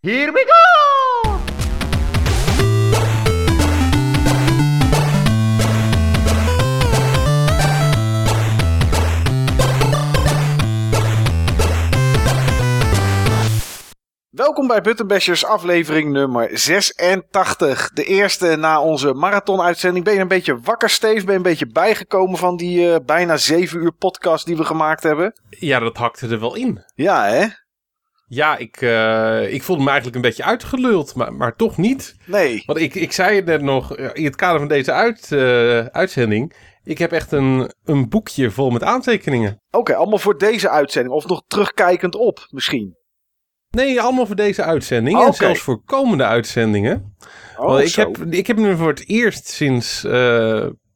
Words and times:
Here 0.00 0.32
we 0.32 0.44
go! 0.46 1.36
Welkom 14.30 14.66
bij 14.66 14.80
Buttonbashers 14.80 15.44
aflevering 15.44 16.12
nummer 16.12 16.58
86. 16.58 17.90
De 17.90 18.04
eerste 18.04 18.56
na 18.56 18.82
onze 18.82 19.14
marathon-uitzending. 19.14 20.04
Ben 20.04 20.14
je 20.14 20.20
een 20.20 20.28
beetje 20.28 20.60
wakker, 20.60 20.90
Steve? 20.90 21.24
Ben 21.24 21.30
je 21.32 21.36
een 21.36 21.42
beetje 21.42 21.66
bijgekomen 21.66 22.38
van 22.38 22.56
die 22.56 22.92
eh, 22.92 23.04
bijna 23.06 23.36
7 23.36 23.80
uur 23.80 23.92
podcast 23.92 24.46
die 24.46 24.56
we 24.56 24.64
gemaakt 24.64 25.02
hebben? 25.02 25.40
Ja, 25.48 25.78
dat 25.78 25.96
hakte 25.96 26.28
er 26.28 26.40
wel 26.40 26.54
in. 26.54 26.84
Ja, 26.94 27.24
hè? 27.24 27.46
Ja, 28.28 28.56
ik, 28.56 28.76
eh, 28.76 29.52
ik 29.52 29.62
voelde 29.62 29.82
me 29.82 29.88
eigenlijk 29.88 30.16
een 30.16 30.22
beetje 30.28 30.44
uitgeluld, 30.44 31.14
maar, 31.14 31.32
maar 31.32 31.56
toch 31.56 31.76
niet. 31.76 32.16
Nee. 32.26 32.62
Want 32.66 32.78
ik, 32.78 32.94
ik 32.94 33.12
zei 33.12 33.36
het 33.36 33.44
net 33.44 33.62
nog, 33.62 33.96
eh, 33.96 34.08
in 34.12 34.24
het 34.24 34.36
kader 34.36 34.58
van 34.58 34.68
deze 34.68 34.92
uit, 34.92 35.32
eh, 35.32 35.78
uitzending... 35.78 36.66
Ik 36.82 36.98
heb 36.98 37.12
echt 37.12 37.32
een, 37.32 37.72
een 37.84 38.08
boekje 38.08 38.50
vol 38.50 38.70
met 38.70 38.82
aantekeningen. 38.82 39.62
Oké, 39.70 39.94
allemaal 39.94 40.18
voor 40.18 40.38
deze 40.38 40.68
uitzending. 40.68 41.14
Of 41.14 41.26
nog 41.26 41.42
terugkijkend 41.46 42.14
op, 42.14 42.46
misschien. 42.50 42.96
Nee, 43.70 44.00
allemaal 44.00 44.26
voor 44.26 44.36
deze 44.36 44.62
uitzending. 44.62 45.20
En 45.20 45.34
zelfs 45.34 45.60
voor 45.60 45.82
komende 45.84 46.24
uitzendingen. 46.24 47.16
Oh, 47.56 47.66
Want 47.66 47.80
ik, 47.80 47.88
zo. 47.88 48.00
heb, 48.00 48.32
ik 48.32 48.46
heb 48.46 48.56
nu 48.56 48.76
voor 48.76 48.88
het 48.88 49.08
eerst 49.08 49.48
sinds, 49.48 50.02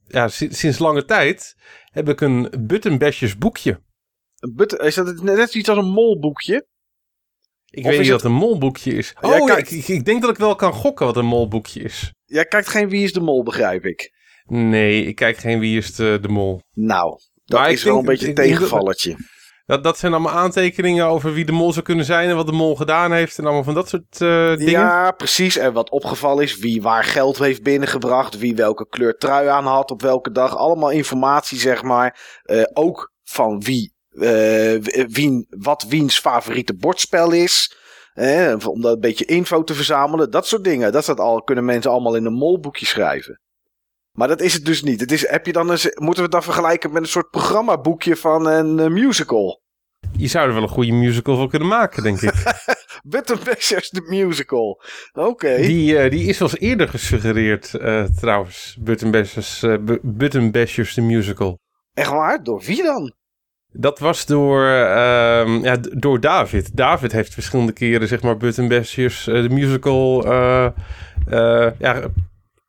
ja, 0.07 0.29
sinds, 0.29 0.59
sinds 0.59 0.79
lange 0.79 1.05
tijd... 1.05 1.57
heb 1.91 2.09
ik 2.09 2.21
een 2.21 2.53
Buttonbashers 2.61 3.39
boekje. 3.39 3.81
Een 4.37 4.55
but- 4.55 4.79
is 4.81 4.95
dat 4.95 5.23
net 5.23 5.55
iets 5.55 5.69
als 5.69 5.79
een 5.79 5.93
molboekje? 5.93 6.67
Ik 7.75 7.85
Of 7.85 7.91
weet 7.91 7.99
niet 8.01 8.09
het- 8.11 8.23
wat 8.23 8.31
een 8.31 8.37
molboekje 8.37 8.93
is. 8.95 9.15
Ja, 9.21 9.29
Oh, 9.41 9.47
kijk. 9.47 9.71
ik, 9.71 10.05
denk 10.05 10.21
dat 10.23 10.31
ik 10.31 10.37
wel 10.37 10.55
kan 10.55 10.73
gokken 10.73 11.07
wat 11.07 11.17
een 11.17 11.27
molboekje 11.27 11.81
is. 11.81 12.13
Jij 12.25 12.45
kijkt 12.45 12.69
geen 12.69 12.89
Wie 12.89 13.05
is 13.05 13.13
de 13.13 13.21
Mol, 13.21 13.43
begrijp 13.43 13.85
ik. 13.85 14.13
Nee, 14.47 15.05
ik 15.05 15.15
kijk 15.15 15.37
geen 15.37 15.59
Wie 15.59 15.77
is 15.79 15.95
de, 15.95 16.19
de 16.23 16.29
Mol. 16.29 16.61
Nou, 16.75 17.19
dat 17.45 17.61
Maar 17.61 17.71
is 17.71 17.83
wel 17.83 17.93
denk- 17.95 18.07
een 18.07 18.13
beetje 18.13 18.29
een 18.29 18.35
dat- 18.35 18.45
tegenvallertje. 18.45 19.17
Dat, 19.67 19.85
dat 19.85 19.99
zijn 19.99 20.13
allemaal 20.13 20.33
aantekeningen 20.33 21.07
over 21.07 21.33
wie 21.33 21.45
de 21.45 21.53
mol 21.53 21.73
zou 21.73 21.85
kunnen 21.85 22.05
zijn 22.05 22.29
en 22.29 22.37
wat 22.37 22.47
de 22.47 22.53
mol 22.53 22.77
gedaan 22.77 23.13
heeft 23.13 23.39
en 23.39 23.45
allemaal 23.45 23.65
van 23.65 23.75
dat 23.75 23.89
soort 23.89 24.21
eh, 24.21 24.57
dingen. 24.57 24.71
Ja, 24.71 25.11
precies. 25.11 25.57
En 25.57 25.73
wat 25.73 25.91
opgevallen 25.91 26.43
is, 26.45 26.59
wie 26.59 26.83
waar 26.83 27.05
geld 27.05 27.39
heeft 27.39 27.63
binnengebracht, 27.63 28.39
wie 28.39 28.55
welke 28.55 28.89
kleur 28.89 29.17
trui 29.17 29.49
aan 29.49 29.67
had 29.67 29.91
op 29.91 30.03
welke 30.03 30.31
dag. 30.31 30.57
Allemaal 30.57 30.91
informatie, 30.91 31.59
zeg 31.59 31.83
maar. 31.83 32.41
Eh, 32.43 32.63
ook 32.73 33.13
van 33.23 33.61
wie, 33.61 33.95
eh, 34.13 35.07
wie, 35.09 35.47
wat 35.51 35.85
wiens 35.89 36.19
favoriete 36.19 36.75
bordspel 36.75 37.33
is. 37.33 37.77
Eh, 38.13 38.55
om 38.67 38.81
dat 38.81 38.95
een 38.95 39.01
beetje 39.01 39.25
info 39.25 39.65
te 39.65 39.75
verzamelen. 39.75 40.31
Dat 40.31 40.47
soort 40.47 40.65
dingen. 40.65 40.93
Dat, 40.93 41.03
staat 41.03 41.21
al, 41.21 41.43
kunnen 41.43 41.65
mensen 41.65 41.91
allemaal 41.91 42.15
in 42.17 42.25
een 42.25 42.33
molboekje 42.33 42.87
schrijven. 42.87 43.41
Maar 44.13 44.29
dat 44.29 44.41
is 44.41 44.53
het 44.55 44.65
dus 44.65 44.83
niet. 44.83 45.01
Het 45.01 45.13
is, 45.13 45.29
heb 45.29 45.47
je 45.47 45.53
dan 45.53 45.71
eens, 45.71 45.85
moeten 45.85 46.17
we 46.17 46.23
het 46.23 46.31
dan 46.31 46.43
vergelijken 46.43 46.93
met 46.93 47.03
een 47.03 47.09
soort 47.09 47.31
programmaboekje 47.31 48.17
van 48.17 48.47
een 48.47 48.79
eh, 48.79 48.87
musical? 48.89 49.61
Je 50.17 50.27
zou 50.29 50.49
er 50.49 50.55
wel 50.55 50.63
een 50.63 50.69
goede 50.69 50.93
musical 50.93 51.37
voor 51.37 51.49
kunnen 51.49 51.69
maken, 51.69 52.03
denk 52.03 52.21
ik. 52.21 52.33
Buttonbashers 53.05 53.89
the 53.89 54.01
Musical. 54.09 54.83
Oké. 55.13 55.57
die, 55.57 55.99
eh, 55.99 56.11
die 56.11 56.29
is 56.29 56.39
wel 56.39 56.49
eens 56.49 56.59
eerder 56.59 56.89
gesuggereerd, 56.89 57.71
trouwens. 58.21 58.77
Buttonbashers, 58.81 59.63
eh, 59.63 59.79
Bu- 59.79 60.01
Buttonbashers 60.03 60.95
the 60.95 61.01
musical. 61.01 61.59
Echt 61.95 62.11
waar? 62.11 62.43
Door 62.43 62.61
wie 62.61 62.83
dan? 62.83 63.15
Dat 63.73 63.99
was 63.99 64.27
door, 64.27 64.67
ehm, 64.67 65.65
ja, 65.65 65.77
door 65.93 66.21
David. 66.21 66.77
David 66.77 67.13
heeft 67.13 67.35
verschillende 67.35 67.73
keren, 67.73 68.09
zeg 68.09 68.23
maar, 68.23 68.37
Buttonbashers 68.37 69.27
eh, 69.27 69.43
the 69.43 69.49
musical, 69.49 70.25
eh, 70.25 70.65
eh, 71.27 71.73
ja, 71.79 72.03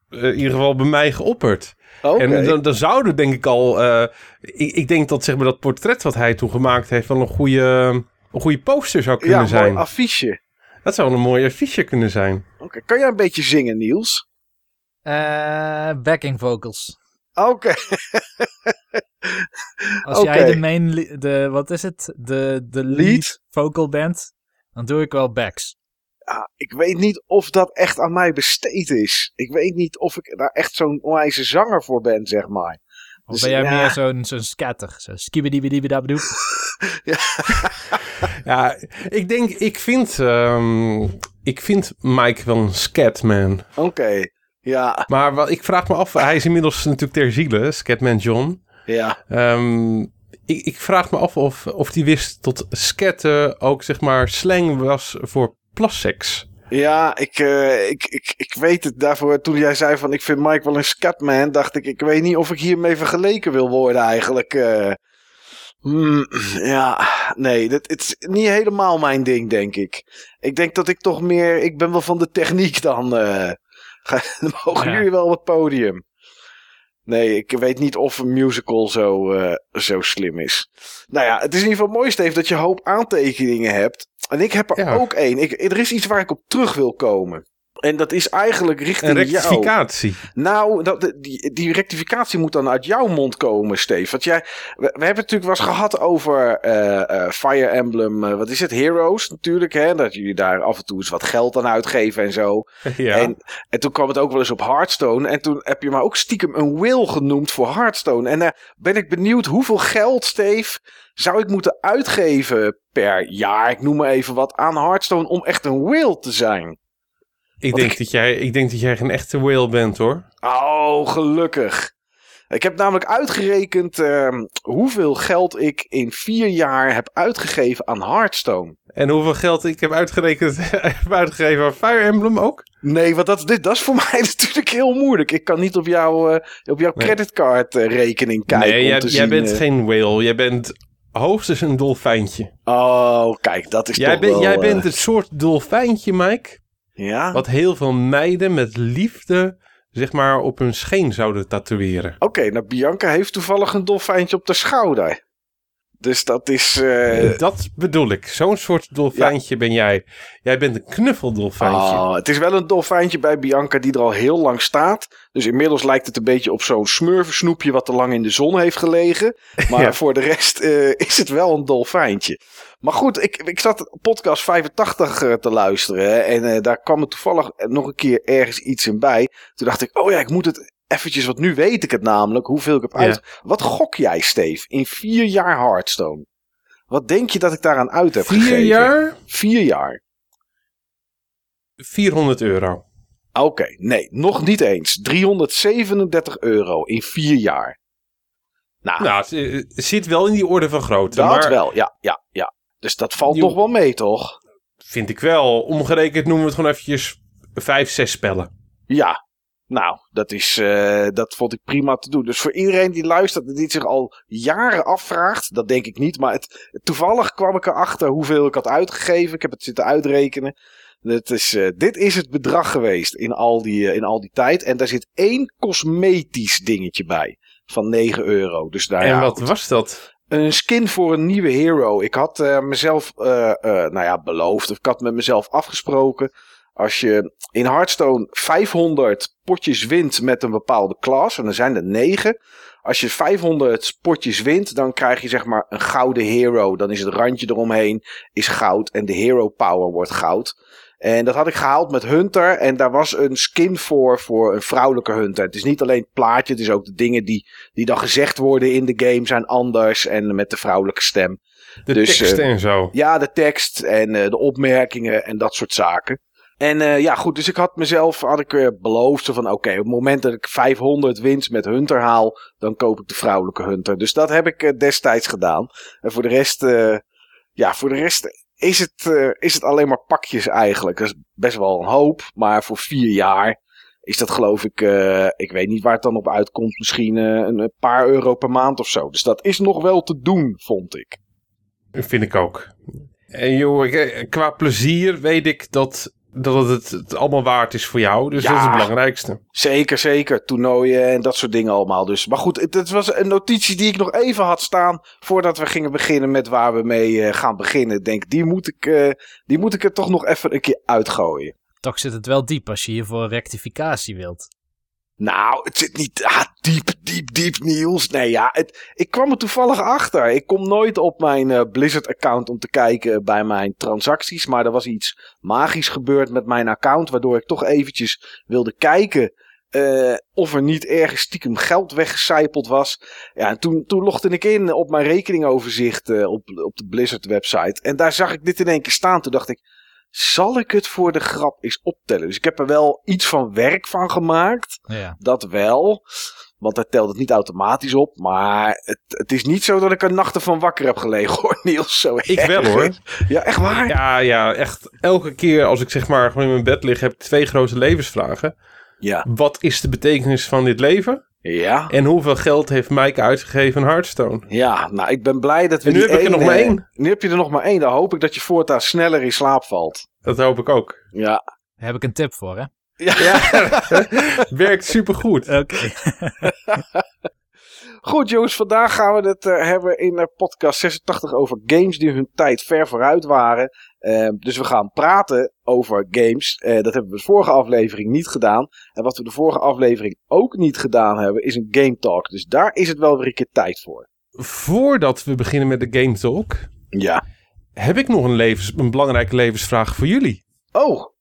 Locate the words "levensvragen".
357.77-358.55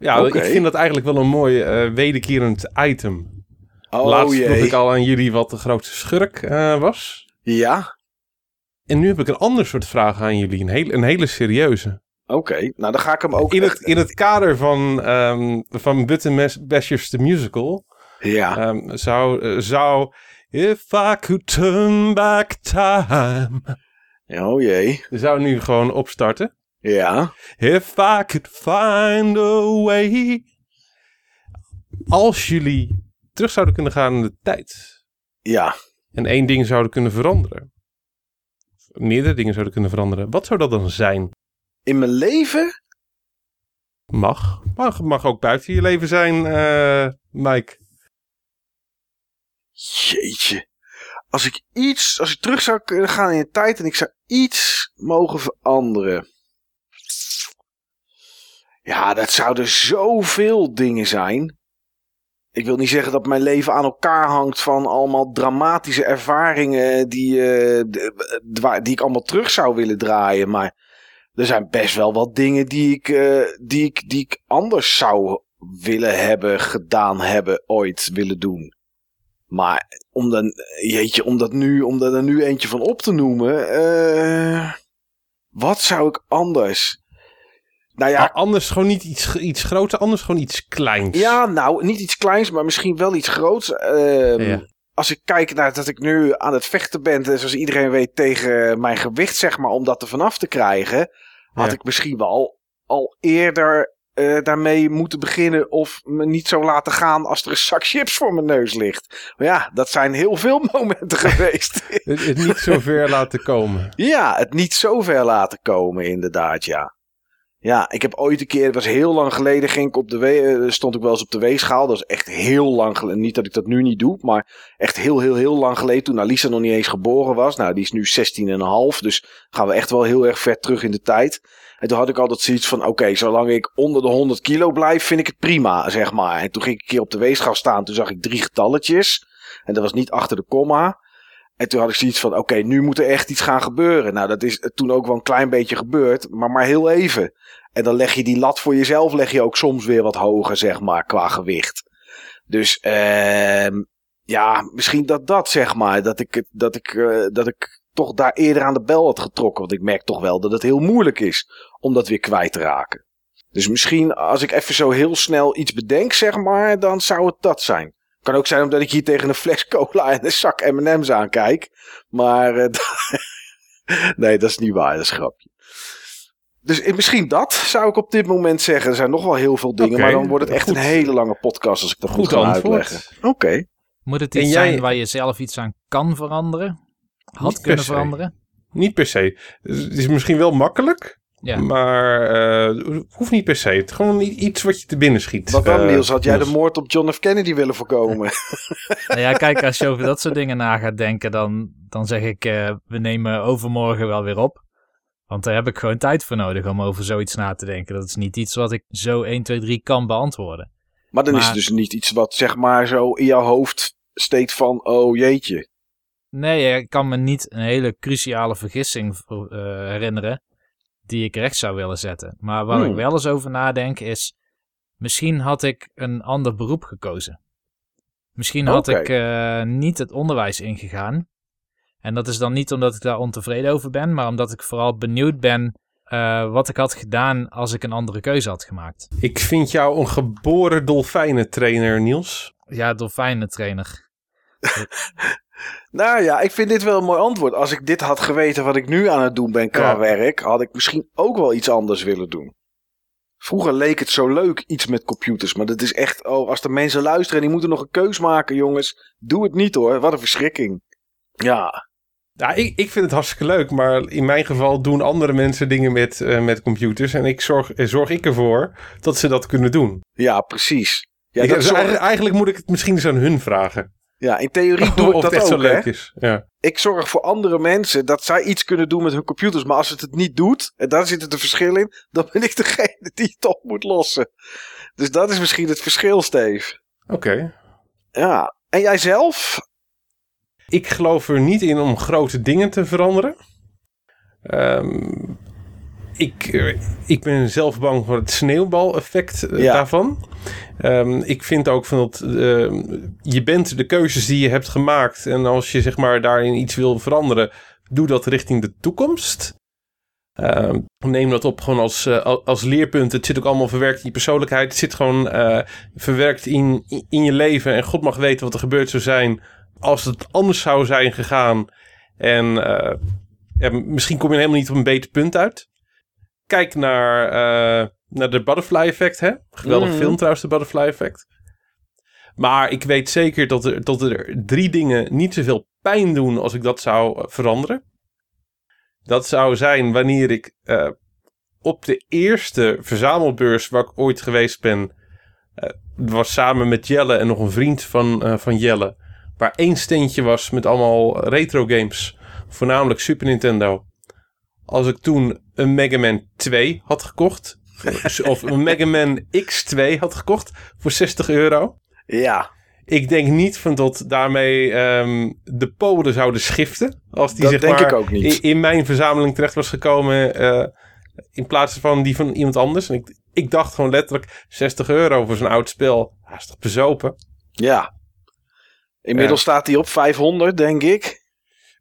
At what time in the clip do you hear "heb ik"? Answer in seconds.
9.06-9.28, 205.54-205.78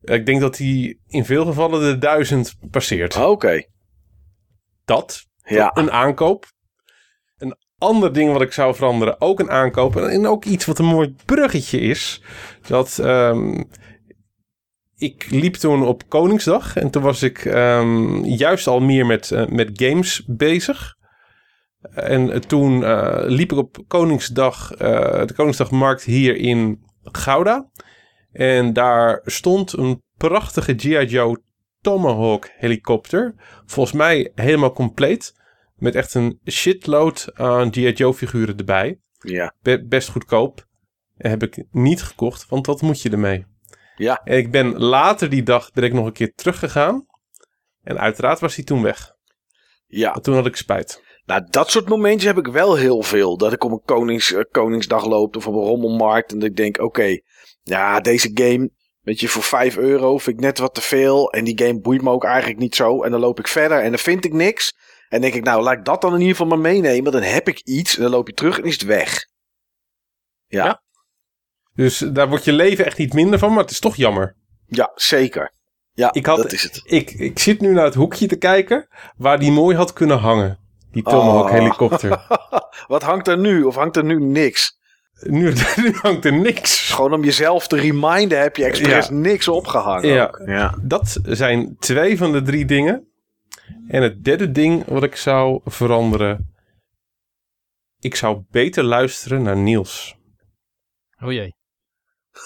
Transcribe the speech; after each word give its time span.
Ik 0.02 0.26
denk 0.26 0.42
dat 0.42 0.58
hij 0.58 0.98
in 1.08 1.26
veel 1.26 1.46
gevallen 1.46 1.82
de 1.82 1.98
1000 1.98 2.56
passeert. 2.72 3.18
Oké. 3.18 3.64
Dat, 4.86 5.26
Ja. 5.44 5.72
een 5.74 5.92
aankoop. 5.92 6.46
Een 7.38 7.56
ander 7.78 8.14
ding 8.14 8.32
wat 8.32 8.42
ik 8.42 8.52
zou 8.52 8.76
veranderen, 8.76 9.22
ook 9.22 9.40
een 9.40 9.50
aankoop. 9.52 9.96
En 9.96 10.26
ook 10.28 10.46
iets 10.46 10.66
wat 10.66 10.80
een 10.80 10.86
mooi 10.86 11.16
bruggetje 11.26 11.80
is. 11.80 12.22
Dat 12.68 13.00
ehm, 13.00 13.62
ik 14.96 15.28
liep 15.30 15.54
toen 15.54 15.84
op 15.84 16.10
Koningsdag. 16.10 16.76
En 16.76 16.90
toen 16.90 17.04
was 17.04 17.24
ik 17.24 17.46
ehm, 17.46 18.24
juist 18.24 18.68
al 18.68 18.80
meer 18.80 19.06
met, 19.06 19.32
eh, 19.32 19.48
met 19.48 19.70
games 19.74 20.24
bezig. 20.28 20.98
En 21.94 22.48
toen 22.48 22.84
eh, 22.84 23.22
liep 23.26 23.52
ik 23.52 23.58
op 23.58 23.78
Koningsdag, 23.88 24.72
eh, 24.74 25.26
de 25.26 25.34
Koningsdagmarkt 25.34 26.04
hier 26.04 26.36
in 26.36 26.84
Gouda. 27.04 27.70
En 28.32 28.74
daar 28.74 29.22
stond 29.26 29.78
een 29.78 30.02
prachtige 30.18 30.74
G.I. 30.74 31.06
Joe 31.06 31.42
Tomahawk 31.82 32.50
helikopter. 32.58 33.36
Volgens 33.66 33.96
mij 33.96 34.32
helemaal 34.36 34.74
compleet. 34.74 35.34
Met 35.76 35.96
echt 35.96 36.14
een 36.14 36.40
shitload 36.46 37.32
aan 37.34 37.72
G.I. 37.72 37.92
Joe 37.92 38.14
figuren 38.14 38.58
erbij. 38.58 39.00
Ja. 39.20 39.54
Be- 39.62 39.86
best 39.86 40.10
goedkoop. 40.10 40.68
En 41.18 41.30
heb 41.30 41.44
ik 41.44 41.64
niet 41.72 42.04
gekocht, 42.04 42.50
want 42.50 42.66
wat 42.66 42.82
moet 42.82 43.02
je 43.02 43.10
ermee? 43.10 43.46
Ja. 43.96 44.22
En 44.24 44.38
ik 44.38 44.52
ben 44.52 44.78
later 44.78 45.30
die 45.30 45.44
dag 45.44 45.72
ben 45.72 45.84
ik 45.84 45.94
nog 45.94 46.06
een 46.06 46.14
keer 46.14 46.34
teruggegaan. 46.34 47.06
En 47.84 48.00
uiteraard 48.00 48.40
was 48.40 48.56
hij 48.56 48.66
toen 48.66 48.82
weg. 48.82 49.14
Ja. 49.88 50.12
Toen 50.12 50.36
had 50.36 50.46
ik 50.46 50.56
spijt. 50.56 51.04
Nou, 51.26 51.44
dat 51.50 51.70
soort 51.72 51.90
momentjes 51.90 52.24
heb 52.24 52.38
ik 52.38 52.48
wel 52.48 52.76
heel 52.76 53.04
veel. 53.04 53.38
Dat 53.38 53.54
ik 53.54 53.64
op 53.64 53.72
een 53.72 53.82
konings, 53.86 54.34
eh, 54.34 54.42
Koningsdag 54.52 55.06
loop 55.06 55.36
of 55.36 55.48
op 55.48 55.54
een 55.54 55.60
rommelmarkt. 55.60 56.32
En 56.32 56.40
dat 56.40 56.50
ik 56.50 56.56
denk, 56.56 56.82
oké, 56.82 57.20
ja, 57.70 58.00
deze 58.00 58.32
game, 58.34 58.70
weet 59.02 59.20
je, 59.20 59.28
voor 59.28 59.44
5 59.44 59.78
euro 59.78 60.18
vind 60.18 60.36
ik 60.38 60.44
net 60.44 60.58
wat 60.60 60.74
te 60.74 60.82
veel. 60.82 61.32
En 61.32 61.44
die 61.44 61.60
game 61.66 61.80
boeit 61.80 62.02
me 62.02 62.10
ook 62.12 62.24
eigenlijk 62.24 62.60
niet 62.60 62.76
zo. 62.76 63.04
En 63.04 63.12
dan 63.12 63.20
loop 63.20 63.40
ik 63.40 63.48
verder 63.48 63.80
en 63.82 63.90
dan 63.90 64.00
vind 64.00 64.26
ik 64.26 64.34
niks. 64.34 64.74
En 65.10 65.22
denk 65.22 65.34
ik, 65.34 65.44
nou, 65.44 65.62
laat 65.62 65.78
ik 65.78 65.86
dat 65.86 66.02
dan 66.02 66.14
in 66.14 66.20
ieder 66.20 66.36
geval 66.36 66.48
maar 66.48 66.60
meenemen. 66.72 67.12
Dan 67.12 67.22
heb 67.22 67.48
ik 67.48 67.60
iets 67.60 67.96
en 67.96 68.02
dan 68.02 68.12
loop 68.12 68.28
je 68.28 68.34
terug 68.34 68.58
en 68.58 68.64
is 68.64 68.74
het 68.74 68.84
weg. 68.84 69.26
Ja, 70.46 70.64
Ja. 70.64 70.66
ja, 70.66 70.82
Dus 71.76 71.98
daar 71.98 72.30
wordt 72.30 72.44
je 72.46 72.54
leven 72.54 72.86
echt 72.86 72.98
niet 72.98 73.14
minder 73.14 73.40
van, 73.40 73.50
maar 73.54 73.62
het 73.64 73.72
is 73.72 73.80
toch 73.80 73.96
jammer. 73.96 74.36
zeker. 74.96 75.54
Ja, 75.94 76.14
Ik 76.14 76.26
had- 76.26 76.38
dat 76.38 76.52
is 76.52 76.64
het. 76.64 76.82
Ik, 76.84 77.12
ik 77.12 77.40
zit 77.40 77.62
nu 77.62 77.74
naar 77.74 77.86
het 77.86 77.94
hoekje 77.94 78.28
te 78.28 78.36
kijken 78.38 78.88
waar 79.18 79.40
die 79.40 79.52
mooi 79.52 79.76
had 79.76 79.94
kunnen 79.94 80.18
hangen. 80.18 80.60
Die 80.92 81.04
Tomahawk 81.04 81.44
Oh. 81.46 81.52
helikopter. 81.52 82.28
Wat 82.88 83.04
hangt 83.04 83.28
er 83.28 83.38
nu? 83.38 83.64
Of 83.64 83.76
hangt 83.76 83.96
er 83.96 84.04
nu 84.04 84.20
niks? 84.22 84.79
Nu, 85.22 85.54
nu 85.84 85.92
hangt 86.02 86.26
er 86.26 86.34
niks. 86.34 86.92
Gewoon 86.92 87.14
om 87.14 87.24
jezelf 87.24 87.68
te 87.68 87.76
reminden 87.76 88.40
heb 88.42 88.56
je 88.56 88.66
expres 88.66 89.08
Ja. 89.08 89.14
niks 89.14 89.48
opgehangen. 89.48 90.10
Ja. 90.10 90.40
ja. 90.46 90.76
Dat 90.82 91.20
zijn 91.24 91.76
twee 91.80 92.18
van 92.18 92.32
de 92.32 92.42
drie 92.42 92.66
dingen. 92.66 93.08
En 93.88 94.02
het 94.02 94.24
derde 94.24 94.52
ding 94.52 94.86
wat 94.86 95.04
ik 95.04 95.16
zou 95.16 95.62
veranderen. 95.66 96.54
Ik 98.00 98.16
zou 98.16 98.44
beter 98.52 98.84
luisteren 98.84 99.42
naar 99.42 99.58
Niels. 99.58 100.16
Oh 101.24 101.32
jee, 101.32 101.56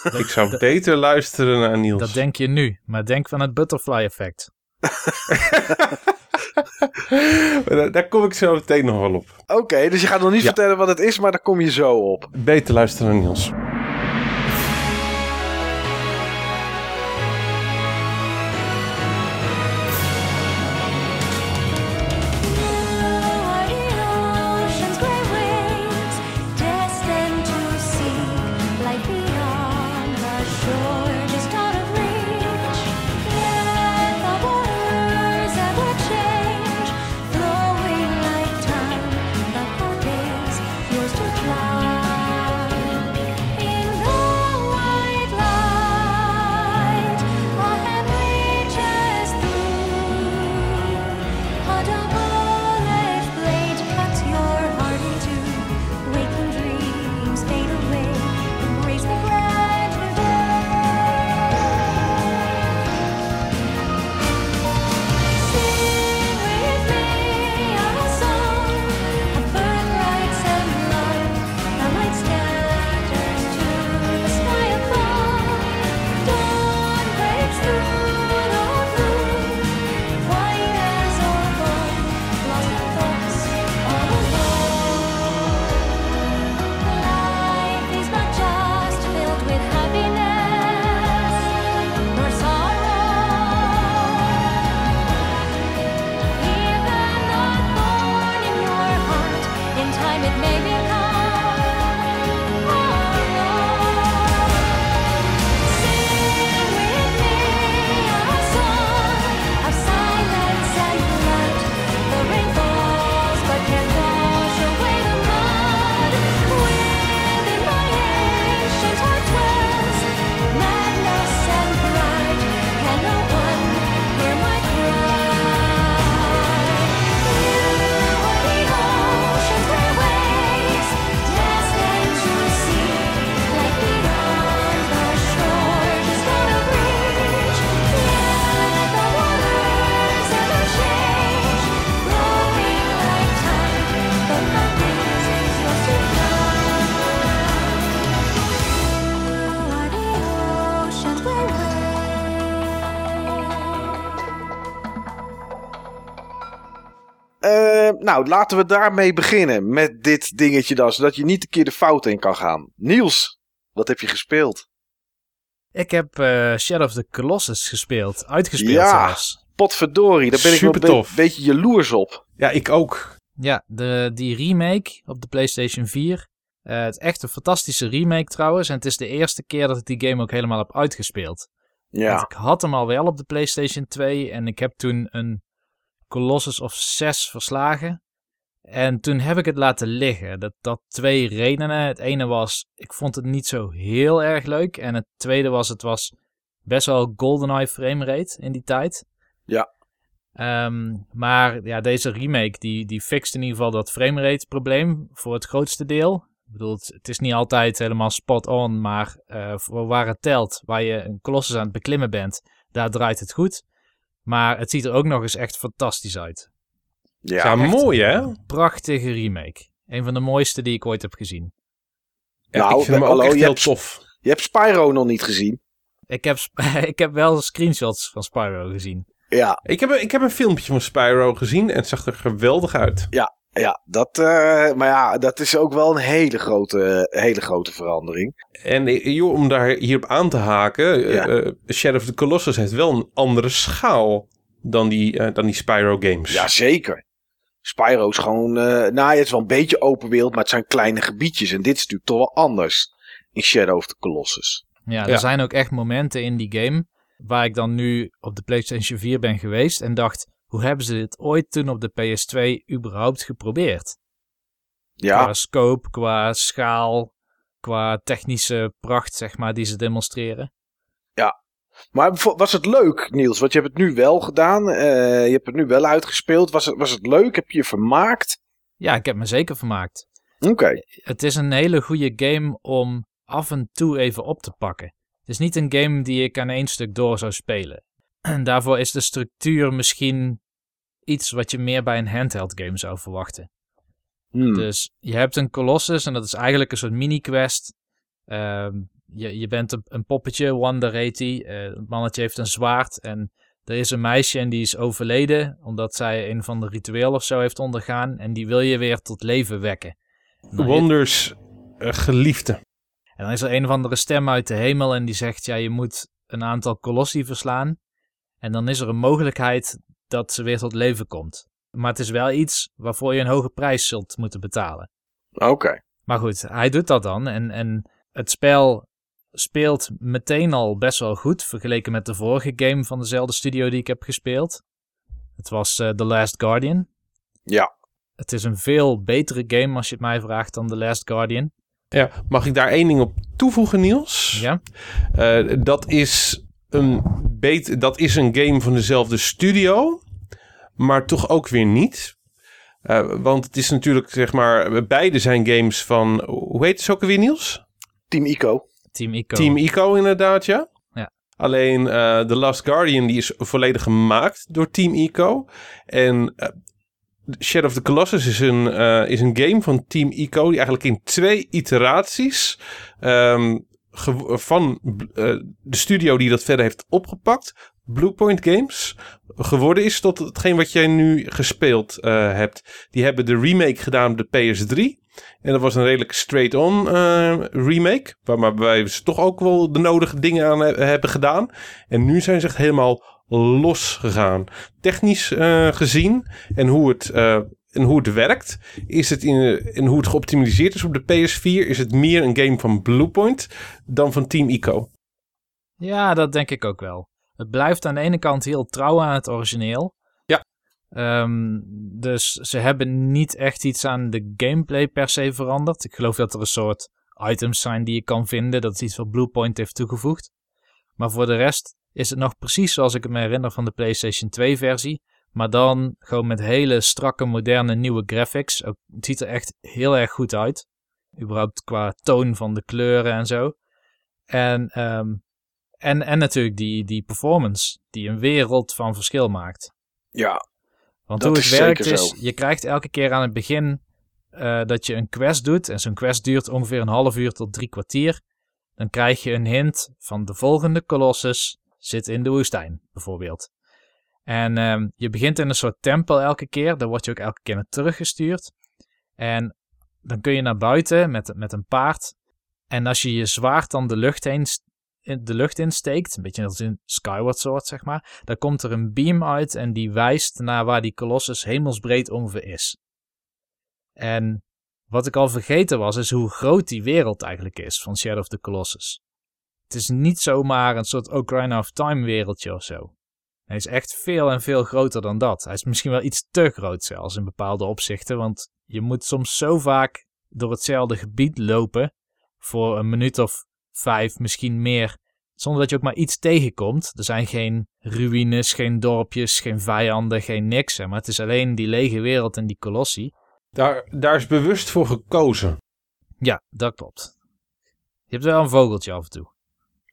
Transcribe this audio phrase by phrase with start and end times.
[0.21, 1.99] Ik zou beter luisteren naar Niels.
[1.99, 2.79] dat denk je nu.
[2.85, 4.51] Maar denk van het butterfly effect.
[7.65, 9.25] daar, daar kom ik zo meteen nog wel op.
[9.47, 10.45] Oké, dus je gaat nog niet Ja.
[10.45, 12.27] vertellen wat het is, maar daar kom je zo op.
[12.35, 13.51] Beter luisteren naar Niels.
[158.13, 159.69] Nou, laten we daarmee beginnen.
[159.69, 162.71] Met dit dingetje dan, zodat je niet een keer de fout in kan gaan.
[162.75, 163.39] Niels,
[163.71, 164.67] wat heb je gespeeld?
[165.71, 168.25] Ik heb eh, Shadow of the Colossus gespeeld.
[168.25, 169.05] Uitgespeeld Ja.
[169.07, 169.45] zelfs.
[169.55, 171.09] Potverdorie, daar ben ik wel een Supertof.
[171.09, 172.25] be- beetje jaloers op.
[172.35, 173.15] Ja, ik ook.
[173.33, 176.27] Ja, de, die remake op de PlayStation 4.
[176.61, 178.69] Eh, het is echt een fantastische remake trouwens.
[178.69, 181.47] En het is de eerste keer dat ik die game ook helemaal heb uitgespeeld.
[181.89, 185.07] Want Ja, ik had hem al wel op de PlayStation 2 en ik heb toen
[185.11, 185.41] een
[186.07, 188.02] Colossus of 6 verslagen.
[188.63, 190.39] En toen heb ik het laten liggen.
[190.39, 191.79] Dat dat twee redenen.
[191.79, 194.77] Het ene was, ik vond het niet zo heel erg leuk.
[194.77, 196.15] En het tweede was, het was
[196.61, 199.05] best wel GoldenEye framerate in die tijd.
[199.45, 199.73] Ja.
[200.33, 205.33] Ehm, maar ja, deze remake die, die fixt in ieder geval dat framerate probleem voor
[205.33, 206.15] het grootste deel.
[206.45, 210.61] Ik bedoel, het, is niet altijd helemaal spot on, maar eh, voor waar het telt,
[210.65, 213.63] waar je een Colossus aan het beklimmen bent, daar draait het goed.
[214.21, 216.51] Maar het ziet er ook nog eens echt fantastisch uit.
[217.25, 217.55] Ja, ja.
[217.55, 218.21] mooi hè?
[218.47, 219.67] Prachtige remake.
[219.87, 221.53] Een van de mooiste die ik ooit heb gezien.
[222.39, 223.99] Ja, Nou, ik vind hem ook echt je heel hebt- tof.
[224.19, 225.61] Je hebt Spyro nog niet gezien.
[226.05, 226.37] Ik heb,
[226.91, 229.05] ik heb wel screenshots van Spyro gezien.
[229.29, 232.13] Ja, Ik heb, een- ik heb een filmpje van Spyro gezien en het zag er
[232.13, 233.07] geweldig uit.
[233.49, 238.33] ja, dat, eh, maar ja, dat is ook wel een hele grote, hele grote verandering.
[238.63, 241.27] En eh, joh, om daar hierop aan te haken, eh, Ja.
[241.27, 244.27] eh, Shadow of the Colossus heeft wel een andere schaal
[244.61, 246.33] dan die, eh, dan die Spyro games.
[246.33, 247.05] Ja, zeker.
[247.65, 250.65] Spyro is gewoon, eh nou, het is wel een beetje open wereld, maar het zijn
[250.65, 251.51] kleine gebiedjes.
[251.51, 252.87] En dit is natuurlijk toch wel anders
[253.31, 254.65] in Shadow of the Colossus.
[254.85, 255.17] Ja, er Ja.
[255.17, 256.85] zijn ook echt momenten in die game
[257.17, 260.93] waar ik dan nu op de PlayStation 4 ben geweest en dacht, hoe hebben ze
[260.93, 263.97] dit ooit toen op de PS2 überhaupt geprobeerd?
[264.93, 267.13] Ja, Qua scope, qua schaal,
[267.59, 270.53] qua technische pracht, zeg maar, die ze demonstreren.
[271.91, 273.39] Maar was het leuk, Niels?
[273.39, 274.69] Want je hebt het nu wel gedaan.
[274.69, 276.51] eh, je hebt het nu wel uitgespeeld.
[276.51, 277.35] Was het, was het leuk?
[277.35, 278.41] Heb je je vermaakt?
[278.75, 280.07] Ja, ik heb me zeker vermaakt.
[280.39, 280.71] Oké.
[280.87, 284.93] Het is een hele goede game om af en toe even op te pakken.
[285.19, 287.83] Het is niet een game die ik aan één stuk door zou spelen.
[288.21, 290.41] En daarvoor is de structuur misschien
[291.03, 293.51] iets wat je meer bij een handheld game zou verwachten.
[294.29, 294.53] Hmm.
[294.53, 297.73] Dus je hebt een Colossus en dat is eigenlijk een soort mini-quest.
[298.25, 298.81] Ehm,
[299.15, 301.43] je, je bent een, een poppetje, Wanda heet die.
[301.45, 303.31] Eh, het mannetje heeft een zwaard en
[303.63, 307.23] er is een meisje en die is overleden omdat zij een van de ritueel of
[307.23, 308.17] zo heeft ondergaan.
[308.17, 309.97] En die wil je weer tot leven wekken.
[310.41, 311.33] Nou, je- Wonders
[311.77, 312.53] eh, geliefde.
[313.15, 315.55] en dan is er een of andere stem uit de hemel en die zegt, ja,
[315.55, 317.75] je moet een aantal kolossi verslaan.
[318.37, 321.47] En dan is er een mogelijkheid dat ze weer tot leven komt.
[321.69, 324.89] Maar het is wel iets waarvoor je een hoge prijs zult moeten betalen.
[325.31, 325.81] Oké.
[326.03, 327.27] Maar goed, hij doet dat dan.
[327.27, 328.87] En, en het spel
[329.33, 333.79] speelt meteen al best wel goed vergeleken met de vorige game van dezelfde studio die
[333.79, 334.63] ik heb gespeeld.
[335.35, 336.87] Het was eh, The Last Guardian.
[337.43, 337.75] Ja.
[338.15, 341.51] Het is een veel betere game als je het mij vraagt dan The Last Guardian.
[341.87, 344.39] Ja, mag ik daar één ding op toevoegen, Niels?
[344.41, 344.61] Ja,
[345.13, 347.01] Eh, dat, is een
[347.39, 350.01] beet, dat is een game van dezelfde studio,
[350.75, 352.17] maar toch ook weer niet.
[352.81, 357.01] Eh, want het is natuurlijk, zeg maar, beide zijn games van, hoe heet het ook
[357.01, 357.65] alweer, Niels?
[358.07, 358.67] Team Ico.
[358.93, 359.35] Team Ico.
[359.35, 360.69] Team Ico inderdaad, ja.
[360.93, 361.11] Ja.
[361.35, 365.45] Alleen eh The Last Guardian die is volledig gemaakt door Team Ico.
[365.85, 366.47] En eh,
[367.39, 370.83] Shadow of the Colossus is een, eh, is een game van Team Ico die eigenlijk
[370.83, 372.59] in twee iteraties
[372.99, 373.57] ehm,
[374.27, 374.79] van
[375.61, 378.97] de studio die dat verder heeft opgepakt, Bluepoint Games,
[379.35, 382.87] geworden is tot hetgeen wat jij nu gespeeld hebt.
[382.91, 385.02] Die hebben de remake gedaan op de PS3.
[385.41, 388.15] En dat was een redelijk straight-on eh, remake.
[388.23, 391.49] Waarbij ze toch ook wel de nodige dingen aan he- hebben gedaan.
[391.87, 394.43] En nu zijn ze echt helemaal los gegaan.
[394.81, 397.35] Technisch eh, gezien en hoe het, eh,
[397.69, 401.67] en hoe het werkt, is het in, en hoe het geoptimaliseerd is op de PS4,
[401.67, 403.47] is het meer een game van Bluepoint
[403.85, 404.87] dan van Team Ico.
[405.75, 407.07] Ja, dat denk ik ook wel.
[407.35, 409.93] Het blijft aan de ene kant heel trouw aan het origineel.
[410.93, 411.59] Ehm,
[411.99, 415.83] dus ze hebben niet echt iets aan de gameplay per se veranderd.
[415.83, 416.89] Ik geloof dat er een soort
[417.29, 418.61] items zijn die je kan vinden.
[418.61, 420.31] Dat is iets wat Bluepoint heeft toegevoegd.
[420.95, 424.29] Maar voor de rest is het nog precies zoals ik me herinner van de PlayStation
[424.29, 425.01] 2 versie.
[425.31, 428.57] Maar dan gewoon met hele strakke, moderne, nieuwe graphics.
[428.57, 430.67] Het ziet er echt heel erg goed uit.
[431.21, 433.53] Überhaupt qua toon van de kleuren en zo.
[434.25, 435.13] En, ehm,
[435.77, 439.73] en, en natuurlijk die, die performance, die een wereld van verschil maakt.
[440.09, 440.51] Ja.
[441.05, 442.15] Want Dat hoe het werkt is, zo.
[442.19, 443.81] je krijgt elke keer aan het begin
[444.29, 445.69] eh, dat je een quest doet.
[445.69, 448.21] En zo'n quest duurt ongeveer een half uur tot drie kwartier.
[448.75, 453.49] Dan krijg je een hint van de volgende Colossus zit in de woestijn, bijvoorbeeld.
[454.23, 456.77] En ehm, je begint in een soort tempel elke keer.
[456.77, 458.51] Daar word je ook elke keer naar teruggestuurd.
[459.15, 459.55] En
[460.01, 462.15] dan kun je naar buiten met, met een paard.
[462.67, 464.45] En als je je zwaard dan de lucht heen
[465.03, 468.93] de lucht insteekt, een beetje als in Skyward Sword, zeg maar, dan komt er een
[468.93, 472.77] beam uit en die wijst naar waar die Colossus hemelsbreed ongeveer is.
[473.93, 474.43] En
[474.89, 478.27] wat ik al vergeten was, is hoe groot die wereld eigenlijk is van Shadow of
[478.27, 479.01] the Colossus.
[479.63, 482.95] Het is niet zomaar een soort Ocarina of Time wereldje of zo.
[483.43, 485.43] Hij is echt veel en veel groter dan dat.
[485.43, 489.37] Hij is misschien wel iets te groot zelfs in bepaalde opzichten, want je moet soms
[489.37, 491.93] zo vaak door hetzelfde gebied lopen
[492.37, 494.97] voor een minuut of vijf, misschien meer,
[495.35, 496.91] zonder dat je ook maar iets tegenkomt.
[496.95, 501.55] Er zijn geen ruïnes, geen dorpjes, geen vijanden, geen niks, hè, maar het is alleen
[501.55, 503.15] die lege wereld en die kolossie.
[503.49, 505.57] Daar, daar is bewust voor gekozen.
[506.17, 507.17] Ja, dat klopt.
[508.05, 509.31] Je hebt wel een vogeltje af en toe.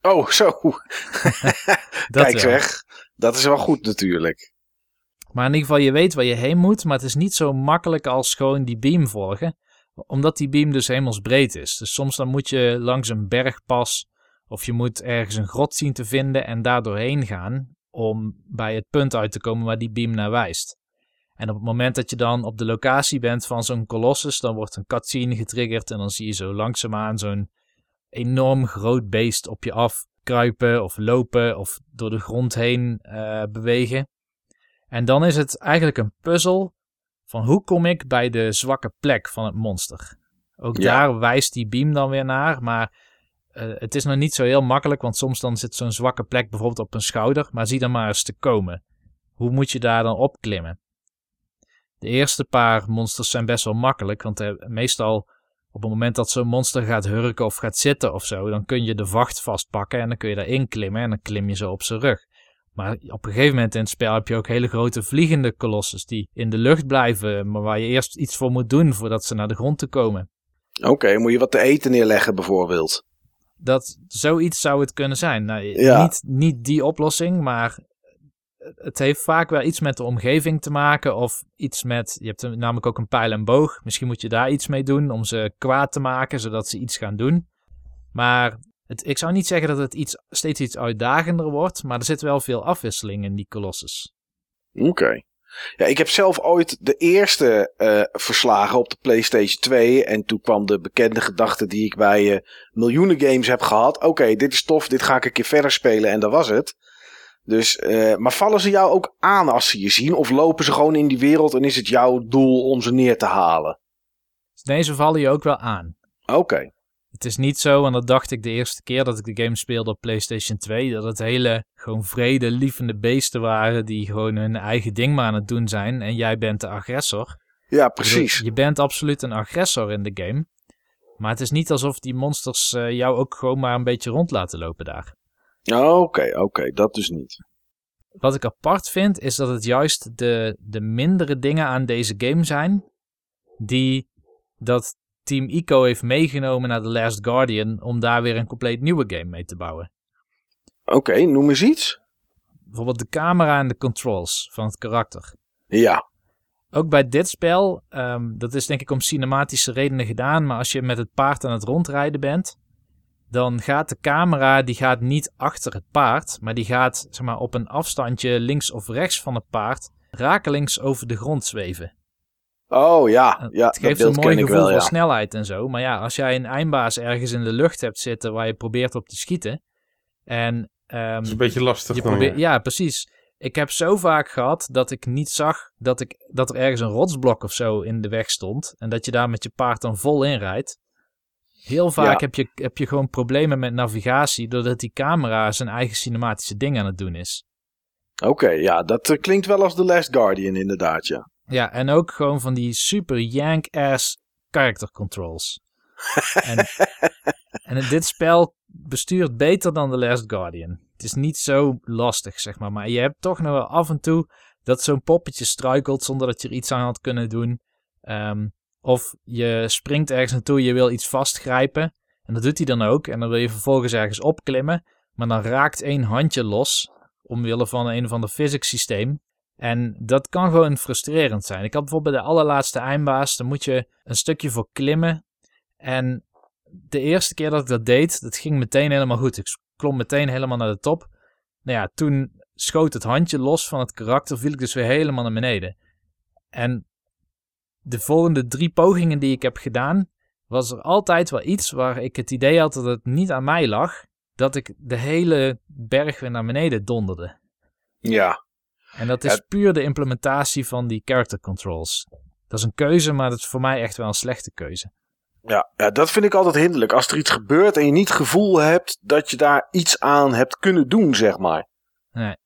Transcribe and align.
Oh, 0.00 0.28
zo. 0.28 0.50
Dat 2.08 2.22
Kijk 2.22 2.32
wel. 2.32 2.40
zeg. 2.40 2.82
Dat 3.16 3.36
is 3.36 3.44
wel 3.44 3.58
goed 3.58 3.82
natuurlijk. 3.82 4.52
Maar 5.32 5.46
in 5.46 5.54
ieder 5.54 5.68
geval, 5.68 5.82
je 5.82 5.92
weet 5.92 6.14
waar 6.14 6.24
je 6.24 6.34
heen 6.34 6.58
moet, 6.58 6.84
maar 6.84 6.96
het 6.96 7.06
is 7.06 7.14
niet 7.14 7.34
zo 7.34 7.52
makkelijk 7.52 8.06
als 8.06 8.34
gewoon 8.34 8.64
die 8.64 8.78
beam 8.78 9.08
volgen. 9.08 9.56
Omdat 10.06 10.36
die 10.36 10.48
beam 10.48 10.72
dus 10.72 10.88
hemelsbreed 10.88 11.54
is. 11.54 11.76
Dus 11.76 11.92
soms 11.92 12.16
dan 12.16 12.28
moet 12.28 12.48
je 12.48 12.76
langs 12.80 13.08
een 13.08 13.28
bergpas 13.28 14.08
of 14.46 14.64
je 14.64 14.72
moet 14.72 15.02
ergens 15.02 15.36
een 15.36 15.48
grot 15.48 15.74
zien 15.74 15.92
te 15.92 16.04
vinden 16.04 16.46
en 16.46 16.62
daar 16.62 16.82
doorheen 16.82 17.26
gaan 17.26 17.68
om 17.90 18.42
bij 18.46 18.74
het 18.74 18.86
punt 18.90 19.14
uit 19.14 19.32
te 19.32 19.40
komen 19.40 19.66
waar 19.66 19.78
die 19.78 19.90
beam 19.90 20.10
naar 20.10 20.30
wijst. 20.30 20.78
En 21.34 21.48
op 21.48 21.54
het 21.54 21.64
moment 21.64 21.94
dat 21.94 22.10
je 22.10 22.16
dan 22.16 22.44
op 22.44 22.58
de 22.58 22.64
locatie 22.64 23.18
bent 23.18 23.46
van 23.46 23.62
zo'n 23.62 23.86
kolossus, 23.86 24.38
dan 24.38 24.54
wordt 24.54 24.76
een 24.76 24.86
cutscene 24.86 25.36
getriggerd 25.36 25.90
en 25.90 25.98
dan 25.98 26.10
zie 26.10 26.26
je 26.26 26.32
zo 26.32 26.54
langzaamaan 26.54 27.18
zo'n 27.18 27.50
enorm 28.08 28.66
groot 28.66 29.08
beest 29.08 29.48
op 29.48 29.64
je 29.64 29.72
af 29.72 30.06
kruipen 30.22 30.84
of 30.84 30.96
lopen 30.96 31.58
of 31.58 31.80
door 31.92 32.10
de 32.10 32.20
grond 32.20 32.54
heen 32.54 32.98
eh, 32.98 33.42
bewegen. 33.50 34.08
En 34.88 35.04
dan 35.04 35.24
is 35.24 35.36
het 35.36 35.58
eigenlijk 35.58 35.98
een 35.98 36.12
puzzel 36.20 36.74
van 37.30 37.44
hoe 37.44 37.62
kom 37.62 37.86
ik 37.86 38.06
bij 38.06 38.30
de 38.30 38.52
zwakke 38.52 38.92
plek 39.00 39.28
van 39.28 39.44
het 39.44 39.54
monster. 39.54 40.16
Ook 40.56 40.76
Ja. 40.76 40.84
daar 40.84 41.18
wijst 41.18 41.52
die 41.52 41.68
beam 41.68 41.92
dan 41.92 42.10
weer 42.10 42.24
naar, 42.24 42.62
maar 42.62 43.08
eh, 43.50 43.72
het 43.74 43.94
is 43.94 44.04
nog 44.04 44.16
niet 44.16 44.34
zo 44.34 44.44
heel 44.44 44.62
makkelijk, 44.62 45.02
want 45.02 45.16
soms 45.16 45.40
dan 45.40 45.56
zit 45.56 45.74
zo'n 45.74 45.92
zwakke 45.92 46.22
plek 46.24 46.50
bijvoorbeeld 46.50 46.86
op 46.86 46.94
een 46.94 47.00
schouder, 47.00 47.48
maar 47.52 47.66
zie 47.66 47.78
dan 47.78 47.90
maar 47.90 48.08
eens 48.08 48.22
te 48.22 48.34
komen. 48.38 48.84
Hoe 49.34 49.50
moet 49.50 49.70
je 49.70 49.80
daar 49.80 50.02
dan 50.02 50.16
opklimmen? 50.16 50.80
De 51.98 52.08
eerste 52.08 52.44
paar 52.44 52.90
monsters 52.90 53.30
zijn 53.30 53.46
best 53.46 53.64
wel 53.64 53.74
makkelijk, 53.74 54.22
want 54.22 54.40
eh, 54.40 54.52
meestal 54.58 55.28
op 55.70 55.82
het 55.82 55.90
moment 55.90 56.16
dat 56.16 56.30
zo'n 56.30 56.46
monster 56.46 56.82
gaat 56.82 57.04
hurken 57.04 57.44
of 57.44 57.56
gaat 57.56 57.76
zitten 57.76 58.14
of 58.14 58.24
zo, 58.24 58.50
dan 58.50 58.64
kun 58.64 58.84
je 58.84 58.94
de 58.94 59.06
vacht 59.06 59.40
vastpakken 59.42 60.00
en 60.00 60.08
dan 60.08 60.16
kun 60.16 60.28
je 60.28 60.34
daarin 60.34 60.68
klimmen 60.68 61.02
en 61.02 61.08
dan 61.08 61.20
klim 61.20 61.48
je 61.48 61.54
zo 61.54 61.70
op 61.70 61.82
zijn 61.82 62.00
rug. 62.00 62.20
Maar 62.80 62.96
op 63.06 63.24
een 63.24 63.32
gegeven 63.32 63.54
moment 63.54 63.74
in 63.74 63.80
het 63.80 63.88
spel 63.88 64.14
heb 64.14 64.28
je 64.28 64.36
ook 64.36 64.46
hele 64.46 64.68
grote 64.68 65.02
vliegende 65.02 65.52
kolosses 65.52 66.04
die 66.04 66.28
in 66.32 66.50
de 66.50 66.58
lucht 66.58 66.86
blijven, 66.86 67.50
maar 67.50 67.62
waar 67.62 67.78
je 67.78 67.86
eerst 67.86 68.16
iets 68.16 68.36
voor 68.36 68.50
moet 68.50 68.68
doen 68.68 68.94
voordat 68.94 69.24
ze 69.24 69.34
naar 69.34 69.48
de 69.48 69.54
grond 69.54 69.78
te 69.78 69.86
komen. 69.86 70.28
Oké, 70.82 71.18
moet 71.18 71.32
je 71.32 71.38
wat 71.38 71.50
te 71.50 71.58
eten 71.58 71.90
neerleggen 71.90 72.34
bijvoorbeeld? 72.34 73.04
Dat 73.56 73.98
zoiets 74.06 74.60
zou 74.60 74.80
het 74.80 74.92
kunnen 74.92 75.16
zijn. 75.16 75.44
Nou, 75.44 75.62
Ja. 75.62 76.02
niet, 76.02 76.22
niet 76.26 76.64
die 76.64 76.84
oplossing, 76.84 77.40
maar 77.40 77.78
het 78.74 78.98
heeft 78.98 79.22
vaak 79.22 79.50
wel 79.50 79.62
iets 79.62 79.80
met 79.80 79.96
de 79.96 80.02
omgeving 80.02 80.60
te 80.60 80.70
maken 80.70 81.16
of 81.16 81.42
iets 81.56 81.82
met, 81.84 82.16
je 82.20 82.26
hebt 82.26 82.56
namelijk 82.56 82.86
ook 82.86 82.98
een 82.98 83.08
pijl 83.08 83.32
en 83.32 83.44
boog. 83.44 83.80
Misschien 83.84 84.06
moet 84.06 84.20
je 84.20 84.28
daar 84.28 84.50
iets 84.50 84.66
mee 84.66 84.82
doen 84.82 85.10
om 85.10 85.24
ze 85.24 85.52
kwaad 85.58 85.92
te 85.92 86.00
maken, 86.00 86.40
zodat 86.40 86.68
ze 86.68 86.78
iets 86.78 86.96
gaan 86.96 87.16
doen. 87.16 87.46
Maar 88.12 88.58
het, 88.90 89.06
ik 89.06 89.18
zou 89.18 89.32
niet 89.32 89.46
zeggen 89.46 89.68
dat 89.68 89.78
het 89.78 89.94
iets, 89.94 90.16
steeds 90.30 90.60
iets 90.60 90.76
uitdagender 90.76 91.50
wordt, 91.50 91.82
maar 91.82 91.98
er 91.98 92.04
zit 92.04 92.20
wel 92.20 92.40
veel 92.40 92.64
afwisseling 92.64 93.24
in 93.24 93.34
die 93.34 93.46
Colossus. 93.48 94.14
Oké. 94.72 95.22
Ja, 95.76 95.86
ik 95.86 95.98
heb 95.98 96.08
zelf 96.08 96.40
ooit 96.40 96.76
de 96.80 96.94
eerste 96.94 97.72
eh, 97.76 98.02
verslagen 98.12 98.78
op 98.78 98.88
de 98.88 98.96
PlayStation 99.00 99.60
2. 99.60 100.04
En 100.04 100.24
toen 100.24 100.40
kwam 100.40 100.66
de 100.66 100.80
bekende 100.80 101.20
gedachte 101.20 101.66
die 101.66 101.84
ik 101.84 101.96
bij 101.96 102.34
eh, 102.34 102.40
miljoenen 102.70 103.20
games 103.20 103.46
heb 103.46 103.60
gehad. 103.60 104.02
Oké, 104.04 104.34
dit 104.34 104.52
is 104.52 104.64
tof, 104.64 104.88
dit 104.88 105.02
ga 105.02 105.16
ik 105.16 105.24
een 105.24 105.32
keer 105.32 105.44
verder 105.44 105.70
spelen 105.70 106.10
en 106.10 106.20
dat 106.20 106.30
was 106.30 106.48
het. 106.48 106.74
Dus, 107.42 107.76
eh, 107.76 108.16
maar 108.16 108.32
vallen 108.32 108.60
ze 108.60 108.70
jou 108.70 108.90
ook 108.90 109.14
aan 109.18 109.48
als 109.48 109.70
ze 109.70 109.80
je 109.80 109.90
zien? 109.90 110.14
Of 110.14 110.30
lopen 110.30 110.64
ze 110.64 110.72
gewoon 110.72 110.96
in 110.96 111.08
die 111.08 111.18
wereld 111.18 111.54
en 111.54 111.64
is 111.64 111.76
het 111.76 111.88
jouw 111.88 112.18
doel 112.18 112.70
om 112.70 112.80
ze 112.80 112.92
neer 112.92 113.18
te 113.18 113.26
halen? 113.26 113.78
Dus 114.52 114.62
deze 114.62 114.94
vallen 114.94 115.20
je 115.20 115.28
ook 115.28 115.42
wel 115.42 115.56
aan. 115.56 115.96
Oké. 116.26 116.70
Het 117.10 117.24
is 117.24 117.36
niet 117.36 117.58
zo, 117.58 117.86
en 117.86 117.92
dat 117.92 118.06
dacht 118.06 118.30
ik 118.30 118.42
de 118.42 118.50
eerste 118.50 118.82
keer 118.82 119.04
dat 119.04 119.18
ik 119.18 119.24
de 119.24 119.42
game 119.42 119.56
speelde 119.56 119.90
op 119.90 120.00
PlayStation 120.00 120.58
2, 120.58 120.92
dat 120.92 121.04
het 121.04 121.18
hele 121.18 121.64
gewoon 121.74 122.04
vrede, 122.04 122.50
lievende 122.50 122.98
beesten 122.98 123.40
waren 123.40 123.84
die 123.84 124.06
gewoon 124.06 124.36
hun 124.36 124.56
eigen 124.56 124.94
ding 124.94 125.14
maar 125.14 125.26
aan 125.26 125.34
het 125.34 125.48
doen 125.48 125.68
zijn 125.68 126.02
en 126.02 126.14
jij 126.14 126.38
bent 126.38 126.60
de 126.60 126.68
agressor. 126.68 127.36
Ja, 127.66 127.88
precies. 127.88 128.38
Je 128.38 128.52
bent 128.52 128.78
absoluut 128.78 129.22
een 129.22 129.32
agressor 129.32 129.92
in 129.92 130.02
de 130.02 130.10
game, 130.14 130.46
maar 131.16 131.30
het 131.30 131.40
is 131.40 131.50
niet 131.50 131.70
alsof 131.70 131.98
die 131.98 132.14
monsters 132.14 132.72
eh, 132.72 132.90
jou 132.90 133.16
ook 133.16 133.34
gewoon 133.34 133.58
maar 133.58 133.74
een 133.74 133.84
beetje 133.84 134.10
rond 134.10 134.30
laten 134.30 134.58
lopen 134.58 134.84
daar. 134.84 135.14
Oké, 135.72 136.40
oké, 136.40 136.70
dat 136.70 136.94
dus 136.94 137.08
niet. 137.08 137.48
Wat 138.08 138.34
ik 138.34 138.44
apart 138.44 138.88
vind, 138.88 139.18
is 139.18 139.36
dat 139.36 139.48
het 139.48 139.64
juist 139.64 140.16
de, 140.18 140.56
de 140.60 140.80
mindere 140.80 141.38
dingen 141.38 141.66
aan 141.66 141.84
deze 141.84 142.14
game 142.16 142.44
zijn, 142.44 142.84
die 143.56 144.08
dat 144.56 144.96
Team 145.30 145.48
Ico 145.48 145.82
heeft 145.82 146.02
meegenomen 146.02 146.68
naar 146.68 146.82
The 146.82 146.88
Last 146.88 147.24
Guardian 147.24 147.82
om 147.82 148.00
daar 148.00 148.22
weer 148.22 148.36
een 148.36 148.46
compleet 148.46 148.80
nieuwe 148.80 149.04
game 149.06 149.24
mee 149.24 149.44
te 149.44 149.56
bouwen. 149.56 149.92
Oké, 150.84 151.20
noem 151.20 151.48
eens 151.48 151.62
iets. 151.62 152.00
Bijvoorbeeld 152.64 152.98
de 152.98 153.08
camera 153.08 153.58
en 153.58 153.68
de 153.68 153.76
controls 153.76 154.50
van 154.52 154.64
het 154.64 154.78
karakter. 154.78 155.34
Ja. 155.66 156.08
Ook 156.70 156.88
bij 156.88 157.08
dit 157.08 157.28
spel, 157.28 157.82
ehm, 157.88 158.38
dat 158.38 158.54
is 158.54 158.66
denk 158.66 158.80
ik 158.80 158.90
om 158.90 159.00
cinematische 159.00 159.72
redenen 159.72 160.06
gedaan, 160.06 160.46
maar 160.46 160.58
als 160.58 160.72
je 160.72 160.82
met 160.82 160.98
het 160.98 161.12
paard 161.14 161.44
aan 161.44 161.52
het 161.52 161.64
rondrijden 161.64 162.20
bent, 162.20 162.58
dan 163.28 163.60
gaat 163.60 163.88
de 163.88 163.98
camera 164.00 164.62
die 164.62 164.74
gaat 164.74 165.00
niet 165.00 165.32
achter 165.36 165.72
het 165.72 165.84
paard, 165.90 166.38
maar 166.40 166.54
die 166.54 166.64
gaat 166.64 167.06
zeg 167.10 167.26
maar, 167.26 167.38
op 167.38 167.54
een 167.54 167.68
afstandje 167.68 168.40
links 168.40 168.70
of 168.70 168.88
rechts 168.88 169.22
van 169.22 169.34
het 169.34 169.48
paard 169.50 169.90
rakelings 170.10 170.80
over 170.80 171.06
de 171.06 171.16
grond 171.16 171.44
zweven. 171.44 171.92
Oh 172.72 173.08
ja, 173.08 173.48
ja 173.52 173.66
het 173.66 173.74
dat 173.74 173.78
geeft 173.78 174.00
een 174.00 174.12
mooi 174.12 174.28
ken 174.28 174.38
ik 174.38 174.40
gevoel 174.40 174.56
wel, 174.56 174.64
van 174.64 174.74
ja. 174.74 174.80
snelheid 174.80 175.34
en 175.34 175.44
zo. 175.44 175.68
Maar 175.68 175.80
ja, 175.80 175.98
als 175.98 176.16
jij 176.16 176.34
een 176.34 176.46
eindbaas 176.46 176.98
ergens 176.98 177.32
in 177.32 177.44
de 177.44 177.52
lucht 177.52 177.80
hebt 177.80 177.98
zitten 177.98 178.32
waar 178.32 178.46
je 178.46 178.54
probeert 178.54 178.94
op 178.94 179.08
te 179.08 179.16
schieten. 179.16 179.62
En 180.24 180.70
ehm, 180.86 181.14
Dat 181.14 181.24
is 181.24 181.30
een 181.30 181.36
beetje 181.36 181.62
lastig 181.62 181.96
je 181.96 182.02
dan, 182.02 182.10
probeert, 182.10 182.38
ja. 182.38 182.52
ja, 182.52 182.58
precies. 182.58 183.08
Ik 183.38 183.54
heb 183.54 183.70
zo 183.70 183.96
vaak 183.96 184.28
gehad 184.28 184.68
dat 184.72 184.90
ik 184.90 185.06
niet 185.06 185.28
zag 185.28 185.58
dat, 185.76 186.00
ik, 186.00 186.14
dat 186.32 186.50
er 186.50 186.56
ergens 186.56 186.80
een 186.80 186.88
rotsblok 186.88 187.42
of 187.42 187.52
zo 187.52 187.80
in 187.80 188.00
de 188.00 188.08
weg 188.08 188.30
stond. 188.30 188.74
En 188.78 188.88
dat 188.88 189.04
je 189.04 189.10
daar 189.10 189.30
met 189.30 189.42
je 189.42 189.50
paard 189.54 189.80
dan 189.80 189.96
vol 189.96 190.24
in 190.24 190.38
rijdt. 190.38 190.78
Heel 191.62 191.90
vaak 191.90 192.20
Ja. 192.20 192.26
heb, 192.26 192.34
je, 192.34 192.50
heb 192.54 192.78
je 192.78 192.86
gewoon 192.86 193.08
problemen 193.08 193.58
met 193.58 193.72
navigatie. 193.72 194.48
Doordat 194.48 194.78
die 194.78 194.92
camera 194.92 195.52
zijn 195.52 195.68
eigen 195.68 195.96
cinematische 195.96 196.56
ding 196.56 196.78
aan 196.78 196.86
het 196.86 196.98
doen 196.98 197.14
is. 197.14 197.44
Oké, 198.24 198.50
ja, 198.50 198.82
dat 198.82 199.08
eh, 199.08 199.18
klinkt 199.18 199.46
wel 199.46 199.62
als 199.62 199.74
The 199.74 199.84
Last 199.84 200.12
Guardian 200.12 200.56
inderdaad, 200.56 201.06
ja. 201.06 201.29
Ja, 201.50 201.72
en 201.72 201.88
ook 201.88 202.10
gewoon 202.10 202.40
van 202.40 202.54
die 202.54 202.72
super 202.72 203.18
yank-ass 203.18 204.18
character 204.50 204.90
controls. 204.90 205.60
en, 206.34 206.66
en 207.76 207.88
dit 207.88 208.04
spel 208.04 208.54
bestuurt 208.66 209.36
beter 209.36 209.72
dan 209.72 209.90
The 209.90 209.96
Last 209.96 210.24
Guardian. 210.26 210.78
Het 210.92 211.02
is 211.02 211.12
niet 211.12 211.36
zo 211.36 211.78
lastig, 211.80 212.40
zeg 212.40 212.58
maar. 212.58 212.72
Maar 212.72 212.88
je 212.88 213.00
hebt 213.00 213.20
toch 213.20 213.40
nog 213.40 213.52
wel 213.52 213.66
af 213.66 213.90
en 213.90 214.00
toe 214.00 214.28
dat 214.62 214.82
zo'n 214.82 215.02
poppetje 215.02 215.44
struikelt 215.44 216.02
zonder 216.02 216.26
dat 216.26 216.42
je 216.42 216.48
er 216.48 216.54
iets 216.54 216.72
aan 216.72 216.84
had 216.84 217.00
kunnen 217.00 217.28
doen. 217.28 217.60
Ehm, 218.00 218.48
of 218.80 219.14
je 219.22 219.64
springt 219.66 220.10
ergens 220.10 220.32
naartoe, 220.32 220.62
je 220.62 220.72
wil 220.72 220.90
iets 220.90 221.08
vastgrijpen. 221.08 221.94
En 222.22 222.34
dat 222.34 222.42
doet 222.42 222.56
hij 222.56 222.66
dan 222.66 222.82
ook. 222.82 223.06
En 223.06 223.20
dan 223.20 223.28
wil 223.28 223.38
je 223.38 223.50
vervolgens 223.50 223.92
ergens 223.92 224.20
opklimmen. 224.20 224.84
Maar 225.12 225.28
dan 225.28 225.42
raakt 225.42 225.82
één 225.82 226.02
handje 226.02 226.44
los. 226.44 226.90
Omwille 227.22 227.66
van 227.66 227.86
een 227.86 228.04
of 228.04 228.12
ander 228.12 228.28
physics 228.28 228.68
systeem. 228.68 229.20
En 229.60 229.96
dat 229.98 230.28
kan 230.28 230.50
gewoon 230.50 230.76
frustrerend 230.76 231.44
zijn. 231.44 231.64
Ik 231.64 231.74
had 231.74 231.82
bijvoorbeeld 231.82 232.14
bij 232.14 232.24
de 232.24 232.28
allerlaatste 232.28 232.78
eindbaas, 232.78 233.36
dan 233.36 233.46
moet 233.46 233.64
je 233.64 233.88
een 234.04 234.16
stukje 234.16 234.50
voor 234.50 234.68
klimmen. 234.72 235.24
En 235.76 236.24
de 236.70 237.00
eerste 237.00 237.34
keer 237.34 237.50
dat 237.50 237.60
ik 237.60 237.66
dat 237.66 237.84
deed, 237.86 238.20
dat 238.20 238.36
ging 238.36 238.58
meteen 238.58 238.90
helemaal 238.90 239.16
goed. 239.16 239.36
Ik 239.36 239.46
klom 239.76 239.96
meteen 239.96 240.28
helemaal 240.28 240.56
naar 240.56 240.72
de 240.72 240.78
top. 240.78 241.08
Nou 241.62 241.78
ja, 241.78 241.90
toen 241.94 242.40
schoot 242.54 242.92
het 242.92 243.02
handje 243.02 243.38
los 243.38 243.68
van 243.68 243.78
het 243.78 243.92
karakter, 243.92 244.38
viel 244.38 244.52
ik 244.52 244.58
dus 244.58 244.74
weer 244.74 244.84
helemaal 244.84 245.22
naar 245.22 245.32
beneden. 245.32 245.76
En 246.48 246.86
de 247.80 247.98
volgende 247.98 248.46
drie 248.46 248.70
pogingen 248.70 249.18
die 249.18 249.32
ik 249.32 249.42
heb 249.42 249.56
gedaan, 249.56 250.08
was 250.46 250.70
er 250.70 250.80
altijd 250.80 251.30
wel 251.30 251.42
iets 251.42 251.70
waar 251.70 251.98
ik 251.98 252.16
het 252.16 252.30
idee 252.30 252.58
had 252.58 252.72
dat 252.72 252.84
het 252.84 253.04
niet 253.04 253.30
aan 253.30 253.44
mij 253.44 253.68
lag. 253.68 254.04
dat 254.34 254.54
ik 254.54 254.74
de 254.76 254.96
hele 254.96 255.60
berg 255.66 256.20
weer 256.20 256.30
naar 256.30 256.44
beneden 256.44 256.84
donderde. 256.84 257.38
Ja, 257.98 258.44
En 258.96 259.06
dat 259.06 259.24
is 259.24 259.42
puur 259.48 259.72
de 259.72 259.82
implementatie 259.82 260.66
van 260.66 260.86
die 260.86 261.02
character 261.04 261.40
controls. 261.40 262.06
Dat 262.48 262.58
is 262.58 262.64
een 262.64 262.74
keuze, 262.74 263.12
maar 263.12 263.30
dat 263.30 263.38
is 263.38 263.46
voor 263.46 263.60
mij 263.60 263.82
echt 263.82 263.96
wel 263.96 264.06
een 264.06 264.14
slechte 264.14 264.52
keuze. 264.52 264.92
ja, 265.42 265.70
ja, 265.76 265.90
dat 265.90 266.10
vind 266.10 266.24
ik 266.24 266.34
altijd 266.34 266.54
hinderlijk. 266.54 266.92
Als 266.92 267.08
er 267.08 267.18
iets 267.18 267.30
gebeurt 267.30 267.76
en 267.76 267.86
je 267.86 267.92
niet 267.92 268.08
het 268.08 268.16
gevoel 268.16 268.58
hebt 268.58 268.98
dat 269.00 269.30
je 269.30 269.36
daar 269.36 269.68
iets 269.70 269.98
aan 269.98 270.34
hebt 270.34 270.56
kunnen 270.56 270.88
doen, 270.88 271.14
zeg 271.14 271.38
maar. 271.38 271.68
Nee. 272.10 272.36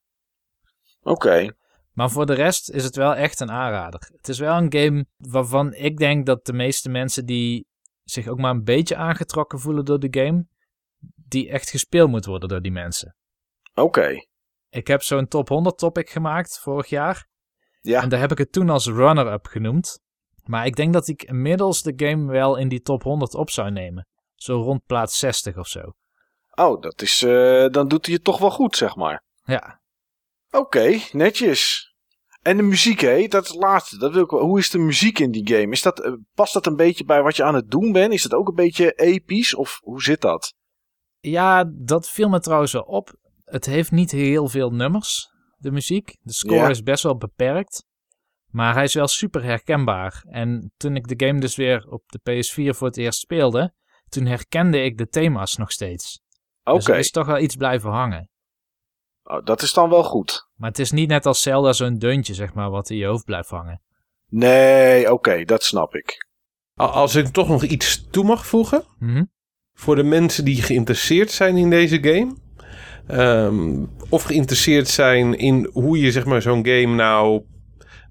Oké. 1.01 1.55
Maar 1.93 2.11
voor 2.11 2.27
de 2.27 2.35
rest 2.35 2.71
is 2.71 2.85
het 2.85 2.97
wel 2.97 3.15
echt 3.15 3.41
een 3.41 3.51
aanrader. 3.51 4.11
Het 4.17 4.29
is 4.29 4.39
wel 4.39 4.57
een 4.57 4.73
game 4.73 5.07
waarvan 5.17 5.75
ik 5.75 5.97
denk 5.97 6.27
dat 6.27 6.47
de 6.47 6.53
meeste 6.53 6.89
mensen 6.89 7.27
die 7.27 7.67
zich 8.05 8.27
ook 8.27 8.39
maar 8.39 8.51
een 8.51 8.65
beetje 8.65 8.97
aangetrokken 8.97 9.61
voelen 9.61 9.85
door 9.85 9.99
de 9.99 10.21
game, 10.21 10.47
die 11.15 11.49
echt 11.51 11.71
gespeeld 11.71 12.11
moet 12.11 12.25
worden 12.25 12.49
door 12.49 12.61
die 12.61 12.73
mensen. 12.73 13.17
Oké. 13.75 14.27
Ik 14.75 14.87
heb 14.87 15.03
zo'n 15.03 15.29
top 15.29 15.49
100 15.49 15.79
topic 15.79 16.11
gemaakt 16.11 16.59
vorig 16.59 16.89
jaar. 16.89 17.27
Ja. 17.81 18.03
En 18.03 18.09
daar 18.09 18.21
heb 18.21 18.31
ik 18.31 18.39
het 18.39 18.53
toen 18.53 18.71
als 18.71 18.87
runner-up 18.87 19.47
genoemd. 19.47 19.99
Maar 20.45 20.67
ik 20.67 20.77
denk 20.77 20.93
dat 20.93 21.09
ik 21.09 21.23
inmiddels 21.23 21.83
de 21.83 21.93
game 21.97 22.33
wel 22.33 22.57
in 22.57 22.69
die 22.69 22.81
top 22.81 23.03
100 23.03 23.35
op 23.35 23.51
zou 23.51 23.71
nemen. 23.71 24.09
Zo 24.35 24.63
rond 24.63 24.85
plaats 24.87 25.19
60 25.19 25.57
of 25.57 25.67
zo. 25.67 25.93
Oh, 26.51 26.81
dat 26.81 27.03
is, 27.03 27.23
eh, 27.23 27.67
dan 27.69 27.89
doet 27.89 28.07
hij 28.07 28.15
het 28.15 28.25
toch 28.25 28.39
wel 28.39 28.51
goed, 28.51 28.77
zeg 28.77 28.97
maar. 28.97 29.25
Ja, 29.45 29.83
Oké, 30.51 30.99
netjes. 31.13 31.93
En 32.43 32.57
de 32.57 32.63
muziek, 32.63 33.01
hé, 33.01 33.27
dat 33.27 33.43
is 33.45 33.49
het 33.49 33.59
laatste. 33.59 33.99
Dat 33.99 34.13
wil 34.13 34.23
ik, 34.23 34.31
hoe 34.31 34.59
is 34.59 34.71
de 34.71 34.79
muziek 34.79 35.19
in 35.19 35.31
die 35.31 35.49
game? 35.49 35.73
Is 35.73 35.83
dat, 35.83 36.01
eh, 36.01 36.13
past 36.35 36.53
dat 36.53 36.67
een 36.67 36.77
beetje 36.77 37.05
bij 37.05 37.23
wat 37.23 37.37
je 37.37 37.45
aan 37.45 37.55
het 37.55 37.71
doen 37.71 37.93
bent? 37.93 38.13
Is 38.13 38.23
dat 38.23 38.35
ook 38.35 38.49
een 38.49 38.55
beetje 38.55 38.93
episch? 38.93 39.55
Of 39.55 39.81
hoe 39.83 40.03
zit 40.03 40.21
dat? 40.21 40.55
ja 41.21 41.65
dat 41.75 42.09
viel 42.09 42.29
me 42.29 42.41
trouwens 42.41 42.73
wel 42.73 42.83
op. 42.83 43.13
Het 43.45 43.67
heeft 43.67 43.91
niet 43.91 44.11
heel 44.11 44.49
veel 44.49 44.71
nummers, 44.71 45.29
de 45.57 45.71
muziek. 45.71 46.17
De 46.21 46.33
score 46.33 46.55
Ja. 46.61 46.69
is 46.69 46.83
best 46.83 47.03
wel 47.03 47.17
beperkt. 47.17 47.85
Maar 48.51 48.75
hij 48.75 48.85
is 48.85 48.95
wel 48.95 49.09
super 49.09 49.43
herkenbaar. 49.43 50.25
En 50.29 50.73
toen 50.77 50.97
ik 50.97 51.19
de 51.19 51.27
game 51.27 51.41
dus 51.41 51.57
weer 51.57 51.87
op 51.89 52.03
de 52.07 52.19
PS4 52.19 52.77
voor 52.77 52.87
het 52.87 52.97
eerst 52.97 53.19
speelde, 53.21 53.75
toen 54.09 54.27
herkende 54.27 54.83
ik 54.83 54.99
de 54.99 55.09
thema's 55.09 55.57
nog 55.57 55.73
steeds. 55.73 56.21
Oké, 56.65 56.77
Dus 56.77 56.89
er 56.89 56.99
is 56.99 57.11
toch 57.11 57.27
wel 57.27 57.39
iets 57.39 57.57
blijven 57.57 57.91
hangen. 57.91 58.29
oh, 59.23 59.45
dat 59.45 59.63
is 59.63 59.73
dan 59.73 59.89
wel 59.91 60.03
goed. 60.05 60.49
Maar 60.55 60.69
het 60.69 60.79
is 60.79 60.91
niet 60.91 61.09
net 61.09 61.27
als 61.27 61.43
Zelda 61.43 61.73
zo'n 61.73 61.99
deuntje, 61.99 62.35
zeg 62.35 62.55
maar, 62.55 62.71
wat 62.71 62.91
in 62.91 62.97
je 62.97 63.07
hoofd 63.07 63.25
blijft 63.25 63.51
hangen. 63.51 63.83
Nee, 64.29 65.13
oké, 65.13 65.45
dat 65.45 65.63
snap 65.63 65.95
ik. 65.95 66.27
Als 66.75 67.15
ik 67.15 67.27
toch 67.27 67.49
nog 67.49 67.63
iets 67.63 68.07
toe 68.11 68.25
mag 68.25 68.47
voegen. 68.47 68.85
Mhm. 68.99 69.25
Voor 69.73 69.97
de 69.97 70.03
mensen 70.03 70.45
die 70.45 70.63
geïnteresseerd 70.63 71.31
zijn 71.31 71.57
in 71.57 71.71
deze 71.71 72.03
game. 72.03 72.37
Ehm, 73.07 73.71
of 74.09 74.23
geïnteresseerd 74.23 74.89
zijn 74.89 75.39
in 75.39 75.71
hoe 75.73 75.99
je 75.99 76.13
zeg 76.13 76.25
maar, 76.25 76.43
zo'n 76.43 76.67
game 76.67 76.95
nou 76.95 77.43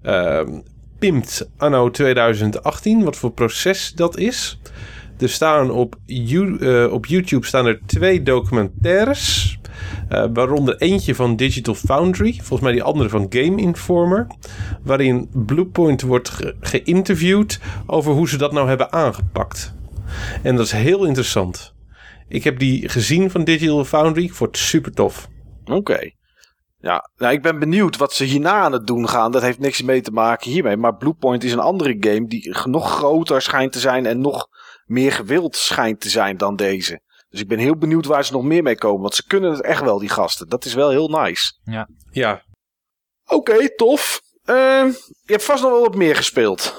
ehm 0.02 0.58
pimpt 0.98 1.48
anno 1.56 1.90
2018. 1.90 3.04
Wat 3.04 3.16
voor 3.16 3.30
proces 3.32 3.92
dat 3.96 4.18
is. 4.18 4.58
Er 5.18 5.28
staan 5.28 5.70
op, 5.70 5.96
eh, 6.06 6.92
op 6.92 7.06
YouTube 7.06 7.46
staan 7.46 7.66
er 7.66 7.80
twee 7.86 8.22
documentaires. 8.22 9.58
eh, 10.08 10.24
waaronder 10.32 10.76
eentje 10.78 11.14
van 11.14 11.36
Digital 11.36 11.74
Foundry. 11.74 12.32
Volgens 12.32 12.60
mij 12.60 12.72
die 12.72 12.82
andere 12.82 13.08
van 13.08 13.26
Game 13.28 13.60
Informer. 13.60 14.26
Waarin 14.82 15.28
Bluepoint 15.32 16.02
wordt 16.02 16.28
ge- 16.28 16.54
geïnterviewd 16.60 17.60
over 17.86 18.12
hoe 18.12 18.28
ze 18.28 18.36
dat 18.36 18.52
nou 18.52 18.68
hebben 18.68 18.92
aangepakt. 18.92 19.74
En 20.42 20.56
dat 20.56 20.66
is 20.66 20.72
heel 20.72 21.04
interessant. 21.04 21.73
Ik 22.28 22.44
heb 22.44 22.58
die 22.58 22.88
gezien 22.88 23.30
van 23.30 23.44
Digital 23.44 23.84
Foundry. 23.84 24.24
Ik 24.24 24.34
vond 24.34 24.50
het 24.50 24.66
super 24.66 24.92
tof. 24.92 25.28
Oké. 25.64 26.10
Ja, 26.78 27.10
nou, 27.16 27.32
ik 27.32 27.42
ben 27.42 27.58
benieuwd 27.58 27.96
wat 27.96 28.12
ze 28.12 28.24
hierna 28.24 28.60
aan 28.60 28.72
het 28.72 28.86
doen 28.86 29.08
gaan. 29.08 29.32
Dat 29.32 29.42
heeft 29.42 29.58
niks 29.58 29.82
mee 29.82 30.00
te 30.00 30.10
maken 30.10 30.50
hiermee. 30.50 30.76
Maar 30.76 30.96
Bluepoint 30.96 31.44
is 31.44 31.52
een 31.52 31.58
andere 31.58 31.96
game 32.00 32.26
die 32.26 32.56
nog 32.64 32.90
groter 32.90 33.42
schijnt 33.42 33.72
te 33.72 33.78
zijn 33.78 34.06
en 34.06 34.20
nog 34.20 34.46
meer 34.84 35.12
gewild 35.12 35.56
schijnt 35.56 36.00
te 36.00 36.08
zijn 36.08 36.36
dan 36.36 36.56
deze. 36.56 37.00
Dus 37.28 37.40
ik 37.40 37.48
ben 37.48 37.58
heel 37.58 37.76
benieuwd 37.76 38.06
waar 38.06 38.24
ze 38.24 38.32
nog 38.32 38.42
meer 38.42 38.62
mee 38.62 38.78
komen. 38.78 39.00
Want 39.00 39.14
ze 39.14 39.26
kunnen 39.26 39.50
het 39.50 39.62
echt 39.62 39.82
wel, 39.82 39.98
die 39.98 40.08
gasten. 40.08 40.48
Dat 40.48 40.64
is 40.64 40.74
wel 40.74 40.90
heel 40.90 41.08
nice. 41.08 41.52
Ja, 41.64 41.88
Oké, 43.26 43.74
tof. 43.74 44.20
Eh, 44.42 44.54
je 44.54 45.32
hebt 45.32 45.44
vast 45.44 45.62
nog 45.62 45.72
wel 45.72 45.80
wat 45.80 45.94
meer 45.94 46.16
gespeeld. 46.16 46.74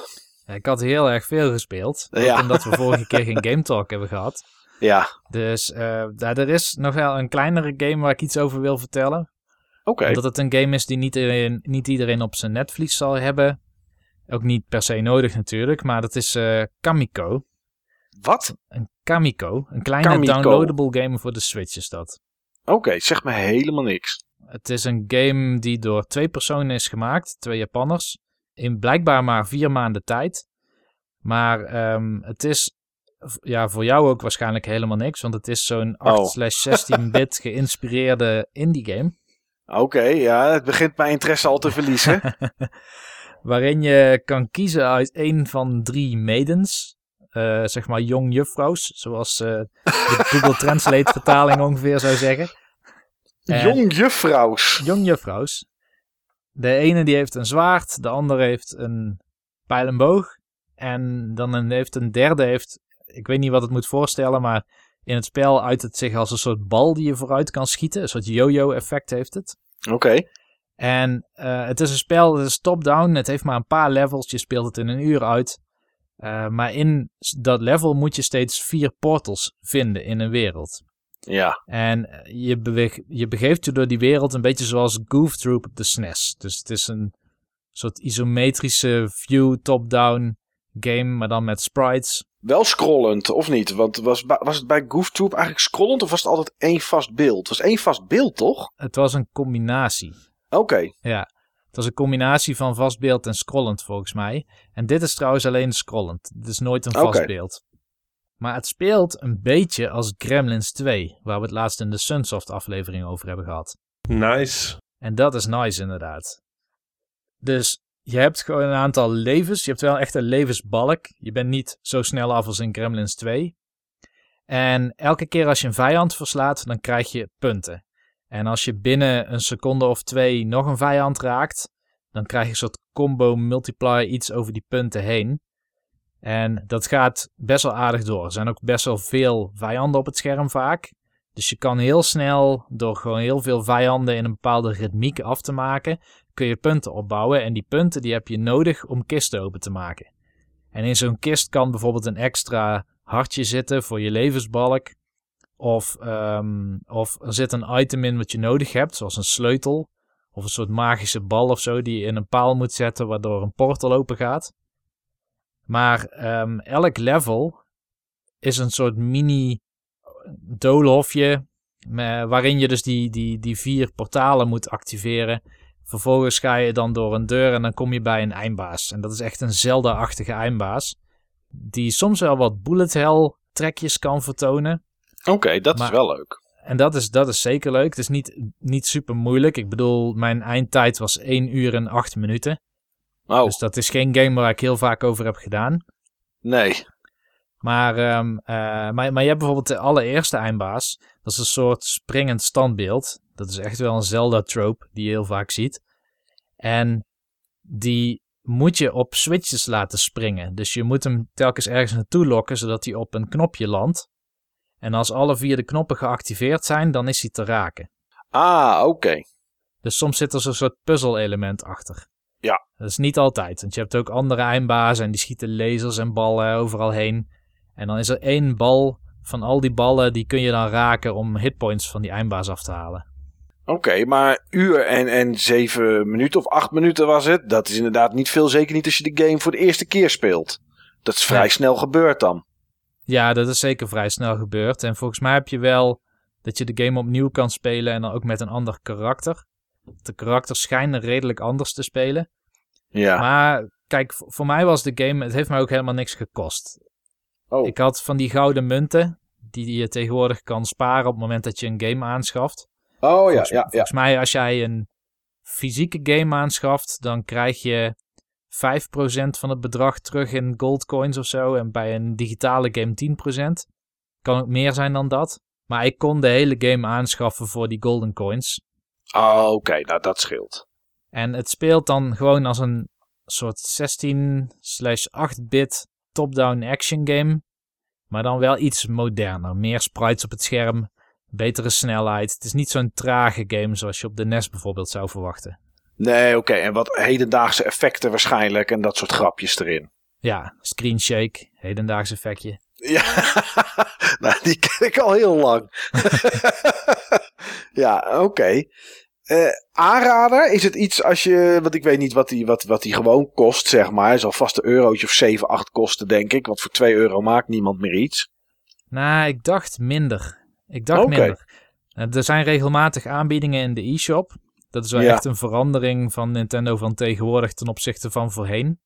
Ja, 0.46 0.54
Ik 0.54 0.66
had 0.66 0.82
heel 0.82 1.10
erg 1.10 1.26
veel 1.26 1.52
gespeeld. 1.52 2.08
Ja. 2.12 2.42
Omdat 2.42 2.64
we 2.64 2.76
vorige 2.76 3.08
keer 3.08 3.24
geen 3.34 3.44
Game 3.46 3.62
Talk 3.62 3.90
hebben 3.90 4.08
gehad. 4.08 4.44
Ja, 4.80 5.08
Dus 5.30 5.72
eh, 5.72 6.06
daar- 6.16 6.38
er 6.38 6.50
is 6.50 6.74
nog 6.74 6.94
wel 6.94 7.18
een 7.20 7.30
kleinere 7.30 7.74
game 7.78 8.02
waar 8.02 8.12
ik 8.12 8.22
iets 8.22 8.38
over 8.38 8.62
wil 8.62 8.78
vertellen. 8.78 9.30
oké. 9.84 10.08
Omdat 10.08 10.24
het 10.24 10.38
een 10.38 10.54
game 10.54 10.76
is 10.76 10.86
die 10.86 10.98
niet 10.98 11.16
iedereen, 11.16 11.60
niet 11.62 11.88
iedereen 11.88 12.22
op 12.22 12.36
zijn 12.36 12.52
netvlies 12.52 12.98
zal 12.98 13.14
hebben. 13.14 13.60
Ook 14.28 14.44
niet 14.44 14.68
per 14.68 14.82
se 14.82 15.02
nodig 15.02 15.36
natuurlijk. 15.36 15.84
Maar 15.84 16.02
dat 16.02 16.16
is 16.16 16.36
eh, 16.36 16.64
Kamiko. 16.80 17.46
Wat? 18.22 18.56
Een 18.68 18.90
Kamiko. 19.04 19.68
Een 19.70 19.82
kleine 19.82 20.08
Kamiko. 20.10 20.34
downloadable 20.34 21.02
game 21.02 21.20
voor 21.20 21.32
de 21.32 21.40
Switch 21.40 21.76
is 21.76 21.90
dat. 21.90 22.20
Oké, 22.64 23.00
zeg 23.00 23.24
me 23.24 23.32
helemaal 23.32 23.84
niks. 23.84 24.24
Het 24.46 24.70
is 24.70 24.84
een 24.84 25.04
game 25.08 25.60
die 25.60 25.80
door 25.80 26.04
twee 26.04 26.28
personen 26.30 26.72
is 26.76 26.88
gemaakt. 26.88 27.36
Twee 27.40 27.58
Japanners. 27.58 28.18
In 28.54 28.80
blijkbaar 28.80 29.24
maar 29.24 29.48
vier 29.48 29.72
maanden 29.72 30.04
tijd. 30.04 30.48
Maar 31.18 31.64
ehm, 31.64 32.22
het 32.22 32.44
is 32.44 32.75
ja, 33.42 33.70
voor 33.70 33.86
jou 33.86 34.08
ook 34.10 34.22
waarschijnlijk 34.22 34.66
helemaal 34.66 34.98
niks. 34.98 35.22
Want 35.22 35.34
het 35.34 35.48
is 35.48 35.66
zo'n 35.66 35.96
Oh. 35.98 36.36
8-16-bit 36.36 37.40
geïnspireerde 37.42 38.48
indie 38.52 38.86
game. 38.86 39.14
Oké, 39.66 40.02
ja, 40.04 40.52
het 40.52 40.64
begint 40.64 40.98
mijn 40.98 41.12
interesse 41.12 41.48
al 41.48 41.58
te 41.58 41.72
verliezen. 41.72 42.22
Waarin 43.42 43.82
je 43.82 44.22
kan 44.26 44.50
kiezen 44.52 44.88
uit 44.88 45.10
een 45.14 45.48
van 45.48 45.84
drie 45.84 46.18
maidens. 46.18 46.98
eh, 47.30 47.64
zeg 47.66 47.88
maar 47.88 48.02
jong 48.02 48.34
juffrouws. 48.34 48.92
Zoals 48.96 49.40
eh, 49.40 49.62
de 49.84 50.00
Google 50.30 50.56
Translate 50.56 51.12
vertaling 51.12 51.62
ongeveer 51.62 52.00
zou 52.00 52.16
zeggen. 52.16 52.50
Eh, 53.44 53.64
Jong 53.64 53.94
juffrouws. 53.96 54.82
Jong 54.84 55.06
juffrouws. 55.06 55.66
De 56.52 56.76
ene 56.76 57.04
die 57.04 57.16
heeft 57.16 57.36
een 57.36 57.46
zwaard. 57.46 58.02
De 58.04 58.10
andere 58.10 58.44
heeft 58.44 58.78
een 58.78 59.20
pijl 59.68 60.26
en 60.76 61.32
dan 61.36 61.54
een, 61.54 61.72
heeft 61.72 61.96
een 61.96 62.12
derde 62.12 62.44
heeft... 62.44 62.80
Ik 63.06 63.28
weet 63.28 63.40
niet 63.40 63.52
wat 63.52 63.62
het 63.62 63.72
moet 63.72 63.88
voorstellen, 63.88 64.42
maar 64.42 64.66
in 65.04 65.16
het 65.16 65.26
spel 65.26 65.64
uit 65.64 65.82
het 65.82 65.98
zich 65.98 66.16
als 66.16 66.32
een 66.32 66.38
soort 66.38 66.68
bal 66.68 66.94
die 66.94 67.06
je 67.06 67.16
vooruit 67.16 67.52
kan 67.52 67.68
schieten. 67.68 68.02
Een 68.02 68.08
soort 68.08 68.26
yo-yo 68.26 68.72
effect 68.72 69.10
heeft 69.10 69.34
het. 69.34 69.58
Oké. 69.92 70.22
En 70.76 71.28
eh, 71.34 71.66
het 71.66 71.80
is 71.80 71.90
een 71.90 71.98
spel, 71.98 72.36
het 72.36 72.48
is 72.48 72.60
top-down. 72.60 73.14
Het 73.14 73.28
heeft 73.28 73.44
maar 73.44 73.56
een 73.56 73.66
paar 73.66 73.92
levels. 73.92 74.32
Je 74.32 74.38
speelt 74.38 74.66
het 74.66 74.78
in 74.78 74.88
een 74.88 75.00
uur 75.00 75.24
uit. 75.24 75.60
Eh, 76.16 76.48
maar 76.48 76.74
in 76.74 77.10
dat 77.40 77.62
level 77.62 77.94
moet 77.94 78.16
je 78.16 78.22
steeds 78.22 78.64
vier 78.64 78.92
portals 79.00 79.56
vinden 79.62 80.06
in 80.06 80.20
een 80.20 80.30
wereld. 80.30 80.84
Ja. 81.20 81.62
En 81.66 82.06
eh, 82.06 82.48
je, 82.48 82.58
beweeg, 82.60 83.00
je 83.08 83.28
begeeft 83.28 83.66
je 83.66 83.72
door 83.72 83.88
die 83.88 84.00
wereld 84.00 84.34
een 84.34 84.42
beetje 84.42 84.66
zoals 84.66 85.00
Goof 85.04 85.36
Troop 85.36 85.66
op 85.66 85.76
de 85.76 85.84
SNES. 85.84 86.36
Dus 86.38 86.58
het 86.58 86.70
is 86.70 86.88
een 86.88 87.14
soort 87.72 88.00
isometrische 88.00 89.10
view 89.12 89.56
top-down 89.62 90.38
game, 90.80 91.04
maar 91.04 91.28
dan 91.28 91.44
met 91.44 91.62
sprites. 91.62 92.26
Wel 92.46 92.64
scrollend, 92.64 93.30
of 93.30 93.50
niet? 93.50 93.72
Want 93.72 93.98
was, 93.98 94.24
was 94.26 94.58
het 94.58 94.68
bij 94.68 94.86
Goof 94.88 95.10
Troop 95.10 95.34
eigenlijk 95.34 95.64
scrollend 95.64 96.04
of 96.04 96.10
was 96.10 96.24
het 96.24 96.30
altijd 96.30 96.54
één 96.58 96.80
vast 96.80 97.14
beeld? 97.14 97.38
Het 97.38 97.48
was 97.48 97.60
één 97.68 97.78
vast 97.78 98.08
beeld, 98.08 98.36
toch? 98.36 98.72
Het 98.76 98.96
was 98.96 99.14
een 99.14 99.30
combinatie. 99.32 100.14
Oké. 100.50 100.92
Ja, 101.00 101.20
het 101.68 101.76
was 101.76 101.86
een 101.86 101.94
combinatie 101.94 102.56
van 102.56 102.76
vast 102.76 103.00
beeld 103.00 103.28
en 103.28 103.34
scrollend 103.34 103.84
volgens 103.84 104.14
mij. 104.14 104.46
En 104.74 104.86
dit 104.86 105.02
is 105.02 105.16
trouwens 105.16 105.46
alleen 105.46 105.72
scrollend. 105.72 106.32
Het 106.40 106.48
is 106.48 106.60
nooit 106.60 106.86
een 106.86 106.92
vast 106.92 107.18
Oké. 107.18 107.26
beeld. 107.26 107.64
Maar 108.36 108.54
het 108.54 108.66
speelt 108.68 109.22
een 109.22 109.40
beetje 109.42 109.90
als 109.90 110.14
Gremlins 110.18 110.72
2, 110.72 111.20
waar 111.24 111.38
we 111.38 111.44
het 111.46 111.54
laatst 111.54 111.82
in 111.82 111.90
de 111.90 111.98
Sunsoft 111.98 112.50
aflevering 112.50 113.06
over 113.06 113.28
hebben 113.28 113.46
gehad. 113.46 113.78
nice. 114.10 114.78
En 114.98 115.16
dat 115.16 115.36
is 115.36 115.46
nice 115.46 115.82
inderdaad. 115.82 116.42
Dus 117.38 117.80
je 118.08 118.18
hebt 118.18 118.44
gewoon 118.44 118.64
een 118.64 118.74
aantal 118.74 119.12
levens. 119.12 119.64
Je 119.64 119.70
hebt 119.70 119.82
wel 119.82 120.00
echt 120.00 120.16
een 120.16 120.24
levensbalk. 120.24 121.06
Je 121.18 121.32
bent 121.32 121.50
niet 121.50 121.78
zo 121.82 122.02
snel 122.02 122.34
af 122.34 122.46
als 122.46 122.60
in 122.60 122.74
Gremlins 122.74 123.16
2. 123.16 123.56
En 124.46 124.94
elke 124.96 125.26
keer 125.26 125.48
als 125.48 125.62
je 125.62 125.68
een 125.68 125.74
vijand 125.74 126.16
verslaat, 126.16 126.66
dan 126.66 126.80
krijg 126.80 127.12
je 127.12 127.30
punten. 127.38 127.86
En 128.28 128.48
als 128.48 128.64
je 128.64 128.76
binnen 128.76 129.34
een 129.34 129.40
seconde 129.40 129.86
of 129.86 130.04
twee 130.04 130.46
nog 130.46 130.66
een 130.66 130.78
vijand 130.78 131.22
raakt, 131.22 131.70
dan 132.12 132.26
krijg 132.26 132.44
je 132.44 132.50
een 132.50 132.56
soort 132.56 132.80
combo 132.94 133.36
multiplier 133.36 134.06
iets 134.06 134.32
over 134.32 134.54
die 134.54 134.66
punten 134.68 135.02
heen. 135.02 135.40
En 136.20 136.64
dat 136.68 136.88
gaat 136.88 137.30
best 137.36 137.64
wel 137.64 137.74
aardig 137.74 138.04
door. 138.04 138.26
Er 138.26 138.32
zijn 138.32 138.48
ook 138.48 138.62
best 138.62 138.86
wel 138.86 138.98
veel 138.98 139.52
vijanden 139.54 140.00
op 140.00 140.06
het 140.06 140.18
scherm 140.18 140.50
vaak. 140.50 140.94
Dus 141.34 141.50
je 141.50 141.58
kan 141.58 141.78
heel 141.78 142.04
snel, 142.04 142.66
door 142.70 142.96
gewoon 142.96 143.20
heel 143.20 143.42
veel 143.42 143.64
vijanden 143.64 144.16
in 144.16 144.26
een 144.26 144.32
bepaalde 144.32 144.74
ritmiek 144.74 145.20
af 145.20 145.42
te 145.42 145.52
maken, 145.52 146.00
kun 146.36 146.48
je 146.48 146.56
punten 146.56 146.94
opbouwen. 146.94 147.44
En 147.44 147.54
die 147.54 147.66
punten 147.68 148.02
die 148.02 148.14
heb 148.14 148.28
je 148.28 148.38
nodig 148.38 148.86
om 148.86 149.06
kisten 149.06 149.42
open 149.42 149.60
te 149.60 149.70
maken. 149.70 150.12
En 150.70 150.84
in 150.84 150.96
zo'n 150.96 151.20
kist 151.20 151.50
kan 151.50 151.72
bijvoorbeeld 151.72 152.06
een 152.06 152.18
extra 152.18 152.86
hartje 153.04 153.44
zitten 153.44 153.84
voor 153.84 154.02
je 154.02 154.12
levensbalk. 154.12 154.94
Of, 155.58 155.96
ehm, 156.00 156.78
of 156.88 157.22
er 157.22 157.34
zit 157.34 157.52
een 157.52 157.80
item 157.80 158.04
in 158.04 158.18
wat 158.18 158.32
je 158.32 158.38
nodig 158.38 158.74
hebt, 158.74 158.96
zoals 158.96 159.18
een 159.18 159.24
sleutel. 159.24 159.90
Of 160.32 160.44
een 160.44 160.50
soort 160.50 160.70
magische 160.70 161.22
bal 161.22 161.48
of 161.48 161.60
zo 161.60 161.82
die 161.82 162.00
je 162.00 162.06
in 162.06 162.16
een 162.16 162.28
paal 162.28 162.56
moet 162.56 162.72
zetten, 162.72 163.08
waardoor 163.08 163.42
een 163.42 163.54
portal 163.54 163.94
open 163.94 164.18
gaat. 164.18 164.54
Maar 165.66 166.06
ehm, 166.06 166.60
elk 166.60 166.98
level 166.98 167.64
is 168.40 168.58
een 168.58 168.70
soort 168.72 168.96
mini 168.96 169.60
doolhofje. 170.40 171.46
Waarin 172.28 172.60
je 172.60 172.68
dus 172.68 172.82
die, 172.82 173.10
die, 173.10 173.40
die 173.40 173.58
vier 173.58 173.92
portalen 173.92 174.48
moet 174.48 174.70
activeren. 174.70 175.42
Vervolgens 175.86 176.40
ga 176.40 176.56
je 176.56 176.74
dan 176.74 176.94
door 176.94 177.14
een 177.16 177.26
deur 177.26 177.54
en 177.54 177.62
dan 177.62 177.74
kom 177.74 177.94
je 177.94 178.02
bij 178.02 178.22
een 178.22 178.32
eindbaas. 178.32 178.92
En 178.92 179.02
dat 179.02 179.12
is 179.12 179.20
echt 179.20 179.42
een 179.42 179.54
Zelda-achtige 179.54 180.32
eindbaas. 180.32 180.96
Die 181.50 181.92
soms 181.92 182.20
wel 182.20 182.38
wat 182.38 182.62
bullet 182.64 182.94
hell 182.94 183.34
trekjes 183.54 184.00
kan 184.00 184.22
vertonen. 184.22 184.84
Oké, 185.26 185.60
dat 185.60 185.78
Maar- 185.78 185.88
is 185.88 185.94
wel 185.94 186.08
leuk. 186.16 186.44
En 186.64 186.78
dat 186.78 186.96
is, 186.96 187.10
dat 187.10 187.28
is 187.28 187.42
zeker 187.42 187.72
leuk. 187.72 187.84
Het 187.90 187.98
is 187.98 188.08
niet, 188.08 188.40
niet 188.60 188.86
super 188.86 189.16
moeilijk. 189.16 189.58
Ik 189.58 189.70
bedoel, 189.70 190.14
mijn 190.14 190.42
eindtijd 190.42 190.98
was 190.98 191.20
1 191.20 191.56
uur 191.58 191.74
en 191.76 191.88
8 191.88 192.16
minuten. 192.16 192.62
Oh, 193.26 193.44
Dus 193.44 193.58
dat 193.58 193.78
is 193.78 193.90
geen 193.90 194.16
game 194.16 194.36
waar 194.42 194.50
ik 194.50 194.60
heel 194.60 194.78
vaak 194.78 195.04
over 195.04 195.26
heb 195.26 195.36
gedaan. 195.36 195.86
nee. 196.40 196.86
Maar, 197.58 197.98
ehm, 197.98 198.38
eh, 198.38 198.56
maar, 198.92 199.14
maar 199.14 199.22
je 199.22 199.28
hebt 199.28 199.38
bijvoorbeeld 199.40 199.68
de 199.68 199.78
allereerste 199.78 200.38
eindbaas. 200.38 201.00
Dat 201.24 201.34
is 201.34 201.40
een 201.40 201.46
soort 201.46 201.84
springend 201.84 202.42
standbeeld. 202.42 203.20
Dat 203.36 203.50
is 203.50 203.58
echt 203.58 203.78
wel 203.78 203.96
een 203.96 204.02
Zelda-trope 204.02 204.88
die 204.92 205.04
je 205.04 205.10
heel 205.10 205.26
vaak 205.26 205.52
ziet. 205.52 205.82
En 206.56 207.06
die 207.62 208.24
moet 208.42 208.78
je 208.78 208.94
op 208.94 209.14
switches 209.14 209.66
laten 209.66 210.00
springen. 210.00 210.56
Dus 210.56 210.74
je 210.74 210.84
moet 210.84 211.04
hem 211.04 211.30
telkens 211.34 211.68
ergens 211.68 211.94
naartoe 211.94 212.26
lokken, 212.26 212.58
zodat 212.58 212.86
hij 212.86 212.94
op 212.94 213.14
een 213.14 213.30
knopje 213.30 213.68
landt. 213.68 214.10
En 214.80 214.94
als 214.94 215.12
alle 215.12 215.38
vier 215.38 215.56
de 215.56 215.64
knoppen 215.64 215.98
geactiveerd 215.98 216.66
zijn, 216.66 216.92
dan 216.92 217.08
is 217.08 217.22
hij 217.22 217.30
te 217.30 217.46
raken. 217.46 217.92
Ah, 218.30 218.84
oké. 218.86 219.22
Dus 219.82 219.98
soms 219.98 220.18
zit 220.18 220.34
er 220.34 220.42
zo'n 220.42 220.54
soort 220.54 220.76
puzzel-element 220.84 221.64
achter. 221.64 222.08
Ja. 222.38 222.68
Dat 222.76 222.90
is 222.90 222.98
niet 222.98 223.18
altijd, 223.18 223.62
want 223.62 223.74
je 223.74 223.82
hebt 223.82 223.96
ook 223.96 224.10
andere 224.10 224.42
eindbazen 224.42 225.06
en 225.06 225.12
die 225.12 225.20
schieten 225.20 225.56
lasers 225.56 225.98
en 225.98 226.14
ballen 226.14 226.56
overal 226.56 226.92
heen. 226.92 227.30
En 227.74 227.88
dan 227.88 227.98
is 227.98 228.10
er 228.10 228.20
één 228.20 228.56
bal 228.56 229.00
van 229.22 229.44
al 229.44 229.60
die 229.60 229.74
ballen, 229.74 230.14
die 230.14 230.26
kun 230.26 230.42
je 230.42 230.52
dan 230.52 230.68
raken 230.68 231.16
om 231.16 231.38
hitpoints 231.38 231.92
van 231.92 232.02
die 232.02 232.12
eindbaas 232.12 232.50
af 232.50 232.64
te 232.64 232.72
halen. 232.72 233.15
Oké, 233.66 234.06
maar 234.06 234.46
uur 234.50 234.86
en, 234.86 235.08
en 235.08 235.40
zeven 235.40 236.10
minuten 236.10 236.40
of 236.40 236.48
acht 236.48 236.72
minuten 236.72 237.08
was 237.08 237.26
het. 237.26 237.50
Dat 237.50 237.70
is 237.70 237.78
inderdaad 237.78 238.14
niet 238.14 238.30
veel, 238.30 238.48
zeker 238.48 238.76
niet 238.76 238.86
als 238.86 238.98
je 238.98 239.14
de 239.14 239.24
game 239.24 239.40
voor 239.40 239.52
de 239.52 239.58
eerste 239.58 239.86
keer 239.86 240.10
speelt. 240.10 240.60
Dat 241.04 241.16
is 241.16 241.24
vrij 241.24 241.50
snel 241.50 241.76
gebeurd 241.76 242.20
dan. 242.20 242.46
Ja, 243.04 243.34
dat 243.34 243.48
is 243.48 243.60
zeker 243.60 243.88
vrij 243.88 244.10
snel 244.10 244.38
gebeurd. 244.38 244.84
En 244.84 244.96
volgens 244.96 245.20
mij 245.20 245.34
heb 245.34 245.48
je 245.48 245.60
wel 245.60 246.02
dat 246.42 246.58
je 246.58 246.66
de 246.66 246.84
game 246.84 247.00
opnieuw 247.00 247.30
kan 247.30 247.50
spelen 247.50 247.94
en 247.94 248.02
dan 248.02 248.12
ook 248.12 248.24
met 248.24 248.42
een 248.42 248.48
ander 248.48 248.80
karakter. 248.82 249.46
De 250.02 250.14
karakters 250.14 250.62
schijnen 250.62 251.00
redelijk 251.00 251.40
anders 251.40 251.74
te 251.74 251.84
spelen. 251.84 252.30
Ja. 252.90 253.20
Maar 253.20 253.70
kijk, 253.88 254.14
voor 254.16 254.46
mij 254.46 254.66
was 254.66 254.84
de 254.84 254.92
game, 254.96 255.24
het 255.24 255.34
heeft 255.34 255.50
mij 255.50 255.60
ook 255.60 255.70
helemaal 255.70 255.94
niks 255.94 256.16
gekost. 256.16 256.80
Oh. 257.48 257.68
Ik 257.68 257.78
had 257.78 258.04
van 258.04 258.18
die 258.18 258.30
gouden 258.30 258.66
munten, 258.66 259.20
die 259.50 259.78
je 259.78 259.88
tegenwoordig 259.88 260.42
kan 260.42 260.66
sparen 260.66 261.06
op 261.06 261.12
het 261.12 261.22
moment 261.22 261.44
dat 261.44 261.60
je 261.60 261.68
een 261.68 261.82
game 261.82 262.06
aanschaft. 262.06 262.68
Oh 263.06 263.12
ja, 263.12 263.28
volgens, 263.28 263.50
ja, 263.50 263.56
ja. 263.56 263.70
volgens 263.70 263.92
mij 263.92 264.20
als 264.20 264.32
jij 264.32 264.64
een 264.64 264.88
fysieke 265.42 266.00
game 266.04 266.36
aanschaft, 266.36 267.02
dan 267.02 267.24
krijg 267.24 267.62
je 267.62 267.96
5% 268.56 269.40
van 269.40 269.50
het 269.50 269.60
bedrag 269.60 270.00
terug 270.00 270.32
in 270.32 270.54
goldcoins 270.58 271.18
of 271.18 271.26
zo. 271.26 271.56
En 271.56 271.72
bij 271.72 271.96
een 271.96 272.16
digitale 272.16 272.70
game 272.72 272.94
10%. 273.68 273.74
Kan 274.22 274.40
ook 274.40 274.48
meer 274.48 274.74
zijn 274.74 274.94
dan 274.94 275.08
dat. 275.08 275.40
Maar 275.66 275.86
ik 275.86 275.98
kon 275.98 276.22
de 276.22 276.28
hele 276.28 276.56
game 276.58 276.88
aanschaffen 276.88 277.48
voor 277.48 277.68
die 277.68 277.84
golden 277.84 278.14
coins. 278.14 278.62
Oh, 279.16 279.52
oké, 279.52 279.80
nou 279.80 280.02
dat 280.02 280.20
scheelt. 280.20 280.68
En 281.10 281.34
het 281.34 281.50
speelt 281.50 281.88
dan 281.88 282.16
gewoon 282.16 282.46
als 282.46 282.58
een 282.58 282.90
soort 283.26 283.60
16 283.60 284.52
slash 284.60 285.06
8-bit 285.08 285.88
top-down 286.12 286.64
action 286.64 287.08
game. 287.08 287.42
Maar 288.08 288.24
dan 288.24 288.40
wel 288.40 288.58
iets 288.58 288.86
moderner. 288.88 289.56
Meer 289.56 289.80
sprites 289.80 290.24
op 290.24 290.32
het 290.32 290.42
scherm. 290.42 290.90
Betere 291.30 291.70
snelheid. 291.70 292.34
Het 292.34 292.44
is 292.44 292.54
niet 292.54 292.70
zo'n 292.70 292.92
trage 292.94 293.44
game 293.48 293.76
zoals 293.76 294.00
je 294.00 294.08
op 294.08 294.16
de 294.16 294.26
NES 294.26 294.50
bijvoorbeeld 294.50 294.90
zou 294.90 295.10
verwachten. 295.10 295.60
Nee, 295.96 296.38
oké. 296.38 296.54
En 296.54 296.74
wat 296.74 296.96
hedendaagse 296.98 297.64
effecten 297.64 298.10
waarschijnlijk 298.10 298.72
en 298.72 298.82
dat 298.82 298.98
soort 298.98 299.12
grapjes 299.12 299.60
erin. 299.60 299.90
Ja, 300.20 300.56
screen 300.62 301.00
shake. 301.00 301.50
Hedendaags 301.54 302.12
effectje. 302.12 302.60
Ja, 302.74 303.34
nou, 304.24 304.36
die 304.44 304.60
ken 304.60 304.88
ik 304.88 304.98
al 304.98 305.12
heel 305.12 305.36
lang. 305.36 305.90
ja, 307.84 308.22
oké. 308.22 308.64
Eh, 309.24 309.48
aanrader, 309.72 310.52
is 310.52 310.64
het 310.64 310.76
iets 310.76 311.04
als 311.04 311.24
je, 311.24 311.60
want 311.62 311.76
ik 311.76 311.84
weet 311.84 312.00
niet 312.00 312.14
wat 312.14 312.30
die, 312.30 312.46
wat, 312.46 312.64
wat 312.64 312.82
die 312.82 312.94
gewoon 312.94 313.32
kost, 313.34 313.68
zeg 313.68 313.92
maar. 313.92 314.08
Hij 314.08 314.18
zal 314.18 314.32
vast 314.32 314.58
een 314.58 314.66
eurotje 314.70 315.06
of 315.06 315.12
7, 315.12 315.48
8 315.48 315.70
kosten, 315.70 316.08
denk 316.08 316.34
ik. 316.34 316.46
Want 316.46 316.62
voor 316.62 316.72
2 316.72 316.94
euro 316.94 317.22
maakt 317.22 317.48
niemand 317.48 317.80
meer 317.80 317.96
iets. 317.96 318.30
Nou, 318.90 319.28
ik 319.28 319.44
dacht 319.44 319.80
minder. 319.80 320.45
Ik 320.68 320.86
dacht 320.86 321.08
minder. 321.08 321.46
Eh, 321.90 322.16
Er 322.16 322.24
zijn 322.24 322.44
regelmatig 322.44 323.06
aanbiedingen 323.06 323.62
in 323.62 323.74
de 323.74 323.82
e-shop. 323.82 324.34
Dat 324.70 324.86
is 324.86 324.92
wel 324.92 325.02
Ja. 325.02 325.12
echt 325.14 325.26
een 325.26 325.36
verandering 325.36 326.14
van 326.14 326.32
Nintendo 326.32 326.78
van 326.78 326.94
tegenwoordig 326.94 327.54
ten 327.54 327.68
opzichte 327.68 328.12
van 328.12 328.32
voorheen. 328.32 328.80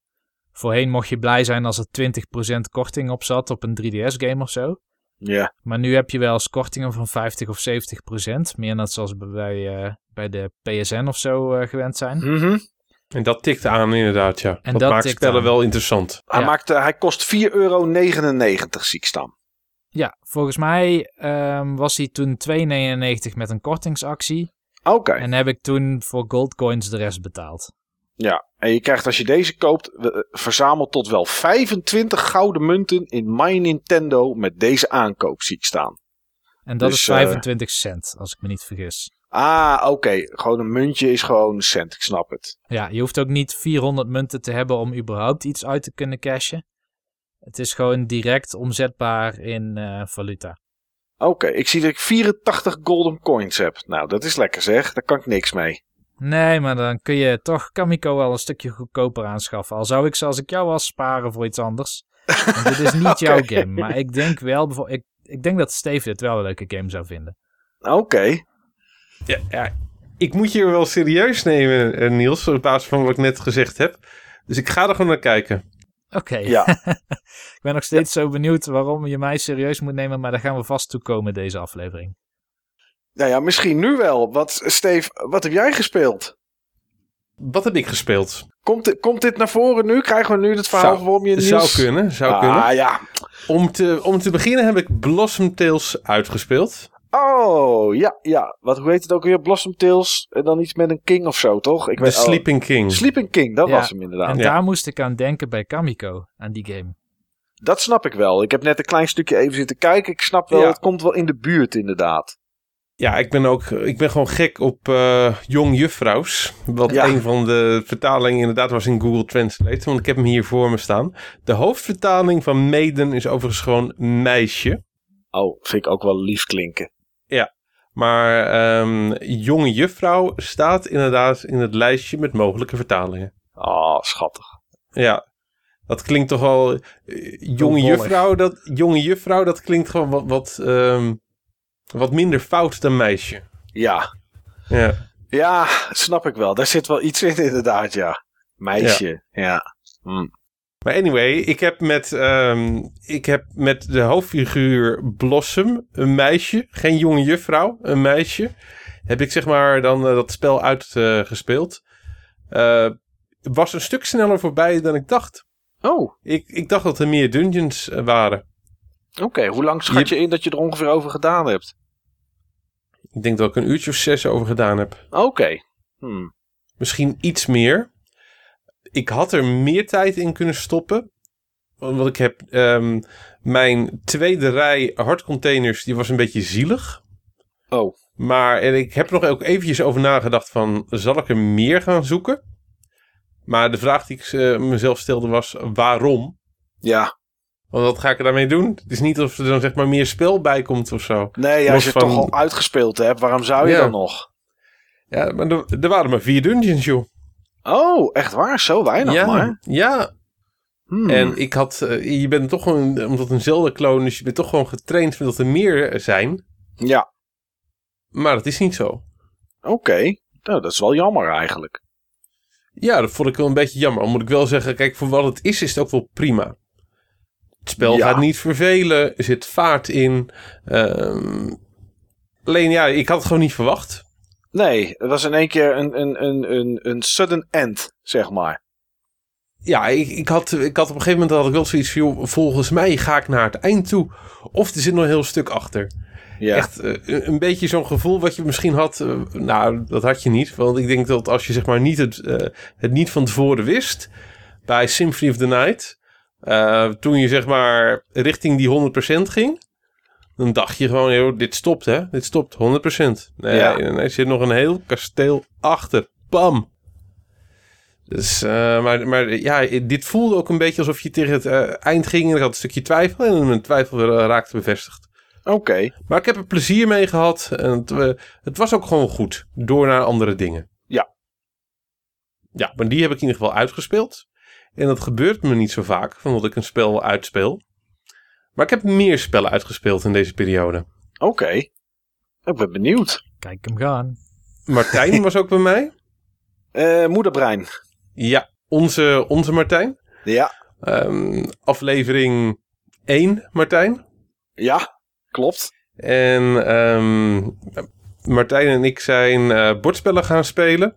Voorheen 0.51 0.89
mocht 0.89 1.07
je 1.09 1.19
blij 1.19 1.43
zijn 1.43 1.65
als 1.65 1.77
er 1.77 1.85
20% 1.91 2.69
korting 2.69 3.09
op 3.09 3.23
zat 3.23 3.49
op 3.49 3.63
een 3.63 3.75
3DS-game 3.81 4.41
of 4.43 4.49
zo. 4.49 4.75
Ja, 5.17 5.53
Maar 5.61 5.79
nu 5.79 5.95
heb 5.95 6.09
je 6.09 6.19
wel 6.19 6.33
eens 6.33 6.49
kortingen 6.49 6.93
van 6.93 7.07
50 7.07 7.49
of 7.49 7.59
70%. 7.59 8.57
Meer 8.57 8.75
net 8.75 8.91
zoals 8.91 9.13
bij, 9.17 9.83
eh, 9.83 9.93
bij 10.13 10.29
de 10.29 10.51
PSN 10.61 11.05
of 11.07 11.17
zo 11.17 11.53
eh, 11.53 11.67
gewend 11.67 11.97
zijn. 11.97 12.17
Mhm. 12.17 12.57
En 13.07 13.23
dat 13.23 13.43
tikt 13.43 13.65
aan 13.65 13.93
inderdaad, 13.93 14.39
ja. 14.41 14.59
En 14.61 14.71
dat, 14.71 14.81
dat 14.81 14.89
maakt 14.91 15.09
spellen 15.09 15.35
aan. 15.37 15.43
wel 15.43 15.61
interessant. 15.61 16.21
hij, 16.25 16.39
Ja. 16.39 16.45
maakt, 16.45 16.67
hij 16.67 16.93
kost 16.93 17.25
4,99 17.25 17.51
euro, 17.53 18.83
zie 18.83 18.99
ik 18.99 19.05
staan. 19.05 19.35
Ja, 19.99 20.17
volgens 20.19 20.57
mij 20.57 21.11
ehm, 21.15 21.75
was 21.75 21.97
hij 21.97 22.07
toen 22.07 22.37
2,99 22.37 23.35
met 23.35 23.49
een 23.49 23.61
kortingsactie. 23.61 24.53
Oké, 24.83 25.11
En 25.11 25.31
heb 25.33 25.47
ik 25.47 25.61
toen 25.61 26.01
voor 26.01 26.25
goldcoins 26.27 26.89
de 26.89 26.97
rest 26.97 27.21
betaald. 27.21 27.73
ja. 28.15 28.47
En 28.57 28.73
je 28.73 28.79
krijgt 28.79 29.05
als 29.05 29.17
je 29.17 29.23
deze 29.25 29.57
koopt, 29.57 29.95
eh, 29.97 30.07
verzameld 30.29 30.91
tot 30.91 31.07
wel 31.07 31.25
25 31.25 32.29
gouden 32.29 32.65
munten 32.65 33.05
in 33.05 33.35
My 33.35 33.57
Nintendo 33.57 34.33
met 34.33 34.59
deze 34.59 34.89
aankoop, 34.89 35.41
zie 35.41 35.55
ik 35.55 35.63
staan. 35.65 35.93
En 36.63 36.77
dat 36.77 36.89
Dus, 36.89 36.99
is 36.99 37.07
eh, 37.07 37.15
25 37.15 37.69
cent, 37.69 38.15
als 38.17 38.31
ik 38.31 38.41
me 38.41 38.47
niet 38.47 38.63
vergis. 38.63 39.11
Ah, 39.27 39.87
oké. 39.89 40.21
Gewoon 40.25 40.59
een 40.59 40.71
muntje 40.71 41.11
is 41.11 41.21
gewoon 41.21 41.55
een 41.55 41.61
cent, 41.61 41.93
ik 41.93 42.01
snap 42.01 42.29
het. 42.29 42.57
Ja, 42.67 42.87
je 42.87 42.99
hoeft 42.99 43.19
ook 43.19 43.27
niet 43.27 43.55
400 43.55 44.07
munten 44.07 44.41
te 44.41 44.51
hebben 44.51 44.77
om 44.77 44.93
überhaupt 44.95 45.43
iets 45.43 45.65
uit 45.65 45.83
te 45.83 45.93
kunnen 45.93 46.19
cashen. 46.19 46.65
Het 47.39 47.59
is 47.59 47.73
gewoon 47.73 48.05
direct 48.05 48.53
omzetbaar 48.53 49.39
in 49.39 49.77
eh, 49.77 50.05
valuta. 50.05 50.57
Oké, 51.17 51.47
ik 51.47 51.67
zie 51.67 51.81
dat 51.81 51.89
ik 51.89 51.99
84 51.99 52.77
golden 52.83 53.19
coins 53.19 53.57
heb. 53.57 53.77
Nou, 53.85 54.07
dat 54.07 54.23
is 54.23 54.35
lekker 54.35 54.61
zeg. 54.61 54.93
Daar 54.93 55.03
kan 55.03 55.17
ik 55.17 55.25
niks 55.25 55.51
mee. 55.51 55.83
Nee, 56.17 56.59
maar 56.59 56.75
dan 56.75 56.99
kun 57.01 57.15
je 57.15 57.39
toch 57.41 57.71
Kamiko 57.71 58.15
wel 58.15 58.31
een 58.31 58.37
stukje 58.37 58.69
goedkoper 58.69 59.25
aanschaffen. 59.25 59.77
Al 59.77 59.85
zou 59.85 60.05
ik 60.07 60.15
zoals 60.15 60.37
ik 60.37 60.49
jou 60.49 60.67
was 60.67 60.85
sparen 60.85 61.33
voor 61.33 61.45
iets 61.45 61.59
anders. 61.59 62.03
Want 62.25 62.63
dit 62.63 62.79
is 62.79 62.93
niet 63.03 63.19
jouw 63.19 63.41
game. 63.43 63.81
Maar 63.81 63.97
ik 63.97 64.13
denk 64.13 64.39
wel, 64.39 64.89
ik, 64.89 65.03
ik 65.23 65.43
denk 65.43 65.57
dat 65.57 65.71
Steve 65.71 66.09
dit 66.09 66.21
wel 66.21 66.37
een 66.37 66.43
leuke 66.43 66.65
game 66.67 66.89
zou 66.89 67.05
vinden. 67.05 67.37
Oké. 67.79 68.37
Ja, 69.25 69.39
ja, 69.49 69.73
ik 70.17 70.33
moet 70.33 70.51
je 70.51 70.65
wel 70.65 70.85
serieus 70.85 71.43
nemen, 71.43 71.95
eh, 71.95 72.09
Niels, 72.09 72.47
op 72.47 72.61
basis 72.61 72.89
van 72.89 73.01
wat 73.01 73.11
ik 73.11 73.17
net 73.17 73.39
gezegd 73.39 73.77
heb. 73.77 73.97
Dus 74.45 74.57
ik 74.57 74.69
ga 74.69 74.89
er 74.89 74.95
gewoon 74.95 75.07
naar 75.07 75.19
kijken. 75.19 75.63
Oké. 76.09 76.37
Ja. 76.37 76.67
ik 77.55 77.59
ben 77.61 77.73
nog 77.73 77.83
steeds 77.83 78.11
zo 78.11 78.29
benieuwd 78.29 78.65
waarom 78.65 79.05
je 79.05 79.17
mij 79.17 79.37
serieus 79.37 79.79
moet 79.79 79.93
nemen. 79.93 80.19
Maar 80.19 80.31
daar 80.31 80.39
gaan 80.39 80.55
we 80.55 80.63
vast 80.63 80.89
toe 80.89 81.01
komen 81.01 81.33
deze 81.33 81.57
aflevering. 81.57 82.15
Nou 83.13 83.29
ja, 83.29 83.39
misschien 83.39 83.79
nu 83.79 83.97
wel. 83.97 84.31
Wat, 84.31 84.61
Steve, 84.65 85.09
wat 85.29 85.43
heb 85.43 85.51
jij 85.51 85.71
gespeeld? 85.71 86.37
Wat 87.35 87.63
heb 87.63 87.75
ik 87.75 87.85
gespeeld? 87.87 88.47
Komt, 88.63 88.85
dit- 88.85 88.99
komt 88.99 89.21
dit 89.21 89.37
naar 89.37 89.49
voren 89.49 89.85
nu? 89.85 90.01
Krijgen 90.01 90.35
we 90.39 90.47
nu 90.47 90.55
het 90.55 90.67
verhaal 90.67 90.93
Zou- 90.93 91.03
waarom 91.03 91.25
je 91.25 91.41
Zou 91.41 91.61
Niels... 91.61 91.75
kunnen, 91.75 92.11
zou 92.11 92.33
ah, 92.33 92.39
kunnen. 92.39 92.75
ja. 92.75 92.99
Om 93.47 93.71
te, 93.71 93.99
om 94.03 94.19
te 94.19 94.29
beginnen 94.31 94.65
heb 94.65 94.77
ik 94.77 94.99
Blossom 94.99 95.55
Tales 95.55 96.03
uitgespeeld. 96.03 96.89
Oh, 97.11 97.95
ja, 97.95 98.17
ja. 98.21 98.57
Wat, 98.59 98.77
hoe 98.77 98.91
heet 98.91 99.01
het 99.01 99.11
ook 99.13 99.23
weer? 99.23 99.39
Blossom 99.41 99.73
Tales 99.75 100.27
en 100.29 100.43
dan 100.43 100.59
iets 100.59 100.73
met 100.73 100.89
een 100.89 101.01
king 101.03 101.25
of 101.27 101.35
zo, 101.37 101.59
toch? 101.59 101.89
Ik 101.89 101.97
The 101.97 102.03
weet- 102.03 102.15
oh, 102.17 102.19
Sleeping 102.23 102.63
King. 102.65 102.91
Sleeping 102.91 103.31
King, 103.31 103.55
dat 103.55 103.67
Ja, 103.67 103.73
was 103.73 103.89
hem 103.89 104.01
inderdaad. 104.01 104.29
En 104.29 104.37
Ja. 104.37 104.43
daar 104.43 104.63
moest 104.63 104.87
ik 104.87 104.99
aan 104.99 105.15
denken 105.15 105.49
bij 105.49 105.63
Kamiko, 105.63 106.23
aan 106.37 106.51
die 106.51 106.65
game. 106.65 106.95
Dat 107.53 107.81
snap 107.81 108.05
ik 108.05 108.13
wel. 108.13 108.43
Ik 108.43 108.51
heb 108.51 108.63
net 108.63 108.77
een 108.79 108.85
klein 108.85 109.07
stukje 109.07 109.37
even 109.37 109.53
zitten 109.53 109.77
kijken. 109.77 110.11
Ik 110.13 110.21
snap 110.21 110.49
wel, 110.49 110.61
Ja. 110.61 110.67
het 110.67 110.79
komt 110.79 111.01
wel 111.01 111.13
in 111.13 111.25
de 111.25 111.35
buurt 111.37 111.75
inderdaad. 111.75 112.37
Ja, 112.95 113.17
ik 113.17 113.29
ben 113.29 113.45
ook 113.45 113.63
ik 113.71 113.97
ben 113.97 114.09
gewoon 114.09 114.27
gek 114.27 114.59
op 114.59 114.87
eh, 114.87 115.35
jong 115.47 115.77
juffrouws. 115.77 116.53
Wat 116.65 116.91
Ja. 116.91 117.05
een 117.07 117.21
van 117.21 117.45
de 117.45 117.81
vertalingen 117.85 118.39
inderdaad 118.39 118.71
was 118.71 118.85
in 118.85 119.01
Google 119.01 119.25
Translate. 119.25 119.85
Want 119.85 119.99
ik 119.99 120.05
heb 120.05 120.15
hem 120.15 120.25
hier 120.25 120.43
voor 120.43 120.69
me 120.69 120.77
staan. 120.77 121.15
De 121.43 121.53
hoofdvertaling 121.53 122.43
van 122.43 122.69
Maiden 122.69 123.13
is 123.13 123.27
overigens 123.27 123.61
gewoon 123.61 123.93
meisje. 124.21 124.83
Oh, 125.29 125.57
vind 125.61 125.85
ik 125.85 125.91
ook 125.91 126.03
wel 126.03 126.21
lief 126.23 126.43
klinken. 126.43 126.91
Maar 127.99 128.45
ehm, 128.45 129.13
jonge 129.23 129.73
juffrouw 129.73 130.33
staat 130.35 130.87
inderdaad 130.87 131.43
in 131.43 131.57
het 131.57 131.73
lijstje 131.73 132.17
met 132.17 132.33
mogelijke 132.33 132.75
vertalingen. 132.75 133.33
Oh, 133.53 133.99
schattig. 133.99 134.45
Ja, 134.89 135.27
dat 135.85 136.01
klinkt 136.01 136.29
toch 136.29 136.39
wel... 136.41 136.73
eh, 137.05 137.37
jonge, 137.39 137.81
juffrouw, 137.81 138.35
dat, 138.35 138.59
jonge 138.73 139.01
juffrouw, 139.01 139.43
dat 139.43 139.61
klinkt 139.61 139.89
gewoon 139.89 140.09
wat, 140.09 140.23
wat, 140.27 140.59
ehm, 140.61 141.13
wat 141.93 142.11
minder 142.11 142.39
fout 142.39 142.81
dan 142.81 142.97
meisje. 142.97 143.43
Ja. 143.65 144.15
Ja. 144.67 144.93
Ja, 145.27 145.67
snap 145.91 146.25
ik 146.25 146.35
wel. 146.35 146.53
Daar 146.53 146.67
zit 146.67 146.87
wel 146.87 147.01
iets 147.01 147.23
in 147.23 147.35
inderdaad, 147.37 147.93
ja. 147.93 148.23
Meisje, 148.55 149.23
ja. 149.31 149.75
Hm. 150.01 150.27
Maar 150.85 150.93
anyway, 150.95 151.31
ik 151.31 151.59
heb 151.59 151.79
met, 151.79 152.13
ehm, 152.13 152.83
ik 153.05 153.25
heb 153.25 153.45
met 153.53 153.81
de 153.91 153.99
hoofdfiguur 154.01 155.13
Blossom, 155.17 155.87
een 155.91 156.15
meisje, 156.15 156.67
geen 156.69 156.97
jonge 156.97 157.23
juffrouw, 157.23 157.77
een 157.81 158.01
meisje, 158.01 158.51
heb 159.03 159.21
ik 159.21 159.31
zeg 159.31 159.45
maar 159.45 159.81
dan 159.81 160.07
eh, 160.07 160.13
dat 160.13 160.31
spel 160.31 160.61
uitgespeeld. 160.61 161.81
Eh 162.49 162.89
was 163.41 163.73
een 163.73 163.81
stuk 163.81 164.03
sneller 164.05 164.39
voorbij 164.39 164.81
dan 164.81 164.95
ik 164.95 165.07
dacht. 165.07 165.45
Oh, 165.81 166.13
Ik, 166.21 166.47
ik 166.47 166.69
dacht 166.69 166.83
dat 166.83 166.99
er 166.99 167.07
meer 167.07 167.29
dungeons 167.31 167.89
eh, 167.89 168.03
waren. 168.03 168.45
oké. 169.21 169.47
Hoe 169.47 169.63
lang 169.63 169.83
schat 169.83 170.09
je 170.09 170.15
in 170.17 170.29
dat 170.29 170.43
je 170.43 170.49
er 170.49 170.57
ongeveer 170.57 170.87
over 170.87 171.09
gedaan 171.09 171.45
hebt? 171.47 171.75
Ik 173.11 173.23
denk 173.23 173.37
dat 173.37 173.49
ik 173.49 173.55
een 173.55 173.69
uurtje 173.69 173.89
of 173.89 173.95
zes 173.95 174.25
over 174.25 174.47
gedaan 174.47 174.77
heb. 174.77 175.05
Oké. 175.09 175.63
Hm. 175.97 176.27
Misschien 176.77 177.17
iets 177.21 177.45
meer. 177.45 177.91
Ik 178.91 179.09
had 179.09 179.33
er 179.33 179.45
meer 179.45 179.87
tijd 179.87 180.17
in 180.17 180.33
kunnen 180.33 180.55
stoppen. 180.55 181.11
Want 181.77 182.07
ik 182.07 182.15
heb 182.17 182.41
ehm, 182.49 183.01
mijn 183.41 184.01
tweede 184.05 184.49
rij 184.49 184.91
hardcontainers, 184.95 185.83
die 185.83 185.95
was 185.95 186.09
een 186.09 186.15
beetje 186.15 186.41
zielig. 186.41 187.01
Oh, 187.69 187.95
Maar 188.15 188.57
en 188.57 188.75
ik 188.77 188.93
heb 188.93 189.07
er 189.07 189.13
nog 189.13 189.23
ook 189.23 189.43
eventjes 189.43 189.81
over 189.81 190.01
nagedacht 190.01 190.49
van, 190.49 190.85
zal 190.89 191.17
ik 191.17 191.29
er 191.29 191.37
meer 191.37 191.81
gaan 191.81 192.05
zoeken? 192.05 192.43
Maar 193.45 193.71
de 193.71 193.77
vraag 193.77 194.05
die 194.05 194.17
ik 194.17 194.23
eh, 194.25 194.57
mezelf 194.57 194.99
stelde 194.99 195.27
was, 195.27 195.55
waarom? 195.73 196.37
ja. 196.79 197.17
Want 197.69 197.85
wat 197.85 197.99
ga 197.99 198.09
ik 198.09 198.17
er 198.17 198.23
daarmee 198.23 198.47
doen? 198.47 198.69
Het 198.83 198.91
is 198.91 198.99
niet 198.99 199.19
of 199.19 199.37
er 199.37 199.45
dan 199.45 199.61
zeg 199.61 199.73
maar 199.73 199.87
meer 199.87 200.05
spel 200.05 200.41
bij 200.41 200.61
komt 200.61 200.91
of 200.91 201.01
zo. 201.01 201.29
Nee, 201.31 201.71
als 201.71 201.83
je 201.83 201.89
het 201.89 201.99
van- 201.99 202.09
toch 202.09 202.17
al 202.19 202.33
uitgespeeld 202.39 202.97
hebt, 202.97 203.19
waarom 203.19 203.43
zou 203.43 203.67
je 203.67 203.73
Ja. 203.73 203.79
dan 203.79 203.91
nog? 203.91 204.31
Ja, 205.07 205.31
maar 205.31 205.47
er, 205.47 205.65
er 205.79 205.89
waren 205.89 206.09
maar 206.09 206.21
vier 206.21 206.41
dungeons, 206.41 206.85
joh. 206.85 207.05
Oh, 207.63 208.09
echt 208.13 208.33
waar? 208.33 208.59
Zo 208.59 208.83
weinig 208.83 209.13
ja, 209.13 209.25
maar? 209.25 209.57
ja, 209.61 210.17
Hmm. 210.85 211.09
En 211.09 211.37
ik 211.37 211.53
had, 211.53 211.81
eh, 211.81 212.21
je 212.21 212.27
bent 212.27 212.49
toch 212.49 212.63
gewoon, 212.63 213.05
omdat 213.05 213.29
een 213.29 213.41
Zelda-kloon 213.41 214.05
is, 214.05 214.17
je 214.17 214.23
bent 214.23 214.35
toch 214.35 214.49
gewoon 214.49 214.67
getraind 214.67 215.19
met 215.19 215.27
dat 215.27 215.37
er 215.37 215.45
meer 215.45 215.99
zijn. 215.99 216.45
Ja, 216.75 217.13
Maar 218.09 218.35
dat 218.35 218.45
is 218.45 218.59
niet 218.59 218.75
zo. 218.75 219.03
oké. 219.61 220.01
Nou, 220.43 220.61
dat 220.61 220.71
is 220.71 220.79
wel 220.79 220.95
jammer 220.95 221.29
eigenlijk. 221.31 221.83
Ja, 222.73 223.01
dat 223.01 223.11
vond 223.11 223.29
ik 223.29 223.35
wel 223.35 223.47
een 223.47 223.53
beetje 223.53 223.79
jammer. 223.79 224.03
Al 224.03 224.09
moet 224.09 224.21
ik 224.21 224.29
wel 224.29 224.47
zeggen, 224.47 224.75
kijk, 224.75 224.95
voor 224.95 225.07
wat 225.09 225.23
het 225.23 225.39
is, 225.45 225.61
is 225.61 225.69
het 225.75 225.83
ook 225.83 225.89
wel 225.91 226.09
prima. 226.13 226.55
Het 227.59 227.69
spel 227.69 227.97
Ja. 227.97 228.07
gaat 228.07 228.19
niet 228.19 228.37
vervelen, 228.37 229.17
er 229.17 229.23
zit 229.23 229.45
vaart 229.45 229.89
in. 229.89 230.29
Ehm, 230.65 231.53
alleen 232.43 232.71
ja, 232.71 232.85
ik 232.85 233.07
had 233.07 233.17
het 233.17 233.25
gewoon 233.27 233.41
niet 233.41 233.53
verwacht. 233.53 234.03
Nee, 234.51 234.87
het 234.97 235.09
was 235.09 235.23
in 235.23 235.33
één 235.33 235.47
keer 235.47 235.75
een, 235.77 235.99
een, 235.99 236.23
een, 236.23 236.51
een, 236.51 236.79
een 236.81 237.01
sudden 237.01 237.47
end, 237.49 237.93
zeg 238.01 238.29
maar. 238.29 238.61
Ja, 239.63 239.87
ik, 239.87 240.07
ik, 240.07 240.27
had, 240.27 240.51
ik 240.51 240.77
had 240.77 240.89
op 240.89 240.95
een 240.95 241.01
gegeven 241.01 241.19
moment 241.19 241.37
had 241.37 241.47
ik 241.47 241.53
wel 241.53 241.65
zoiets 241.65 241.91
van, 241.91 242.01
joh, 242.01 242.25
volgens 242.25 242.69
mij 242.69 242.97
ga 242.97 243.17
ik 243.17 243.27
naar 243.27 243.43
het 243.43 243.55
eind 243.55 243.87
toe. 243.87 244.11
Of 244.51 244.75
er 244.75 244.81
zit 244.81 244.93
nog 244.93 245.03
een 245.03 245.09
heel 245.09 245.23
stuk 245.23 245.49
achter. 245.49 245.91
Ja, 246.39 246.55
Echt 246.55 246.79
eh, 246.79 246.93
een 247.05 247.27
een 247.27 247.39
beetje 247.39 247.67
zo'n 247.67 247.85
gevoel 247.85 248.19
wat 248.19 248.35
je 248.35 248.43
misschien 248.43 248.73
had. 248.73 248.99
eh, 248.99 249.23
nou, 249.33 249.83
dat 249.87 250.03
had 250.03 250.23
je 250.23 250.29
niet. 250.29 250.55
Want 250.55 250.77
ik 250.77 250.87
denk 250.87 251.07
dat 251.07 251.27
als 251.27 251.47
je 251.47 251.53
zeg 251.53 251.65
maar 251.65 251.79
niet 251.81 251.97
het, 251.97 252.19
eh, 252.19 252.47
het 252.77 252.91
niet 252.91 253.09
van 253.09 253.25
tevoren 253.25 253.63
wist. 253.65 254.09
Bij 254.65 254.87
Symphony 254.87 255.31
of 255.31 255.37
the 255.37 255.47
Night. 255.47 255.97
toen 256.99 257.17
je 257.19 257.27
zeg 257.27 257.45
maar 257.45 258.03
richting 258.11 258.57
die 258.57 258.67
100% 258.69 259.29
ging. 259.29 259.61
Dan 260.39 260.53
dacht 260.53 260.77
je 260.77 260.87
gewoon, 260.87 261.13
joh, 261.13 261.37
dit 261.37 261.55
stopt 261.55 261.85
hè. 261.85 262.09
Dit 262.09 262.25
stopt 262.25 262.55
100%. 262.55 263.31
Nee, 263.35 263.55
Ja. 263.57 263.77
nee, 263.77 263.91
er 263.91 264.09
zit 264.09 264.27
nog 264.27 264.41
een 264.41 264.51
heel 264.51 264.81
kasteel 264.85 265.43
achter. 265.59 266.07
Bam. 266.29 266.71
Dus, 268.05 268.41
eh, 268.41 268.83
maar, 268.83 269.07
maar 269.07 269.29
ja, 269.29 269.65
dit 269.81 270.05
voelde 270.05 270.35
ook 270.35 270.49
een 270.49 270.57
beetje 270.57 270.81
alsof 270.81 270.99
je 270.99 271.09
tegen 271.09 271.33
het 271.33 271.45
eh, 271.45 271.85
eind 271.85 272.07
ging. 272.07 272.29
En 272.29 272.35
ik 272.35 272.41
had 272.41 272.49
een 272.49 272.55
stukje 272.55 272.81
twijfel. 272.81 273.25
En 273.25 273.47
mijn 273.47 273.61
twijfel 273.61 273.99
eh, 273.99 274.25
raakte 274.27 274.57
bevestigd. 274.57 275.07
oké. 275.43 275.89
Maar 276.07 276.19
ik 276.19 276.25
heb 276.25 276.35
er 276.35 276.45
plezier 276.45 276.87
mee 276.87 277.07
gehad. 277.07 277.51
En 277.57 277.71
het, 277.71 278.19
het 278.41 278.57
was 278.57 278.73
ook 278.73 278.85
gewoon 278.85 279.09
goed. 279.09 279.45
Door 279.53 279.87
naar 279.87 280.03
andere 280.03 280.35
dingen. 280.35 280.69
Ja. 280.85 281.13
Ja, 282.51 282.73
maar 282.75 282.87
die 282.87 283.01
heb 283.01 283.11
ik 283.11 283.21
in 283.21 283.27
ieder 283.27 283.41
geval 283.41 283.57
uitgespeeld. 283.57 284.25
En 284.73 284.87
dat 284.87 284.99
gebeurt 284.99 285.41
me 285.41 285.55
niet 285.55 285.71
zo 285.71 285.83
vaak. 285.83 286.15
Van 286.19 286.33
dat 286.33 286.45
ik 286.45 286.55
een 286.55 286.63
spel 286.63 287.03
uitspeel. 287.03 287.61
Maar 288.59 288.67
ik 288.71 288.73
heb 288.73 288.83
meer 288.83 289.19
spellen 289.19 289.51
uitgespeeld 289.51 290.03
in 290.03 290.13
deze 290.13 290.33
periode. 290.33 290.85
Oké. 291.19 291.49
Ik 292.43 292.55
ben 292.55 292.71
benieuwd. 292.71 293.23
Kijk 293.39 293.65
hem 293.65 293.77
gaan. 293.77 294.17
Martijn 294.65 295.21
was 295.21 295.35
ook 295.35 295.49
bij 295.49 295.57
mij. 295.57 295.91
Eh, 296.71 297.07
moederbrein. 297.07 297.65
Ja, 298.13 298.49
onze, 298.67 299.25
onze 299.27 299.51
Martijn. 299.51 299.99
Ja, 300.23 300.51
Ehm, 300.79 301.45
aflevering 301.63 302.59
1, 303.05 303.49
Martijn. 303.51 304.05
ja, 304.53 304.99
klopt. 305.29 305.71
En 305.95 306.65
ehm, 306.65 307.49
Martijn 308.23 308.67
en 308.67 308.83
ik 308.83 308.99
zijn 308.99 309.51
eh, 309.51 309.79
bordspellen 309.79 310.23
gaan 310.23 310.43
spelen. 310.43 310.95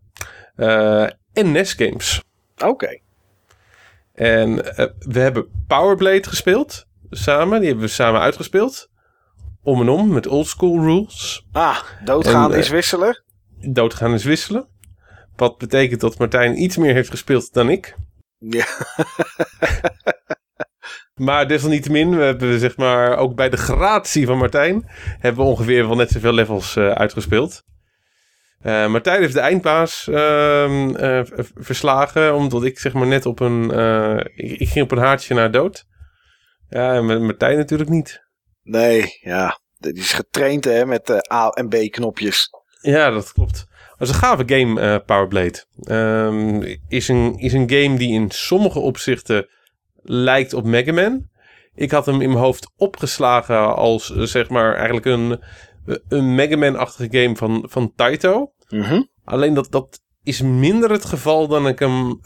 Eh, 0.54 1.02
en 1.32 1.52
NES 1.52 1.72
games. 1.72 2.22
Oké. 2.64 3.00
En 4.12 4.54
we 4.98 5.18
hebben 5.18 5.64
Powerblade 5.66 6.28
gespeeld. 6.28 6.90
Samen. 7.14 7.58
Die 7.58 7.68
hebben 7.68 7.86
we 7.86 7.92
samen 7.92 8.20
uitgespeeld. 8.20 8.90
Om 9.62 9.80
en 9.80 9.88
om. 9.88 10.12
Met 10.12 10.26
oldschool 10.26 10.80
rules. 10.80 11.46
Ah, 11.52 11.78
doodgaan 12.04 12.50
En, 12.50 12.52
eh, 12.52 12.58
is 12.58 12.68
wisselen. 12.68 13.22
Doodgaan 13.60 14.14
is 14.14 14.24
wisselen. 14.24 14.68
Wat 15.36 15.58
betekent 15.58 16.00
dat 16.00 16.18
Martijn 16.18 16.62
iets 16.62 16.76
meer 16.76 16.94
heeft 16.94 17.10
gespeeld 17.10 17.52
dan 17.52 17.68
ik. 17.68 17.96
Ja. 18.38 18.66
Maar 21.14 21.48
desalniettemin, 21.48 22.16
we 22.16 22.22
hebben 22.22 22.58
zeg 22.58 22.76
maar 22.76 23.16
ook 23.16 23.34
bij 23.34 23.48
de 23.48 23.56
gratie 23.56 24.26
van 24.26 24.38
Martijn... 24.38 24.84
hebben 25.18 25.44
we 25.44 25.50
ongeveer 25.50 25.86
wel 25.86 25.96
net 25.96 26.10
zoveel 26.10 26.32
levels 26.32 26.76
eh, 26.76 26.90
uitgespeeld. 26.90 27.62
Eh, 28.60 28.86
Martijn 28.86 29.20
heeft 29.20 29.34
de 29.34 29.40
eindbaas 29.40 30.08
ehm, 30.08 30.94
eh, 30.94 31.20
verslagen, 31.54 32.34
omdat 32.34 32.64
ik 32.64 32.78
zeg 32.78 32.92
maar 32.92 33.06
net 33.06 33.26
op 33.26 33.40
een... 33.40 33.70
ik, 34.34 34.58
ik 34.58 34.68
ging 34.68 34.84
op 34.84 34.90
een 34.90 35.04
haartje 35.04 35.34
naar 35.34 35.50
dood. 35.50 35.84
Ja, 36.73 36.95
en 36.95 37.07
met 37.07 37.20
Martijn 37.20 37.57
natuurlijk 37.57 37.91
niet. 37.91 38.23
Nee, 38.62 39.18
ja. 39.20 39.61
Die 39.79 39.93
is 39.93 40.12
getraind 40.12 40.64
hè, 40.64 40.87
met 40.87 41.11
eh, 41.11 41.37
A- 41.37 41.49
en 41.49 41.68
B-knopjes. 41.68 42.49
Ja, 42.81 43.11
dat 43.11 43.33
klopt. 43.33 43.66
Dat 43.99 44.09
is 44.09 44.14
een 44.14 44.20
gave 44.20 44.43
game, 44.47 44.81
eh 44.81 44.97
Powerblade. 45.07 45.64
Ehm, 45.81 46.77
is, 46.89 47.09
een, 47.09 47.39
is 47.39 47.53
een 47.53 47.70
game 47.70 47.99
die 47.99 48.12
in 48.12 48.31
sommige 48.31 48.79
opzichten 48.79 49.49
lijkt 50.03 50.55
op 50.55 50.64
Mega 50.64 50.93
Man. 50.93 51.29
Ik 51.75 51.91
had 51.91 52.07
hem 52.07 52.20
in 52.20 52.29
mijn 52.29 52.45
hoofd 52.45 52.73
opgeslagen 52.77 53.75
als 53.77 54.12
eh, 54.14 54.23
zeg 54.23 54.49
maar 54.49 54.75
eigenlijk 54.75 55.07
een, 55.07 55.43
een 56.09 56.35
Mega 56.35 56.57
Man-achtige 56.57 57.20
game 57.20 57.37
van, 57.37 57.66
van 57.68 57.93
Taito. 57.95 58.53
Mhm. 58.68 59.03
Alleen 59.25 59.55
dat, 59.55 59.70
dat 59.70 60.01
is 60.23 60.43
minder 60.43 60.91
het 60.91 61.05
geval 61.05 61.49
dan 61.49 61.68
ik 61.68 61.79
hem, 61.79 62.20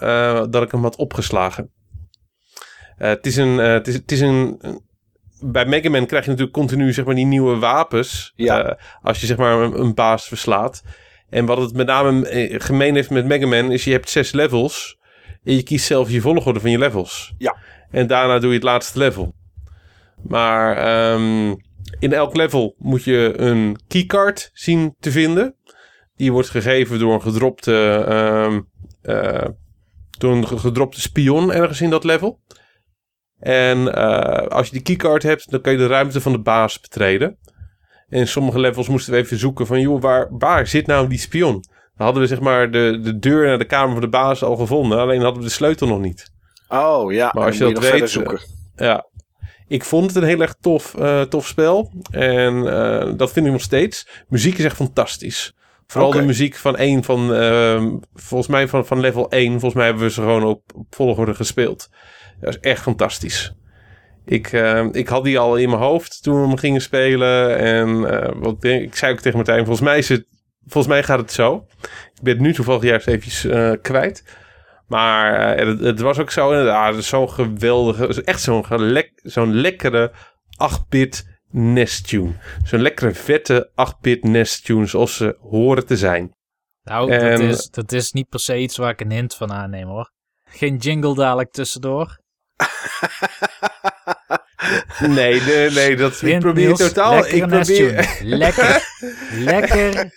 dat 0.50 0.62
ik 0.62 0.70
hem 0.70 0.82
had 0.82 0.96
opgeslagen. 0.96 1.70
Eh, 2.96 3.08
het 3.08 3.26
is 3.26 3.36
een, 3.36 3.60
eh, 3.60 3.72
het 3.72 3.86
is, 3.88 3.94
het 3.94 4.12
is 4.12 4.20
een, 4.20 4.60
bij 5.40 5.66
Mega 5.66 5.90
Man 5.90 6.06
krijg 6.06 6.24
je 6.24 6.30
natuurlijk 6.30 6.56
continu 6.56 6.92
zeg 6.92 7.04
maar 7.04 7.14
die 7.14 7.26
nieuwe 7.26 7.56
wapens. 7.58 8.32
Ja. 8.36 8.62
eh, 8.62 8.74
als 9.02 9.20
je 9.20 9.26
zeg 9.26 9.36
maar 9.36 9.58
een, 9.60 9.80
een 9.80 9.94
baas 9.94 10.28
verslaat. 10.28 10.82
En 11.30 11.46
wat 11.46 11.58
het 11.58 11.72
met 11.74 11.86
name 11.86 12.48
gemeen 12.58 12.94
heeft 12.94 13.10
met 13.10 13.26
Mega 13.26 13.46
Man 13.46 13.72
is 13.72 13.84
je 13.84 13.92
hebt 13.92 14.10
zes 14.10 14.32
levels. 14.32 14.98
En 15.44 15.54
je 15.54 15.62
kiest 15.62 15.86
zelf 15.86 16.10
je 16.10 16.20
volgorde 16.20 16.60
van 16.60 16.70
je 16.70 16.78
levels. 16.78 17.34
Ja. 17.38 17.56
En 17.90 18.06
daarna 18.06 18.38
doe 18.38 18.48
je 18.48 18.54
het 18.54 18.64
laatste 18.64 18.98
level. 18.98 19.34
Maar 20.22 20.76
ehm, 20.76 21.54
in 21.98 22.12
elk 22.12 22.36
level 22.36 22.74
moet 22.78 23.04
je 23.04 23.32
een 23.36 23.78
keycard 23.88 24.50
zien 24.52 24.94
te 25.00 25.10
vinden. 25.10 25.54
Die 26.16 26.32
wordt 26.32 26.48
gegeven 26.50 26.98
door 26.98 27.14
een 27.14 27.22
gedropte, 27.22 28.04
ehm, 28.08 28.60
eh, 29.02 29.48
door 30.18 30.32
een 30.32 30.46
ge- 30.46 30.58
gedropte 30.58 31.00
spion 31.00 31.52
ergens 31.52 31.80
in 31.80 31.90
dat 31.90 32.04
level. 32.04 32.40
En 33.38 33.94
eh, 33.94 34.46
als 34.46 34.66
je 34.66 34.72
die 34.72 34.82
keycard 34.82 35.22
hebt, 35.22 35.50
dan 35.50 35.60
kan 35.60 35.72
je 35.72 35.78
de 35.78 35.86
ruimte 35.86 36.20
van 36.20 36.32
de 36.32 36.40
baas 36.40 36.80
betreden. 36.80 37.38
En 38.08 38.18
in 38.18 38.28
sommige 38.28 38.60
levels 38.60 38.88
moesten 38.88 39.12
we 39.12 39.18
even 39.18 39.38
zoeken 39.38 39.66
van, 39.66 39.80
joh, 39.80 40.00
waar, 40.00 40.28
waar 40.30 40.66
zit 40.66 40.86
nou 40.86 41.08
die 41.08 41.18
spion? 41.18 41.64
Dan 41.96 42.06
hadden 42.06 42.22
we 42.22 42.28
zeg 42.28 42.40
maar 42.40 42.70
de, 42.70 42.98
de 43.02 43.18
deur 43.18 43.46
naar 43.46 43.58
de 43.58 43.64
kamer 43.64 43.92
van 43.92 44.00
de 44.00 44.08
baas 44.08 44.42
al 44.42 44.56
gevonden. 44.56 44.98
Alleen 44.98 45.20
hadden 45.20 45.42
we 45.42 45.48
de 45.48 45.54
sleutel 45.54 45.86
nog 45.86 46.00
niet. 46.00 46.30
Oh 46.68 47.12
ja, 47.12 47.30
Maar 47.34 47.44
als 47.44 47.58
je 47.58 47.72
dat 47.72 47.90
weet, 47.90 48.10
zoeken. 48.10 48.40
Ja. 48.76 49.06
Ik 49.68 49.84
vond 49.84 50.06
het 50.06 50.16
een 50.16 50.28
heel 50.28 50.40
erg 50.40 50.54
tof, 50.60 50.94
eh, 50.94 51.20
tof 51.20 51.46
spel. 51.46 51.92
En 52.10 52.66
eh, 52.66 53.12
dat 53.16 53.32
vind 53.32 53.46
ik 53.46 53.52
nog 53.52 53.60
steeds. 53.60 54.08
Muziek 54.28 54.58
is 54.58 54.64
echt 54.64 54.76
fantastisch. 54.76 55.54
Vooral 55.86 56.10
de 56.10 56.22
muziek 56.22 56.56
van 56.56 56.76
één 56.76 57.04
van, 57.04 57.34
ehm, 57.34 57.96
volgens 58.14 58.50
mij 58.50 58.68
van, 58.68 58.86
van 58.86 59.00
level 59.00 59.30
1. 59.30 59.50
Volgens 59.50 59.74
mij 59.74 59.84
hebben 59.84 60.02
we 60.02 60.10
ze 60.10 60.20
gewoon 60.20 60.44
op, 60.44 60.62
op 60.74 60.86
volgorde 60.90 61.34
gespeeld. 61.34 61.88
Dat 62.40 62.54
is 62.54 62.60
echt 62.60 62.82
fantastisch. 62.82 63.52
Ik, 64.24 64.52
eh, 64.52 64.86
ik 64.92 65.08
had 65.08 65.24
die 65.24 65.38
al 65.38 65.56
in 65.56 65.68
mijn 65.68 65.82
hoofd 65.82 66.22
toen 66.22 66.40
we 66.40 66.46
hem 66.46 66.56
gingen 66.56 66.80
spelen. 66.80 67.58
En 67.58 68.10
eh, 68.10 68.32
wat 68.36 68.52
ik 68.52 68.60
denk, 68.60 68.82
ik 68.82 68.96
zei 68.96 69.12
ook 69.12 69.18
tegen 69.18 69.36
Martijn, 69.36 69.58
volgens 69.58 69.80
mij, 69.86 69.98
is 69.98 70.08
het, 70.08 70.26
volgens 70.66 70.92
mij 70.92 71.02
gaat 71.02 71.18
het 71.18 71.32
zo. 71.32 71.66
Ik 72.14 72.22
ben 72.22 72.32
het 72.32 72.42
nu 72.42 72.52
toevallig 72.52 72.82
juist 72.82 73.06
even 73.06 73.52
eh, 73.52 73.80
kwijt. 73.82 74.24
Maar 74.86 75.56
het, 75.56 75.80
het 75.80 76.00
was 76.00 76.18
ook 76.18 76.30
zo 76.30 76.50
inderdaad. 76.50 77.04
Zo'n 77.04 77.30
geweldige, 77.30 78.22
echt 78.24 78.40
zo'n 78.40 78.64
zo'n 79.22 79.54
lekkere 79.54 80.12
8-bit 80.72 81.38
NES 81.50 82.00
tune. 82.02 82.32
Zo'n 82.64 82.80
lekkere 82.80 83.14
vette 83.14 83.70
8-bit 83.70 84.24
NES 84.24 84.60
tune 84.60 84.86
zoals 84.86 85.16
ze 85.16 85.36
horen 85.40 85.86
te 85.86 85.96
zijn. 85.96 86.34
Nou, 86.82 87.10
En- 87.12 87.30
dat, 87.30 87.40
is, 87.40 87.70
dat 87.70 87.92
is 87.92 88.12
niet 88.12 88.28
per 88.28 88.40
se 88.40 88.58
iets 88.58 88.76
waar 88.76 88.90
ik 88.90 89.00
een 89.00 89.10
hint 89.10 89.34
van 89.34 89.52
aanneem 89.52 89.88
hoor. 89.88 90.10
Geen 90.44 90.76
jingle 90.76 91.14
dadelijk 91.14 91.50
tussendoor. 91.50 92.18
Nee, 95.00 95.40
nee, 95.42 95.70
nee 95.70 95.96
dat, 95.96 96.22
ik 96.22 96.38
probeer 96.38 96.66
Niels. 96.66 96.78
totaal... 96.78 97.14
Lekkere 97.14 97.36
Ik 97.36 97.46
probeer. 97.48 98.16
Lekker. 98.22 98.82
Lekker. 99.50 100.10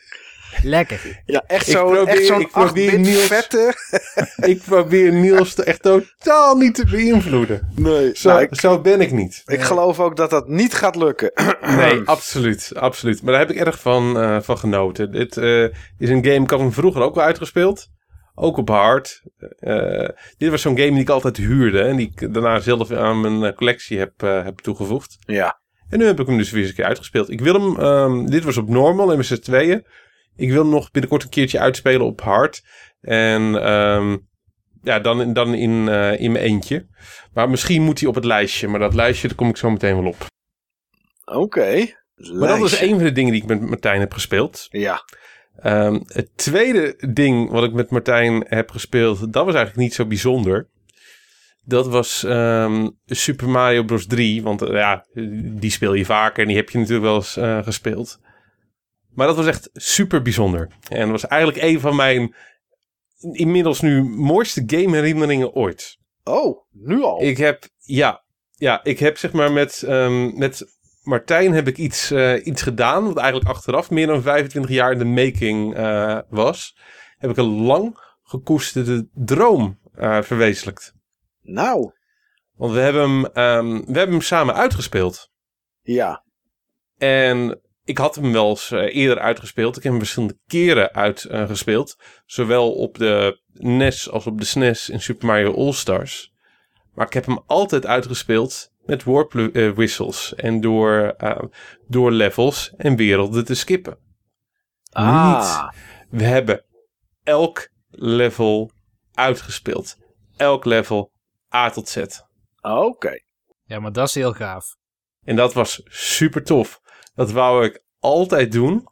Lekker. 0.63 1.21
Ja, 1.25 1.43
echt 1.47 1.67
Ik 1.67 1.73
zo'n 1.77 1.91
probeer- 1.93 2.07
echt 2.07 2.29
ik 2.41 2.51
probeer 2.51 2.91
8-bit 2.91 2.99
Niels- 2.99 3.25
vette. 3.25 3.73
ik 4.51 4.61
probeer 4.65 5.11
Niels 5.13 5.53
te- 5.53 5.63
echt 5.63 5.81
totaal 5.81 6.55
niet 6.55 6.75
te 6.75 6.85
beïnvloeden. 6.85 7.71
Nee, 7.75 8.11
Zo, 8.13 8.29
nou, 8.29 8.41
ik, 8.41 8.59
zo 8.59 8.81
ben 8.81 9.01
ik 9.01 9.11
niet. 9.11 9.41
ik 9.45 9.61
geloof 9.61 9.99
ook 9.99 10.15
dat 10.15 10.29
dat 10.29 10.47
niet 10.47 10.73
gaat 10.73 10.95
lukken. 10.95 11.31
Nee, 11.75 12.01
absoluut, 12.05 12.71
absoluut. 12.75 13.21
Maar 13.21 13.31
daar 13.31 13.41
heb 13.47 13.51
ik 13.55 13.65
erg 13.65 13.79
van, 13.79 14.19
eh, 14.19 14.37
van 14.41 14.57
genoten. 14.57 15.11
Dit 15.11 15.37
eh, 15.37 15.63
is 15.97 16.09
een 16.09 16.25
game, 16.25 16.43
ik 16.43 16.49
had 16.49 16.59
hem 16.59 16.73
vroeger 16.73 17.01
ook 17.01 17.15
wel 17.15 17.23
uitgespeeld. 17.23 17.87
Ook 18.41 18.57
op 18.57 18.69
hard. 18.69 19.21
Eh, 19.59 20.09
dit 20.37 20.49
was 20.49 20.61
zo'n 20.61 20.77
game 20.77 20.91
die 20.91 20.99
ik 20.99 21.09
altijd 21.09 21.37
huurde. 21.37 21.81
En 21.81 21.95
die 21.95 22.11
ik 22.15 22.33
daarna 22.33 22.59
zelf 22.59 22.91
aan 22.91 23.21
mijn 23.21 23.43
eh, 23.43 23.55
collectie 23.55 23.97
heb, 23.97 24.23
eh, 24.23 24.43
heb 24.43 24.57
toegevoegd. 24.59 25.17
ja, 25.19 25.59
En 25.89 25.99
nu 25.99 26.05
heb 26.05 26.19
ik 26.19 26.27
hem 26.27 26.37
dus 26.37 26.51
weer 26.51 26.61
eens 26.61 26.69
een 26.69 26.75
keer 26.75 26.85
uitgespeeld. 26.85 27.29
Ik 27.29 27.41
wil 27.41 27.53
hem, 27.53 27.79
ehm, 27.79 28.25
dit 28.25 28.43
was 28.43 28.57
op 28.57 28.69
normal 28.69 29.13
en 29.13 29.25
z'n 29.25 29.39
tweeën. 29.39 29.85
Ik 30.35 30.49
wil 30.51 30.61
hem 30.61 30.71
nog 30.71 30.91
binnenkort 30.91 31.23
een 31.23 31.29
keertje 31.29 31.59
uitspelen 31.59 32.05
op 32.05 32.21
hard. 32.21 32.61
En 33.01 33.61
ehm, 33.63 34.17
ja, 34.83 34.99
dan, 34.99 35.33
dan 35.33 35.53
in, 35.53 35.87
in 36.17 36.31
mijn 36.31 36.43
eentje. 36.45 36.87
Maar 37.33 37.49
misschien 37.49 37.81
moet 37.81 37.99
hij 37.99 38.09
op 38.09 38.15
het 38.15 38.25
lijstje. 38.25 38.67
Maar 38.67 38.79
dat 38.79 38.93
lijstje, 38.93 39.27
daar 39.27 39.37
kom 39.37 39.49
ik 39.49 39.57
zo 39.57 39.69
meteen 39.69 39.95
wel 39.95 40.07
op. 40.11 40.25
oké. 41.25 41.85
Maar 42.15 42.47
dat 42.47 42.59
was 42.59 42.69
Lijstje. 42.71 42.85
een 42.87 42.95
van 42.95 43.03
de 43.03 43.11
dingen 43.11 43.31
die 43.31 43.41
ik 43.41 43.47
met 43.47 43.61
Martijn 43.61 43.99
heb 43.99 44.13
gespeeld. 44.13 44.67
Ja, 44.69 45.03
Ehm, 45.61 45.99
het 46.07 46.37
tweede 46.37 46.95
ding 47.13 47.49
wat 47.49 47.63
ik 47.63 47.73
met 47.73 47.89
Martijn 47.89 48.45
heb 48.47 48.71
gespeeld, 48.71 49.33
dat 49.33 49.45
was 49.45 49.55
eigenlijk 49.55 49.75
niet 49.75 49.93
zo 49.93 50.05
bijzonder. 50.05 50.67
Dat 51.65 51.87
was 51.87 52.23
ehm, 52.23 52.87
Super 53.05 53.49
Mario 53.49 53.83
Bros. 53.83 54.07
3. 54.07 54.43
Want 54.43 54.61
eh, 54.61 54.73
ja, 54.73 55.05
die 55.41 55.71
speel 55.71 55.93
je 55.93 56.05
vaker 56.05 56.41
en 56.41 56.47
die 56.47 56.57
heb 56.57 56.69
je 56.69 56.77
natuurlijk 56.77 57.05
wel 57.05 57.15
eens 57.15 57.37
eh, 57.37 57.63
gespeeld. 57.63 58.19
Maar 59.13 59.27
dat 59.27 59.35
was 59.35 59.47
echt 59.47 59.69
super 59.73 60.21
bijzonder. 60.21 60.67
En 60.89 61.11
was 61.11 61.27
eigenlijk 61.27 61.61
een 61.61 61.79
van 61.79 61.95
mijn 61.95 62.35
inmiddels 63.31 63.81
nu 63.81 64.03
mooiste 64.03 64.63
game 64.65 64.95
herinneringen 64.95 65.53
ooit. 65.53 65.97
oh, 66.23 66.57
nu 66.71 67.01
al. 67.01 67.21
Ik 67.21 67.37
heb, 67.37 67.67
ja, 67.77 68.23
ja, 68.55 68.83
ik 68.83 68.99
heb 68.99 69.17
zeg 69.17 69.31
maar 69.31 69.51
met, 69.51 69.83
ehm, 69.83 70.37
met 70.37 70.78
Martijn 71.09 71.53
heb 71.53 71.67
ik 71.67 71.77
iets, 71.77 72.11
eh, 72.11 72.45
iets 72.45 72.61
gedaan. 72.61 73.05
Wat 73.05 73.17
eigenlijk 73.17 73.49
achteraf 73.49 73.89
meer 73.89 74.07
dan 74.07 74.21
25 74.21 74.71
jaar 74.71 74.91
in 74.91 74.97
de 74.97 75.05
making 75.05 75.75
eh, 75.75 76.19
was. 76.29 76.77
Heb 77.17 77.29
ik 77.29 77.37
een 77.37 77.61
lang 77.61 77.97
gekoesterde 78.23 79.07
droom 79.13 79.79
eh, 79.93 80.21
verwezenlijkt. 80.21 80.93
Nou, 81.41 81.91
Want 82.55 82.73
we 82.73 82.79
hebben, 82.79 83.01
hem, 83.01 83.25
ehm, 83.25 83.69
we 83.69 83.97
hebben 83.97 84.15
hem 84.15 84.21
samen 84.21 84.55
uitgespeeld. 84.55 85.29
ja. 85.81 86.27
En 86.97 87.61
ik 87.83 87.97
had 87.97 88.15
hem 88.15 88.31
wel 88.31 88.49
eens 88.49 88.71
eerder 88.71 89.19
uitgespeeld. 89.19 89.77
Ik 89.77 89.83
heb 89.83 89.91
hem 89.91 90.01
verschillende 90.01 90.37
keren 90.47 90.93
uitgespeeld. 90.93 91.95
Zowel 92.25 92.73
op 92.73 92.97
de 92.97 93.41
NES 93.53 94.09
als 94.09 94.25
op 94.25 94.39
de 94.39 94.45
SNES 94.45 94.89
in 94.89 95.01
Super 95.01 95.25
Mario 95.25 95.53
All-Stars. 95.53 96.33
Maar 96.93 97.05
ik 97.05 97.13
heb 97.13 97.25
hem 97.25 97.39
altijd 97.45 97.85
uitgespeeld 97.85 98.68
met 98.89 99.03
warp 99.03 99.35
eh, 99.35 99.71
whistles. 99.71 100.35
En 100.35 100.61
door, 100.61 101.13
eh, 101.17 101.43
door 101.87 102.11
levels 102.11 102.73
en 102.77 102.95
werelden 102.95 103.45
te 103.45 103.55
skippen. 103.55 103.97
Ah, 104.91 105.69
We 106.09 106.23
hebben 106.23 106.65
elk 107.23 107.69
level 107.89 108.71
uitgespeeld. 109.13 109.97
Elk 110.37 110.65
level 110.65 111.11
A 111.55 111.69
tot 111.69 111.89
Z. 111.89 111.97
oké. 112.61 113.19
Ja, 113.63 113.79
maar 113.79 113.91
dat 113.91 114.07
is 114.07 114.15
heel 114.15 114.33
gaaf. 114.33 114.75
En 115.23 115.35
dat 115.35 115.53
was 115.53 115.81
super 115.85 116.43
tof. 116.43 116.81
Dat 117.15 117.31
wou 117.31 117.65
ik 117.65 117.83
altijd 117.99 118.51
doen. 118.51 118.87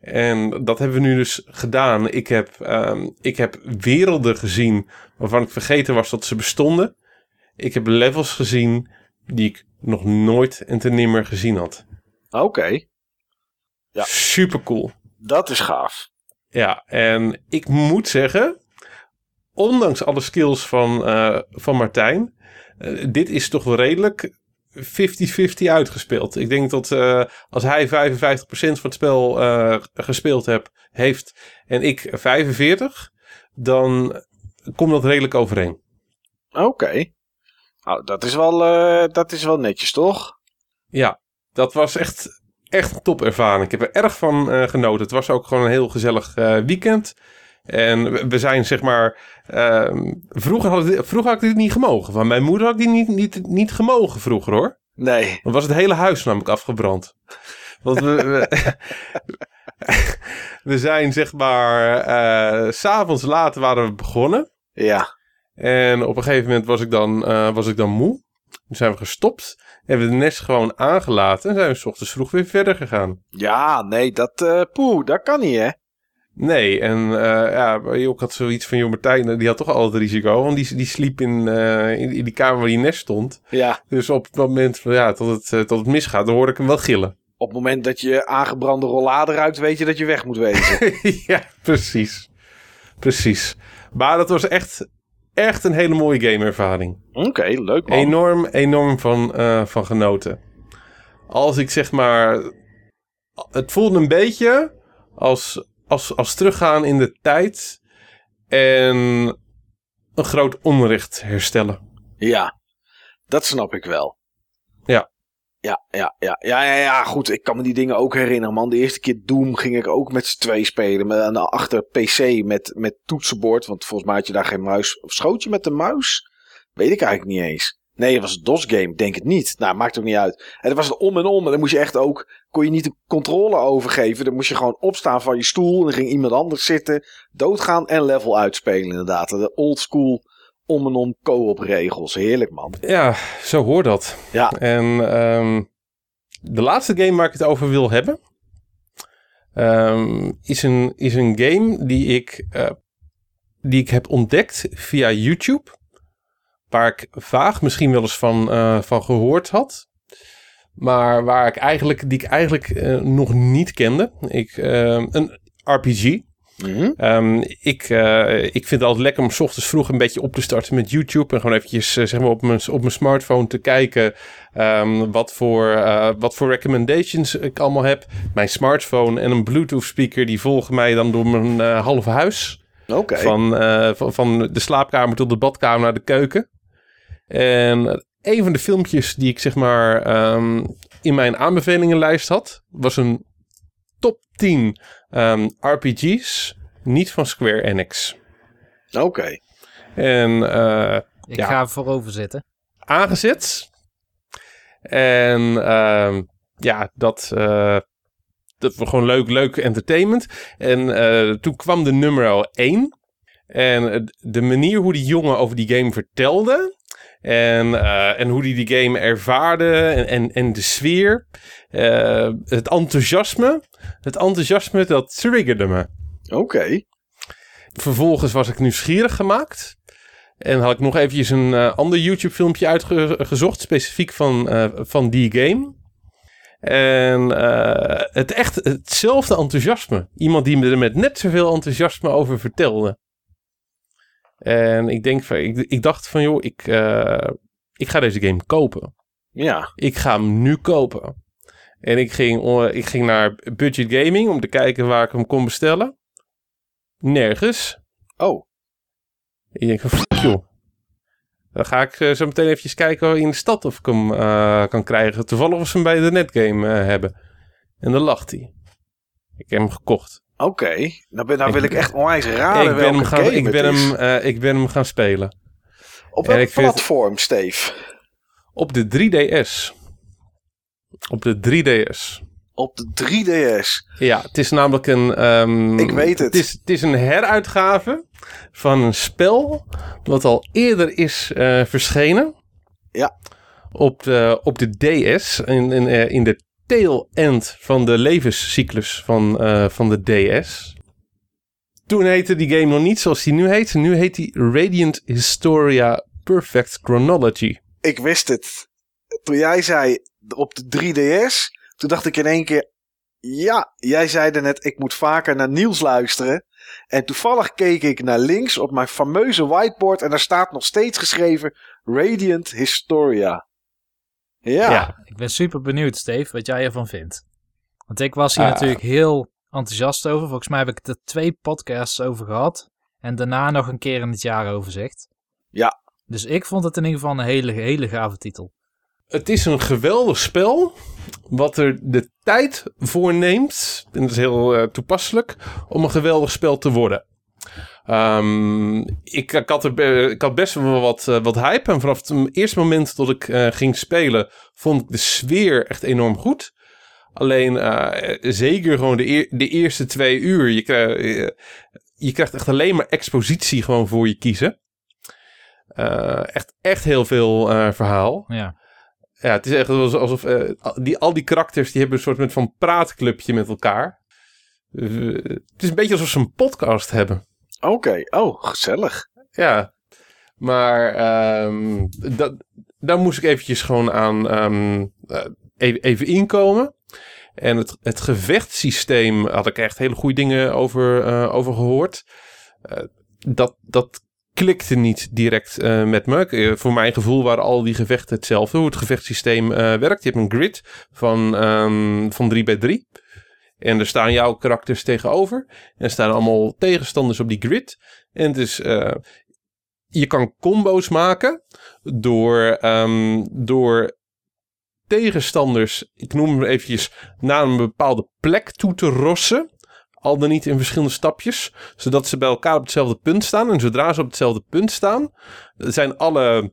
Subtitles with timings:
[0.00, 2.08] En dat hebben we nu dus gedaan.
[2.08, 6.96] Ik heb, ehm, ik heb werelden gezien waarvan ik vergeten was dat ze bestonden.
[7.56, 8.88] Ik heb levels gezien
[9.26, 11.84] die ik nog nooit en te nimmer gezien had.
[12.30, 12.80] Oké,
[13.90, 14.04] Ja.
[14.04, 14.90] Super cool.
[15.18, 16.08] dat is gaaf.
[16.48, 18.60] Ja, en ik moet zeggen,
[19.52, 22.34] ondanks alle skills van, eh, van Martijn,
[22.78, 24.38] eh, dit is toch wel redelijk
[24.70, 26.36] 50-50 uitgespeeld.
[26.36, 29.34] Ik denk dat eh, als hij 55% van het spel
[29.94, 33.10] gespeeld heb, heeft en ik 45,
[33.54, 34.22] dan
[34.76, 35.82] komt dat redelijk overeen.
[36.50, 37.12] Oké.
[37.84, 40.38] Nou, dat is, wel, eh, dat is wel netjes, toch?
[40.86, 41.20] Ja,
[41.52, 42.28] dat was echt,
[42.68, 43.64] echt een topervaring.
[43.64, 45.00] Ik heb er erg van eh, genoten.
[45.02, 47.14] Het was ook gewoon een heel gezellig eh, weekend.
[47.64, 49.18] En we- zijn zeg maar.
[49.46, 52.12] ehm, vroeger, had ik, dit- vroeger had ik dit niet gemogen.
[52.12, 54.78] Van mijn moeder had ik dit niet, niet, niet gemogen vroeger hoor.
[54.94, 55.40] Nee.
[55.42, 57.14] Dan was het hele huis namelijk afgebrand.
[57.82, 58.48] Want we, we,
[60.70, 62.72] we zijn zeg maar.
[62.72, 64.50] s s'avonds later waren we begonnen.
[64.72, 65.08] Ja.
[65.54, 68.22] En op een gegeven moment was ik dan, eh, was ik dan moe.
[68.66, 69.62] Toen zijn we gestopt.
[69.84, 71.50] Hebben we de nest gewoon aangelaten.
[71.50, 73.18] En zijn we s ochtends vroeg weer verder gegaan.
[73.28, 75.68] Ja, nee, dat, poeh, dat kan niet, hè?
[76.36, 79.94] Nee, en eh ja, ik had zoiets van, joh, Martijn, die had toch al het
[79.94, 80.42] risico.
[80.42, 83.40] Want die, die sliep in, in, in die kamer waar die nest stond.
[83.48, 83.80] Ja.
[83.88, 86.66] Dus op het moment van, ja, tot het, tot het misgaat, dan hoorde ik hem
[86.66, 87.18] wel gillen.
[87.36, 90.94] Op het moment dat je aangebrande rollade ruikt, weet je dat je weg moet wezen.
[91.32, 92.30] ja, precies.
[92.98, 93.56] Precies.
[93.92, 94.88] Maar dat was echt,
[95.34, 96.98] echt een hele mooie gameervaring.
[97.12, 97.98] Oké, leuk man.
[97.98, 100.40] Enorm, enorm van, eh, van genoten.
[101.28, 102.52] Als ik zeg maar.
[103.50, 104.74] Het voelde een beetje
[105.14, 107.80] als, als, als teruggaan in de tijd.
[108.48, 108.96] En
[110.14, 111.78] een groot onrecht herstellen.
[112.16, 112.60] Ja,
[113.26, 114.18] dat snap ik wel.
[115.64, 115.82] Ja.
[115.90, 117.30] Ja, ja, ja, ja, ja, goed.
[117.30, 118.70] Ik kan me die dingen ook herinneren, man.
[118.70, 121.24] De eerste keer Doom ging ik ook met z'n twee spelen.
[121.24, 123.66] Aan de achter PC met, met toetsenbord.
[123.66, 125.00] Want volgens mij had je daar geen muis.
[125.00, 126.30] Of schoot je met de muis?
[126.72, 127.78] Weet ik eigenlijk niet eens.
[127.94, 129.54] Nee, het was een DOS-game, denk het niet.
[129.58, 130.56] Nou, maakt ook niet uit.
[130.60, 131.44] En het was het om en om.
[131.44, 134.24] En dan moest je echt ook, kon je niet de controle overgeven.
[134.24, 135.78] Dan moest je gewoon opstaan van je stoel.
[135.78, 139.28] En dan ging iemand anders zitten, doodgaan en level uitspelen inderdaad.
[139.28, 140.22] De old school
[140.66, 142.14] om en om co-op regels.
[142.14, 142.74] Heerlijk man.
[142.80, 144.16] Ja, zo hoort dat.
[144.32, 144.50] Ja.
[144.50, 145.62] En ehm,
[146.40, 148.20] de laatste game waar ik het over wil hebben...
[149.54, 152.70] ehm, is, een, is een game die ik, eh,
[153.60, 155.70] die ik heb ontdekt via YouTube.
[156.68, 159.88] Waar ik vaag misschien wel eens van, eh, van gehoord had.
[160.74, 164.12] Maar waar ik eigenlijk, die ik eigenlijk eh, nog niet kende.
[164.20, 166.20] Ik, ehm, een RPG.
[166.56, 166.90] Mhm.
[166.96, 170.32] Ehm, ik, eh, ik vind het altijd lekker om 's ochtends vroeg een beetje op
[170.32, 171.34] te starten met YouTube.
[171.34, 174.14] En gewoon eventjes eh, zeg maar op, mijn, op mijn smartphone te kijken
[174.52, 178.06] ehm, wat, voor, eh, wat voor recommendations ik allemaal heb.
[178.34, 182.62] Mijn smartphone en een Bluetooth speaker die volgen mij dan door mijn halve huis.
[183.18, 183.50] Van,
[183.96, 186.48] van, van de slaapkamer tot de badkamer naar de keuken.
[187.26, 190.64] En een van de filmpjes die ik zeg maar ehm,
[191.02, 193.24] in mijn aanbevelingenlijst had, was een
[193.98, 194.78] top 10
[195.14, 198.16] ehm, RPG's, niet van Square Enix.
[198.92, 199.38] Oké.
[199.94, 201.46] En eh, Ik Ja.
[201.46, 202.44] ga er voorover zitten.
[202.78, 203.70] aangezet.
[204.82, 206.22] En ehm,
[206.56, 207.78] ja, dat, eh,
[208.58, 210.26] dat was gewoon leuk, leuk entertainment.
[210.58, 212.98] En eh, toen kwam de nummer 1.
[213.46, 216.76] En de manier hoe die jongen over die game vertelde.
[217.24, 219.72] En, eh, en hoe die die game ervaarde.
[219.72, 221.26] En, en, en de sfeer.
[221.70, 223.62] eh, het enthousiasme.
[224.00, 225.86] Het enthousiasme dat triggerde me.
[226.28, 226.82] Oké.
[227.72, 229.76] Vervolgens was ik nieuwsgierig gemaakt.
[230.38, 233.60] En had ik nog eventjes een eh, ander YouTube filmpje uitgezocht.
[233.60, 234.48] Specifiek van,
[234.86, 235.74] van die game.
[236.60, 237.30] En
[238.12, 240.08] het echt hetzelfde enthousiasme.
[240.14, 242.98] Iemand die me er met net zoveel enthousiasme over vertelde.
[244.44, 247.30] En ik denk van, ik, ik dacht van joh, ik, eh,
[247.72, 248.94] ik ga deze game kopen.
[249.30, 249.72] Ja.
[249.74, 251.24] Ik ga hem nu kopen.
[251.80, 255.44] En ik ging, ik ging naar Budget Gaming om te kijken waar ik hem kon
[255.44, 255.98] bestellen.
[256.98, 257.78] Nergens.
[258.16, 258.46] Oh.
[259.52, 260.46] Ik denk van, fuck joh.
[261.52, 264.66] Dan ga ik eh, zo meteen eventjes kijken in de stad of ik hem eh,
[264.66, 265.26] kan krijgen.
[265.26, 267.20] Toevallig of ze hem bij de netgame hebben.
[267.78, 268.54] En dan lacht hij.
[269.36, 270.23] Ik heb hem gekocht.
[270.36, 270.76] Oké.
[271.08, 273.36] Nou, ben, nou Ik- wil ik echt onwijs raden ik, ben welke hem gaan, game
[273.36, 275.36] ik, ben hem, eh, ik ben hem gaan spelen.
[276.10, 277.72] Op welk vind platform, Steve?
[278.52, 279.72] Op de 3DS.
[281.10, 282.22] Op de 3DS.
[282.54, 283.86] Op de 3DS.
[283.98, 285.14] Ja, het is namelijk een...
[285.14, 286.34] ehm, Ik weet het.
[286.34, 288.04] Het is, het is een heruitgave
[288.52, 289.66] van een spel
[290.04, 292.34] wat al eerder is eh, verschenen.
[292.92, 293.16] Ja.
[293.72, 294.70] Op de, op de
[295.16, 300.02] DS, in, in, eh, in de tail end van de levenscyclus van, eh, van de
[300.02, 300.74] DS.
[301.86, 303.74] Toen heette die game nog niet zoals die nu heet.
[303.74, 307.58] Nu heet die Radiant Historia Perfect Chronology.
[307.80, 308.68] Ik wist het.
[309.22, 309.98] Toen jij zei
[310.36, 312.72] op de 3DS, toen dacht ik in één keer...
[313.20, 316.44] Ja, jij zei net, ik moet vaker naar Niels luisteren.
[316.86, 320.02] En toevallig keek ik naar links op mijn fameuze whiteboard...
[320.02, 321.54] en daar staat nog steeds geschreven
[321.84, 323.46] Radiant Historia.
[324.44, 324.70] Ja.
[324.70, 325.00] Ja.
[325.04, 327.24] Ik ben super benieuwd, Steve, wat jij ervan vindt.
[327.86, 328.50] Want ik was hier Ah.
[328.52, 330.26] natuurlijk heel enthousiast over.
[330.28, 332.70] Volgens mij heb ik er twee podcasts over gehad.
[333.00, 335.08] En daarna nog een keer in het jaaroverzicht.
[335.50, 335.82] Ja.
[336.06, 338.52] Dus ik vond het in ieder geval een hele, hele gave titel.
[339.06, 340.72] Het is een geweldig spel.
[341.28, 343.86] Wat er de tijd voor neemt.
[343.92, 345.36] En dat is heel eh, toepasselijk.
[345.68, 347.04] Om een geweldig spel te worden.
[347.84, 351.72] Ehm, ik, ik, had er, ik had best wel wat, eh, wat hype.
[351.72, 354.28] En vanaf het eerste moment dat ik eh, ging spelen.
[354.54, 356.52] Vond ik de sfeer echt enorm goed.
[357.12, 360.48] Alleen eh, zeker gewoon de, eer- de eerste twee uur.
[360.48, 361.34] Je, krijgt,
[361.94, 364.58] je krijgt echt alleen maar expositie gewoon voor je kiezen.
[366.24, 368.24] Echt, echt heel veel verhaal.
[368.28, 368.62] Ja.
[369.20, 370.24] Ja, het is echt alsof,
[370.82, 374.02] die, al die karakters die hebben een soort van praatclubje met elkaar.
[374.72, 377.26] Het is een beetje alsof ze een podcast hebben.
[377.64, 379.08] Oké, oh, gezellig.
[379.30, 379.74] Ja,
[380.36, 381.86] maar ehm,
[382.16, 382.34] dat,
[382.78, 385.24] daar moest ik eventjes gewoon aan ehm, eh,
[385.56, 386.74] even, even inkomen.
[387.34, 392.04] En het, het gevechtssysteem had ik echt hele goede dingen over, eh, over gehoord.
[392.62, 392.84] Eh,
[393.18, 394.02] dat, dat
[394.32, 396.52] klikte niet direct met me.
[396.56, 398.56] Voor mijn gevoel waren al die gevechten hetzelfde.
[398.56, 400.02] Hoe het gevechtssysteem werkt.
[400.02, 402.86] Je hebt een grid van, ehm van 3 bij 3.
[403.64, 405.44] En er staan jouw karakters tegenover.
[405.48, 407.78] En er staan allemaal tegenstanders op die grid.
[408.12, 408.94] En het is, eh,
[409.86, 411.42] je kan combo's maken
[411.82, 413.96] door, ehm, door
[414.86, 419.50] tegenstanders, ik noem hem eventjes, naar een bepaalde plek toe te rossen.
[419.92, 421.54] Al dan niet in verschillende stapjes.
[421.76, 423.52] Zodat ze bij elkaar op hetzelfde punt staan.
[423.52, 425.10] En zodra ze op hetzelfde punt staan,
[425.56, 426.52] zijn alle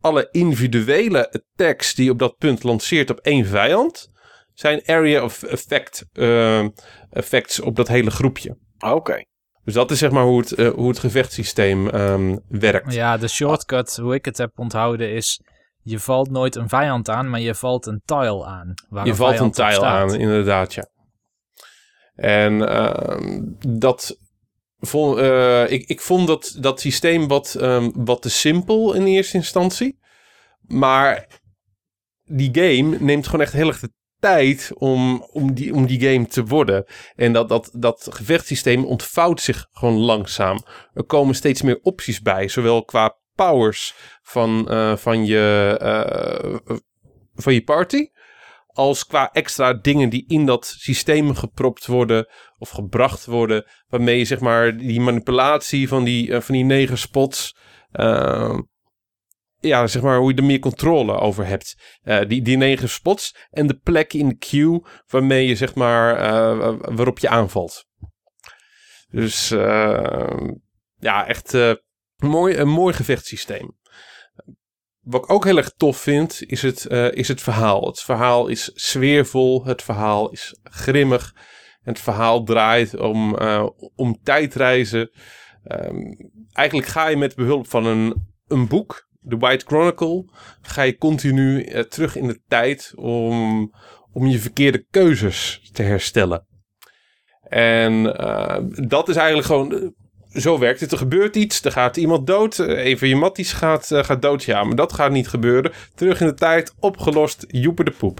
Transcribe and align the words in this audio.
alle 0.00 0.28
individuele 0.30 1.32
attacks 1.32 1.94
die 1.94 2.04
je 2.04 2.10
op 2.10 2.18
dat 2.18 2.36
punt 2.36 2.62
lanceert 2.62 3.10
op 3.10 3.18
één 3.18 3.46
vijand, 3.46 4.11
zijn 4.54 4.82
area 4.86 5.24
of 5.24 5.42
effect 5.42 6.04
eh, 6.12 6.66
effects 7.10 7.60
op 7.60 7.76
dat 7.76 7.88
hele 7.88 8.10
groepje. 8.10 8.56
Oké. 8.78 9.24
Dus 9.64 9.74
dat 9.74 9.90
is 9.90 9.98
zeg 9.98 10.10
maar 10.10 10.24
hoe 10.24 10.38
het, 10.38 10.52
eh, 10.52 10.70
hoe 10.70 10.88
het 10.88 10.98
gevechtssysteem 10.98 11.88
ehm, 11.88 12.36
werkt. 12.48 12.92
Ja, 12.92 13.16
de 13.16 13.28
shortcut, 13.28 13.96
hoe 13.96 14.14
ik 14.14 14.24
het 14.24 14.38
heb 14.38 14.58
onthouden, 14.58 15.12
is... 15.12 15.40
Je 15.84 15.98
valt 15.98 16.30
nooit 16.30 16.56
een 16.56 16.68
vijand 16.68 17.08
aan, 17.08 17.30
maar 17.30 17.40
je 17.40 17.54
valt 17.54 17.86
een 17.86 18.02
tile 18.04 18.44
aan. 18.44 18.74
Waar 18.88 19.06
Je 19.06 19.14
valt 19.14 19.38
een 19.38 19.50
tile 19.50 19.84
aan, 19.84 20.14
inderdaad, 20.14 20.74
ja. 20.74 20.88
En 22.14 22.68
ehm, 22.68 23.40
dat 23.78 24.16
vond, 24.78 25.18
eh, 25.18 25.70
ik, 25.70 25.88
ik 25.88 26.00
vond 26.00 26.26
dat, 26.26 26.56
dat 26.58 26.80
systeem 26.80 27.28
wat, 27.28 27.54
ehm, 27.54 27.90
wat 27.94 28.22
te 28.22 28.30
simpel 28.30 28.94
in 28.94 29.06
eerste 29.06 29.36
instantie. 29.36 29.98
Maar 30.60 31.26
die 32.24 32.50
game 32.52 32.96
neemt 33.00 33.26
gewoon 33.26 33.40
echt 33.40 33.52
heel 33.52 33.68
erg 33.68 33.80
de 33.80 33.92
tijd 34.22 34.70
om, 34.74 35.26
om, 35.32 35.54
die, 35.54 35.74
om 35.74 35.86
die 35.86 36.00
game 36.00 36.26
te 36.26 36.44
worden. 36.44 36.84
En 37.16 37.32
dat, 37.32 37.48
dat, 37.48 37.70
dat 37.72 38.08
gevechtssysteem 38.10 38.84
ontvouwt 38.84 39.40
zich 39.40 39.66
gewoon 39.72 39.98
langzaam. 39.98 40.58
Er 40.94 41.04
komen 41.04 41.34
steeds 41.34 41.62
meer 41.62 41.78
opties 41.82 42.20
bij, 42.20 42.48
zowel 42.48 42.84
qua 42.84 43.16
powers 43.34 43.94
van, 44.22 44.68
eh, 44.70 44.96
van, 44.96 45.26
je, 45.26 45.76
eh, 45.80 46.76
van 47.34 47.54
je 47.54 47.62
party 47.62 48.08
als 48.66 49.06
qua 49.06 49.30
extra 49.32 49.72
dingen 49.72 50.08
die 50.08 50.24
in 50.28 50.46
dat 50.46 50.74
systeem 50.78 51.34
gepropt 51.34 51.86
worden 51.86 52.26
of 52.58 52.70
gebracht 52.70 53.26
worden, 53.26 53.66
waarmee 53.88 54.18
je 54.18 54.24
zeg 54.24 54.40
maar 54.40 54.76
die 54.76 55.00
manipulatie 55.00 55.88
van 55.88 56.04
die, 56.04 56.32
eh, 56.32 56.40
van 56.40 56.54
die 56.54 56.64
negen 56.64 56.98
spots, 56.98 57.56
ja, 59.62 59.86
zeg 59.86 60.02
maar 60.02 60.18
hoe 60.18 60.30
je 60.30 60.36
er 60.36 60.44
meer 60.44 60.58
controle 60.58 61.18
over 61.18 61.46
hebt. 61.46 61.76
Eh, 62.02 62.20
die, 62.28 62.42
die 62.42 62.56
negen 62.56 62.88
spots 62.88 63.34
en 63.50 63.66
de 63.66 63.74
plek 63.74 64.12
in 64.12 64.28
de 64.28 64.36
queue 64.36 64.84
waarmee 65.06 65.46
je 65.46 65.56
zeg 65.56 65.74
maar, 65.74 66.16
eh, 66.16 66.74
waarop 66.78 67.18
je 67.18 67.28
aanvalt. 67.28 67.84
Dus 69.08 69.50
eh, 69.50 70.48
ja, 70.98 71.26
echt 71.26 71.56
mooi, 72.16 72.56
een 72.56 72.68
mooi 72.68 72.94
gevechtssysteem. 72.94 73.80
Wat 75.00 75.24
ik 75.24 75.30
ook 75.30 75.44
heel 75.44 75.56
erg 75.56 75.72
tof 75.76 75.96
vind, 75.96 76.42
is 76.42 76.62
het, 76.62 76.86
is 77.14 77.28
het 77.28 77.40
verhaal. 77.40 77.86
Het 77.86 78.00
verhaal 78.00 78.48
is 78.48 78.70
sfeervol, 78.74 79.64
het 79.64 79.82
verhaal 79.82 80.30
is 80.30 80.58
grimmig. 80.62 81.34
Het 81.80 82.00
verhaal 82.00 82.44
draait 82.44 82.96
om, 82.96 83.36
om 83.94 84.18
tijdreizen. 84.22 85.10
Ehm, 85.64 86.14
eigenlijk 86.52 86.88
ga 86.88 87.08
je 87.08 87.16
met 87.16 87.34
behulp 87.34 87.68
van 87.68 87.86
een, 87.86 88.28
een 88.46 88.68
boek, 88.68 89.08
The 89.28 89.36
White 89.36 89.64
Chronicle, 89.66 90.24
ga 90.62 90.82
je 90.82 90.98
continu 90.98 91.62
eh, 91.62 91.82
terug 91.82 92.16
in 92.16 92.26
de 92.26 92.40
tijd 92.48 92.92
om, 92.96 93.72
om 94.12 94.26
je 94.26 94.38
verkeerde 94.38 94.86
keuzes 94.90 95.70
te 95.72 95.82
herstellen. 95.82 96.46
En 97.42 98.16
eh, 98.16 98.58
dat 98.88 99.08
is 99.08 99.16
eigenlijk 99.16 99.46
gewoon 99.46 99.72
eh, 99.72 99.88
zo 100.40 100.58
werkt 100.58 100.80
het. 100.80 100.92
Er 100.92 100.98
gebeurt 100.98 101.36
iets, 101.36 101.64
er 101.64 101.72
gaat 101.72 101.96
iemand 101.96 102.26
dood. 102.26 102.54
van 102.56 103.08
je 103.08 103.16
matties 103.16 103.52
gaat, 103.52 103.86
gaat 103.92 104.22
dood. 104.22 104.44
Ja, 104.44 104.64
maar 104.64 104.76
dat 104.76 104.92
gaat 104.92 105.10
niet 105.10 105.28
gebeuren. 105.28 105.72
Terug 105.94 106.20
in 106.20 106.26
de 106.26 106.34
tijd, 106.34 106.74
opgelost, 106.78 107.44
joeper 107.48 107.84
de 107.84 107.90
poep. 107.90 108.18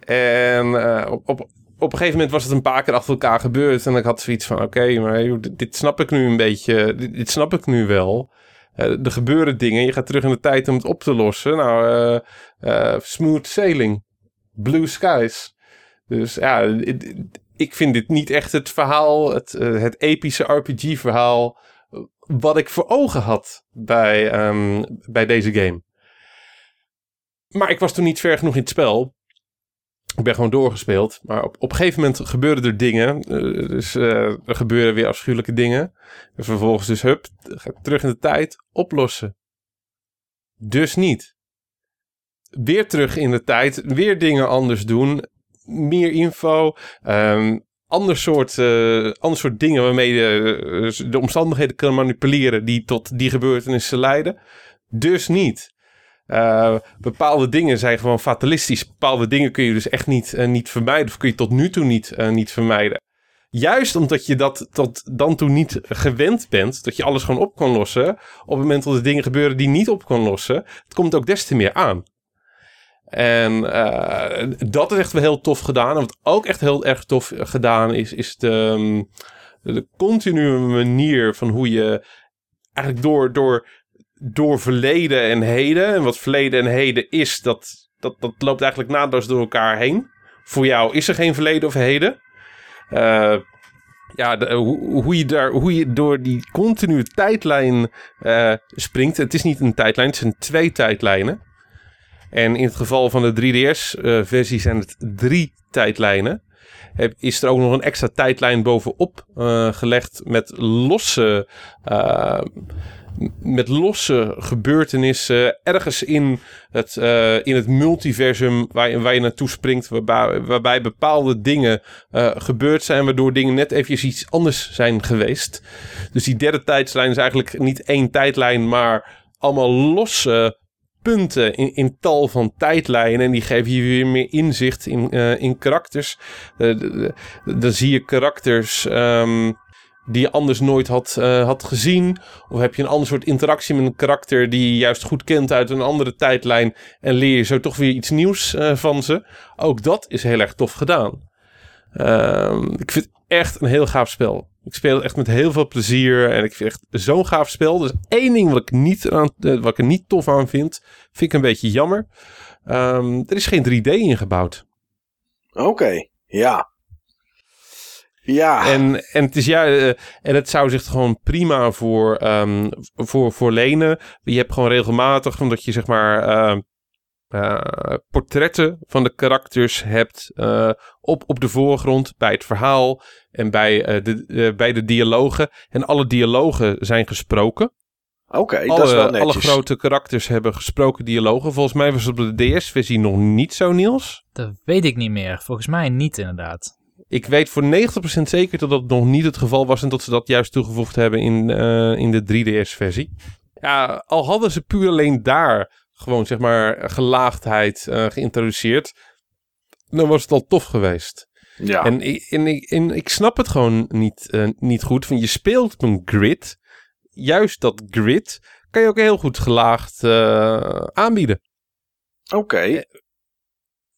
En 0.00 0.74
op, 1.10 1.28
op, 1.28 1.48
op 1.78 1.92
een 1.92 1.98
gegeven 1.98 2.18
moment 2.18 2.30
was 2.30 2.44
het 2.44 2.52
een 2.52 2.62
paar 2.62 2.82
keer 2.82 2.94
achter 2.94 3.10
elkaar 3.10 3.40
gebeurd. 3.40 3.86
En 3.86 3.96
ik 3.96 4.04
had 4.04 4.20
zoiets 4.20 4.46
van, 4.46 4.62
oké, 4.62 4.98
maar 4.98 5.40
dit, 5.40 5.76
snap 5.76 6.00
ik 6.00 6.10
nu 6.10 6.26
een 6.26 6.36
beetje. 6.36 6.94
Dit 6.94 7.30
snap 7.30 7.52
ik 7.52 7.66
nu 7.66 7.86
wel. 7.86 8.30
Er 8.76 9.12
gebeuren 9.12 9.58
dingen. 9.58 9.84
Je 9.84 9.92
gaat 9.92 10.06
terug 10.06 10.24
in 10.24 10.30
de 10.30 10.40
tijd 10.40 10.68
om 10.68 10.74
het 10.74 10.84
op 10.84 11.02
te 11.02 11.14
lossen. 11.14 11.56
Nou, 11.56 11.88
eh, 12.60 12.94
eh, 12.94 13.00
smooth 13.00 13.46
sailing. 13.46 14.04
Blue 14.52 14.86
skies. 14.86 15.54
Dus 16.06 16.34
ja, 16.34 16.60
ik 17.56 17.74
vind 17.74 17.94
dit 17.94 18.08
niet 18.08 18.30
echt 18.30 18.52
het 18.52 18.70
verhaal, 18.70 19.34
het, 19.34 19.54
eh, 19.54 19.80
het 19.80 20.00
epische 20.00 20.44
RPG-verhaal, 20.44 21.58
wat 22.18 22.56
ik 22.56 22.68
voor 22.68 22.88
ogen 22.88 23.20
had 23.20 23.64
bij, 23.70 24.30
ehm, 24.30 24.82
bij 25.10 25.26
deze 25.26 25.52
game. 25.52 25.82
Maar 27.48 27.70
ik 27.70 27.78
was 27.78 27.94
toen 27.94 28.04
niet 28.04 28.20
ver 28.20 28.38
genoeg 28.38 28.54
in 28.54 28.60
het 28.60 28.68
spel. 28.68 29.15
Ik 30.16 30.24
ben 30.24 30.34
gewoon 30.34 30.50
doorgespeeld. 30.50 31.20
Maar 31.22 31.42
op, 31.44 31.56
op 31.58 31.70
een 31.70 31.76
gegeven 31.76 32.00
moment 32.00 32.28
gebeuren 32.28 32.64
er 32.64 32.76
dingen. 32.76 33.20
eh, 33.22 33.68
dus 33.68 33.94
eh, 33.94 34.48
er 34.48 34.56
gebeuren 34.56 34.94
weer 34.94 35.06
afschuwelijke 35.06 35.52
dingen. 35.52 35.92
En 36.36 36.44
vervolgens 36.44 36.86
dus, 36.86 37.02
hup, 37.02 37.26
terug 37.82 38.02
in 38.02 38.08
de 38.08 38.18
tijd, 38.18 38.56
oplossen. 38.72 39.36
Dus 40.58 40.94
niet. 40.94 41.34
Weer 42.50 42.88
terug 42.88 43.16
in 43.16 43.30
de 43.30 43.42
tijd, 43.42 43.82
weer 43.84 44.18
dingen 44.18 44.48
anders 44.48 44.84
doen. 44.84 45.24
Meer 45.64 46.10
info. 46.12 46.72
ehm, 47.02 47.58
ander, 47.86 48.16
soort, 48.16 48.58
eh, 48.58 49.10
ander 49.12 49.38
soort 49.38 49.60
dingen 49.60 49.82
waarmee 49.82 50.10
eh, 50.10 51.10
de 51.10 51.18
omstandigheden 51.18 51.76
kan 51.76 51.94
manipuleren 51.94 52.64
die 52.64 52.84
tot 52.84 53.18
die 53.18 53.30
gebeurtenissen 53.30 53.98
leiden. 53.98 54.38
Dus 54.88 55.28
niet. 55.28 55.74
Eh, 56.26 56.76
bepaalde 56.98 57.48
dingen 57.48 57.78
zijn 57.78 57.98
gewoon 57.98 58.20
fatalistisch. 58.20 58.86
Bepaalde 58.86 59.26
dingen 59.26 59.52
kun 59.52 59.64
je 59.64 59.72
dus 59.72 59.88
echt 59.88 60.06
niet, 60.06 60.34
eh, 60.34 60.48
niet 60.48 60.68
vermijden. 60.68 61.06
Of 61.06 61.16
kun 61.16 61.28
je 61.28 61.34
tot 61.34 61.50
nu 61.50 61.70
toe 61.70 61.84
niet, 61.84 62.12
eh, 62.12 62.28
niet 62.28 62.52
vermijden. 62.52 63.00
Juist 63.50 63.96
omdat 63.96 64.26
je 64.26 64.36
dat 64.36 64.68
tot 64.72 65.16
dan 65.16 65.36
toe 65.36 65.48
niet 65.48 65.80
gewend 65.82 66.46
bent. 66.50 66.84
Dat 66.84 66.96
je 66.96 67.04
alles 67.04 67.22
gewoon 67.22 67.40
op 67.40 67.56
kan 67.56 67.70
lossen. 67.70 68.08
Op 68.44 68.48
het 68.48 68.58
moment 68.58 68.84
dat 68.84 68.94
er 68.94 69.02
dingen 69.02 69.22
gebeuren 69.22 69.56
die 69.56 69.68
niet 69.68 69.88
op 69.88 70.04
kan 70.04 70.20
lossen. 70.20 70.56
Het 70.56 70.94
komt 70.94 71.14
ook 71.14 71.26
des 71.26 71.44
te 71.44 71.54
meer 71.54 71.72
aan. 71.72 72.02
En 73.04 73.60
dat 74.70 74.92
is 74.92 74.98
echt 74.98 75.12
wel 75.12 75.22
heel 75.22 75.40
tof 75.40 75.60
gedaan. 75.60 75.94
En 75.94 76.00
wat 76.00 76.18
ook 76.22 76.46
echt 76.46 76.60
heel 76.60 76.84
erg 76.84 77.04
tof 77.04 77.32
gedaan 77.36 77.94
is, 77.94 78.12
is 78.12 78.36
de, 78.36 78.74
ehm, 78.76 79.02
de 79.74 79.86
continue 79.96 80.58
manier 80.58 81.34
van 81.34 81.48
hoe 81.48 81.70
je 81.70 82.04
eigenlijk 82.72 83.06
door, 83.06 83.32
door, 83.32 83.68
door 84.22 84.60
verleden 84.60 85.22
en 85.22 85.42
heden. 85.42 85.94
En 85.94 86.02
wat 86.02 86.18
verleden 86.18 86.60
en 86.60 86.72
heden 86.72 87.10
is, 87.10 87.40
dat, 87.40 87.68
dat, 87.98 88.16
dat 88.20 88.34
loopt 88.38 88.60
eigenlijk 88.60 88.90
naadloos 88.90 89.26
door 89.26 89.40
elkaar 89.40 89.76
heen. 89.78 90.10
Voor 90.44 90.66
jou 90.66 90.94
is 90.94 91.08
er 91.08 91.14
geen 91.14 91.34
verleden 91.34 91.68
of 91.68 91.74
heden. 91.74 92.20
Eh, 92.90 93.36
ja, 94.14 94.54
hoe, 94.54 95.02
hoe, 95.02 95.16
je 95.16 95.24
daar, 95.24 95.50
hoe 95.50 95.74
je 95.74 95.92
door 95.92 96.22
die 96.22 96.50
continue 96.52 97.02
tijdlijn 97.02 97.90
eh, 98.18 98.52
springt. 98.68 99.16
Het 99.16 99.34
is 99.34 99.42
niet 99.42 99.60
een 99.60 99.74
tijdlijn, 99.74 100.08
het 100.08 100.16
zijn 100.16 100.36
twee 100.38 100.72
tijdlijnen. 100.72 101.40
En 102.30 102.56
in 102.56 102.64
het 102.64 102.76
geval 102.76 103.10
van 103.10 103.22
de 103.34 103.40
3DS-versie 103.42 104.60
zijn 104.60 104.78
het 104.78 104.96
drie 104.98 105.52
tijdlijnen. 105.70 106.42
Heb- 106.94 107.14
Is 107.18 107.42
er 107.42 107.48
ook 107.48 107.58
nog 107.58 107.72
een 107.72 107.82
extra 107.82 108.08
tijdlijn 108.14 108.62
bovenop 108.62 109.26
eh, 109.36 109.72
gelegd 109.72 110.20
met 110.24 110.52
losse, 110.56 111.48
eh, 111.82 112.40
met 113.40 113.68
losse 113.68 114.34
gebeurtenissen 114.38 115.58
ergens 115.62 116.02
in 116.02 116.40
het, 116.70 116.96
eh, 116.96 117.46
in 117.46 117.54
het 117.54 117.66
multiversum 117.66 118.66
waar 118.72 119.00
waar 119.00 119.14
je 119.14 119.20
naartoe 119.20 119.48
springt, 119.48 119.88
waarbij, 119.88 120.40
waarbij 120.40 120.80
bepaalde 120.80 121.40
dingen 121.40 121.82
eh, 122.10 122.30
gebeurd 122.34 122.82
zijn, 122.82 123.04
waardoor 123.04 123.32
dingen 123.32 123.54
net 123.54 123.72
eventjes 123.72 124.04
iets 124.04 124.30
anders 124.30 124.72
zijn 124.72 125.02
geweest. 125.02 125.62
Dus 126.12 126.24
die 126.24 126.36
derde 126.36 126.64
tijdslijn 126.64 127.10
is 127.10 127.16
eigenlijk 127.16 127.58
niet 127.58 127.82
één 127.82 128.10
tijdlijn, 128.10 128.68
maar 128.68 129.24
allemaal 129.38 129.70
losse 129.70 130.58
punten 131.02 131.54
in, 131.54 131.74
in 131.74 131.96
tal 132.00 132.28
van 132.28 132.52
tijdlijnen. 132.58 133.26
En 133.26 133.30
die 133.30 133.40
geven 133.40 133.72
je 133.72 133.82
weer 133.82 134.06
meer 134.06 134.32
inzicht 134.32 134.86
in, 134.86 135.10
eh, 135.10 135.40
in 135.40 135.58
karakters. 135.58 136.18
Dan 137.44 137.72
zie 137.72 137.90
je 137.90 138.04
karakters 138.04 138.86
ehm, 138.86 139.52
die 140.06 140.20
je 140.20 140.30
anders 140.30 140.60
nooit 140.60 140.88
had, 140.88 141.16
eh, 141.18 141.44
had 141.44 141.64
gezien. 141.64 142.18
Of 142.48 142.60
heb 142.60 142.74
je 142.74 142.82
een 142.82 142.88
ander 142.88 143.06
soort 143.06 143.24
interactie 143.24 143.74
met 143.74 143.84
een 143.84 143.96
karakter 143.96 144.50
die 144.50 144.68
je 144.68 144.76
juist 144.76 145.02
goed 145.02 145.24
kent 145.24 145.52
uit 145.52 145.70
een 145.70 145.80
andere 145.80 146.14
tijdlijn. 146.14 146.74
En 147.00 147.14
leer 147.14 147.36
je 147.36 147.42
zo 147.42 147.60
toch 147.60 147.76
weer 147.76 147.90
iets 147.90 148.10
nieuws 148.10 148.54
eh, 148.54 148.76
van 148.76 149.02
ze. 149.02 149.26
Ook 149.56 149.82
dat 149.82 150.04
is 150.08 150.22
heel 150.22 150.40
erg 150.40 150.54
tof 150.54 150.72
gedaan. 150.72 151.28
Ehm, 151.92 152.72
ik 152.78 152.90
vind 152.90 153.04
het 153.04 153.14
echt 153.26 153.60
een 153.60 153.68
heel 153.68 153.86
gaaf 153.86 154.08
spel. 154.08 154.48
Ik 154.64 154.74
speel 154.74 154.94
het 154.94 155.04
echt 155.04 155.16
met 155.16 155.26
heel 155.26 155.52
veel 155.52 155.68
plezier. 155.68 156.30
En 156.30 156.44
ik 156.44 156.54
vind 156.54 156.72
het 156.72 156.82
echt 156.90 157.02
zo'n 157.02 157.26
gaaf 157.26 157.48
spel. 157.48 157.78
Dus 157.78 157.92
één 158.08 158.32
ding 158.32 158.50
wat 158.50 158.62
ik, 158.62 158.70
niet 158.70 159.10
aan, 159.10 159.30
eh, 159.40 159.60
wat 159.60 159.72
ik 159.72 159.78
er 159.78 159.84
niet 159.84 160.08
tof 160.08 160.28
aan 160.28 160.48
vind, 160.48 160.80
vind 161.12 161.32
ik 161.32 161.32
een 161.32 161.40
beetje 161.40 161.70
jammer. 161.70 162.06
Ehm, 162.64 163.22
er 163.26 163.36
is 163.36 163.46
geen 163.46 163.62
3D 163.62 163.86
ingebouwd. 163.86 164.66
Oké, 165.52 166.08
ja. 166.26 166.74
Ja, 168.26 168.66
En, 168.72 169.04
en, 169.12 169.24
het 169.24 169.36
is, 169.36 169.46
ja, 169.46 169.66
eh, 169.66 169.88
en 170.22 170.34
het 170.34 170.48
zou 170.48 170.70
zich 170.70 170.84
gewoon 170.84 171.18
prima 171.22 171.70
voor, 171.70 172.16
ehm, 172.16 172.68
voor, 172.94 173.32
voor 173.32 173.52
lenen. 173.52 173.98
Je 174.22 174.36
hebt 174.36 174.52
gewoon 174.52 174.68
regelmatig, 174.68 175.40
omdat 175.40 175.64
je 175.64 175.72
zeg 175.72 175.86
maar 175.86 176.22
ehm, 176.22 176.60
eh, 177.28 177.94
portretten 178.10 178.78
van 178.86 179.02
de 179.02 179.14
karakters 179.14 179.84
hebt 179.84 180.30
eh, 180.34 180.70
op, 181.00 181.22
op 181.26 181.40
de 181.40 181.48
voorgrond 181.48 182.14
bij 182.16 182.32
het 182.32 182.44
verhaal 182.44 183.02
en 183.30 183.50
bij, 183.50 183.84
eh, 183.84 184.04
de, 184.04 184.54
bij 184.56 184.72
de 184.72 184.84
dialogen. 184.84 185.48
En 185.68 185.84
alle 185.84 186.06
dialogen 186.06 186.76
zijn 186.80 187.06
gesproken. 187.06 187.72
Oké, 188.26 188.66
dat 188.66 188.82
is 188.82 188.92
wel 188.92 189.02
alle, 189.02 189.10
netjes. 189.10 189.34
alle 189.34 189.42
grote 189.42 189.76
karakters 189.76 190.28
hebben 190.28 190.54
gesproken 190.54 191.04
dialogen. 191.04 191.52
Volgens 191.52 191.74
mij 191.74 191.92
was 191.92 192.04
het 192.04 192.20
op 192.20 192.36
de 192.36 192.56
DS-versie 192.56 192.98
nog 192.98 193.16
niet 193.16 193.54
zo, 193.54 193.72
Niels. 193.72 194.24
Dat 194.32 194.52
weet 194.64 194.84
ik 194.84 194.96
niet 194.96 195.10
meer. 195.10 195.40
Volgens 195.44 195.66
mij 195.66 195.88
niet 195.88 196.18
inderdaad. 196.18 196.75
Ik 197.08 197.26
weet 197.26 197.48
voor 197.48 197.62
90% 198.18 198.22
zeker 198.22 198.58
dat 198.58 198.70
dat 198.70 198.84
nog 198.88 199.04
niet 199.04 199.24
het 199.24 199.36
geval 199.36 199.66
was 199.66 199.82
en 199.82 199.88
dat 199.88 200.02
ze 200.02 200.10
dat 200.10 200.28
juist 200.28 200.52
toegevoegd 200.52 200.96
hebben 200.96 201.20
in, 201.20 201.50
eh, 201.50 201.92
in 201.98 202.10
de 202.10 202.22
3DS-versie. 202.22 203.12
Ja, 203.60 204.04
al 204.06 204.26
hadden 204.26 204.50
ze 204.50 204.60
puur 204.60 204.88
alleen 204.88 205.22
daar 205.22 205.84
gewoon 205.92 206.26
zeg 206.26 206.38
maar 206.38 206.90
gelaagdheid 206.90 207.86
eh, 207.88 208.06
geïntroduceerd, 208.10 208.92
dan 209.88 210.08
was 210.08 210.22
het 210.22 210.32
al 210.32 210.46
tof 210.46 210.64
geweest. 210.64 211.28
Ja. 211.56 211.84
En, 211.84 212.00
ik- 212.00 212.26
en, 212.30 212.46
ik- 212.46 212.70
en 212.70 212.90
ik 212.90 213.08
snap 213.08 213.36
het 213.36 213.48
gewoon 213.48 213.84
niet, 213.88 214.30
eh, 214.30 214.48
niet 214.56 214.82
goed. 214.82 215.06
Van 215.06 215.18
je 215.18 215.26
speelt 215.26 215.72
op 215.74 215.82
een 215.82 216.02
grid. 216.04 216.56
Juist 217.10 217.60
dat 217.60 217.82
grid 217.90 218.38
kan 218.70 218.82
je 218.82 218.88
ook 218.88 218.96
heel 218.98 219.18
goed 219.18 219.38
gelaagd 219.38 220.04
aanbieden. 220.94 221.40
Oké. 222.34 222.82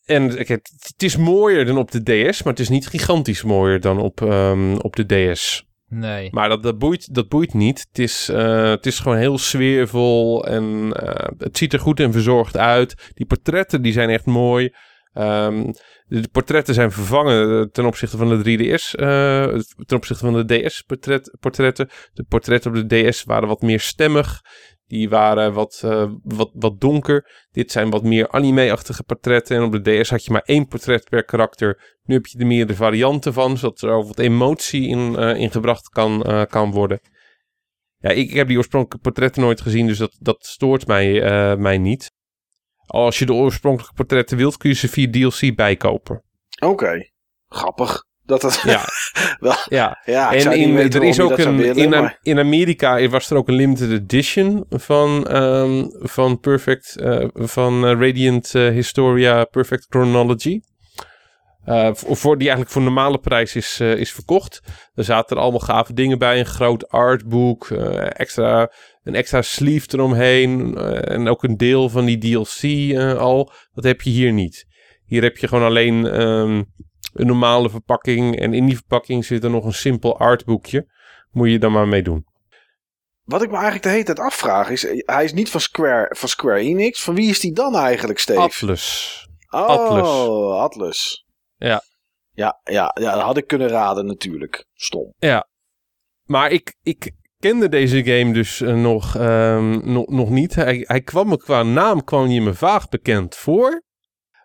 En 0.08 0.34
kijk, 0.34 0.48
het, 0.48 1.02
is 1.02 1.16
mooier 1.16 1.64
dan 1.64 1.78
op 1.78 1.90
de 1.90 2.02
DS, 2.02 2.42
maar 2.42 2.52
het 2.52 2.62
is 2.62 2.68
niet 2.68 2.86
gigantisch 2.86 3.42
mooier 3.42 3.80
dan 3.80 3.98
op, 4.00 4.22
ehm, 4.22 4.76
op 4.76 4.96
de 4.96 5.32
DS. 5.32 5.66
Nee. 5.88 6.28
Maar 6.30 6.48
dat, 6.48 6.62
dat, 6.62 6.78
boeit, 6.78 7.14
dat 7.14 7.28
boeit 7.28 7.54
niet. 7.54 7.86
Het 7.88 7.98
is, 7.98 8.28
eh, 8.28 8.70
het 8.70 8.86
is 8.86 8.98
gewoon 8.98 9.18
heel 9.18 9.38
sfeervol 9.38 10.46
en 10.46 10.92
eh, 10.92 11.28
het 11.38 11.58
ziet 11.58 11.72
er 11.72 11.80
goed 11.80 12.00
en 12.00 12.12
verzorgd 12.12 12.56
uit. 12.56 13.10
Die 13.14 13.26
portretten 13.26 13.82
die 13.82 13.92
zijn 13.92 14.08
echt 14.08 14.26
mooi. 14.26 14.72
Ehm, 15.12 15.72
de 16.06 16.28
portretten 16.32 16.74
zijn 16.74 16.92
vervangen 16.92 17.60
eh, 17.60 17.66
ten 17.72 17.86
opzichte 17.86 18.16
van 18.16 18.28
de 18.28 18.42
3DS. 18.42 18.94
eh, 18.94 19.58
ten 19.86 19.96
opzichte 19.96 20.24
van 20.24 20.46
de 20.46 20.62
DS-portretten. 20.62 21.88
De 22.12 22.24
portretten 22.28 22.76
op 22.76 22.88
de 22.88 23.10
DS 23.10 23.24
waren 23.24 23.48
wat 23.48 23.62
meer 23.62 23.80
stemmig. 23.80 24.40
Die 24.88 25.08
waren 25.08 25.52
wat, 25.52 25.80
eh, 25.84 26.10
wat, 26.22 26.50
wat 26.54 26.80
donker. 26.80 27.46
Dit 27.50 27.72
zijn 27.72 27.90
wat 27.90 28.02
meer 28.02 28.30
anime-achtige 28.30 29.02
portretten. 29.02 29.56
En 29.56 29.62
op 29.62 29.72
de 29.72 30.00
DS 30.00 30.10
had 30.10 30.24
je 30.24 30.32
maar 30.32 30.42
één 30.44 30.66
portret 30.66 31.08
per 31.08 31.24
karakter. 31.24 31.98
Nu 32.02 32.14
heb 32.14 32.26
je 32.26 32.38
er 32.38 32.46
meerdere 32.46 32.78
varianten 32.78 33.32
van, 33.32 33.56
zodat 33.58 33.80
er 33.80 33.90
ook 33.90 34.06
wat 34.06 34.18
emotie 34.18 34.88
in, 34.88 35.16
eh, 35.16 35.36
in 35.36 35.50
gebracht 35.50 35.88
kan, 35.88 36.22
eh, 36.22 36.44
kan 36.44 36.70
worden. 36.70 37.00
Ja, 37.98 38.10
ik, 38.10 38.28
ik 38.30 38.36
heb 38.36 38.48
die 38.48 38.56
oorspronkelijke 38.56 39.02
portretten 39.02 39.42
nooit 39.42 39.60
gezien, 39.60 39.86
dus 39.86 39.98
dat, 39.98 40.16
dat 40.20 40.46
stoort 40.46 40.86
mij, 40.86 41.20
mij 41.56 41.78
niet. 41.78 42.10
Als 42.86 43.18
je 43.18 43.26
de 43.26 43.32
oorspronkelijke 43.32 43.94
portretten 43.94 44.36
wilt, 44.36 44.56
kun 44.56 44.70
je 44.70 44.76
ze 44.76 44.88
via 44.88 45.10
DLC 45.10 45.56
bijkopen. 45.56 46.22
Oké. 46.60 47.10
Grappig. 47.48 48.07
Dat. 48.28 48.60
Ja, 48.64 48.84
wel, 49.40 49.56
ja. 49.68 50.02
ja, 50.04 50.32
en 50.32 50.52
in, 50.52 50.76
er 50.76 51.02
is 51.02 51.20
ook 51.20 51.38
een, 51.38 51.56
willen, 51.56 51.76
in, 51.76 51.90
maar- 51.90 52.18
in 52.22 52.38
Amerika 52.38 53.08
was 53.08 53.30
er 53.30 53.36
ook 53.36 53.48
een 53.48 53.54
limited 53.54 53.90
edition 53.90 54.64
van, 54.70 55.26
ehm, 55.26 55.86
van 55.90 56.40
Perfect, 56.40 56.96
eh, 56.96 57.24
van 57.34 57.86
eh, 57.86 57.90
Radiant 57.90 58.54
eh, 58.54 58.68
Historia 58.68 59.44
Perfect 59.44 59.86
Chronology. 59.88 60.60
Voor, 61.92 62.38
die 62.38 62.48
eigenlijk 62.48 62.70
voor 62.70 62.82
normale 62.82 63.18
prijs 63.18 63.56
is, 63.56 63.80
is 63.80 64.12
verkocht. 64.12 64.60
Er 64.94 65.04
zaten 65.04 65.36
er 65.36 65.42
allemaal 65.42 65.60
gave 65.60 65.92
dingen 65.92 66.18
bij. 66.18 66.38
Een 66.38 66.46
groot 66.46 66.88
artboek, 66.88 67.70
extra, 68.12 68.72
een 69.02 69.14
extra 69.14 69.42
sleeve 69.42 69.86
eromheen. 69.90 70.76
en 71.04 71.28
ook 71.28 71.42
een 71.42 71.56
deel 71.56 71.88
van 71.88 72.04
die 72.04 72.18
DLC 72.18 72.98
al. 73.18 73.52
Dat 73.72 73.84
heb 73.84 74.00
je 74.00 74.10
hier 74.10 74.32
niet. 74.32 74.66
Hier 75.04 75.22
heb 75.22 75.36
je 75.36 75.48
gewoon 75.48 75.64
alleen 75.64 76.06
ehm, 76.06 76.62
een 77.12 77.26
normale 77.26 77.70
verpakking. 77.70 78.38
En 78.40 78.54
in 78.54 78.66
die 78.66 78.76
verpakking 78.76 79.24
zit 79.24 79.44
er 79.44 79.50
nog 79.50 79.64
een 79.64 79.72
simpel 79.72 80.18
artboekje. 80.18 80.86
Moet 81.30 81.50
je 81.50 81.58
dan 81.58 81.72
maar 81.72 81.88
mee 81.88 82.02
doen. 82.02 82.26
Wat 83.24 83.42
ik 83.42 83.48
me 83.48 83.54
eigenlijk 83.54 83.84
de 83.84 83.90
hele 83.90 84.04
tijd 84.04 84.18
afvraag 84.18 84.70
is... 84.70 84.82
Hij 85.06 85.24
is 85.24 85.32
niet 85.32 85.50
van 85.50 85.60
Square, 85.60 86.14
van 86.16 86.28
Square 86.28 86.58
Enix. 86.58 87.02
Van 87.02 87.14
wie 87.14 87.28
is 87.28 87.40
die 87.40 87.52
dan 87.52 87.76
eigenlijk, 87.76 88.18
Steve? 88.18 88.40
Atlas. 88.40 89.26
oh, 89.50 89.66
Atlus. 89.66 90.08
Atlas. 90.60 91.24
Ja. 91.56 91.82
Ja, 92.32 92.60
ja, 92.64 92.96
ja, 93.00 93.14
dat 93.14 93.22
had 93.22 93.36
ik 93.36 93.46
kunnen 93.46 93.68
raden 93.68 94.06
natuurlijk. 94.06 94.66
Stom. 94.74 95.14
Maar 96.24 96.50
ik, 96.50 96.74
ik 96.82 97.12
kende 97.38 97.68
deze 97.68 98.04
game 98.04 98.32
dus 98.32 98.60
eh, 98.60 98.74
nog, 98.74 99.16
ehm, 99.16 99.92
nog, 99.92 100.08
nog 100.08 100.30
niet. 100.30 100.54
Hij, 100.54 100.84
hij 100.86 101.00
kwam 101.00 101.28
me 101.28 101.36
qua 101.36 101.62
naam 101.62 102.04
kwam 102.04 102.26
hij 102.26 102.40
me 102.40 102.54
vaag 102.54 102.88
bekend 102.88 103.36
voor. 103.36 103.82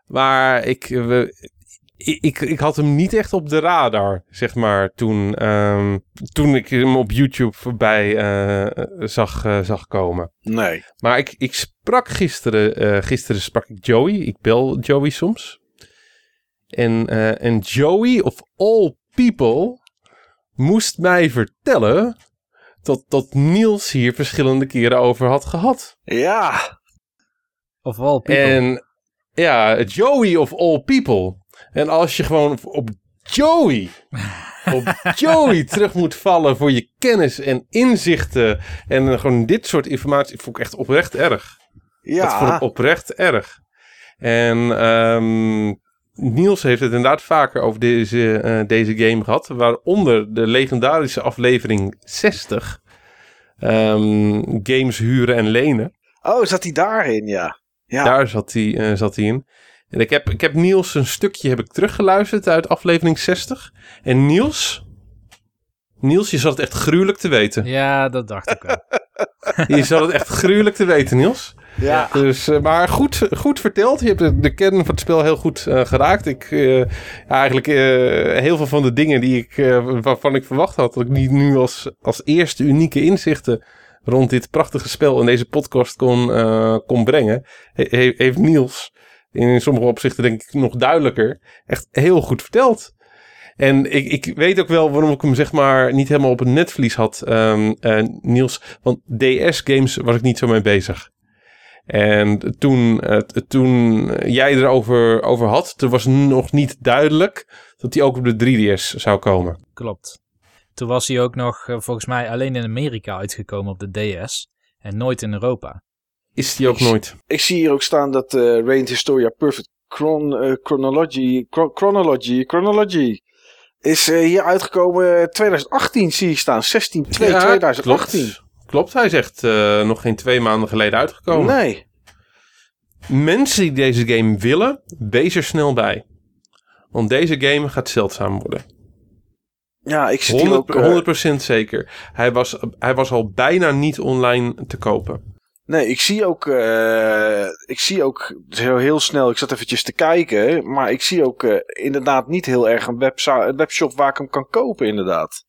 Maar 0.06 0.66
ik, 0.66 0.88
we- 0.88 1.52
ik, 2.06 2.18
ik, 2.22 2.40
ik 2.40 2.60
had 2.60 2.76
hem 2.76 2.96
niet 2.96 3.14
echt 3.14 3.34
op 3.34 3.50
de 3.50 3.60
radar, 3.60 4.24
zeg 4.30 4.56
maar, 4.56 4.90
toen, 4.90 5.34
ehm, 5.36 5.98
toen 6.32 6.56
ik 6.56 6.68
hem 6.68 6.96
op 6.96 7.12
YouTube 7.12 7.54
voorbij 7.58 8.18
eh, 8.18 8.86
zag, 9.00 9.46
eh, 9.46 9.60
zag 9.60 9.88
komen. 9.88 10.32
Nee. 10.42 10.84
Maar 10.98 11.18
ik, 11.18 11.36
ik 11.38 11.54
sprak 11.54 12.08
gisteren, 12.08 12.76
eh, 12.76 13.02
gisteren 13.02 13.42
sprak 13.42 13.68
ik 13.68 13.86
Joey. 13.86 14.14
Ik 14.14 14.38
bel 14.42 14.80
Joey 14.80 15.10
soms. 15.10 15.60
En, 16.68 17.08
eh, 17.08 17.42
en 17.42 17.60
Joey, 17.60 18.22
of 18.22 18.42
all 18.56 18.96
people, 19.16 19.80
moest 20.54 20.98
mij 20.98 21.30
vertellen 21.30 22.18
dat, 22.82 23.04
dat 23.08 23.34
Niels 23.34 23.92
hier 23.92 24.14
verschillende 24.14 24.66
keren 24.66 25.00
over 25.00 25.28
had 25.28 25.46
gehad. 25.46 25.98
Ja. 26.04 26.80
Of 27.82 28.00
all 28.00 28.20
people. 28.20 28.44
En 28.44 28.86
ja, 29.34 29.82
Joey 29.82 30.36
of 30.36 30.54
all 30.54 30.82
people. 30.82 31.43
En 31.74 31.90
als 31.90 32.18
je 32.18 32.24
gewoon 32.24 32.58
op- 32.64 32.90
Joey, 33.24 33.90
op 34.74 34.94
Joey 35.16 35.64
terug 35.64 35.94
moet 35.94 36.16
vallen 36.16 36.58
voor 36.58 36.72
je 36.72 36.90
kennis 36.98 37.40
en 37.40 37.66
inzichten 37.70 38.60
en 38.88 39.20
gewoon 39.20 39.46
dit 39.46 39.68
soort 39.68 39.88
informatie, 39.88 40.38
vond 40.40 40.58
ik 40.58 40.64
echt 40.64 40.76
oprecht 40.76 41.16
erg. 41.16 41.58
Dat 42.02 42.34
vond 42.34 42.50
Ja. 42.50 42.56
ik 42.56 42.62
oprecht 42.62 43.14
erg. 43.14 43.60
En 44.18 44.78
ehm, 44.80 45.74
Niels 46.14 46.64
heeft 46.64 46.82
het 46.82 46.92
inderdaad 46.92 47.22
vaker 47.22 47.62
over 47.62 47.80
deze, 47.80 48.38
eh, 48.40 48.62
deze 48.68 48.98
game 48.98 49.24
gehad. 49.24 49.48
Waaronder 49.48 50.34
de 50.34 50.48
legendarische 50.48 51.22
aflevering 51.22 51.96
60. 52.00 52.82
ehm, 53.58 54.42
games 54.64 54.98
huren 54.98 55.36
en 55.36 55.48
lenen. 55.48 55.92
Oh, 56.22 56.44
zat 56.46 56.64
hij 56.64 56.72
daarin, 56.72 57.28
ja. 57.28 57.60
Ja. 57.86 58.04
Daar 58.04 58.28
zat 58.28 58.54
hij, 58.54 58.78
eh, 58.78 58.98
zat 58.98 59.16
hij 59.16 59.26
in. 59.26 59.46
En 59.94 60.00
ik 60.00 60.10
heb, 60.10 60.30
ik 60.30 60.42
heb 60.42 60.54
Niels 60.54 60.96
een 60.96 61.06
stukje 61.06 61.50
heb 61.50 61.60
ik 61.60 61.68
teruggeluisterd 61.72 62.48
uit 62.48 62.70
aflevering 62.70 63.20
60. 63.20 63.72
En 64.04 64.26
Niels... 64.26 64.86
Niels, 66.00 66.32
je 66.32 66.38
zat 66.38 66.52
het 66.58 66.62
echt 66.68 66.74
gruwelijk 66.74 67.18
te 67.18 67.28
weten. 67.28 67.66
Ja, 67.66 68.10
dat 68.10 68.28
dacht 68.28 68.50
ik 68.50 68.62
wel. 68.62 68.78
Je 69.78 69.84
zat 69.84 70.02
het 70.02 70.12
echt 70.12 70.28
gruwelijk 70.28 70.76
te 70.76 70.86
weten, 70.86 71.18
Niels. 71.18 71.56
ja. 71.76 72.10
Dus, 72.14 72.48
eh, 72.48 72.60
maar 72.60 72.88
goed, 72.90 73.28
goed 73.38 73.60
verteld. 73.60 74.00
Je 74.00 74.08
hebt 74.08 74.20
de, 74.20 74.40
de 74.40 74.54
kern 74.54 74.76
van 74.78 74.86
het 74.86 75.00
spel 75.00 75.24
heel 75.24 75.36
goed 75.36 75.68
eh, 75.68 75.86
geraakt. 75.86 76.26
Ik, 76.26 76.44
eh, 76.52 76.78
ja, 76.78 76.86
eigenlijk 77.28 77.68
eh, 77.68 77.76
heel 78.42 78.58
veel 78.58 78.68
van 78.68 78.82
de 78.82 78.94
dingen 78.94 79.22
die 79.22 79.38
ik, 79.38 79.58
eh, 79.58 79.86
waarvan 80.02 80.36
ik 80.36 80.46
verwacht 80.46 80.76
had, 80.76 80.94
dat 80.94 81.04
ik 81.04 81.10
niet 81.10 81.32
nu 81.32 81.56
als, 81.58 81.92
als 82.02 82.22
eerste 82.24 82.64
unieke 82.64 83.02
inzichten 83.02 83.64
rond 84.04 84.30
dit 84.30 84.50
prachtige 84.50 84.90
spel 84.90 85.20
in 85.20 85.26
deze 85.26 85.46
podcast 85.46 85.96
kon, 85.96 86.34
eh, 86.34 86.78
kon 86.86 87.04
brengen, 87.04 87.46
he- 87.74 87.88
he- 87.98 88.14
heeft 88.18 88.38
Niels 88.38 88.92
in 89.34 89.62
sommige 89.62 89.86
opzichten 89.86 90.24
denk 90.24 90.42
ik 90.42 90.54
nog 90.54 90.76
duidelijker 90.76 91.40
echt 91.66 91.88
heel 91.92 92.22
goed 92.22 92.42
verteld. 92.42 92.94
En 93.56 93.96
ik, 93.96 94.26
ik 94.26 94.36
weet 94.36 94.60
ook 94.60 94.68
wel 94.68 94.92
waarom 94.92 95.12
ik 95.12 95.22
hem 95.22 95.36
zeg 95.36 95.52
maar 95.52 95.94
niet 95.94 96.08
helemaal 96.08 96.32
op 96.32 96.40
het 96.40 96.48
netvlies 96.48 96.96
had, 96.96 97.22
ehm, 97.22 97.74
eh, 97.80 98.04
Niels. 98.22 98.62
Want 98.82 99.00
DS-games 99.18 99.96
was 99.96 100.16
ik 100.16 100.22
niet 100.22 100.38
zo 100.38 100.48
mee 100.48 100.62
bezig. 100.62 101.12
En 101.86 102.58
toen, 102.58 103.02
toen 103.48 104.06
jij 104.26 104.54
erover 104.54 105.22
over 105.22 105.48
had, 105.48 105.78
toen 105.78 105.90
was 105.90 106.06
nog 106.06 106.52
niet 106.52 106.76
duidelijk 106.80 107.48
dat 107.78 107.94
hij 107.94 108.04
ook 108.04 108.18
op 108.18 108.24
de 108.24 108.36
3DS 108.36 108.94
zou 108.94 109.20
komen. 109.20 109.66
Klopt. 109.74 110.22
Toen 110.74 110.88
was 110.88 111.08
hij 111.08 111.22
ook 111.22 111.36
nog 111.36 111.68
eh, 111.68 111.80
volgens 111.80 112.06
mij 112.06 112.30
alleen 112.30 112.56
in 112.56 112.64
Amerika 112.64 113.18
uitgekomen 113.18 113.72
op 113.72 113.80
de 113.80 113.92
DS. 114.26 114.48
En 114.80 114.98
nooit 114.98 115.22
in 115.22 115.34
Europa. 115.34 115.84
Is 116.34 116.56
die 116.56 116.68
ook 116.68 116.80
nooit? 116.80 117.16
Ik 117.28 117.40
zie 117.40 117.58
hier 117.58 117.72
ook 117.72 117.82
staan 117.82 118.12
dat 118.12 118.34
eh 118.34 118.42
Radiant 118.42 118.90
Historia 118.90 119.30
Perfect 119.38 119.70
Chron 119.88 120.36
eh, 120.38 120.54
Chronology, 120.64 121.46
Chro- 121.50 121.72
Chronology, 121.74 122.44
Chronology 122.46 123.20
is 123.80 124.10
eh, 124.10 124.20
hier 124.20 124.44
uitgekomen 124.44 125.20
eh, 125.22 125.24
2018 125.28 126.12
zie 126.12 126.30
je 126.30 126.36
staan. 126.36 126.64
16 126.64 127.06
2 127.10 127.30
Ja, 127.30 127.40
2018. 127.46 128.20
Klopt. 128.22 128.44
klopt, 128.66 128.94
hij 128.94 129.10
zegt 129.10 129.44
eh, 129.44 129.86
nog 129.88 130.02
geen 130.02 130.16
twee 130.16 130.40
maanden 130.40 130.70
geleden 130.70 131.00
uitgekomen. 131.00 131.56
Nee. 131.56 131.86
Mensen 133.08 133.62
die 133.64 133.72
deze 133.72 134.08
game 134.08 134.38
willen, 134.38 134.82
wees 135.00 135.36
er 135.36 135.44
snel 135.44 135.74
bij. 135.74 136.06
Want 136.90 137.10
deze 137.10 137.40
game 137.42 137.70
gaat 137.70 137.90
zeldzaam 137.90 138.40
worden. 138.40 138.62
Ja, 139.80 140.10
ik 140.10 140.22
zit 140.22 140.42
hier 140.42 140.50
100%, 140.50 140.54
ook... 140.54 140.76
eh, 140.76 141.32
100% 141.32 141.36
zeker. 141.36 141.92
Hij 142.14 142.32
was, 142.32 142.58
hij 142.80 142.96
was 142.96 143.12
al 143.12 143.30
bijna 143.30 143.72
niet 143.72 144.00
online 144.00 144.66
te 144.68 144.78
kopen. 144.78 145.33
Nee, 145.66 145.88
ik 145.88 146.00
zie 146.02 146.26
ook... 146.26 146.48
eh, 146.48 147.46
ik 147.66 147.80
zie 147.80 148.04
ook 148.04 148.36
heel, 148.50 148.78
heel 148.78 149.00
snel... 149.00 149.30
Ik 149.30 149.38
zat 149.38 149.52
eventjes 149.52 149.84
te 149.84 149.94
kijken. 149.94 150.72
Maar 150.72 150.92
ik 150.92 151.02
zie 151.02 151.26
ook 151.26 151.44
eh, 151.44 151.86
inderdaad 151.86 152.28
niet 152.28 152.46
heel 152.46 152.70
erg 152.70 152.88
een, 152.88 152.98
websa- 152.98 153.48
een 153.48 153.58
webshop 153.58 153.94
waar 153.94 154.10
ik 154.10 154.18
hem 154.18 154.30
kan 154.30 154.48
kopen 154.50 154.88
inderdaad. 154.88 155.46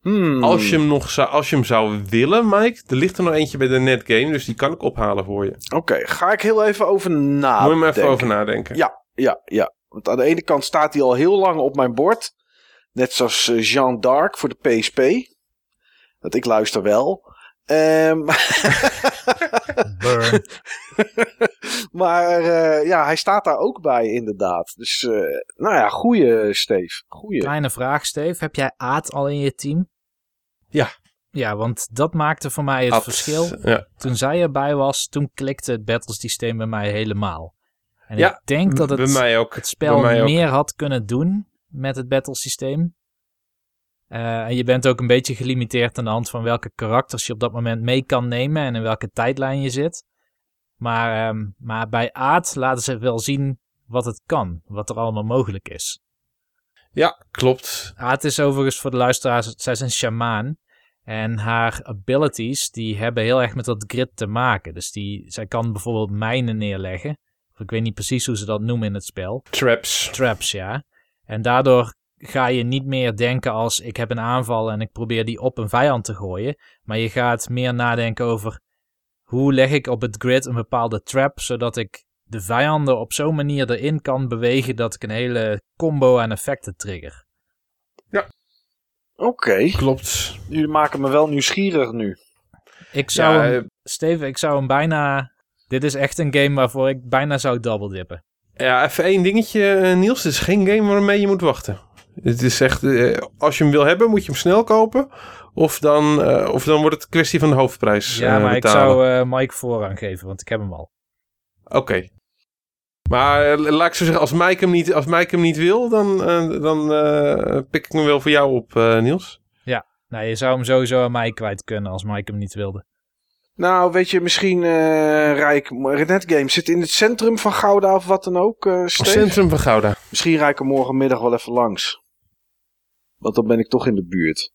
Hmm. 0.00 0.44
Als, 0.44 0.68
je 0.68 0.76
hem 0.76 0.86
nog 0.86 1.10
zou, 1.10 1.28
als 1.28 1.50
je 1.50 1.56
hem 1.56 1.64
zou 1.64 2.02
willen, 2.08 2.48
Mike, 2.48 2.82
er 2.86 2.96
ligt 2.96 3.18
er 3.18 3.24
nog 3.24 3.34
eentje 3.34 3.58
bij 3.58 3.66
de 3.66 3.78
netgame, 3.78 4.30
dus 4.32 4.44
die 4.44 4.54
kan 4.54 4.72
ik 4.72 4.82
ophalen 4.82 5.24
voor 5.24 5.44
je. 5.44 5.56
Oké, 5.74 6.06
ga 6.06 6.32
ik 6.32 6.40
heel 6.40 6.64
even 6.64 6.86
over 6.86 7.10
nadenken. 7.10 7.62
Moet 7.62 7.72
je 7.72 7.76
maar 7.78 7.88
even 7.88 8.08
over 8.08 8.26
nadenken. 8.26 8.76
Ja, 8.76 9.04
ja, 9.14 9.40
ja. 9.44 9.74
Want 9.88 10.08
aan 10.08 10.16
de 10.16 10.22
ene 10.24 10.42
kant 10.42 10.64
staat 10.64 10.92
hij 10.94 11.02
al 11.02 11.14
heel 11.14 11.38
lang 11.38 11.60
op 11.60 11.76
mijn 11.76 11.94
bord. 11.94 12.32
Net 12.92 13.12
zoals 13.12 13.48
eh, 13.48 13.62
Jean 13.62 14.00
d'Arc 14.00 14.38
voor 14.38 14.48
de 14.48 14.58
PSP. 14.78 15.00
Dat 16.18 16.34
ik 16.34 16.44
luister 16.44 16.82
wel. 16.82 17.27
Ehm, 17.68 18.24
Burn. 19.98 20.44
maar 22.00 22.28
eh, 22.30 22.86
ja, 22.86 23.04
hij 23.04 23.16
staat 23.16 23.44
daar 23.44 23.56
ook 23.58 23.80
bij 23.80 24.06
inderdaad. 24.12 24.72
Dus 24.76 25.02
eh, 25.02 25.10
nou 25.56 25.74
ja, 25.74 25.88
goeie 25.88 26.54
Steve. 26.54 27.02
Goeie. 27.06 27.40
Kleine 27.40 27.70
vraag, 27.70 28.06
Steve. 28.06 28.36
Heb 28.44 28.54
jij 28.54 28.72
Aad 28.76 29.12
al 29.12 29.28
in 29.28 29.38
je 29.38 29.54
team? 29.54 29.88
Ja. 30.68 30.88
Ja, 31.30 31.56
want 31.56 31.88
dat 31.96 32.14
maakte 32.14 32.50
voor 32.50 32.64
mij 32.64 32.86
het 32.86 33.02
verschil. 33.02 33.48
Ja. 33.62 33.86
Toen 33.96 34.16
zij 34.16 34.40
erbij 34.42 34.74
was, 34.74 35.06
toen 35.08 35.30
klikte 35.34 35.72
het 35.72 35.84
battlesysteem 35.84 36.56
bij 36.56 36.66
mij 36.66 36.90
helemaal. 36.90 37.54
En 38.06 38.18
Ja, 38.18 38.30
ik 38.32 38.40
denk 38.44 38.76
dat 38.76 38.88
bij 38.88 38.96
het, 39.04 39.12
mij 39.12 39.38
ook. 39.38 39.54
het 39.54 39.66
spel 39.66 40.00
Bij 40.00 40.02
mij 40.12 40.20
ook. 40.22 40.28
meer 40.28 40.46
had 40.46 40.74
kunnen 40.74 41.06
doen 41.06 41.48
met 41.66 41.96
het 41.96 42.08
battlesysteem. 42.08 42.96
Eh, 44.08 44.44
en 44.44 44.56
je 44.56 44.64
bent 44.64 44.88
ook 44.88 45.00
een 45.00 45.06
beetje 45.06 45.34
gelimiteerd 45.34 45.98
aan 45.98 46.04
de 46.04 46.10
hand 46.10 46.30
van 46.30 46.42
welke 46.42 46.70
karakters 46.74 47.26
je 47.26 47.32
op 47.32 47.40
dat 47.40 47.52
moment 47.52 47.82
mee 47.82 48.02
kan 48.02 48.28
nemen 48.28 48.62
en 48.62 48.74
in 48.74 48.82
welke 48.82 49.10
tijdlijn 49.10 49.60
je 49.60 49.70
zit. 49.70 50.04
Maar, 50.76 51.28
ehm, 51.28 51.46
maar 51.58 51.88
bij 51.88 52.12
Aad 52.12 52.54
laten 52.54 52.82
ze 52.82 52.98
wel 52.98 53.18
zien 53.18 53.58
wat 53.86 54.04
het 54.04 54.22
kan, 54.26 54.60
wat 54.64 54.90
er 54.90 54.96
allemaal 54.96 55.22
mogelijk 55.22 55.68
is. 55.68 56.00
Ja, 56.92 57.24
klopt. 57.30 57.92
Aad 57.94 58.24
is 58.24 58.40
overigens 58.40 58.80
voor 58.80 58.90
de 58.90 58.96
luisteraars, 58.96 59.46
zij 59.46 59.72
is 59.72 59.80
een 59.80 59.90
shamaan. 59.90 60.56
En 61.02 61.38
haar 61.38 61.80
abilities, 61.82 62.70
die 62.70 62.96
hebben 62.96 63.22
heel 63.22 63.42
erg 63.42 63.54
met 63.54 63.64
dat 63.64 63.84
grid 63.86 64.10
te 64.14 64.26
maken. 64.26 64.74
Dus 64.74 64.90
die, 64.90 65.24
zij 65.26 65.46
kan 65.46 65.72
bijvoorbeeld 65.72 66.10
mijnen 66.10 66.56
neerleggen. 66.56 67.18
Of 67.54 67.60
ik 67.60 67.70
weet 67.70 67.82
niet 67.82 67.94
precies 67.94 68.26
hoe 68.26 68.36
ze 68.36 68.44
dat 68.44 68.60
noemen 68.60 68.88
in 68.88 68.94
het 68.94 69.04
spel. 69.04 69.44
Traps. 69.50 70.10
Traps, 70.12 70.50
ja. 70.50 70.84
En 71.24 71.42
daardoor 71.42 71.94
ga 72.18 72.46
je 72.46 72.62
niet 72.62 72.84
meer 72.84 73.16
denken 73.16 73.52
als 73.52 73.80
ik 73.80 73.96
heb 73.96 74.10
een 74.10 74.20
aanval 74.20 74.70
en 74.70 74.80
ik 74.80 74.92
probeer 74.92 75.24
die 75.24 75.40
op 75.40 75.58
een 75.58 75.68
vijand 75.68 76.04
te 76.04 76.14
gooien. 76.14 76.56
Maar 76.82 76.98
je 76.98 77.10
gaat 77.10 77.48
meer 77.48 77.74
nadenken 77.74 78.24
over 78.24 78.60
hoe 79.22 79.52
leg 79.52 79.70
ik 79.70 79.86
op 79.86 80.00
het 80.00 80.16
grid 80.18 80.46
een 80.46 80.54
bepaalde 80.54 81.02
trap, 81.02 81.40
zodat 81.40 81.76
ik 81.76 82.04
de 82.22 82.40
vijanden 82.40 82.98
op 82.98 83.12
zo'n 83.12 83.34
manier 83.34 83.70
erin 83.70 84.00
kan 84.00 84.28
bewegen 84.28 84.76
dat 84.76 84.94
ik 84.94 85.02
een 85.02 85.10
hele 85.10 85.62
combo 85.76 86.18
aan 86.18 86.30
effecten 86.32 86.76
trigger. 86.76 87.26
Oké, 89.16 89.70
Klopt. 89.70 90.38
jullie 90.48 90.68
maken 90.68 91.00
me 91.00 91.10
wel 91.10 91.28
nieuwsgierig 91.28 91.92
nu. 91.92 92.16
Ik 92.92 93.10
zou 93.10 93.34
Ja, 93.34 93.42
hem, 93.42 93.62
eh, 93.62 93.68
Steven, 93.82 94.26
ik 94.26 94.38
zou 94.38 94.56
hem 94.56 94.66
bijna... 94.66 95.32
Dit 95.68 95.84
is 95.84 95.94
echt 95.94 96.18
een 96.18 96.34
game 96.34 96.54
waarvoor 96.54 96.88
ik 96.88 97.08
bijna 97.08 97.38
zou 97.38 97.60
double 97.60 97.88
dippen. 97.88 98.24
Ja, 98.54 98.84
even 98.84 99.04
één 99.04 99.22
dingetje, 99.22 99.74
eh, 99.74 99.96
Niels. 99.96 100.22
Het 100.22 100.32
is 100.32 100.38
geen 100.38 100.66
game 100.66 100.92
waarmee 100.92 101.20
je 101.20 101.26
moet 101.26 101.40
wachten. 101.40 101.78
Het 102.22 102.42
is 102.42 102.60
echt, 102.60 102.82
eh, 102.82 103.16
als 103.38 103.58
je 103.58 103.64
hem 103.64 103.72
wil 103.72 103.84
hebben, 103.84 104.10
moet 104.10 104.20
je 104.24 104.30
hem 104.30 104.40
snel 104.40 104.64
kopen. 104.64 105.08
Of 105.54 105.78
dan, 105.78 106.22
eh, 106.22 106.52
of 106.52 106.64
dan 106.64 106.80
wordt 106.80 106.94
het 106.94 107.04
een 107.04 107.10
kwestie 107.10 107.40
van 107.40 107.48
de 107.50 107.54
hoofdprijs 107.56 108.18
Ja, 108.18 108.36
eh, 108.36 108.42
maar 108.42 108.56
ik 108.56 108.66
zou 108.66 109.06
eh, 109.06 109.22
Mike 109.24 109.54
voorrang 109.54 109.98
geven, 109.98 110.26
want 110.26 110.40
ik 110.40 110.48
heb 110.48 110.60
hem 110.60 110.72
al. 110.72 110.90
Oké. 111.64 112.08
Maar 113.10 113.58
laat 113.58 113.88
ik 113.88 113.94
zo 113.94 114.04
zeggen, 114.04 114.20
als 114.20 114.32
Mike 114.32 114.64
hem 114.64 114.70
niet, 114.70 114.94
als 114.94 115.06
Mike 115.06 115.34
hem 115.34 115.40
niet 115.40 115.56
wil, 115.56 115.88
dan, 115.88 116.18
dan 116.62 116.92
eh, 116.92 117.60
pik 117.70 117.86
ik 117.86 117.92
hem 117.92 118.04
wel 118.04 118.20
voor 118.20 118.30
jou 118.30 118.52
op, 118.54 118.76
eh, 118.76 119.00
Niels. 119.00 119.40
Nou, 120.08 120.24
je 120.24 120.34
zou 120.34 120.54
hem 120.54 120.64
sowieso 120.64 121.02
aan 121.02 121.12
mij 121.12 121.32
kwijt 121.32 121.64
kunnen 121.64 121.92
als 121.92 122.04
Mike 122.04 122.30
hem 122.30 122.40
niet 122.40 122.54
wilde. 122.54 122.84
Nou, 123.54 123.92
weet 123.92 124.10
je, 124.10 124.20
misschien 124.20 124.64
eh 124.64 125.32
Rijk 125.34 125.68
Red 125.82 126.24
Games 126.32 126.52
zit 126.52 126.68
in 126.68 126.80
het 126.80 126.90
centrum 126.90 127.38
van 127.38 127.52
Gouda 127.52 127.94
of 127.94 128.06
wat 128.06 128.24
dan 128.24 128.36
ook, 128.36 128.66
eh 128.66 128.86
Steve? 128.86 129.10
Centrum 129.10 129.48
van 129.48 129.58
Gouda. 129.58 129.94
Misschien 130.10 130.36
rijd 130.36 130.50
ik 130.50 130.58
er 130.58 130.64
morgenmiddag 130.64 131.20
wel 131.20 131.32
even 131.34 131.52
langs. 131.52 132.02
Want 133.18 133.34
dan 133.34 133.46
ben 133.46 133.58
ik 133.58 133.68
toch 133.68 133.86
in 133.86 133.94
de 133.94 134.06
buurt. 134.06 134.52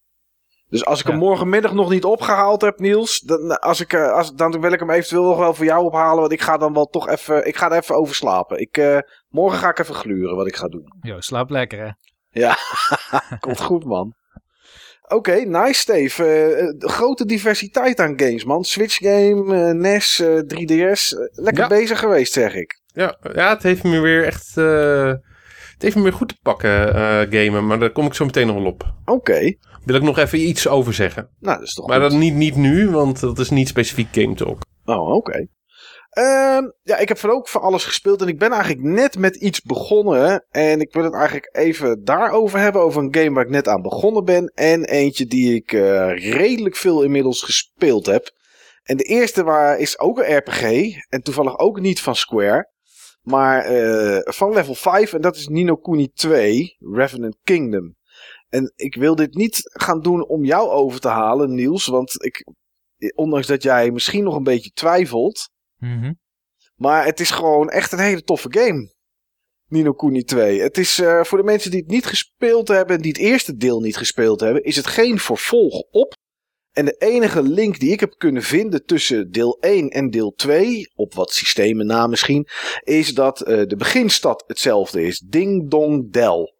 Dus 0.69 0.85
als 0.85 0.99
ik 0.99 1.05
hem 1.05 1.15
Ja. 1.15 1.21
morgenmiddag 1.21 1.73
nog 1.73 1.89
niet 1.89 2.03
opgehaald 2.03 2.61
heb, 2.61 2.79
Niels, 2.79 3.19
dan, 3.19 3.59
als 3.59 3.79
ik, 3.81 3.93
eh, 3.93 4.11
als, 4.11 4.33
dan 4.33 4.61
wil 4.61 4.71
ik 4.71 4.79
hem 4.79 4.89
eventueel 4.89 5.23
nog 5.23 5.37
wel 5.37 5.53
voor 5.53 5.65
jou 5.65 5.85
ophalen. 5.85 6.19
Want 6.19 6.31
ik 6.31 6.41
ga 6.41 6.57
dan 6.57 6.73
wel 6.73 6.85
toch 6.85 7.09
even, 7.09 7.47
ik 7.47 7.55
ga 7.55 7.71
er 7.71 7.77
even 7.77 7.95
over 7.95 8.15
slapen. 8.15 8.59
Ik, 8.59 8.77
eh, 8.77 8.97
morgen 9.29 9.59
ga 9.59 9.69
ik 9.69 9.79
even 9.79 9.95
gluren 9.95 10.35
wat 10.35 10.47
ik 10.47 10.55
ga 10.55 10.67
doen. 10.67 10.93
Jo, 11.01 11.19
slaap 11.21 11.49
lekker 11.49 11.95
hè. 12.31 12.51
Komt 13.39 13.61
goed, 13.61 13.85
man. 13.85 14.13
Oké, 15.07 15.33
nice, 15.35 15.79
Steve. 15.79 16.23
Eh, 16.23 16.59
eh, 16.67 16.73
grote 16.77 17.25
diversiteit 17.25 17.99
aan 17.99 18.19
games, 18.19 18.43
man. 18.43 18.63
Switch 18.63 18.97
game, 18.97 19.55
eh, 19.67 19.73
NES, 19.73 20.19
eh, 20.19 20.37
3DS. 20.39 21.13
Eh, 21.13 21.19
lekker 21.31 21.63
Ja. 21.63 21.67
bezig 21.69 21.99
geweest, 21.99 22.33
zeg 22.33 22.53
ik. 22.55 22.81
Ja, 22.85 23.17
ja, 23.33 23.49
het 23.49 23.63
heeft 23.63 23.83
me 23.83 23.99
weer 23.99 24.25
echt, 24.25 24.57
eh, 24.57 25.13
heeft 25.83 25.95
me 25.95 26.03
weer 26.03 26.13
goed 26.13 26.27
te 26.27 26.37
pakken, 26.41 26.95
eh, 26.95 27.19
gamen. 27.29 27.67
Maar 27.67 27.79
daar 27.79 27.91
kom 27.91 28.05
ik 28.05 28.13
zo 28.13 28.25
meteen 28.25 28.47
nog 28.47 28.55
wel 28.55 28.65
op. 28.65 28.93
Oké, 29.05 29.55
Wil 29.85 29.95
ik 29.95 30.01
nog 30.01 30.17
even 30.17 30.39
iets 30.47 30.67
over 30.67 30.93
zeggen. 30.93 31.29
nou, 31.39 31.57
dat 31.57 31.67
is 31.67 31.73
toch 31.73 31.87
Maar 31.87 32.01
goed. 32.01 32.09
dat 32.09 32.19
niet, 32.19 32.33
niet 32.33 32.55
nu, 32.55 32.89
want 32.89 33.19
dat 33.19 33.39
is 33.39 33.49
niet 33.49 33.67
specifiek 33.67 34.07
Game 34.11 34.33
Talk. 34.35 34.61
Oh, 34.85 35.09
oké. 35.13 35.47
Ehm, 36.09 36.63
ja, 36.81 36.97
ik 36.97 37.07
heb 37.07 37.17
van 37.17 37.29
ook 37.29 37.47
van 37.47 37.61
alles 37.61 37.85
gespeeld 37.85 38.21
en 38.21 38.27
ik 38.27 38.39
ben 38.39 38.51
eigenlijk 38.51 38.81
net 38.83 39.17
met 39.17 39.35
iets 39.35 39.61
begonnen. 39.61 40.45
En 40.49 40.79
ik 40.81 40.93
wil 40.93 41.03
het 41.03 41.13
eigenlijk 41.13 41.49
even 41.51 42.03
daarover 42.03 42.59
hebben, 42.59 42.81
over 42.81 43.01
een 43.03 43.15
game 43.15 43.33
waar 43.33 43.43
ik 43.43 43.49
net 43.49 43.67
aan 43.67 43.81
begonnen 43.81 44.25
ben. 44.25 44.51
En 44.55 44.85
eentje 44.85 45.25
die 45.25 45.55
ik 45.55 45.71
eh, 45.73 46.33
redelijk 46.33 46.75
veel 46.75 47.03
inmiddels 47.03 47.41
gespeeld 47.41 48.05
heb. 48.05 48.31
En 48.83 48.97
de 48.97 49.03
eerste 49.03 49.43
waar, 49.43 49.79
is 49.79 49.99
ook 49.99 50.17
een 50.19 50.37
RPG 50.37 50.61
en 51.09 51.21
toevallig 51.21 51.57
ook 51.57 51.79
niet 51.79 52.01
van 52.01 52.15
Square. 52.15 52.71
Maar 53.23 53.65
eh, 53.65 54.33
van 54.33 54.53
level 54.53 54.75
5 54.75 55.13
en 55.13 55.21
dat 55.21 55.35
is 55.35 55.47
Nino 55.47 55.75
Kuni 55.75 56.11
2, 56.13 56.75
Revenant 56.79 57.37
Kingdom. 57.43 57.95
En 58.49 58.73
ik 58.75 58.95
wil 58.95 59.15
dit 59.15 59.33
niet 59.33 59.61
gaan 59.63 60.01
doen 60.01 60.27
om 60.27 60.45
jou 60.45 60.69
over 60.69 60.99
te 60.99 61.07
halen, 61.07 61.53
Niels. 61.53 61.85
Want 61.85 62.23
ik, 62.23 62.45
ondanks 63.15 63.47
dat 63.47 63.63
jij 63.63 63.91
misschien 63.91 64.23
nog 64.23 64.35
een 64.35 64.43
beetje 64.43 64.71
twijfelt. 64.71 65.49
Mhm. 65.77 66.13
Maar 66.75 67.05
het 67.05 67.19
is 67.19 67.31
gewoon 67.31 67.69
echt 67.69 67.91
een 67.91 67.99
hele 67.99 68.23
toffe 68.23 68.47
game. 68.49 68.91
Nino 69.67 69.93
Kuni 69.93 70.23
2. 70.23 70.61
Het 70.61 70.77
is 70.77 70.99
eh, 70.99 71.23
voor 71.23 71.37
de 71.37 71.43
mensen 71.43 71.71
die 71.71 71.79
het 71.79 71.89
niet 71.89 72.05
gespeeld 72.05 72.67
hebben. 72.67 73.01
Die 73.01 73.11
het 73.11 73.21
eerste 73.21 73.55
deel 73.55 73.79
niet 73.79 73.97
gespeeld 73.97 74.39
hebben. 74.39 74.63
Is 74.63 74.75
het 74.75 74.87
geen 74.87 75.19
vervolg 75.19 75.83
op. 75.91 76.13
En 76.73 76.85
de 76.85 76.95
enige 76.97 77.41
link 77.41 77.79
die 77.79 77.91
ik 77.91 77.99
heb 77.99 78.13
kunnen 78.17 78.43
vinden 78.43 78.85
tussen 78.85 79.31
deel 79.31 79.57
1 79.59 79.89
en 79.89 80.09
deel 80.09 80.33
2. 80.35 80.91
Op 80.95 81.13
wat 81.13 81.31
systemen 81.31 81.85
na 81.85 82.07
misschien. 82.07 82.47
Is 82.83 83.13
dat 83.13 83.41
eh, 83.41 83.61
de 83.67 83.75
beginstad 83.75 84.43
hetzelfde 84.47 85.03
is. 85.03 85.19
Ding 85.19 85.69
Dong 85.69 86.11
Del. 86.11 86.53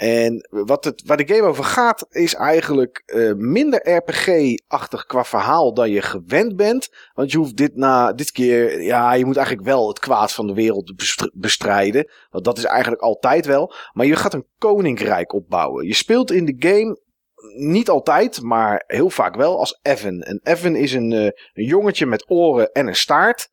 En 0.00 0.48
wat 0.50 0.84
het, 0.84 1.02
waar 1.04 1.16
de 1.16 1.34
game 1.34 1.48
over 1.48 1.64
gaat, 1.64 2.06
is 2.10 2.34
eigenlijk 2.34 3.02
eh, 3.06 3.32
minder 3.32 3.90
RPG-achtig 3.96 5.06
qua 5.06 5.24
verhaal 5.24 5.74
dan 5.74 5.90
je 5.90 6.02
gewend 6.02 6.56
bent. 6.56 6.88
Want 7.14 7.32
je 7.32 7.38
hoeft 7.38 7.56
dit 7.56 7.76
na 7.76 8.12
dit 8.12 8.30
keer, 8.30 8.82
ja, 8.82 9.12
je 9.12 9.24
moet 9.24 9.36
eigenlijk 9.36 9.66
wel 9.66 9.88
het 9.88 9.98
kwaad 9.98 10.32
van 10.32 10.46
de 10.46 10.54
wereld 10.54 10.96
bestr- 10.96 11.30
bestrijden. 11.32 12.10
Want 12.30 12.44
dat 12.44 12.58
is 12.58 12.64
eigenlijk 12.64 13.02
altijd 13.02 13.46
wel. 13.46 13.72
Maar 13.92 14.06
je 14.06 14.16
gaat 14.16 14.34
een 14.34 14.46
koninkrijk 14.58 15.32
opbouwen. 15.32 15.86
Je 15.86 15.94
speelt 15.94 16.30
in 16.30 16.44
de 16.44 16.68
game 16.68 16.98
niet 17.54 17.88
altijd, 17.88 18.42
maar 18.42 18.84
heel 18.86 19.10
vaak 19.10 19.36
wel 19.36 19.58
als 19.58 19.78
Evan. 19.82 20.20
En 20.20 20.40
Evan 20.42 20.76
is 20.76 20.92
een, 20.92 21.12
eh, 21.12 21.24
een 21.52 21.64
jongetje 21.64 22.06
met 22.06 22.30
oren 22.30 22.72
en 22.72 22.86
een 22.86 22.96
staart. 22.96 23.48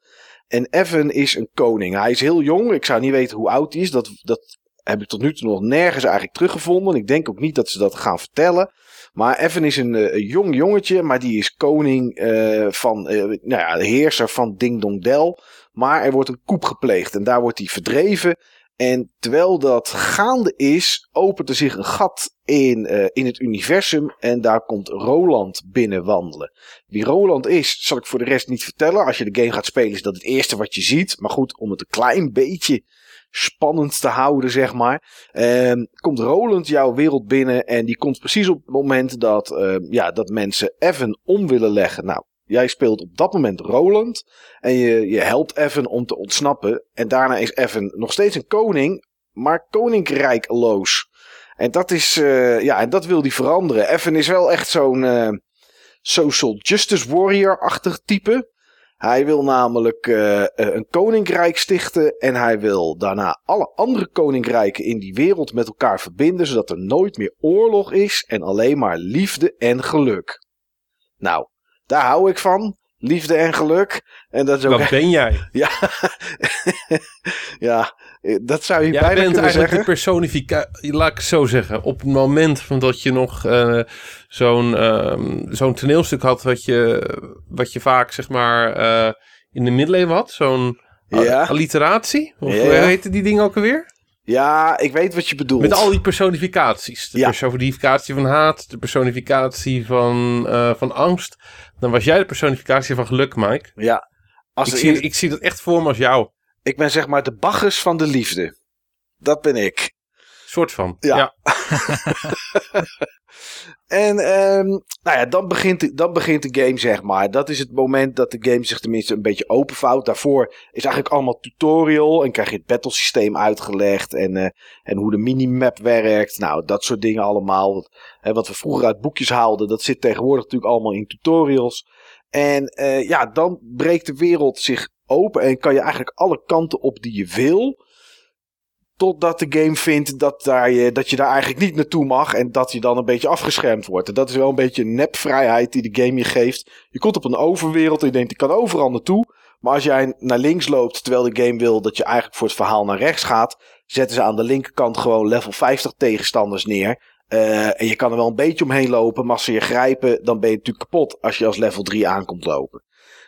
En 0.47 0.67
Evan 0.69 1.11
is 1.11 1.35
een 1.35 1.49
koning. 1.53 1.95
Hij 1.95 2.11
is 2.11 2.19
heel 2.19 2.41
jong. 2.41 2.71
Ik 2.71 2.85
zou 2.85 2.99
niet 2.99 3.11
weten 3.11 3.37
hoe 3.37 3.49
oud 3.49 3.73
hij 3.73 3.81
is. 3.81 3.91
Dat, 3.91 4.09
dat 4.21 4.57
heb 4.83 5.01
ik 5.01 5.07
tot 5.07 5.21
nu 5.21 5.33
toe 5.33 5.49
nog 5.49 5.61
nergens 5.61 6.03
eigenlijk 6.03 6.33
teruggevonden. 6.33 6.95
Ik 6.95 7.07
denk 7.07 7.29
ook 7.29 7.39
niet 7.39 7.55
dat 7.55 7.69
ze 7.69 7.77
dat 7.77 7.95
gaan 7.95 8.19
vertellen. 8.19 8.71
Maar 9.13 9.39
Evan 9.39 9.63
is 9.63 9.77
een, 9.77 9.95
eh, 9.95 10.29
jong 10.29 10.55
jongetje, 10.55 11.01
maar 11.01 11.19
die 11.19 11.37
is 11.37 11.55
koning 11.55 12.15
eh, 12.15 12.67
van, 12.69 13.01
nou 13.01 13.41
ja, 13.41 13.77
de 13.77 13.85
heerser 13.85 14.29
van 14.29 14.55
Ding 14.57 14.81
Dong 14.81 15.03
Del. 15.03 15.39
Maar 15.71 16.03
er 16.03 16.11
wordt 16.11 16.29
een 16.29 16.41
koep 16.45 16.63
gepleegd 16.63 17.15
en 17.15 17.23
daar 17.23 17.41
wordt 17.41 17.57
hij 17.57 17.67
verdreven. 17.67 18.37
En 18.77 19.11
terwijl 19.19 19.59
dat 19.59 19.89
gaande 19.89 20.53
is, 20.55 21.09
opent 21.11 21.49
er 21.49 21.55
zich 21.55 21.77
een 21.77 21.85
gat 21.85 22.29
in, 22.45 22.85
eh, 22.85 23.05
in 23.13 23.25
het 23.25 23.39
universum. 23.39 24.15
En 24.19 24.41
daar 24.41 24.61
komt 24.61 24.87
Roland 24.87 25.61
binnen 25.65 26.03
wandelen. 26.03 26.51
Wie 26.87 27.03
Roland 27.03 27.47
is, 27.47 27.77
zal 27.81 27.97
ik 27.97 28.05
voor 28.05 28.19
de 28.19 28.25
rest 28.25 28.47
niet 28.47 28.63
vertellen. 28.63 29.05
Als 29.05 29.17
je 29.17 29.31
de 29.31 29.41
game 29.41 29.53
gaat 29.53 29.65
spelen, 29.65 29.91
is 29.91 30.01
dat 30.01 30.13
het 30.13 30.23
eerste 30.23 30.57
wat 30.57 30.75
je 30.75 30.81
ziet. 30.81 31.19
Maar 31.19 31.31
goed, 31.31 31.59
om 31.59 31.71
het 31.71 31.79
een 31.79 31.87
klein 31.89 32.31
beetje 32.31 32.83
spannend 33.29 34.01
te 34.01 34.07
houden, 34.07 34.49
zeg 34.49 34.73
maar. 34.73 35.27
Ehm, 35.31 35.85
komt 35.95 36.19
Roland 36.19 36.67
jouw 36.67 36.93
wereld 36.93 37.27
binnen. 37.27 37.65
En 37.65 37.85
die 37.85 37.97
komt 37.97 38.19
precies 38.19 38.49
op 38.49 38.57
het 38.57 38.73
moment 38.73 39.19
dat, 39.19 39.51
ehm, 39.51 39.93
ja, 39.93 40.11
dat 40.11 40.29
mensen 40.29 40.73
Evan 40.79 41.19
om 41.23 41.47
willen 41.47 41.71
leggen. 41.71 42.05
Nou, 42.05 42.23
jij 42.47 42.67
speelt 42.67 43.01
op 43.01 43.17
dat 43.17 43.33
moment 43.33 43.59
Roland. 43.59 44.23
En 44.59 44.73
je, 44.73 45.07
je 45.07 45.19
helpt 45.19 45.57
Evan 45.57 45.87
om 45.87 46.05
te 46.05 46.17
ontsnappen. 46.17 46.83
En 46.93 47.07
daarna 47.07 47.37
is 47.37 47.55
Evan 47.55 47.91
nog 47.95 48.11
steeds 48.11 48.35
een 48.35 48.47
koning, 48.47 49.05
maar 49.31 49.67
koninkrijkloos. 49.69 51.09
En 51.55 51.71
dat 51.71 51.91
is, 51.91 52.17
eh, 52.17 52.61
ja, 52.61 52.79
en 52.79 52.89
dat 52.89 53.05
wil 53.05 53.21
hij 53.21 53.31
veranderen. 53.31 53.89
Evan 53.89 54.15
is 54.15 54.27
wel 54.27 54.51
echt 54.51 54.67
zo'n 54.67 55.03
eh, 55.03 55.29
social 56.01 56.55
justice 56.57 57.09
warrior-achtig 57.09 57.99
type. 58.05 58.55
Hij 58.97 59.25
wil 59.25 59.43
namelijk 59.43 60.07
eh, 60.07 60.43
een 60.55 60.87
koninkrijk 60.89 61.57
stichten 61.57 62.17
en 62.17 62.35
hij 62.35 62.59
wil 62.59 62.97
daarna 62.97 63.41
alle 63.43 63.71
andere 63.75 64.07
koninkrijken 64.07 64.83
in 64.83 64.99
die 64.99 65.13
wereld 65.13 65.53
met 65.53 65.67
elkaar 65.67 65.99
verbinden, 65.99 66.47
zodat 66.47 66.69
er 66.69 66.79
nooit 66.79 67.17
meer 67.17 67.35
oorlog 67.39 67.91
is 67.91 68.23
en 68.27 68.41
alleen 68.41 68.77
maar 68.77 68.97
liefde 68.97 69.55
en 69.57 69.83
geluk. 69.83 70.45
Nou, 71.17 71.47
daar 71.87 72.05
hou 72.05 72.29
ik 72.29 72.37
van. 72.37 72.77
Liefde 72.99 73.33
en 73.35 73.53
geluk. 73.53 74.01
En 74.29 74.45
dat 74.45 74.57
is 74.57 74.65
ook 74.65 74.79
Wat 74.79 74.89
ben 74.89 75.09
jij? 75.09 75.47
ja, 75.51 75.69
ja, 77.59 77.93
eh, 78.21 78.37
dat 78.41 78.63
zou 78.63 78.83
je 78.85 78.91
Jij 78.91 78.99
bijna 79.01 79.15
bent 79.15 79.25
kunnen 79.25 79.41
eigenlijk 79.41 79.69
zeggen. 79.71 79.77
de 79.77 79.83
personificatie, 79.83 80.93
laat 80.93 81.09
ik 81.11 81.17
het 81.17 81.25
zo 81.25 81.45
zeggen. 81.45 81.83
Op 81.83 81.99
het 81.99 82.07
moment 82.09 82.61
van 82.61 82.79
dat 82.79 83.01
je 83.01 83.11
nog 83.11 83.45
eh, 83.45 83.79
zo'n 84.27 84.75
ehm, 84.77 85.53
zo'n 85.53 85.73
toneelstuk 85.73 86.21
had, 86.21 86.43
wat 86.43 86.63
je, 86.63 87.09
wat 87.47 87.73
je 87.73 87.79
vaak 87.79 88.11
zeg 88.11 88.29
maar 88.29 88.73
eh, 88.73 89.13
in 89.51 89.65
de 89.65 89.71
middeleeuwen 89.71 90.15
had, 90.15 90.31
zo'n 90.31 90.79
Ja. 91.07 91.43
alliteratie, 91.43 92.35
of 92.39 92.53
Ja. 92.53 92.59
hoe 92.61 92.71
heette 92.71 93.09
die 93.09 93.23
ding 93.23 93.39
ook 93.39 93.55
alweer? 93.55 93.95
Ja, 94.29 94.77
ik 94.77 94.91
weet 94.91 95.13
wat 95.13 95.27
je 95.29 95.35
bedoelt. 95.35 95.61
Met 95.61 95.73
al 95.73 95.89
die 95.89 96.01
personificaties. 96.01 97.09
De 97.09 97.19
Ja. 97.19 97.25
personificatie 97.25 98.13
van 98.13 98.25
haat, 98.25 98.69
de 98.69 98.77
personificatie 98.77 99.85
van, 99.85 100.45
eh, 100.47 100.73
van 100.75 100.91
angst. 100.91 101.35
Dan 101.79 101.91
was 101.91 102.03
jij 102.03 102.17
de 102.17 102.25
personificatie 102.25 102.95
van 102.95 103.07
geluk, 103.07 103.35
Mike. 103.35 103.69
Ja, 103.75 104.09
als 104.53 104.71
Ik 104.71 104.77
zie, 104.77 104.93
in- 104.93 105.01
ik 105.01 105.15
zie 105.15 105.29
dat 105.29 105.39
echt 105.39 105.61
voor 105.61 105.81
me 105.81 105.87
als 105.87 105.97
jou. 105.97 106.29
ik 106.63 106.77
ben 106.77 106.91
zeg 106.91 107.07
maar 107.07 107.23
de 107.23 107.35
Bacchus 107.35 107.81
van 107.81 107.97
de 107.97 108.07
liefde. 108.07 108.57
Dat 109.17 109.41
ben 109.41 109.55
ik. 109.55 109.93
Soort 110.57 110.71
van. 110.71 110.97
Ja. 110.99 111.17
ja. 111.17 111.33
En 113.87 114.19
ehm, 114.19 114.67
nou 115.03 115.17
ja, 115.17 115.25
dan 115.25 115.47
begint, 115.47 115.79
de, 115.79 115.93
dan 115.93 116.13
begint 116.13 116.53
de 116.53 116.61
game, 116.61 116.77
zeg 116.77 117.03
maar. 117.03 117.31
Dat 117.31 117.49
is 117.49 117.59
het 117.59 117.71
moment 117.71 118.15
dat 118.15 118.31
de 118.31 118.37
game 118.39 118.65
zich 118.65 118.79
tenminste 118.79 119.13
een 119.13 119.21
beetje 119.21 119.49
openvouwt. 119.49 120.05
Daarvoor 120.05 120.53
is 120.71 120.83
eigenlijk 120.83 121.13
allemaal 121.13 121.39
tutorial. 121.39 122.23
En 122.23 122.31
krijg 122.31 122.49
je 122.49 122.55
het 122.55 122.65
battlesysteem 122.65 123.37
uitgelegd. 123.37 124.13
En, 124.13 124.37
eh, 124.37 124.49
en 124.83 124.97
hoe 124.97 125.11
de 125.11 125.17
minimap 125.17 125.79
werkt. 125.79 126.39
Nou, 126.39 126.65
dat 126.65 126.83
soort 126.83 127.01
dingen 127.01 127.23
allemaal. 127.23 127.73
Wat, 127.73 127.89
hè, 128.19 128.33
wat 128.33 128.47
we 128.47 128.53
vroeger 128.53 128.85
uit 128.85 129.01
boekjes 129.01 129.29
haalden, 129.29 129.67
dat 129.67 129.81
zit 129.81 130.01
tegenwoordig 130.01 130.43
natuurlijk 130.43 130.71
allemaal 130.71 130.93
in 130.93 131.07
tutorials. 131.07 131.87
En 132.29 132.65
eh, 132.65 133.07
ja, 133.07 133.25
dan 133.25 133.59
breekt 133.61 134.05
de 134.05 134.15
wereld 134.15 134.59
zich 134.59 134.89
open. 135.05 135.41
En 135.41 135.57
kan 135.57 135.73
je 135.73 135.79
eigenlijk 135.79 136.11
alle 136.15 136.41
kanten 136.45 136.81
op 136.81 137.01
die 137.01 137.17
je 137.17 137.33
wil. 137.35 137.85
Totdat 138.97 139.39
de 139.39 139.45
game 139.49 139.75
vindt 139.75 140.19
dat, 140.19 140.43
daar 140.43 140.71
je, 140.71 140.91
dat 140.91 141.09
je 141.09 141.15
daar 141.15 141.29
eigenlijk 141.29 141.61
niet 141.61 141.75
naartoe 141.75 142.05
mag. 142.05 142.33
En 142.33 142.51
dat 142.51 142.71
je 142.71 142.79
dan 142.79 142.97
een 142.97 143.05
beetje 143.05 143.27
afgeschermd 143.27 143.85
wordt. 143.85 144.07
En 144.07 144.13
dat 144.13 144.29
is 144.29 144.35
wel 144.35 144.49
een 144.49 144.55
beetje 144.55 144.81
een 144.81 144.95
nepvrijheid 144.95 145.71
die 145.71 145.91
de 145.91 146.03
game 146.03 146.17
je 146.17 146.23
geeft. 146.23 146.71
Je 146.89 146.99
komt 146.99 147.15
op 147.15 147.25
een 147.25 147.35
overwereld 147.35 147.99
en 147.99 148.05
je 148.05 148.11
denkt, 148.11 148.31
ik 148.31 148.37
kan 148.37 148.51
overal 148.51 148.89
naartoe. 148.89 149.25
Maar 149.59 149.73
als 149.73 149.83
jij 149.83 150.13
naar 150.17 150.37
links 150.37 150.67
loopt, 150.67 151.03
terwijl 151.03 151.33
de 151.33 151.43
game 151.43 151.57
wil 151.57 151.81
dat 151.81 151.97
je 151.97 152.03
eigenlijk 152.03 152.35
voor 152.35 152.47
het 152.47 152.55
verhaal 152.55 152.85
naar 152.85 152.97
rechts 152.97 153.23
gaat. 153.23 153.57
Zetten 153.85 154.15
ze 154.15 154.21
aan 154.21 154.35
de 154.35 154.43
linkerkant 154.43 154.97
gewoon 154.97 155.27
level 155.27 155.51
50 155.51 155.91
tegenstanders 155.97 156.65
neer. 156.65 157.01
Eh, 157.27 157.81
en 157.81 157.87
je 157.87 157.95
kan 157.95 158.11
er 158.11 158.17
wel 158.17 158.27
een 158.27 158.35
beetje 158.35 158.63
omheen 158.63 158.89
lopen. 158.89 159.25
Maar 159.25 159.35
als 159.35 159.43
ze 159.43 159.51
je 159.51 159.59
grijpen, 159.59 160.23
dan 160.23 160.39
ben 160.39 160.49
je 160.49 160.55
natuurlijk 160.55 160.89
kapot 160.89 161.21
als 161.21 161.37
je 161.37 161.45
als 161.45 161.57
level 161.57 161.83
3 161.83 162.07
aankomt 162.07 162.45
lopen. 162.45 162.83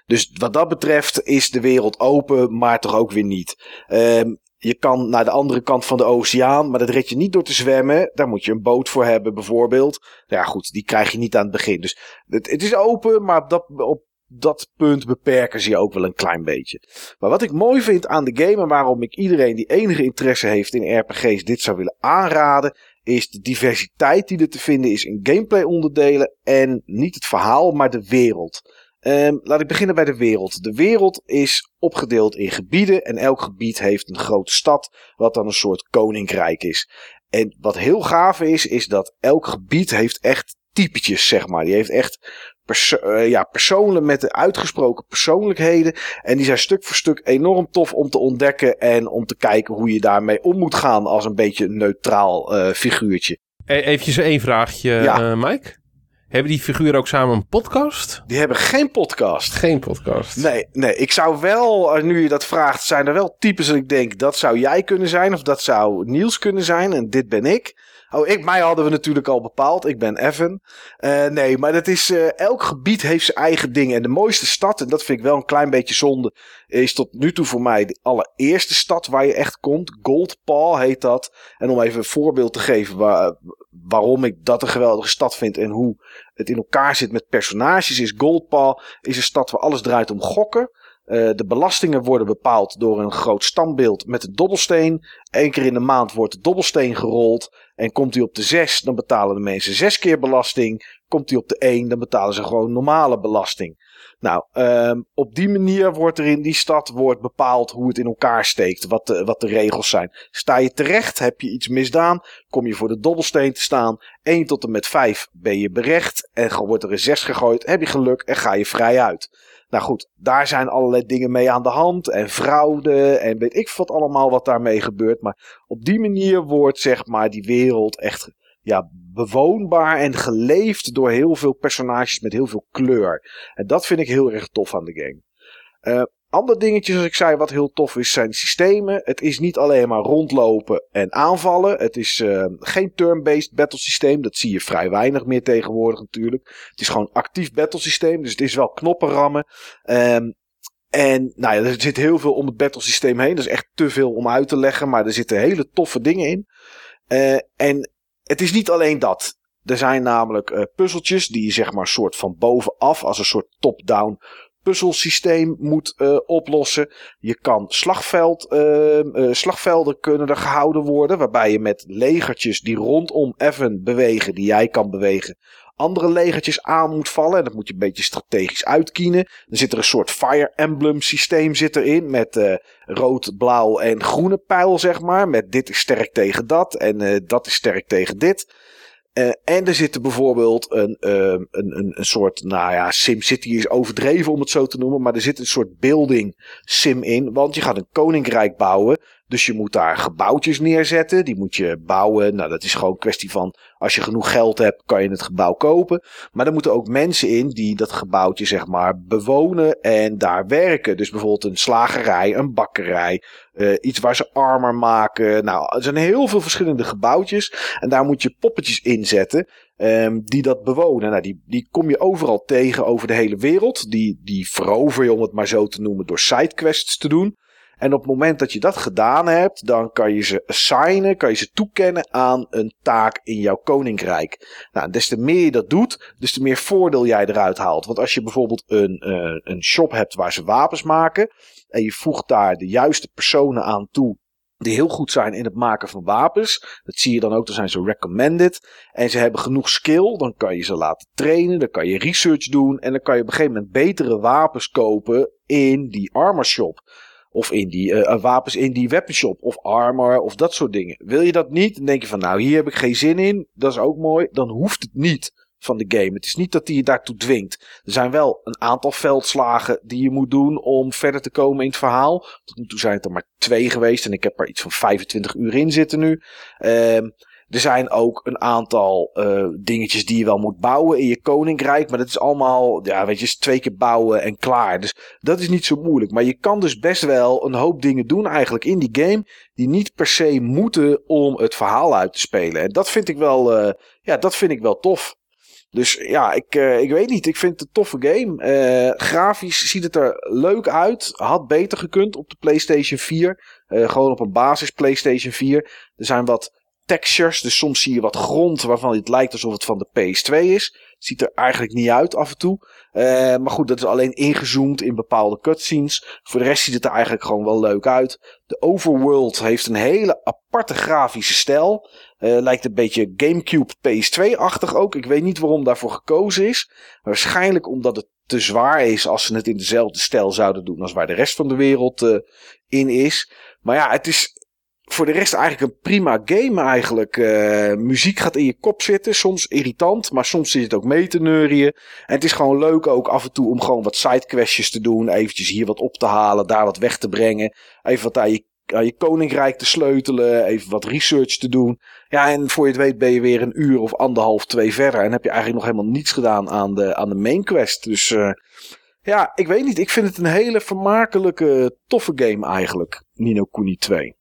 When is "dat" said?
0.54-0.68, 6.80-6.90, 13.50-13.66, 14.28-14.70, 38.88-39.16, 62.30-62.46, 63.68-63.76, 64.18-64.36, 65.42-65.62, 71.72-71.88, 74.88-75.04, 81.02-81.34, 84.46-84.62, 133.68-133.86, 144.22-144.36, 153.36-153.46, 159.00-159.38, 177.44-177.54, 186.48-186.76, 187.26-187.48, 202.50-202.64, 207.76-207.92, 220.42-220.64, 228.40-228.52, 228.60-228.78, 235.52-235.70, 246.84-246.96, 260.36-260.54, 261.32-261.50, 263.54-263.72, 266.52-266.68, 281.98-282.08, 285.20-285.40, 292.70-292.90, 294.18-294.36, 313.68-313.78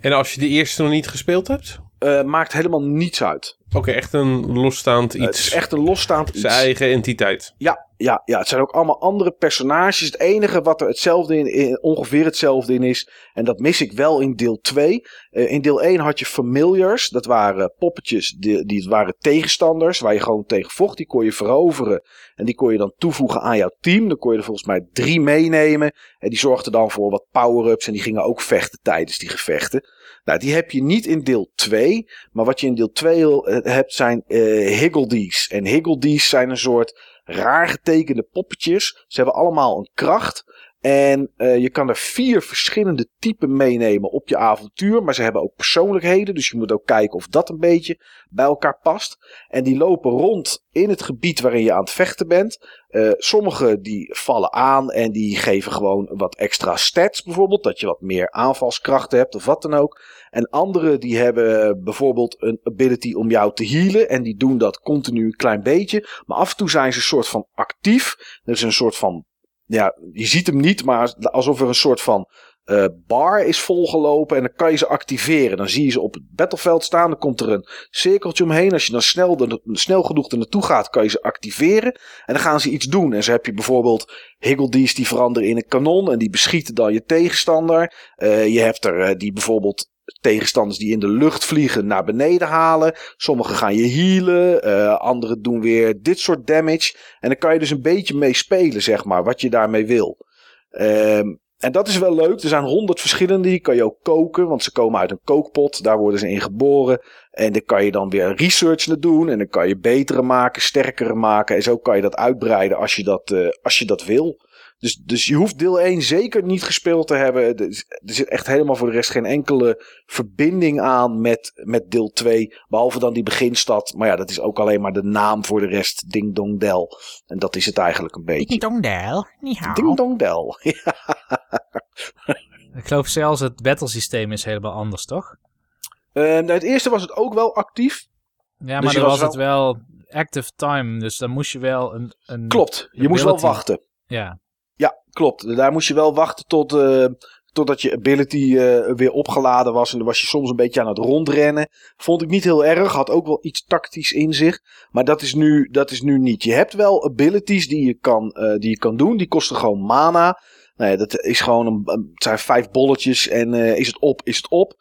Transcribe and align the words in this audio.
En 0.00 0.12
als 0.12 0.34
je 0.34 0.40
de 0.40 0.48
eerste 0.48 0.82
nog 0.82 0.90
niet 0.90 1.08
gespeeld 1.08 1.48
hebt? 1.48 1.78
Eh, 1.98 2.22
maakt 2.22 2.52
helemaal 2.52 2.82
niets 2.82 3.22
uit. 3.22 3.56
Oké, 3.72 3.90
echt 3.90 4.12
een 4.12 4.52
losstaand 4.52 5.14
Eh, 5.14 5.20
het 5.20 5.30
iets. 5.30 5.46
is 5.46 5.52
echt 5.52 5.72
een 5.72 5.82
losstaand 5.82 6.28
iets. 6.28 6.40
Zijn 6.40 6.52
eigen 6.52 6.90
entiteit. 6.90 7.54
Ja, 7.56 7.86
ja, 7.96 8.22
ja, 8.24 8.38
het 8.38 8.48
zijn 8.48 8.60
ook 8.60 8.70
allemaal 8.70 9.00
andere 9.00 9.30
personages. 9.30 10.00
Het 10.00 10.20
enige 10.20 10.62
wat 10.62 10.80
er 10.80 10.86
hetzelfde 10.86 11.36
in, 11.38 11.46
in- 11.52 11.82
ongeveer 11.82 12.24
hetzelfde 12.24 12.74
in 12.74 12.82
is, 12.82 13.08
en 13.32 13.44
dat 13.44 13.58
mis 13.58 13.80
ik 13.80 13.92
wel 13.92 14.20
in 14.20 14.34
deel 14.34 14.58
2. 14.60 15.00
Eh, 15.30 15.52
in 15.52 15.62
deel 15.62 15.82
1 15.82 16.00
had 16.00 16.18
je 16.18 16.26
familiars, 16.26 17.08
dat 17.08 17.24
waren 17.26 17.74
poppetjes, 17.78 18.36
die, 18.38 18.64
die 18.64 18.88
waren 18.88 19.14
tegenstanders, 19.18 19.98
waar 20.00 20.14
je 20.14 20.20
gewoon 20.20 20.44
tegen 20.44 20.70
vocht. 20.70 20.96
Die 20.96 21.06
kon 21.06 21.24
je 21.24 21.32
veroveren 21.32 22.02
en 22.34 22.44
die 22.44 22.54
kon 22.54 22.72
je 22.72 22.78
dan 22.78 22.92
toevoegen 22.96 23.40
aan 23.40 23.56
jouw 23.56 23.76
team. 23.80 24.08
Dan 24.08 24.18
kon 24.18 24.32
je 24.32 24.38
er 24.38 24.44
volgens 24.44 24.66
mij 24.66 24.86
drie 24.92 25.20
meenemen. 25.20 25.92
En 26.18 26.28
die 26.30 26.38
zorgden 26.38 26.72
dan 26.72 26.90
voor 26.90 27.10
wat 27.10 27.26
power-ups 27.30 27.86
en 27.86 27.92
die 27.92 28.02
gingen 28.02 28.24
ook 28.24 28.40
vechten 28.40 28.78
tijdens 28.82 29.18
die 29.18 29.28
gevechten. 29.28 29.82
Nou, 30.26 30.38
die 30.38 30.54
heb 30.54 30.70
je 30.70 30.82
niet 30.82 31.06
in 31.06 31.20
deel 31.20 31.50
2. 31.54 32.08
Maar 32.32 32.44
wat 32.44 32.60
je 32.60 32.66
in 32.66 32.74
deel 32.74 32.92
2 32.92 33.44
eh, 33.44 33.72
hebt 33.72 33.92
zijn 33.92 34.22
eh 34.26 34.38
higgledies. 34.78 35.48
En 35.48 35.66
higgledies 35.66 36.28
zijn 36.28 36.50
een 36.50 36.56
soort 36.56 37.00
raar 37.24 37.68
getekende 37.68 38.22
poppetjes. 38.22 39.04
Ze 39.06 39.16
hebben 39.16 39.34
allemaal 39.34 39.78
een 39.78 39.90
kracht. 39.94 40.44
En 40.86 41.32
eh, 41.36 41.58
je 41.58 41.70
kan 41.70 41.88
er 41.88 41.96
vier 41.96 42.42
verschillende 42.42 43.08
typen 43.18 43.56
meenemen 43.56 44.10
op 44.10 44.28
je 44.28 44.36
avontuur. 44.36 45.02
Maar 45.02 45.14
ze 45.14 45.22
hebben 45.22 45.42
ook 45.42 45.54
persoonlijkheden. 45.56 46.34
Dus 46.34 46.48
je 46.48 46.56
moet 46.56 46.72
ook 46.72 46.84
kijken 46.84 47.16
of 47.16 47.26
dat 47.26 47.48
een 47.48 47.58
beetje 47.58 48.00
bij 48.28 48.44
elkaar 48.44 48.78
past. 48.82 49.18
En 49.48 49.64
die 49.64 49.76
lopen 49.76 50.10
rond 50.10 50.64
in 50.72 50.88
het 50.88 51.02
gebied 51.02 51.40
waarin 51.40 51.62
je 51.62 51.72
aan 51.72 51.80
het 51.80 51.90
vechten 51.90 52.28
bent. 52.28 52.66
Eh 52.88 53.10
sommige 53.16 53.80
die 53.80 54.14
vallen 54.14 54.52
aan 54.52 54.90
en 54.90 55.12
die 55.12 55.36
geven 55.36 55.72
gewoon 55.72 56.10
wat 56.12 56.36
extra 56.36 56.76
stats 56.76 57.22
bijvoorbeeld. 57.22 57.62
Dat 57.62 57.80
je 57.80 57.86
wat 57.86 58.00
meer 58.00 58.30
aanvalskrachten 58.30 59.18
hebt 59.18 59.34
of 59.34 59.44
wat 59.44 59.62
dan 59.62 59.74
ook. 59.74 60.00
En 60.30 60.48
andere 60.48 60.98
die 60.98 61.18
hebben 61.18 61.80
bijvoorbeeld 61.84 62.42
een 62.42 62.60
ability 62.62 63.12
om 63.12 63.30
jou 63.30 63.54
te 63.54 63.66
healen. 63.66 64.08
En 64.08 64.22
die 64.22 64.36
doen 64.36 64.58
dat 64.58 64.80
continu 64.80 65.24
een 65.24 65.36
klein 65.36 65.62
beetje. 65.62 66.08
Maar 66.26 66.38
af 66.38 66.50
en 66.50 66.56
toe 66.56 66.70
zijn 66.70 66.92
ze 66.92 66.98
een 66.98 67.04
soort 67.04 67.28
van 67.28 67.46
actief. 67.54 68.14
Er 68.44 68.52
is 68.52 68.62
een 68.62 68.72
soort 68.72 68.96
van. 68.96 69.24
Ja, 69.66 69.96
je 70.12 70.26
ziet 70.26 70.46
hem 70.46 70.60
niet, 70.60 70.84
maar 70.84 71.14
alsof 71.30 71.60
er 71.60 71.68
een 71.68 71.74
soort 71.74 72.00
van 72.00 72.28
eh, 72.64 72.84
bar 73.06 73.44
is 73.44 73.60
volgelopen. 73.60 74.36
En 74.36 74.42
dan 74.42 74.52
kan 74.56 74.70
je 74.70 74.76
ze 74.76 74.86
activeren. 74.86 75.56
Dan 75.56 75.68
zie 75.68 75.84
je 75.84 75.90
ze 75.90 76.00
op 76.00 76.14
het 76.14 76.22
battleveld 76.34 76.84
staan. 76.84 77.10
Dan 77.10 77.18
komt 77.18 77.40
er 77.40 77.48
een 77.48 77.66
cirkeltje 77.90 78.44
omheen. 78.44 78.72
Als 78.72 78.86
je 78.86 78.92
dan 78.92 79.02
snel, 79.02 79.38
er- 79.38 79.60
snel 79.64 80.02
genoeg 80.02 80.30
er 80.30 80.38
naartoe 80.38 80.64
gaat, 80.64 80.88
kan 80.90 81.02
je 81.02 81.08
ze 81.08 81.22
activeren. 81.22 81.92
En 82.24 82.34
dan 82.34 82.42
gaan 82.42 82.60
ze 82.60 82.70
iets 82.70 82.86
doen. 82.86 83.12
En 83.12 83.22
zo 83.24 83.30
heb 83.32 83.46
je 83.46 83.52
bijvoorbeeld 83.52 84.12
Higgledies 84.38 84.94
die 84.94 85.06
veranderen 85.06 85.48
in 85.48 85.56
een 85.56 85.66
kanon. 85.68 86.12
En 86.12 86.18
die 86.18 86.30
beschieten 86.30 86.74
dan 86.74 86.92
je 86.92 87.04
tegenstander. 87.04 87.94
Eh, 88.14 88.46
je 88.48 88.60
hebt 88.60 88.84
er 88.84 89.00
eh, 89.00 89.16
die 89.16 89.32
bijvoorbeeld 89.32 89.90
tegenstanders 90.20 90.78
die 90.78 90.92
in 90.92 90.98
de 90.98 91.08
lucht 91.08 91.44
vliegen 91.44 91.86
naar 91.86 92.04
beneden 92.04 92.48
halen. 92.48 92.94
Sommigen 93.16 93.54
gaan 93.54 93.74
je 93.74 93.88
healen. 93.88 94.62
eh 94.62 94.96
anderen 94.96 95.42
doen 95.42 95.60
weer 95.60 96.02
dit 96.02 96.18
soort 96.18 96.46
damage. 96.46 96.96
En 97.20 97.28
dan 97.28 97.38
kan 97.38 97.52
je 97.52 97.58
dus 97.58 97.70
een 97.70 97.82
beetje 97.82 98.14
mee 98.14 98.34
spelen, 98.34 98.82
zeg 98.82 99.04
maar, 99.04 99.24
wat 99.24 99.40
je 99.40 99.50
daarmee 99.50 99.86
wil. 99.86 100.16
Ehm, 100.70 101.34
en 101.58 101.72
dat 101.72 101.88
is 101.88 101.98
wel 101.98 102.14
leuk. 102.14 102.42
Er 102.42 102.48
zijn 102.48 102.64
honderd 102.64 103.00
verschillende. 103.00 103.48
Die 103.48 103.60
kan 103.60 103.74
je 103.74 103.84
ook 103.84 103.98
koken, 104.02 104.48
want 104.48 104.62
ze 104.62 104.72
komen 104.72 105.00
uit 105.00 105.10
een 105.10 105.20
kookpot. 105.24 105.82
Daar 105.82 105.98
worden 105.98 106.20
ze 106.20 106.30
in 106.30 106.40
geboren. 106.40 107.00
En 107.30 107.52
daar 107.52 107.62
kan 107.62 107.84
je 107.84 107.90
dan 107.90 108.10
weer 108.10 108.34
research 108.34 108.86
naar 108.86 109.00
doen. 109.00 109.28
En 109.28 109.38
dan 109.38 109.48
kan 109.48 109.68
je 109.68 109.78
betere 109.78 110.22
maken, 110.22 110.62
sterkere 110.62 111.14
maken. 111.14 111.56
En 111.56 111.62
zo 111.62 111.76
kan 111.76 111.96
je 111.96 112.02
dat 112.02 112.16
uitbreiden 112.16 112.78
als 112.78 112.94
je 112.94 113.04
dat, 113.04 113.30
eh, 113.30 113.48
als 113.62 113.78
je 113.78 113.84
dat 113.84 114.04
wil. 114.04 114.36
Dus, 114.78 114.94
dus 114.94 115.26
je 115.26 115.34
hoeft 115.34 115.58
deel 115.58 115.80
1 115.80 116.02
zeker 116.02 116.42
niet 116.42 116.62
gespeeld 116.62 117.06
te 117.06 117.14
hebben. 117.14 117.42
Er, 117.42 117.84
er 117.88 118.14
zit 118.14 118.28
echt 118.28 118.46
helemaal 118.46 118.76
voor 118.76 118.88
de 118.88 118.94
rest 118.94 119.10
geen 119.10 119.24
enkele 119.24 119.84
verbinding 120.06 120.80
aan 120.80 121.20
met, 121.20 121.52
met 121.54 121.90
deel 121.90 122.08
2. 122.08 122.54
Behalve 122.68 122.98
dan 122.98 123.12
die 123.12 123.22
beginstad. 123.22 123.94
Maar 123.96 124.08
ja, 124.08 124.16
dat 124.16 124.30
is 124.30 124.40
ook 124.40 124.58
alleen 124.58 124.80
maar 124.80 124.92
de 124.92 125.02
naam 125.02 125.44
voor 125.44 125.60
de 125.60 125.66
rest. 125.66 126.12
Ding 126.12 126.34
Dong 126.34 126.60
Del. 126.60 126.98
En 127.26 127.38
dat 127.38 127.56
is 127.56 127.66
het 127.66 127.78
eigenlijk 127.78 128.16
een 128.16 128.24
beetje. 128.24 128.58
Dongdel, 128.58 129.26
niet 129.40 129.68
Ding 129.74 129.96
Dong 129.96 130.18
Del. 130.18 130.58
Ik 132.76 132.86
geloof 132.86 133.06
zelfs 133.06 133.40
het 133.40 133.62
battlesysteem 133.62 134.32
is 134.32 134.44
helemaal 134.44 134.72
anders, 134.72 135.04
toch? 135.04 135.36
Eh, 136.12 136.22
nou, 136.22 136.52
het 136.52 136.62
eerste 136.62 136.90
was 136.90 137.02
het 137.02 137.12
ook 137.12 137.34
wel 137.34 137.54
actief. 137.54 138.06
Ja, 138.58 138.66
maar 138.66 138.80
Dus 138.80 138.92
dan 138.92 139.02
was 139.02 139.12
was 139.12 139.20
het 139.20 139.34
wel 139.34 139.78
active 140.10 140.50
time, 140.56 140.98
dus 140.98 141.16
dan 141.16 141.30
moest 141.30 141.52
je 141.52 141.58
wel 141.58 141.94
een... 141.94 142.14
een 142.26 142.48
Klopt, 142.48 142.88
je 142.92 143.08
moest 143.08 143.24
wel 143.24 143.38
wachten. 143.38 143.80
Ja, 144.06 144.16
Ja, 144.16 144.38
klopt. 145.16 145.56
Daar 145.56 145.72
moest 145.72 145.88
je 145.88 145.94
wel 145.94 146.14
wachten 146.14 146.46
tot, 146.46 146.72
eh, 146.72 147.06
totdat 147.52 147.82
je 147.82 147.92
ability 147.92 148.56
eh, 148.56 148.94
weer 148.94 149.10
opgeladen 149.10 149.72
was. 149.72 149.92
En 149.92 149.98
dan 149.98 150.06
was 150.06 150.20
je 150.20 150.26
soms 150.26 150.50
een 150.50 150.56
beetje 150.56 150.80
aan 150.80 150.88
het 150.88 150.98
rondrennen. 150.98 151.68
Vond 151.96 152.22
ik 152.22 152.28
niet 152.28 152.44
heel 152.44 152.64
erg. 152.64 152.92
Had 152.92 153.10
ook 153.10 153.26
wel 153.26 153.38
iets 153.40 153.64
tactisch 153.64 154.12
in 154.12 154.34
zich. 154.34 154.60
Maar 154.90 155.04
dat 155.04 155.22
is 155.22 155.34
nu, 155.34 155.68
dat 155.70 155.90
is 155.90 156.02
nu 156.02 156.18
niet. 156.18 156.42
Je 156.42 156.52
hebt 156.52 156.72
wel 156.72 157.04
abilities 157.04 157.68
die 157.68 157.86
je 157.86 157.94
kan, 157.94 158.30
eh, 158.30 158.58
die 158.58 158.70
je 158.70 158.78
kan 158.78 158.96
doen. 158.96 159.16
Die 159.16 159.28
kosten 159.28 159.56
gewoon 159.56 159.80
mana. 159.80 160.40
Nou 160.76 160.90
ja, 160.90 160.96
dat 160.96 161.20
is 161.20 161.40
gewoon 161.40 161.82
het 161.84 162.22
zijn 162.22 162.38
vijf 162.38 162.70
bolletjes. 162.70 163.28
En 163.28 163.54
is 163.54 163.86
het 163.86 164.00
op, 164.00 164.20
is 164.24 164.36
het 164.36 164.48
op. 164.48 164.74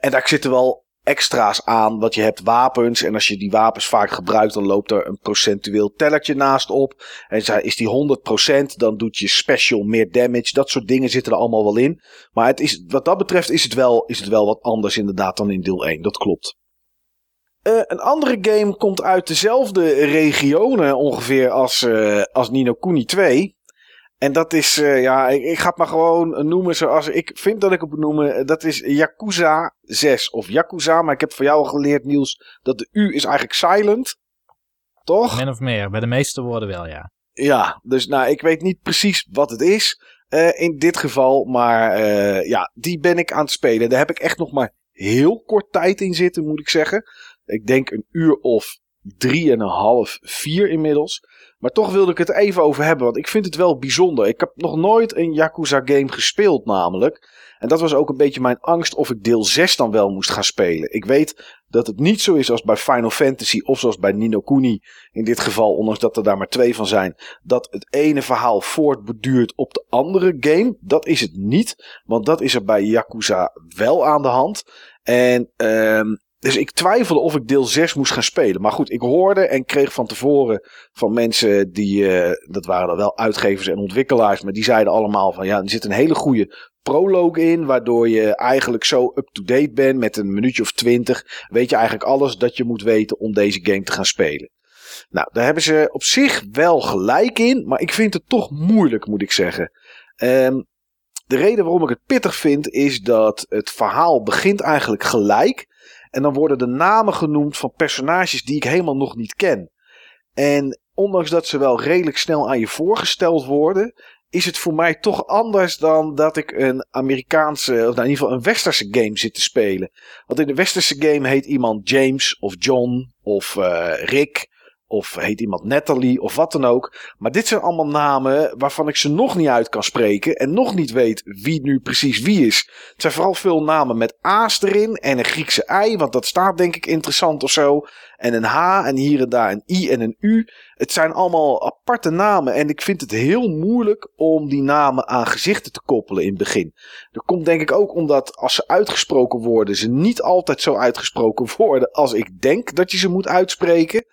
En 0.00 0.10
daar 0.10 0.28
zitten 0.28 0.50
wel 0.50 0.84
extra's 1.02 1.64
aan. 1.64 1.98
Want 1.98 2.14
je 2.14 2.22
hebt 2.22 2.40
wapens. 2.42 3.02
En 3.02 3.14
als 3.14 3.28
je 3.28 3.36
die 3.36 3.50
wapens 3.50 3.86
vaak 3.86 4.10
gebruikt, 4.10 4.54
dan 4.54 4.66
loopt 4.66 4.90
er 4.90 5.06
een 5.06 5.18
procentueel 5.22 5.92
tellertje 5.96 6.34
naast 6.34 6.70
op. 6.70 7.04
En 7.28 7.62
is 7.62 7.76
die 7.76 7.88
100%, 7.88 8.76
dan 8.76 8.96
doet 8.96 9.16
je 9.16 9.28
special 9.28 9.82
meer 9.82 10.10
damage. 10.10 10.52
Dat 10.52 10.70
soort 10.70 10.86
dingen 10.86 11.10
zitten 11.10 11.32
er 11.32 11.38
allemaal 11.38 11.64
wel 11.64 11.76
in. 11.76 12.00
Maar 12.32 12.46
het 12.46 12.60
is, 12.60 12.84
wat 12.88 13.04
dat 13.04 13.18
betreft 13.18 13.50
is 13.50 13.62
het, 13.62 13.74
wel, 13.74 14.04
is 14.04 14.18
het 14.18 14.28
wel 14.28 14.46
wat 14.46 14.62
anders 14.62 14.96
inderdaad 14.96 15.36
dan 15.36 15.50
in 15.50 15.60
deel 15.60 15.86
1. 15.86 16.02
Dat 16.02 16.16
klopt. 16.16 16.58
Eh, 17.62 17.80
een 17.86 18.00
andere 18.00 18.38
game 18.40 18.76
komt 18.76 19.02
uit 19.02 19.26
dezelfde 19.26 19.92
regionen 19.92 20.96
ongeveer 20.96 21.50
als, 21.50 21.82
eh 21.82 22.22
als 22.32 22.50
Nino 22.50 22.72
Kuni 22.72 23.04
2. 23.04 23.58
En 24.20 24.32
dat 24.32 24.52
is, 24.52 24.78
eh, 24.78 25.02
ja, 25.02 25.28
ik, 25.28 25.42
ik 25.42 25.58
ga 25.58 25.68
het 25.68 25.76
maar 25.76 25.86
gewoon 25.86 26.46
noemen 26.48 26.76
zoals 26.76 27.08
ik 27.08 27.30
vind 27.34 27.60
dat 27.60 27.72
ik 27.72 27.80
het 27.80 27.90
moet 27.90 27.98
noemen. 27.98 28.34
Eh, 28.34 28.44
Dat 28.44 28.64
is 28.64 28.78
Yakuza 28.78 29.74
6 29.80 30.30
of 30.30 30.48
Yakuza. 30.48 31.02
Maar 31.02 31.14
ik 31.14 31.20
heb 31.20 31.32
van 31.32 31.44
jou 31.44 31.58
al 31.58 31.64
geleerd, 31.64 32.04
Niels, 32.04 32.58
dat 32.62 32.78
de 32.78 32.88
U 32.92 33.14
is 33.14 33.24
eigenlijk 33.24 33.54
silent. 33.54 34.16
Toch? 35.04 35.38
min 35.38 35.48
of 35.48 35.58
meer. 35.60 35.90
Bij 35.90 36.00
de 36.00 36.06
meeste 36.06 36.42
woorden 36.42 36.68
wel, 36.68 36.86
ja. 36.86 37.10
Ja, 37.32 37.80
dus 37.82 38.06
nou, 38.06 38.30
ik 38.30 38.40
weet 38.40 38.60
niet 38.62 38.80
precies 38.80 39.28
wat 39.30 39.50
het 39.50 39.60
is 39.60 40.02
eh, 40.28 40.60
in 40.60 40.76
dit 40.76 40.96
geval. 40.96 41.44
Maar 41.44 42.06
ja, 42.46 42.72
die 42.74 42.98
ben 42.98 43.18
ik 43.18 43.32
aan 43.32 43.44
het 43.44 43.50
spelen. 43.50 43.88
Daar 43.88 43.98
heb 43.98 44.10
ik 44.10 44.18
echt 44.18 44.38
nog 44.38 44.52
maar 44.52 44.74
heel 44.90 45.40
kort 45.40 45.72
tijd 45.72 46.00
in 46.00 46.14
zitten, 46.14 46.46
moet 46.46 46.60
ik 46.60 46.68
zeggen. 46.68 47.02
Ik 47.44 47.66
denk 47.66 47.90
een 47.90 48.06
uur 48.10 48.34
of 48.34 48.78
drieënhalf, 49.00 50.18
vier 50.20 50.68
inmiddels. 50.68 51.20
Maar 51.60 51.70
toch 51.70 51.92
wilde 51.92 52.10
ik 52.10 52.18
het 52.18 52.32
even 52.32 52.62
over 52.62 52.84
hebben, 52.84 53.04
want 53.04 53.16
ik 53.16 53.28
vind 53.28 53.44
het 53.44 53.56
wel 53.56 53.78
bijzonder. 53.78 54.26
Ik 54.26 54.40
heb 54.40 54.52
nog 54.54 54.76
nooit 54.76 55.16
een 55.16 55.32
Yakuza 55.32 55.82
game 55.84 56.12
gespeeld 56.12 56.64
namelijk. 56.64 57.28
En 57.58 57.68
dat 57.68 57.80
was 57.80 57.94
ook 57.94 58.08
een 58.08 58.16
beetje 58.16 58.40
mijn 58.40 58.60
angst 58.60 58.94
of 58.94 59.10
ik 59.10 59.22
deel 59.22 59.44
6 59.44 59.76
dan 59.76 59.90
wel 59.90 60.08
moest 60.08 60.30
gaan 60.30 60.44
spelen. 60.44 60.92
Ik 60.92 61.04
weet 61.04 61.58
dat 61.68 61.86
het 61.86 61.98
niet 61.98 62.20
zo 62.20 62.34
is 62.34 62.50
als 62.50 62.62
bij 62.62 62.76
Final 62.76 63.10
Fantasy 63.10 63.60
of 63.60 63.78
zoals 63.78 63.98
bij 63.98 64.12
Nino 64.12 64.40
Kuni 64.40 64.82
in 65.12 65.24
dit 65.24 65.40
geval, 65.40 65.74
ondanks 65.74 66.00
dat 66.00 66.16
er 66.16 66.22
daar 66.22 66.36
maar 66.36 66.48
twee 66.48 66.74
van 66.74 66.86
zijn, 66.86 67.14
dat 67.42 67.68
het 67.70 67.94
ene 67.94 68.22
verhaal 68.22 68.60
voortborduurt 68.60 69.56
op 69.56 69.72
de 69.72 69.84
andere 69.88 70.36
game. 70.40 70.76
Dat 70.80 71.06
is 71.06 71.20
het 71.20 71.36
niet, 71.36 72.00
want 72.04 72.26
dat 72.26 72.40
is 72.40 72.54
er 72.54 72.64
bij 72.64 72.82
Yakuza 72.82 73.52
wel 73.76 74.06
aan 74.06 74.22
de 74.22 74.28
hand. 74.28 74.62
En 75.02 75.50
ehm, 75.56 76.06
dus 76.40 76.56
ik 76.56 76.70
twijfelde 76.70 77.20
of 77.20 77.34
ik 77.34 77.48
deel 77.48 77.64
6 77.64 77.94
moest 77.94 78.12
gaan 78.12 78.22
spelen. 78.22 78.60
Maar 78.60 78.72
goed, 78.72 78.90
ik 78.90 79.00
hoorde 79.00 79.46
en 79.46 79.64
kreeg 79.64 79.92
van 79.92 80.06
tevoren 80.06 80.68
van 80.92 81.12
mensen 81.12 81.72
die, 81.72 82.18
eh, 82.18 82.52
dat 82.52 82.66
waren 82.66 82.88
dan 82.88 82.96
wel 82.96 83.18
uitgevers 83.18 83.68
en 83.68 83.78
ontwikkelaars, 83.78 84.42
maar 84.42 84.52
die 84.52 84.64
zeiden 84.64 84.92
allemaal 84.92 85.32
van 85.32 85.46
ja, 85.46 85.62
er 85.62 85.70
zit 85.70 85.84
een 85.84 85.90
hele 85.90 86.14
goede 86.14 86.70
prologue 86.82 87.44
in, 87.44 87.66
waardoor 87.66 88.08
je 88.08 88.36
eigenlijk 88.36 88.84
zo 88.84 89.12
up-to-date 89.14 89.72
bent 89.72 89.98
met 89.98 90.16
een 90.16 90.32
minuutje 90.32 90.62
of 90.62 90.72
twintig. 90.72 91.24
Weet 91.48 91.70
je 91.70 91.76
eigenlijk 91.76 92.04
alles 92.04 92.36
dat 92.36 92.56
je 92.56 92.64
moet 92.64 92.82
weten 92.82 93.18
om 93.18 93.32
deze 93.32 93.60
game 93.62 93.82
te 93.82 93.92
gaan 93.92 94.04
spelen. 94.04 94.50
Nou, 95.08 95.28
daar 95.32 95.44
hebben 95.44 95.62
ze 95.62 95.88
op 95.92 96.02
zich 96.02 96.44
wel 96.50 96.80
gelijk 96.80 97.38
in, 97.38 97.66
maar 97.66 97.80
ik 97.80 97.92
vind 97.92 98.14
het 98.14 98.28
toch 98.28 98.50
moeilijk, 98.50 99.06
moet 99.06 99.22
ik 99.22 99.32
zeggen. 99.32 99.70
Ehm, 100.16 100.62
de 101.26 101.36
reden 101.36 101.64
waarom 101.64 101.82
ik 101.82 101.88
het 101.88 102.06
pittig 102.06 102.36
vind, 102.36 102.68
is 102.68 103.00
dat 103.00 103.46
het 103.48 103.70
verhaal 103.70 104.22
begint 104.22 104.60
eigenlijk 104.60 105.02
gelijk. 105.02 105.66
En 106.10 106.22
dan 106.22 106.32
worden 106.32 106.58
de 106.58 106.66
namen 106.66 107.14
genoemd 107.14 107.56
van 107.56 107.72
personages 107.76 108.42
die 108.42 108.56
ik 108.56 108.64
helemaal 108.64 108.96
nog 108.96 109.16
niet 109.16 109.34
ken. 109.34 109.70
En 110.34 110.78
ondanks 110.94 111.30
dat 111.30 111.46
ze 111.46 111.58
wel 111.58 111.80
redelijk 111.80 112.18
snel 112.18 112.48
aan 112.48 112.58
je 112.58 112.66
voorgesteld 112.66 113.44
worden, 113.44 113.94
is 114.30 114.44
het 114.44 114.58
voor 114.58 114.74
mij 114.74 114.94
toch 114.94 115.26
anders 115.26 115.76
dan 115.76 116.14
dat 116.14 116.36
ik 116.36 116.52
een 116.52 116.86
Amerikaanse, 116.90 117.72
of 117.72 117.78
nou 117.78 117.88
in 117.88 118.02
ieder 118.02 118.16
geval 118.16 118.32
een 118.32 118.42
westerse 118.42 118.88
game 118.90 119.18
zit 119.18 119.34
te 119.34 119.40
spelen. 119.40 119.90
Want 120.26 120.40
in 120.40 120.46
de 120.46 120.54
westerse 120.54 120.96
game 120.98 121.28
heet 121.28 121.44
iemand 121.44 121.88
James 121.88 122.38
of 122.38 122.54
John 122.58 123.12
of 123.22 123.56
eh, 123.56 123.92
Rick 124.04 124.48
of 124.90 125.14
heet 125.14 125.40
iemand 125.40 125.64
Natalie 125.64 126.20
of 126.20 126.34
wat 126.34 126.52
dan 126.52 126.64
ook. 126.64 126.94
Maar 127.18 127.30
dit 127.30 127.46
zijn 127.46 127.60
allemaal 127.60 127.86
namen 127.86 128.54
waarvan 128.58 128.88
ik 128.88 128.96
ze 128.96 129.10
nog 129.10 129.36
niet 129.36 129.48
uit 129.48 129.68
kan 129.68 129.82
spreken 129.82 130.34
en 130.34 130.52
nog 130.52 130.74
niet 130.74 130.90
weet 130.90 131.22
wie 131.24 131.62
nu 131.62 131.80
precies 131.80 132.20
wie 132.20 132.46
is. 132.46 132.70
Het 132.92 133.00
zijn 133.00 133.12
vooral 133.12 133.34
veel 133.34 133.62
namen 133.62 133.98
met 133.98 134.16
A's 134.20 134.62
erin 134.62 134.94
en 134.94 135.18
een 135.18 135.24
Griekse 135.24 135.84
I, 135.86 135.96
want 135.96 136.12
dat 136.12 136.26
staat 136.26 136.58
denk 136.58 136.76
ik 136.76 136.86
interessant 136.86 137.42
of 137.42 137.50
zo. 137.50 137.86
En 138.16 138.34
een 138.34 138.44
H 138.44 138.86
en 138.86 138.96
hier 138.96 139.20
en 139.20 139.28
daar 139.28 139.50
een 139.50 139.62
I 139.66 139.90
en 139.90 140.00
een 140.00 140.16
U. 140.18 140.48
Het 140.74 140.92
zijn 140.92 141.12
allemaal 141.12 141.66
aparte 141.66 142.10
namen 142.10 142.54
en 142.54 142.68
ik 142.68 142.82
vind 142.82 143.00
het 143.00 143.10
heel 143.10 143.48
moeilijk 143.48 144.08
om 144.16 144.48
die 144.48 144.62
namen 144.62 145.08
aan 145.08 145.26
gezichten 145.26 145.72
te 145.72 145.82
koppelen 145.84 146.22
in 146.22 146.28
het 146.28 146.38
begin. 146.38 146.74
Dat 147.12 147.24
komt 147.24 147.44
denk 147.44 147.60
ik 147.60 147.72
ook 147.72 147.94
omdat 147.94 148.36
als 148.36 148.54
ze 148.54 148.66
uitgesproken 148.66 149.40
worden, 149.40 149.76
ze 149.76 149.90
niet 149.90 150.22
altijd 150.22 150.60
zo 150.60 150.76
uitgesproken 150.76 151.48
worden 151.56 151.90
als 151.90 152.12
ik 152.12 152.40
denk 152.40 152.74
dat 152.74 152.90
je 152.90 152.98
ze 152.98 153.08
moet 153.08 153.28
uitspreken. 153.28 154.04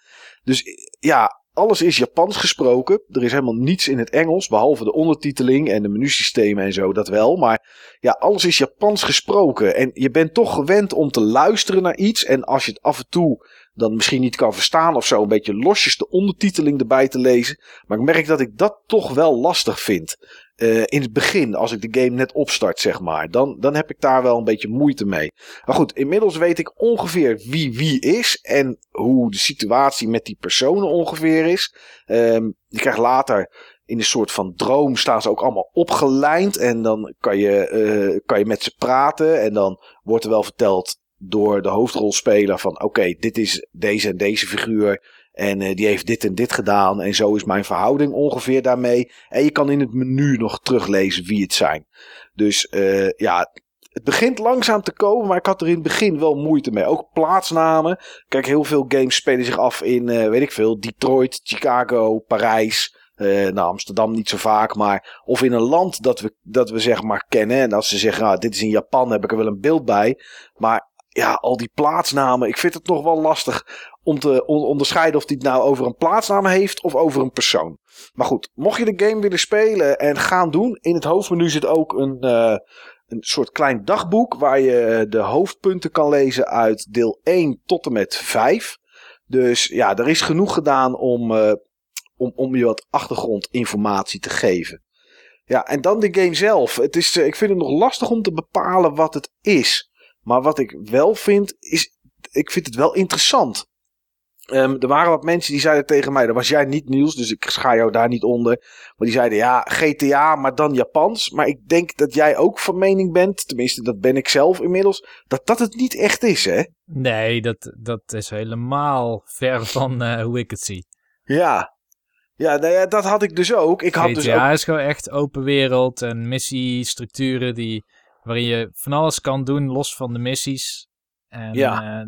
Dus 0.48 0.64
ja, 0.99 1.41
alles 1.53 1.82
is 1.82 1.98
Japans 1.98 2.38
gesproken. 2.38 3.02
Er 3.07 3.24
is 3.24 3.32
helemaal 3.32 3.53
niets 3.53 3.88
in 3.88 3.98
het 3.98 4.10
Engels, 4.10 4.48
behalve 4.48 4.84
de 4.84 4.94
ondertiteling 4.94 5.69
en 5.69 5.82
de 5.82 5.90
menusystemen 5.90 6.64
en 6.64 6.74
zo, 6.74 6.94
dat 6.94 7.07
wel. 7.07 7.36
Maar 7.36 7.95
ja, 7.99 8.11
alles 8.11 8.45
is 8.45 8.57
Japans 8.57 9.03
gesproken. 9.03 9.76
En 9.76 9.91
je 9.94 10.11
bent 10.11 10.34
toch 10.34 10.53
gewend 10.53 10.94
om 10.94 11.10
te 11.10 11.22
luisteren 11.22 11.82
naar 11.82 11.98
iets. 11.98 12.26
En 12.26 12.44
als 12.44 12.65
je 12.65 12.72
het 12.72 12.82
af 12.82 12.98
en 12.98 13.06
toe 13.10 13.48
dan 13.74 13.95
misschien 13.95 14.22
niet 14.22 14.36
kan 14.36 14.53
verstaan 14.53 14.95
of 14.95 15.06
zo, 15.06 15.22
een 15.22 15.28
beetje 15.28 15.53
losjes 15.53 15.98
de 15.98 16.10
ondertiteling 16.10 16.80
erbij 16.80 17.07
te 17.07 17.19
lezen. 17.19 17.60
Maar 17.86 17.98
ik 17.98 18.03
merk 18.03 18.28
dat 18.28 18.40
ik 18.40 18.57
dat 18.57 18.82
toch 18.86 19.14
wel 19.14 19.40
lastig 19.40 19.80
vind. 19.80 20.15
Eh, 20.57 20.84
in 20.85 21.01
het 21.01 21.13
begin, 21.13 21.55
als 21.55 21.71
ik 21.71 21.81
de 21.81 22.01
game 22.01 22.15
net 22.15 22.31
opstart, 22.31 22.79
zeg 22.79 22.99
maar. 23.01 23.29
Dan, 23.29 23.57
dan 23.59 23.75
heb 23.75 23.89
ik 23.89 23.99
daar 23.99 24.23
wel 24.23 24.38
een 24.38 24.43
beetje 24.43 24.67
moeite 24.67 25.05
mee. 25.05 25.31
Maar 25.65 25.75
goed, 25.75 25.93
inmiddels 25.93 26.38
weet 26.38 26.59
ik 26.59 26.81
ongeveer 26.81 27.41
wie 27.49 27.77
wie 27.77 27.99
is. 27.99 28.39
En 28.41 28.77
hoe 28.89 29.31
de 29.31 29.38
situatie 29.38 30.07
met 30.07 30.25
die 30.25 30.38
personen 30.39 30.88
ongeveer 30.88 31.45
is. 31.45 31.75
Ehm, 32.05 32.43
je 32.67 32.79
krijgt 32.79 32.97
later 32.97 33.51
in 33.85 33.97
een 33.97 34.03
soort 34.03 34.31
van 34.31 34.53
droom 34.55 34.95
staan 34.95 35.21
ze 35.21 35.29
ook 35.29 35.41
allemaal 35.41 35.69
opgelijnd. 35.73 36.57
En 36.57 36.81
dan 36.81 37.13
kan 37.19 37.38
je, 37.38 37.67
eh, 37.67 38.19
kan 38.25 38.39
je 38.39 38.45
met 38.45 38.63
ze 38.63 38.75
praten. 38.77 39.41
En 39.41 39.53
dan 39.53 39.79
wordt 40.03 40.23
er 40.23 40.29
wel 40.29 40.43
verteld 40.43 40.97
door 41.17 41.61
de 41.61 41.69
hoofdrolspeler 41.69 42.59
van 42.59 42.81
oké, 42.81 43.15
dit 43.19 43.38
is 43.38 43.67
deze 43.71 44.09
en 44.09 44.17
deze 44.17 44.47
figuur. 44.47 45.16
En 45.38 45.61
eh, 45.61 45.76
die 45.76 45.85
heeft 45.85 46.07
dit 46.07 46.23
en 46.23 46.35
dit 46.35 46.51
gedaan. 46.51 47.01
En 47.01 47.14
zo 47.15 47.35
is 47.35 47.43
mijn 47.43 47.65
verhouding 47.65 48.14
ongeveer 48.14 48.61
daarmee. 48.61 49.11
En 49.30 49.43
je 49.43 49.51
kan 49.51 49.69
in 49.69 49.80
het 49.80 49.93
menu 49.93 50.38
nog 50.38 50.59
teruglezen 50.59 51.26
wie 51.26 51.41
het 51.41 51.53
zijn. 51.53 51.85
Dus 52.34 52.68
eh, 52.68 53.09
ja, 53.09 53.51
het 53.97 54.03
begint 54.03 54.39
langzaam 54.39 54.81
te 54.81 54.91
komen. 54.91 55.27
Maar 55.27 55.38
ik 55.38 55.45
had 55.45 55.61
er 55.61 55.68
in 55.68 55.73
het 55.73 55.84
begin 55.84 56.19
wel 56.19 56.35
moeite 56.35 56.72
mee. 56.72 56.85
Ook 56.85 57.09
plaatsnamen. 57.14 57.97
Kijk, 58.27 58.45
heel 58.45 58.64
veel 58.64 58.85
games 58.88 59.15
spelen 59.15 59.45
zich 59.45 59.57
af 59.57 59.81
in, 59.81 60.09
eh, 60.09 60.30
weet 60.30 60.41
ik 60.41 60.51
veel, 60.51 60.80
Detroit, 60.80 61.39
Chicago, 61.43 62.19
Parijs. 62.19 62.95
Eh, 63.15 63.27
nou, 63.27 63.68
Amsterdam 63.68 64.11
niet 64.11 64.30
zo 64.30 64.38
vaak, 64.38 64.76
maar 64.76 65.22
of 65.26 65.43
in 65.43 65.51
een 65.51 65.61
land 65.61 66.03
dat 66.03 66.19
we, 66.19 66.35
dat 66.41 66.69
we 66.69 66.80
zeg 66.80 67.03
maar 67.03 67.26
kennen. 67.30 67.57
En 67.57 67.73
als 67.73 67.89
ze 67.89 67.97
zeggen, 67.97 68.23
nou, 68.23 68.38
dit 68.38 68.53
is 68.53 68.61
in 68.61 68.69
Japan, 68.69 69.11
heb 69.11 69.23
ik 69.23 69.31
er 69.31 69.38
wel 69.38 69.47
een 69.47 69.59
beeld 69.59 69.85
bij. 69.85 70.19
Maar 70.55 70.86
ja, 71.18 71.34
al 71.34 71.57
die 71.57 71.72
plaatsnamen, 71.73 72.48
ik 72.48 72.57
vind 72.57 72.73
het 72.73 72.88
nog 72.88 73.03
wel 73.03 73.22
lastig 73.22 73.65
om 74.03 74.19
te 74.19 74.45
on- 74.45 74.64
onderscheiden 74.65 75.19
of 75.19 75.26
die 75.26 75.38
het 75.38 75.45
nou 75.45 75.61
over 75.61 75.85
een 75.85 75.95
plaatsnaam 75.95 76.45
heeft 76.45 76.84
of 76.84 76.95
over 76.95 77.22
een 77.22 77.31
persoon. 77.31 77.77
Maar 78.14 78.26
goed, 78.27 78.49
mocht 78.53 78.77
je 78.77 78.95
de 78.95 79.06
game 79.06 79.22
willen 79.22 79.39
spelen 79.39 79.98
en 79.98 80.18
gaan 80.18 80.52
doen, 80.52 80.77
in 80.81 80.94
het 80.94 81.03
hoofdmenu 81.03 81.49
zit 81.49 81.65
ook 81.65 81.94
een, 81.94 82.19
eh, 82.19 82.56
een 83.07 83.23
soort 83.23 83.52
klein 83.52 83.85
dagboek 83.85 84.34
waar 84.34 84.60
je 84.60 85.06
de 85.10 85.18
hoofdpunten 85.18 85.91
kan 85.91 86.10
lezen 86.10 86.48
uit 86.48 86.94
deel 86.94 87.19
1 87.23 87.61
tot 87.65 87.85
en 87.85 87.91
met 87.94 88.15
5. 88.15 88.77
Dus 89.26 89.65
ja, 89.65 89.95
er 89.95 90.07
is 90.07 90.22
genoeg 90.22 90.53
gedaan 90.53 90.98
om, 90.98 91.31
eh, 91.31 91.53
om, 92.18 92.31
om 92.35 92.56
je 92.56 92.65
wat 92.65 92.85
achtergrondinformatie 92.89 94.19
te 94.19 94.30
geven. 94.30 94.84
Ja, 95.45 95.65
en 95.65 95.81
dan 95.81 95.99
de 95.99 96.22
game 96.22 96.34
zelf. 96.34 96.76
Het 96.76 96.95
is, 96.95 97.18
eh, 97.18 97.26
ik 97.26 97.35
vind 97.35 97.49
het 97.49 97.60
nog 97.60 97.69
lastig 97.69 98.10
om 98.10 98.22
te 98.22 98.34
bepalen 98.34 98.95
wat 98.95 99.14
het 99.14 99.31
is. 99.41 99.89
Maar 100.27 100.41
wat 100.41 100.59
ik 100.59 100.77
wel 100.83 101.15
vind, 101.15 101.55
is. 101.59 101.97
Ik 102.31 102.51
vind 102.51 102.65
het 102.65 102.75
wel 102.75 102.93
interessant. 102.93 103.65
Ehm, 104.45 104.75
er 104.79 104.87
waren 104.87 105.09
wat 105.09 105.23
mensen 105.23 105.51
die 105.51 105.61
zeiden 105.61 105.85
tegen 105.85 106.13
mij, 106.13 106.25
dat 106.25 106.35
was 106.35 106.47
jij 106.47 106.65
niet 106.65 106.89
Niels, 106.89 107.15
dus 107.15 107.31
ik 107.31 107.49
schaar 107.49 107.75
jou 107.75 107.91
daar 107.91 108.07
niet 108.07 108.23
onder. 108.23 108.57
Maar 108.95 109.07
die 109.07 109.11
zeiden 109.11 109.37
ja, 109.37 109.61
GTA, 109.61 110.35
maar 110.35 110.55
dan 110.55 110.73
Japans. 110.73 111.29
Maar 111.29 111.47
ik 111.47 111.67
denk 111.67 111.97
dat 111.97 112.13
jij 112.13 112.37
ook 112.37 112.59
van 112.59 112.77
mening 112.77 113.13
bent, 113.13 113.47
tenminste 113.47 113.81
dat 113.81 113.99
ben 113.99 114.17
ik 114.17 114.27
zelf 114.27 114.61
inmiddels, 114.61 115.07
dat 115.27 115.45
dat 115.45 115.59
het 115.59 115.75
niet 115.75 115.95
echt 115.95 116.23
is, 116.23 116.45
hè? 116.45 116.63
Nee, 116.85 117.41
dat, 117.41 117.75
dat 117.79 118.13
is 118.13 118.29
helemaal 118.29 119.21
ver 119.25 119.65
van 119.65 120.01
eh, 120.01 120.23
hoe 120.23 120.39
ik 120.39 120.49
het 120.51 120.61
zie. 120.61 120.87
Ja. 121.23 121.75
Ja, 122.35 122.57
nou 122.57 122.73
ja, 122.73 122.85
dat 122.85 123.03
had 123.03 123.23
ik 123.23 123.35
dus 123.35 123.53
ook. 123.53 123.81
Ik 123.81 123.95
had 123.95 124.15
dus 124.15 124.29
ook... 124.29 124.51
is 124.51 124.63
gewoon 124.63 124.79
echt 124.79 125.09
open 125.09 125.43
wereld 125.43 126.01
en 126.01 126.27
missiestructuren 126.27 127.55
die, 127.55 127.85
waarin 128.27 128.45
je 128.45 128.69
van 128.73 128.93
alles 128.93 129.21
kan 129.21 129.43
doen 129.43 129.67
los 129.71 129.95
van 129.95 130.13
de 130.13 130.19
missies. 130.19 130.87
En 131.27 131.53
Ja. 131.53 132.01
eh, 132.01 132.07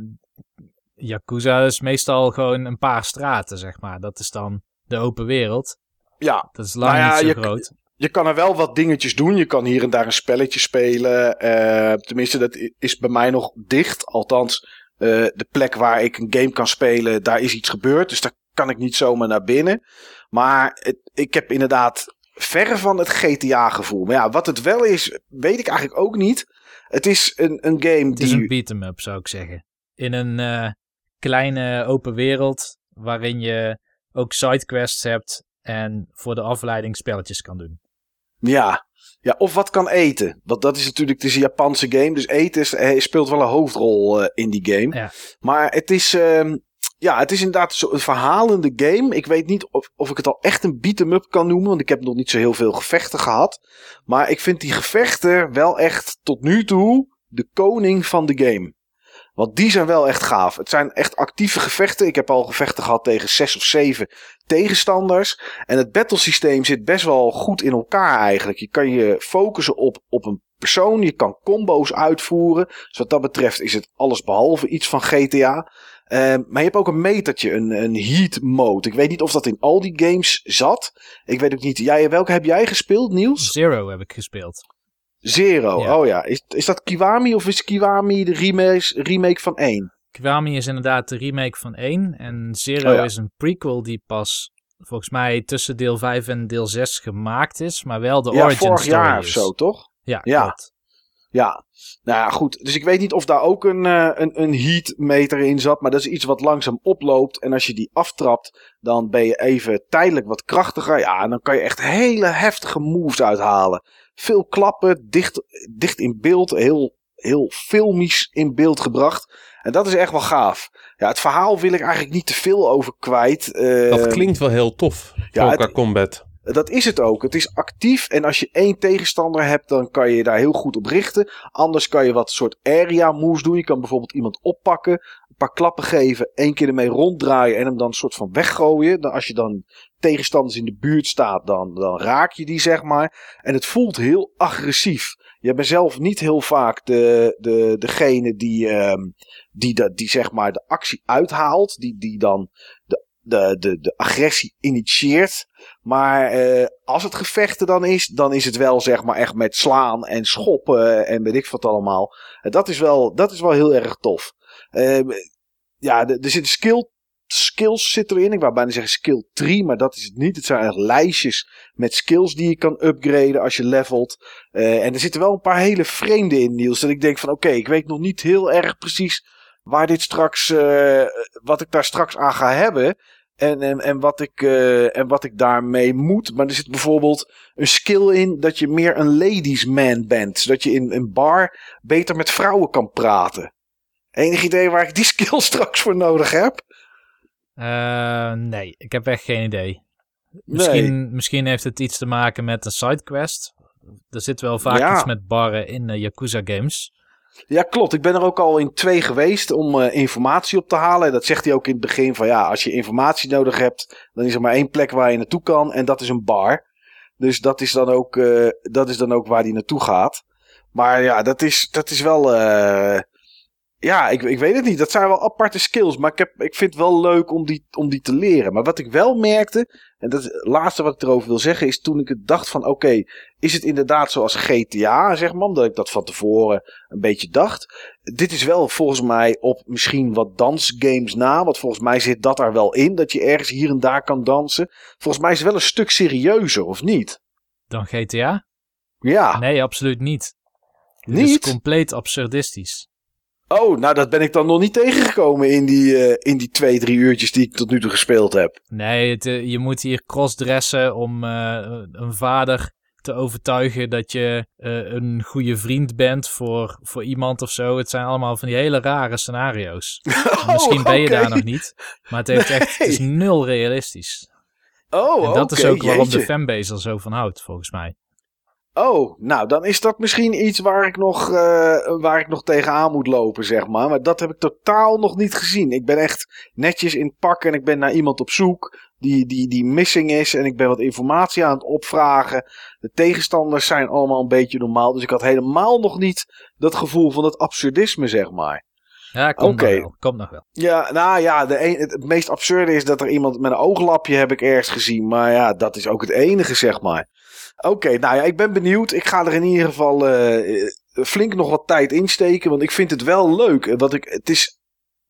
Yakuza 0.95 1.65
is 1.65 1.81
meestal 1.81 2.31
gewoon 2.31 2.65
een 2.65 2.77
paar 2.77 3.03
straten, 3.03 3.57
zeg 3.57 3.79
maar. 3.81 3.99
Dat 3.99 4.19
is 4.19 4.29
dan 4.29 4.61
de 4.83 4.97
open 4.97 5.25
wereld. 5.25 5.77
Ja, 6.17 6.49
Dat 6.51 6.65
is 6.65 6.73
lang 6.73 6.91
Nou 6.93 7.03
ja, 7.03 7.09
niet 7.09 7.19
zo 7.21 7.27
je- 7.27 7.33
groot. 7.33 7.71
je 7.95 8.09
kan 8.09 8.27
er 8.27 8.35
wel 8.35 8.55
wat 8.55 8.75
dingetjes 8.75 9.15
doen. 9.15 9.35
Je 9.35 9.45
kan 9.45 9.65
hier 9.65 9.83
en 9.83 9.89
daar 9.89 10.05
een 10.05 10.11
spelletje 10.11 10.59
spelen. 10.59 11.37
Eh, 11.39 11.93
tenminste, 11.93 12.37
dat 12.37 12.57
is 12.79 12.97
bij 12.97 13.09
mij 13.09 13.29
nog 13.29 13.51
dicht. 13.55 14.05
Althans, 14.05 14.67
eh, 14.97 15.07
de 15.09 15.47
plek 15.51 15.75
waar 15.75 16.03
ik 16.03 16.17
een 16.17 16.27
game 16.29 16.51
kan 16.51 16.67
spelen, 16.67 17.23
daar 17.23 17.39
is 17.39 17.53
iets 17.53 17.69
gebeurd. 17.69 18.09
Dus 18.09 18.21
daar 18.21 18.31
kan 18.53 18.69
ik 18.69 18.77
niet 18.77 18.95
zomaar 18.95 19.27
naar 19.27 19.43
binnen. 19.43 19.81
Maar 20.29 20.71
het- 20.73 21.09
ik 21.13 21.33
heb 21.33 21.51
inderdaad 21.51 22.05
verre 22.43 22.77
van 22.77 22.97
het 22.97 23.09
GTA-gevoel. 23.09 24.05
Maar 24.05 24.15
ja, 24.15 24.29
wat 24.29 24.45
het 24.45 24.61
wel 24.61 24.83
is, 24.83 25.19
weet 25.27 25.59
ik 25.59 25.67
eigenlijk 25.67 25.99
ook 25.99 26.15
niet. 26.15 26.45
Het 26.87 27.05
is 27.05 27.33
een, 27.35 27.67
een 27.67 27.81
game 27.81 28.09
Het 28.09 28.19
is 28.19 28.29
die... 28.29 28.41
een 28.41 28.47
beat-em-up, 28.47 28.99
zou 28.99 29.19
ik 29.19 29.27
zeggen. 29.27 29.65
In 29.95 30.13
een 30.13 30.39
eh, 30.39 30.71
kleine 31.19 31.85
open 31.85 32.13
wereld, 32.13 32.77
waarin 32.89 33.39
je 33.39 33.79
ook 34.11 34.33
sidequests 34.33 35.03
hebt 35.03 35.43
en 35.61 36.07
voor 36.11 36.35
de 36.35 36.41
afleiding 36.41 36.97
spelletjes 36.97 37.41
kan 37.41 37.57
doen. 37.57 37.79
Ja. 38.39 38.87
ja, 39.19 39.35
of 39.37 39.53
wat 39.53 39.69
kan 39.69 39.89
eten. 39.89 40.41
Want 40.43 40.61
dat 40.61 40.77
is 40.77 40.85
natuurlijk, 40.85 41.21
het 41.21 41.29
is 41.29 41.35
een 41.35 41.41
Japanse 41.41 41.91
game. 41.91 42.13
Dus 42.13 42.27
eten 42.27 42.61
is, 42.61 42.73
eh, 42.73 42.99
speelt 42.99 43.29
wel 43.29 43.41
een 43.41 43.47
hoofdrol 43.47 44.23
eh, 44.23 44.29
in 44.33 44.49
die 44.49 44.73
game. 44.73 44.95
Ja. 44.95 45.11
Maar 45.39 45.71
het 45.71 45.91
is, 45.91 46.13
ehm, 46.13 46.57
ja, 46.99 47.19
het 47.19 47.31
is 47.31 47.39
inderdaad 47.41 47.73
zo 47.73 47.91
een 47.91 47.99
verhalende 47.99 48.73
game. 48.75 49.15
Ik 49.15 49.25
weet 49.25 49.47
niet 49.47 49.67
of, 49.71 49.89
of 49.95 50.09
ik 50.09 50.17
het 50.17 50.27
al 50.27 50.37
echt 50.41 50.63
een 50.63 50.79
beat-em-up 50.79 51.25
kan 51.29 51.47
noemen. 51.47 51.69
Want 51.69 51.81
ik 51.81 51.89
heb 51.89 52.01
nog 52.01 52.15
niet 52.15 52.29
zo 52.29 52.37
heel 52.37 52.53
veel 52.53 52.71
gevechten 52.71 53.19
gehad. 53.19 53.59
Maar 54.05 54.29
ik 54.29 54.39
vind 54.39 54.61
die 54.61 54.71
gevechten 54.71 55.53
wel 55.53 55.79
echt 55.79 56.19
tot 56.23 56.41
nu 56.41 56.65
toe 56.65 57.07
de 57.27 57.47
koning 57.53 58.05
van 58.05 58.25
de 58.25 58.45
game. 58.45 58.73
Want 59.33 59.55
die 59.55 59.71
zijn 59.71 59.85
wel 59.85 60.07
echt 60.07 60.23
gaaf. 60.23 60.55
Het 60.57 60.69
zijn 60.69 60.91
echt 60.91 61.15
actieve 61.15 61.59
gevechten. 61.59 62.07
Ik 62.07 62.15
heb 62.15 62.29
al 62.29 62.43
gevechten 62.43 62.83
gehad 62.83 63.03
tegen 63.03 63.29
zes 63.29 63.55
of 63.55 63.63
zeven 63.63 64.09
tegenstanders. 64.45 65.41
En 65.65 65.77
het 65.77 65.91
battlesysteem 65.91 66.65
zit 66.65 66.83
best 66.83 67.05
wel 67.05 67.31
goed 67.31 67.61
in 67.61 67.71
elkaar 67.71 68.19
eigenlijk. 68.19 68.57
Je 68.57 68.69
kan 68.69 68.89
je 68.89 69.15
focussen 69.19 69.77
op, 69.77 69.97
op 70.09 70.25
een 70.25 70.41
persoon. 70.57 71.01
Je 71.01 71.11
kan 71.11 71.37
combo's 71.43 71.93
uitvoeren. 71.93 72.65
Dus 72.65 72.97
wat 72.97 73.09
dat 73.09 73.21
betreft 73.21 73.61
is 73.61 73.73
het 73.73 73.89
alles 73.95 74.21
behalve 74.21 74.67
iets 74.67 74.87
van 74.87 75.01
GTA. 75.01 75.71
Eh, 76.09 76.19
maar 76.19 76.57
je 76.57 76.63
hebt 76.63 76.75
ook 76.75 76.87
een 76.87 77.01
metertje, 77.01 77.51
een, 77.53 77.71
een 77.83 77.95
heat 77.95 78.39
mode. 78.41 78.89
Ik 78.89 78.93
weet 78.95 79.09
niet 79.09 79.21
of 79.21 79.31
dat 79.31 79.45
in 79.45 79.57
al 79.59 79.79
die 79.81 79.93
games 80.05 80.41
zat. 80.43 80.91
Ik 81.25 81.39
weet 81.39 81.53
ook 81.53 81.61
niet. 81.61 81.77
Jij, 81.77 82.09
welke 82.09 82.31
heb 82.31 82.45
jij 82.45 82.65
gespeeld, 82.65 83.11
Niels? 83.11 83.51
Zero 83.51 83.89
heb 83.89 83.99
ik 84.01 84.13
gespeeld. 84.13 84.61
Zero. 85.19 85.81
Ja. 85.81 85.97
Oh 85.99 86.05
ja. 86.05 86.23
Is, 86.23 86.43
is 86.47 86.65
dat 86.65 86.83
Kiwami 86.83 87.33
of 87.35 87.47
is 87.47 87.63
Kiwami 87.63 88.23
de 88.23 88.33
remake, 88.33 89.01
remake 89.01 89.39
van 89.41 89.55
1? 89.55 89.93
Kiwami 90.11 90.55
is 90.55 90.67
inderdaad 90.67 91.09
de 91.09 91.17
remake 91.17 91.57
van 91.57 91.73
1 91.75 92.13
en 92.17 92.49
Zero 92.55 92.89
Oh 92.89 92.95
ja. 92.95 93.03
is 93.03 93.15
een 93.15 93.31
prequel 93.37 93.83
die 93.83 94.03
pas 94.05 94.51
volgens 94.77 95.09
mij 95.09 95.41
tussen 95.41 95.77
deel 95.77 95.97
5 95.97 96.27
en 96.27 96.47
deel 96.47 96.67
6 96.67 96.99
gemaakt 96.99 97.61
is, 97.61 97.83
maar 97.83 97.99
wel 97.99 98.21
de 98.21 98.31
Ja, 98.31 98.43
origin 98.43 98.67
vorig 98.67 98.81
story 98.83 98.95
jaar 98.95 99.17
of 99.19 99.25
zo, 99.25 99.51
toch? 99.51 99.89
Ja, 100.03 100.21
Ja. 100.23 100.41
klopt. 100.41 100.73
Ja, 101.31 101.65
nou 102.03 102.17
ja, 102.19 102.29
goed. 102.29 102.59
Dus 102.65 102.75
ik 102.75 102.83
weet 102.83 102.99
niet 102.99 103.13
of 103.13 103.25
daar 103.25 103.41
ook 103.41 103.63
een, 103.63 103.85
eh, 103.85 104.09
een, 104.13 104.41
een 104.41 104.55
heat 104.59 104.93
meter 104.97 105.39
in 105.39 105.59
zat. 105.59 105.81
Maar 105.81 105.91
dat 105.91 105.99
is 105.99 106.05
iets 106.07 106.25
wat 106.25 106.41
langzaam 106.41 106.79
oploopt. 106.81 107.39
En 107.39 107.53
als 107.53 107.65
je 107.67 107.73
die 107.73 107.89
aftrapt, 107.93 108.75
dan 108.79 109.09
ben 109.09 109.25
je 109.25 109.35
even 109.35 109.83
tijdelijk 109.89 110.27
wat 110.27 110.43
krachtiger. 110.43 110.99
Ja, 110.99 111.23
en 111.23 111.29
dan 111.29 111.39
kan 111.41 111.55
je 111.55 111.61
echt 111.61 111.81
hele 111.81 112.25
heftige 112.25 112.79
moves 112.79 113.21
uithalen. 113.21 113.83
Veel 114.15 114.45
klappen, 114.45 115.07
dicht, 115.09 115.41
dicht 115.75 115.99
in 115.99 116.17
beeld. 116.21 116.49
Heel, 116.49 116.95
heel 117.15 117.51
filmisch 117.53 118.29
in 118.31 118.53
beeld 118.55 118.79
gebracht. 118.79 119.33
En 119.61 119.71
dat 119.71 119.87
is 119.87 119.95
echt 119.95 120.11
wel 120.11 120.19
gaaf. 120.21 120.69
Ja, 120.97 121.07
het 121.07 121.19
verhaal 121.19 121.59
wil 121.59 121.73
ik 121.73 121.81
eigenlijk 121.81 122.13
niet 122.13 122.25
te 122.25 122.33
veel 122.33 122.69
over 122.69 122.93
kwijt. 122.99 123.49
Dat 123.89 124.07
klinkt 124.07 124.37
wel 124.37 124.49
heel 124.49 124.75
tof. 124.75 125.13
Ja, 125.31 125.49
het- 125.49 125.71
Combat. 125.71 126.27
Dat 126.53 126.69
is 126.69 126.85
het 126.85 126.99
ook. 126.99 127.21
Het 127.21 127.35
is 127.35 127.55
actief 127.55 128.07
en 128.07 128.23
als 128.23 128.39
je 128.39 128.49
één 128.51 128.77
tegenstander 128.77 129.43
hebt, 129.43 129.69
dan 129.69 129.91
kan 129.91 130.11
je 130.11 130.23
daar 130.23 130.37
heel 130.37 130.51
goed 130.51 130.75
op 130.75 130.85
richten. 130.85 131.29
Anders 131.51 131.87
kan 131.87 132.05
je 132.05 132.13
wat 132.13 132.31
soort 132.31 132.59
area 132.63 133.11
moves 133.11 133.43
doen. 133.43 133.55
Je 133.55 133.63
kan 133.63 133.79
bijvoorbeeld 133.79 134.13
iemand 134.13 134.39
oppakken, 134.41 134.93
een 134.93 135.35
paar 135.37 135.53
klappen 135.53 135.83
geven, 135.83 136.31
één 136.33 136.53
keer 136.53 136.67
ermee 136.67 136.87
ronddraaien 136.87 137.57
en 137.57 137.65
hem 137.65 137.77
dan 137.77 137.87
een 137.87 137.93
soort 137.93 138.15
van 138.15 138.29
weggooien. 138.31 139.01
Dan 139.01 139.11
als 139.11 139.27
je 139.27 139.33
dan 139.33 139.63
tegenstanders 139.99 140.55
in 140.55 140.65
de 140.65 140.77
buurt 140.79 141.07
staat, 141.07 141.47
dan, 141.47 141.73
dan 141.75 141.99
raak 141.99 142.31
je 142.31 142.45
die 142.45 142.59
zeg 142.59 142.83
maar. 142.83 143.37
En 143.41 143.53
het 143.53 143.65
voelt 143.65 143.97
heel 143.97 144.33
agressief. 144.37 145.15
Je 145.39 145.53
bent 145.53 145.67
zelf 145.67 145.99
niet 145.99 146.19
heel 146.19 146.41
vaak 146.41 146.85
de, 146.85 147.35
de, 147.39 147.75
degene 147.77 148.35
die, 148.35 148.67
ehm, 148.67 149.09
die, 149.51 149.73
de, 149.73 149.91
die 149.93 150.09
zeg 150.09 150.31
maar 150.31 150.51
de 150.51 150.63
actie 150.67 151.01
uithaalt. 151.05 151.75
Die, 151.77 151.95
die 151.97 152.19
dan 152.19 152.49
de, 153.19 153.55
de, 153.59 153.79
de, 153.79 153.93
agressie 153.97 154.55
initieert. 154.59 155.45
Maar 155.81 156.31
eh, 156.31 156.65
als 156.83 157.03
het 157.03 157.15
gevechten 157.15 157.67
dan 157.67 157.85
is, 157.85 158.07
dan 158.07 158.33
is 158.33 158.45
het 158.45 158.55
wel 158.55 158.81
zeg 158.81 159.03
maar 159.03 159.15
echt 159.15 159.33
met 159.33 159.55
slaan 159.55 160.05
en 160.05 160.25
schoppen 160.25 161.07
en 161.07 161.23
weet 161.23 161.35
ik 161.35 161.47
wat 161.47 161.65
allemaal. 161.65 162.13
En 162.41 162.51
dat 162.51 162.69
is 162.69 162.79
wel, 162.79 163.15
dat 163.15 163.31
is 163.31 163.41
wel 163.41 163.51
heel 163.51 163.75
erg 163.75 163.95
tof. 163.95 164.33
Eh, 164.69 164.99
ja, 165.77 166.07
er 166.07 166.29
zitten 166.29 166.51
skill, 166.51 166.89
skills 167.25 167.91
zitten 167.91 168.17
erin. 168.17 168.33
Ik 168.33 168.39
wou 168.39 168.53
bijna 168.53 168.71
zeggen 168.71 168.91
skill 168.91 169.23
3, 169.33 169.63
maar 169.63 169.77
dat 169.77 169.95
is 169.95 170.03
het 170.03 170.15
niet. 170.15 170.35
Het 170.35 170.45
zijn 170.45 170.63
echt 170.63 170.75
lijstjes 170.75 171.49
met 171.73 171.93
skills 171.93 172.33
die 172.35 172.49
je 172.49 172.55
kan 172.55 172.85
upgraden 172.85 173.41
als 173.41 173.55
je 173.57 173.63
levelt. 173.63 174.17
Eh, 174.51 174.85
en 174.85 174.93
er 174.93 174.99
zitten 174.99 175.21
wel 175.21 175.31
een 175.31 175.39
paar 175.39 175.59
hele 175.59 175.85
vreemde 175.85 176.39
in, 176.39 176.55
Niels. 176.55 176.79
Dat 176.79 176.89
ik 176.89 177.01
denk 177.01 177.17
van 177.17 177.29
oké, 177.29 177.49
ik 177.49 177.67
weet 177.67 177.87
nog 177.87 177.99
niet 177.99 178.21
heel 178.21 178.51
erg 178.51 178.77
precies 178.77 179.23
waar 179.61 179.87
dit 179.87 180.01
straks, 180.01 180.49
eh, 180.49 181.03
wat 181.43 181.61
ik 181.61 181.71
daar 181.71 181.83
straks 181.83 182.17
aan 182.17 182.33
ga 182.33 182.51
hebben. 182.53 182.95
En, 183.35 183.61
en, 183.61 183.79
en, 183.79 183.99
wat 183.99 184.19
ik, 184.19 184.41
eh, 184.41 184.97
en 184.97 185.07
wat 185.07 185.23
ik 185.23 185.37
daarmee 185.37 185.93
moet. 185.93 186.35
Maar 186.35 186.45
er 186.45 186.53
zit 186.53 186.69
bijvoorbeeld 186.69 187.33
een 187.55 187.67
skill 187.67 188.09
in 188.09 188.39
dat 188.39 188.59
je 188.59 188.67
meer 188.67 188.97
een 188.97 189.17
ladies 189.17 189.65
man 189.65 190.07
bent. 190.07 190.39
Zodat 190.39 190.63
je 190.63 190.71
in 190.71 190.91
een 190.91 191.11
bar 191.11 191.57
beter 191.81 192.15
met 192.15 192.29
vrouwen 192.29 192.69
kan 192.69 192.91
praten. 192.91 193.53
Enig 194.11 194.43
idee 194.43 194.69
waar 194.69 194.87
ik 194.87 194.95
die 194.95 195.03
skill 195.05 195.39
straks 195.49 195.81
voor 195.81 195.95
nodig 195.95 196.31
heb? 196.31 196.61
Eh, 197.53 198.33
nee, 198.33 198.75
ik 198.77 198.91
heb 198.91 199.07
echt 199.07 199.23
geen 199.23 199.43
idee. 199.43 199.83
Misschien, 200.43 201.15
misschien 201.15 201.45
heeft 201.45 201.63
het 201.63 201.79
iets 201.79 201.97
te 201.97 202.05
maken 202.05 202.43
met 202.43 202.65
een 202.65 202.71
sidequest. 202.71 203.53
Er 204.09 204.21
zit 204.21 204.41
wel 204.41 204.59
vaak 204.59 204.77
Ja. 204.77 204.93
iets 204.95 205.05
met 205.05 205.27
barren 205.27 205.67
in 205.67 205.89
eh, 205.89 206.01
Yakuza 206.01 206.41
games. 206.43 206.93
Ja, 207.47 207.63
klopt. 207.63 207.93
Ik 207.93 208.01
ben 208.01 208.15
er 208.15 208.23
ook 208.23 208.39
al 208.39 208.57
in 208.57 208.73
twee 208.73 209.01
geweest 209.01 209.51
om 209.51 209.81
eh, 209.81 209.95
informatie 209.95 210.57
op 210.57 210.67
te 210.67 210.75
halen. 210.75 211.07
En 211.07 211.13
dat 211.13 211.25
zegt 211.25 211.45
hij 211.45 211.53
ook 211.53 211.65
in 211.65 211.71
het 211.71 211.81
begin 211.81 212.15
van 212.15 212.27
ja, 212.27 212.47
als 212.47 212.63
je 212.63 212.71
informatie 212.71 213.29
nodig 213.29 213.57
hebt, 213.57 214.09
dan 214.13 214.25
is 214.25 214.33
er 214.33 214.41
maar 214.41 214.53
één 214.53 214.69
plek 214.69 214.91
waar 214.91 215.11
je 215.11 215.17
naartoe 215.17 215.41
kan. 215.41 215.73
En 215.73 215.85
dat 215.85 216.01
is 216.01 216.09
een 216.09 216.23
bar. 216.23 216.65
Dus 217.17 217.39
dat 217.39 217.61
is 217.61 217.71
dan 217.71 217.89
ook, 217.89 218.17
eh, 218.17 218.47
dat 218.61 218.89
is 218.89 218.97
dan 218.97 219.11
ook 219.13 219.27
waar 219.27 219.41
hij 219.43 219.51
naartoe 219.51 219.81
gaat. 219.83 220.23
Maar 220.71 221.03
ja, 221.03 221.21
dat 221.21 221.41
is, 221.41 221.67
dat 221.71 221.89
is 221.89 222.01
wel. 222.01 222.33
eh, 222.35 222.99
ja, 223.79 224.09
ik, 224.09 224.21
ik 224.21 224.39
weet 224.39 224.55
het 224.55 224.65
niet. 224.65 224.77
Dat 224.77 224.91
zijn 224.91 225.07
wel 225.07 225.21
aparte 225.23 225.59
skills. 225.59 225.97
Maar 225.97 226.11
ik, 226.11 226.17
heb, 226.17 226.41
ik 226.41 226.55
vind 226.55 226.73
het 226.73 226.81
wel 226.81 227.01
leuk 227.01 227.31
om 227.31 227.45
die, 227.45 227.67
om 227.77 227.89
die 227.89 228.01
te 228.01 228.13
leren. 228.13 228.53
Maar 228.53 228.63
wat 228.63 228.79
ik 228.79 228.91
wel 228.91 229.15
merkte. 229.15 229.67
En 229.97 230.09
dat 230.09 230.19
is 230.19 230.25
het 230.25 230.47
laatste 230.47 230.83
wat 230.83 230.93
ik 230.93 231.01
erover 231.01 231.27
wil 231.27 231.39
zeggen. 231.39 231.67
Is 231.67 231.79
toen 231.79 231.99
ik 231.99 232.07
het 232.07 232.27
dacht 232.27 232.49
van 232.49 232.65
oké. 232.65 233.03
is 233.39 233.53
het 233.53 233.63
inderdaad 233.63 234.11
zoals 234.11 234.35
GTA 234.35 235.15
zeg 235.15 235.33
maar. 235.33 235.47
Omdat 235.47 235.65
ik 235.65 235.75
dat 235.75 235.89
van 235.89 236.03
tevoren 236.03 236.61
een 236.87 236.99
beetje 236.99 237.29
dacht. 237.29 237.89
Dit 238.01 238.31
is 238.31 238.43
wel 238.43 238.67
volgens 238.67 239.01
mij 239.01 239.37
op 239.39 239.61
misschien 239.65 240.13
wat 240.13 240.37
dansgames 240.37 241.15
na. 241.15 241.43
Want 241.43 241.57
volgens 241.57 241.81
mij 241.81 241.99
zit 241.99 242.21
dat 242.21 242.39
er 242.39 242.53
wel 242.53 242.73
in. 242.73 242.95
Dat 242.95 243.11
je 243.11 243.23
ergens 243.23 243.49
hier 243.49 243.69
en 243.69 243.79
daar 243.79 244.03
kan 244.03 244.23
dansen. 244.23 244.67
Volgens 244.97 245.23
mij 245.23 245.31
is 245.31 245.37
het 245.37 245.47
wel 245.47 245.55
een 245.55 245.61
stuk 245.61 245.89
serieuzer 245.89 246.63
of 246.65 246.83
niet? 246.83 247.21
Dan 247.67 247.85
GTA? 247.85 248.47
Ja, 248.99 249.39
Nee, 249.39 249.63
absoluut 249.63 249.99
niet. 249.99 250.33
Het 250.99 251.13
niet? 251.15 251.45
is 251.45 251.51
compleet 251.51 251.93
absurdistisch. 251.93 252.89
Oh, 253.51 253.77
nou 253.77 253.93
dat 253.93 254.09
ben 254.09 254.21
ik 254.21 254.33
dan 254.33 254.45
nog 254.45 254.59
niet 254.59 254.73
tegengekomen 254.73 255.51
in 255.51 255.65
die, 255.65 255.97
eh, 255.97 256.31
in 256.31 256.37
die 256.37 256.49
twee, 256.49 256.79
drie 256.79 256.97
uurtjes 256.97 257.31
die 257.31 257.43
ik 257.43 257.55
tot 257.55 257.69
nu 257.69 257.79
toe 257.79 257.89
gespeeld 257.89 258.33
heb. 258.33 258.59
Nee, 258.67 259.11
het, 259.11 259.25
eh, 259.25 259.43
je 259.43 259.59
moet 259.59 259.81
hier 259.81 260.03
crossdressen 260.05 260.95
om 260.95 261.23
eh, 261.23 261.81
een 261.91 262.13
vader 262.13 262.71
te 263.01 263.13
overtuigen 263.13 263.89
dat 263.89 264.11
je 264.11 264.45
een 264.57 265.23
goede 265.23 265.57
vriend 265.57 265.95
bent 265.95 266.29
voor, 266.29 266.79
voor 266.81 267.03
iemand 267.03 267.41
of 267.41 267.51
zo. 267.51 267.77
Het 267.77 267.89
zijn 267.89 268.05
allemaal 268.05 268.37
van 268.37 268.47
die 268.47 268.57
hele 268.57 268.79
rare 268.79 269.17
scenario's. 269.17 269.99
Misschien 270.51 270.83
ben 270.83 270.99
je 270.99 271.05
Oh, 271.05 271.11
daar 271.11 271.29
nog 271.29 271.43
niet, 271.43 271.73
maar 272.09 272.19
het, 272.19 272.27
heeft 272.27 272.49
echt, 272.49 272.77
het 272.77 272.87
is 272.87 272.99
nul 272.99 273.45
realistisch. 273.45 274.29
Oh, 274.89 275.27
en 275.27 275.33
dat 275.33 275.51
is 275.51 275.65
ook 275.65 275.83
waarom 275.83 276.09
de 276.09 276.19
fanbase 276.19 276.73
er 276.73 276.81
zo 276.81 276.97
van 276.97 277.11
houdt, 277.11 277.41
volgens 277.41 277.71
mij. 277.71 277.95
Oh, 278.73 279.19
nou 279.19 279.47
dan 279.47 279.65
is 279.65 279.79
dat 279.79 279.99
misschien 279.99 280.45
iets 280.45 280.59
waar 280.59 280.87
ik, 280.87 280.97
nog, 280.97 281.31
eh, 281.31 281.97
waar 281.99 282.19
ik 282.19 282.27
nog 282.27 282.43
tegenaan 282.43 282.91
moet 282.91 283.07
lopen, 283.07 283.43
zeg 283.43 283.67
maar. 283.67 283.89
Maar 283.89 284.01
dat 284.01 284.19
heb 284.19 284.29
ik 284.29 284.39
totaal 284.39 284.97
nog 284.97 285.15
niet 285.15 285.33
gezien. 285.33 285.71
Ik 285.71 285.85
ben 285.85 285.97
echt 285.97 286.49
netjes 286.53 286.95
in 286.95 287.05
het 287.05 287.17
pak 287.19 287.43
en 287.43 287.53
ik 287.53 287.63
ben 287.63 287.79
naar 287.79 287.91
iemand 287.91 288.19
op 288.19 288.29
zoek 288.29 288.77
die, 288.97 289.25
die, 289.25 289.47
die 289.47 289.65
missing 289.65 290.11
is. 290.11 290.33
En 290.33 290.45
ik 290.45 290.57
ben 290.57 290.67
wat 290.67 290.79
informatie 290.79 291.45
aan 291.45 291.53
het 291.53 291.63
opvragen. 291.63 292.43
De 292.79 292.89
tegenstanders 292.93 293.67
zijn 293.67 293.87
allemaal 293.87 294.21
een 294.21 294.27
beetje 294.27 294.59
normaal. 294.59 294.93
Dus 294.93 295.03
ik 295.03 295.09
had 295.09 295.21
helemaal 295.21 295.79
nog 295.79 295.97
niet 295.97 296.25
dat 296.57 296.75
gevoel 296.75 297.11
van 297.11 297.23
het 297.23 297.37
absurdisme, 297.37 298.07
zeg 298.07 298.31
maar. 298.31 298.67
Ja, 299.11 299.31
komt 299.31 299.61
nog 299.61 299.69
wel. 299.69 299.95
Komt 299.99 300.17
nog 300.17 300.29
wel. 300.29 300.45
Ja, 300.51 300.91
nou 300.91 301.21
ja, 301.21 301.45
de 301.45 301.63
een, 301.63 301.75
het, 301.75 301.91
het 301.91 302.03
meest 302.03 302.29
absurde 302.29 302.73
is 302.73 302.85
dat 302.85 303.01
er 303.01 303.09
iemand 303.09 303.39
met 303.39 303.51
een 303.51 303.57
ooglapje 303.57 304.15
heb 304.15 304.31
ik 304.31 304.41
ergens 304.41 304.69
gezien. 304.69 305.07
Maar 305.07 305.31
ja, 305.31 305.53
dat 305.53 305.75
is 305.75 305.87
ook 305.87 306.01
het 306.01 306.09
enige, 306.09 306.55
zeg 306.55 306.81
maar. 306.81 307.07
Oké, 307.61 307.97
nou 307.97 308.15
ja, 308.15 308.23
ik 308.23 308.37
ben 308.37 308.53
benieuwd. 308.53 308.91
Ik 308.91 309.05
ga 309.05 309.25
er 309.25 309.33
in 309.33 309.43
ieder 309.43 309.65
geval 309.65 310.07
eh, 310.07 310.67
flink 310.93 311.35
nog 311.35 311.49
wat 311.49 311.67
tijd 311.67 311.91
insteken. 311.91 312.49
Want 312.49 312.61
ik 312.61 312.71
vind 312.71 312.91
het 312.91 313.03
wel 313.03 313.35
leuk. 313.35 313.65
Eh, 313.65 313.73
Wat 313.77 313.93
ik, 313.93 314.03
het 314.09 314.29
is 314.29 314.59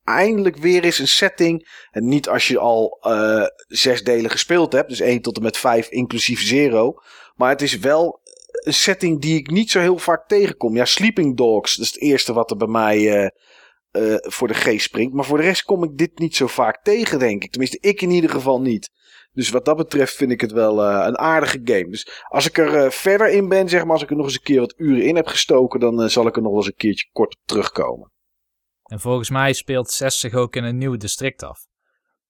eindelijk 0.04 0.58
weer 0.58 0.84
eens 0.84 1.00
een 1.00 1.08
setting. 1.08 1.86
En 1.92 2.08
niet 2.08 2.30
als 2.30 2.48
je 2.48 2.60
al 2.60 2.98
eh, 3.02 3.46
zes 3.68 4.04
delen 4.04 4.32
gespeeld 4.32 4.74
hebt. 4.74 4.90
Dus 4.90 5.00
1 5.00 5.22
tot 5.22 5.38
en 5.38 5.44
met 5.44 5.58
5 5.58 5.90
inclusief 5.90 6.42
zero. 6.42 6.94
Maar 7.36 7.50
het 7.50 7.62
is 7.62 7.78
wel 7.78 8.20
een 8.52 8.74
setting 8.74 9.22
die 9.22 9.38
ik 9.38 9.52
niet 9.52 9.72
zo 9.72 9.80
heel 9.80 9.98
vaak 9.98 10.28
tegenkom. 10.28 10.76
Ja, 10.76 10.86
Sleeping 10.86 11.38
Dogs, 11.38 11.76
dat 11.76 11.86
is 11.86 11.92
het 11.92 12.02
eerste 12.02 12.34
wat 12.34 12.52
er 12.52 12.58
bij 12.58 12.68
mij 12.68 13.32
voor 14.22 14.48
de 14.48 14.54
geest 14.54 14.86
springt. 14.86 15.14
Maar 15.14 15.26
voor 15.26 15.38
de 15.38 15.44
rest 15.44 15.64
kom 15.64 15.84
ik 15.84 15.98
dit 15.98 16.20
niet 16.20 16.36
zo 16.36 16.48
vaak 16.48 16.84
tegen, 16.84 17.20
denk 17.20 17.44
ik. 17.44 17.52
Tenminste, 17.52 17.78
ik 17.82 18.02
in 18.02 18.12
ieder 18.12 18.30
geval 18.30 18.62
niet. 18.62 18.90
Dus 19.40 19.50
wat 19.50 19.66
dat 19.66 19.78
betreft 19.78 20.16
vind 20.16 20.32
ik 20.32 20.42
het 20.42 20.52
wel 20.52 20.84
eh, 20.84 21.06
een 21.08 21.18
aardige 21.18 21.62
game. 21.64 21.90
Dus 21.90 22.24
als 22.28 22.48
ik 22.48 22.58
er 22.58 22.76
eh, 22.76 22.90
verder 22.90 23.30
in 23.30 23.48
ben, 23.48 23.70
zeg 23.70 23.84
maar, 23.84 23.92
als 23.92 24.02
ik 24.02 24.10
er 24.10 24.16
nog 24.16 24.26
eens 24.26 24.34
een 24.34 24.42
keer 24.42 24.60
wat 24.60 24.74
uren 24.78 25.04
in 25.04 25.16
heb 25.16 25.28
gestoken, 25.28 25.80
dan 25.80 26.02
eh, 26.02 26.08
zal 26.08 26.28
ik 26.28 26.36
er 26.36 26.42
nog 26.42 26.52
wel 26.52 26.60
eens 26.60 26.70
een 26.70 26.76
keertje 26.76 27.10
kort 27.12 27.36
op 27.36 27.42
terugkomen. 27.46 28.12
En 28.84 29.00
volgens 29.00 29.30
mij 29.30 29.54
speelt 29.54 29.90
6 29.90 30.20
zich 30.20 30.34
ook 30.34 30.56
in 30.56 30.64
een 30.64 30.78
nieuw 30.78 30.98
district 30.98 31.44
af. 31.44 31.60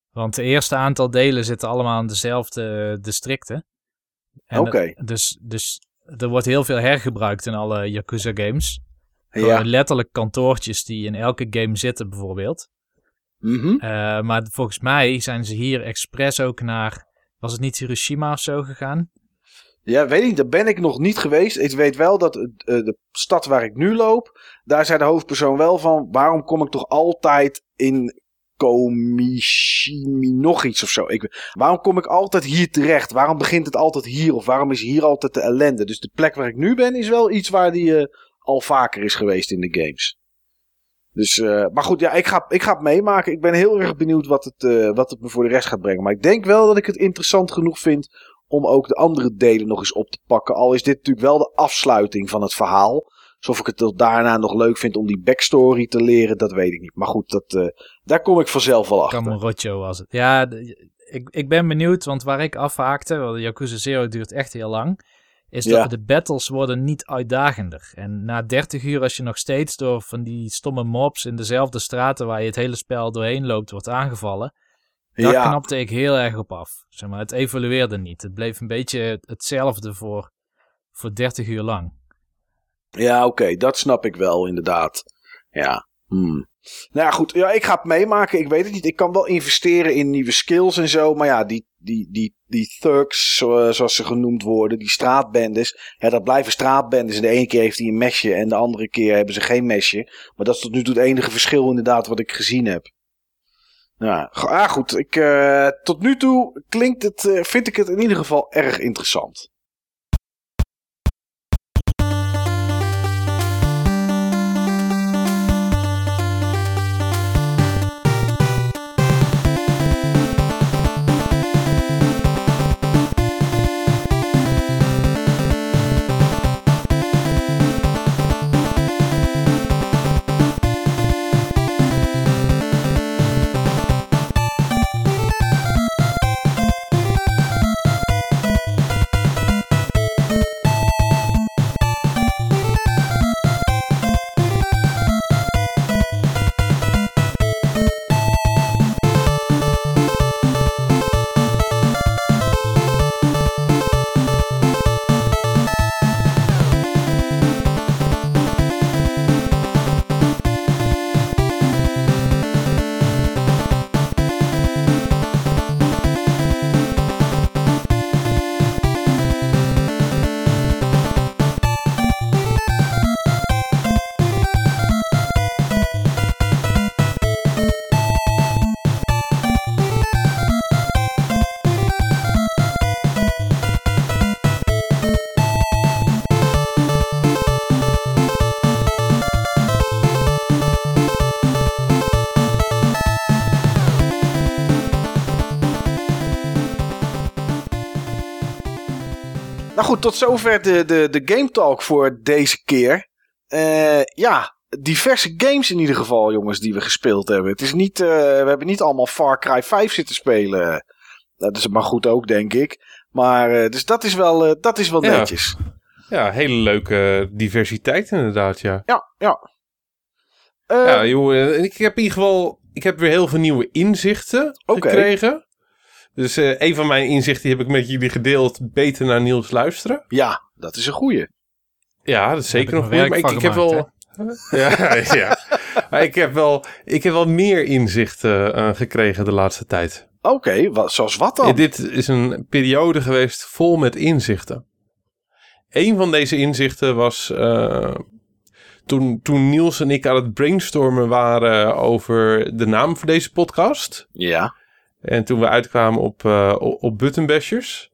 Want 0.09 0.35
de 0.35 0.43
eerste 0.43 0.75
aantal 0.75 1.09
delen 1.09 1.45
zitten 1.45 1.69
allemaal 1.69 2.01
in 2.01 2.07
dezelfde 2.07 2.97
districten. 3.01 3.65
En 4.45 4.59
Oké. 4.59 4.93
Dus, 5.03 5.39
dus 5.41 5.81
er 6.17 6.27
wordt 6.27 6.45
heel 6.45 6.63
veel 6.63 6.79
hergebruikt 6.79 7.45
in 7.45 7.53
alle 7.53 7.91
Yakuza 7.91 8.31
games. 8.33 8.79
Ja. 9.29 9.61
Letterlijk 9.63 10.11
kantoortjes 10.11 10.83
die 10.83 11.05
in 11.05 11.15
elke 11.15 11.47
game 11.49 11.77
zitten 11.77 12.09
bijvoorbeeld. 12.09 12.69
Mhm. 13.39 13.75
Eh, 13.79 14.21
maar 14.21 14.47
volgens 14.51 14.79
mij 14.79 15.19
zijn 15.19 15.45
ze 15.45 15.53
hier 15.53 15.83
expres 15.83 16.39
ook 16.39 16.61
naar... 16.61 17.07
Was 17.37 17.51
het 17.51 17.61
niet 17.61 17.77
Hiroshima 17.77 18.31
of 18.31 18.39
zo 18.39 18.61
gegaan? 18.61 19.09
Ja, 19.83 20.07
weet 20.07 20.23
ik, 20.23 20.35
daar 20.35 20.47
ben 20.47 20.67
ik 20.67 20.79
nog 20.79 20.99
niet 20.99 21.17
geweest. 21.17 21.57
Ik 21.57 21.71
weet 21.71 21.95
wel 21.95 22.17
dat 22.17 22.35
eh, 22.35 22.45
de 22.65 22.97
stad 23.11 23.45
waar 23.45 23.63
ik 23.63 23.75
nu 23.75 23.95
loop, 23.95 24.39
daar 24.63 24.85
zei 24.85 24.97
de 24.97 25.03
hoofdpersoon 25.03 25.57
wel 25.57 25.77
van, 25.77 26.07
waarom 26.11 26.43
kom 26.43 26.61
ik 26.61 26.69
toch 26.69 26.87
altijd 26.87 27.63
in 27.75 28.21
Komishimi 28.55 30.31
nog 30.31 30.63
iets 30.63 30.83
of 30.83 30.89
zo? 30.89 31.07
Ik, 31.07 31.51
waarom 31.53 31.77
kom 31.77 31.97
ik 31.97 32.05
altijd 32.05 32.43
hier 32.43 32.69
terecht? 32.71 33.11
Waarom 33.11 33.37
begint 33.37 33.65
het 33.65 33.75
altijd 33.75 34.05
hier? 34.05 34.33
Of 34.33 34.45
waarom 34.45 34.71
is 34.71 34.81
hier 34.81 35.05
altijd 35.05 35.33
de 35.33 35.41
ellende? 35.41 35.85
Dus 35.85 35.99
de 35.99 36.11
plek 36.13 36.35
waar 36.35 36.47
ik 36.47 36.55
nu 36.55 36.75
ben 36.75 36.95
is 36.95 37.09
wel 37.09 37.31
iets 37.31 37.49
waar 37.49 37.71
die 37.71 37.97
eh, 37.97 38.05
al 38.39 38.61
vaker 38.61 39.03
is 39.03 39.15
geweest 39.15 39.51
in 39.51 39.59
de 39.59 39.81
games. 39.81 40.18
Dus, 41.11 41.39
eh, 41.39 41.65
maar 41.73 41.83
goed, 41.83 41.99
ja, 41.99 42.11
ik 42.11 42.27
ga, 42.27 42.45
ik 42.47 42.63
ga 42.63 42.71
het 42.71 42.81
meemaken. 42.81 43.31
Ik 43.31 43.41
ben 43.41 43.53
heel 43.53 43.81
erg 43.81 43.95
benieuwd 43.95 44.25
wat 44.25 44.43
het, 44.43 44.63
eh, 44.63 44.91
wat 44.91 45.09
het 45.09 45.21
me 45.21 45.29
voor 45.29 45.43
de 45.43 45.49
rest 45.49 45.67
gaat 45.67 45.81
brengen. 45.81 46.03
Maar 46.03 46.13
ik 46.13 46.21
denk 46.21 46.45
wel 46.45 46.67
dat 46.67 46.77
ik 46.77 46.85
het 46.85 46.95
interessant 46.95 47.51
genoeg 47.51 47.79
vind 47.79 48.09
om 48.47 48.67
ook 48.67 48.87
de 48.87 48.93
andere 48.93 49.33
delen 49.35 49.67
nog 49.67 49.79
eens 49.79 49.93
op 49.93 50.09
te 50.09 50.19
pakken. 50.27 50.55
Al 50.55 50.73
is 50.73 50.83
dit 50.83 50.95
natuurlijk 50.95 51.25
wel 51.25 51.37
de 51.37 51.51
afsluiting 51.55 52.29
van 52.29 52.41
het 52.41 52.53
verhaal. 52.53 53.03
Alsof 53.37 53.59
ik 53.59 53.65
het 53.65 53.77
tot 53.77 53.97
daarna 53.97 54.37
nog 54.37 54.53
leuk 54.53 54.77
vind 54.77 54.95
om 54.95 55.07
die 55.07 55.19
backstory 55.19 55.87
te 55.87 56.03
leren, 56.03 56.37
dat 56.37 56.51
weet 56.51 56.73
ik 56.73 56.81
niet. 56.81 56.95
Maar 56.95 57.07
goed, 57.07 57.29
dat, 57.29 57.53
eh, 57.53 57.67
daar 58.03 58.21
kom 58.21 58.39
ik 58.39 58.47
vanzelf 58.47 58.89
wel 58.89 59.03
achter. 59.03 59.23
Kamurocho 59.23 59.79
was 59.79 59.97
het. 59.97 60.07
Ja, 60.09 60.47
ik, 61.09 61.29
ik 61.29 61.49
ben 61.49 61.67
benieuwd, 61.67 62.05
want 62.05 62.23
waar 62.23 62.43
ik 62.43 62.55
afhaakte, 62.55 63.17
want 63.17 63.39
Yakuza 63.39 63.77
Zero 63.77 64.07
duurt 64.07 64.31
echt 64.31 64.53
heel 64.53 64.69
lang, 64.69 64.99
is 65.49 65.65
Ja. 65.65 65.81
dat 65.81 65.89
de 65.89 65.99
battles 66.03 66.47
worden 66.47 66.83
niet 66.83 67.05
uitdagender. 67.05 67.91
En 67.95 68.25
na 68.25 68.41
30 68.41 68.83
uur, 68.83 69.01
als 69.01 69.17
je 69.17 69.23
nog 69.23 69.37
steeds 69.37 69.75
door 69.75 70.01
van 70.01 70.23
die 70.23 70.49
stomme 70.49 70.83
mobs 70.83 71.25
in 71.25 71.35
dezelfde 71.35 71.79
straten 71.79 72.27
waar 72.27 72.39
je 72.39 72.45
het 72.45 72.55
hele 72.55 72.75
spel 72.75 73.11
doorheen 73.11 73.45
loopt, 73.45 73.71
wordt 73.71 73.89
aangevallen, 73.89 74.53
daar 75.13 75.31
ja, 75.31 75.47
knapte 75.47 75.79
ik 75.79 75.89
heel 75.89 76.15
erg 76.17 76.35
op 76.37 76.51
af. 76.51 76.71
Zeg 76.89 77.09
maar, 77.09 77.19
het 77.19 77.31
evolueerde 77.31 77.97
niet. 77.97 78.21
Het 78.21 78.33
bleef 78.33 78.61
een 78.61 78.67
beetje 78.67 79.17
hetzelfde 79.21 79.93
voor, 79.93 80.31
voor 80.91 81.13
30 81.13 81.47
uur 81.47 81.61
lang. 81.61 81.93
ja 82.89 83.25
oké, 83.25 83.55
dat 83.55 83.77
snap 83.77 84.05
ik 84.05 84.15
wel 84.15 84.47
inderdaad. 84.47 85.03
Ja. 85.49 85.87
Hmm. 86.05 86.48
Nou 86.91 87.05
ja, 87.05 87.11
goed. 87.11 87.33
Ja, 87.33 87.51
ik 87.51 87.63
ga 87.63 87.73
het 87.73 87.83
meemaken. 87.83 88.39
Ik 88.39 88.47
weet 88.47 88.63
het 88.63 88.73
niet. 88.73 88.85
Ik 88.85 88.95
kan 88.95 89.11
wel 89.11 89.25
investeren 89.25 89.93
in 89.95 90.09
nieuwe 90.09 90.31
skills 90.31 90.77
en 90.77 90.89
zo. 90.89 91.13
Maar 91.13 91.27
ja, 91.27 91.43
die, 91.43 91.67
die, 91.77 92.07
die, 92.11 92.35
die 92.45 92.75
thugs, 92.79 93.35
zo- 93.35 93.71
zoals 93.71 93.95
ze 93.95 94.03
genoemd 94.03 94.43
worden, 94.43 94.79
die 94.79 94.89
straatbendes. 94.89 95.95
Ja, 95.97 96.09
dat 96.09 96.23
blijven 96.23 96.51
straatbendes. 96.51 97.15
En 97.15 97.21
de 97.21 97.27
ene 97.27 97.47
keer 97.47 97.61
heeft 97.61 97.77
hij 97.77 97.87
een 97.87 97.97
mesje 97.97 98.33
en 98.33 98.49
de 98.49 98.55
andere 98.55 98.89
keer 98.89 99.15
hebben 99.15 99.33
ze 99.33 99.41
geen 99.41 99.65
mesje. 99.65 100.03
Maar 100.35 100.45
dat 100.45 100.55
is 100.55 100.61
tot 100.61 100.71
nu 100.71 100.83
toe 100.83 100.93
het 100.93 101.03
enige 101.03 101.31
verschil 101.31 101.69
inderdaad 101.69 102.07
wat 102.07 102.19
ik 102.19 102.31
gezien 102.31 102.65
heb. 102.65 102.91
Go- 104.31 104.47
ah, 104.47 104.69
goed. 104.69 104.97
Ik, 104.97 105.15
eh, 105.15 105.67
tot 105.83 106.01
nu 106.01 106.17
toe 106.17 106.63
klinkt 106.69 107.03
het, 107.03 107.25
eh, 107.25 107.43
vind 107.43 107.67
ik 107.67 107.75
het 107.75 107.87
in 107.87 108.01
ieder 108.01 108.17
geval 108.17 108.51
erg 108.51 108.79
interessant. 108.79 109.49
Goed, 199.99 200.11
tot 200.11 200.29
zover 200.29 200.61
de, 200.61 200.85
de, 200.85 201.07
de 201.09 201.21
Game 201.33 201.49
Talk 201.49 201.81
voor 201.81 202.19
deze 202.21 202.63
keer. 202.63 203.07
Eh, 203.47 204.01
ja, 204.03 204.55
diverse 204.79 205.33
games 205.37 205.71
in 205.71 205.79
ieder 205.79 205.95
geval, 205.95 206.31
jongens, 206.31 206.59
die 206.59 206.73
we 206.73 206.81
gespeeld 206.81 207.27
hebben. 207.27 207.51
Het 207.51 207.61
is 207.61 207.73
niet, 207.73 207.99
eh, 207.99 208.07
we 208.07 208.43
hebben 208.47 208.67
niet 208.67 208.81
allemaal 208.81 209.07
Far 209.07 209.39
Cry 209.39 209.63
5 209.63 209.93
zitten 209.93 210.15
spelen. 210.15 210.85
Dat 211.37 211.57
is 211.57 211.67
maar 211.67 211.83
goed 211.83 212.05
ook, 212.07 212.27
denk 212.27 212.53
ik. 212.53 212.77
Maar, 213.09 213.51
eh, 213.51 213.69
dus 213.69 213.85
dat 213.85 214.03
is 214.03 214.13
wel, 214.13 214.59
dat 214.61 214.77
is 214.77 214.89
wel 214.89 215.03
Ja. 215.03 215.17
netjes. 215.17 215.55
Ja, 216.09 216.31
hele 216.31 216.53
leuke 216.53 217.29
diversiteit 217.31 218.11
inderdaad, 218.11 218.59
ja. 218.59 218.81
Ja, 218.85 219.03
ja. 219.17 219.37
Ja, 220.67 221.05
joh, 221.05 221.35
ik 221.63 221.77
heb 221.77 221.97
in 221.97 222.03
ieder 222.03 222.17
geval... 222.17 222.59
Ik 222.73 222.83
heb 222.83 222.99
weer 222.99 223.09
heel 223.09 223.27
veel 223.27 223.39
nieuwe 223.39 223.69
inzichten 223.71 224.51
gekregen. 224.65 225.47
Dus 226.19 226.37
eh, 226.37 226.59
een 226.59 226.75
van 226.75 226.87
mijn 226.87 227.07
inzichten 227.07 227.43
die 227.43 227.57
heb 227.57 227.65
ik 227.65 227.71
met 227.71 227.89
jullie 227.89 228.09
gedeeld. 228.09 228.59
Beter 228.73 229.05
naar 229.05 229.21
Niels 229.21 229.51
luisteren. 229.51 230.03
ja, 230.07 230.41
dat 230.55 230.75
is 230.75 230.85
een 230.85 230.93
goeie. 230.93 231.27
Ja, 232.03 232.33
dat 232.33 232.43
is 232.43 232.49
zeker 232.49 232.73
nog 232.73 232.83
goed. 232.83 232.93
Maar 232.93 233.09
werk 233.09 233.25
ik, 233.25 233.31
ik 233.31 233.41
heb 233.41 233.53
wel... 233.53 233.71
Ja, 234.51 234.95
ja. 235.19 235.37
Maar 235.89 236.03
ik 236.03 236.15
heb 236.15 236.33
wel, 236.33 236.65
ik 236.83 237.03
heb 237.03 237.13
wel 237.13 237.27
meer 237.27 237.63
inzichten 237.63 238.55
eh, 238.55 238.69
gekregen 238.73 239.25
de 239.25 239.31
laatste 239.31 239.65
tijd. 239.65 240.07
Oké, 240.21 240.69
wat, 240.71 240.91
zoals 240.91 241.15
wat 241.15 241.35
dan? 241.35 241.47
Ja, 241.47 241.53
dit 241.53 241.79
is 241.79 242.07
een 242.07 242.45
periode 242.49 243.01
geweest 243.01 243.45
vol 243.45 243.77
met 243.77 243.95
inzichten. 243.95 244.65
Een 245.69 245.97
van 245.97 246.11
deze 246.11 246.37
inzichten 246.37 246.95
was 246.95 247.31
uh, 247.33 247.95
toen, 248.85 249.19
toen 249.23 249.49
Niels 249.49 249.79
en 249.79 249.91
ik 249.91 250.07
aan 250.07 250.15
het 250.15 250.33
brainstormen 250.33 251.07
waren 251.07 251.75
over 251.75 252.51
de 252.57 252.65
naam 252.65 252.97
voor 252.97 253.07
deze 253.07 253.31
podcast. 253.31 254.07
Ja. 254.11 254.57
En 255.01 255.23
toen 255.23 255.39
we 255.39 255.47
uitkwamen 255.47 256.01
op, 256.01 256.23
uh, 256.23 256.55
op 256.59 256.97
Buttonbashers. 256.97 257.91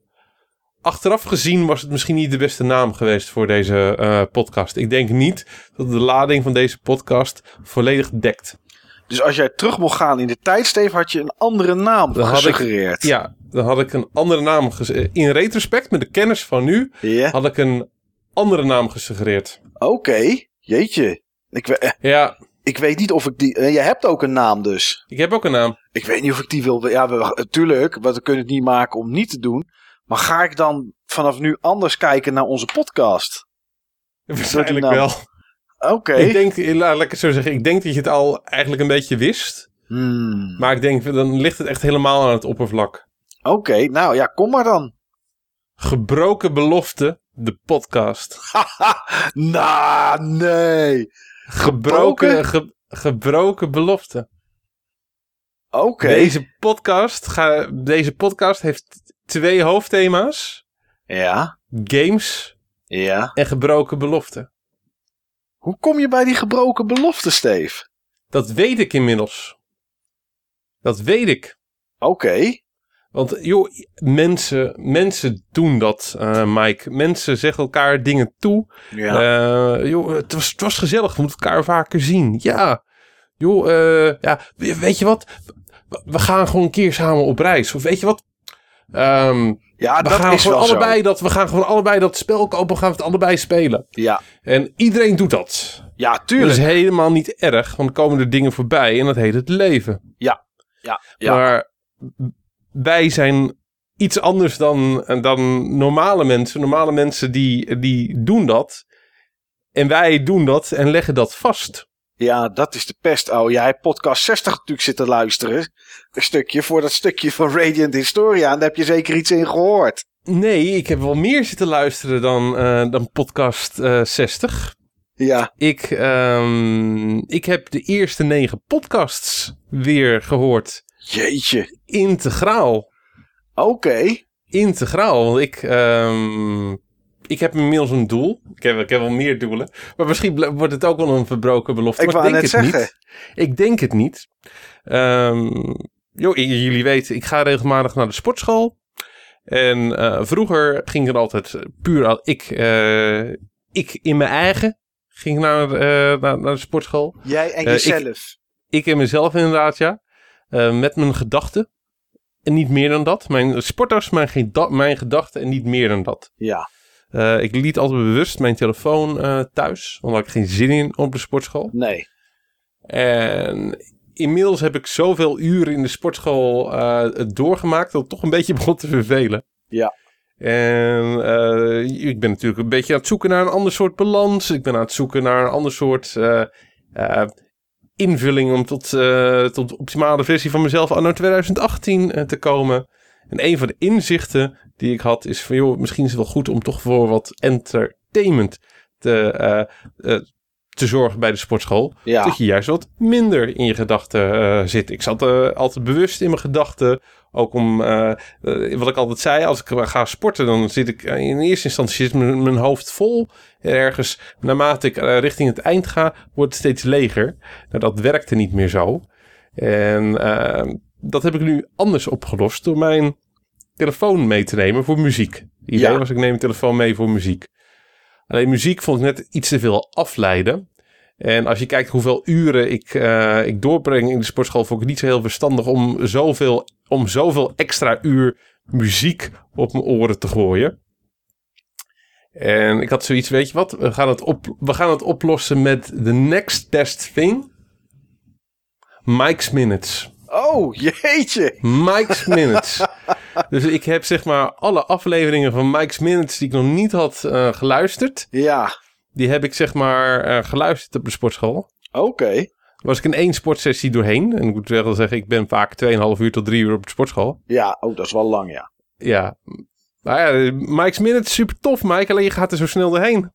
Achteraf 0.80 1.22
gezien 1.22 1.66
was 1.66 1.80
het 1.80 1.90
misschien 1.90 2.14
niet 2.14 2.30
de 2.30 2.36
beste 2.36 2.64
naam 2.64 2.92
geweest 2.92 3.28
voor 3.28 3.46
deze 3.46 3.96
uh, 4.00 4.22
podcast. 4.32 4.76
Ik 4.76 4.90
denk 4.90 5.08
niet 5.08 5.46
dat 5.76 5.90
de 5.90 5.98
lading 5.98 6.42
van 6.42 6.52
deze 6.52 6.78
podcast 6.78 7.42
volledig 7.62 8.10
dekt. 8.10 8.58
Dus 9.06 9.22
als 9.22 9.36
jij 9.36 9.48
terug 9.48 9.78
mocht 9.78 9.96
gaan 9.96 10.20
in 10.20 10.26
de 10.26 10.38
tijdsteef, 10.42 10.92
had 10.92 11.12
je 11.12 11.20
een 11.20 11.34
andere 11.38 11.74
naam 11.74 12.12
Dan 12.12 12.24
had 12.24 12.36
gesuggereerd. 12.36 13.02
Ik, 13.02 13.08
ja, 13.08 13.34
dan 13.50 13.64
had 13.64 13.78
ik 13.78 13.92
een 13.92 14.08
andere 14.12 14.40
naam 14.40 14.70
gesuggereerd. 14.70 15.16
In 15.16 15.30
retrospect, 15.30 15.90
met 15.90 16.00
de 16.00 16.10
kennis 16.10 16.44
van 16.44 16.64
nu, 16.64 16.92
had 17.30 17.44
ik 17.44 17.56
een 17.56 17.88
andere 18.32 18.64
naam 18.64 18.88
gesuggereerd. 18.88 19.60
Oké, 19.74 20.38
jeetje. 20.60 21.20
Ik, 21.50 21.68
eh, 21.68 21.90
Ja, 22.00 22.38
ik 22.66 22.78
weet 22.78 22.98
niet 22.98 23.12
of 23.12 23.26
ik 23.26 23.38
die... 23.38 23.54
eh, 23.54 23.72
je 23.72 23.78
hebt 23.80 24.04
ook 24.04 24.22
een 24.22 24.32
naam 24.32 24.62
dus. 24.62 25.04
ik 25.06 25.18
heb 25.18 25.32
ook 25.32 25.44
een 25.44 25.52
naam. 25.52 25.76
Ik 25.92 26.06
weet 26.06 26.22
niet 26.22 26.32
of 26.32 26.40
ik 26.40 26.48
die 26.48 26.62
wil... 26.62 26.88
Ja, 26.88 27.08
we, 27.08 27.46
tuurlijk, 27.50 27.98
want 28.00 28.16
we 28.16 28.22
kunnen 28.22 28.42
het 28.42 28.50
niet 28.50 28.64
maken 28.64 29.00
om 29.00 29.10
niet 29.10 29.30
te 29.30 29.38
doen. 29.38 29.68
Maar 30.04 30.18
ga 30.18 30.42
ik 30.42 30.56
dan 30.56 30.92
vanaf 31.04 31.38
nu 31.38 31.56
anders 31.60 31.96
kijken 31.96 32.34
naar 32.34 32.44
onze 32.44 32.68
podcast? 32.72 33.46
Waarschijnlijk 34.24 34.90
wel. 34.90 35.10
Oké. 35.78 36.14
Ik 36.14 36.32
denk, 36.32 36.74
laat 36.74 37.00
ik 37.00 37.10
het 37.10 37.20
zo 37.20 37.30
zeggen, 37.30 37.52
ik 37.52 37.64
denk 37.64 37.82
dat 37.82 37.92
je 37.92 37.98
het 37.98 38.08
al 38.08 38.44
eigenlijk 38.44 38.82
een 38.82 38.88
beetje 38.88 39.16
wist. 39.16 39.70
Hmm. 39.86 40.56
Maar 40.58 40.74
ik 40.74 40.80
denk, 40.80 41.04
dan 41.04 41.40
ligt 41.40 41.58
het 41.58 41.66
echt 41.66 41.82
helemaal 41.82 42.22
aan 42.22 42.32
het 42.32 42.44
oppervlak. 42.44 43.08
Oké, 43.42 43.84
nou 43.84 44.14
ja, 44.14 44.26
kom 44.26 44.50
maar 44.50 44.64
dan. 44.64 44.94
Gebroken 45.74 46.54
belofte, 46.54 47.20
de 47.30 47.58
podcast. 47.64 48.38
nou, 49.32 50.22
nee. 50.22 51.10
Gebroken, 51.48 52.44
ge- 52.44 52.74
gebroken 52.88 53.70
belofte. 53.70 54.28
Oké. 55.70 56.06
Deze, 56.06 56.54
podcast 56.58 57.26
ga, 57.26 57.66
deze 57.72 58.14
podcast 58.14 58.60
heeft 58.60 59.12
twee 59.24 59.62
hoofdthema's. 59.62 60.66
Ja, 61.04 61.58
Games 61.84 62.56
ja. 62.84 63.30
en 63.34 63.46
gebroken 63.46 63.98
belofte. 63.98 64.50
Hoe 65.56 65.78
kom 65.78 65.98
je 65.98 66.08
bij 66.08 66.24
die 66.24 66.34
gebroken 66.34 66.86
belofte, 66.86 67.30
Steve? 67.30 67.88
Dat 68.28 68.50
weet 68.50 68.78
ik 68.78 68.92
inmiddels. 68.92 69.58
Dat 70.80 71.00
weet 71.00 71.28
ik. 71.28 71.58
Oké. 71.98 72.60
Want 73.16 73.36
joh, 73.40 73.68
mensen, 73.94 74.74
mensen 74.80 75.44
doen 75.52 75.78
dat, 75.78 76.14
eh, 76.18 76.44
Mike. 76.54 76.90
Mensen 76.90 77.38
zeggen 77.38 77.62
elkaar 77.64 78.02
dingen 78.02 78.34
toe. 78.38 78.66
Ja. 78.90 79.14
Eh, 79.78 79.88
joh, 79.88 80.14
het 80.14 80.32
was, 80.32 80.50
het 80.50 80.60
was 80.60 80.78
gezellig, 80.78 81.16
we 81.16 81.22
moeten 81.22 81.40
elkaar 81.40 81.64
vaker 81.64 82.00
zien. 82.00 82.38
Ja, 82.42 82.82
joh, 83.36 83.70
eh, 83.70 84.14
ja, 84.20 84.40
we- 84.56 84.78
weet 84.78 84.98
je 84.98 85.04
wat? 85.04 85.24
We- 85.88 86.02
We 86.04 86.18
gaan 86.18 86.46
gewoon 86.46 86.62
een 86.64 86.70
keer 86.70 86.92
samen 86.92 87.24
op 87.24 87.38
reis. 87.38 87.74
Of 87.74 87.82
weet 87.82 88.00
je 88.00 88.06
wat? 88.06 88.22
Ehm, 88.92 89.54
ja, 89.76 89.96
we 89.96 90.02
dat 90.02 90.12
gaan 90.12 90.32
is 90.32 90.42
gewoon 90.42 90.58
wel 90.58 90.68
allebei 90.68 90.96
zo. 90.96 91.02
dat, 91.02 91.20
we 91.20 91.30
gaan 91.30 91.48
gewoon 91.48 91.66
allebei 91.66 91.98
dat 91.98 92.16
spel 92.16 92.48
kopen. 92.48 92.74
We 92.74 92.80
gaan 92.80 92.90
het 92.90 93.02
allebei 93.02 93.36
spelen. 93.36 93.86
Ja, 93.90 94.20
En 94.42 94.72
iedereen 94.76 95.16
doet 95.16 95.30
dat. 95.30 95.82
ja, 95.96 96.12
Dat 96.12 96.26
tuurlijk. 96.26 96.50
is 96.50 96.58
helemaal 96.58 97.12
niet 97.12 97.34
erg, 97.34 97.76
want 97.76 97.94
dan 97.94 98.04
komen 98.04 98.20
er 98.24 98.30
dingen 98.30 98.52
voorbij 98.52 99.00
en 99.00 99.06
dat 99.06 99.16
heet 99.16 99.34
het 99.34 99.48
leven. 99.48 100.14
Ja, 100.18 100.44
ja. 100.80 101.00
Maar 101.34 101.70
wij 102.82 103.10
zijn 103.10 103.56
iets 103.96 104.20
anders 104.20 104.56
dan, 104.56 105.04
dan 105.20 105.76
normale 105.76 106.24
mensen. 106.24 106.60
Normale 106.60 106.92
mensen 106.92 107.32
die, 107.32 107.78
die 107.78 108.22
doen 108.22 108.46
dat. 108.46 108.84
En 109.72 109.88
wij 109.88 110.22
doen 110.22 110.44
dat 110.44 110.72
en 110.72 110.90
leggen 110.90 111.14
dat 111.14 111.36
vast. 111.36 111.88
Ja, 112.14 112.48
dat 112.48 112.74
is 112.74 112.86
de 112.86 112.94
pest. 113.00 113.30
Oh, 113.30 113.50
jij 113.50 113.64
hebt 113.64 113.80
podcast 113.80 114.24
60 114.24 114.52
natuurlijk 114.52 114.80
zitten 114.80 115.06
luisteren. 115.06 115.72
Een 116.10 116.22
stukje 116.22 116.62
voor 116.62 116.80
dat 116.80 116.92
stukje 116.92 117.32
van 117.32 117.50
Radiant 117.50 117.94
Historia. 117.94 118.52
En 118.52 118.58
daar 118.58 118.68
heb 118.68 118.76
je 118.76 118.84
zeker 118.84 119.16
iets 119.16 119.30
in 119.30 119.46
gehoord. 119.46 120.04
Nee, 120.22 120.66
ik 120.66 120.86
heb 120.86 120.98
wel 120.98 121.14
meer 121.14 121.44
zitten 121.44 121.66
luisteren 121.66 122.22
dan, 122.22 122.56
eh, 122.56 122.90
dan 122.90 123.10
podcast 123.10 123.78
eh, 123.78 124.04
60. 124.04 124.74
Ja, 125.14 125.52
Ik, 125.56 125.82
ehm, 125.82 127.18
ik 127.18 127.44
heb 127.44 127.70
de 127.70 127.80
eerste 127.80 128.24
negen 128.24 128.62
podcasts 128.66 129.52
weer 129.70 130.22
gehoord. 130.22 130.82
Jeetje. 131.10 131.78
Integraal. 131.84 132.92
Oké. 133.54 134.16
Integraal. 134.48 135.24
Want 135.24 135.38
ik, 135.40 135.56
ehm, 135.56 136.72
ik 137.26 137.40
heb 137.40 137.54
inmiddels 137.54 137.90
een 137.90 138.06
doel. 138.06 138.40
Ik 138.54 138.62
heb, 138.62 138.78
ik 138.78 138.88
heb 138.88 139.00
wel 139.00 139.10
meer 139.10 139.38
doelen. 139.38 139.70
Maar 139.96 140.06
misschien 140.06 140.54
wordt 140.54 140.72
het 140.72 140.84
ook 140.84 140.96
wel 140.96 141.08
een 141.16 141.26
verbroken 141.26 141.74
belofte. 141.74 142.02
Ik 142.02 142.12
maar 142.12 142.22
wou 142.22 142.26
ik 142.34 142.42
net 142.42 142.50
denk 142.50 142.64
het 142.64 142.72
zeggen. 142.72 142.94
niet. 143.34 143.46
Ik 143.48 143.56
denk 143.56 143.80
het 143.80 143.92
niet. 143.92 144.26
Ehm, 144.84 145.50
joh, 146.12 146.36
jullie 146.36 146.84
weten, 146.84 147.14
ik 147.14 147.24
ga 147.24 147.42
regelmatig 147.42 147.94
naar 147.94 148.06
de 148.06 148.12
sportschool. 148.12 148.78
En 149.44 149.96
eh, 149.96 150.18
vroeger 150.24 150.82
ging 150.84 151.08
er 151.08 151.16
altijd 151.16 151.54
puur 151.82 152.06
al 152.06 152.20
ik, 152.22 152.42
eh, 152.42 153.28
ik 153.72 153.98
in 154.02 154.16
mijn 154.16 154.30
eigen 154.30 154.78
ging 155.08 155.38
naar, 155.38 155.72
eh, 155.72 156.20
naar, 156.20 156.38
naar 156.38 156.54
de 156.54 156.60
sportschool. 156.60 157.16
Jij 157.22 157.52
en 157.52 157.64
Eh, 157.64 157.74
ik- 157.74 157.80
jezelf. 157.80 158.36
Ik 158.68 158.86
en 158.86 158.96
mezelf 158.96 159.34
inderdaad, 159.34 159.78
ja. 159.78 160.00
Eh, 160.56 160.78
met 160.78 160.96
mijn 160.96 161.14
gedachten. 161.14 161.68
En 162.42 162.54
niet 162.54 162.68
meer 162.68 162.88
dan 162.88 163.04
dat. 163.04 163.28
Mijn 163.28 163.62
sporters, 163.62 164.10
mijn, 164.10 164.52
mijn 164.68 164.96
gedachten 164.96 165.42
en 165.42 165.48
niet 165.48 165.64
meer 165.64 165.88
dan 165.88 166.02
dat. 166.02 166.30
Ja. 166.36 166.70
Eh, 167.08 167.42
ik 167.42 167.54
liet 167.54 167.78
altijd 167.78 168.00
bewust 168.00 168.38
mijn 168.38 168.54
telefoon 168.54 169.20
eh, 169.20 169.40
thuis. 169.52 169.98
Had 170.00 170.18
ik 170.18 170.28
geen 170.28 170.46
zin 170.46 170.70
in 170.70 170.98
op 170.98 171.12
de 171.12 171.18
sportschool. 171.18 171.68
Nee. 171.72 172.08
En 172.82 173.84
inmiddels 174.12 174.60
heb 174.60 174.74
ik 174.74 174.86
zoveel 174.86 175.38
uren 175.38 175.72
in 175.72 175.82
de 175.82 175.88
sportschool 175.88 176.70
doorgemaakt 177.32 177.92
dat 177.92 178.00
het 178.00 178.10
toch 178.10 178.22
een 178.22 178.30
beetje 178.30 178.54
begon 178.60 178.76
te 178.76 178.88
vervelen. 178.88 179.44
Ja. 179.66 179.94
En 180.36 181.18
ik 182.00 182.20
ben 182.20 182.30
natuurlijk 182.30 182.62
een 182.62 182.68
beetje 182.68 182.92
aan 182.92 182.98
het 182.98 183.08
zoeken 183.08 183.30
naar 183.30 183.42
een 183.42 183.52
ander 183.52 183.72
soort 183.72 183.96
balans. 183.96 184.50
Ik 184.50 184.62
ben 184.62 184.74
aan 184.74 184.80
het 184.80 184.92
zoeken 184.92 185.22
naar 185.22 185.44
een 185.44 185.50
ander 185.50 185.72
soort 185.72 186.16
invulling 187.96 188.52
om 188.52 188.64
tot, 188.64 188.92
eh, 188.92 189.44
tot 189.44 189.68
de 189.68 189.78
optimale 189.78 190.24
versie 190.24 190.50
van 190.50 190.62
mezelf 190.62 190.92
anno 190.92 191.12
2018 191.12 192.12
eh, 192.12 192.22
te 192.22 192.38
komen. 192.38 192.86
En 193.28 193.44
een 193.44 193.58
van 193.58 193.66
de 193.66 193.76
inzichten 193.78 194.58
die 194.76 194.92
ik 194.92 195.00
had 195.00 195.24
is 195.24 195.42
van 195.42 195.56
joh, 195.56 195.78
misschien 195.78 196.04
is 196.04 196.10
het 196.10 196.20
wel 196.20 196.30
goed 196.30 196.48
om 196.48 196.60
toch 196.60 196.82
voor 196.82 197.08
wat 197.08 197.40
entertainment 197.40 198.58
te, 198.98 199.30
eh, 199.30 200.20
te 200.76 200.86
zorgen 200.86 201.20
bij 201.20 201.30
de 201.30 201.36
sportschool. 201.36 201.94
Ja. 202.02 202.24
Dat 202.24 202.36
je 202.36 202.44
juist 202.44 202.68
wat 202.68 202.88
minder 202.98 203.56
in 203.56 203.64
je 203.64 203.74
gedachten 203.74 204.32
eh, 204.32 204.66
zit. 204.66 204.90
Ik 204.90 205.02
zat 205.02 205.22
eh, 205.22 205.50
altijd 205.50 205.84
bewust 205.84 206.20
in 206.20 206.28
mijn 206.28 206.40
gedachten. 206.40 207.00
Ook 207.32 207.54
om, 207.54 207.82
eh, 207.82 208.12
wat 208.76 208.88
ik 208.88 208.96
altijd 208.96 209.18
zei, 209.18 209.44
als 209.44 209.60
ik 209.60 209.68
ga 209.78 210.04
sporten, 210.04 210.46
dan 210.46 210.68
zit 210.68 210.88
ik 210.88 211.02
in 211.02 211.40
eerste 211.40 211.68
instantie 211.68 212.04
zit 212.04 212.14
mijn, 212.14 212.42
mijn 212.42 212.56
hoofd 212.56 212.92
vol. 212.92 213.28
En 213.60 213.72
ergens, 213.72 214.20
naarmate 214.40 214.86
ik 214.86 214.96
richting 214.96 215.48
het 215.48 215.58
eind 215.58 215.86
ga, 215.86 216.14
wordt 216.34 216.52
het 216.52 216.62
steeds 216.62 216.82
leger. 216.82 217.36
Nou, 217.68 217.78
dat 217.78 218.00
werkte 218.00 218.34
niet 218.34 218.52
meer 218.52 218.68
zo. 218.68 219.00
En 219.54 220.12
dat 221.00 221.22
heb 221.22 221.34
ik 221.34 221.40
nu 221.40 221.66
anders 221.76 222.08
opgelost 222.08 222.64
door 222.64 222.78
mijn 222.78 223.16
telefoon 223.74 224.26
mee 224.26 224.44
te 224.44 224.56
nemen 224.56 224.84
voor 224.84 225.00
muziek. 225.00 225.34
Het 225.34 225.46
idee 225.66 225.80
Ja. 225.90 225.98
was, 225.98 226.10
ik 226.10 226.16
neem 226.16 226.28
mijn 226.28 226.38
telefoon 226.38 226.76
mee 226.76 226.94
voor 226.94 227.10
muziek. 227.10 227.46
Alleen 228.26 228.48
muziek 228.48 228.82
vond 228.82 228.98
ik 228.98 229.04
net 229.04 229.26
iets 229.30 229.48
te 229.48 229.58
veel 229.58 229.90
afleiden. 229.90 230.68
En 231.16 231.46
als 231.46 231.58
je 231.58 231.66
kijkt 231.66 231.90
hoeveel 231.90 232.22
uren 232.24 232.70
ik, 232.70 232.94
eh, 232.94 233.46
ik 233.46 233.62
doorbreng 233.62 234.10
in 234.10 234.18
de 234.18 234.24
sportschool, 234.24 234.64
vond 234.64 234.82
ik 234.82 234.88
het 234.88 234.88
niet 234.88 234.98
zo 234.98 235.06
heel 235.06 235.20
verstandig 235.20 235.66
om 235.66 236.06
zoveel, 236.06 236.68
om 236.88 237.08
zoveel 237.08 237.52
extra 237.56 237.98
uur 238.02 238.38
muziek 238.64 239.30
op 239.54 239.72
mijn 239.72 239.84
oren 239.84 240.18
te 240.18 240.28
gooien. 240.28 240.80
En 242.32 242.80
ik 242.80 242.88
had 242.88 243.04
zoiets, 243.04 243.28
weet 243.28 243.48
je 243.48 243.54
wat? 243.54 243.72
We 243.72 243.92
gaan 243.92 244.08
het, 244.08 244.20
op, 244.20 244.56
we 244.58 244.74
gaan 244.74 244.90
het 244.90 245.02
oplossen 245.02 245.62
met 245.62 245.86
the 245.86 246.12
next 246.12 246.70
best 246.70 247.12
thing. 247.14 247.52
Mike's 249.04 249.50
Minutes. 249.50 250.10
Oh, 250.26 250.74
jeetje. 250.74 251.58
Mike's 251.60 252.26
Minutes. 252.26 252.85
dus 253.50 253.64
ik 253.64 253.84
heb 253.84 254.04
zeg 254.04 254.24
maar 254.24 254.52
alle 254.54 254.84
afleveringen 254.84 255.52
van 255.52 255.70
Mike's 255.70 255.98
Minutes 255.98 256.38
die 256.38 256.48
ik 256.48 256.54
nog 256.54 256.64
niet 256.64 256.92
had 256.92 257.24
eh, 257.24 257.52
geluisterd. 257.52 258.26
Ja, 258.30 258.70
Die 259.12 259.28
heb 259.28 259.44
ik 259.44 259.54
zeg 259.54 259.74
maar 259.74 260.20
eh, 260.20 260.44
geluisterd 260.44 260.94
op 260.94 261.04
de 261.04 261.10
sportschool. 261.10 261.70
oké. 261.92 262.46
was 262.76 262.98
ik 262.98 263.04
in 263.04 263.14
één 263.14 263.32
sportsessie 263.32 263.90
doorheen. 263.90 264.38
En 264.38 264.48
ik 264.48 264.54
moet 264.54 264.68
wel 264.68 264.94
zeggen, 264.94 265.16
ik 265.16 265.28
ben 265.28 265.48
vaak 265.48 265.84
2,5 265.84 265.90
uur 266.18 266.32
tot 266.32 266.44
3 266.44 266.62
uur 266.62 266.74
op 266.74 266.84
de 266.84 266.90
sportschool. 266.90 267.40
Ja, 267.46 267.76
oh, 267.80 267.96
dat 267.96 268.06
is 268.06 268.12
wel 268.12 268.28
lang, 268.28 268.52
ja. 268.52 268.70
Ja. 268.96 269.36
Nou 270.02 270.20
ja, 270.20 270.52
Mike's 270.52 270.98
Minute 270.98 271.24
is 271.24 271.34
super 271.34 271.58
tof, 271.60 271.82
Mike. 271.82 272.10
Alleen 272.12 272.24
je 272.24 272.30
gaat 272.30 272.52
er 272.52 272.58
zo 272.58 272.66
snel 272.66 272.90
doorheen. 272.90 273.32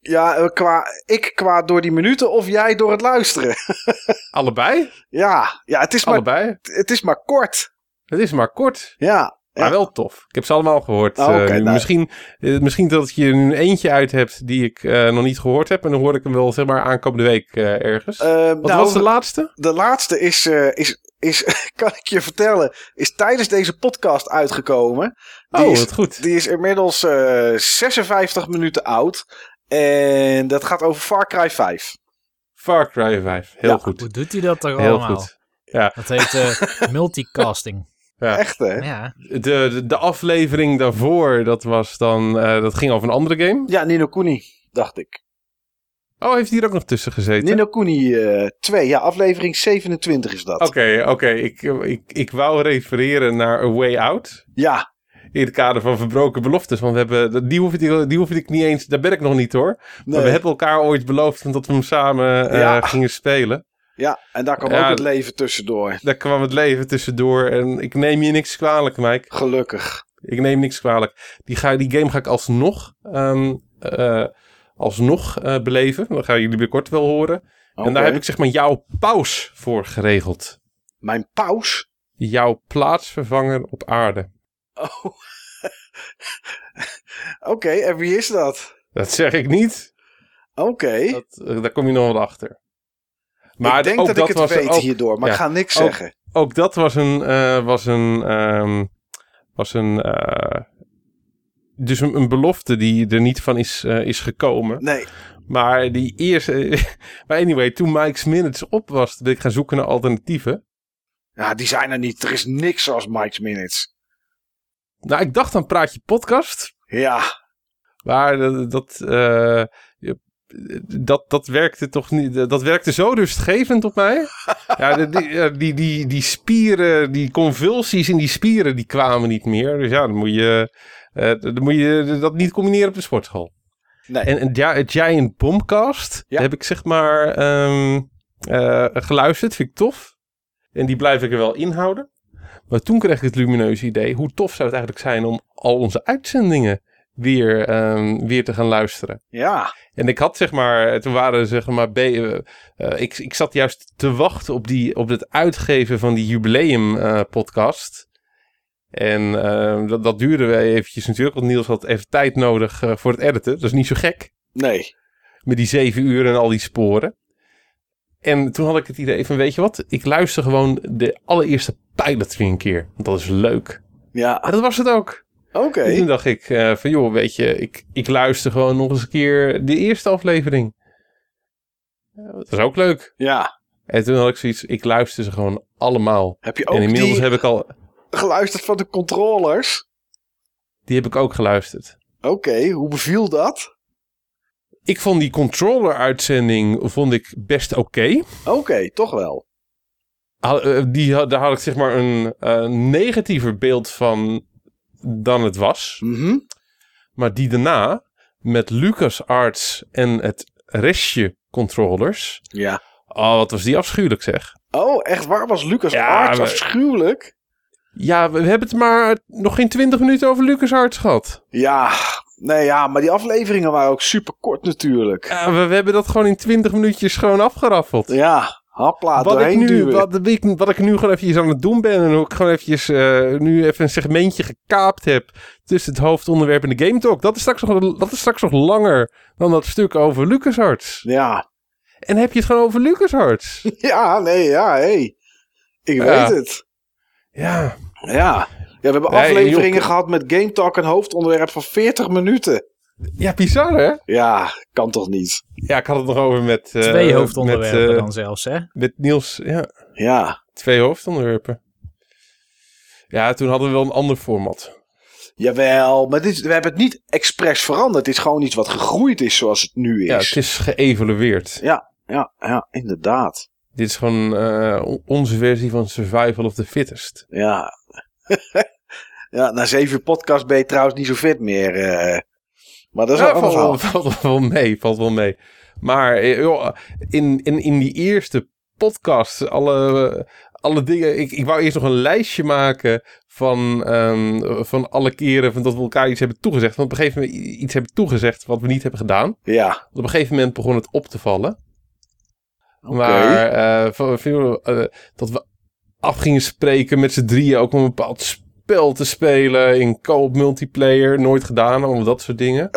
Ja, 0.00 0.34
eh, 0.36 0.46
qua, 0.46 0.84
ik 1.04 1.32
qua 1.34 1.62
door 1.62 1.80
die 1.80 1.92
minuten 1.92 2.30
of 2.30 2.46
jij 2.46 2.74
door 2.74 2.90
het 2.90 3.00
luisteren. 3.00 3.54
Allebei? 4.30 4.90
ja, 5.08 5.62
ja 5.64 5.80
het, 5.80 5.94
is 5.94 6.04
maar, 6.04 6.14
Allebei. 6.14 6.56
het 6.62 6.90
is 6.90 7.02
maar 7.02 7.22
kort. 7.24 7.74
Het 8.06 8.18
is 8.18 8.32
maar 8.32 8.52
kort. 8.52 8.94
Ja, 8.98 9.38
Maar 9.52 9.64
ja. 9.64 9.70
wel 9.70 9.92
tof. 9.92 10.24
Ik 10.28 10.34
heb 10.34 10.44
ze 10.44 10.52
allemaal 10.52 10.80
gehoord. 10.80 11.18
Oh, 11.18 11.26
nou. 11.26 11.62
misschien, 11.62 12.10
eh, 12.38 12.58
misschien 12.58 12.88
dat 12.88 13.14
je 13.14 13.26
er 13.26 13.34
nu 13.34 13.54
eentje 13.54 13.90
uit 13.90 14.12
hebt 14.12 14.46
die 14.46 14.64
ik 14.64 14.82
eh, 14.82 15.10
nog 15.10 15.24
niet 15.24 15.38
gehoord 15.38 15.68
heb. 15.68 15.84
En 15.84 15.90
dan 15.90 16.00
hoor 16.00 16.14
ik 16.14 16.22
hem 16.22 16.32
wel 16.32 16.52
zeg 16.52 16.66
maar 16.66 16.82
aankomende 16.82 17.24
week 17.24 17.48
eh, 17.52 17.84
ergens. 17.84 18.18
Wat 18.18 18.26
nou, 18.62 18.62
was 18.62 18.92
de 18.92 19.02
laatste? 19.02 19.50
de 19.54 19.72
laatste 19.72 20.20
is, 20.20 20.46
eh, 20.46 20.68
is, 20.72 21.00
is, 21.18 21.44
kan 21.82 21.88
ik 21.88 22.06
je 22.08 22.20
vertellen, 22.20 22.72
is 22.94 23.14
tijdens 23.14 23.48
deze 23.48 23.76
podcast 23.78 24.28
uitgekomen. 24.28 25.14
Die, 25.48 25.64
Oh, 25.64 25.70
is, 25.72 25.78
wat 25.78 25.92
goed. 25.92 26.22
die 26.22 26.36
is 26.36 26.46
inmiddels 26.46 27.02
eh 27.02 27.52
56 27.56 28.46
minuten 28.48 28.82
oud. 28.84 29.24
En 29.68 30.46
dat 30.46 30.64
gaat 30.64 30.82
over 30.82 31.00
Far 31.00 31.26
Cry 31.26 31.50
5. 31.50 31.96
Far 32.54 32.90
Cry 32.90 33.20
5. 33.22 33.54
Heel 33.58 33.70
Ja. 33.70 33.76
goed. 33.78 34.00
Hoe 34.00 34.08
doet 34.08 34.32
hij 34.32 34.40
dat 34.40 34.60
toch 34.60 34.76
Heel 34.78 34.88
allemaal? 34.88 35.16
goed. 35.16 35.36
Ja, 35.64 35.92
Dat 35.94 36.08
heet 36.08 36.34
eh, 36.34 36.88
multicasting. 36.98 37.94
Ja. 38.18 38.38
Echt, 38.38 38.58
hè? 38.58 38.74
Ja. 38.74 39.14
De, 39.16 39.38
de, 39.40 39.86
de 39.86 39.96
aflevering 39.96 40.78
daarvoor, 40.78 41.44
dat 41.44 41.62
was 41.62 41.98
dan, 41.98 42.38
eh, 42.38 42.60
dat 42.62 42.74
ging 42.74 42.92
over 42.92 43.08
een 43.08 43.14
andere 43.14 43.46
game. 43.46 43.62
Ja, 43.66 43.84
Nino 43.84 44.06
Kuni, 44.06 44.42
dacht 44.70 44.98
ik. 44.98 45.24
Oh, 46.18 46.34
heeft 46.34 46.50
hij 46.50 46.58
er 46.58 46.66
ook 46.66 46.72
nog 46.72 46.84
tussen 46.84 47.12
gezeten? 47.12 47.44
Nino 47.44 47.66
Kuni 47.66 48.14
eh 48.14 48.46
2, 48.60 48.86
ja, 48.88 48.98
aflevering 48.98 49.56
27 49.56 50.32
is 50.32 50.44
dat. 50.44 50.60
Oké, 50.60 51.04
oké. 51.06 51.28
Ik, 51.28 51.62
ik, 51.62 52.02
ik 52.06 52.30
wou 52.30 52.62
refereren 52.62 53.36
naar 53.36 53.62
A 53.62 53.68
Way 53.68 53.96
Out. 53.96 54.44
Ja, 54.54 54.94
In 55.32 55.40
het 55.44 55.50
kader 55.54 55.82
van 55.82 55.98
verbroken 55.98 56.42
beloftes. 56.42 56.80
Want 56.80 56.92
we 56.92 56.98
hebben, 56.98 57.48
die 57.48 57.60
hoef, 57.60 57.72
ik, 57.74 58.08
die 58.08 58.18
hoef 58.18 58.30
ik 58.30 58.48
niet 58.48 58.62
eens, 58.62 58.86
daar 58.86 59.00
ben 59.00 59.12
ik 59.12 59.20
nog 59.20 59.34
niet 59.34 59.52
hoor. 59.52 59.80
nee. 60.04 60.14
Maar 60.14 60.24
we 60.24 60.30
hebben 60.30 60.50
elkaar 60.50 60.80
ooit 60.80 61.04
beloofd 61.06 61.52
dat 61.52 61.66
we 61.66 61.72
hem 61.72 61.82
samen 61.82 62.50
eh, 62.50 62.58
Ja. 62.58 62.80
gingen 62.80 63.10
spelen. 63.10 63.64
Ja, 63.96 64.20
en 64.32 64.44
daar 64.44 64.56
kwam 64.56 64.70
Ja, 64.70 64.82
ook 64.84 64.90
het 64.90 64.98
leven 64.98 65.34
tussendoor. 65.34 65.98
Daar 66.02 66.16
kwam 66.16 66.42
het 66.42 66.52
leven 66.52 66.86
tussendoor. 66.86 67.46
En 67.48 67.78
ik 67.78 67.94
neem 67.94 68.22
je 68.22 68.32
niks 68.32 68.56
kwalijk, 68.56 68.96
Mike. 68.96 69.24
Gelukkig. 69.28 70.04
Ik 70.20 70.40
neem 70.40 70.58
niks 70.58 70.80
kwalijk. 70.80 71.38
Die, 71.44 71.56
ga, 71.56 71.76
die 71.76 71.90
game 71.90 72.10
ga 72.10 72.18
ik 72.18 72.26
alsnog, 72.26 72.94
ehm, 73.02 73.54
eh, 73.78 74.24
alsnog 74.74 75.38
eh, 75.38 75.62
beleven. 75.62 76.06
Dat 76.08 76.24
gaan 76.24 76.34
jullie 76.34 76.50
binnenkort 76.50 76.88
wel 76.88 77.04
horen. 77.04 77.42
En 77.74 77.92
daar 77.92 78.04
heb 78.04 78.14
ik 78.14 78.24
zeg 78.24 78.38
maar 78.38 78.46
jouw 78.46 78.84
paus 78.98 79.50
voor 79.54 79.84
geregeld. 79.84 80.58
Mijn 80.98 81.28
paus? 81.32 81.90
Jouw 82.12 82.62
plaatsvervanger 82.66 83.62
op 83.62 83.84
aarde. 83.84 84.30
Oh. 84.74 85.04
Oké, 87.52 87.70
en 87.70 87.96
wie 87.96 88.16
is 88.16 88.28
dat? 88.28 88.74
Dat 88.92 89.10
zeg 89.10 89.32
ik 89.32 89.48
niet. 89.48 89.94
Oké. 90.54 91.10
Dat, 91.10 91.48
eh, 91.48 91.62
daar 91.62 91.72
kom 91.72 91.86
je 91.86 91.92
nog 91.92 92.12
wel 92.12 92.22
achter. 92.22 92.60
Maar 93.56 93.78
ik 93.78 93.84
denk 93.84 93.96
dat, 93.96 94.16
ik 94.28 94.36
het 94.36 94.48
weet 94.48 94.68
ook, 94.68 94.80
hierdoor, 94.80 95.18
maar 95.18 95.28
ja. 95.28 95.34
ik 95.34 95.40
ga 95.40 95.48
niks 95.48 95.78
Ook- 95.80 95.84
zeggen. 95.84 96.14
ook 96.32 96.54
dat 96.54 96.74
was 96.74 96.94
een, 96.94 97.22
eh, 97.22 97.64
was 97.64 97.86
een, 97.86 98.22
ehm, 98.22 98.84
was 99.54 99.74
een, 99.74 100.00
eh, 100.02 100.60
dus 101.76 102.00
een, 102.00 102.14
een 102.14 102.28
belofte 102.28 102.76
die 102.76 103.06
er 103.08 103.20
niet 103.20 103.42
van 103.42 103.58
is, 103.58 103.84
eh, 103.84 104.06
is 104.06 104.20
gekomen. 104.20 104.84
Nee, 104.84 105.04
Maar 105.46 105.92
die 105.92 106.14
eerste, 106.16 106.78
maar 107.26 107.38
anyway, 107.38 107.70
toen 107.70 107.92
Mike's 107.92 108.24
Minutes 108.24 108.68
op 108.68 108.88
was, 108.88 109.16
ben 109.16 109.32
ik 109.32 109.40
gaan 109.40 109.50
zoeken 109.50 109.76
naar 109.76 109.86
alternatieven. 109.86 110.64
ja, 111.32 111.54
die 111.54 111.66
zijn 111.66 111.90
er 111.90 111.98
niet. 111.98 112.22
Er 112.22 112.32
is 112.32 112.44
niks 112.44 112.84
zoals 112.84 113.06
Mike's 113.06 113.38
Minutes. 113.38 113.94
Nou, 114.98 115.22
ik 115.22 115.34
dacht 115.34 115.54
aan 115.54 115.66
Praatje 115.66 116.00
Podcast, 116.04 116.74
Ja, 116.86 117.20
maar 118.04 118.36
dat, 118.36 118.70
dat, 118.70 118.96
dat, 121.00 121.24
dat 121.28 121.46
werkte 121.46 121.88
toch 121.88 122.10
niet, 122.10 122.34
dat 122.34 122.62
werkte 122.62 122.92
zo 122.92 123.08
rustgevend 123.10 123.84
op 123.84 123.94
mij. 123.94 124.26
ja, 124.78 125.06
die, 125.06 125.28
ja, 125.28 125.48
die, 125.48 125.74
die, 125.74 126.06
die 126.06 126.22
spieren, 126.22 127.12
die 127.12 127.30
convulsies 127.30 128.08
in 128.08 128.16
die 128.16 128.28
spieren, 128.28 128.76
die 128.76 128.84
kwamen 128.86 129.28
niet 129.28 129.44
meer. 129.44 129.78
Dus 129.78 129.90
ja, 129.90 130.00
dan 130.06 130.16
moet 130.16 130.34
je, 130.34 130.76
eh, 131.12 131.34
dan 131.40 131.62
moet 131.62 131.74
je 131.74 132.18
dat 132.20 132.34
niet 132.34 132.52
combineren 132.52 132.88
op 132.88 132.94
de 132.94 133.00
sportschool. 133.00 133.52
nee. 134.06 134.22
En 134.22 134.42
een 134.42 134.50
Gi- 134.56 134.98
Giant 134.98 135.36
Bombcast 135.36 136.24
Ja. 136.28 136.40
heb 136.40 136.52
ik 136.52 136.62
zeg 136.62 136.84
maar 136.84 137.28
ehm, 137.28 138.00
eh, 138.48 138.86
geluisterd. 138.92 139.54
Vind 139.54 139.68
ik 139.68 139.74
tof. 139.74 140.14
En 140.72 140.86
die 140.86 140.96
blijf 140.96 141.22
ik 141.22 141.32
er 141.32 141.38
wel 141.38 141.54
inhouden. 141.54 142.10
Maar 142.68 142.80
toen 142.80 142.98
kreeg 142.98 143.16
ik 143.16 143.22
het 143.22 143.34
lumineuze 143.34 143.86
idee. 143.86 144.14
Hoe 144.14 144.30
tof 144.34 144.50
zou 144.54 144.68
het 144.68 144.78
eigenlijk 144.78 145.06
zijn 145.06 145.24
om 145.24 145.40
al 145.54 145.78
onze 145.78 146.04
uitzendingen 146.04 146.80
weer, 147.16 147.68
ehm, 147.68 148.26
weer 148.26 148.44
te 148.44 148.54
gaan 148.54 148.66
luisteren. 148.66 149.22
ja, 149.28 149.74
En 149.94 150.08
ik 150.08 150.18
had 150.18 150.36
zeg 150.36 150.52
maar, 150.52 151.00
toen 151.00 151.12
waren 151.12 151.46
zeg 151.46 151.66
maar, 151.66 151.92
be- 151.92 152.44
eh, 152.76 152.92
eh, 152.92 153.00
ik, 153.00 153.18
ik 153.18 153.34
zat 153.34 153.52
juist 153.52 153.92
te 153.96 154.12
wachten 154.12 154.54
op, 154.54 154.66
die, 154.66 154.96
op 154.96 155.08
het 155.08 155.30
uitgeven 155.30 155.98
van 155.98 156.14
die 156.14 156.26
jubileum 156.26 156.96
eh, 156.96 157.20
podcast. 157.30 158.08
En 158.90 159.44
eh, 159.44 159.86
dat, 159.88 160.02
dat 160.04 160.18
duurde 160.18 160.44
wel 160.44 160.58
eventjes 160.58 161.06
natuurlijk, 161.06 161.36
want 161.36 161.46
Niels 161.48 161.66
had 161.66 161.84
even 161.84 162.06
tijd 162.08 162.36
nodig 162.36 162.82
voor 162.94 163.12
het 163.12 163.20
editen. 163.20 163.52
Dat 163.52 163.62
is 163.62 163.72
niet 163.72 163.86
zo 163.86 163.94
gek, 163.98 164.32
nee. 164.52 164.94
met 165.42 165.56
die 165.56 165.66
zeven 165.66 166.02
uur 166.06 166.26
en 166.26 166.36
al 166.36 166.48
die 166.48 166.58
sporen. 166.58 167.16
En 168.20 168.52
toen 168.52 168.66
had 168.66 168.76
ik 168.76 168.86
het 168.86 168.98
idee 168.98 169.26
van, 169.26 169.36
weet 169.36 169.54
je 169.54 169.60
wat, 169.60 169.84
ik 169.88 170.04
luister 170.04 170.42
gewoon 170.42 170.78
de 170.90 171.18
allereerste 171.24 171.76
pilot 171.94 172.36
weer 172.36 172.48
een 172.48 172.58
keer. 172.58 172.88
Dat 172.96 173.18
is 173.20 173.26
leuk. 173.28 173.82
Ja, 174.12 174.42
En 174.42 174.50
dat 174.50 174.60
was 174.60 174.76
het 174.76 174.88
ook. 174.88 175.24
Oké. 175.58 175.80
En 175.82 175.96
toen 175.96 176.06
dacht 176.06 176.24
ik 176.24 176.42
eh, 176.48 176.76
van 176.76 176.90
joh, 176.90 177.12
weet 177.12 177.34
je, 177.36 177.56
ik, 177.56 177.84
ik 177.92 178.08
luister 178.08 178.50
gewoon 178.52 178.76
nog 178.76 178.90
eens 178.90 179.02
een 179.02 179.08
keer 179.08 179.64
de 179.64 179.76
eerste 179.76 180.08
aflevering. 180.08 180.74
Ja, 182.10 182.32
dat 182.32 182.48
was 182.48 182.60
ook 182.60 182.76
leuk. 182.76 183.12
Ja. 183.16 183.60
En 183.86 184.04
toen 184.04 184.16
had 184.16 184.28
ik 184.28 184.36
zoiets, 184.36 184.64
ik 184.64 184.84
luister 184.84 185.24
ze 185.24 185.32
gewoon 185.32 185.64
allemaal. 185.76 186.36
Heb 186.40 186.56
je 186.56 186.64
en 186.64 186.72
ook 186.74 186.80
inmiddels 186.80 187.12
die 187.12 187.20
heb 187.22 187.32
ik 187.32 187.42
al, 187.42 187.70
geluisterd 188.10 188.64
van 188.64 188.76
de 188.76 188.86
controllers? 188.86 189.84
die 190.84 190.96
heb 190.96 191.06
ik 191.06 191.16
ook 191.16 191.34
geluisterd. 191.34 191.96
Oké, 192.20 192.70
hoe 192.70 192.88
beviel 192.88 193.28
dat? 193.28 193.76
Ik 194.82 195.00
vond 195.00 195.20
die 195.20 195.30
controller-uitzending 195.30 196.90
vond 196.92 197.12
ik 197.12 197.34
best 197.38 197.74
oké. 197.76 198.22
Oké, 198.44 198.90
toch 198.90 199.10
wel. 199.10 199.46
Had- 200.38 200.62
eh, 200.62 200.82
Die, 200.88 201.26
daar 201.26 201.40
had 201.40 201.52
ik 201.52 201.58
zeg 201.58 201.76
maar 201.76 201.96
een 201.96 202.34
eh, 202.38 202.66
negatiever 202.68 203.58
beeld 203.58 203.90
van 203.90 204.46
dan 205.00 205.44
het 205.44 205.56
was. 205.56 205.96
Mhm. 206.00 206.38
Maar 207.12 207.34
die 207.34 207.48
daarna, 207.48 208.02
met 208.38 208.70
LucasArts 208.70 209.84
en 209.90 210.08
het 210.20 210.52
restje 210.64 211.36
controllers. 211.50 212.40
Ja. 212.42 212.82
Oh, 213.06 213.36
wat 213.36 213.50
was 213.50 213.62
die 213.62 213.76
afschuwelijk 213.76 214.22
zeg. 214.22 214.54
Oh, 214.70 215.00
echt 215.02 215.26
waar 215.26 215.46
was 215.46 215.64
Lucas 215.64 215.92
Ja, 215.92 216.28
afschuwelijk? 216.28 217.36
Ja, 217.92 218.30
we 218.30 218.42
hebben 218.42 218.68
het 218.68 218.78
maar 218.78 219.18
nog 219.26 219.54
geen 219.54 219.68
20 219.68 220.00
minuten 220.00 220.28
over 220.28 220.44
LucasArts 220.44 220.96
gehad. 220.96 221.44
Ja, 221.48 221.92
nee 222.36 222.64
ja, 222.64 222.86
maar 222.86 223.00
die 223.00 223.10
afleveringen 223.10 223.72
waren 223.72 223.90
ook 223.90 224.00
super 224.00 224.34
kort 224.40 224.62
natuurlijk. 224.62 225.28
Ja, 225.28 225.52
we, 225.52 225.66
we 225.66 225.74
hebben 225.74 225.92
dat 225.92 226.08
gewoon 226.08 226.26
in 226.26 226.36
20 226.36 226.72
minuutjes 226.72 227.16
gewoon 227.16 227.40
afgeraffeld. 227.40 228.08
Ja, 228.08 228.62
hapla, 228.76 229.22
wat, 229.22 229.40
ik 229.40 229.56
nu, 229.56 229.66
duwen. 229.66 229.92
wat, 229.94 230.26
ik, 230.26 230.44
wat 230.56 230.68
ik 230.68 230.78
nu 230.78 230.94
gewoon 230.96 231.14
eventjes 231.14 231.36
aan 231.36 231.48
het 231.48 231.62
doen 231.62 231.80
ben 231.80 232.02
en 232.04 232.14
hoe 232.14 232.24
ik 232.24 232.32
gewoon 232.32 232.52
eventjes 232.52 232.88
eh, 232.88 233.38
nu 233.38 233.64
even 233.66 233.84
een 233.84 233.90
segmentje 233.90 234.42
gekaapt 234.42 235.04
heb 235.04 235.30
tussen 235.64 235.92
het 235.94 236.02
hoofdonderwerp 236.02 236.62
en 236.62 236.76
de 236.76 236.86
Game 236.86 236.98
Talk. 237.00 237.22
Dat 237.22 237.34
is 237.36 237.40
straks 237.40 237.62
nog, 237.62 237.96
dat 237.98 238.12
is 238.12 238.18
straks 238.18 238.42
nog 238.42 238.52
langer 238.52 239.10
dan 239.36 239.50
dat 239.50 239.64
stuk 239.66 239.94
over 239.94 240.26
LucasArts. 240.26 241.00
Ja. 241.02 241.50
En 241.98 242.16
heb 242.16 242.32
je 242.32 242.38
het 242.38 242.46
gewoon 242.48 242.62
over 242.62 242.80
LucasArts? 242.80 243.68
ja, 243.90 244.18
nee, 244.18 244.44
ja, 244.48 244.74
hé. 244.74 244.80
Hey. 244.80 245.16
Ik 245.82 245.94
Ja. 246.02 246.04
weet 246.28 246.36
het. 246.38 246.66
ja. 247.30 247.76
Ja. 248.00 248.12
ja, 248.12 248.48
we 248.80 248.88
hebben 248.90 249.10
Nee, 249.10 249.20
afleveringen 249.20 249.74
joh. 249.78 249.84
gehad 249.86 250.08
met 250.08 250.24
Game 250.26 250.52
Talk 250.52 250.76
en 250.76 250.84
hoofdonderwerp 250.84 251.50
van 251.50 251.62
40 251.62 252.08
minuten. 252.08 252.64
Ja, 253.16 253.34
bizar 253.34 253.72
hè? 253.72 253.92
Ja, 254.04 254.50
kan 254.72 254.90
toch 254.90 255.08
niet? 255.08 255.42
Ja, 255.54 255.78
ik 255.78 255.86
had 255.86 255.96
het 255.96 256.06
nog 256.06 256.16
over 256.16 256.42
met... 256.42 256.70
eh, 256.74 256.82
Twee 256.82 257.14
hoofdonderwerpen 257.14 257.80
met, 257.80 257.90
eh, 257.90 257.96
dan 257.96 258.12
zelfs, 258.12 258.44
hè? 258.44 258.58
Met 258.72 258.92
Niels, 258.96 259.40
ja. 259.44 259.64
Ja. 259.92 260.44
Twee 260.52 260.80
hoofdonderwerpen. 260.80 261.62
Ja, 263.08 263.32
toen 263.34 263.48
hadden 263.48 263.68
we 263.68 263.74
wel 263.74 263.84
een 263.84 263.90
ander 263.90 264.16
format. 264.16 264.80
Jawel, 265.34 266.06
maar 266.06 266.22
dit, 266.22 266.40
we 266.40 266.52
hebben 266.52 266.70
het 266.70 266.80
niet 266.80 267.02
expres 267.06 267.60
veranderd. 267.60 268.06
Het 268.06 268.14
is 268.16 268.22
gewoon 268.22 268.42
iets 268.42 268.54
wat 268.54 268.68
gegroeid 268.68 269.20
is 269.20 269.36
zoals 269.36 269.62
het 269.62 269.70
nu 269.74 270.02
is. 270.02 270.08
Ja, 270.08 270.16
het 270.18 270.36
is 270.36 270.56
geëvalueerd. 270.58 271.58
Ja, 271.62 271.92
ja, 272.06 272.32
ja, 272.38 272.68
inderdaad. 272.70 273.50
Dit 273.74 273.88
is 273.88 273.96
gewoon 273.96 274.36
eh, 274.36 274.82
on- 274.84 275.02
onze 275.06 275.36
versie 275.36 275.70
van 275.70 275.88
Survival 275.88 276.44
of 276.44 276.54
the 276.54 276.64
Fittest. 276.64 277.24
Ja. 277.28 277.72
ja, 279.30 279.50
na 279.50 279.64
zeven 279.64 280.02
podcasts 280.02 280.46
ben 280.46 280.58
je 280.58 280.64
trouwens 280.64 280.94
niet 280.94 281.06
zo 281.06 281.14
fit 281.14 281.40
meer. 281.40 281.74
Maar 282.96 283.06
dat 283.06 283.18
is 283.18 283.24
Ja, 283.24 283.32
wel 283.32 283.50
valt, 283.50 283.54
wel, 283.82 284.02
valt 284.02 284.20
wel 284.20 284.38
mee, 284.38 284.80
valt 284.80 284.96
wel 284.98 285.10
mee. 285.10 285.36
Maar 285.80 286.16
eh, 286.16 286.36
joh, 286.38 286.68
in, 287.08 287.40
in, 287.42 287.58
in 287.58 287.78
die 287.78 287.92
eerste 287.92 288.48
podcast, 288.76 289.48
alle, 289.48 290.26
alle 290.52 290.82
dingen... 290.82 291.18
Ik, 291.18 291.30
ik 291.32 291.44
wou 291.44 291.60
eerst 291.60 291.74
nog 291.74 291.84
een 291.84 291.90
lijstje 292.00 292.44
maken 292.44 293.02
van, 293.26 293.84
ehm, 293.84 294.64
van 294.64 294.90
alle 294.90 295.14
keren 295.14 295.52
van 295.52 295.62
dat 295.62 295.74
we 295.74 295.80
elkaar 295.80 296.08
iets 296.10 296.20
hebben 296.20 296.40
toegezegd. 296.40 296.76
Want 296.76 296.92
op 296.92 296.98
een 296.98 297.04
gegeven 297.04 297.22
moment 297.28 297.46
iets 297.46 297.72
hebben 297.74 297.92
toegezegd 297.94 298.46
wat 298.46 298.60
we 298.60 298.66
niet 298.66 298.82
hebben 298.82 299.00
gedaan. 299.00 299.36
Ja, 299.42 299.66
Want 299.66 299.78
op 299.98 300.02
een 300.02 300.08
gegeven 300.10 300.34
moment 300.36 300.54
begon 300.54 300.74
het 300.74 300.88
op 300.92 301.06
te 301.06 301.18
vallen. 301.18 301.58
oké. 302.82 302.94
Maar 302.96 303.94
van- 303.94 304.18
van, 304.18 304.60
eh, 304.62 304.84
dat 305.16 305.30
we 305.30 305.44
af 306.00 306.18
gingen 306.18 306.40
spreken 306.40 307.00
met 307.00 307.12
z'n 307.12 307.24
drieën 307.24 307.56
ook 307.58 307.72
om 307.72 307.80
een 307.80 307.86
bepaald 307.94 308.36
spel 308.66 308.92
te 308.92 309.04
spelen 309.04 309.80
in 309.80 310.00
co-op 310.00 310.36
multiplayer. 310.36 311.20
Nooit 311.20 311.44
gedaan, 311.44 311.84
allemaal 311.84 312.04
dat 312.04 312.22
soort 312.22 312.38
dingen. 312.38 312.70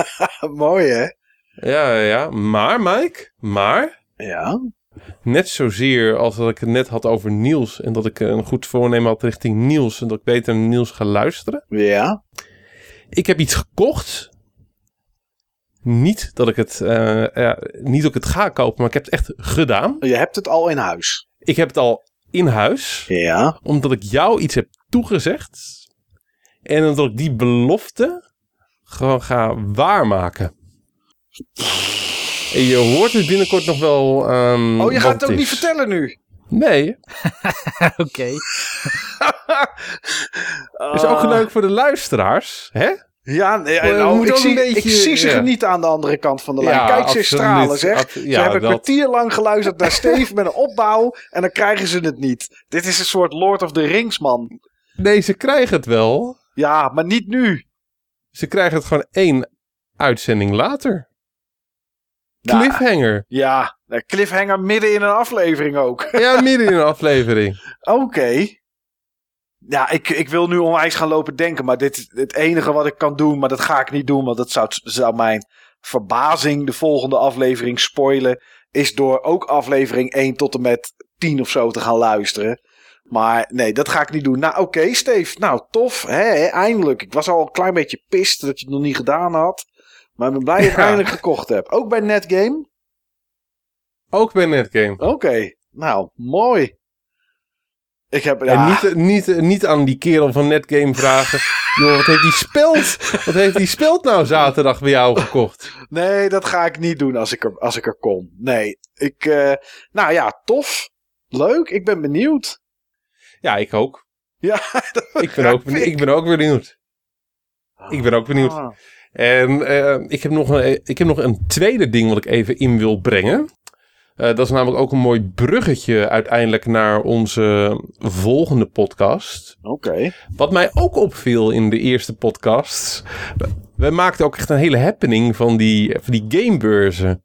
Mooi 0.54 0.86
hè? 0.86 1.06
Ja, 1.70 1.94
ja. 2.00 2.30
Maar, 2.30 2.80
Mike, 2.80 3.32
maar, 3.36 4.04
Ja. 4.16 4.60
net 5.22 5.48
zozeer 5.48 6.16
als 6.16 6.36
dat 6.36 6.48
ik 6.48 6.58
het 6.58 6.68
net 6.68 6.88
had 6.88 7.06
over 7.06 7.30
Niels 7.30 7.80
en 7.80 7.92
dat 7.92 8.06
ik 8.06 8.20
een 8.20 8.44
goed 8.44 8.66
voornemen 8.66 9.06
had 9.08 9.22
richting 9.22 9.56
Niels 9.56 10.00
en 10.00 10.08
dat 10.08 10.18
ik 10.18 10.24
beter 10.24 10.54
naar 10.54 10.68
Niels 10.68 10.90
ga 10.90 11.04
luisteren. 11.04 11.64
Ja. 11.68 12.22
Ik 13.08 13.26
heb 13.26 13.38
iets 13.40 13.54
gekocht. 13.54 14.30
Niet 15.82 16.30
dat 16.34 16.48
ik 16.48 16.56
het, 16.56 16.80
eh, 16.80 17.26
ja, 17.34 17.58
niet 17.82 18.02
dat 18.02 18.14
ik 18.14 18.22
het 18.22 18.32
ga 18.32 18.48
kopen, 18.48 18.74
maar 18.76 18.86
ik 18.86 18.94
heb 18.94 19.04
het 19.04 19.12
echt 19.12 19.32
gedaan. 19.36 19.96
Je 20.00 20.16
hebt 20.16 20.36
het 20.36 20.48
al 20.48 20.68
in 20.68 20.76
huis. 20.76 21.28
Ik 21.38 21.56
heb 21.56 21.68
het 21.68 21.76
al 21.76 22.02
in 22.30 22.46
huis. 22.46 23.04
Ja. 23.08 23.60
Omdat 23.62 23.92
ik 23.92 24.02
jou 24.02 24.40
iets 24.40 24.54
heb 24.54 24.66
toegezegd. 24.88 25.58
En 26.62 26.84
omdat 26.88 27.10
ik 27.10 27.16
die 27.16 27.34
belofte 27.34 28.30
gewoon 28.84 29.22
ga 29.22 29.54
waarmaken. 29.72 30.56
En 32.54 32.60
je 32.62 32.76
hoort 32.76 33.12
het 33.12 33.26
binnenkort 33.26 33.66
nog 33.66 33.78
wel. 33.78 34.28
ehm, 34.30 34.80
Oh, 34.80 34.92
je 34.92 35.00
gaat 35.00 35.12
het 35.12 35.24
ook 35.24 35.30
is. 35.30 35.36
niet 35.36 35.48
vertellen 35.48 35.88
nu. 35.88 36.18
Nee, 36.48 36.96
Oké. 37.96 38.24
is 40.94 41.04
ook 41.04 41.22
leuk 41.22 41.50
voor 41.50 41.60
de 41.60 41.70
luisteraars. 41.70 42.68
Hè? 42.72 42.90
Ja, 43.22 43.56
nee, 43.56 43.80
nou, 43.80 43.92
ik, 44.26 44.30
ook 44.30 44.36
een 44.36 44.42
zie, 44.42 44.54
beetje- 44.54 44.76
ik 44.78 44.94
zie 44.94 45.16
ze 45.16 45.26
ja. 45.28 45.32
genieten 45.34 45.68
aan 45.68 45.80
de 45.80 45.86
andere 45.86 46.16
kant 46.16 46.42
van 46.42 46.56
de 46.56 46.62
lijn. 46.64 46.76
Ja, 46.76 46.86
Kijk, 46.86 47.08
ze 47.08 47.22
stralen, 47.22 47.78
zeg. 47.78 47.98
Ab- 48.00 48.10
ze 48.10 48.28
ja, 48.28 48.42
hebben 48.42 48.54
een 48.54 48.60
dat- 48.60 48.70
kwartier 48.70 49.08
lang 49.08 49.34
geluisterd 49.34 49.78
naar 49.78 49.90
Steve 49.92 50.34
met 50.34 50.46
een 50.46 50.52
opbouw 50.52 51.14
en 51.30 51.40
dan 51.40 51.50
krijgen 51.50 51.86
ze 51.86 51.98
het 51.98 52.18
niet. 52.18 52.64
Dit 52.68 52.86
is 52.86 52.98
een 52.98 53.04
soort 53.04 53.32
Lord 53.32 53.62
of 53.62 53.72
the 53.72 53.80
Rings, 53.86 54.18
man. 54.18 54.60
Nee, 55.02 55.20
ze 55.20 55.34
krijgen 55.34 55.76
het 55.76 55.86
wel. 55.86 56.36
Ja, 56.54 56.88
maar 56.88 57.04
niet 57.04 57.26
nu. 57.26 57.64
Ze 58.30 58.46
krijgen 58.46 58.76
het 58.76 58.86
gewoon 58.86 59.06
één 59.10 59.50
uitzending 59.96 60.52
later. 60.52 61.08
Nou, 62.40 62.60
Cliffhanger. 62.60 63.24
Ja, 63.28 63.78
cliffhanger 64.06 64.60
midden 64.60 64.94
in 64.94 65.02
een 65.02 65.14
aflevering 65.14 65.76
ook. 65.76 66.08
Ja, 66.24 66.40
midden 66.40 66.66
in 66.66 66.72
een 66.72 66.84
aflevering. 66.84 67.76
Oké. 67.80 68.46
Ja, 69.58 69.90
ik, 69.90 70.08
ik 70.08 70.28
wil 70.28 70.48
nu 70.48 70.58
onwijs 70.58 70.94
gaan 70.94 71.08
lopen 71.08 71.36
denken, 71.36 71.64
maar 71.64 71.76
dit 71.78 71.96
is 71.96 72.10
het 72.14 72.34
enige 72.34 72.72
wat 72.72 72.86
ik 72.86 72.98
kan 72.98 73.16
doen, 73.16 73.38
maar 73.38 73.48
dat 73.48 73.60
ga 73.60 73.80
ik 73.80 73.90
niet 73.90 74.06
doen, 74.06 74.24
want 74.24 74.36
dat 74.36 74.50
zou, 74.50 74.66
zou 74.70 75.14
mijn 75.14 75.46
verbazing 75.80 76.66
de 76.66 76.72
volgende 76.72 77.18
aflevering 77.18 77.80
spoilen, 77.80 78.42
is 78.70 78.94
door 78.94 79.22
ook 79.22 79.44
aflevering 79.44 80.12
1 80.12 80.34
tot 80.34 80.54
en 80.54 80.60
met 80.60 80.92
10 81.16 81.40
of 81.40 81.48
zo 81.48 81.70
te 81.70 81.80
gaan 81.80 81.96
luisteren. 81.96 82.60
Maar 83.08 83.46
nee, 83.52 83.72
dat 83.72 83.88
ga 83.88 84.00
ik 84.02 84.10
niet 84.10 84.24
doen. 84.24 84.38
Nou, 84.38 84.58
oké, 84.60 84.94
Steve. 84.94 85.38
Nou, 85.38 85.60
tof. 85.70 86.02
Hè, 86.02 86.14
hè, 86.22 86.44
eindelijk. 86.46 87.02
Ik 87.02 87.12
was 87.12 87.28
al 87.28 87.40
een 87.40 87.50
klein 87.50 87.74
beetje 87.74 88.02
pist 88.08 88.40
dat 88.40 88.58
je 88.58 88.64
het 88.64 88.74
nog 88.74 88.82
niet 88.82 88.96
gedaan 88.96 89.34
had. 89.34 89.64
Maar 90.12 90.28
ik 90.28 90.34
ben 90.34 90.44
blij 90.44 90.56
dat 90.56 90.64
je 90.64 90.70
het 90.70 90.78
Ja. 90.80 90.86
eindelijk 90.86 91.14
gekocht 91.14 91.48
hebt. 91.48 91.70
Ook 91.70 91.88
bij 91.88 92.00
Netgame? 92.00 92.68
Ook 94.10 94.32
bij 94.32 94.46
Netgame. 94.46 94.98
Oké. 94.98 95.52
Nou, 95.70 96.08
mooi. 96.14 96.76
Ik 98.08 98.22
heb... 98.22 98.42
En 98.42 98.52
ja. 98.52 98.68
niet, 98.82 98.94
niet, 98.94 99.26
niet 99.40 99.66
aan 99.66 99.84
die 99.84 99.98
kerel 99.98 100.32
van 100.32 100.48
Netgame 100.48 100.94
vragen. 100.94 101.38
Joh, 101.82 101.96
wat 101.96 102.04
heeft 102.06 102.22
die 102.22 102.32
speld? 102.32 102.96
Wat 103.24 103.34
heeft 103.34 103.56
die 103.56 103.66
speld 103.66 104.04
nou 104.04 104.26
zaterdag 104.26 104.80
bij 104.80 104.90
jou 104.90 105.20
gekocht? 105.20 105.72
Nee, 105.88 106.28
dat 106.28 106.44
ga 106.44 106.64
ik 106.66 106.78
niet 106.78 106.98
doen 106.98 107.16
als 107.16 107.32
ik 107.32 107.44
er, 107.44 107.58
als 107.58 107.76
ik 107.76 107.86
er 107.86 107.96
kom. 107.98 108.30
Nee, 108.38 108.78
ik... 108.94 109.24
eh, 109.24 109.52
nou 109.90 110.12
ja, 110.12 110.40
tof. 110.44 110.88
Leuk, 111.28 111.68
ik 111.68 111.84
ben 111.84 112.00
benieuwd. 112.00 112.60
Ja, 113.40 113.56
ik 113.56 113.74
ook. 113.74 114.06
Ja, 114.38 114.60
Ik 115.20 115.32
ben 115.36 115.46
ook, 115.46 115.64
benieuwd. 115.64 115.86
ik 115.86 115.96
ben 115.96 116.08
ook 116.08 116.24
benieuwd. 116.24 116.78
Ik 117.88 118.02
ben 118.02 118.12
ook 118.12 118.26
benieuwd. 118.26 118.52
Ah. 118.52 118.74
En 119.12 119.66
eh, 119.66 120.04
ik, 120.08 120.22
heb 120.22 120.32
nog 120.32 120.48
een, 120.48 120.80
ik 120.84 120.98
heb 120.98 121.06
nog 121.06 121.18
een 121.18 121.44
tweede 121.46 121.88
ding 121.88 122.08
wat 122.08 122.18
ik 122.18 122.26
even 122.26 122.56
in 122.56 122.78
wil 122.78 123.00
brengen. 123.00 123.48
Eh, 124.16 124.26
dat 124.26 124.38
is 124.38 124.50
namelijk 124.50 124.80
ook 124.82 124.92
een 124.92 124.98
mooi 124.98 125.22
bruggetje 125.34 126.08
uiteindelijk 126.08 126.66
naar 126.66 127.00
onze 127.00 127.80
volgende 127.98 128.66
podcast. 128.66 129.56
Oké. 129.62 130.12
Wat 130.36 130.52
mij 130.52 130.70
ook 130.74 130.96
opviel 130.96 131.50
in 131.50 131.70
de 131.70 131.78
eerste 131.78 132.16
podcast. 132.16 133.02
We 133.76 133.90
maakten 133.90 134.24
ook 134.24 134.36
echt 134.36 134.50
een 134.50 134.56
hele 134.56 134.78
happening 134.78 135.36
van 135.36 135.56
die, 135.56 135.96
van 136.00 136.12
die 136.12 136.24
gamebeurzen. 136.28 137.22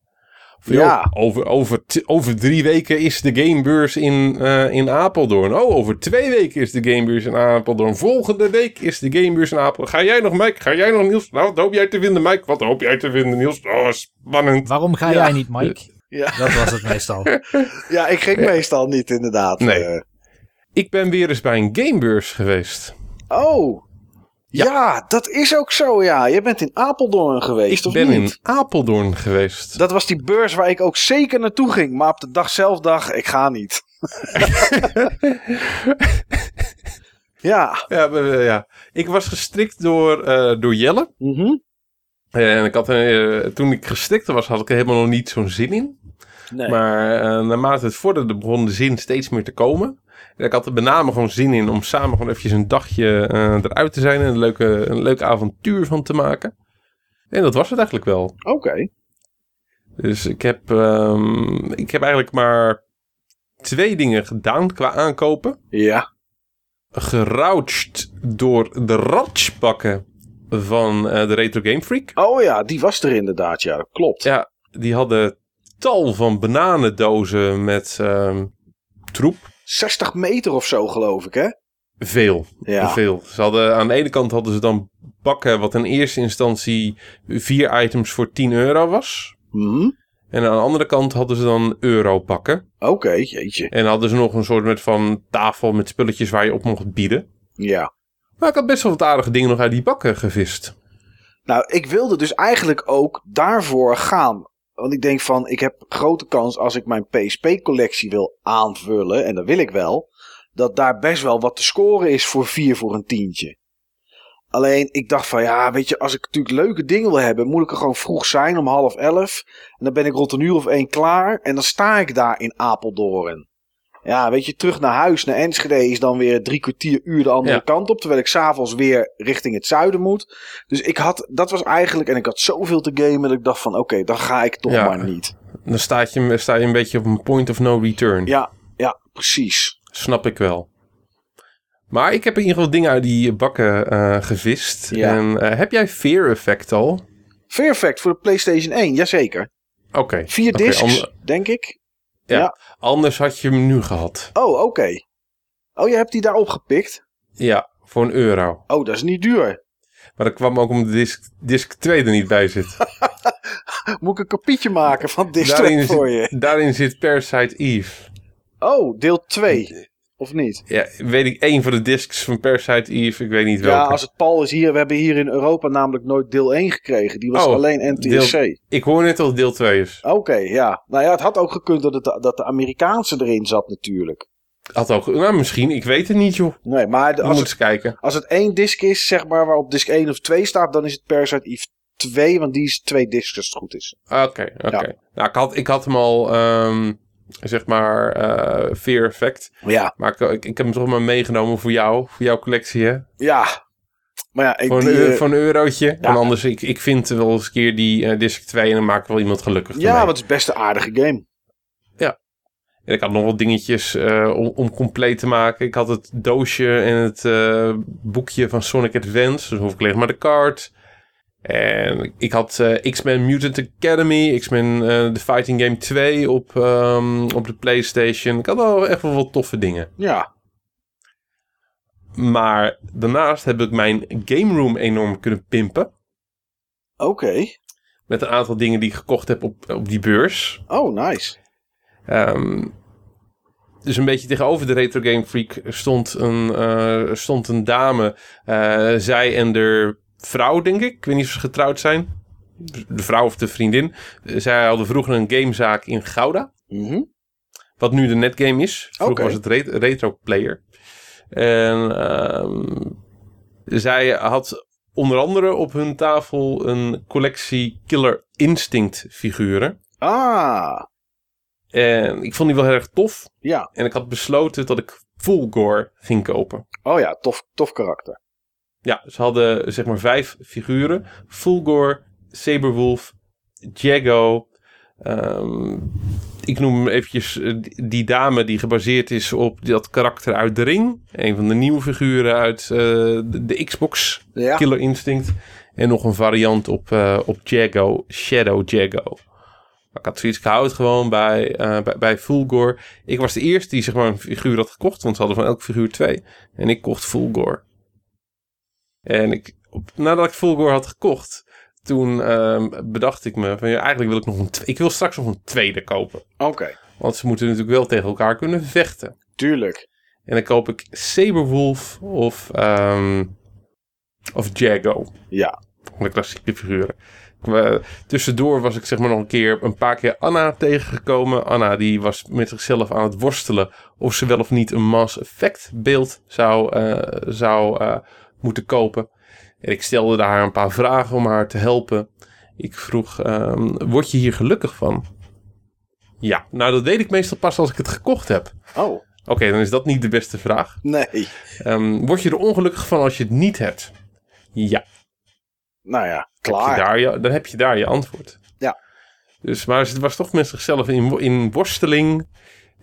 Ja. 0.66 1.08
over, 1.14 1.46
over, 1.46 1.80
over 2.06 2.36
drie 2.36 2.64
weken 2.64 3.00
is 3.00 3.22
de 3.22 3.36
gamebeurs 3.44 3.96
in, 3.98 4.38
eh, 4.40 4.72
in 4.72 4.90
Apeldoorn. 4.90 5.54
Oh, 5.54 5.76
over 5.76 6.00
twee 6.00 6.30
weken 6.30 6.62
is 6.62 6.72
de 6.72 6.90
gamebeurs 6.92 7.26
in 7.26 7.36
Apeldoorn. 7.36 7.96
Volgende 7.96 8.50
week 8.50 8.80
is 8.80 9.00
de 9.00 9.12
gamebeurs 9.20 9.52
in 9.52 9.58
Apeldoorn. 9.58 9.88
Ga 9.90 10.04
jij 10.04 10.20
nog, 10.20 10.34
Mike? 10.34 10.62
Ga 10.62 10.74
jij 10.76 10.92
nog, 10.92 11.02
Niels? 11.08 11.30
Nou, 11.32 11.48
wat 11.48 11.58
hoop 11.58 11.74
jij 11.74 11.88
te 11.88 12.02
vinden, 12.02 12.22
Mike? 12.22 12.44
Wat 12.46 12.60
hoop 12.62 12.82
jij 12.82 12.98
te 12.98 13.12
vinden, 13.12 13.38
Niels? 13.38 13.62
Oh, 13.62 13.92
spannend. 13.92 14.68
Waarom 14.68 14.96
ga 14.96 15.10
Ja. 15.10 15.14
jij 15.24 15.32
niet, 15.32 15.50
Mike? 15.50 15.82
Ja. 16.10 16.26
Dat 16.38 16.54
was 16.54 16.72
het 16.72 16.84
meestal. 16.84 17.26
ja, 17.90 18.08
ik 18.08 18.20
ging 18.20 18.38
meestal 18.38 18.88
niet 18.88 19.10
inderdaad. 19.10 19.60
Nee. 19.60 19.84
Eh, 19.84 20.02
Ik 20.74 20.90
ben 20.90 21.10
weer 21.10 21.30
eens 21.30 21.42
bij 21.42 21.58
een 21.58 21.70
gamebeurs 21.74 22.32
geweest. 22.32 22.96
oh. 23.28 23.84
Ja. 24.54 24.66
Ja. 24.66 25.06
dat 25.08 25.30
is 25.30 25.56
ook 25.56 25.72
zo, 25.72 26.04
ja. 26.04 26.26
Je 26.26 26.42
bent 26.42 26.62
in 26.62 26.70
Apeldoorn 26.74 27.44
geweest, 27.44 27.80
Ik 27.80 27.86
of 27.86 27.94
ben 27.94 28.08
niet? 28.10 28.32
in 28.32 28.38
Apeldoorn 28.42 29.16
geweest. 29.16 29.78
Dat 29.78 29.92
was 29.92 30.06
die 30.06 30.24
beurs 30.24 30.54
waar 30.54 30.70
ik 30.70 30.82
ook 30.82 30.98
zeker 30.98 31.40
naartoe 31.40 31.72
ging. 31.72 31.94
Maar 31.94 32.10
op 32.10 32.20
de 32.20 32.32
dag 32.32 32.50
zelf 32.50 32.80
dacht 32.80 33.14
ik 33.14 33.26
ga 33.28 33.50
niet. 33.50 33.82
ja. 37.52 37.86
Ja, 37.88 38.18
ja. 38.20 38.68
Ik 38.92 39.08
was 39.08 39.28
gestrikt 39.28 39.82
door, 39.82 40.24
eh, 40.24 40.60
door 40.62 40.76
Jelle. 40.76 41.14
Mhm. 41.18 41.58
En 42.32 42.66
ik 42.66 42.74
had, 42.74 42.90
eh, 42.90 43.40
toen 43.40 43.72
ik 43.72 43.86
gestrikt 43.86 44.28
was, 44.28 44.48
had 44.48 44.60
ik 44.60 44.70
er 44.70 44.76
helemaal 44.76 45.00
nog 45.02 45.10
niet 45.10 45.30
zo'n 45.30 45.50
zin 45.50 45.72
in. 45.74 46.00
Nee. 46.50 46.70
Maar 46.70 47.16
eh, 47.22 47.46
naarmate 47.48 47.86
het 47.86 47.96
vorderde, 47.96 48.38
begon 48.38 48.66
de 48.66 48.72
zin 48.72 48.98
steeds 48.98 49.30
meer 49.30 49.44
te 49.44 49.54
komen. 49.54 50.00
Ik 50.38 50.52
had 50.52 50.66
er 50.66 50.74
met 50.74 50.84
name 50.84 51.12
gewoon 51.12 51.30
zin 51.30 51.54
in 51.54 51.70
om 51.70 51.82
samen 51.82 52.10
gewoon 52.10 52.30
eventjes 52.30 52.52
een 52.52 52.68
dagje 52.68 53.28
eh, 53.28 53.54
eruit 53.54 53.94
te 53.94 54.00
zijn. 54.00 54.22
En 54.22 54.28
een 54.28 54.40
leuke, 54.40 54.66
een 54.66 55.02
leuk 55.02 55.22
avontuur 55.22 55.86
van 55.86 56.04
te 56.04 56.14
maken. 56.14 56.56
En 57.30 57.42
dat 57.42 57.54
was 57.54 57.70
het 57.70 57.78
eigenlijk 57.78 58.08
wel. 58.08 58.36
Oké. 58.44 58.88
Dus 59.96 60.26
ik 60.26 60.42
heb, 60.42 60.72
ehm, 60.72 61.72
ik 61.72 61.92
heb 61.92 62.02
eigenlijk 62.02 62.32
maar 62.32 62.84
twee 63.58 63.96
dingen 63.96 64.26
gedaan 64.26 64.74
qua 64.74 64.92
aankopen. 64.92 65.60
Ja. 65.70 66.14
Gerouched 66.90 68.12
door 68.22 68.86
de 68.86 68.96
ratspakken 68.96 70.06
van 70.50 71.10
eh, 71.10 71.28
de 71.28 71.34
Retro 71.34 71.62
Game 71.64 71.82
Freak. 71.82 72.12
Oh 72.14 72.42
ja, 72.42 72.64
die 72.64 72.80
was 72.80 73.04
er 73.04 73.12
inderdaad, 73.12 73.62
ja. 73.62 73.78
Dat 73.78 73.90
klopt. 73.92 74.24
Ja, 74.24 74.52
die 74.72 74.94
hadden 74.94 75.38
tal 75.78 76.14
van 76.14 76.40
bananendozen 76.40 77.64
met 77.64 77.98
ehm, 78.02 78.46
troep. 79.12 79.36
60 79.64 80.14
meter 80.14 80.52
of 80.52 80.66
zo, 80.66 80.88
geloof 80.88 81.26
ik, 81.26 81.34
hè? 81.34 81.48
Veel, 81.98 82.46
Ja. 82.60 82.90
veel. 82.90 83.22
Ze 83.26 83.42
hadden, 83.42 83.76
aan 83.76 83.88
de 83.88 83.94
ene 83.94 84.10
kant 84.10 84.32
hadden 84.32 84.54
ze 84.54 84.60
dan 84.60 84.90
bakken 85.22 85.60
wat 85.60 85.76
in 85.76 85.84
eerste 85.84 86.22
instantie 86.22 86.98
vier 87.28 87.84
items 87.84 88.12
voor 88.12 88.32
10 88.32 88.52
euro 88.52 88.88
was. 88.88 89.36
Mhm. 89.52 89.90
En 90.30 90.44
aan 90.44 90.56
de 90.56 90.62
andere 90.62 90.86
kant 90.86 91.14
hadden 91.14 91.38
ze 91.38 91.44
dan 91.44 91.78
euro 91.80 92.20
pakken. 92.20 92.72
Oké, 92.80 93.12
jeetje. 93.12 93.70
En 93.70 93.86
hadden 93.86 94.10
ze 94.10 94.16
nog 94.16 94.34
een 94.34 94.44
soort 94.44 94.64
met 94.64 94.82
van 94.82 95.24
tafel 95.30 95.72
met 95.72 95.88
spulletjes 95.90 96.30
waar 96.30 96.46
je 96.46 96.54
op 96.54 96.64
mocht 96.64 96.94
bieden. 96.94 97.28
Ja. 97.54 97.94
Maar 98.38 98.50
ik 98.50 98.56
had 98.56 98.66
best 98.66 98.84
wel 98.84 98.92
wat 98.92 99.02
aardige 99.08 99.32
dingen 99.32 99.50
nog 99.50 99.60
uit 99.60 99.72
die 99.72 99.84
bakken 99.84 100.16
gevist. 100.16 100.76
Nou, 101.44 101.64
ik 101.68 101.86
wilde 101.86 102.18
dus 102.18 102.34
eigenlijk 102.34 102.82
ook 102.86 103.22
daarvoor 103.32 103.98
gaan. 103.98 104.44
Want 104.74 104.94
ik 104.94 105.02
denk 105.02 105.22
van, 105.22 105.48
ik 105.48 105.60
heb 105.60 105.86
grote 105.90 106.26
kans 106.26 106.58
als 106.58 106.76
ik 106.76 106.86
mijn 106.86 107.08
PSP-collectie 107.08 108.10
wil 108.10 108.38
aanvullen, 108.42 109.26
en 109.26 109.36
dat 109.36 109.46
wil 109.46 109.58
ik 109.58 109.72
wel, 109.72 110.10
dat 110.54 110.76
daar 110.76 111.00
best 111.00 111.24
wel 111.24 111.40
wat 111.40 111.56
te 111.56 111.64
scoren 111.64 112.10
is 112.10 112.26
voor 112.26 112.46
4 112.46 112.76
voor 112.76 112.94
een 112.94 113.06
tientje. 113.06 113.58
Alleen 114.48 114.90
ik 114.92 115.10
dacht 115.10 115.28
van 115.28 115.42
ja, 115.42 115.72
weet 115.72 115.90
je, 115.90 116.00
als 116.00 116.14
ik 116.14 116.22
natuurlijk 116.22 116.56
leuke 116.56 116.86
dingen 116.86 117.10
wil 117.10 117.20
hebben, 117.20 117.48
moet 117.48 117.64
ik 117.64 117.72
er 117.72 117.78
gewoon 117.78 117.96
vroeg 117.96 118.26
zijn 118.26 118.58
om 118.58 118.68
half 118.68 118.96
elf. 118.96 119.44
En 119.78 119.86
dan 119.86 119.94
ben 119.94 120.06
ik 120.06 120.14
rond 120.14 120.32
een 120.32 120.40
uur 120.40 120.54
of 120.54 120.66
één 120.66 120.88
klaar. 120.88 121.40
En 121.40 121.54
dan 121.54 121.64
sta 121.64 122.00
ik 122.00 122.16
daar 122.16 122.40
in 122.40 122.60
Apeldoorn. 122.60 123.48
Ja, 124.04 124.32
weet 124.32 124.46
je, 124.46 124.56
terug 124.56 124.80
naar 124.80 124.94
huis, 124.94 125.24
naar 125.24 125.36
Enschede 125.36 125.90
is 125.90 126.00
dan 126.00 126.18
weer 126.18 126.44
drie 126.44 126.60
kwartier 126.60 127.00
uur 127.04 127.24
de 127.24 127.30
andere 127.30 127.56
Ja. 127.56 127.62
kant 127.62 127.90
op. 127.90 128.00
Terwijl 128.00 128.22
ik 128.22 128.28
s'avonds 128.28 128.74
weer 128.76 129.12
richting 129.18 129.54
het 129.56 129.66
zuiden 129.66 130.02
moet. 130.02 130.38
Dus 130.68 130.82
ik 130.82 130.98
had, 130.98 131.28
dat 131.32 131.52
was 131.52 131.64
eigenlijk, 131.64 132.10
en 132.10 132.16
ik 132.16 132.26
had 132.26 132.40
zoveel 132.40 132.82
te 132.82 132.92
gamen 132.94 133.22
dat 133.22 133.32
ik 133.32 133.44
dacht 133.44 133.62
van 133.62 133.76
oké, 133.78 134.04
dan 134.04 134.18
ga 134.18 134.44
ik 134.44 134.56
toch 134.56 134.72
Ja. 134.72 134.86
maar 134.88 135.04
niet. 135.04 135.36
Dan 135.66 135.80
staat 135.80 136.14
je, 136.14 136.38
sta 136.38 136.56
je 136.56 136.66
een 136.66 136.72
beetje 136.72 136.98
op 136.98 137.06
een 137.06 137.22
point 137.24 137.50
of 137.50 137.60
no 137.60 137.78
return. 137.78 138.26
Ja, 138.26 138.50
ja, 138.78 139.00
precies. 139.14 139.80
Snap 139.84 140.26
ik 140.26 140.38
wel. 140.38 140.70
Maar 141.88 142.14
ik 142.14 142.24
heb 142.24 142.34
in 142.34 142.40
ieder 142.42 142.56
geval 142.56 142.72
dingen 142.72 142.90
uit 142.90 143.04
die 143.04 143.34
bakken 143.34 143.90
eh, 143.90 144.22
gevist. 144.22 144.96
Ja. 144.96 145.18
En 145.18 145.38
eh, 145.40 145.58
heb 145.58 145.72
jij 145.72 145.88
Fear 145.88 146.30
Effect 146.30 146.72
al? 146.72 147.00
Fair 147.48 147.70
Effect 147.70 148.02
voor 148.02 148.12
de 148.12 148.18
PlayStation 148.22 148.74
1, 148.74 148.94
jazeker. 148.94 149.50
Oké. 149.92 150.24
Vier 150.28 150.54
discs, 150.54 151.12
denk 151.24 151.48
ik. 151.48 151.80
Ja. 152.26 152.38
ja. 152.38 152.58
Anders 152.80 153.18
had 153.18 153.40
je 153.40 153.50
hem 153.50 153.68
nu 153.68 153.82
gehad. 153.82 154.30
Oh, 154.34 154.62
oké. 154.62 154.90
Oh, 155.74 155.90
je 155.90 155.96
hebt 155.96 156.12
die 156.12 156.22
daar 156.22 156.34
opgepikt? 156.34 157.06
Ja, 157.32 157.70
voor 157.84 158.04
een 158.04 158.12
euro. 158.12 158.64
Oh, 158.68 158.86
dat 158.86 158.96
is 158.96 159.04
niet 159.04 159.22
duur. 159.22 159.64
Maar 160.16 160.26
dat 160.26 160.36
kwam 160.36 160.60
ook 160.60 160.70
omdat 160.70 160.92
de 160.92 160.98
disc, 160.98 161.30
disc 161.40 161.74
2 161.74 162.04
er 162.04 162.12
niet 162.12 162.28
bij 162.28 162.48
zit. 162.48 162.78
Moet 164.00 164.14
ik 164.14 164.20
een 164.20 164.38
kopietje 164.38 164.70
maken 164.70 165.10
van 165.10 165.32
dit 165.32 165.48
daarin, 165.48 165.86
voor 165.86 166.10
je? 166.10 166.28
zit, 166.30 166.42
daarin 166.42 166.74
zit 166.74 167.00
Parasite 167.00 167.56
Eve. 167.56 168.10
Oh, 168.60 169.00
deel 169.00 169.26
2. 169.26 169.92
Of 170.24 170.34
niet? 170.34 170.64
Ja, 170.66 170.88
weet 170.98 171.26
ik, 171.26 171.42
één 171.42 171.64
van 171.64 171.72
de 171.72 171.82
discs 171.82 172.24
van 172.24 172.40
Parasite 172.40 172.92
Eve. 172.92 173.24
Ik 173.24 173.30
weet 173.30 173.46
niet 173.46 173.60
welke. 173.60 173.78
Ja, 173.78 173.86
als 173.86 174.02
het 174.02 174.14
Paul 174.18 174.44
is 174.44 174.52
hier. 174.52 174.72
We 174.72 174.78
hebben 174.78 174.98
hier 174.98 175.18
in 175.18 175.28
Europa 175.28 175.68
namelijk 175.68 176.04
nooit 176.04 176.32
deel 176.32 176.54
1 176.54 176.72
gekregen. 176.72 177.20
Die 177.20 177.32
was 177.32 177.46
Oh, 177.46 177.54
alleen 177.54 177.94
NTSC. 178.00 178.58
Ik 178.70 178.84
hoor 178.84 179.04
net 179.04 179.18
dat 179.18 179.28
het 179.28 179.36
deel 179.36 179.52
2 179.52 179.82
is. 179.82 180.00
Oké, 180.02 180.36
ja. 180.36 180.84
Nou 180.88 181.04
ja, 181.04 181.12
het 181.12 181.20
had 181.20 181.38
ook 181.38 181.52
gekund 181.52 181.82
dat, 181.82 181.94
het, 181.94 182.04
dat 182.04 182.38
de 182.38 182.46
Amerikaanse 182.46 183.16
erin 183.22 183.46
zat 183.46 183.68
natuurlijk. 183.70 184.28
Had 184.74 184.92
ook, 184.92 185.06
nou, 185.06 185.34
misschien. 185.36 185.72
Ik 185.72 185.84
weet 185.84 186.08
het 186.08 186.18
niet, 186.18 186.36
joh. 186.36 186.54
Nee, 186.62 186.88
maar 186.88 187.14
als 187.14 187.22
moet 187.22 187.30
het, 187.30 187.40
eens 187.40 187.58
kijken. 187.58 187.98
als 188.00 188.14
het 188.14 188.26
één 188.26 188.54
disc 188.54 188.82
is, 188.82 189.08
zeg 189.08 189.28
maar, 189.28 189.46
waarop 189.46 189.72
disc 189.72 189.88
1 189.88 190.10
of 190.10 190.20
2 190.20 190.46
staat, 190.46 190.74
dan 190.74 190.86
is 190.86 190.92
het 190.92 191.04
Parasite 191.06 191.50
Eve 191.50 191.66
2, 191.96 192.40
want 192.40 192.54
die 192.54 192.64
is 192.64 192.82
twee 192.82 193.08
discs 193.08 193.38
als 193.38 193.46
het 193.46 193.56
goed 193.58 193.76
is. 193.76 193.96
Oké, 194.10 194.54
oké. 194.58 194.70
Ja. 194.70 194.94
Nou, 195.14 195.30
ik 195.30 195.36
had, 195.36 195.56
ik 195.56 195.68
had 195.68 195.86
hem 195.86 195.96
al, 195.96 196.34
ehm, 196.34 196.94
zeg 197.42 197.66
maar, 197.66 198.12
eh 198.12 198.74
Fear 198.76 199.06
Effect. 199.06 199.52
Ja, 199.66 199.94
Maar 199.98 200.12
ik, 200.12 200.20
ik, 200.20 200.46
ik 200.46 200.58
heb 200.58 200.66
hem 200.66 200.76
toch 200.76 200.88
maar 200.88 201.02
meegenomen 201.02 201.58
voor 201.60 201.72
jou. 201.72 202.06
Voor 202.10 202.26
jouw 202.26 202.40
collectie, 202.40 202.86
hè? 202.86 202.98
ja. 203.18 203.46
Maar 204.32 204.46
ja, 204.46 204.58
ik, 204.60 204.68
Voor 204.68 204.80
een, 204.80 204.86
die, 204.86 204.96
eu- 205.06 205.16
voor 205.16 205.28
een 205.28 205.34
eurotje. 205.34 205.86
ja. 205.88 206.10
En 206.10 206.16
anders, 206.16 206.44
ik, 206.44 206.62
ik 206.62 206.80
vind 206.80 207.08
wel 207.10 207.32
eens 207.32 207.46
een 207.46 207.52
keer 207.52 207.76
die 207.76 208.06
eh, 208.06 208.20
disc 208.20 208.42
2 208.48 208.70
en 208.70 208.76
dan 208.76 208.86
maak 208.86 209.02
ik 209.02 209.08
wel 209.08 209.20
iemand 209.20 209.42
gelukkig. 209.42 209.78
ja, 209.78 209.90
ermee. 209.92 210.06
wat 210.06 210.16
is 210.18 210.26
best 210.26 210.48
een 210.48 210.56
aardige 210.56 210.90
game. 210.94 211.26
En 212.86 212.94
ik 212.94 213.02
had 213.02 213.12
nog 213.12 213.24
wat 213.24 213.38
dingetjes 213.38 213.96
eh, 213.96 214.34
om, 214.36 214.52
om 214.56 214.70
compleet 214.74 215.18
te 215.20 215.28
maken. 215.28 215.66
Ik 215.66 215.74
had 215.76 215.88
het 215.88 216.10
doosje 216.14 216.80
en 216.82 216.96
het 216.96 217.22
boekje 218.02 218.50
van 218.50 218.62
Sonic 218.62 218.96
Advance. 218.96 219.50
Dus 219.50 219.60
hoef 219.60 219.74
ik 219.74 219.80
alleen 219.80 219.98
maar 219.98 220.08
de 220.08 220.18
kaart. 220.18 220.73
En 221.44 222.14
ik 222.18 222.32
had 222.32 222.60
eh, 222.60 222.92
X-Men 222.92 223.26
Mutant 223.26 223.70
Academy, 223.78 224.40
X-Men 224.40 224.90
eh, 224.90 225.12
The 225.12 225.20
Fighting 225.20 225.62
Game 225.62 225.78
2 225.78 226.32
op, 226.32 226.56
ehm, 226.56 227.24
op 227.36 227.48
de 227.48 227.54
PlayStation. 227.54 228.40
Ik 228.40 228.46
had 228.46 228.56
wel 228.56 228.88
echt 228.88 229.02
wel 229.02 229.14
wat 229.14 229.34
toffe 229.34 229.58
dingen. 229.58 229.90
Ja, 229.96 230.34
Maar 232.16 232.78
daarnaast 232.94 233.46
heb 233.46 233.62
ik 233.62 233.72
mijn 233.72 234.06
game 234.26 234.54
room 234.54 234.78
enorm 234.78 235.20
kunnen 235.20 235.46
pimpen. 235.50 235.92
oké. 236.98 237.46
Met 238.06 238.22
een 238.22 238.28
aantal 238.28 238.58
dingen 238.58 238.80
die 238.80 238.90
ik 238.90 238.96
gekocht 238.96 239.28
heb 239.28 239.44
op, 239.44 239.72
op 239.72 239.90
die 239.90 240.00
beurs. 240.00 240.64
Oh, 240.68 240.94
nice. 240.94 241.38
Ehm, 242.06 242.68
dus 243.84 243.98
een 243.98 244.06
beetje 244.06 244.28
tegenover 244.28 244.68
de 244.68 244.74
Retro 244.74 245.02
Game 245.02 245.26
Freak 245.26 245.62
stond 245.68 246.14
een, 246.14 246.56
eh, 246.56 247.14
stond 247.14 247.48
een 247.48 247.64
dame. 247.64 248.18
zij 248.98 249.38
en 249.38 249.52
de 249.52 249.98
vrouw, 250.28 250.62
denk 250.62 250.82
ik. 250.82 250.94
Ik 250.94 251.06
weet 251.06 251.16
niet 251.16 251.26
of 251.26 251.32
ze 251.32 251.40
getrouwd 251.40 251.80
zijn. 251.80 252.22
De 252.88 253.04
vrouw 253.04 253.26
of 253.26 253.36
de 253.36 253.48
vriendin. 253.48 253.94
Zij 254.24 254.68
hadden 254.68 254.86
vroeger 254.86 255.14
een 255.14 255.30
gamezaak 255.32 255.86
in 255.86 256.04
Gouda. 256.06 256.54
Mhm. 256.68 257.02
Wat 257.78 257.92
nu 257.92 258.08
de 258.08 258.16
netgame 258.16 258.62
is. 258.62 258.88
Vroeger 258.92 259.24
was 259.24 259.34
het 259.34 259.46
Ret- 259.46 259.68
Retro 259.68 260.18
Player. 260.24 260.64
En 261.30 261.92
ehm, 261.98 262.82
zij 263.66 264.10
had 264.10 264.66
onder 264.94 265.18
andere 265.18 265.54
op 265.54 265.74
hun 265.74 265.96
tafel 265.96 266.68
een 266.68 267.04
collectie 267.08 267.82
Killer 267.86 268.26
Instinct 268.36 269.06
figuren. 269.10 269.82
Ah, 269.98 270.82
En 271.70 272.24
ik 272.24 272.36
vond 272.36 272.50
die 272.50 272.58
wel 272.58 272.68
heel 272.68 272.74
erg 272.78 272.88
tof. 272.88 273.26
ja. 273.40 273.70
En 273.74 273.86
ik 273.86 273.94
had 273.94 274.10
besloten 274.10 274.66
dat 274.66 274.78
ik 274.78 275.02
Fulgor 275.18 275.92
ging 275.96 276.24
kopen. 276.24 276.68
Oh 276.84 277.00
ja, 277.00 277.14
tof, 277.22 277.48
tof 277.54 277.72
karakter. 277.72 278.22
Ja, 278.84 279.04
ze 279.06 279.22
hadden 279.22 279.74
zeg 279.74 279.86
maar 279.86 280.00
vijf 280.00 280.36
figuren. 280.42 281.06
Fulgor, 281.28 282.04
Saberwolf, 282.32 283.14
Jago. 283.74 284.48
ehm, 285.00 285.78
ik 286.46 286.60
noem 286.60 286.88
eventjes 286.88 287.40
eh, 287.40 287.54
die- 287.62 288.04
dame 288.04 288.44
die 288.44 288.60
gebaseerd 288.60 289.12
is 289.12 289.34
op 289.34 289.66
dat 289.66 289.90
karakter 289.90 290.34
uit 290.34 290.56
de 290.56 290.62
ring. 290.62 291.02
Een 291.12 291.36
van 291.36 291.48
de 291.48 291.54
nieuwe 291.54 291.82
figuren 291.82 292.36
uit 292.36 292.62
eh, 292.62 292.78
de, 292.78 293.40
de 293.46 293.64
Xbox. 293.64 294.26
Ja. 294.34 294.56
Killer 294.58 294.80
Instinct. 294.80 295.32
En 295.76 295.88
nog 295.90 296.04
een 296.04 296.14
variant 296.14 296.68
op, 296.68 296.92
eh, 296.92 297.20
op 297.26 297.40
Jago, 297.48 298.06
Shadow 298.08 298.70
Jago. 298.70 299.04
Maar 299.92 300.02
ik 300.02 300.06
had 300.06 300.20
zoiets 300.20 300.38
gehouden 300.38 300.72
gewoon 300.76 301.10
bij, 301.10 301.56
eh, 301.56 301.82
bij, 301.82 301.96
bij 302.00 302.18
Fulgor. 302.18 302.80
Ik 303.06 303.20
was 303.20 303.34
de 303.34 303.40
eerste 303.42 303.70
die 303.76 303.84
zeg 303.84 303.94
maar 303.94 304.08
een 304.08 304.18
figuur 304.20 304.56
had 304.58 304.70
gekocht. 304.70 305.04
Want 305.04 305.16
ze 305.16 305.22
hadden 305.22 305.42
van 305.42 305.50
elke 305.52 305.64
figuur 305.64 305.90
twee. 305.90 306.24
En 306.56 306.70
ik 306.70 306.82
kocht 306.82 307.06
Fulgor. 307.06 307.64
En 309.04 309.32
ik, 309.32 309.56
op, 309.70 309.92
nadat 309.96 310.26
ik 310.26 310.32
Fulgor 310.32 310.72
had 310.72 310.88
gekocht, 310.88 311.44
toen 311.82 312.22
ehm, 312.22 312.92
bedacht 312.92 313.26
ik 313.26 313.36
me 313.36 313.58
van 313.58 313.70
ja, 313.70 313.80
eigenlijk 313.80 314.10
wil 314.10 314.20
ik 314.20 314.26
nog 314.26 314.40
een 314.40 314.50
ik 314.66 314.78
wil 314.78 314.90
straks 314.90 315.18
nog 315.18 315.26
een 315.26 315.42
tweede 315.44 315.84
kopen. 315.84 316.24
Oké, 316.38 316.78
Want 316.98 317.16
ze 317.16 317.28
moeten 317.28 317.46
natuurlijk 317.46 317.74
wel 317.74 317.86
tegen 317.86 318.08
elkaar 318.08 318.36
kunnen 318.36 318.64
vechten. 318.64 319.18
tuurlijk. 319.36 319.92
En 320.26 320.34
dan 320.36 320.44
koop 320.44 320.70
ik 320.70 320.86
Saberwolf 320.90 322.00
of, 322.02 322.50
ehm, 322.50 323.26
of 324.34 324.50
Jago. 324.54 325.06
Ja. 325.30 325.62
Van 325.84 326.04
de 326.04 326.10
klassieke 326.10 326.56
figuren. 326.56 326.96
Tussendoor 328.08 328.62
was 328.62 328.76
ik 328.76 328.86
zeg 328.86 329.00
maar 329.00 329.10
nog 329.10 329.20
een 329.20 329.28
keer 329.28 329.64
een 329.64 329.76
paar 329.76 329.96
keer 329.96 330.18
Anna 330.18 330.52
tegengekomen. 330.52 331.46
Anna 331.46 331.76
die 331.76 332.02
was 332.02 332.26
met 332.30 332.50
zichzelf 332.50 332.92
aan 332.92 333.04
het 333.04 333.20
worstelen 333.20 333.70
of 333.98 334.14
ze 334.14 334.26
wel 334.26 334.40
of 334.40 334.50
niet 334.52 334.72
een 334.72 334.88
Mass 334.88 335.20
Effect 335.20 335.72
beeld 335.74 336.22
zou, 336.28 336.76
eh, 336.76 337.22
zou 337.28 337.80
eh, 337.80 337.98
moeten 338.44 338.66
kopen. 338.66 339.10
En 339.60 339.72
ik 339.72 339.82
stelde 339.84 340.24
haar 340.24 340.44
een 340.44 340.52
paar 340.52 340.72
vragen 340.72 341.16
om 341.16 341.26
haar 341.26 341.48
te 341.48 341.58
helpen. 341.58 342.10
Ik 342.58 342.76
vroeg, 342.76 343.22
ehm, 343.22 343.68
word 343.90 344.12
je 344.12 344.18
hier 344.18 344.34
gelukkig 344.34 344.76
van? 344.76 345.06
Ja, 346.20 346.46
nou 346.52 346.72
dat 346.72 346.84
weet 346.84 347.00
ik 347.00 347.10
meestal 347.10 347.38
pas 347.38 347.60
als 347.60 347.70
ik 347.70 347.78
het 347.78 347.88
gekocht 347.88 348.28
heb. 348.28 348.52
Oh, 348.76 349.02
Oké, 349.26 349.52
dan 349.52 349.60
is 349.60 349.70
dat 349.70 349.86
niet 349.86 350.02
de 350.02 350.08
beste 350.08 350.38
vraag. 350.38 350.76
nee. 350.82 351.28
Ehm, 351.58 352.06
word 352.06 352.22
je 352.22 352.30
er 352.30 352.36
ongelukkig 352.36 352.88
van 352.88 353.00
als 353.00 353.18
je 353.18 353.24
het 353.24 353.32
niet 353.32 353.58
hebt? 353.58 353.92
Ja. 354.54 354.86
Nou 355.82 356.06
ja, 356.08 356.16
Heb 356.42 356.54
klaar. 356.54 356.70
je 356.78 356.84
daar 356.84 357.00
je, 357.00 357.20
dan 357.20 357.32
heb 357.32 357.46
je 357.46 357.58
daar 357.58 357.78
je 357.78 357.86
antwoord. 357.86 358.40
Ja. 358.58 358.82
Dus, 359.42 359.66
maar 359.66 359.80
het 359.80 359.98
was 360.00 360.16
toch 360.16 360.34
met 360.34 360.48
zichzelf 360.48 360.88
in, 360.88 361.20
in 361.20 361.52
worsteling. 361.52 362.28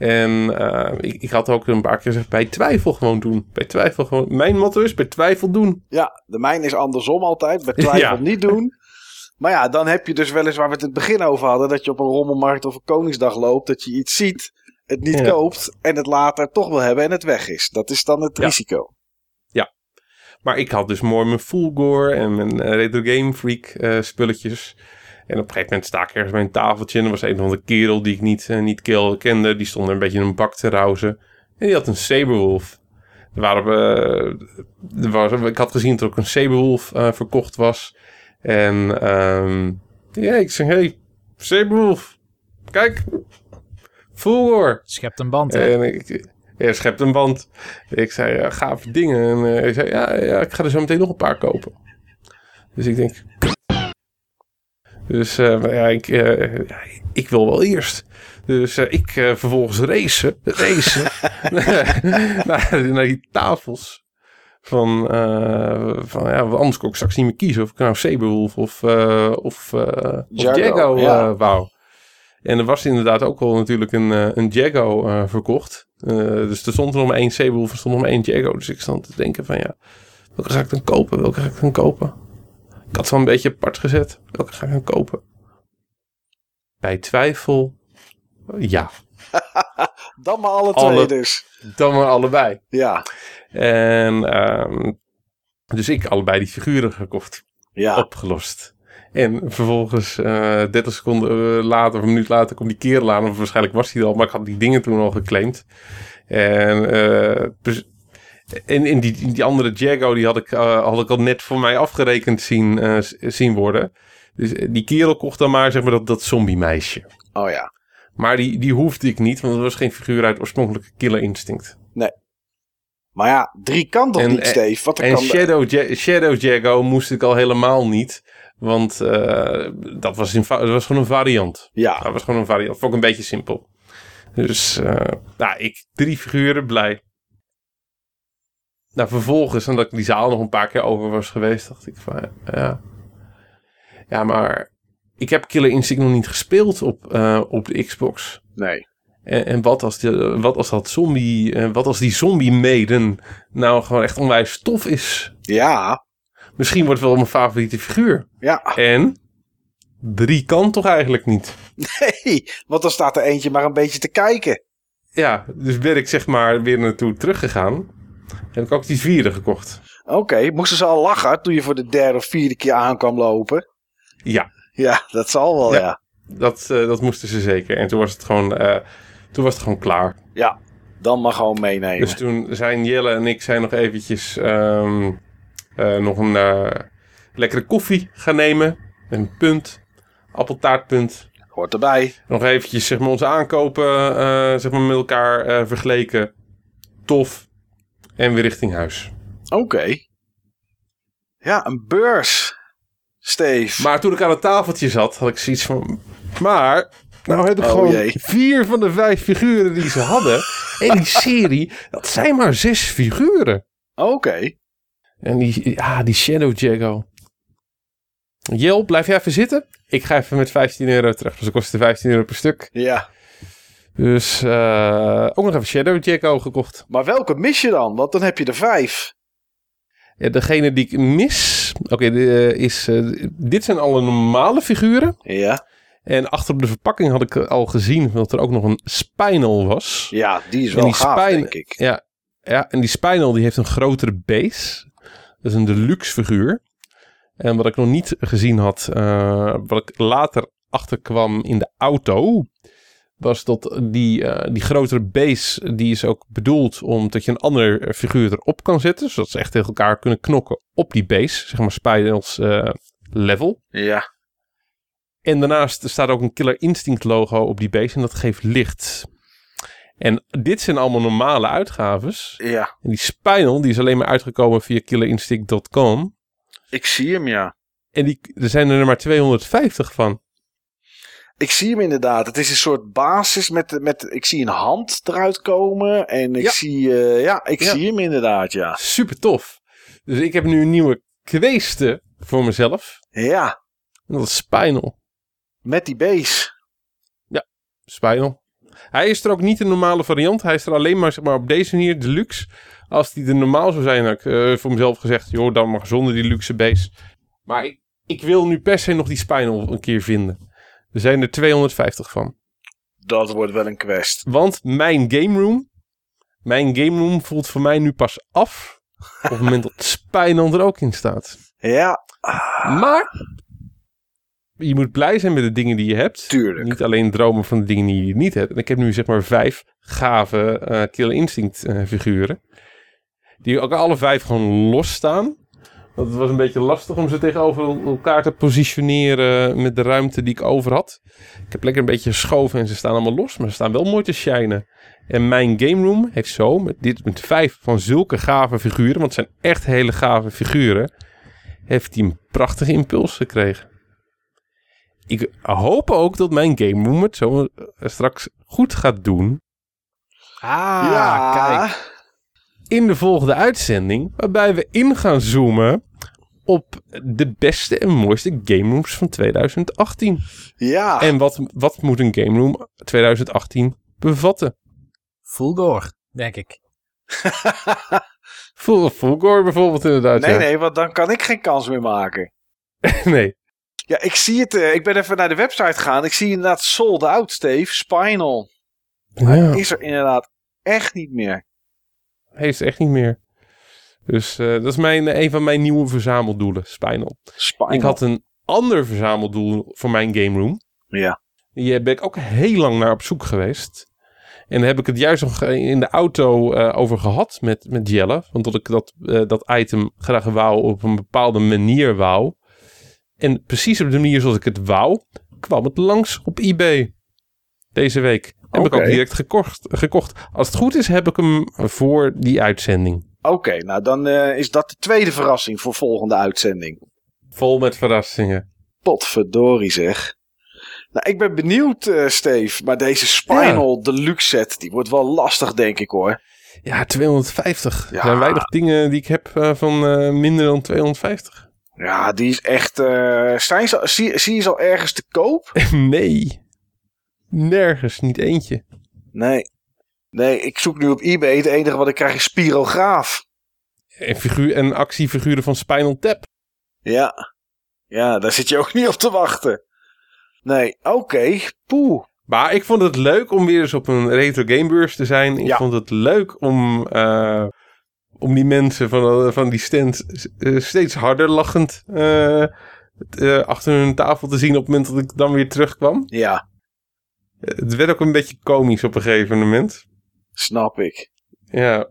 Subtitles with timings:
[0.00, 3.46] En eh, ik, ik had ook een paar keer gezegd, bij twijfel gewoon doen.
[3.52, 4.36] Bij twijfel gewoon.
[4.36, 5.84] Mijn motto is, bij twijfel doen.
[5.88, 7.64] Ja, de mijne is andersom altijd.
[7.64, 8.20] Bij twijfel Ja.
[8.20, 8.74] niet doen.
[9.36, 11.48] Maar ja, dan heb je dus wel eens waar we het in het begin over
[11.48, 11.68] hadden.
[11.68, 13.66] Dat je op een rommelmarkt of een Koningsdag loopt.
[13.66, 14.50] Dat je iets ziet,
[14.84, 15.30] het niet Ja.
[15.30, 15.76] koopt.
[15.80, 17.68] En het later toch wil hebben en het weg is.
[17.68, 18.44] Dat is dan het Ja.
[18.44, 18.88] risico.
[20.42, 24.76] Maar ik had dus mooi mijn Fulgor en mijn eh, Retro Game Freak eh, spulletjes.
[25.30, 26.98] En op een gegeven moment sta ik ergens bij een tafeltje.
[26.98, 28.82] En er was een of andere kerel die ik niet, eh, niet
[29.18, 29.56] kende.
[29.56, 31.18] Die stond er een beetje in een bak te rauzen.
[31.58, 32.80] En die had een Saberwolf.
[33.34, 34.38] Er waren,
[35.02, 37.96] eh, was, ik had gezien dat er ook een Saberwolf eh, verkocht was.
[38.40, 39.72] En ehm,
[40.12, 40.98] ja, ik zeg, hey,
[41.36, 42.18] Saberwolf,
[42.70, 43.04] kijk,
[44.14, 44.80] Fulgor.
[44.84, 45.72] Schept een band, hè?
[45.72, 46.26] En ik,
[46.56, 47.50] Hij schept een band.
[47.88, 49.30] Ik zei, ja, gave dingen.
[49.30, 51.72] En hij zei, ja, ja, ik ga er zo meteen nog een paar kopen.
[52.74, 53.22] Dus ik denk...
[55.10, 56.58] Dus eh, ja, ik, eh,
[57.12, 58.04] ik wil wel eerst.
[58.46, 61.02] Dus eh, ik vervolgens racen, racen
[62.46, 64.08] naar, naar die tafels.
[64.62, 65.06] Van,
[66.06, 69.72] van ja, anders kon ik straks niet meer kiezen of ik nou Saberwolf of, of,
[69.74, 69.74] of
[70.28, 71.36] Jago, Jago ja.
[71.36, 71.68] wou.
[72.42, 75.88] En er was inderdaad ook wel natuurlijk een, een Jago verkocht.
[75.96, 78.52] Dus er stond er nog maar één Saberwolf en stond nog maar één Jago.
[78.52, 79.76] Dus ik stond te denken van ja,
[80.34, 81.20] welke ga ik dan kopen?
[81.20, 82.14] Welke ga ik dan kopen?
[82.90, 84.20] Ik had ze wel een beetje apart gezet.
[84.30, 85.20] Welke ga ik dan kopen?
[86.78, 87.74] Bij twijfel,
[88.58, 88.90] ja.
[90.22, 91.46] Dan maar alle Alle- twee dus.
[91.76, 92.60] Dan maar allebei.
[92.68, 93.02] Ja,
[93.48, 94.92] En ehm,
[95.66, 97.44] dus ik allebei die figuren gekocht.
[97.72, 97.96] ja.
[97.98, 98.74] Opgelost.
[99.12, 103.28] En vervolgens, eh 30 seconden eh, later of een minuut later, kwam die kerel aan.
[103.28, 105.64] Of waarschijnlijk was hij er al, maar ik had die dingen toen al geclaimd.
[106.26, 107.88] En, dus-
[108.66, 111.58] en, en die, die andere Jago, die had ik, eh, had ik al net voor
[111.60, 113.92] mij afgerekend zien, eh, zien worden.
[114.34, 117.04] Dus eh, die kerel kocht dan maar, zeg maar, dat, dat zombie meisje.
[117.32, 117.72] Oh ja.
[118.14, 121.78] Maar die, die hoefde ik niet, want dat was geen figuur uit oorspronkelijke Killer Instinct.
[123.10, 124.84] Maar ja, drie kan toch En- niet, Steve?
[124.84, 128.22] Wat er En kan Shadow, Ja- Shadow Jago moest ik al helemaal niet.
[128.58, 128.98] Want
[130.00, 131.70] dat, was in, va- dat was gewoon een variant.
[131.72, 132.78] Ja, Dat was gewoon een variant.
[132.78, 133.68] Vond ik een beetje simpel.
[134.34, 134.78] Dus
[135.36, 137.02] nou, ik drie figuren blij.
[138.92, 141.96] Nou, vervolgens, nadat ik die zaal nog een paar keer over was geweest, dacht ik
[141.96, 142.80] van ja.
[144.08, 144.70] Ja, maar
[145.16, 148.40] ik heb Killer Instinct nog niet gespeeld op, eh, op de Xbox.
[148.54, 148.88] nee.
[149.24, 153.18] En, en wat, als de, wat als dat zombie, eh, wat als die zombie maiden
[153.50, 155.34] nou gewoon echt onwijs tof is.
[155.40, 156.04] Ja,
[156.56, 158.26] Misschien wordt het wel mijn favoriete figuur.
[158.38, 158.62] ja.
[158.62, 159.16] En
[160.00, 161.54] drie kan toch eigenlijk niet.
[162.00, 164.62] Nee, want dan staat er eentje maar een beetje te kijken.
[165.10, 167.88] Ja, dus ben ik zeg maar weer naartoe teruggegaan.
[168.52, 169.80] Heb ik ook die vierde gekocht.
[170.04, 173.68] Oké, moesten ze al lachen toen je voor de derde of vierde keer aankwam lopen?
[174.22, 175.80] Ja, Ja, dat zal wel, Ja.
[175.80, 176.00] ja.
[176.26, 177.76] dat, eh, dat moesten ze zeker.
[177.76, 178.76] En toen was het gewoon, eh,
[179.30, 180.16] toen was het gewoon klaar.
[180.32, 180.58] Ja,
[180.98, 182.00] dan maar gewoon meenemen.
[182.00, 185.12] Dus toen zijn Jelle en ik zijn nog eventjes ehm,
[185.76, 186.32] eh, nog een
[187.34, 188.78] lekkere koffie gaan nemen.
[189.10, 189.80] Een punt,
[190.32, 191.28] appeltaartpunt.
[191.48, 192.14] Hoort erbij.
[192.28, 196.32] Nog eventjes zeg maar, onze aankopen zeg maar, met elkaar vergeleken.
[197.04, 197.48] Tof.
[198.20, 199.10] En weer richting huis.
[199.48, 199.96] Oké.
[201.38, 202.54] Ja, een beurs.
[203.18, 203.82] Steve.
[203.82, 206.00] Maar toen ik aan het tafeltje zat, had ik zoiets van...
[206.40, 206.92] Maar,
[207.24, 208.12] nou heb ik Oh, gewoon jee.
[208.14, 210.40] vier van de vijf figuren die ze hadden.
[210.78, 213.66] En die serie, dat zijn maar zes figuren.
[213.94, 214.50] Oké.
[215.20, 217.04] En die, ja, die Shadow Jago.
[218.38, 219.66] Jel, blijf jij even zitten?
[219.86, 221.32] Ik ga even met 15 euro terug.
[221.34, 222.68] Dus dat kostte 15 euro per stuk.
[222.72, 223.08] Ja.
[224.02, 226.84] Dus eh, ook nog even Shadow Jago gekocht.
[226.88, 227.96] Maar welke mis je dan?
[227.96, 229.14] Want dan heb je er vijf.
[230.16, 231.72] Ja, degene die ik mis...
[231.88, 235.16] Oké, de- is, eh, dit zijn alle normale figuren.
[235.22, 235.66] Ja.
[236.02, 239.66] En achter op de verpakking had ik al gezien dat er ook nog een Spinal
[239.66, 240.06] was.
[240.10, 241.74] Ja, die is En wel die gaaf, spijn- denk ik.
[241.78, 242.00] Ja,
[242.42, 244.90] ja, en die Spinal die heeft een grotere base.
[245.40, 246.62] Dat is een deluxe figuur.
[247.36, 252.44] En wat ik nog niet gezien had, eh, wat ik later achterkwam in de auto,
[253.20, 257.94] was dat die, eh, die grotere base, die is ook bedoeld omdat je een andere
[257.94, 259.10] figuur erop kan zetten.
[259.10, 262.70] Zodat ze echt tegen elkaar kunnen knokken op die base, zeg maar Spinals eh,
[263.10, 263.62] level.
[263.68, 264.14] Ja.
[265.20, 269.08] En daarnaast staat ook een Killer Instinct logo op die base en dat geeft licht.
[269.96, 272.34] En dit zijn allemaal normale uitgaves.
[272.36, 272.76] Ja.
[272.80, 276.16] En die Spinal, die is alleen maar uitgekomen via killerinstinct.com.
[276.70, 277.56] Ik zie hem, ja.
[277.90, 280.20] En die, er zijn er maar 250 van.
[281.40, 282.26] Ik zie hem inderdaad.
[282.26, 286.06] Het is een soort basis met, met ik zie een hand eruit komen.
[286.08, 286.50] En ik Ja.
[286.50, 287.70] zie, eh, ja, ik Ja.
[287.72, 288.74] zie hem inderdaad, ja.
[288.78, 289.60] Super tof.
[290.04, 292.98] Dus ik heb nu een nieuwe kweeste voor mezelf.
[293.10, 293.62] Ja,
[294.06, 294.98] En dat is Spinal.
[295.60, 296.48] met die base.
[297.84, 298.42] Spinal.
[298.70, 300.42] Hij is er ook niet een normale variant.
[300.42, 302.48] Hij is er alleen maar, zeg maar op deze manier deluxe.
[302.88, 305.30] Als die er normaal zou zijn, had ik eh, voor mezelf gezegd...
[305.30, 306.90] joh, dan mag zonder die luxe base.
[307.42, 310.49] Maar ik, ik wil nu per se nog die Spinal een keer vinden.
[310.92, 312.36] Er zijn er 250 van.
[312.96, 314.22] Dat wordt wel een quest.
[314.24, 315.68] Want mijn game room...
[316.40, 318.80] Mijn game room voelt voor mij nu pas af...
[319.22, 321.38] op het moment dat Spinal er ook in staat.
[321.56, 322.04] Ja,
[322.80, 323.28] Maar...
[324.56, 326.28] Je moet blij zijn met de dingen die je hebt.
[326.28, 326.68] tuurlijk.
[326.68, 328.50] Niet alleen dromen van de dingen die je niet hebt.
[328.50, 332.40] En ik heb nu zeg maar vijf gave Killer Instinct eh, figuren.
[333.38, 335.36] Die ook alle vijf gewoon los staan.
[336.00, 340.22] Want het was een beetje lastig om ze tegenover elkaar te positioneren met de ruimte
[340.22, 341.00] die ik over had.
[341.46, 343.36] Ik heb lekker een beetje geschoven en ze staan allemaal los.
[343.36, 344.66] Maar ze staan wel mooi te shinen.
[345.06, 349.16] En mijn game room heeft zo, met, dit, met vijf van zulke gave figuren, want
[349.16, 350.92] het zijn echt hele gave figuren,
[351.64, 353.68] heeft hij een prachtige impuls gekregen.
[355.06, 359.40] Ik hoop ook dat mijn game room het zo eh, straks goed gaat doen
[360.40, 361.89] Ah, ja, kijk.
[362.70, 365.82] In de volgende uitzending, waarbij we in gaan zoomen
[366.44, 370.18] op de beste en mooiste game rooms van 2018.
[370.56, 374.56] Ja, En wat, wat moet een game room 2018 bevatten?
[375.22, 376.60] Fulgor, denk ik.
[378.54, 380.20] Full, Fulgor bijvoorbeeld inderdaad.
[380.20, 380.38] nee, ja.
[380.38, 382.32] nee, want dan kan ik geen kans meer maken.
[383.04, 383.36] nee.
[383.74, 384.54] Ja, ik zie het.
[384.54, 386.04] eh, ik ben even naar de website gegaan.
[386.04, 387.74] Ik zie inderdaad sold out, Steve.
[387.74, 388.48] Spinal.
[389.14, 390.30] Ja, Is er inderdaad
[390.62, 391.44] echt niet meer.
[392.40, 393.20] Hij is echt niet meer.
[394.06, 397.16] Dus eh, dat is mijn, een van mijn nieuwe verzameldoelen, Spinal.
[397.36, 397.72] Spinal.
[397.72, 400.60] Ik had een ander verzameldoel voor mijn game room.
[400.86, 401.20] Ja.
[401.52, 403.88] Hier ben ik ook heel lang naar op zoek geweest.
[404.48, 407.88] En daar heb ik het juist nog in de auto eh, over gehad met, met
[407.88, 408.24] Jelle.
[408.32, 412.34] Want dat ik dat, eh, dat item graag wou op een bepaalde manier wou.
[413.16, 415.02] En precies op de manier zoals ik het wou,
[415.40, 416.94] kwam het langs op eBay.
[417.72, 418.34] Deze week.
[418.50, 420.12] Heb ik ook direct gekocht, gekocht.
[420.32, 423.08] Als het goed is, heb ik hem voor die uitzending.
[423.22, 426.88] Oké, nou dan eh, is dat de tweede verrassing voor volgende uitzending.
[427.30, 428.52] Vol met verrassingen.
[428.82, 430.14] Potverdorie zeg.
[430.90, 432.64] Nou, ik ben benieuwd, eh Steve.
[432.64, 436.20] Maar deze Spinal Deluxe set, die wordt wel lastig, denk ik hoor.
[436.62, 437.88] Ja, 250.
[437.90, 437.96] Ja.
[437.96, 439.80] Er zijn weinig dingen die ik heb eh, van
[440.20, 441.48] minder dan 250.
[441.74, 442.76] Ja, die is echt...
[443.42, 445.52] zijn ze, zie, zie je ze al ergens te koop?
[445.72, 446.48] Nee.
[447.30, 448.64] Nergens, niet eentje.
[449.12, 449.50] Nee.
[450.10, 451.36] Nee, ik zoek nu op eBay.
[451.36, 453.24] Het enige wat ik krijg is Spirograaf.
[453.98, 456.24] En, figuur, en actiefiguren van Spinal Tap.
[456.80, 457.14] Ja.
[457.86, 459.62] Ja, daar zit je ook niet op te wachten.
[460.42, 461.38] Nee, oké.
[461.66, 462.04] Poeh.
[462.24, 465.38] Maar ik vond het leuk om weer eens op een retro gamebeurs te zijn.
[465.38, 465.56] Ik Ja.
[465.56, 467.46] vond het leuk om, eh,
[468.18, 470.04] om die mensen van, van die stand
[470.38, 472.48] eh, steeds harder lachend eh, eh,
[473.46, 476.02] achter hun tafel te zien op het moment dat ik dan weer terugkwam.
[476.06, 476.48] Ja,
[477.40, 479.84] Het werd ook een beetje komisch op een gegeven moment.
[480.32, 481.10] snap ik.
[481.44, 481.88] Ja,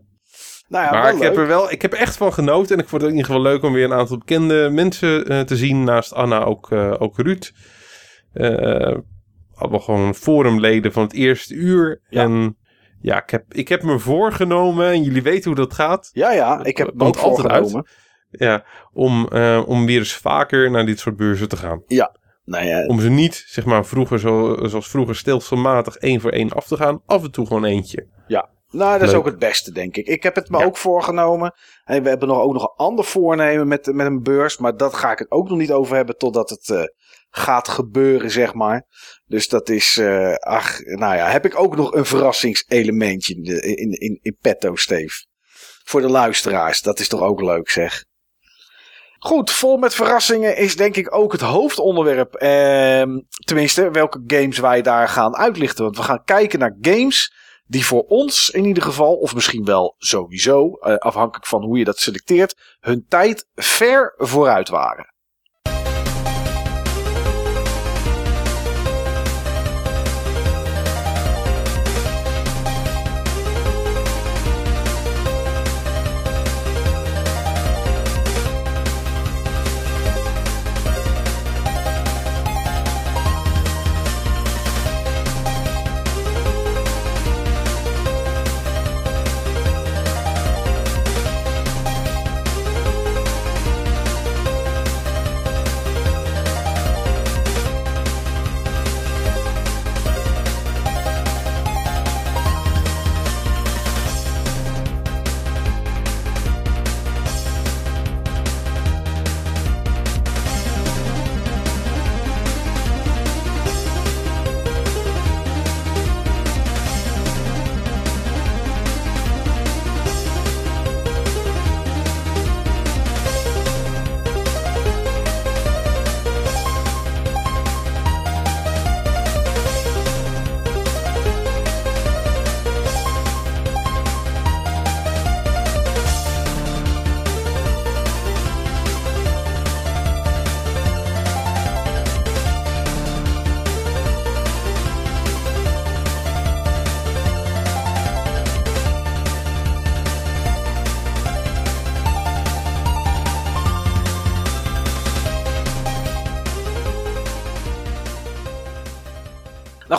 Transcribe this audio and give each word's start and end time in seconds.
Nou 0.68 0.84
ja, 0.84 0.90
maar 0.90 1.14
ik 1.14 1.22
heb 1.22 1.36
er 1.36 1.46
wel, 1.46 1.70
ik 1.70 1.82
heb 1.82 1.92
echt 1.92 2.16
van 2.16 2.32
genoten. 2.32 2.76
En 2.76 2.82
ik 2.82 2.88
vond 2.88 3.02
het 3.02 3.10
in 3.10 3.16
ieder 3.16 3.30
geval 3.32 3.50
leuk 3.50 3.62
om 3.62 3.72
weer 3.72 3.84
een 3.84 3.92
aantal 3.92 4.18
bekende 4.18 4.70
mensen 4.70 5.26
eh, 5.26 5.40
te 5.40 5.56
zien. 5.56 5.84
Naast 5.84 6.12
Anna 6.12 6.44
ook, 6.44 6.70
eh, 6.70 6.94
ook 6.98 7.18
Ruud. 7.18 7.52
Eh 8.32 8.96
allemaal 9.54 9.80
gewoon 9.80 10.14
forumleden 10.14 10.92
van 10.92 11.02
het 11.02 11.12
eerste 11.12 11.54
uur. 11.54 12.00
Ja. 12.08 12.22
En 12.22 12.56
ja, 13.00 13.22
ik 13.22 13.30
heb, 13.30 13.44
ik 13.48 13.68
heb 13.68 13.82
me 13.82 13.98
voorgenomen, 13.98 14.86
en 14.86 15.02
jullie 15.02 15.22
weten 15.22 15.44
hoe 15.44 15.60
dat 15.60 15.74
gaat. 15.74 16.10
Ja, 16.12 16.32
ja, 16.32 16.64
ik 16.64 16.76
heb 16.76 16.86
het 16.86 17.00
ook 17.00 17.16
altijd 17.16 17.48
uit. 17.48 17.82
Ja, 18.30 18.64
om, 18.92 19.28
om 19.66 19.86
weer 19.86 19.98
eens 19.98 20.16
vaker 20.16 20.70
naar 20.70 20.86
dit 20.86 20.98
soort 20.98 21.16
beurzen 21.16 21.48
te 21.48 21.56
gaan. 21.56 21.82
Nou 22.50 22.64
ja, 22.66 22.86
Om 22.86 23.00
ze 23.00 23.08
niet, 23.08 23.44
zeg 23.46 23.64
maar, 23.64 23.86
vroeger 23.86 24.18
zo, 24.18 24.56
zoals 24.62 24.88
vroeger 24.88 25.16
stelselmatig 25.16 25.96
één 25.96 26.20
voor 26.20 26.30
één 26.30 26.50
af 26.52 26.66
te 26.66 26.76
gaan. 26.76 27.02
Af 27.06 27.22
en 27.22 27.30
toe 27.30 27.46
gewoon 27.46 27.64
eentje. 27.64 28.06
nou, 28.72 28.92
dat 28.92 29.02
is 29.02 29.08
Leuk. 29.08 29.16
ook 29.18 29.26
het 29.26 29.38
beste, 29.38 29.72
denk 29.72 29.96
ik. 29.96 30.06
Ik 30.06 30.22
heb 30.22 30.34
het 30.34 30.48
me 30.50 30.58
Ja. 30.58 30.64
ook 30.64 30.76
voorgenomen. 30.76 31.54
En 31.84 32.02
we 32.02 32.08
hebben 32.08 32.28
nog, 32.28 32.38
ook 32.40 32.52
nog 32.52 32.62
een 32.62 32.76
ander 32.86 33.04
voornemen 33.04 33.68
met, 33.68 33.86
met 33.92 34.06
een 34.06 34.22
beurs. 34.22 34.58
Maar 34.58 34.76
dat 34.76 34.94
ga 34.94 35.12
ik 35.12 35.18
het 35.18 35.30
ook 35.30 35.48
nog 35.48 35.58
niet 35.58 35.72
over 35.72 35.96
hebben 35.96 36.16
totdat 36.16 36.50
het 36.50 36.70
eh, 36.70 36.82
gaat 37.30 37.68
gebeuren, 37.68 38.30
zeg 38.30 38.54
maar. 38.54 38.86
Dus 39.26 39.48
dat 39.48 39.68
is, 39.68 39.96
eh, 39.96 40.34
ach, 40.34 40.78
nou 40.80 41.16
ja, 41.16 41.28
heb 41.30 41.44
ik 41.44 41.58
ook 41.58 41.76
nog 41.76 41.92
een 41.94 42.04
verrassingselementje 42.04 43.34
in, 43.34 43.42
de, 43.42 43.60
in, 43.76 43.90
in, 43.90 44.18
in 44.22 44.36
petto, 44.40 44.76
Steve. 44.76 45.24
Voor 45.84 46.00
de 46.00 46.10
luisteraars, 46.10 46.82
dat 46.82 46.98
is 46.98 47.08
toch 47.08 47.20
ook 47.22 47.40
leuk, 47.40 47.70
zeg. 47.70 48.04
Goed, 49.22 49.50
vol 49.50 49.76
met 49.76 49.94
verrassingen 49.94 50.56
is 50.56 50.76
denk 50.76 50.96
ik 50.96 51.14
ook 51.14 51.32
het 51.32 51.40
hoofdonderwerp. 51.40 52.34
Ehm, 52.34 53.20
tenminste, 53.44 53.90
welke 53.90 54.22
games 54.26 54.58
wij 54.58 54.82
daar 54.82 55.08
gaan 55.08 55.36
uitlichten. 55.36 55.84
Want 55.84 55.96
we 55.96 56.02
gaan 56.02 56.24
kijken 56.24 56.58
naar 56.58 56.76
games 56.80 57.32
die 57.66 57.86
voor 57.86 58.02
ons 58.02 58.50
in 58.50 58.64
ieder 58.64 58.82
geval, 58.82 59.14
of 59.14 59.34
misschien 59.34 59.64
wel 59.64 59.94
sowieso, 59.98 60.72
eh, 60.72 60.94
afhankelijk 60.94 61.46
van 61.46 61.62
hoe 61.62 61.78
je 61.78 61.84
dat 61.84 61.98
selecteert, 61.98 62.76
hun 62.80 63.04
tijd 63.08 63.46
ver 63.54 64.14
vooruit 64.16 64.68
waren. 64.68 65.14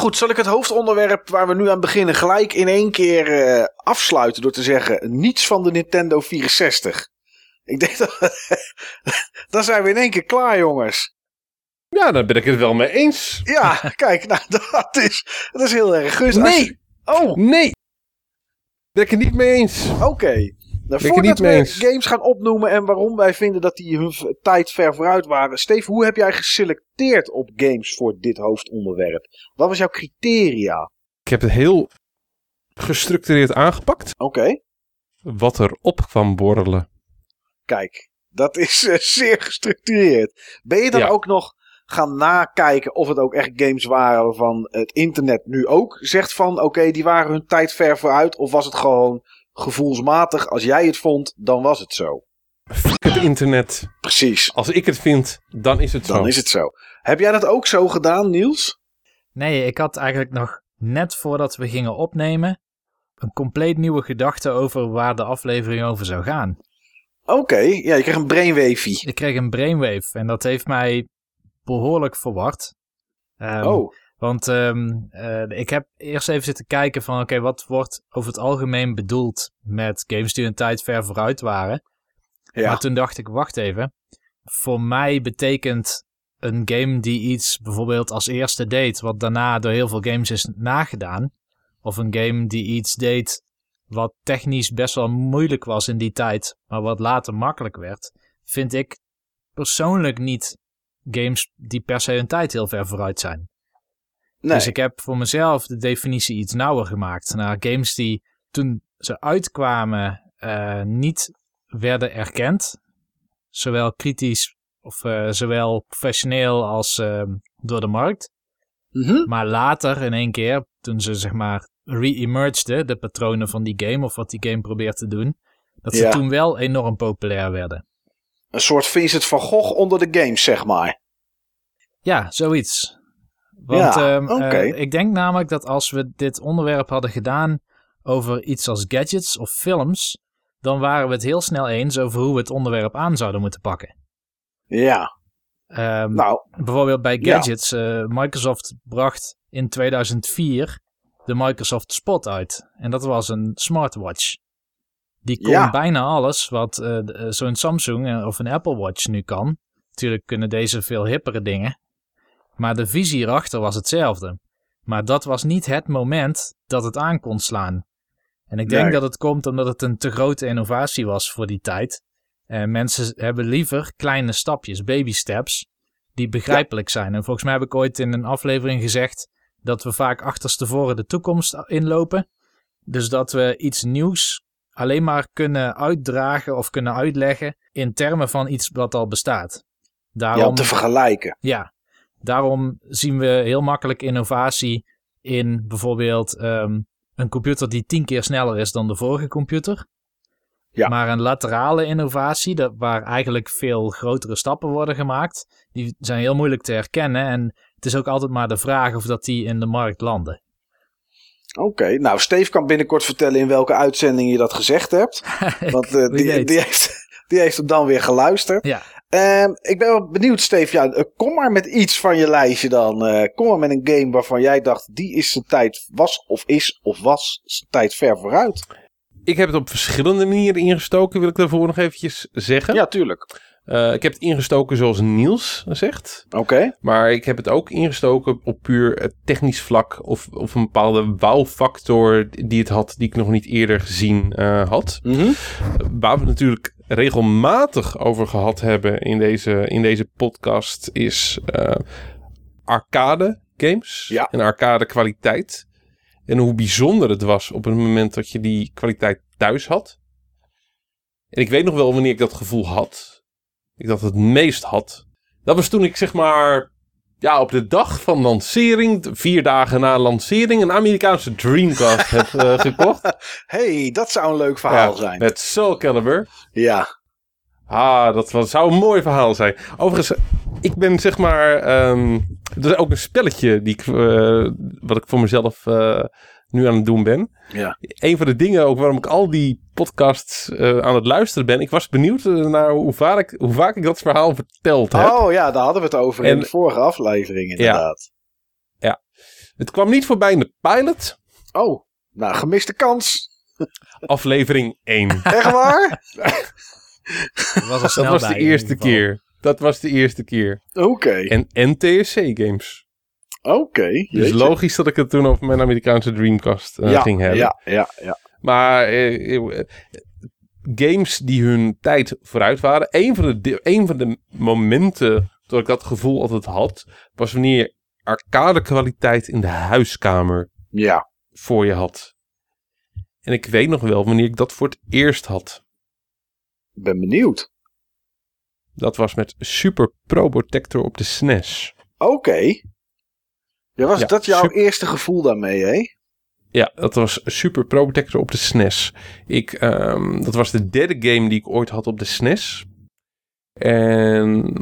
Goed, 0.01 0.17
zal 0.17 0.29
ik 0.29 0.37
het 0.37 0.45
hoofdonderwerp 0.45 1.29
waar 1.29 1.47
we 1.47 1.53
nu 1.55 1.69
aan 1.69 1.79
beginnen 1.79 2.15
gelijk 2.15 2.53
in 2.53 2.67
één 2.67 2.91
keer 2.91 3.27
eh, 3.57 3.65
afsluiten 3.75 4.41
door 4.41 4.51
te 4.51 4.63
zeggen 4.63 5.19
niets 5.19 5.47
van 5.47 5.63
de 5.63 5.71
Nintendo 5.71 6.19
64. 6.19 7.09
Ik 7.63 7.79
denk 7.79 7.97
dat 7.97 8.17
dan 9.49 9.63
zijn 9.63 9.83
we 9.83 9.89
in 9.89 9.97
één 9.97 10.09
keer 10.09 10.23
klaar, 10.25 10.57
jongens. 10.57 11.15
Ja, 11.89 12.11
daar 12.11 12.25
ben 12.25 12.35
ik 12.35 12.43
het 12.43 12.57
wel 12.57 12.73
mee 12.73 12.89
eens. 12.89 13.41
Ja, 13.43 13.75
kijk, 13.95 14.27
nou 14.27 14.41
dat 14.49 14.95
is, 14.97 15.25
dat 15.51 15.61
is 15.61 15.71
heel 15.71 15.95
erg 15.95 16.15
gunstig. 16.15 16.43
Nee. 16.43 16.63
je- 16.65 16.77
Oh, 17.05 17.35
Nee. 17.35 17.71
Ben 18.91 19.03
ik 19.03 19.09
het 19.09 19.19
niet 19.19 19.33
mee 19.33 19.51
eens. 19.53 19.85
oké. 20.01 20.55
Nou, 20.87 21.01
voordat 21.01 21.39
we 21.39 21.47
eens. 21.49 21.77
games 21.77 22.05
gaan 22.05 22.21
opnoemen 22.21 22.69
en 22.69 22.85
waarom 22.85 23.15
wij 23.15 23.33
vinden 23.33 23.61
dat 23.61 23.75
die 23.75 23.97
hun 23.97 24.13
tijd 24.41 24.71
ver 24.71 24.95
vooruit 24.95 25.25
waren. 25.25 25.57
Steve, 25.57 25.91
hoe 25.91 26.05
heb 26.05 26.15
jij 26.15 26.31
geselecteerd 26.33 27.31
op 27.31 27.49
games 27.55 27.95
voor 27.95 28.15
dit 28.19 28.37
hoofdonderwerp? 28.37 29.25
Wat 29.53 29.67
was 29.67 29.77
jouw 29.77 29.87
criteria? 29.87 30.91
Ik 31.23 31.29
heb 31.29 31.41
het 31.41 31.51
heel 31.51 31.89
gestructureerd 32.73 33.53
aangepakt. 33.53 34.11
Oké. 34.19 34.59
Wat 35.21 35.57
er 35.57 35.77
op 35.81 36.01
kwam 36.09 36.35
borrelen. 36.35 36.89
Kijk, 37.65 38.09
dat 38.29 38.57
is 38.57 38.87
eh, 38.87 38.97
zeer 38.97 39.41
gestructureerd. 39.41 40.59
Ben 40.63 40.79
je 40.83 40.91
dan 40.91 40.99
Ja. 40.99 41.07
ook 41.07 41.25
nog 41.25 41.53
gaan 41.85 42.15
nakijken 42.15 42.95
of 42.95 43.07
het 43.07 43.17
ook 43.17 43.33
echt 43.33 43.49
games 43.55 43.85
waren 43.85 44.23
waarvan 44.23 44.67
het 44.71 44.91
internet 44.91 45.45
nu 45.45 45.67
ook 45.67 45.97
zegt 46.01 46.33
van 46.33 46.61
oké, 46.61 46.91
die 46.91 47.03
waren 47.03 47.31
hun 47.31 47.45
tijd 47.45 47.71
ver 47.73 47.97
vooruit? 47.97 48.37
Of 48.37 48.51
was 48.51 48.65
het 48.65 48.75
gewoon 48.75 49.21
gevoelsmatig, 49.61 50.47
als 50.47 50.63
jij 50.63 50.85
het 50.85 50.97
vond, 50.97 51.33
dan 51.37 51.61
was 51.61 51.79
het 51.79 51.93
zo? 51.93 52.21
Fuck 52.71 53.03
het 53.03 53.15
internet. 53.15 53.87
Precies, 54.01 54.53
Als 54.53 54.69
ik 54.69 54.85
het 54.85 54.99
vind, 54.99 55.39
dan 55.47 55.79
is 55.79 55.93
het 55.93 56.05
dan 56.05 56.17
zo. 56.17 56.23
is 56.25 56.35
het 56.35 56.47
zo. 56.47 56.69
Heb 57.01 57.19
jij 57.19 57.31
dat 57.31 57.45
ook 57.45 57.67
zo 57.67 57.87
gedaan, 57.87 58.29
Niels? 58.29 58.79
Nee, 59.31 59.65
ik 59.65 59.77
had 59.77 59.97
eigenlijk 59.97 60.31
nog 60.31 60.59
net 60.75 61.15
voordat 61.15 61.55
we 61.55 61.69
gingen 61.69 61.95
opnemen 61.95 62.59
een 63.15 63.33
compleet 63.33 63.77
nieuwe 63.77 64.01
gedachte 64.01 64.49
over 64.49 64.89
waar 64.89 65.15
de 65.15 65.23
aflevering 65.23 65.83
over 65.83 66.05
zou 66.05 66.23
gaan. 66.23 66.57
Oké, 67.23 67.57
ja, 67.57 67.95
je 67.95 68.03
kreeg 68.03 68.15
een 68.15 68.27
brainwavy. 68.27 69.07
Ik 69.07 69.15
kreeg 69.15 69.35
een 69.35 69.49
brainwave 69.49 70.19
en 70.19 70.27
dat 70.27 70.43
heeft 70.43 70.67
mij 70.67 71.07
behoorlijk 71.63 72.15
verward. 72.15 72.73
Ehm, 73.37 73.63
Oh, 73.67 73.93
Want 74.21 74.47
ehm, 74.47 74.91
eh, 75.09 75.59
ik 75.59 75.69
heb 75.69 75.87
eerst 75.97 76.29
even 76.29 76.43
zitten 76.43 76.65
kijken 76.65 77.01
van 77.01 77.21
oké, 77.21 77.39
wat 77.39 77.65
wordt 77.67 78.03
over 78.09 78.29
het 78.29 78.39
algemeen 78.39 78.95
bedoeld 78.95 79.51
met 79.59 80.03
games 80.07 80.33
die 80.33 80.45
een 80.45 80.53
tijd 80.53 80.83
ver 80.83 81.05
vooruit 81.05 81.41
waren. 81.41 81.83
ja. 82.53 82.67
Maar 82.67 82.79
toen 82.79 82.93
dacht 82.93 83.17
ik, 83.17 83.27
wacht 83.27 83.57
even. 83.57 83.93
Voor 84.43 84.81
mij 84.81 85.21
betekent 85.21 86.03
een 86.39 86.61
game 86.65 86.99
die 86.99 87.19
iets 87.19 87.59
bijvoorbeeld 87.59 88.11
als 88.11 88.27
eerste 88.27 88.67
deed, 88.67 88.99
wat 88.99 89.19
daarna 89.19 89.59
door 89.59 89.71
heel 89.71 89.87
veel 89.87 90.01
games 90.01 90.31
is 90.31 90.49
nagedaan. 90.55 91.31
Of 91.79 91.97
een 91.97 92.13
game 92.13 92.47
die 92.47 92.65
iets 92.65 92.95
deed 92.95 93.43
wat 93.85 94.13
technisch 94.23 94.69
best 94.71 94.95
wel 94.95 95.09
moeilijk 95.09 95.63
was 95.63 95.87
in 95.87 95.97
die 95.97 96.11
tijd, 96.11 96.57
maar 96.67 96.81
wat 96.81 96.99
later 96.99 97.33
makkelijk 97.33 97.77
werd. 97.77 98.11
Vind 98.43 98.73
ik 98.73 98.99
persoonlijk 99.53 100.17
niet 100.17 100.57
games 101.11 101.51
die 101.55 101.81
per 101.81 102.01
se 102.01 102.11
hun 102.11 102.27
tijd 102.27 102.53
heel 102.53 102.67
ver 102.67 102.87
vooruit 102.87 103.19
zijn. 103.19 103.50
Nee. 104.41 104.53
Dus 104.53 104.67
ik 104.67 104.75
heb 104.75 105.01
voor 105.01 105.17
mezelf 105.17 105.65
de 105.65 105.77
definitie 105.77 106.37
iets 106.37 106.53
nauwer 106.53 106.85
gemaakt. 106.85 107.33
Naar 107.35 107.55
games 107.59 107.93
die 107.95 108.23
toen 108.49 108.81
ze 108.97 109.19
uitkwamen 109.19 110.31
eh, 110.35 110.81
niet 110.81 111.31
werden 111.65 112.13
erkend. 112.13 112.77
Zowel 113.49 113.93
kritisch 113.93 114.55
of 114.81 115.03
eh, 115.03 115.27
zowel 115.29 115.85
professioneel 115.87 116.65
als 116.65 116.97
eh, 116.97 117.23
door 117.55 117.81
de 117.81 117.87
markt. 117.87 118.31
Mhm. 118.89 119.29
Maar 119.29 119.47
later 119.47 120.01
in 120.01 120.13
één 120.13 120.31
keer, 120.31 120.65
toen 120.79 120.99
ze 121.01 121.13
zeg 121.13 121.31
maar 121.31 121.69
re-emergeden, 121.83 122.87
de 122.87 122.95
patronen 122.95 123.49
van 123.49 123.63
die 123.63 123.73
game 123.85 124.05
of 124.05 124.15
wat 124.15 124.29
die 124.29 124.49
game 124.49 124.61
probeert 124.61 124.97
te 124.97 125.07
doen. 125.07 125.37
Dat 125.81 125.95
ze 125.95 126.03
Ja. 126.03 126.11
toen 126.11 126.29
wel 126.29 126.57
enorm 126.59 126.95
populair 126.95 127.51
werden. 127.51 127.85
Een 128.49 128.61
soort 128.61 128.85
Vincent 128.85 129.25
van 129.25 129.39
Gogh 129.39 129.71
onder 129.77 129.99
de 129.99 130.19
games, 130.19 130.43
zeg 130.43 130.65
maar. 130.65 131.01
Ja, 131.99 132.31
zoiets. 132.31 132.99
Want 133.65 133.95
Ja, 133.95 134.15
ehm, 134.15 134.27
eh, 134.41 134.79
ik 134.79 134.91
denk 134.91 135.11
namelijk 135.13 135.49
dat 135.49 135.65
als 135.65 135.91
we 135.91 136.11
dit 136.15 136.39
onderwerp 136.39 136.89
hadden 136.89 137.09
gedaan 137.09 137.59
over 138.03 138.43
iets 138.43 138.67
als 138.67 138.85
gadgets 138.87 139.37
of 139.37 139.49
films, 139.49 140.17
dan 140.59 140.79
waren 140.79 141.07
we 141.07 141.13
het 141.13 141.23
heel 141.23 141.41
snel 141.41 141.69
eens 141.69 141.97
over 141.99 142.19
hoe 142.21 142.33
we 142.33 142.39
het 142.39 142.49
onderwerp 142.49 142.95
aan 142.95 143.17
zouden 143.17 143.41
moeten 143.41 143.61
pakken. 143.61 143.95
Ja, 144.65 145.19
Ehm, 145.71 146.13
nou, 146.13 146.39
bijvoorbeeld 146.57 147.01
bij 147.01 147.17
ja. 147.21 147.33
gadgets, 147.35 147.71
eh, 147.71 148.05
Microsoft 148.05 148.75
bracht 148.83 149.37
in 149.49 149.69
2004 149.69 150.79
de 151.25 151.35
Microsoft 151.35 151.93
Spot 151.93 152.27
uit. 152.27 152.69
En 152.77 152.91
dat 152.91 153.03
was 153.03 153.29
een 153.29 153.51
smartwatch. 153.53 154.35
Die 155.19 155.41
kon 155.41 155.51
Ja. 155.51 155.69
bijna 155.69 156.01
alles 156.01 156.49
wat 156.49 156.77
eh, 156.77 156.99
zo'n 157.29 157.55
Samsung 157.55 158.23
of 158.25 158.39
een 158.39 158.47
Apple 158.47 158.75
Watch 158.75 159.07
nu 159.07 159.21
kan. 159.21 159.57
Natuurlijk 159.89 160.25
kunnen 160.25 160.49
deze 160.49 160.81
veel 160.81 161.05
hippere 161.05 161.41
dingen. 161.41 161.79
Maar 162.55 162.75
de 162.75 162.87
visie 162.87 163.17
hierachter 163.17 163.59
was 163.59 163.75
hetzelfde. 163.75 164.39
Maar 164.81 165.05
dat 165.05 165.23
was 165.23 165.43
niet 165.43 165.65
het 165.65 165.87
moment 165.87 166.53
dat 166.65 166.83
het 166.83 166.97
aan 166.97 167.19
kon 167.19 167.39
slaan. 167.39 167.85
En 168.45 168.59
ik 168.59 168.69
denk 168.69 168.83
Nee. 168.83 168.91
dat 168.91 169.01
het 169.01 169.17
komt 169.17 169.45
omdat 169.45 169.65
het 169.67 169.81
een 169.81 169.97
te 169.97 170.11
grote 170.11 170.45
innovatie 170.47 171.05
was 171.05 171.31
voor 171.31 171.47
die 171.47 171.59
tijd. 171.59 172.01
En 172.45 172.71
mensen 172.71 173.13
hebben 173.15 173.45
liever 173.45 173.93
kleine 173.95 174.31
stapjes, 174.31 174.83
baby 174.83 175.11
steps, 175.11 175.67
die 176.13 176.29
begrijpelijk 176.29 176.89
zijn. 176.89 177.15
En 177.15 177.23
volgens 177.23 177.45
mij 177.45 177.53
heb 177.53 177.61
ik 177.63 177.75
ooit 177.75 177.99
in 177.99 178.13
een 178.13 178.25
aflevering 178.25 178.81
gezegd 178.81 179.29
dat 179.61 179.83
we 179.83 179.91
vaak 179.91 180.21
achterstevoren 180.21 180.95
de 180.95 181.05
toekomst 181.05 181.55
inlopen. 181.65 182.27
Dus 182.79 183.09
dat 183.09 183.31
we 183.31 183.57
iets 183.57 183.83
nieuws 183.83 184.43
alleen 184.71 185.03
maar 185.03 185.27
kunnen 185.33 185.75
uitdragen 185.75 186.57
of 186.57 186.69
kunnen 186.69 186.93
uitleggen 186.93 187.55
in 187.71 187.93
termen 187.93 188.29
van 188.29 188.47
iets 188.47 188.69
wat 188.73 188.93
al 188.95 189.07
bestaat. 189.07 189.63
Daarom, 190.11 190.41
ja, 190.41 190.47
om 190.47 190.55
te 190.55 190.63
vergelijken. 190.63 191.37
ja, 191.39 191.73
daarom 192.21 192.79
zien 192.87 193.19
we 193.19 193.25
heel 193.25 193.61
makkelijk 193.61 194.01
innovatie 194.01 194.85
in 195.21 195.63
bijvoorbeeld 195.67 196.37
ehm, 196.37 196.79
een 197.15 197.29
computer 197.29 197.69
die 197.69 197.85
tien 197.85 198.05
keer 198.05 198.23
sneller 198.23 198.57
is 198.57 198.71
dan 198.71 198.87
de 198.87 198.95
vorige 198.95 199.27
computer. 199.27 199.85
Ja. 200.71 200.87
Maar 200.87 201.09
een 201.09 201.21
laterale 201.21 201.85
innovatie, 201.85 202.55
dat, 202.55 202.73
waar 202.77 203.03
eigenlijk 203.03 203.49
veel 203.49 203.89
grotere 203.89 204.35
stappen 204.35 204.69
worden 204.69 204.95
gemaakt, 204.95 205.67
die 205.71 205.95
zijn 205.99 206.19
heel 206.19 206.35
moeilijk 206.35 206.61
te 206.61 206.73
herkennen. 206.73 207.25
En 207.25 207.55
het 207.75 207.85
is 207.85 207.95
ook 207.95 208.07
altijd 208.07 208.31
maar 208.31 208.47
de 208.47 208.57
vraag 208.57 208.95
of 208.95 209.05
dat 209.05 209.23
die 209.23 209.45
in 209.45 209.59
de 209.59 209.65
markt 209.65 210.01
landen. 210.01 210.41
Oké, 211.59 211.97
nou, 211.97 212.19
Steve 212.19 212.51
kan 212.51 212.65
binnenkort 212.65 213.03
vertellen 213.03 213.39
in 213.39 213.47
welke 213.47 213.73
uitzending 213.73 214.31
je 214.31 214.37
dat 214.37 214.53
gezegd 214.53 214.91
hebt. 214.91 215.23
Want 215.71 215.95
eh, 215.95 216.07
die, 216.07 216.43
die, 216.43 216.59
heeft, 216.59 217.07
die 217.27 217.39
heeft 217.39 217.57
hem 217.57 217.67
dan 217.67 217.85
weer 217.85 218.01
geluisterd. 218.01 218.65
Ja, 218.65 218.81
Ehm, 219.11 219.51
ik 219.61 219.79
ben 219.79 219.87
wel 219.87 220.09
benieuwd, 220.09 220.41
Steve. 220.41 220.75
Ja, 220.75 220.91
eh, 220.91 221.03
kom 221.15 221.33
maar 221.33 221.51
met 221.51 221.65
iets 221.65 221.99
van 221.99 222.17
je 222.17 222.29
lijstje 222.29 222.69
dan. 222.69 223.05
Eh, 223.05 223.35
kom 223.35 223.47
maar 223.47 223.59
met 223.59 223.69
een 223.69 223.81
game 223.83 224.11
waarvan 224.11 224.41
jij 224.41 224.61
dacht, 224.61 224.95
die 224.95 225.15
is 225.15 225.31
zijn 225.31 225.43
tijd, 225.47 225.87
was 225.93 226.25
of 226.27 226.43
is 226.45 226.79
of 226.83 226.99
was 226.99 227.41
zijn 227.43 227.69
tijd 227.69 227.95
ver 227.95 228.17
vooruit. 228.17 228.65
Ik 229.23 229.37
heb 229.37 229.47
het 229.47 229.55
op 229.55 229.69
verschillende 229.69 230.25
manieren 230.25 230.61
ingestoken, 230.61 231.19
wil 231.19 231.29
ik 231.29 231.35
daarvoor 231.35 231.67
nog 231.67 231.77
eventjes 231.77 232.27
zeggen. 232.31 232.73
Ja, 232.73 232.85
tuurlijk. 232.85 233.39
Eh, 233.65 233.93
ik 233.93 234.03
heb 234.03 234.13
het 234.13 234.21
ingestoken 234.21 234.77
zoals 234.77 234.99
Niels 235.01 235.63
zegt. 235.67 236.25
Oké. 236.29 236.77
Maar 236.79 237.11
ik 237.11 237.25
heb 237.25 237.37
het 237.37 237.49
ook 237.49 237.69
ingestoken 237.69 238.39
op 238.43 238.61
puur 238.61 239.11
technisch 239.23 239.61
vlak. 239.61 240.07
Of, 240.07 240.27
of 240.31 240.55
een 240.55 240.63
bepaalde 240.63 241.13
wow-factor 241.17 242.27
die 242.29 242.59
het 242.59 242.69
had, 242.69 242.95
die 242.97 243.07
ik 243.07 243.15
nog 243.15 243.29
niet 243.29 243.45
eerder 243.45 243.79
gezien 243.79 244.33
had. 244.67 244.99
Mhm. 245.03 245.31
Waar 245.99 246.19
we 246.19 246.25
natuurlijk 246.25 246.73
regelmatig 246.93 247.97
over 247.99 248.27
gehad 248.27 248.61
hebben 248.61 248.99
in 248.99 249.19
deze, 249.19 249.67
in 249.67 249.81
deze 249.81 250.05
podcast 250.05 250.89
is 250.93 251.39
eh, 251.45 251.75
arcade 252.63 253.39
games 253.57 254.07
Ja. 254.07 254.27
en 254.31 254.39
arcade 254.39 254.85
kwaliteit. 254.85 255.67
En 256.25 256.37
hoe 256.37 256.53
bijzonder 256.53 257.09
het 257.09 257.21
was 257.21 257.51
op 257.51 257.63
het 257.65 257.75
moment 257.75 258.13
dat 258.13 258.29
je 258.29 258.39
die 258.39 258.71
kwaliteit 258.73 259.21
thuis 259.37 259.67
had. 259.67 259.99
En 261.29 261.41
ik 261.41 261.49
weet 261.49 261.65
nog 261.65 261.73
wel 261.75 261.93
wanneer 261.93 262.11
ik 262.11 262.17
dat 262.17 262.33
gevoel 262.33 262.67
had. 262.67 263.23
Ik 263.75 263.87
dat 263.87 264.01
het 264.01 264.15
meest 264.15 264.63
had. 264.63 265.05
Dat 265.43 265.55
was 265.55 265.67
toen 265.67 265.83
ik 265.83 265.95
zeg 265.97 266.13
maar 266.13 266.71
ja, 267.21 267.41
op 267.41 267.51
de 267.51 267.67
dag 267.67 268.01
van 268.01 268.21
lancering, 268.21 269.07
vier 269.11 269.43
dagen 269.43 269.79
na 269.79 269.97
lancering, 269.97 270.61
een 270.61 270.71
Amerikaanse 270.71 271.35
Dreamcast 271.35 272.09
heb 272.09 272.33
eh, 272.33 272.59
gekocht. 272.69 273.15
hey, 273.45 273.89
dat 273.93 274.11
zou 274.11 274.31
een 274.31 274.37
leuk 274.37 274.59
verhaal 274.59 274.91
Ja, 274.91 274.97
zijn. 274.97 275.19
Met 275.19 275.39
Soul 275.39 275.77
Calibur. 275.77 276.27
Ja. 276.51 276.99
Ah, 277.67 278.13
dat 278.13 278.49
zou 278.49 278.71
een 278.71 278.77
mooi 278.77 279.01
verhaal 279.01 279.35
zijn. 279.35 279.55
Overigens, 279.77 280.19
ik 280.61 280.75
ben 280.75 280.99
zeg 280.99 281.17
maar... 281.17 281.55
ehm 281.55 282.19
er 282.55 282.69
is 282.71 282.77
ook 282.77 282.89
een 282.89 282.97
spelletje 282.97 283.61
die 283.61 283.73
ik, 283.73 283.87
eh, 283.87 284.49
wat 284.79 284.97
ik 284.97 285.03
voor 285.07 285.19
mezelf 285.19 285.65
eh, 285.65 286.03
nu 286.51 286.67
aan 286.67 286.75
het 286.75 286.85
doen 286.85 287.03
ben. 287.03 287.31
Ja. 287.53 287.77
Een 287.79 288.17
van 288.17 288.25
de 288.25 288.35
dingen 288.35 288.65
ook 288.65 288.77
waarom 288.77 288.97
ik 288.97 289.05
al 289.05 289.29
die 289.29 289.69
podcasts 289.73 290.49
eh, 290.49 290.77
aan 290.77 290.95
het 290.95 291.05
luisteren 291.05 291.45
ben. 291.45 291.59
Ik 291.59 291.69
was 291.69 291.87
benieuwd 291.89 292.25
eh, 292.25 292.33
naar 292.33 292.71
hoe 292.71 292.93
vaak, 292.93 293.19
ik, 293.31 293.39
hoe 293.39 293.53
vaak 293.53 293.75
ik 293.75 293.83
dat 293.83 293.99
verhaal 293.99 294.35
verteld 294.35 294.91
heb. 294.93 295.09
Oh 295.11 295.31
ja, 295.31 295.51
daar 295.51 295.63
hadden 295.63 295.81
we 295.81 295.87
het 295.87 295.97
over 295.97 296.23
in 296.25 296.31
En- 296.31 296.39
de 296.39 296.45
vorige 296.45 296.79
aflevering 296.79 297.49
inderdaad. 297.49 298.11
Het 299.55 299.71
kwam 299.71 299.89
niet 299.89 300.05
voorbij 300.05 300.31
in 300.31 300.39
de 300.39 300.53
pilot, 300.61 301.17
Oh, 301.51 301.85
nou, 302.11 302.35
gemiste 302.35 302.73
kans. 302.73 303.29
aflevering 303.99 304.77
1. 304.83 305.09
Echt 305.23 305.51
waar? 305.51 306.03
Dat 307.53 307.81
was, 307.81 307.95
Dat 307.95 308.19
de 308.19 308.35
eerste 308.35 308.75
keer. 308.75 309.23
Dat 309.41 309.59
was 309.59 309.79
de 309.79 309.89
eerste 309.89 310.23
keer. 310.23 310.61
Oké, 310.73 311.11
En 311.27 311.47
NTSC-games. 311.53 312.87
Oké. 313.41 313.91
Dus 314.09 314.31
logisch 314.31 314.75
dat 314.75 314.87
ik 314.87 314.95
het 314.95 315.09
toen 315.09 315.25
over 315.25 315.45
mijn 315.45 315.61
Amerikaanse 315.61 316.13
Dreamcast 316.13 316.79
eh, 316.79 316.91
ja, 316.91 317.01
ging 317.01 317.19
hebben. 317.19 317.37
Ja, 317.37 317.61
ja, 317.65 317.89
ja. 318.01 318.17
Maar 318.39 318.83
eh, 318.83 319.35
eh, 319.35 319.65
games 320.75 321.17
die 321.17 321.43
hun 321.43 321.77
tijd 321.79 322.17
vooruit 322.21 322.59
waren. 322.59 322.87
Een 322.89 323.15
van, 323.15 323.41
de, 323.41 323.59
een 323.63 323.87
van 323.87 323.97
de 323.97 324.17
momenten 324.27 325.31
dat 325.45 325.59
ik 325.59 325.65
dat 325.65 325.83
gevoel 325.83 326.21
altijd 326.21 326.45
had, 326.45 326.85
was 327.13 327.33
wanneer 327.33 327.57
je 327.57 327.75
arcade 328.03 328.61
kwaliteit 328.61 329.27
in 329.27 329.41
de 329.41 329.47
huiskamer 329.47 330.49
Ja, 330.69 331.09
voor 331.29 331.65
je 331.65 331.73
had. 331.73 332.15
En 333.21 333.33
ik 333.33 333.45
weet 333.45 333.69
nog 333.69 333.81
wel 333.81 334.05
wanneer 334.05 334.25
ik 334.25 334.35
dat 334.35 334.53
voor 334.53 334.67
het 334.67 334.79
eerst 334.89 335.25
had. 335.25 335.63
ik 336.73 336.83
ben 336.83 336.99
benieuwd. 336.99 337.51
Dat 338.73 338.95
was 338.95 339.15
met 339.15 339.35
Super 339.37 339.91
Probotector 340.05 340.83
op 340.83 340.97
de 340.97 341.03
E 341.03 341.07
SNES. 341.07 341.75
Oké. 341.97 342.61
Ja, 343.81 343.87
was 343.87 343.99
Ja, 343.99 344.05
dat 344.05 344.25
jouw 344.25 344.41
super- 344.41 344.57
eerste 344.57 344.85
gevoel 344.85 345.21
daarmee, 345.21 345.63
hè? 345.63 345.87
Ja, 346.51 346.71
dat 346.75 346.95
was 346.95 347.21
Super 347.25 347.65
Probotector 347.65 348.21
op 348.21 348.31
de 348.31 348.37
SNES. 348.37 348.93
Ik, 349.27 349.53
ehm, 349.53 350.21
dat 350.21 350.33
was 350.33 350.51
de 350.51 350.69
derde 350.69 350.95
game 351.09 351.29
die 351.29 351.39
ik 351.39 351.49
ooit 351.49 351.69
had 351.69 351.87
op 351.87 351.99
de 351.99 352.05
SNES. 352.05 352.65
En 353.53 354.53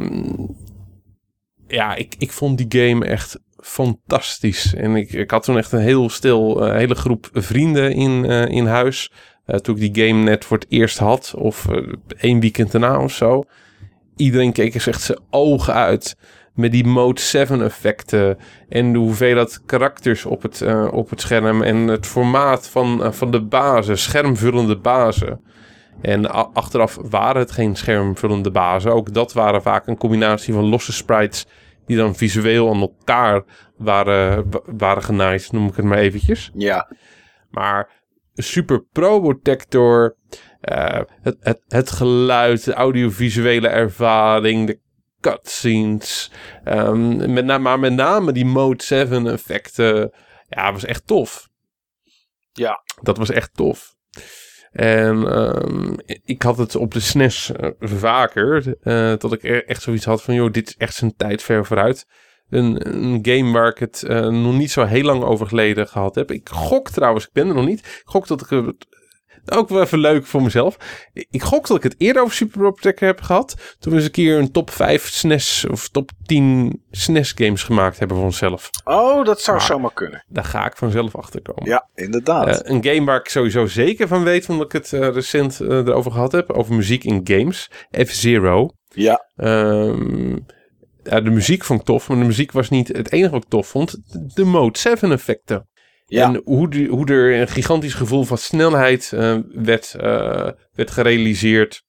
ja, 1.68 1.96
ik, 1.96 2.16
ik 2.18 2.32
vond 2.32 2.58
die 2.58 2.82
game 2.82 3.06
echt 3.06 3.40
fantastisch. 3.58 4.74
En 4.74 4.96
ik, 4.96 5.12
ik 5.12 5.32
had 5.32 5.44
toen 5.44 5.58
echt 5.58 5.72
een 5.72 5.80
heel 5.80 6.10
stil, 6.10 6.66
eh, 6.66 6.74
hele 6.76 6.96
groep 6.96 7.30
vrienden 7.34 7.94
in, 7.94 8.26
eh, 8.26 8.46
in 8.46 8.66
huis. 8.66 9.12
Eh, 9.46 9.56
toen 9.56 9.78
ik 9.78 9.94
die 9.94 10.08
game 10.08 10.24
net 10.24 10.46
voor 10.46 10.58
het 10.58 10.66
eerst 10.70 10.98
had, 10.98 11.34
of 11.38 11.68
één 12.18 12.40
weekend 12.40 12.72
daarna 12.72 13.00
of 13.04 13.14
zo. 13.14 13.44
Iedereen 14.16 14.52
keek 14.54 14.74
eens 14.74 14.88
echt 14.88 15.02
zijn 15.02 15.20
ogen 15.30 15.74
uit. 15.74 16.16
Met 16.60 16.72
die 16.72 16.88
Mode 16.88 17.22
7 17.22 17.62
effecten. 17.64 18.38
En 18.70 18.92
de 18.94 18.98
hoeveelheid 19.00 19.62
karakters 19.66 20.26
op 20.26 20.42
het, 20.42 20.62
eh, 20.62 20.88
op 20.92 21.10
het 21.10 21.22
scherm. 21.22 21.62
En 21.64 21.78
het 21.88 22.06
formaat 22.06 22.70
van, 22.70 23.04
eh, 23.04 23.12
van 23.12 23.32
de 23.32 23.42
bazen. 23.42 23.98
Schermvullende 23.98 24.78
bazen. 24.78 25.42
En 26.02 26.32
achteraf 26.54 26.98
waren 27.10 27.42
het 27.42 27.52
geen 27.52 27.76
schermvullende 27.76 28.52
bazen. 28.52 28.94
Ook 28.94 29.14
dat 29.14 29.34
waren 29.34 29.62
vaak 29.62 29.88
een 29.88 29.98
combinatie 29.98 30.54
van 30.54 30.64
losse 30.70 30.94
sprites. 30.94 31.46
Die 31.86 31.98
dan 31.98 32.16
visueel 32.16 32.70
aan 32.74 32.80
elkaar 32.82 33.44
waren, 33.78 34.50
wa- 34.50 34.62
waren 34.66 35.04
genaaid, 35.04 35.52
noem 35.52 35.68
ik 35.68 35.76
het 35.76 35.86
maar 35.86 35.98
eventjes. 35.98 36.52
Ja. 36.54 36.92
Maar 37.50 37.90
Super 38.36 38.84
Probotector, 38.92 40.16
eh, 40.62 41.00
het, 41.22 41.38
het, 41.40 41.62
het 41.68 41.92
geluid, 41.92 42.64
de 42.66 42.74
audiovisuele 42.74 43.68
ervaring, 43.68 44.68
de 44.68 44.80
cutscenes. 45.20 46.32
ehm, 46.64 47.34
met 47.34 47.62
maar 47.62 47.80
met 47.80 47.94
name 47.94 48.32
die 48.32 48.46
Mode 48.46 48.84
7 48.84 49.28
effecten. 49.28 50.12
Ja, 50.50 50.72
was 50.72 50.86
echt 50.86 51.08
tof. 51.08 51.48
Ja. 52.52 52.84
Dat 53.02 53.18
was 53.18 53.30
echt 53.30 53.54
tof. 53.54 53.96
En 54.72 55.28
ehm, 55.28 55.94
ik 56.24 56.42
had 56.42 56.58
het 56.58 56.76
op 56.76 56.94
de 56.94 57.00
SNES 57.00 57.52
eh, 57.52 57.70
vaker. 57.80 58.78
eh, 58.82 59.14
dat 59.18 59.34
ik 59.34 59.44
er 59.44 59.66
echt 59.66 59.82
zoiets 59.82 60.06
had 60.06 60.24
van, 60.24 60.34
joh, 60.34 60.52
dit 60.52 60.68
is 60.68 60.76
echt 60.78 60.96
zijn 60.96 61.16
tijd 61.16 61.44
ver 61.44 61.66
vooruit. 61.66 62.06
Een, 62.50 62.88
een 62.96 63.20
game 63.22 63.52
waar 63.52 63.68
ik 63.68 63.78
het 63.78 64.04
eh, 64.04 64.28
nog 64.28 64.58
niet 64.58 64.72
zo 64.72 64.84
heel 64.84 65.04
lang 65.04 65.24
over 65.24 65.48
geleden 65.48 65.88
gehad 65.88 66.16
heb. 66.16 66.32
Ik 66.32 66.50
gok 66.50 66.90
trouwens, 66.90 67.26
ik 67.26 67.32
ben 67.34 67.48
er 67.48 67.56
nog 67.56 67.66
niet. 67.66 67.80
Ik 67.80 68.02
gok 68.04 68.28
dat 68.28 68.42
ik 68.42 68.50
het 68.50 68.88
ook 69.46 69.70
wel 69.70 69.82
even 69.82 70.00
leuk 70.00 70.26
voor 70.26 70.42
mezelf. 70.42 70.78
Ik 71.14 71.42
gok 71.44 71.68
dat 71.68 71.78
ik 71.78 71.84
het 71.84 71.96
eerder 71.98 72.22
over 72.22 72.36
Super 72.36 72.60
Protector 72.60 73.08
heb 73.08 73.22
gehad. 73.22 73.76
Toen 73.80 73.92
we 73.92 73.98
eens 73.98 74.06
een 74.08 74.12
keer 74.14 74.38
een 74.38 74.52
top 74.52 74.70
5 74.72 75.08
SNES 75.08 75.66
of 75.72 75.90
top 75.90 76.12
10 76.26 76.82
SNES 76.92 77.32
games 77.36 77.64
gemaakt 77.64 78.00
hebben 78.00 78.18
voor 78.18 78.26
onszelf. 78.26 78.70
Oh, 78.84 79.26
dat 79.26 79.42
zou 79.42 79.58
Maar- 79.58 79.66
zomaar 79.66 79.94
kunnen. 79.94 80.24
Daar 80.28 80.44
ga 80.46 80.66
ik 80.66 80.76
vanzelf 80.78 81.16
achter 81.16 81.42
komen. 81.42 81.66
Ja, 81.66 81.90
inderdaad. 81.96 82.62
Eh, 82.62 82.74
een 82.76 82.84
game 82.84 83.06
waar 83.06 83.20
ik 83.20 83.30
sowieso 83.30 83.66
zeker 83.66 84.08
van 84.08 84.24
weet, 84.24 84.50
omdat 84.50 84.66
ik 84.66 84.72
het 84.72 84.94
eh, 84.94 85.00
recent 85.10 85.60
eh, 85.60 85.68
erover 85.70 86.12
gehad 86.12 86.32
heb, 86.32 86.50
over 86.52 86.76
muziek 86.76 87.04
in 87.04 87.22
games. 87.24 87.70
F-Zero. 88.06 88.70
ja, 88.94 89.28
Ehm, 89.36 90.32
ja, 91.04 91.22
de 91.22 91.30
muziek 91.30 91.64
vond 91.66 91.80
ik 91.80 91.86
tof, 91.86 92.08
maar 92.10 92.18
de 92.18 92.24
muziek 92.26 92.52
was 92.52 92.70
niet 92.70 92.88
het 92.88 93.12
enige 93.12 93.32
wat 93.32 93.44
ik 93.44 93.50
tof 93.50 93.68
vond. 93.68 93.98
De 94.36 94.44
Mode 94.46 94.78
7 94.80 95.12
effecten. 95.12 95.68
Ja. 96.10 96.24
En 96.34 96.42
hoe, 96.46 96.70
die- 96.70 96.88
hoe 96.88 97.06
er 97.08 97.40
een 97.42 97.48
gigantisch 97.48 97.94
gevoel 97.94 98.24
van 98.24 98.38
snelheid 98.38 99.12
eh, 99.14 99.38
werd, 99.54 99.94
eh, 99.96 100.50
werd 100.74 100.92
gerealiseerd. 100.92 101.84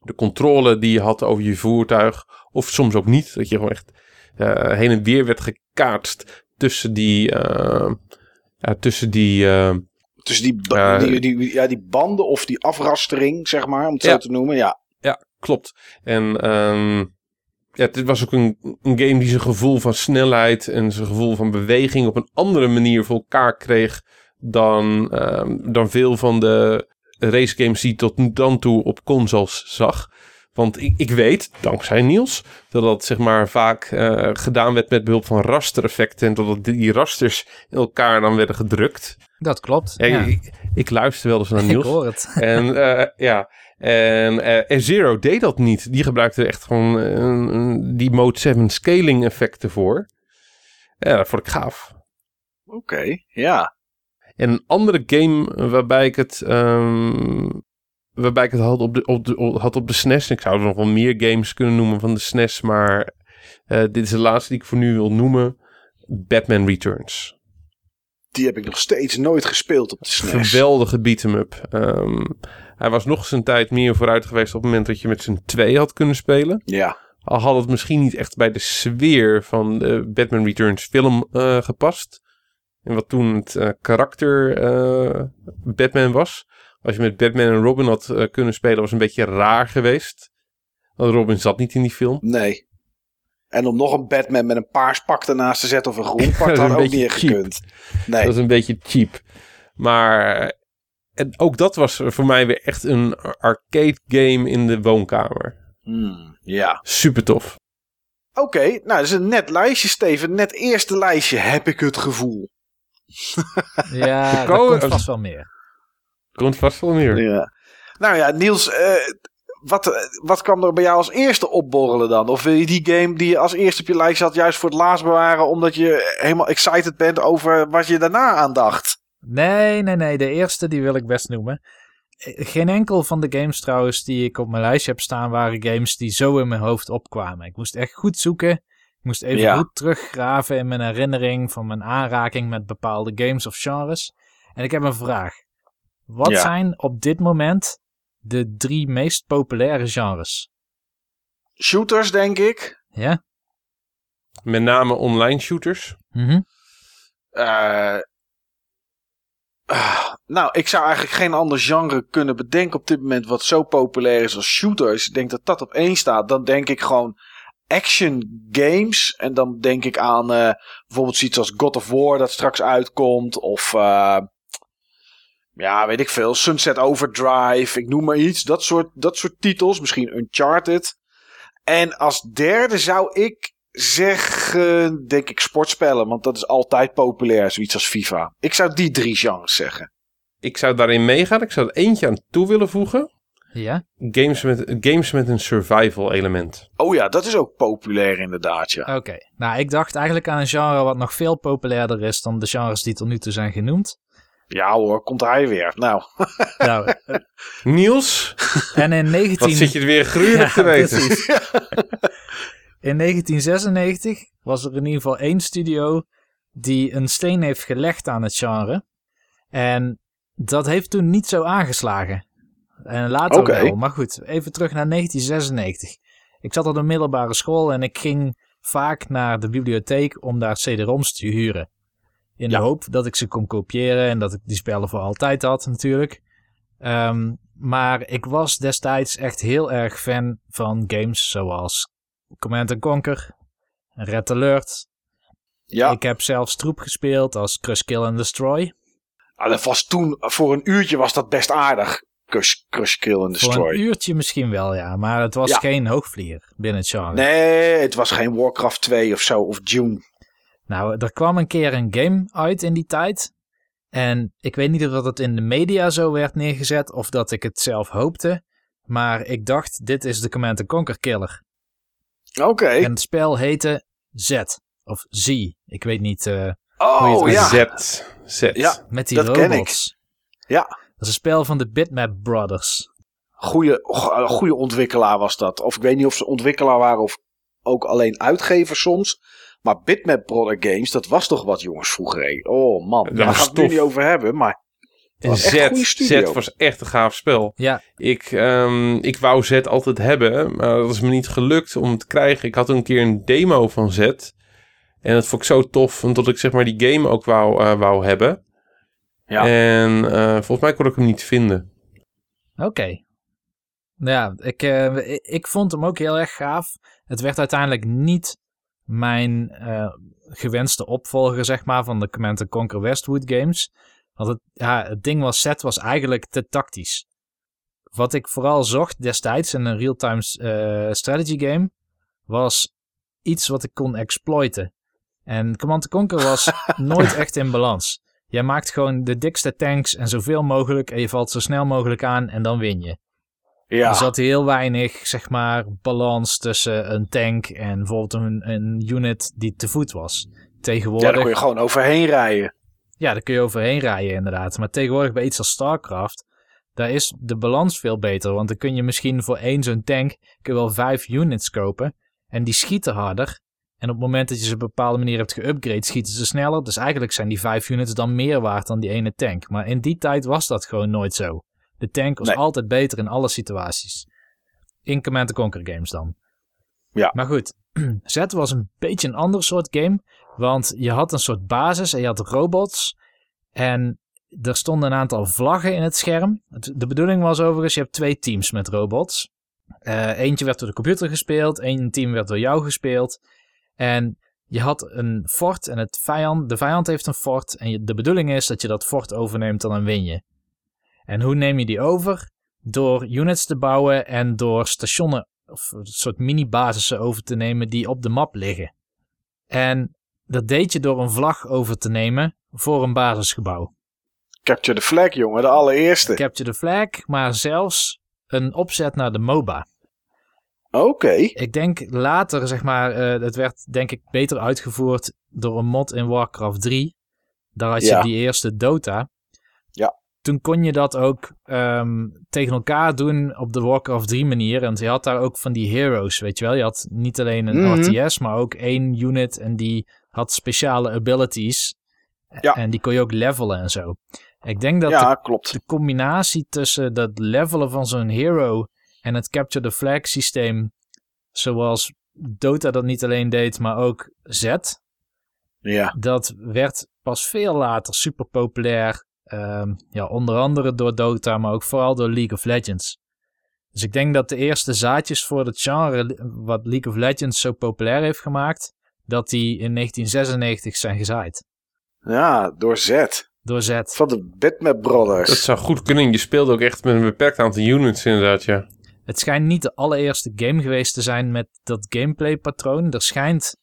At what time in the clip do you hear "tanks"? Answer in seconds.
339.54-339.96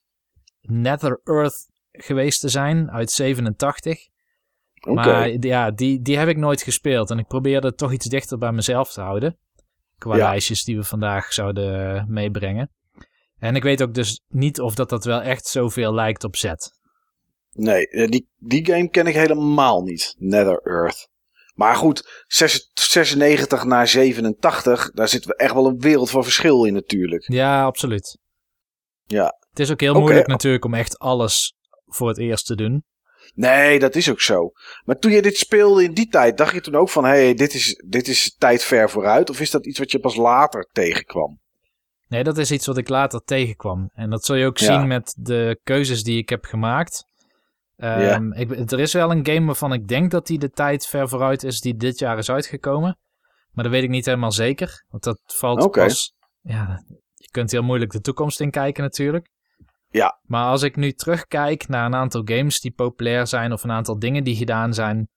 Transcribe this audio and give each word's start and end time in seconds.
Nether 0.62 1.22
Earth 1.24 1.68
geweest 1.92 2.40
te 2.40 2.50
zijn 2.50 2.92
uit 2.92 3.12
87. 3.12 4.08
Oké. 4.88 4.94
Maar 4.94 5.30
ja, 5.30 5.72
die, 5.72 6.02
die 6.02 6.18
heb 6.18 6.28
ik 6.28 6.38
nooit 6.38 6.62
gespeeld. 6.62 7.10
En 7.10 7.20
ik 7.20 7.28
probeerde 7.28 7.68
het 7.68 7.78
toch 7.78 7.92
iets 7.92 8.06
dichter 8.06 8.38
bij 8.38 8.52
mezelf 8.52 8.94
te 8.94 9.02
houden. 9.02 9.38
Qua 9.98 10.16
Ja. 10.16 10.24
lijstjes 10.24 10.64
die 10.64 10.78
we 10.78 10.84
vandaag 10.84 11.34
zouden 11.34 12.06
meebrengen. 12.10 12.72
En 13.44 13.56
ik 13.56 13.64
weet 13.64 13.82
ook 13.82 13.94
dus 13.94 14.22
niet 14.28 14.60
of 14.62 14.76
dat, 14.76 14.90
dat 14.90 15.06
wel 15.06 15.22
echt 15.22 15.46
zoveel 15.46 15.94
lijkt 15.94 16.24
op 16.24 16.36
Z. 16.36 16.54
Nee, 17.52 17.88
eh, 17.88 18.08
die, 18.08 18.30
die 18.38 18.66
game 18.66 18.90
ken 18.90 19.08
ik 19.08 19.14
helemaal 19.14 19.82
niet. 19.82 20.16
Nether 20.18 20.62
Earth. 20.64 21.10
Maar 21.54 21.76
goed, 21.76 22.24
6 22.28 22.72
96 22.74 23.64
naar 23.64 23.88
87, 23.88 24.92
daar 24.92 25.08
zit 25.08 25.36
echt 25.36 25.54
wel 25.54 25.66
een 25.66 25.80
wereld 25.80 26.10
van 26.10 26.24
verschil 26.24 26.66
in 26.66 26.74
natuurlijk. 26.74 27.32
Ja, 27.32 27.64
absoluut. 27.64 28.18
Ja. 29.04 29.38
Het 29.50 29.60
is 29.60 29.72
ook 29.72 29.82
heel 29.82 30.00
moeilijk 30.00 30.28
natuurlijk 30.28 30.66
om 30.66 30.74
echt 30.74 31.00
alles 31.00 31.56
voor 31.86 32.08
het 32.08 32.18
eerst 32.18 32.46
te 32.46 32.56
doen. 32.56 32.84
Nee, 33.34 33.80
dat 33.80 33.96
is 33.96 34.10
ook 34.10 34.22
zo. 34.22 34.52
Maar 34.84 35.00
toen 35.00 35.12
je 35.12 35.22
dit 35.22 35.38
speelde 35.38 35.84
in 35.84 35.94
die 35.94 36.08
tijd, 36.08 36.38
dacht 36.38 36.54
je 36.54 36.62
toen 36.62 36.76
ook 36.76 36.90
van... 36.90 37.04
hé, 37.04 37.10
hey, 37.10 37.34
dit, 37.34 37.54
is, 37.54 37.84
dit 37.88 38.08
is 38.08 38.36
tijd 38.38 38.64
ver 38.64 38.90
vooruit? 38.90 39.30
Of 39.30 39.40
is 39.40 39.52
dat 39.52 39.66
iets 39.66 39.80
wat 39.80 39.92
je 39.92 40.00
pas 40.00 40.16
later 40.16 40.70
tegenkwam? 40.72 41.42
Nee, 42.14 42.24
dat 42.24 42.38
is 42.38 42.52
iets 42.52 42.66
wat 42.66 42.78
ik 42.78 42.90
later 42.90 43.24
tegenkwam. 43.24 43.90
En 43.94 44.10
dat 44.10 44.26
zul 44.26 44.36
je 44.36 44.46
ook 44.46 44.58
Ja. 44.58 44.66
zien 44.66 44.88
met 44.88 45.16
de 45.18 45.60
keuzes 45.64 46.04
die 46.04 46.18
ik 46.18 46.30
heb 46.30 46.46
gemaakt. 46.46 47.06
Ehm, 47.76 48.32
ik, 48.32 48.72
er 48.72 48.80
is 48.80 48.94
wel 48.94 49.12
een 49.12 49.26
game 49.26 49.46
waarvan 49.46 49.74
ik 49.74 49.88
denk 49.88 50.12
dat 50.12 50.28
die 50.28 50.40
de 50.40 50.50
tijd 50.50 50.88
ver 50.88 51.10
vooruit 51.10 51.44
is 51.44 51.60
die 51.62 51.76
dit 51.76 52.00
jaar 52.00 52.18
is 52.18 52.30
uitgekomen. 52.30 52.98
Maar 53.52 53.64
dat 53.64 53.74
weet 53.74 53.84
ik 53.84 53.90
niet 53.90 54.06
helemaal 54.06 54.32
zeker. 54.32 54.86
Want 54.90 55.04
dat 55.04 55.20
valt 55.26 55.62
Oké. 55.64 55.84
pas... 55.84 56.14
Ja, 56.42 56.84
je 57.14 57.30
kunt 57.32 57.52
heel 57.52 57.64
moeilijk 57.64 57.92
de 57.92 58.02
toekomst 58.02 58.40
in 58.40 58.52
kijken 58.52 58.84
natuurlijk. 58.84 59.30
Ja. 59.90 60.20
Maar 60.24 60.46
als 60.46 60.62
ik 60.62 60.76
nu 60.76 60.92
terugkijk 60.92 61.68
naar 61.68 61.86
een 61.86 61.96
aantal 61.96 62.22
games 62.26 62.60
die 62.60 62.72
populair 62.72 63.28
zijn... 63.28 63.54
of 63.54 63.64
een 63.64 63.72
aantal 63.72 64.00
dingen 64.00 64.24
die 64.24 64.36
gedaan 64.36 64.74
zijn... 64.74 65.10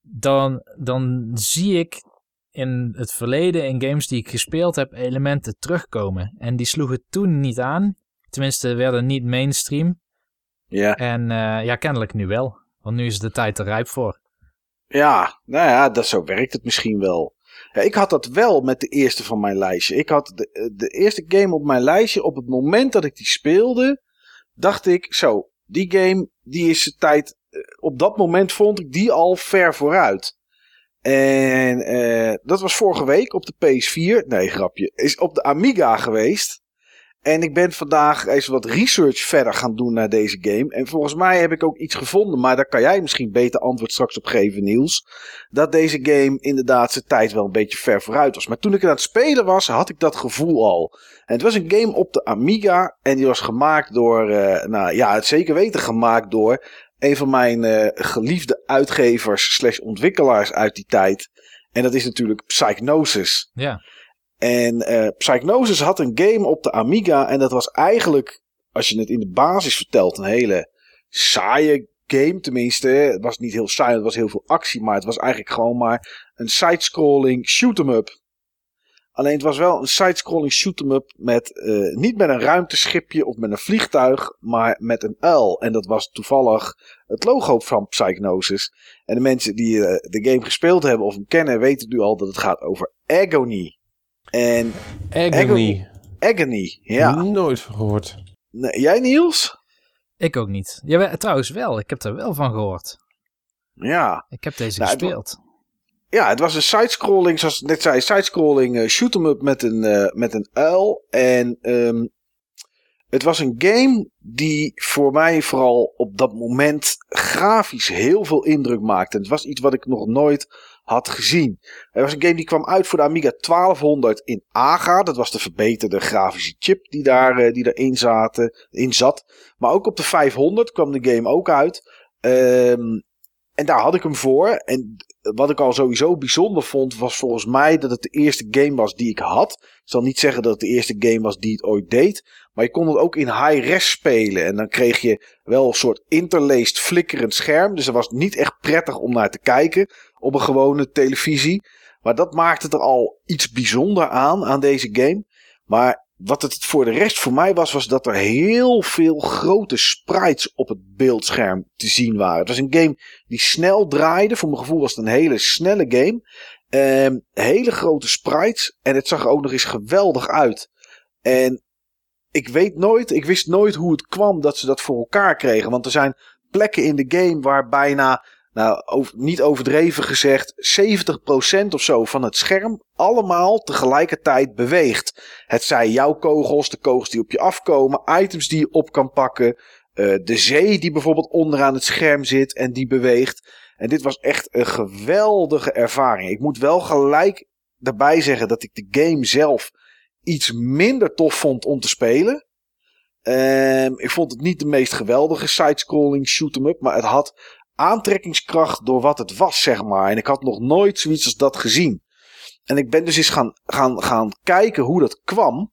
dan, 0.00 0.62
dan 0.78 1.30
zie 1.34 1.78
ik 1.78 2.02
in 2.54 2.94
het 2.96 3.12
verleden 3.12 3.66
in 3.68 3.82
games 3.82 4.06
die 4.06 4.18
ik 4.18 4.28
gespeeld 4.28 4.76
heb 4.76 4.92
elementen 4.92 5.56
terugkomen. 5.58 6.34
En 6.38 6.56
die 6.56 6.66
sloegen 6.66 7.04
toen 7.08 7.40
niet 7.40 7.60
aan. 7.60 7.94
Tenminste, 8.28 8.74
werden 8.74 9.06
niet 9.06 9.24
mainstream. 9.24 10.00
Ja. 10.66 10.94
En 10.96 11.30
eh, 11.30 11.64
ja, 11.64 11.76
kennelijk 11.76 12.14
nu 12.14 12.26
wel. 12.26 12.56
Want 12.80 12.96
nu 12.96 13.06
is 13.06 13.18
de 13.18 13.30
tijd 13.30 13.58
er 13.58 13.64
rijp 13.64 13.88
voor. 13.88 14.20
Ja, 14.86 15.40
nou 15.44 15.68
ja, 15.68 15.88
dat, 15.90 16.06
zo 16.06 16.24
werkt 16.24 16.52
het 16.52 16.64
misschien 16.64 16.98
wel. 16.98 17.34
Ja, 17.72 17.80
ik 17.80 17.94
had 17.94 18.10
dat 18.10 18.26
wel 18.26 18.60
met 18.60 18.80
de 18.80 18.86
eerste 18.88 19.24
van 19.24 19.40
mijn 19.40 19.56
lijstje. 19.58 19.96
Ik 19.96 20.08
had 20.08 20.32
de, 20.34 20.72
de 20.76 20.88
eerste 20.88 21.24
game 21.28 21.54
op 21.54 21.64
mijn 21.64 21.82
lijstje. 21.82 22.22
Op 22.22 22.36
het 22.36 22.46
moment 22.46 22.92
dat 22.92 23.04
ik 23.04 23.16
die 23.16 23.26
speelde, 23.26 24.02
dacht 24.52 24.86
ik, 24.86 25.14
zo, 25.14 25.48
die 25.64 25.90
game, 25.92 26.28
die 26.42 26.70
is 26.70 26.84
de 26.84 26.94
tijd. 26.98 27.36
eh, 27.50 27.60
Op 27.80 27.98
dat 27.98 28.16
moment 28.16 28.52
vond 28.52 28.80
ik 28.80 28.92
die 28.92 29.12
al 29.12 29.36
ver 29.36 29.74
vooruit. 29.74 30.36
En 31.00 31.80
eh, 31.80 32.13
dat 32.44 32.60
was 32.60 32.76
vorige 32.76 33.04
week 33.04 33.34
op 33.34 33.46
de 33.46 33.54
PS4. 33.54 34.26
Nee, 34.26 34.48
grapje. 34.48 34.92
Is 34.94 35.16
op 35.16 35.34
de 35.34 35.42
Amiga 35.42 35.96
geweest. 35.96 36.62
En 37.24 37.42
ik 37.42 37.54
ben 37.54 37.72
vandaag 37.72 38.26
eens 38.26 38.46
wat 38.46 38.64
research 38.64 39.18
verder 39.18 39.54
gaan 39.54 39.74
doen 39.74 39.92
naar 39.92 40.08
deze 40.08 40.38
game. 40.40 40.68
En 40.68 40.86
volgens 40.86 41.14
mij 41.14 41.40
heb 41.40 41.52
ik 41.52 41.64
ook 41.64 41.78
iets 41.78 41.94
gevonden, 41.94 42.40
maar 42.40 42.56
daar 42.56 42.68
kan 42.68 42.80
jij 42.80 43.00
misschien 43.00 43.32
beter 43.32 43.60
antwoord 43.60 43.92
straks 43.92 44.16
op 44.16 44.26
geven, 44.26 44.62
Niels. 44.62 45.06
Dat 45.50 45.72
deze 45.72 45.98
game 46.02 46.38
inderdaad 46.40 46.92
zijn 46.92 47.04
tijd 47.06 47.32
wel 47.32 47.44
een 47.44 47.52
beetje 47.52 47.78
ver 47.78 48.02
vooruit 48.02 48.34
was. 48.34 48.46
Maar 48.46 48.58
toen 48.58 48.74
ik 48.74 48.84
aan 48.84 48.90
het 48.90 49.00
spelen 49.00 49.44
was, 49.44 49.66
had 49.66 49.88
ik 49.88 50.00
dat 50.00 50.16
gevoel 50.16 50.64
al. 50.64 50.98
En 51.24 51.34
het 51.34 51.42
was 51.42 51.54
een 51.54 51.70
game 51.70 51.94
op 51.94 52.12
de 52.12 52.24
Amiga. 52.24 52.96
En 53.02 53.16
die 53.16 53.26
was 53.26 53.40
gemaakt 53.40 53.94
door, 53.94 54.30
eh, 54.30 54.66
nou 54.66 54.94
ja, 54.94 55.14
het 55.14 55.26
zeker 55.26 55.54
weten 55.54 55.80
gemaakt 55.80 56.30
door 56.30 56.64
een 56.98 57.16
van 57.16 57.30
mijn 57.30 57.64
eh, 57.64 57.88
geliefde 57.94 58.62
uitgevers 58.66 59.54
slash 59.54 59.78
ontwikkelaars 59.78 60.52
uit 60.52 60.74
die 60.74 60.86
tijd. 60.86 61.28
En 61.74 61.82
dat 61.82 61.94
is 61.94 62.04
natuurlijk 62.04 62.44
Psychnosis. 62.46 63.50
Ja, 63.54 63.80
En 64.38 64.80
eh 64.80 65.08
Psychnosis 65.16 65.80
had 65.80 65.98
een 65.98 66.12
game 66.14 66.46
op 66.46 66.62
de 66.62 66.72
Amiga. 66.72 67.28
En 67.28 67.38
dat 67.38 67.50
was 67.50 67.66
eigenlijk, 67.66 68.42
als 68.72 68.88
je 68.88 68.98
het 68.98 69.08
in 69.08 69.20
de 69.20 69.30
basis 69.30 69.76
vertelt, 69.76 70.18
een 70.18 70.24
hele 70.24 70.70
saaie 71.08 71.88
game. 72.06 72.40
Tenminste, 72.40 72.88
het 72.88 73.22
was 73.22 73.38
niet 73.38 73.52
heel 73.52 73.68
saai, 73.68 73.94
het 73.94 74.02
was 74.02 74.14
heel 74.14 74.28
veel 74.28 74.42
actie. 74.46 74.82
Maar 74.82 74.94
het 74.94 75.04
was 75.04 75.16
eigenlijk 75.16 75.52
gewoon 75.52 75.76
maar 75.76 76.30
een 76.34 76.48
side-scrolling 76.48 77.48
shoot-em-up. 77.48 78.22
Alleen 79.14 79.32
het 79.32 79.42
was 79.42 79.58
wel 79.58 79.80
een 79.80 79.86
side-scrolling 79.86 80.52
shoot-em-up 80.52 81.12
met, 81.16 81.58
eh, 81.58 81.96
niet 81.96 82.16
met 82.16 82.28
een 82.28 82.40
ruimteschipje 82.40 83.24
of 83.24 83.36
met 83.36 83.50
een 83.50 83.58
vliegtuig, 83.58 84.36
maar 84.38 84.76
met 84.78 85.02
een 85.02 85.16
uil. 85.20 85.60
En 85.60 85.72
dat 85.72 85.86
was 85.86 86.10
toevallig 86.10 86.74
het 87.06 87.24
logo 87.24 87.58
van 87.58 87.86
Psychnosis. 87.86 88.72
En 89.04 89.14
de 89.14 89.20
mensen 89.20 89.56
die 89.56 89.86
eh, 89.86 90.10
de 90.10 90.30
game 90.30 90.44
gespeeld 90.44 90.82
hebben 90.82 91.06
of 91.06 91.14
hem 91.14 91.26
kennen, 91.26 91.60
weten 91.60 91.88
nu 91.88 91.98
al 91.98 92.16
dat 92.16 92.28
het 92.28 92.38
gaat 92.38 92.60
over 92.60 92.92
Agony. 93.06 93.78
En 94.30 94.72
Agony. 95.10 95.88
Agony, 96.18 96.78
ja. 96.82 97.22
Nooit 97.22 97.60
van 97.60 97.74
gehoord. 97.74 98.16
Nee, 98.50 98.80
jij 98.80 99.00
Niels? 99.00 99.62
ik 100.16 100.36
ook 100.36 100.48
niet. 100.48 100.82
Ja, 100.84 101.16
trouwens 101.16 101.50
wel. 101.50 101.78
Ik 101.78 101.90
heb 101.90 102.02
er 102.02 102.14
wel 102.14 102.34
van 102.34 102.50
gehoord. 102.50 102.96
Ja. 103.72 104.26
Ik 104.28 104.44
heb 104.44 104.56
deze 104.56 104.78
Nou, 104.78 104.90
het 104.90 105.00
gespeeld. 105.00 105.43
Ja, 106.14 106.28
het 106.28 106.38
was 106.38 106.54
een 106.54 106.62
sidescrolling, 106.62 107.38
zoals 107.38 107.60
ik 107.60 107.68
net 107.68 107.82
zei, 107.82 108.00
sidescrolling 108.00 108.76
uh, 108.76 108.88
shoot 108.88 109.14
'em 109.14 109.26
up 109.26 109.42
met 109.42 109.62
een, 109.62 109.84
eh, 109.84 110.12
met 110.12 110.34
een 110.34 110.48
uil. 110.52 111.04
En 111.10 111.58
ehm, 111.60 112.06
het 113.08 113.22
was 113.22 113.38
een 113.38 113.54
game 113.58 114.08
die 114.18 114.72
voor 114.74 115.12
mij 115.12 115.42
vooral 115.42 115.92
op 115.96 116.16
dat 116.18 116.32
moment 116.34 116.96
grafisch 117.08 117.88
heel 117.88 118.24
veel 118.24 118.44
indruk 118.44 118.80
maakte. 118.80 119.16
Het 119.16 119.28
was 119.28 119.44
iets 119.44 119.60
wat 119.60 119.74
ik 119.74 119.86
nog 119.86 120.06
nooit 120.06 120.46
had 120.82 121.08
gezien. 121.08 121.58
Het 121.90 122.02
was 122.02 122.12
een 122.12 122.22
game 122.22 122.34
die 122.34 122.44
kwam 122.44 122.66
uit 122.66 122.86
voor 122.86 122.98
de 122.98 123.04
Amiga 123.04 123.32
1200 123.40 124.20
in 124.20 124.44
AGA. 124.50 125.02
Dat 125.02 125.16
was 125.16 125.30
de 125.30 125.38
verbeterde 125.38 126.00
grafische 126.00 126.54
chip 126.58 126.90
die, 126.90 127.02
daar, 127.02 127.38
eh, 127.38 127.52
die 127.52 127.74
erin 127.74 127.96
zaten, 127.96 128.52
in 128.70 128.92
zat. 128.92 129.24
Maar 129.58 129.70
ook 129.70 129.86
op 129.86 129.96
de 129.96 130.02
500 130.02 130.70
kwam 130.70 130.92
de 130.92 131.10
game 131.10 131.28
ook 131.28 131.50
uit. 131.50 131.82
Ehm, 132.20 133.00
en 133.54 133.66
daar 133.66 133.80
had 133.80 133.94
ik 133.94 134.02
hem 134.02 134.14
voor. 134.14 134.48
En 134.48 134.96
wat 135.34 135.50
ik 135.50 135.60
al 135.60 135.72
sowieso 135.72 136.16
bijzonder 136.16 136.62
vond, 136.62 136.98
was 136.98 137.16
volgens 137.16 137.46
mij 137.46 137.78
dat 137.78 137.90
het 137.90 138.02
de 138.02 138.08
eerste 138.08 138.46
game 138.50 138.74
was 138.74 138.94
die 138.94 139.08
ik 139.10 139.18
had. 139.18 139.52
Ik 139.60 139.80
zal 139.84 140.02
niet 140.02 140.18
zeggen 140.18 140.42
dat 140.42 140.52
het 140.52 140.60
de 140.60 140.66
eerste 140.66 140.96
game 140.98 141.20
was 141.20 141.38
die 141.38 141.52
het 141.52 141.64
ooit 141.64 141.90
deed. 141.90 142.24
Maar 142.52 142.64
je 142.64 142.70
kon 142.70 142.86
het 142.86 142.96
ook 142.96 143.16
in 143.16 143.26
high-res 143.26 143.90
spelen. 143.90 144.44
En 144.44 144.56
dan 144.56 144.68
kreeg 144.68 145.00
je 145.00 145.26
wel 145.42 145.66
een 145.66 145.74
soort 145.74 146.04
interlaced 146.08 146.78
flikkerend 146.78 147.34
scherm. 147.34 147.74
Dus 147.74 147.84
dat 147.84 147.94
was 147.94 148.08
niet 148.08 148.36
echt 148.36 148.54
prettig 148.60 148.98
om 148.98 149.12
naar 149.12 149.30
te 149.30 149.38
kijken 149.38 149.90
op 150.18 150.34
een 150.34 150.40
gewone 150.40 150.90
televisie. 150.90 151.62
Maar 152.02 152.14
dat 152.14 152.34
maakte 152.34 152.68
er 152.68 152.80
al 152.80 153.20
iets 153.24 153.50
bijzonder 153.50 154.08
aan, 154.08 154.44
aan 154.44 154.60
deze 154.60 154.88
game. 154.92 155.24
Maar 155.64 156.03
wat 156.24 156.42
het 156.42 156.64
voor 156.64 156.84
de 156.84 156.90
rest 156.90 157.18
voor 157.18 157.32
mij 157.32 157.54
was, 157.54 157.72
was 157.72 157.86
dat 157.86 158.06
er 158.06 158.14
heel 158.14 158.82
veel 158.82 159.18
grote 159.18 159.76
sprites 159.76 160.52
op 160.54 160.68
het 160.68 160.96
beeldscherm 160.96 161.64
te 161.76 161.86
zien 161.86 162.16
waren. 162.16 162.38
Het 162.38 162.48
was 162.48 162.58
een 162.58 162.74
game 162.74 162.98
die 163.26 163.40
snel 163.40 163.86
draaide. 163.86 164.36
Voor 164.36 164.48
mijn 164.48 164.60
gevoel 164.60 164.80
was 164.80 164.96
het 164.96 165.04
een 165.04 165.12
hele 165.12 165.38
snelle 165.38 165.84
game. 165.88 166.20
Ehm, 166.68 167.18
hele 167.32 167.70
grote 167.70 168.08
sprites. 168.08 168.78
En 168.82 168.94
het 168.94 169.08
zag 169.08 169.22
er 169.22 169.28
ook 169.28 169.42
nog 169.42 169.52
eens 169.52 169.64
geweldig 169.64 170.28
uit. 170.28 170.70
En 171.20 171.62
ik 172.30 172.48
weet 172.48 172.76
nooit, 172.76 173.10
ik 173.10 173.24
wist 173.24 173.46
nooit 173.46 173.74
hoe 173.74 173.92
het 173.92 174.06
kwam 174.06 174.40
dat 174.40 174.56
ze 174.56 174.66
dat 174.66 174.80
voor 174.80 174.98
elkaar 174.98 175.36
kregen. 175.36 175.70
Want 175.70 175.84
er 175.84 175.90
zijn 175.90 176.14
plekken 176.50 176.84
in 176.84 176.96
de 176.96 177.04
game 177.08 177.40
waar 177.40 177.68
bijna 177.68 178.24
nou, 178.54 179.06
niet 179.16 179.42
overdreven 179.42 180.04
gezegd, 180.04 180.54
70% 181.64 181.66
of 181.68 181.82
zo 181.82 182.04
van 182.04 182.22
het 182.22 182.36
scherm 182.36 182.82
allemaal 182.94 183.58
tegelijkertijd 183.58 184.54
beweegt. 184.54 185.22
Het 185.46 185.62
zijn 185.62 185.90
jouw 185.90 186.12
kogels, 186.12 186.68
de 186.68 186.76
kogels 186.76 187.10
die 187.10 187.20
op 187.20 187.30
je 187.30 187.38
afkomen, 187.38 188.02
items 188.20 188.48
die 188.48 188.58
je 188.58 188.70
op 188.70 188.92
kan 188.92 189.10
pakken, 189.10 189.56
eh, 189.92 190.14
de 190.24 190.36
zee 190.36 190.78
die 190.78 190.92
bijvoorbeeld 190.92 191.30
onderaan 191.30 191.74
het 191.74 191.84
scherm 191.84 192.24
zit 192.24 192.54
en 192.54 192.72
die 192.72 192.86
beweegt. 192.86 193.52
En 193.76 193.88
dit 193.88 194.02
was 194.02 194.18
echt 194.18 194.48
een 194.50 194.66
geweldige 194.66 195.72
ervaring. 195.72 196.30
Ik 196.30 196.40
moet 196.40 196.58
wel 196.58 196.80
gelijk 196.80 197.46
daarbij 197.76 198.20
zeggen 198.20 198.48
dat 198.48 198.62
ik 198.62 198.70
de 198.72 198.86
game 199.00 199.24
zelf 199.24 199.70
iets 200.22 200.52
minder 200.52 201.14
tof 201.14 201.34
vond 201.34 201.64
om 201.64 201.80
te 201.80 201.88
spelen. 201.88 202.46
Ehm, 203.22 203.92
ik 203.96 204.10
vond 204.10 204.32
het 204.32 204.40
niet 204.40 204.58
de 204.58 204.66
meest 204.66 204.92
geweldige 204.92 205.48
side-scrolling 205.48 206.28
shoot-em-up, 206.28 206.80
maar 206.80 206.94
het 206.94 207.04
had 207.04 207.34
aantrekkingskracht 207.74 208.86
door 208.86 209.00
wat 209.00 209.18
het 209.18 209.36
was, 209.36 209.62
zeg 209.62 209.82
maar. 209.82 210.10
En 210.10 210.16
ik 210.16 210.26
had 210.26 210.42
nog 210.42 210.60
nooit 210.60 210.98
zoiets 210.98 211.24
als 211.24 211.36
dat 211.36 211.56
gezien. 211.56 212.02
En 212.64 212.76
ik 212.76 212.90
ben 212.90 213.04
dus 213.04 213.16
eens 213.16 213.28
gaan, 213.28 213.52
gaan, 213.64 214.02
gaan 214.02 214.30
kijken 214.42 214.82
hoe 214.82 215.00
dat 215.00 215.20
kwam. 215.24 215.72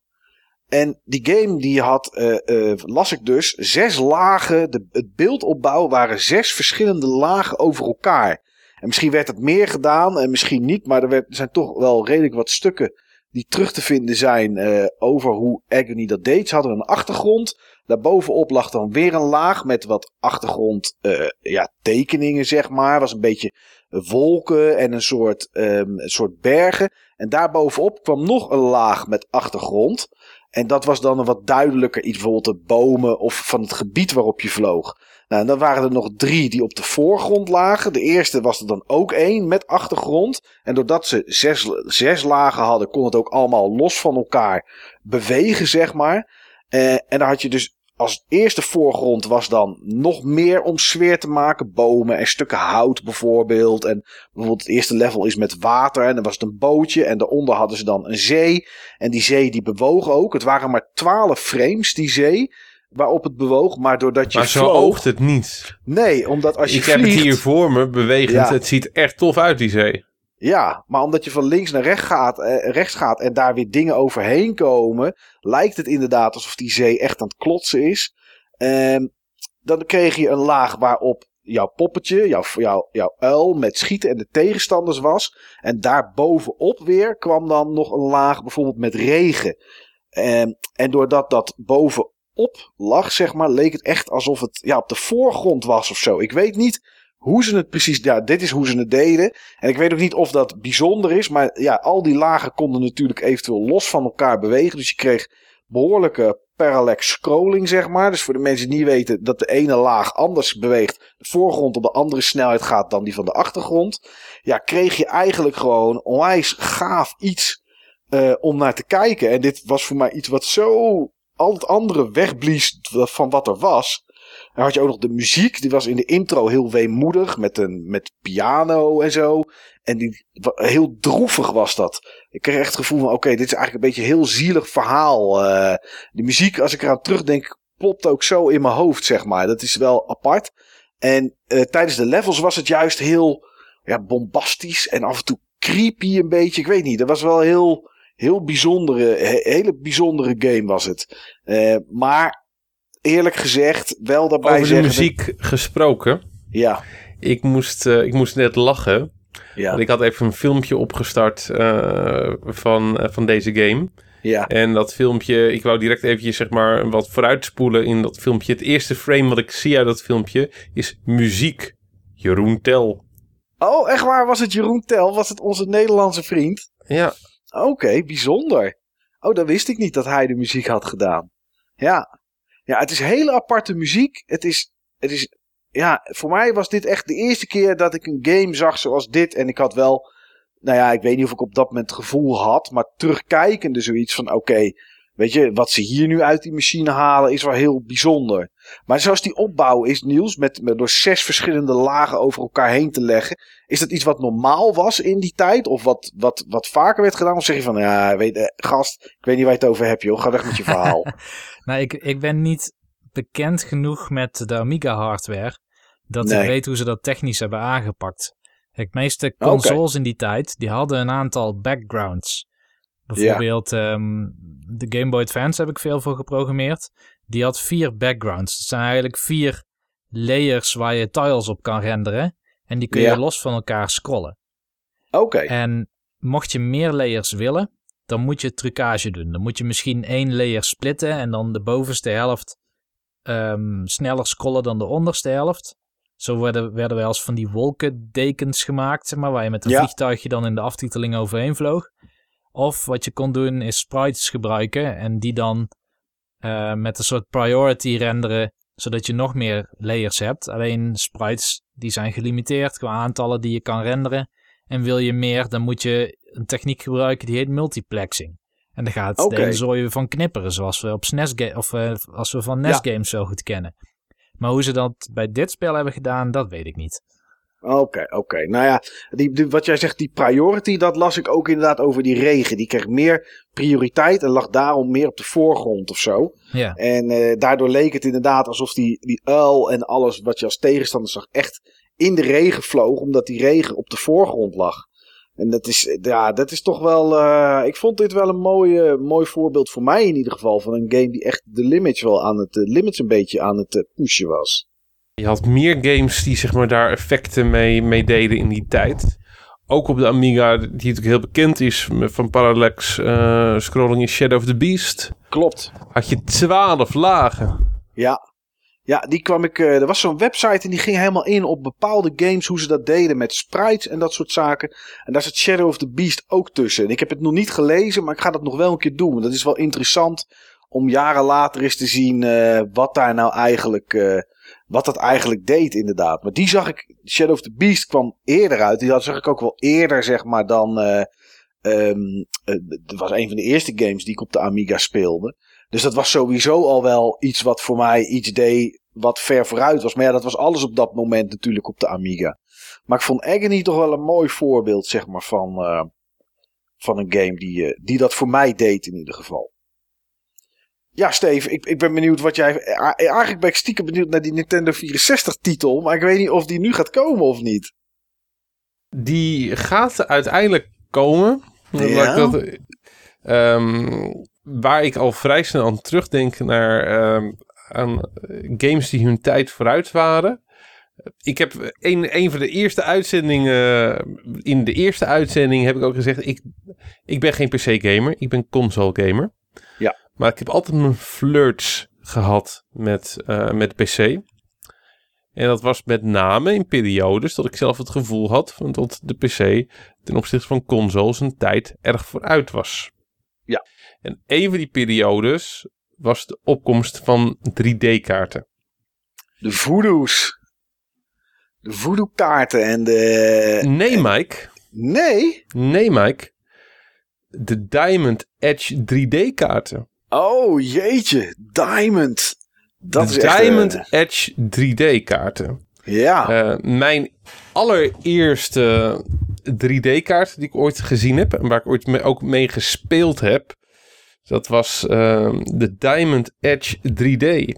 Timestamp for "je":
34.41-34.49, 47.41-47.49, 64.31-64.37, 66.71-66.77, 71.23-71.31, 80.15-80.29, 104.89-104.95, 114.95-115.05, 124.73-124.79, 195.33-195.51, 207.55-207.61, 209.53-209.59, 210.57-210.63, 230.95-231.09, 233.01-233.07, 236.51-236.59, 238.41-238.53, 239.57-239.63, 249.43-249.49, 253.05-253.11, 259.05-259.13, 263.51-263.61, 264.97-265.13, 265.81-266.17, 290.39-290.45, 305.13-305.25, 316.09-316.23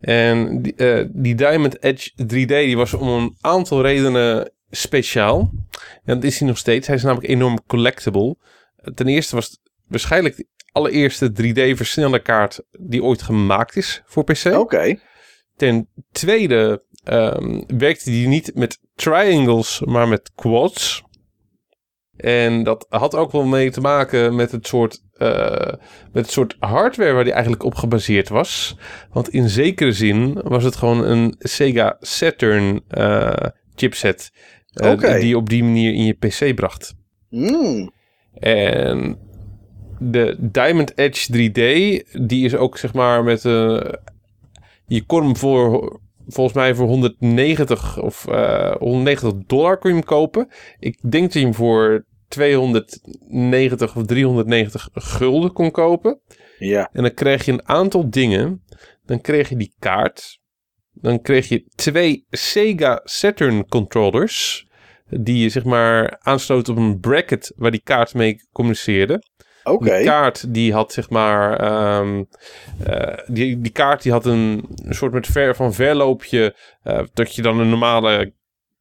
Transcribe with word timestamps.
En 0.00 0.62
die, 0.62 0.74
eh, 0.74 1.06
die 1.12 1.34
Diamond 1.34 1.82
Edge 1.82 2.10
3D 2.16 2.48
die 2.48 2.76
was 2.76 2.94
om 2.94 3.08
een 3.08 3.36
aantal 3.40 3.82
redenen 3.82 4.52
speciaal. 4.70 5.50
En 6.04 6.14
dat 6.14 6.24
is 6.24 6.38
hij 6.38 6.48
nog 6.48 6.58
steeds. 6.58 6.86
Hij 6.86 6.96
is 6.96 7.02
namelijk 7.02 7.28
enorm 7.28 7.66
collectible. 7.66 8.36
Ten 8.94 9.08
eerste 9.08 9.34
was 9.34 9.46
het 9.46 9.60
waarschijnlijk 9.88 10.36
de 10.36 10.46
allereerste 10.72 11.32
3D 11.32 11.76
versnelde 11.76 12.22
kaart 12.22 12.62
die 12.78 13.02
ooit 13.02 13.22
gemaakt 13.22 13.76
is 13.76 14.02
voor 14.06 14.24
PC. 14.24 14.44
Oké. 14.44 14.98
Ten 15.56 15.88
tweede 16.12 16.82
ehm, 17.04 17.62
werkte 17.66 18.10
die 18.10 18.28
niet 18.28 18.54
met 18.54 18.78
triangles, 18.94 19.82
maar 19.84 20.08
met 20.08 20.30
quads. 20.34 21.04
En 22.16 22.62
dat 22.62 22.86
had 22.88 23.14
ook 23.14 23.32
wel 23.32 23.44
mee 23.44 23.70
te 23.70 23.80
maken 23.80 24.34
met 24.34 24.52
het 24.52 24.66
soort, 24.66 25.02
eh, 25.16 25.72
met 26.12 26.24
het 26.24 26.30
soort 26.30 26.56
hardware 26.58 27.12
waar 27.12 27.24
die 27.24 27.32
eigenlijk 27.32 27.62
op 27.62 27.74
gebaseerd 27.74 28.28
was. 28.28 28.76
Want 29.12 29.28
in 29.28 29.48
zekere 29.48 29.92
zin 29.92 30.40
was 30.42 30.64
het 30.64 30.76
gewoon 30.76 31.04
een 31.04 31.34
Sega 31.38 31.96
Saturn 32.00 32.82
eh, 32.88 33.32
chipset. 33.74 34.32
eh. 35.02 35.18
Die 35.20 35.28
je 35.28 35.36
op 35.36 35.48
die 35.48 35.64
manier 35.64 35.92
in 35.92 36.04
je 36.04 36.12
PC 36.12 36.54
bracht. 36.54 36.94
Hmm. 37.28 37.92
En 38.34 39.18
de 39.98 40.36
Diamond 40.40 40.98
Edge 40.98 41.32
3D, 41.32 41.62
die 42.26 42.44
is 42.44 42.54
ook 42.54 42.78
zeg 42.78 42.94
maar 42.94 43.24
met 43.24 43.44
een. 43.44 43.98
je 44.86 45.02
kon 45.06 45.22
hem 45.24 45.36
voor, 45.36 46.00
volgens 46.26 46.56
mij 46.56 46.74
voor 46.74 46.86
190 46.86 48.02
of 48.02 48.26
eh 48.26 48.76
190 48.76 49.32
dollar 49.46 49.78
kon 49.78 49.90
je 49.90 49.96
hem 49.96 50.06
kopen. 50.06 50.48
Ik 50.78 50.98
denk 51.10 51.24
dat 51.24 51.32
je 51.32 51.40
hem 51.40 51.54
voor 51.54 52.06
290 52.28 53.96
of 53.96 54.06
390 54.06 54.88
gulden 54.92 55.52
kon 55.52 55.70
kopen. 55.70 56.20
Ja. 56.58 56.90
En 56.92 57.02
dan 57.02 57.14
kreeg 57.14 57.44
je 57.44 57.52
een 57.52 57.68
aantal 57.68 58.10
dingen. 58.10 58.64
Dan 59.04 59.20
kreeg 59.20 59.48
je 59.48 59.56
die 59.56 59.74
kaart. 59.78 60.38
Dan 60.92 61.20
kreeg 61.20 61.48
je 61.48 61.66
twee 61.74 62.26
Sega 62.30 63.00
Saturn 63.04 63.68
controllers. 63.68 64.66
Die 65.08 65.42
je 65.42 65.48
zeg 65.48 65.64
maar 65.64 66.18
aansloot 66.18 66.68
op 66.68 66.76
een 66.76 67.00
bracket 67.00 67.52
waar 67.56 67.70
die 67.70 67.82
kaart 67.82 68.14
mee 68.14 68.36
communiceerde. 68.52 69.22
Oké. 69.64 69.96
Die 69.96 70.04
kaart 70.04 70.54
die 70.54 70.72
had 70.72 70.92
zeg 70.92 71.10
maar. 71.10 71.56
ehm, 71.60 72.24
eh, 72.84 73.18
die, 73.26 73.60
die 73.60 73.72
kaart 73.72 74.02
die 74.02 74.12
had 74.12 74.26
een, 74.26 74.64
een 74.84 74.94
soort 74.94 75.12
met 75.12 75.26
ver, 75.26 75.54
van 75.56 75.72
verloopje. 75.74 76.54
eh, 76.82 77.00
dat 77.14 77.34
je 77.34 77.42
dan 77.42 77.58
een 77.60 77.68
normale 77.68 78.32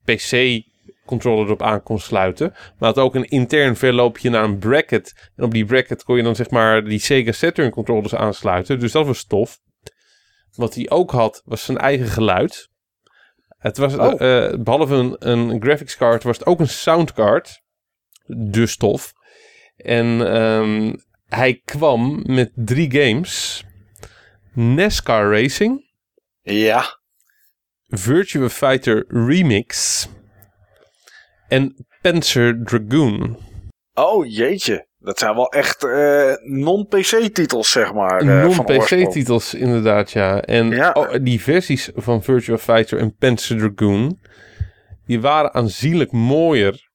PC-controller 0.06 1.46
erop 1.46 1.62
aan 1.62 1.84
kon 1.84 2.00
sluiten. 2.00 2.50
Maar 2.80 2.90
had 2.90 2.98
ook 2.98 3.16
een 3.16 3.30
intern 3.30 3.76
verloopje 3.76 4.30
naar 4.30 4.44
een 4.44 4.58
bracket. 4.60 5.32
En 5.36 5.44
op 5.44 5.52
die 5.52 5.66
bracket 5.66 6.04
kon 6.04 6.18
je 6.18 6.24
dan 6.24 6.36
zeg 6.36 6.50
maar 6.50 6.84
die 6.84 7.00
Sega 7.00 7.32
Saturn 7.32 7.70
controllers 7.72 8.16
aansluiten. 8.16 8.80
Dus 8.80 8.92
dat 8.92 9.06
was 9.06 9.26
tof. 9.26 9.60
Wat 10.56 10.76
hij 10.76 10.90
ook 10.90 11.12
had, 11.12 11.42
was 11.46 11.66
zijn 11.66 11.78
eigen 11.78 12.08
geluid. 12.08 12.70
Het 13.58 13.78
was, 13.78 13.96
Oh. 13.96 14.22
eh, 14.22 14.60
behalve 14.60 14.96
een, 14.96 15.16
een 15.20 15.62
graphics 15.62 15.98
card, 15.98 16.24
was 16.24 16.38
het 16.38 16.48
ook 16.48 16.60
een 16.60 16.68
soundcard. 16.70 17.62
Dus 18.26 18.78
tof. 18.78 19.14
En 19.76 20.34
ehm, 20.34 20.94
hij 21.28 21.62
kwam 21.66 22.24
met 22.26 22.52
drie 22.56 22.92
games. 22.92 23.64
NASCAR 24.54 25.32
Racing, 25.32 25.92
Ja. 26.42 27.00
Virtua 27.88 28.50
Fighter 28.50 29.06
Remix 29.08 30.08
en 31.48 31.86
Panzer 32.02 32.64
Dragoon. 32.64 33.38
Oh, 33.94 34.26
jeetje. 34.26 34.88
Dat 35.00 35.20
zijn 35.20 35.36
wel 35.36 35.52
echt 35.52 35.84
eh, 35.84 36.34
non-PC-titels, 36.44 37.72
zeg 37.72 37.94
maar. 37.94 38.22
eh. 38.22 38.44
Non-PC-titels 38.58 39.54
inderdaad, 39.54 40.12
ja. 40.12 40.42
En 40.42 40.70
Ja. 40.70 40.92
oh, 40.92 41.14
die 41.22 41.42
versies 41.42 41.90
van 41.96 42.24
Virtua 42.24 42.58
Fighter 42.58 43.00
en 43.00 43.16
Panzer 43.16 43.58
Dragoon... 43.58 44.20
die 45.06 45.22
waren 45.22 45.54
aanzienlijk 45.54 46.12
mooier 46.12 46.90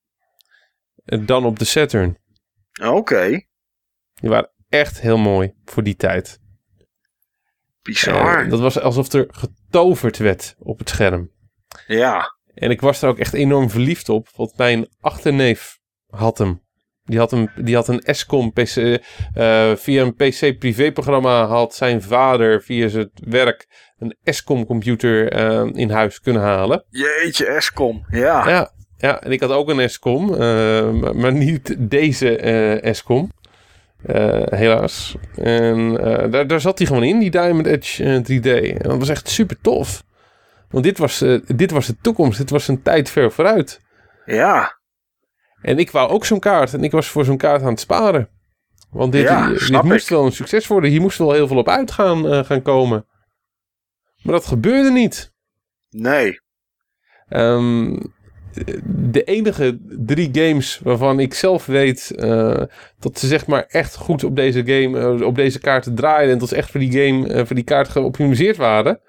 eh, 1.05 1.27
dan 1.27 1.45
op 1.45 1.59
de 1.59 1.65
Saturn. 1.65 2.19
Oké, 2.83 3.29
Die 4.15 4.31
waren 4.31 4.51
echt 4.69 5.01
heel 5.01 5.19
mooi 5.19 5.55
voor 5.65 5.83
die 5.83 5.97
tijd. 5.97 6.39
bizar. 7.83 8.45
Eh, 8.45 8.51
dat 8.51 8.61
was 8.61 8.81
alsof 8.81 9.13
er 9.13 9.27
getoverd 9.31 10.17
werd 10.19 10.55
op 10.59 10.79
het 10.79 10.89
scherm. 10.89 11.31
ja, 11.87 12.37
En 12.55 12.71
ik 12.71 12.81
was 12.81 13.03
er 13.03 13.09
ook 13.09 13.19
echt 13.19 13.35
enorm 13.35 13.71
verliefd 13.71 14.09
op, 14.09 14.29
want 14.37 14.57
mijn 14.57 14.89
achterneef 15.01 15.79
had 16.07 16.39
hem. 16.39 16.67
Die 17.05 17.19
had 17.19 17.33
een, 17.33 17.51
die 17.57 17.75
had 17.75 17.89
een 17.89 18.01
Escom 18.01 18.53
PC. 18.53 18.77
eh, 19.35 19.77
via 19.77 20.03
een 20.03 20.15
PC 20.15 20.59
privéprogramma 20.59 21.47
had 21.47 21.75
zijn 21.75 22.03
vader 22.03 22.63
via 22.63 22.89
zijn 22.89 23.11
werk 23.15 23.67
een 23.99 24.17
Escom 24.23 24.67
computer 24.67 25.33
eh, 25.33 25.69
in 25.73 25.91
huis 25.91 26.21
kunnen 26.21 26.43
halen. 26.43 26.85
jeetje, 26.91 27.47
Escom. 27.47 28.05
Ja, 28.11 28.49
Ja, 28.49 28.73
ja, 28.99 29.23
en 29.23 29.33
ik 29.33 29.41
had 29.41 29.51
ook 29.51 29.69
een 29.69 29.81
Escom, 29.81 30.35
eh, 30.35 30.91
maar, 31.13 31.33
niet 31.33 31.77
deze 31.91 32.37
eh 32.37 32.83
Escom. 32.85 33.31
Eh, 34.03 34.43
helaas. 34.47 35.17
En 35.35 35.93
daar, 36.31 36.47
daar 36.47 36.61
zat 36.61 36.79
hij 36.79 36.87
gewoon 36.87 37.03
in, 37.03 37.19
die 37.19 37.31
Diamond 37.31 37.67
Edge 37.67 38.05
eh, 38.05 38.17
3D. 38.39 38.77
En 38.83 38.89
dat 38.89 38.99
was 38.99 39.09
echt 39.09 39.29
super 39.29 39.61
tof. 39.61 40.05
Want 40.71 40.85
dit 40.85 40.99
was, 40.99 41.25
dit 41.47 41.71
was 41.71 41.87
de 41.87 41.97
toekomst. 42.01 42.39
Dit 42.39 42.51
was 42.51 42.69
een 42.69 42.83
tijd 42.83 43.11
ver 43.11 43.33
vooruit. 43.33 43.81
ja, 44.27 44.79
En 45.63 45.79
ik 45.79 45.91
wou 45.91 46.11
ook 46.11 46.25
zo'n 46.25 46.39
kaart. 46.39 46.75
En 46.75 46.85
ik 46.85 46.91
was 46.91 47.09
voor 47.09 47.25
zo'n 47.25 47.37
kaart 47.37 47.63
aan 47.63 47.69
het 47.69 47.81
sparen. 47.81 48.29
Want 48.91 49.13
dit, 49.13 49.23
Ja, 49.23 49.49
dit 49.49 49.83
moest 49.83 50.05
ik. 50.05 50.09
wel 50.17 50.25
een 50.25 50.33
succes 50.33 50.67
worden. 50.67 50.91
Hier 50.91 51.01
moest 51.01 51.19
wel 51.19 51.33
heel 51.33 51.47
veel 51.47 51.57
op 51.57 51.69
uit 51.69 51.91
gaan, 51.91 52.29
eh, 52.29 52.45
gaan 52.45 52.63
komen. 52.63 53.07
Maar 54.23 54.35
dat 54.35 54.47
gebeurde 54.47 54.91
niet. 54.91 55.33
nee. 55.91 56.41
Ehm, 57.29 57.97
de 58.87 59.25
enige 59.25 59.79
drie 59.89 60.29
games 60.33 60.81
waarvan 60.83 61.21
ik 61.21 61.35
zelf 61.35 61.67
weet 61.67 62.11
eh, 62.11 62.63
dat 62.99 63.19
ze 63.19 63.27
zeg 63.27 63.47
maar 63.47 63.65
echt 63.69 63.97
goed 63.97 64.25
op 64.25 64.37
deze 64.37 64.63
game, 64.67 64.99
eh, 64.99 65.27
op 65.27 65.35
deze 65.35 65.59
kaarten 65.59 65.95
draaiden 65.95 66.33
en 66.33 66.39
dat 66.39 66.49
ze 66.49 66.57
echt 66.57 66.71
voor 66.71 66.81
die 66.81 66.93
game, 66.93 67.29
eh, 67.29 67.47
voor 67.47 67.55
die 67.55 67.65
kaart 67.65 67.89
geoptimiseerd 67.89 68.57
waren, 68.57 69.01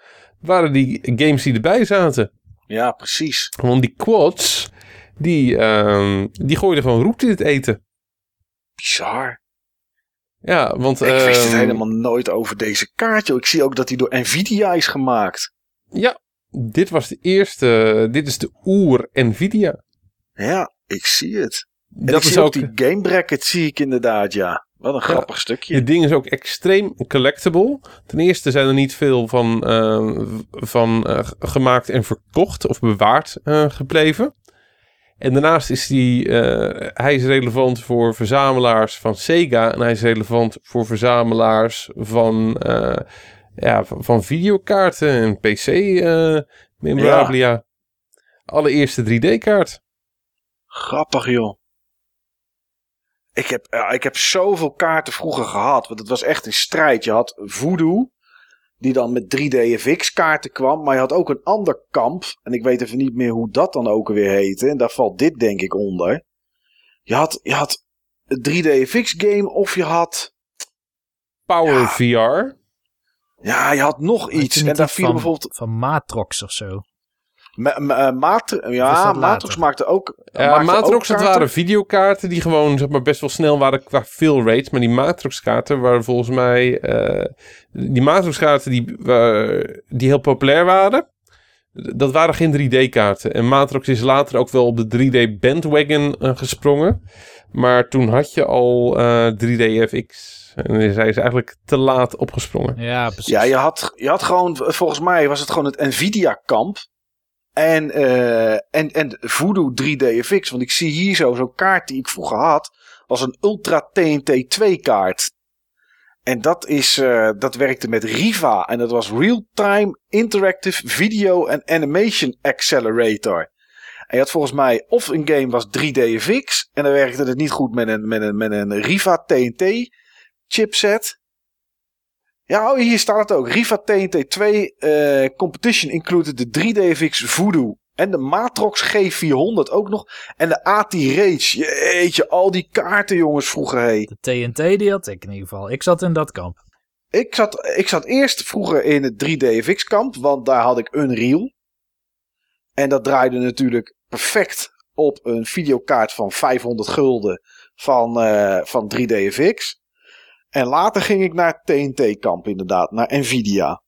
waren 0.42 0.72
die 0.72 1.00
games 1.16 1.44
die 1.44 1.54
erbij 1.54 1.86
zaten. 1.86 2.32
Ja, 2.68 2.92
precies. 2.92 3.54
Want 3.62 3.82
die 3.82 3.94
quads, 3.98 4.70
die, 5.18 5.58
ehm, 5.58 6.28
die 6.32 6.58
gooiden 6.58 6.84
gewoon 6.84 7.04
roet 7.04 7.24
in 7.24 7.30
het 7.30 7.42
eten. 7.42 7.86
Bizar. 8.76 9.42
Ja, 10.42 10.78
want... 10.78 11.02
Ik 11.02 11.08
wist 11.08 11.44
het 11.44 11.52
ehm, 11.52 11.58
helemaal 11.58 11.88
nooit 11.88 12.30
over 12.30 12.58
deze 12.58 12.92
kaart, 12.96 13.28
joh. 13.28 13.38
Ik 13.38 13.46
zie 13.46 13.64
ook 13.64 13.76
dat 13.76 13.88
die 13.88 13.98
door 13.98 14.16
Nvidia 14.16 14.74
is 14.74 14.88
gemaakt. 14.88 15.54
Ja, 15.92 16.20
dit 16.50 16.90
was 16.90 17.08
de 17.08 17.18
eerste, 17.22 18.08
dit 18.12 18.28
is 18.28 18.38
de 18.38 18.52
oer 18.66 19.10
Nvidia. 19.14 19.84
Ja, 20.34 20.74
ik 20.86 21.06
zie 21.06 21.38
het. 21.38 21.68
En 22.00 22.06
dat 22.06 22.24
is 22.24 22.38
ook 22.38 22.46
ook, 22.46 22.54
die 22.54 22.72
game 22.88 23.02
bracket, 23.02 23.44
zie 23.44 23.68
ik 23.68 23.80
inderdaad, 23.80 24.34
ja. 24.34 24.68
Wat 24.80 24.94
een 24.94 25.02
grappig 25.02 25.40
stukje. 25.40 25.76
Het 25.76 25.88
ding 25.88 26.06
is 26.06 26.12
ook 26.12 26.26
extreem 26.26 26.96
collectible. 27.08 27.80
Ten 28.06 28.20
eerste 28.20 28.52
zijn 28.52 28.68
er 28.68 28.74
niet 28.74 28.96
veel 28.96 29.28
van, 29.28 29.64
eh, 29.64 30.22
van 30.52 31.04
eh, 31.04 31.28
gemaakt 31.40 31.90
en 31.90 32.04
verkocht 32.04 32.68
of 32.68 32.80
bewaard 32.80 33.38
eh, 33.44 33.70
gebleven. 33.70 34.34
En 35.18 35.34
daarnaast 35.34 35.70
is 35.70 35.88
die, 35.88 36.32
hij 36.94 37.16
is 37.16 37.24
relevant 37.24 37.84
voor 37.84 38.16
verzamelaars 38.16 38.98
van 38.98 39.16
Sega. 39.16 39.74
En 39.74 39.80
hij 39.80 39.92
is 39.92 40.02
relevant 40.02 40.58
voor 40.62 40.86
verzamelaars 40.86 41.90
van, 41.96 42.58
ja, 43.60 43.86
van, 43.86 44.04
van 44.04 44.24
videokaarten 44.24 45.10
en 45.10 45.40
PC 45.40 45.68
eh 45.68 46.40
memorabilia. 46.78 47.66
Allereerste 48.46 49.04
3D-kaart. 49.04 49.82
Grappig, 50.66 51.26
joh. 51.26 51.60
Ik 53.34 53.48
heb, 53.48 53.68
ja, 53.70 53.90
ik 53.90 54.04
heb 54.04 54.18
zoveel 54.18 54.72
kaarten 54.72 55.14
vroeger 55.14 55.44
gehad. 55.44 55.88
Want 55.88 56.00
het 56.00 56.10
was 56.10 56.24
echt 56.24 56.46
een 56.46 56.54
strijd. 56.54 57.04
Je 57.04 57.12
had 57.12 57.34
Voodoo. 57.36 58.12
Die 58.78 58.94
dan 58.94 59.12
met 59.14 59.36
3DFX 59.38 60.14
kaarten 60.14 60.52
kwam. 60.52 60.84
Maar 60.84 60.94
je 60.94 61.00
had 61.00 61.14
ook 61.14 61.30
een 61.30 61.44
ander 61.44 61.86
kamp. 61.90 62.24
En 62.44 62.54
ik 62.54 62.64
weet 62.64 62.82
even 62.82 62.98
niet 62.98 63.16
meer 63.16 63.32
hoe 63.32 63.52
dat 63.52 63.74
dan 63.74 63.88
ook 63.88 64.08
weer 64.08 64.30
heette. 64.30 64.70
En 64.70 64.78
daar 64.78 64.90
valt 64.90 65.18
dit 65.18 65.40
denk 65.40 65.62
ik 65.62 65.76
onder. 65.76 66.24
Je 67.02 67.16
had, 67.16 67.40
je 67.44 67.54
had 67.54 67.86
een 68.26 68.46
3DFX 68.50 69.04
game. 69.18 69.50
Of 69.50 69.76
je 69.76 69.84
had... 69.84 70.34
Power 71.46 71.80
Ja. 71.80 71.88
VR. 71.88 72.59
Ja, 73.42 73.72
je 73.72 73.82
had 73.82 74.00
nog 74.00 74.22
Had 74.22 74.32
iets. 74.32 74.64
En 74.64 74.76
daar 74.76 74.90
viel 74.90 75.06
van, 75.06 75.14
bijvoorbeeld... 75.14 75.56
Van 75.56 75.78
Matrox 75.78 76.44
of 76.44 76.52
zo. 76.52 76.82
Ma- 77.56 77.80
ma- 77.80 78.44
eh, 78.46 78.74
ja, 78.74 79.14
Matrox 79.14 79.56
maakte 79.56 79.86
ook... 79.86 80.18
Ja, 80.32 80.50
maakte 80.50 80.66
Matrox, 80.66 81.12
ook 81.12 81.18
dat 81.18 81.28
waren 81.28 81.50
videokaarten 81.50 82.30
die 82.30 82.42
gewoon 82.42 82.78
zeg 82.78 82.88
maar, 82.90 83.02
best 83.02 83.20
wel 83.22 83.30
snel 83.30 83.60
waren 83.60 83.84
qua 83.84 84.04
fill 84.04 84.44
rates. 84.44 84.70
Maar 84.70 84.80
die 84.80 84.90
Matrox 84.90 85.42
kaarten 85.42 85.80
waren 85.80 86.04
volgens 86.04 86.30
mij... 86.30 86.80
eh, 86.80 87.26
die 87.72 88.02
Matrox 88.02 88.38
kaarten 88.38 88.72
die, 88.72 88.86
die 89.88 90.08
heel 90.08 90.20
populair 90.20 90.66
waren... 90.66 91.08
Dat 91.72 92.12
waren 92.12 92.34
geen 92.34 92.70
3D-kaarten. 92.70 93.34
En 93.34 93.48
Matrox 93.48 93.88
is 93.88 94.02
later 94.02 94.38
ook 94.40 94.50
wel 94.50 94.66
op 94.66 94.90
de 94.90 94.98
3D-bandwagon 94.98 96.16
eh, 96.20 96.38
gesprongen. 96.38 97.02
Maar 97.52 97.88
toen 97.88 98.10
had 98.10 98.34
je 98.34 98.46
al 98.46 99.00
eh 99.00 99.28
3D-FX. 100.56 100.56
En 100.56 100.94
zijn 100.94 101.14
ze 101.14 101.20
eigenlijk 101.20 101.56
te 101.66 101.78
laat 101.78 102.16
opgesprongen. 102.16 102.76
Ja, 102.78 103.10
precies. 103.10 103.34
Ja, 103.34 103.44
je 103.44 103.56
had, 103.56 103.92
je 103.96 104.10
had 104.10 104.24
gewoon, 104.24 104.58
volgens 104.58 105.00
mij 105.00 105.28
was 105.28 105.40
het 105.40 105.50
gewoon 105.50 105.66
het 105.66 105.80
Nvidia-kamp. 105.80 106.78
En, 107.54 107.92
eh, 107.92 108.54
en, 108.54 108.92
en 108.92 109.18
Voodoo 109.20 109.72
3DFX. 109.82 110.50
Want 110.50 110.62
ik 110.62 110.72
zie 110.72 110.92
hier 110.92 111.16
zo, 111.16 111.34
zo'n 111.34 111.54
kaart 111.54 111.88
die 111.88 111.98
ik 111.98 112.08
vroeger 112.08 112.38
had. 112.38 112.78
Was 113.08 113.22
een 113.22 113.38
Ultra 113.42 113.90
TNT 113.94 114.50
2 114.50 114.80
kaart. 114.80 115.32
En 116.24 116.42
dat, 116.42 116.68
is, 116.68 116.98
eh, 116.98 117.30
dat 117.38 117.56
werkte 117.56 117.88
met 117.88 118.04
Riva. 118.04 118.64
En 118.64 118.78
dat 118.78 118.92
was 118.92 119.12
Real-Time 119.12 120.00
Interactive 120.08 120.88
Video 120.88 121.48
and 121.48 121.70
Animation 121.70 122.38
Accelerator. 122.42 123.52
En 124.08 124.18
je 124.18 124.24
had 124.24 124.32
volgens 124.32 124.54
mij 124.54 124.86
of 124.88 125.08
een 125.08 125.28
game 125.28 125.50
was 125.50 125.66
3DFX. 125.66 126.70
En 126.74 126.84
dan 126.84 126.94
werkte 126.94 127.24
het 127.24 127.38
niet 127.38 127.52
goed 127.52 127.76
met 127.76 127.88
een, 127.88 128.08
met 128.08 128.22
een, 128.22 128.38
met 128.38 128.52
een 128.52 128.82
Riva 128.82 129.18
TNT 129.18 129.90
chipset. 130.50 131.20
Ja, 132.44 132.72
oh, 132.72 132.78
hier 132.78 133.00
staat 133.00 133.30
het 133.30 133.38
ook. 133.38 133.50
Riva 133.50 133.78
TNT 133.78 134.30
2 134.30 134.76
eh, 134.76 135.30
Competition 135.36 135.92
included 135.92 136.38
de 136.38 136.60
3DFX 136.60 137.26
Voodoo. 137.26 137.78
En 137.96 138.12
de 138.12 138.18
Matrox 138.18 138.96
G400 138.96 139.72
ook 139.72 139.90
nog. 139.90 140.06
En 140.36 140.50
de 140.50 140.64
AT 140.64 140.94
Rage. 140.94 141.58
Jeetje, 141.58 142.30
al 142.30 142.52
die 142.52 142.68
kaarten 142.72 143.18
jongens 143.18 143.50
vroeger. 143.50 143.80
Hey. 143.80 144.10
De 144.10 144.18
TNT 144.52 144.80
die 144.80 144.92
had 144.92 145.08
ik 145.08 145.24
in 145.24 145.32
ieder 145.32 145.48
geval. 145.48 145.72
Ik 145.72 145.84
zat 145.84 146.02
in 146.02 146.14
dat 146.14 146.32
kamp. 146.32 146.58
Ik, 147.10 147.36
zat, 147.36 147.68
ik 147.76 147.88
zat 147.88 148.06
eerst 148.06 148.44
vroeger 148.44 148.84
in 148.84 149.04
het 149.04 149.26
3DFX 149.26 149.84
kamp. 149.84 150.16
Want 150.16 150.46
daar 150.46 150.62
had 150.62 150.78
ik 150.78 150.96
Unreal. 150.96 151.54
En 152.74 152.90
dat 152.90 153.04
draaide 153.04 153.38
natuurlijk 153.38 153.96
perfect 154.08 154.70
op 154.94 155.20
een 155.24 155.46
videokaart 155.46 156.12
van 156.12 156.32
500 156.32 156.90
gulden 156.90 157.42
van, 157.76 158.22
eh, 158.22 158.60
van 158.64 158.88
3DFX. 158.88 159.80
En 160.50 160.66
later 160.66 161.02
ging 161.02 161.24
ik 161.24 161.34
naar 161.34 161.62
TNT-kamp 161.64 162.48
inderdaad, 162.48 162.92
naar 162.92 163.08
Nvidia. 163.20 163.82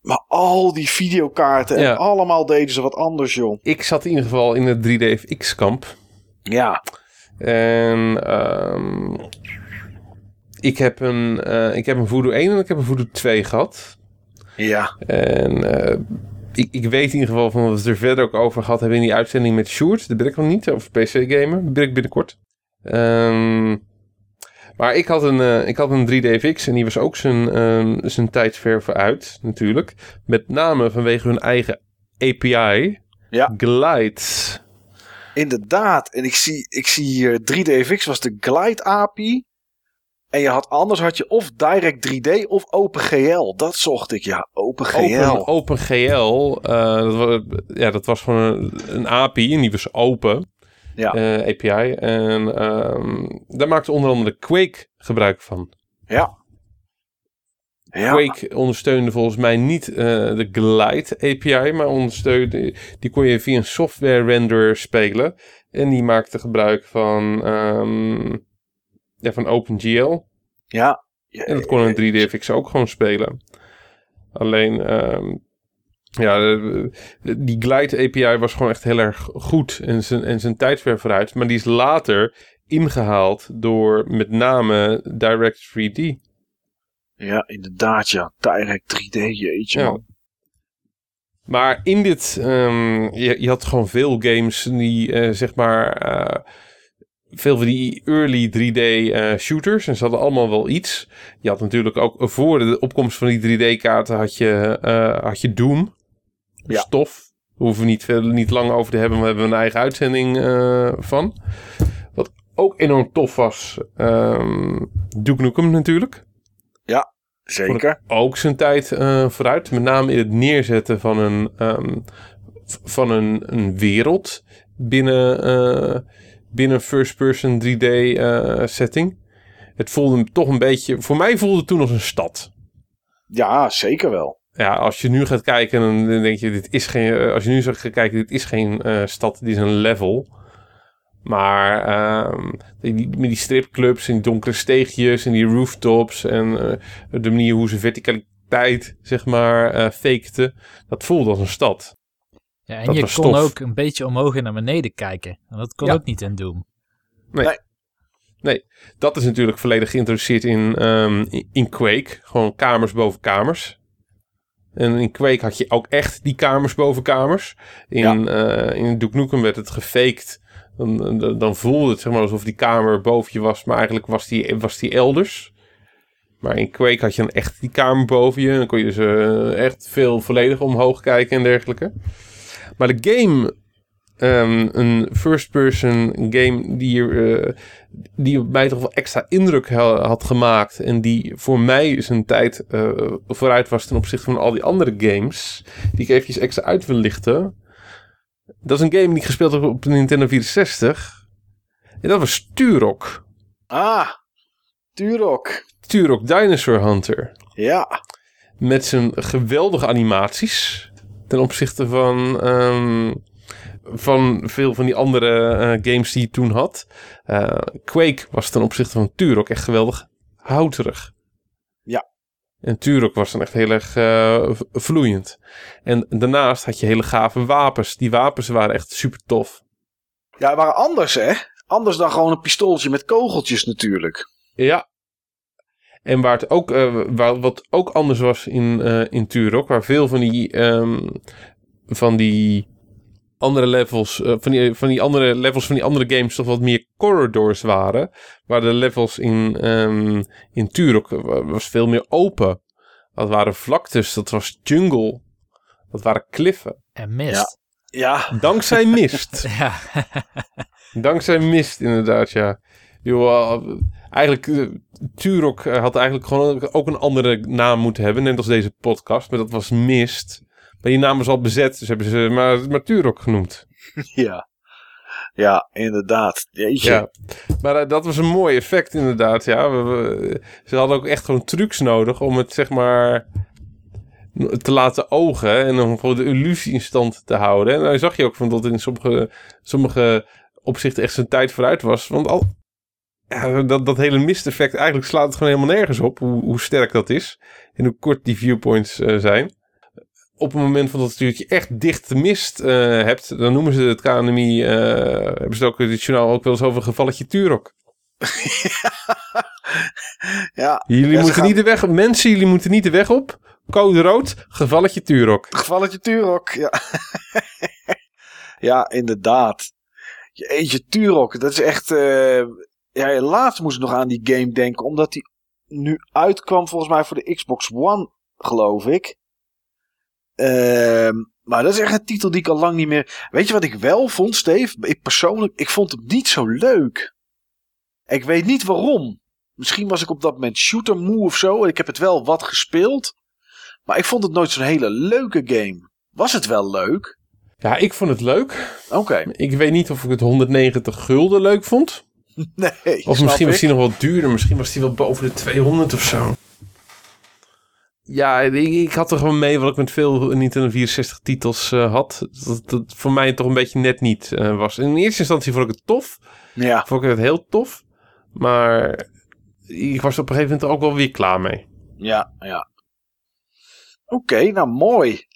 Maar 0.00 0.24
al 0.28 0.72
die 0.72 0.88
videokaarten 0.88 1.80
Ja. 1.80 1.90
en 1.90 1.96
allemaal 1.96 2.46
deden 2.46 2.74
ze 2.74 2.80
wat 2.82 2.94
anders, 2.94 3.34
joh. 3.34 3.58
Ik 3.62 3.82
zat 3.82 4.04
in 4.04 4.10
ieder 4.10 4.24
geval 4.24 4.54
in 4.54 4.66
het 4.66 4.82
3D-FX-kamp. 4.82 5.86
Ja, 6.42 6.82
En 7.38 8.24
ehm, 8.26 9.14
ik, 10.60 10.78
heb 10.78 11.00
een, 11.00 11.40
eh, 11.40 11.76
ik 11.76 11.86
heb 11.86 11.96
een 11.96 12.06
Voodoo 12.06 12.30
1 12.30 12.50
en 12.52 12.58
ik 12.58 12.68
heb 12.68 12.76
een 12.76 12.82
Voodoo 12.84 13.06
2 13.12 13.44
gehad. 13.44 13.96
ja, 14.56 14.96
En 15.06 15.64
eh, 15.86 15.98
ik, 16.52 16.68
ik 16.70 16.84
weet 16.86 17.12
in 17.12 17.18
ieder 17.18 17.34
geval 17.34 17.50
van 17.50 17.68
wat 17.70 17.82
we 17.82 17.90
er 17.90 17.96
verder 17.96 18.24
ook 18.24 18.34
over 18.34 18.62
gehad 18.62 18.80
hebben 18.80 18.98
in 18.98 19.04
die 19.04 19.14
uitzending 19.14 19.54
met 19.54 19.68
Sjoerd. 19.68 20.08
Dat 20.08 20.16
ben 20.16 20.26
ik 20.26 20.36
nog 20.36 20.46
niet, 20.46 20.70
over 20.70 20.90
PC-gamen. 20.90 21.64
Dat 21.64 21.72
ben 21.72 21.82
ik 21.84 21.94
binnenkort. 21.94 22.38
Ehm, 22.82 23.76
maar 24.76 24.94
ik 24.94 25.06
had 25.06 25.22
een, 25.22 25.40
eh, 25.40 25.68
ik 25.68 25.76
had 25.76 25.90
een 25.90 26.06
3DFX 26.06 26.66
en 26.66 26.74
die 26.74 26.84
was 26.84 26.98
ook 26.98 27.16
zijn, 27.16 27.50
ehm, 27.50 28.08
zijn 28.08 28.30
tijd 28.30 28.56
ver 28.56 28.82
vooruit, 28.82 29.38
natuurlijk. 29.42 29.94
Met 30.26 30.48
name 30.48 30.90
vanwege 30.90 31.28
hun 31.28 31.38
eigen 31.38 31.80
API. 32.18 33.00
Ja. 33.30 33.54
Glide. 33.56 34.20
inderdaad. 35.34 36.14
En 36.14 36.24
ik 36.24 36.34
zie, 36.34 36.66
ik 36.68 36.86
zie 36.86 37.04
hier 37.04 37.40
3DFX 37.44 38.04
was 38.04 38.20
de 38.20 38.36
Glide 38.40 38.84
API. 38.84 39.44
En 40.28 40.40
je 40.40 40.48
had 40.48 40.68
anders 40.68 41.00
had 41.00 41.16
je 41.16 41.28
of 41.28 41.50
Direct 41.50 42.02
3D 42.02 42.46
of 42.46 42.72
OpenGL. 42.72 43.54
Dat 43.56 43.74
zocht 43.74 44.12
ik, 44.12 44.24
ja. 44.24 44.48
OpenGL. 44.52 45.28
Open, 45.28 45.46
OpenGL, 45.46 46.58
eh, 46.62 46.96
dat, 46.96 47.14
was, 47.14 47.40
ja, 47.66 47.90
dat 47.90 48.06
was 48.06 48.20
gewoon 48.20 48.42
een, 48.42 48.72
een 48.86 49.08
API 49.08 49.54
en 49.54 49.60
die 49.60 49.70
was 49.70 49.92
open. 49.92 50.51
Ja. 50.94 51.12
eh, 51.12 51.48
API. 51.48 51.92
En 51.92 52.54
ehm, 52.54 53.26
daar 53.48 53.68
maakte 53.68 53.92
onder 53.92 54.10
andere 54.10 54.36
Quake 54.38 54.86
gebruik 54.96 55.40
van. 55.40 55.72
Ja. 56.06 56.40
Ja. 57.84 58.12
Quake 58.12 58.56
ondersteunde 58.56 59.10
volgens 59.10 59.36
mij 59.36 59.56
niet 59.56 59.88
eh, 59.88 59.96
de 60.36 60.48
Glide 60.52 61.16
API, 61.18 61.72
maar 61.72 61.86
ondersteunde, 61.86 62.74
die 62.98 63.10
kon 63.10 63.26
je 63.26 63.40
via 63.40 63.56
een 63.56 63.64
software 63.64 64.24
renderer 64.24 64.76
spelen. 64.76 65.34
En 65.70 65.88
die 65.88 66.02
maakte 66.02 66.38
gebruik 66.38 66.84
van, 66.84 67.44
ehm, 67.44 68.30
ja, 69.16 69.32
van 69.32 69.46
OpenGL. 69.46 70.18
Ja. 70.66 71.04
En 71.28 71.54
dat 71.54 71.66
kon 71.66 71.78
een 71.80 71.94
3DFX 71.94 72.50
ook 72.50 72.68
gewoon 72.68 72.88
spelen. 72.88 73.44
Alleen, 74.32 74.80
ehm, 74.80 75.34
ja, 76.20 76.38
de- 76.38 76.90
die 77.22 77.56
Glide 77.58 77.98
API 78.04 78.38
was 78.38 78.52
gewoon 78.52 78.70
echt 78.70 78.84
heel 78.84 78.98
erg 78.98 79.28
goed 79.32 79.80
en 79.84 80.04
zijn, 80.04 80.24
en 80.24 80.40
zijn 80.40 80.56
vooruit. 80.98 81.34
Maar 81.34 81.46
die 81.46 81.56
is 81.56 81.64
later 81.64 82.34
ingehaald 82.66 83.48
door 83.52 84.04
met 84.08 84.30
name 84.30 85.00
Direct 85.14 85.58
3D. 85.60 86.14
Ja, 87.14 87.44
inderdaad, 87.46 88.08
ja. 88.08 88.32
Direct 88.38 88.88
3D, 88.88 89.14
jeetje, 89.38 89.80
Ja. 89.80 89.90
man. 89.90 90.04
Maar 91.42 91.80
in 91.82 92.02
dit, 92.02 92.36
ehm, 92.40 93.14
je, 93.14 93.36
je 93.40 93.48
had 93.48 93.64
gewoon 93.64 93.88
veel 93.88 94.20
games 94.20 94.62
die, 94.62 95.12
eh, 95.12 95.30
zeg 95.30 95.54
maar, 95.54 95.92
eh, 95.96 96.44
veel 97.30 97.56
van 97.56 97.66
die 97.66 98.02
early 98.04 98.48
3D 98.48 99.10
eh, 99.12 99.36
shooters. 99.38 99.86
En 99.86 99.96
ze 99.96 100.02
hadden 100.02 100.20
allemaal 100.20 100.50
wel 100.50 100.68
iets. 100.68 101.08
Je 101.40 101.48
had 101.48 101.60
natuurlijk 101.60 101.96
ook 101.96 102.14
voor 102.30 102.58
de 102.58 102.78
opkomst 102.78 103.18
van 103.18 103.28
die 103.28 103.40
3D-kaarten 103.40 104.16
had 104.16 104.36
je, 104.36 104.78
eh, 104.82 105.22
had 105.22 105.40
je 105.40 105.52
Doom. 105.52 105.94
Ja. 106.66 106.80
Stof. 106.80 107.30
Daar 107.48 107.66
hoeven 107.66 107.84
we 107.84 107.90
niet, 107.90 108.04
veel, 108.04 108.22
niet 108.22 108.50
lang 108.50 108.70
over 108.70 108.92
te 108.92 108.98
hebben, 108.98 109.18
maar 109.18 109.28
we 109.28 109.34
hebben 109.34 109.52
een 109.52 109.60
eigen 109.60 109.80
uitzending 109.80 110.36
eh, 110.38 110.92
van. 110.98 111.36
Wat 112.14 112.32
ook 112.54 112.80
enorm 112.80 113.12
tof 113.12 113.36
was, 113.36 113.80
ehm 113.96 114.78
Duke 115.08 115.42
Nukem 115.42 115.70
natuurlijk 115.70 116.24
Zeker. 117.44 118.00
ook 118.06 118.36
zijn 118.36 118.56
tijd 118.56 118.92
eh, 118.92 119.28
vooruit. 119.28 119.70
Met 119.70 119.82
name 119.82 120.12
in 120.12 120.18
het 120.18 120.30
neerzetten 120.30 121.00
van 121.00 121.18
een, 121.18 121.50
ehm, 121.56 121.98
van 122.84 123.10
een, 123.10 123.42
een 123.46 123.78
wereld 123.78 124.44
binnen, 124.76 125.42
eh, 125.42 126.00
binnen 126.50 126.80
first-person 126.80 127.58
3D 127.58 127.82
eh, 128.16 128.66
setting. 128.66 129.18
Het 129.74 129.90
voelde 129.90 130.24
toch 130.32 130.48
een 130.48 130.58
beetje... 130.58 131.02
Voor 131.02 131.16
mij 131.16 131.38
voelde 131.38 131.56
het 131.56 131.66
toen 131.66 131.80
als 131.80 131.90
een 131.90 132.00
stad. 132.00 132.52
Ja, 133.26 133.70
zeker 133.70 134.10
wel. 134.10 134.40
Ja, 134.52 134.74
als 134.74 135.00
je 135.00 135.08
nu 135.08 135.26
gaat 135.26 135.42
kijken, 135.42 135.80
dan 135.80 136.06
denk 136.22 136.38
je, 136.38 136.50
dit 136.50 136.68
is 136.72 136.86
geen... 136.86 137.12
eh, 137.12 137.32
Als 137.32 137.44
je 137.44 137.50
nu 137.50 137.62
zou 137.62 137.76
gaan 137.76 137.90
kijken, 137.90 138.18
dit 138.18 138.30
is 138.30 138.44
geen 138.44 138.82
eh, 138.82 139.06
stad, 139.06 139.38
dit 139.40 139.48
is 139.48 139.56
een 139.56 139.74
level. 139.74 140.28
Maar 141.22 141.84
ehm, 141.84 142.50
die, 142.80 142.94
die- 142.94 143.08
met 143.08 143.28
die 143.28 143.36
stripclubs 143.36 144.08
en 144.08 144.14
die 144.14 144.22
donkere 144.22 144.54
steegjes 144.54 145.26
en 145.26 145.32
die 145.32 145.44
rooftops 145.44 146.24
en 146.24 146.58
eh, 146.70 147.20
de 147.20 147.30
manier 147.30 147.54
hoe 147.54 147.68
ze 147.68 147.78
verticaliteit, 147.78 148.96
zeg 149.02 149.26
maar, 149.26 149.70
eh 149.74 149.90
fakten, 149.90 150.54
dat 150.88 151.04
voelde 151.04 151.30
als 151.30 151.38
een 151.38 151.46
stad. 151.46 151.96
Ja, 152.64 152.76
en 152.78 152.84
Dat 152.86 152.94
je 152.94 153.00
kon 153.00 153.08
stof. 153.10 153.36
ook 153.36 153.58
een 153.58 153.74
beetje 153.74 154.06
omhoog 154.06 154.36
en 154.36 154.42
naar 154.42 154.52
beneden 154.52 154.94
kijken. 154.94 155.38
En 155.48 155.58
dat 155.58 155.74
kon 155.74 155.86
Ja. 155.86 155.92
ook 155.94 156.04
niet 156.04 156.20
in 156.20 156.34
Doom. 156.34 156.66
Dat 158.98 159.16
is 159.16 159.24
natuurlijk 159.24 159.58
volledig 159.58 159.90
geïntroduceerd 159.90 160.44
in, 160.44 160.74
ehm, 160.74 161.24
in, 161.28 161.48
in 161.52 161.68
Quake. 161.68 162.18
Gewoon 162.22 162.54
kamers 162.54 162.92
boven 162.92 163.20
kamers. 163.20 163.80
En 164.74 164.96
in 164.96 165.10
Quake 165.10 165.44
had 165.44 165.58
je 165.58 165.64
ook 165.68 165.86
echt 165.88 166.24
die 166.24 166.34
kamers 166.34 166.74
boven 166.74 167.02
kamers. 167.02 167.56
In, 167.88 168.28
eh 168.28 168.76
in 168.76 168.98
Duke 168.98 169.16
Nukem 169.16 169.42
werd 169.42 169.56
het 169.56 169.70
gefaked. 169.70 170.40
Dan, 170.76 171.18
dan, 171.18 171.38
dan 171.38 171.56
voelde 171.56 171.90
het 171.90 172.00
zeg 172.00 172.12
maar 172.12 172.22
alsof 172.22 172.44
die 172.44 172.54
kamer 172.54 173.00
boven 173.00 173.30
je 173.32 173.40
was, 173.40 173.64
maar 173.64 173.76
eigenlijk 173.76 174.06
was 174.06 174.28
die, 174.28 174.54
was 174.58 174.78
die 174.78 174.90
elders. 174.90 175.52
Maar 176.38 176.58
in 176.58 176.70
Quake 176.70 177.00
had 177.00 177.14
je 177.14 177.22
dan 177.22 177.30
echt 177.30 177.60
die 177.60 177.70
kamer 177.70 178.04
boven 178.04 178.42
je. 178.42 178.50
En 178.50 178.56
dan 178.56 178.66
kon 178.66 178.78
je 178.78 178.92
dus 178.92 179.56
echt 179.56 179.88
veel 179.90 180.20
volledig 180.20 180.60
omhoog 180.60 181.00
kijken 181.00 181.36
en 181.36 181.42
dergelijke. 181.42 181.92
Maar 182.76 182.96
de 182.96 183.10
game, 183.10 183.54
ehm, 184.22 184.68
een 184.72 185.08
first-person 185.12 186.14
game 186.30 186.76
die, 186.76 187.08
eh, 187.10 187.52
die 188.16 188.42
mij 188.42 188.68
toch 188.68 188.78
wel 188.78 188.92
extra 188.92 189.26
indruk 189.28 189.68
ha- 189.68 190.06
had 190.06 190.24
gemaakt. 190.24 190.80
En 190.80 191.00
die 191.00 191.32
voor 191.36 191.60
mij 191.60 192.00
zijn 192.00 192.24
tijd 192.24 192.64
eh, 192.66 192.90
vooruit 193.28 193.68
was 193.68 193.86
ten 193.86 193.96
opzichte 193.96 194.24
van 194.24 194.36
al 194.38 194.50
die 194.52 194.62
andere 194.62 194.94
games. 194.98 195.64
Die 195.92 196.04
ik 196.04 196.08
eventjes 196.10 196.38
extra 196.38 196.62
uit 196.62 196.86
wil 196.86 196.96
lichten. 196.96 197.54
Dat 198.60 198.78
is 198.78 198.84
een 198.84 198.92
game 198.92 199.08
die 199.08 199.16
ik 199.16 199.24
gespeeld 199.24 199.52
heb 199.52 199.62
op 199.62 199.82
de 199.82 199.90
Nintendo 199.90 200.26
64. 200.26 201.26
En 202.00 202.08
dat 202.08 202.18
was 202.18 202.50
Turok. 202.54 203.24
Ah, 203.66 204.08
Turok. 204.94 205.64
Turok 205.86 206.26
Dinosaur 206.26 206.82
Hunter. 206.82 207.32
Ja. 207.54 207.88
Met 208.58 208.84
zijn 208.84 209.10
geweldige 209.14 209.86
animaties. 209.86 210.90
Ten 211.28 211.38
opzichte 211.40 211.86
van, 211.88 212.40
ehm, 212.40 213.14
van 213.84 214.42
veel 214.44 214.74
van 214.74 214.84
die 214.84 214.94
andere 214.94 215.48
eh, 215.48 215.92
games 215.92 216.12
die 216.12 216.22
je 216.22 216.30
toen 216.30 216.50
had. 216.50 216.86
Eh, 217.24 217.58
Quake 217.84 218.26
was 218.30 218.50
ten 218.50 218.62
opzichte 218.62 218.92
van 218.92 219.12
Turok 219.14 219.48
echt 219.48 219.64
geweldig 219.64 220.06
houterig. 220.36 221.12
Ja. 221.82 222.10
En 222.60 222.78
Turok 222.78 223.14
was 223.14 223.32
dan 223.32 223.40
echt 223.40 223.52
heel 223.52 223.70
erg 223.70 223.96
eh, 223.96 224.50
vloeiend. 224.72 225.38
En 225.82 226.06
daarnaast 226.08 226.64
had 226.64 226.80
je 226.80 226.86
hele 226.86 227.02
gave 227.02 227.44
wapens. 227.44 227.96
Die 227.96 228.10
wapens 228.10 228.48
waren 228.48 228.74
echt 228.74 228.90
super 228.90 229.20
tof. 229.26 229.62
Ja, 230.38 230.56
waren 230.56 230.74
anders, 230.74 231.14
hè? 231.14 231.32
Anders 231.66 231.96
dan 231.96 232.10
gewoon 232.10 232.32
een 232.32 232.40
pistooltje 232.40 232.90
met 232.90 233.04
kogeltjes 233.04 233.64
natuurlijk. 233.64 234.30
Ja. 234.54 234.90
En 236.02 236.20
waar 236.20 236.32
het 236.38 236.50
ook, 236.50 236.70
waar, 237.10 237.40
wat 237.40 237.66
ook 237.70 237.88
anders 237.88 238.18
was 238.18 238.46
in, 238.46 238.80
in 239.10 239.26
Turok, 239.26 239.68
waar 239.68 239.84
veel 239.84 240.08
van 240.08 240.20
die, 240.20 240.50
ehm, 240.50 241.08
van 241.86 242.16
die 242.16 242.68
andere 243.42 243.66
levels, 243.66 244.22
eh, 244.22 244.34
van, 244.40 244.52
die, 244.52 244.74
van 244.74 244.88
die 244.88 245.02
andere 245.02 245.34
levels 245.34 245.66
van 245.66 245.74
die 245.74 245.84
andere 245.84 246.16
games 246.16 246.34
toch 246.34 246.46
wat 246.46 246.60
meer 246.60 246.86
corridors 246.96 247.60
waren. 247.62 248.10
Waar 248.46 248.60
de 248.60 248.72
levels 248.74 249.18
in, 249.18 249.56
ehm, 249.60 250.22
in 250.52 250.68
Turok 250.68 251.08
wa- 251.08 251.44
was 251.44 251.68
veel 251.68 251.86
meer 251.86 252.04
open. 252.08 252.60
Dat 253.14 253.28
waren 253.28 253.54
vlaktes, 253.54 254.14
dat 254.14 254.30
was 254.30 254.58
jungle, 254.62 255.20
dat 255.90 256.02
waren 256.02 256.24
kliffen. 256.30 256.76
En 256.92 257.14
mist. 257.16 257.58
Ja, 257.86 258.28
Dankzij 258.40 258.84
mist. 259.00 259.46
Ja. 259.58 259.72
Dankzij 260.92 261.38
mist, 261.38 261.80
inderdaad, 261.80 262.30
ja. 262.30 262.60
Joh, 263.02 263.52
eh, 263.52 263.76
eigenlijk, 264.10 264.46
eh, 264.46 264.66
Turok 265.14 265.64
had 265.64 265.96
eigenlijk 265.96 266.26
gewoon 266.26 266.72
ook 266.72 266.86
een 266.86 266.96
andere 266.98 267.36
naam 267.36 267.78
moeten 267.78 268.04
hebben, 268.04 268.22
net 268.22 268.36
als 268.36 268.46
deze 268.46 268.70
podcast, 268.80 269.30
maar 269.30 269.38
dat 269.38 269.50
was 269.50 269.70
Mist. 269.70 270.42
Maar 270.82 270.90
die 270.92 270.98
naam 270.98 271.18
was 271.18 271.28
al 271.28 271.40
bezet, 271.40 271.78
dus 271.78 271.88
hebben 271.88 272.06
ze 272.06 272.28
maar, 272.30 272.68
maar 272.68 272.82
Turok 272.82 273.18
genoemd. 273.20 273.66
ja. 274.14 274.48
Ja, 275.34 275.68
inderdaad. 275.72 276.46
Jeetje. 276.50 276.90
Ja. 276.90 277.08
Maar 277.62 277.76
eh, 277.76 277.88
dat 277.88 278.04
was 278.04 278.16
een 278.16 278.26
mooi 278.26 278.56
effect, 278.56 278.94
inderdaad, 278.94 279.44
ja. 279.44 279.70
We- 279.70 279.82
we- 279.84 280.42
ze 280.64 280.76
hadden 280.76 280.96
ook 280.96 281.06
echt 281.06 281.24
gewoon 281.24 281.44
trucs 281.44 281.80
nodig 281.80 282.20
om 282.20 282.36
het, 282.36 282.52
zeg 282.52 282.70
maar, 282.70 283.26
te 284.56 284.72
laten 284.72 285.10
ogen 285.10 285.66
en 285.66 285.80
om 285.80 285.98
gewoon 285.98 286.16
de 286.16 286.24
illusie 286.24 286.72
in 286.72 286.80
stand 286.80 287.22
te 287.26 287.34
houden. 287.34 287.74
En 287.74 287.82
dan 287.82 287.98
zag 287.98 288.16
je 288.16 288.24
ook 288.24 288.36
van 288.36 288.48
dat 288.48 288.64
in 288.64 288.78
sommige, 288.78 289.30
sommige 289.62 290.26
opzichten 290.62 291.02
echt 291.02 291.12
zijn 291.14 291.28
tijd 291.28 291.52
vooruit 291.52 291.82
was. 291.82 292.08
Want 292.08 292.26
al, 292.28 292.42
ja, 293.28 293.62
dat, 293.62 293.86
dat 293.86 293.96
hele 293.96 294.18
mist-effect, 294.18 294.74
eigenlijk 294.74 295.06
slaat 295.06 295.26
het 295.26 295.36
gewoon 295.36 295.52
helemaal 295.54 295.76
nergens 295.76 296.00
op 296.00 296.18
hoe, 296.18 296.42
hoe 296.42 296.60
sterk 296.60 296.92
dat 296.92 297.10
is. 297.10 297.40
En 297.74 297.84
hoe 297.84 297.96
kort 297.98 298.24
die 298.24 298.36
viewpoints 298.36 299.00
eh, 299.00 299.18
zijn. 299.18 299.54
Op 300.42 300.52
het 300.52 300.62
moment 300.62 300.90
van 300.90 301.00
dat 301.00 301.18
je 301.18 301.46
echt 301.48 301.80
dichte 301.80 302.14
mist 302.14 302.60
eh, 302.60 302.68
hebt, 303.02 303.38
dan 303.38 303.52
noemen 303.52 303.72
ze 303.72 303.82
het 303.82 304.00
KNMI, 304.00 304.62
eh 304.64 304.70
hebben 305.24 305.56
ze 305.56 305.64
het 305.64 305.72
ook 305.72 305.80
in 305.80 305.90
het 305.90 306.02
journaal 306.02 306.30
ook 306.30 306.44
wel 306.44 306.52
eens 306.52 306.62
over 306.62 306.82
gevalletje 306.82 307.26
Turok. 307.26 307.72
Ja, 310.54 310.84
Jullie 310.86 311.06
Ja, 311.10 311.16
moeten 311.16 311.34
gaan- 311.34 311.46
niet 311.46 311.56
de 311.56 311.62
weg 311.62 311.82
op. 311.82 311.90
Mensen, 311.90 312.30
jullie 312.30 312.46
moeten 312.46 312.70
niet 312.70 312.82
de 312.82 312.90
weg 312.90 313.10
op. 313.10 313.38
Code 313.70 314.00
rood, 314.00 314.34
gevalletje 314.48 315.02
Turok. 315.02 315.46
gevalletje 315.56 315.98
Turok. 315.98 316.48
Ja. 316.50 316.72
ja, 318.70 318.88
inderdaad. 318.90 319.72
Jeetje, 320.32 320.84
Turok. 320.88 321.40
Dat 321.40 321.50
is 321.50 321.60
echt... 321.60 321.90
eh, 321.90 322.42
Ja, 322.92 323.20
laatst 323.20 323.60
moest 323.60 323.76
ik 323.76 323.82
nog 323.82 323.92
aan 323.92 324.08
die 324.08 324.20
game 324.22 324.52
denken. 324.52 324.84
Omdat 324.84 325.12
die 325.12 325.22
nu 325.66 325.96
uitkwam 326.12 326.68
volgens 326.68 326.90
mij 326.90 327.04
voor 327.04 327.16
de 327.16 327.34
Xbox 327.34 327.70
One, 327.74 328.10
geloof 328.36 328.86
ik. 328.86 329.16
Ehm, 330.34 331.14
maar 331.42 331.62
dat 331.62 331.72
is 331.72 331.78
echt 331.78 331.92
een 331.92 332.04
titel 332.04 332.30
die 332.30 332.40
ik 332.40 332.48
al 332.48 332.58
lang 332.58 332.76
niet 332.76 332.88
meer... 332.88 333.28
Weet 333.30 333.46
je 333.46 333.52
wat 333.52 333.64
ik 333.64 333.74
wel 333.74 334.08
vond, 334.08 334.36
Steve? 334.36 334.76
Ik 334.80 335.02
persoonlijk, 335.02 335.52
ik 335.56 335.68
vond 335.68 335.90
hem 335.90 336.04
niet 336.06 336.28
zo 336.28 336.46
leuk. 336.46 337.14
Ik 338.06 338.24
weet 338.24 338.44
niet 338.44 338.64
waarom. 338.64 339.20
Misschien 339.54 339.88
was 339.88 340.02
ik 340.02 340.10
op 340.10 340.20
dat 340.20 340.32
moment 340.32 340.56
shooter 340.56 340.96
moe 340.96 341.24
of 341.24 341.36
zo. 341.36 341.62
En 341.62 341.68
ik 341.68 341.76
heb 341.76 341.86
het 341.86 341.98
wel 341.98 342.24
wat 342.24 342.42
gespeeld. 342.42 343.14
Maar 343.84 343.98
ik 343.98 344.04
vond 344.04 344.22
het 344.22 344.32
nooit 344.32 344.50
zo'n 344.50 344.64
hele 344.64 344.90
leuke 344.90 345.42
game. 345.44 345.90
Was 346.10 346.32
het 346.32 346.46
wel 346.46 346.70
leuk? 346.70 347.18
Ja, 347.58 347.76
ik 347.76 347.92
vond 347.92 348.10
het 348.10 348.20
leuk. 348.20 348.80
Oké. 348.88 349.24
Ik 349.32 349.52
weet 349.52 349.72
niet 349.72 349.90
of 349.90 350.04
ik 350.04 350.10
het 350.10 350.20
190 350.20 351.04
gulden 351.04 351.40
leuk 351.40 351.64
vond. 351.64 352.04
Nee. 352.54 353.06
Of 353.06 353.20
misschien 353.20 353.46
was 353.46 353.60
die 353.60 353.68
nog 353.68 353.78
wel 353.78 353.92
duurder. 353.98 354.30
Misschien 354.30 354.56
was 354.56 354.72
die 354.72 354.82
wel 354.82 354.92
boven 354.92 355.24
de 355.24 355.34
200 355.34 355.94
of 355.94 356.02
zo. 356.02 356.34
Ja, 358.14 358.40
ik, 358.40 358.68
ik 358.68 358.92
had 358.92 359.10
er 359.10 359.18
gewoon 359.18 359.38
mee 359.38 359.58
wat 359.58 359.70
ik 359.70 359.76
met 359.76 359.90
veel 359.90 360.28
Nintendo 360.28 360.70
64 360.70 361.18
titels 361.18 361.72
eh, 361.72 361.92
had. 361.92 362.28
Dat, 362.44 362.62
dat 362.70 362.94
voor 362.96 363.12
mij 363.12 363.32
toch 363.32 363.46
een 363.46 363.54
beetje 363.54 363.78
net 363.78 364.00
niet 364.00 364.32
eh, 364.32 364.56
was. 364.56 364.78
In 364.78 364.96
eerste 364.96 365.18
instantie 365.18 365.52
vond 365.52 365.64
ik 365.64 365.74
het 365.74 365.86
tof. 365.86 366.18
Ja, 366.54 366.84
Vond 366.86 367.02
ik 367.02 367.10
het 367.10 367.18
heel 367.18 367.46
tof. 367.46 367.82
Maar 368.32 369.06
ik 369.66 370.00
was 370.02 370.14
er 370.14 370.22
op 370.22 370.30
een 370.30 370.34
gegeven 370.34 370.56
moment 370.58 370.74
ook 370.74 370.80
wel 370.80 370.94
weer 370.94 371.10
klaar 371.10 371.40
mee. 371.40 371.68
ja, 371.96 372.32
ja. 372.38 372.70
Oké, 374.04 374.42
nou 374.50 374.68
mooi. 374.68 375.26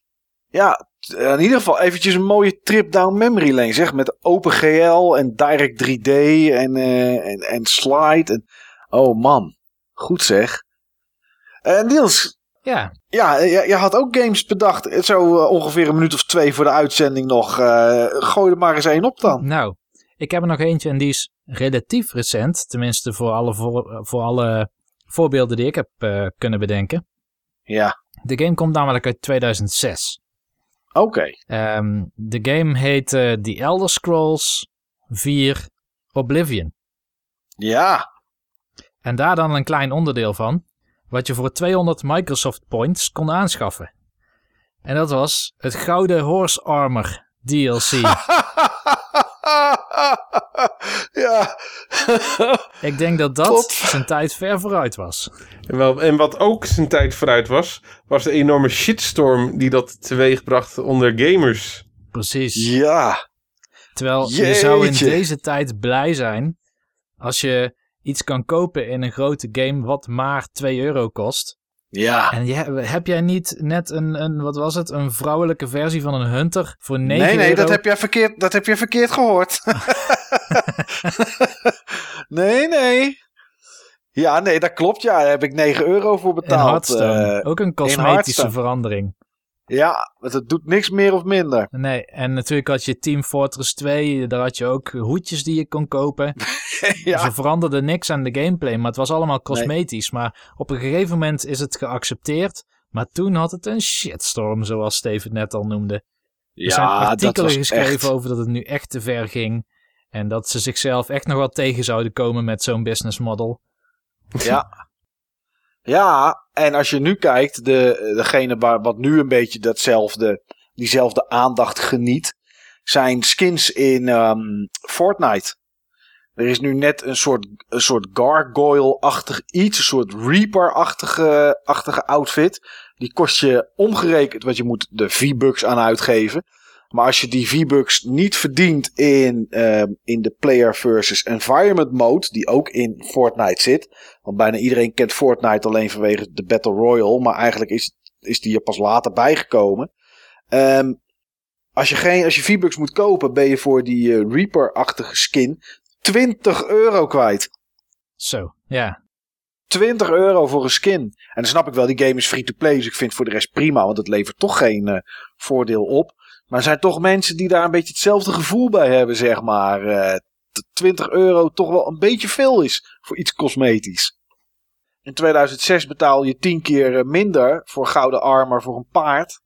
Ja, 0.47 0.89
in 1.17 1.41
ieder 1.41 1.57
geval 1.57 1.81
eventjes 1.81 2.15
een 2.15 2.25
mooie 2.25 2.61
trip 2.61 2.93
down 2.93 3.19
memory 3.19 3.51
lane, 3.55 3.73
zeg. 3.73 3.93
Met 3.93 4.17
OpenGL 4.25 5.17
en 5.17 5.35
Direct 5.35 5.85
3D 5.85 6.09
en, 6.53 6.77
eh, 6.77 7.27
en, 7.27 7.39
en 7.41 7.65
Slide. 7.65 8.33
En, 8.33 8.45
oh 8.89 9.21
man, 9.21 9.57
goed 9.93 10.23
zeg. 10.23 10.63
Eh 11.61 11.83
Niels, 11.83 12.36
Ja, 12.67 12.93
ja, 13.09 13.39
je, 13.39 13.65
je 13.69 13.75
had 13.75 13.95
ook 13.97 14.17
games 14.17 14.45
bedacht. 14.45 14.87
eh, 14.87 15.03
Zo 15.03 15.39
eh, 15.43 15.51
ongeveer 15.51 15.89
een 15.89 15.95
minuut 15.95 16.15
of 16.15 16.25
twee 16.25 16.55
voor 16.55 16.65
de 16.65 16.71
uitzending 16.71 17.27
nog. 17.27 17.59
Eh 17.59 18.07
gooi 18.09 18.51
er 18.53 18.59
maar 18.59 18.75
eens 18.75 18.85
één 18.85 19.05
op 19.05 19.21
dan. 19.21 19.47
nou, 19.47 19.75
ik 20.17 20.31
heb 20.31 20.43
er 20.43 20.49
nog 20.49 20.59
eentje 20.59 20.89
en 20.91 20.99
die 20.99 21.09
is 21.09 21.31
relatief 21.45 22.13
recent. 22.13 22.69
Tenminste 22.69 23.13
voor 23.13 23.31
alle, 23.31 23.55
voor, 23.55 24.01
voor 24.07 24.23
alle 24.23 24.71
voorbeelden 25.05 25.57
die 25.57 25.67
ik 25.67 25.75
heb 25.75 25.89
eh, 25.99 26.27
kunnen 26.39 26.59
bedenken. 26.59 27.07
Ja, 27.63 27.97
De 28.23 28.39
game 28.45 28.55
komt 28.55 28.75
namelijk 28.75 29.07
uit 29.07 29.21
2006. 29.21 30.21
oké. 30.93 31.25
Ehm, 31.47 32.05
de 32.15 32.39
game 32.51 32.79
heet 32.79 33.13
eh, 33.13 33.33
The 33.33 33.57
Elder 33.61 33.89
Scrolls 33.89 34.69
4 35.07 35.69
Oblivion. 36.13 36.75
Ja, 37.57 38.07
En 39.01 39.17
daar 39.17 39.37
dan 39.37 39.55
een 39.55 39.65
klein 39.65 39.93
onderdeel 39.93 40.35
van, 40.35 40.63
wat 41.09 41.27
je 41.27 41.35
voor 41.35 41.53
200 41.53 42.03
Microsoft 42.03 42.63
Points 42.69 43.11
kon 43.11 43.31
aanschaffen. 43.31 43.93
En 44.83 44.95
dat 44.95 45.11
was 45.11 45.55
het 45.57 45.75
Gouden 45.75 46.21
Horse 46.21 46.61
Armor 46.61 47.25
DLC. 47.45 47.91
ja. 51.23 51.59
Ik 52.81 52.99
denk 52.99 53.19
dat 53.19 53.35
dat 53.35 53.47
Tot. 53.47 53.73
zijn 53.73 54.07
tijd 54.07 54.35
ver 54.35 54.61
vooruit 54.61 54.95
was. 54.95 55.31
En, 55.67 55.77
wel, 55.77 56.03
en 56.03 56.17
wat 56.17 56.39
ook 56.39 56.65
zijn 56.65 56.89
tijd 56.89 57.15
vooruit 57.15 57.49
was, 57.49 57.83
was 58.07 58.25
de 58.25 58.31
enorme 58.31 58.69
shitstorm 58.69 59.59
die 59.59 59.71
dat 59.71 60.03
teweegbracht 60.03 60.79
onder 60.79 61.13
gamers. 61.17 61.85
Precies. 62.11 62.55
ja. 62.55 63.29
Terwijl 63.93 64.31
je 64.31 64.55
zou 64.55 64.87
in 64.87 64.93
deze 64.93 65.39
tijd 65.39 65.81
blij 65.81 66.15
zijn 66.15 66.59
als 67.17 67.41
je 67.41 67.76
iets 68.07 68.25
kan 68.25 68.45
kopen 68.45 68.89
in 68.89 69.03
een 69.03 69.13
grote 69.13 69.49
game 69.53 69.87
wat 69.87 70.07
maar 70.07 70.47
2 70.53 70.81
euro 70.81 71.09
kost. 71.09 71.59
Ja. 71.89 72.33
En 72.33 72.47
je, 72.47 72.55
heb 72.81 73.07
jij 73.07 73.21
niet 73.21 73.55
net 73.59 73.91
een, 73.91 74.23
een, 74.23 74.43
wat 74.43 74.57
was 74.57 74.75
het, 74.75 74.91
een 74.91 75.13
vrouwelijke 75.13 75.69
versie 75.69 76.03
van 76.03 76.15
een 76.15 76.27
Hunter 76.27 76.77
voor 76.79 77.01
9 77.01 77.27
Nee, 77.27 77.37
nee, 77.37 77.49
euro? 77.49 77.61
dat 77.61 77.69
heb, 77.69 77.85
jij 77.85 77.97
verkeerd, 77.97 78.41
dat 78.41 78.53
heb 78.53 78.67
je 78.67 78.77
verkeerd 78.77 79.11
gehoord. 79.11 79.61
nee, 82.29 82.69
nee. 82.69 83.19
Ja, 84.11 84.41
nee, 84.41 84.61
dat 84.61 84.73
klopt. 84.73 85.03
Ja, 85.03 85.19
daar 85.19 85.29
heb 85.29 85.43
ik 85.43 85.53
9 85.53 85.87
euro 85.87 86.17
voor 86.17 86.35
betaald. 86.35 86.95
Eh, 86.95 87.39
Ook 87.43 87.61
een 87.61 87.75
cosmetische 87.75 88.51
verandering. 88.51 89.15
Ja, 89.67 90.15
want 90.19 90.33
het 90.33 90.49
doet 90.49 90.67
niks 90.67 90.91
meer 90.91 91.13
of 91.13 91.25
minder. 91.25 91.67
Nee, 91.71 92.07
en 92.07 92.33
natuurlijk 92.33 92.69
had 92.69 92.85
je 92.85 92.99
Team 92.99 93.23
Fortress 93.23 93.75
2, 93.75 94.27
daar 94.27 94.41
had 94.41 94.57
je 94.57 94.67
ook 94.67 94.89
hoedjes 94.89 95.45
die 95.45 95.55
je 95.55 95.69
kon 95.69 95.89
kopen. 95.89 96.35
ja. 97.05 97.19
Ze 97.19 97.33
veranderden 97.33 97.85
niks 97.85 98.11
aan 98.11 98.23
de 98.23 98.41
gameplay, 98.41 98.77
maar 98.77 98.87
het 98.87 98.97
was 98.97 99.11
allemaal 99.11 99.43
cosmetisch. 99.43 100.11
Maar 100.11 100.53
op 100.57 100.71
een 100.71 100.79
gegeven 100.79 101.19
moment 101.19 101.45
is 101.45 101.61
het 101.61 101.77
geaccepteerd. 101.77 102.65
Maar 102.89 103.07
toen 103.07 103.35
had 103.35 103.51
het 103.51 103.67
een 103.67 103.81
shitstorm, 103.81 104.65
zoals 104.65 104.97
Steven 104.97 105.33
net 105.33 105.55
al 105.55 105.65
noemde. 105.65 105.95
Er 106.55 106.73
zijn 106.73 106.87
ja, 106.87 107.01
dat 107.01 107.09
artikelen 107.09 107.51
geschreven 107.51 107.93
echt... 107.93 108.11
over 108.11 108.29
dat 108.29 108.39
het 108.39 108.49
nu 108.49 108.61
echt 108.61 108.91
te 108.91 109.01
ver 109.01 109.29
ging. 109.29 109.67
En 110.09 110.29
dat 110.29 110.49
ze 110.49 110.59
zichzelf 110.59 111.09
echt 111.09 111.27
nog 111.27 111.37
wel 111.37 111.49
tegen 111.49 111.85
zouden 111.85 112.13
komen 112.13 112.45
met 112.45 112.63
zo'n 112.63 112.83
business 112.83 113.19
model. 113.19 113.61
Ja. 114.29 114.67
ja, 115.87 116.45
en 116.53 116.75
als 116.75 116.91
je 116.91 116.99
nu 116.99 117.15
kijkt, 117.15 117.65
de, 117.65 118.13
degene 118.17 118.57
waar, 118.57 118.81
wat 118.81 118.99
nu 118.99 119.19
een 119.19 119.29
beetje 119.29 119.59
datzelfde, 119.59 120.43
diezelfde 120.75 121.29
aandacht 121.29 121.79
geniet, 121.79 122.35
zijn 122.83 123.23
skins 123.23 123.71
in 123.71 124.09
ehm, 124.09 124.67
Fortnite. 124.89 125.57
Er 126.35 126.47
is 126.47 126.61
nu 126.61 126.75
net 126.75 127.03
een 127.03 127.17
soort, 127.17 127.47
een 127.69 127.81
soort 127.81 128.09
gargoyle-achtig 128.13 129.43
iets, 129.47 129.79
een 129.79 129.85
soort 129.85 130.15
Reaper-achtige 130.15 131.61
achtige 131.65 132.07
outfit. 132.07 132.61
Die 132.95 133.13
kost 133.13 133.41
je 133.41 133.71
omgerekend, 133.75 134.43
want 134.43 134.57
je 134.57 134.65
moet 134.65 134.87
de 134.91 135.11
V-Bucks 135.11 135.65
aan 135.65 135.79
uitgeven. 135.79 136.45
Maar 136.89 137.07
als 137.07 137.21
je 137.21 137.29
die 137.29 137.49
V-Bucks 137.49 138.03
niet 138.03 138.37
verdient 138.37 138.91
in, 138.95 139.47
ehm, 139.51 139.93
in 140.05 140.23
de 140.23 140.37
Player 140.39 140.75
versus 140.75 141.23
Environment 141.23 141.93
mode, 141.93 142.29
die 142.31 142.47
ook 142.47 142.69
in 142.69 143.03
Fortnite 143.07 143.63
zit. 143.63 143.89
Want 144.23 144.37
bijna 144.37 144.57
iedereen 144.57 144.95
kent 144.95 145.13
Fortnite 145.13 145.69
alleen 145.69 145.91
vanwege 145.91 146.29
de 146.33 146.45
Battle 146.45 146.73
Royale. 146.73 147.21
Maar 147.21 147.35
eigenlijk 147.35 147.71
is, 147.71 147.97
is 148.21 148.41
die 148.41 148.55
er 148.55 148.63
pas 148.63 148.79
later 148.79 149.13
bijgekomen. 149.13 149.93
Ehm, 150.49 150.93
als 151.73 151.89
je, 151.89 151.95
geen, 151.95 152.25
als 152.25 152.37
je 152.37 152.43
V-Bucks 152.43 152.77
moet 152.77 152.91
kopen, 152.91 153.33
ben 153.33 153.45
je 153.45 153.57
voor 153.57 153.83
die 153.83 154.13
eh, 154.13 154.25
Reaper-achtige 154.29 155.17
skin 155.17 155.63
20 156.01 156.67
euro 156.67 157.07
kwijt. 157.07 157.49
Zo, 158.15 158.55
ja. 158.67 159.05
20 159.67 160.11
euro 160.11 160.47
voor 160.47 160.65
een 160.65 160.71
skin. 160.71 161.01
En 161.01 161.13
dan 161.35 161.45
snap 161.45 161.69
ik 161.69 161.75
wel, 161.75 161.87
die 161.87 161.99
game 161.99 162.15
is 162.15 162.27
free-to-play. 162.27 162.75
Dus 162.75 162.87
ik 162.87 162.95
vind 162.95 163.05
het 163.05 163.15
voor 163.15 163.25
de 163.25 163.31
rest 163.31 163.53
prima, 163.53 163.85
want 163.85 163.97
het 163.97 164.09
levert 164.09 164.39
toch 164.39 164.59
geen 164.59 164.89
eh, 164.89 164.99
voordeel 165.37 165.85
op. 165.85 166.15
Maar 166.47 166.59
er 166.59 166.65
zijn 166.65 166.81
toch 166.81 167.01
mensen 167.01 167.37
die 167.37 167.49
daar 167.49 167.65
een 167.65 167.71
beetje 167.71 167.89
hetzelfde 167.89 168.33
gevoel 168.33 168.71
bij 168.71 168.89
hebben, 168.97 169.17
zeg 169.17 169.43
maar. 169.43 169.87
eh, 169.87 170.17
dat 170.53 170.65
20 170.73 171.09
euro 171.09 171.49
toch 171.49 171.69
wel 171.69 171.87
een 171.89 171.99
beetje 171.99 172.29
veel 172.29 172.61
is 172.61 172.99
voor 173.01 173.17
iets 173.17 173.33
cosmetisch. 173.33 174.19
In 175.03 175.15
2006 175.15 175.87
betaal 175.87 176.23
je 176.23 176.37
10 176.37 176.63
keer 176.63 176.99
eh, 176.99 177.05
minder 177.05 177.61
voor 177.65 177.87
gouden 177.87 178.23
armor 178.23 178.63
voor 178.63 178.77
een 178.77 178.89
paard. 178.93 179.41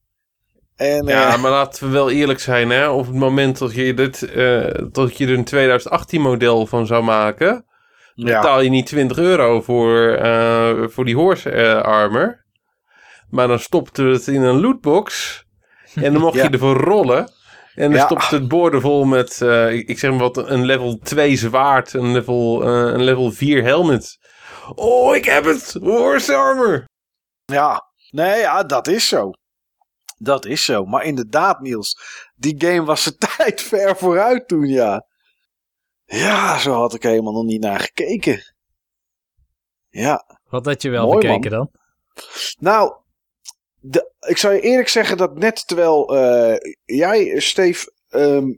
En 0.76 1.06
Ja, 1.06 1.32
eh, 1.34 1.42
maar 1.42 1.50
laten 1.50 1.86
we 1.86 1.92
wel 1.92 2.10
eerlijk 2.10 2.40
zijn, 2.40 2.70
hè. 2.70 2.88
Op 2.88 3.06
het 3.06 3.14
moment 3.14 3.58
dat 3.58 3.74
je, 3.74 3.94
dit, 3.94 4.22
eh, 4.22 4.74
dat 4.92 5.16
je 5.16 5.26
er 5.26 5.32
een 5.34 5.44
2018 5.44 6.20
model 6.20 6.66
van 6.66 6.86
zou 6.86 7.02
maken... 7.02 7.64
ja, 8.14 8.24
betaal 8.40 8.60
je 8.60 8.70
niet 8.70 8.86
20 8.86 9.18
euro 9.18 9.60
voor, 9.60 10.08
eh, 10.14 10.88
voor 10.88 11.04
die 11.04 11.16
horse 11.16 11.50
eh, 11.50 11.82
armor. 11.82 12.44
Maar 13.30 13.48
dan 13.48 13.58
stopte 13.58 14.02
het 14.02 14.26
in 14.26 14.42
een 14.42 14.60
lootbox. 14.60 15.38
En 15.94 16.12
dan 16.12 16.22
mocht 16.22 16.34
Ja. 16.36 16.42
je 16.42 16.50
ervoor 16.50 16.76
rollen. 16.76 17.32
En 17.74 17.90
dan 17.90 17.98
Ja. 18.00 18.04
stopte 18.04 18.34
het 18.34 18.48
boordevol 18.48 19.04
met, 19.04 19.40
eh, 19.40 19.72
ik 19.72 19.88
ik 19.88 19.98
zeg 19.98 20.10
maar 20.10 20.18
wat, 20.20 20.36
een 20.36 20.64
level 20.64 20.98
2 20.98 21.36
zwaard. 21.36 21.92
Een 21.92 22.12
level, 22.12 22.62
eh, 22.62 22.68
een 22.92 23.02
level 23.04 23.30
4 23.32 23.62
helmet. 23.62 24.18
Oh, 24.74 25.16
ik 25.16 25.24
heb 25.24 25.44
het! 25.44 25.76
Horse 25.82 26.34
armor! 26.34 26.84
ja, 27.44 27.86
nee, 28.10 28.38
ja, 28.40 28.62
dat 28.62 28.86
is 28.88 29.08
zo. 29.08 29.30
Dat 30.16 30.46
is 30.46 30.64
zo. 30.64 30.84
Maar 30.84 31.04
inderdaad, 31.04 31.60
Niels, 31.60 32.00
die 32.34 32.54
game 32.58 32.84
was 32.84 33.02
zijn 33.02 33.16
tijd 33.36 33.60
ver 33.60 33.96
vooruit 33.96 34.48
toen, 34.48 34.66
ja. 34.66 35.06
Ja, 36.04 36.58
zo 36.58 36.72
had 36.72 36.94
ik 36.94 37.02
helemaal 37.02 37.32
nog 37.32 37.44
niet 37.44 37.60
naar 37.62 37.80
gekeken. 37.80 38.54
Ja, 39.88 40.38
Wat 40.48 40.64
had 40.66 40.82
je 40.82 40.90
wel 40.90 41.06
Mooi, 41.06 41.26
bekeken 41.26 41.50
dan? 41.50 41.70
nou, 42.58 42.94
de, 43.80 44.12
ik 44.20 44.36
zou 44.36 44.54
je 44.54 44.60
eerlijk 44.60 44.88
zeggen 44.88 45.16
dat 45.16 45.38
net 45.38 45.66
terwijl 45.66 46.16
eh, 46.16 46.72
jij, 46.84 47.40
Steve, 47.40 47.92
ehm, 48.08 48.52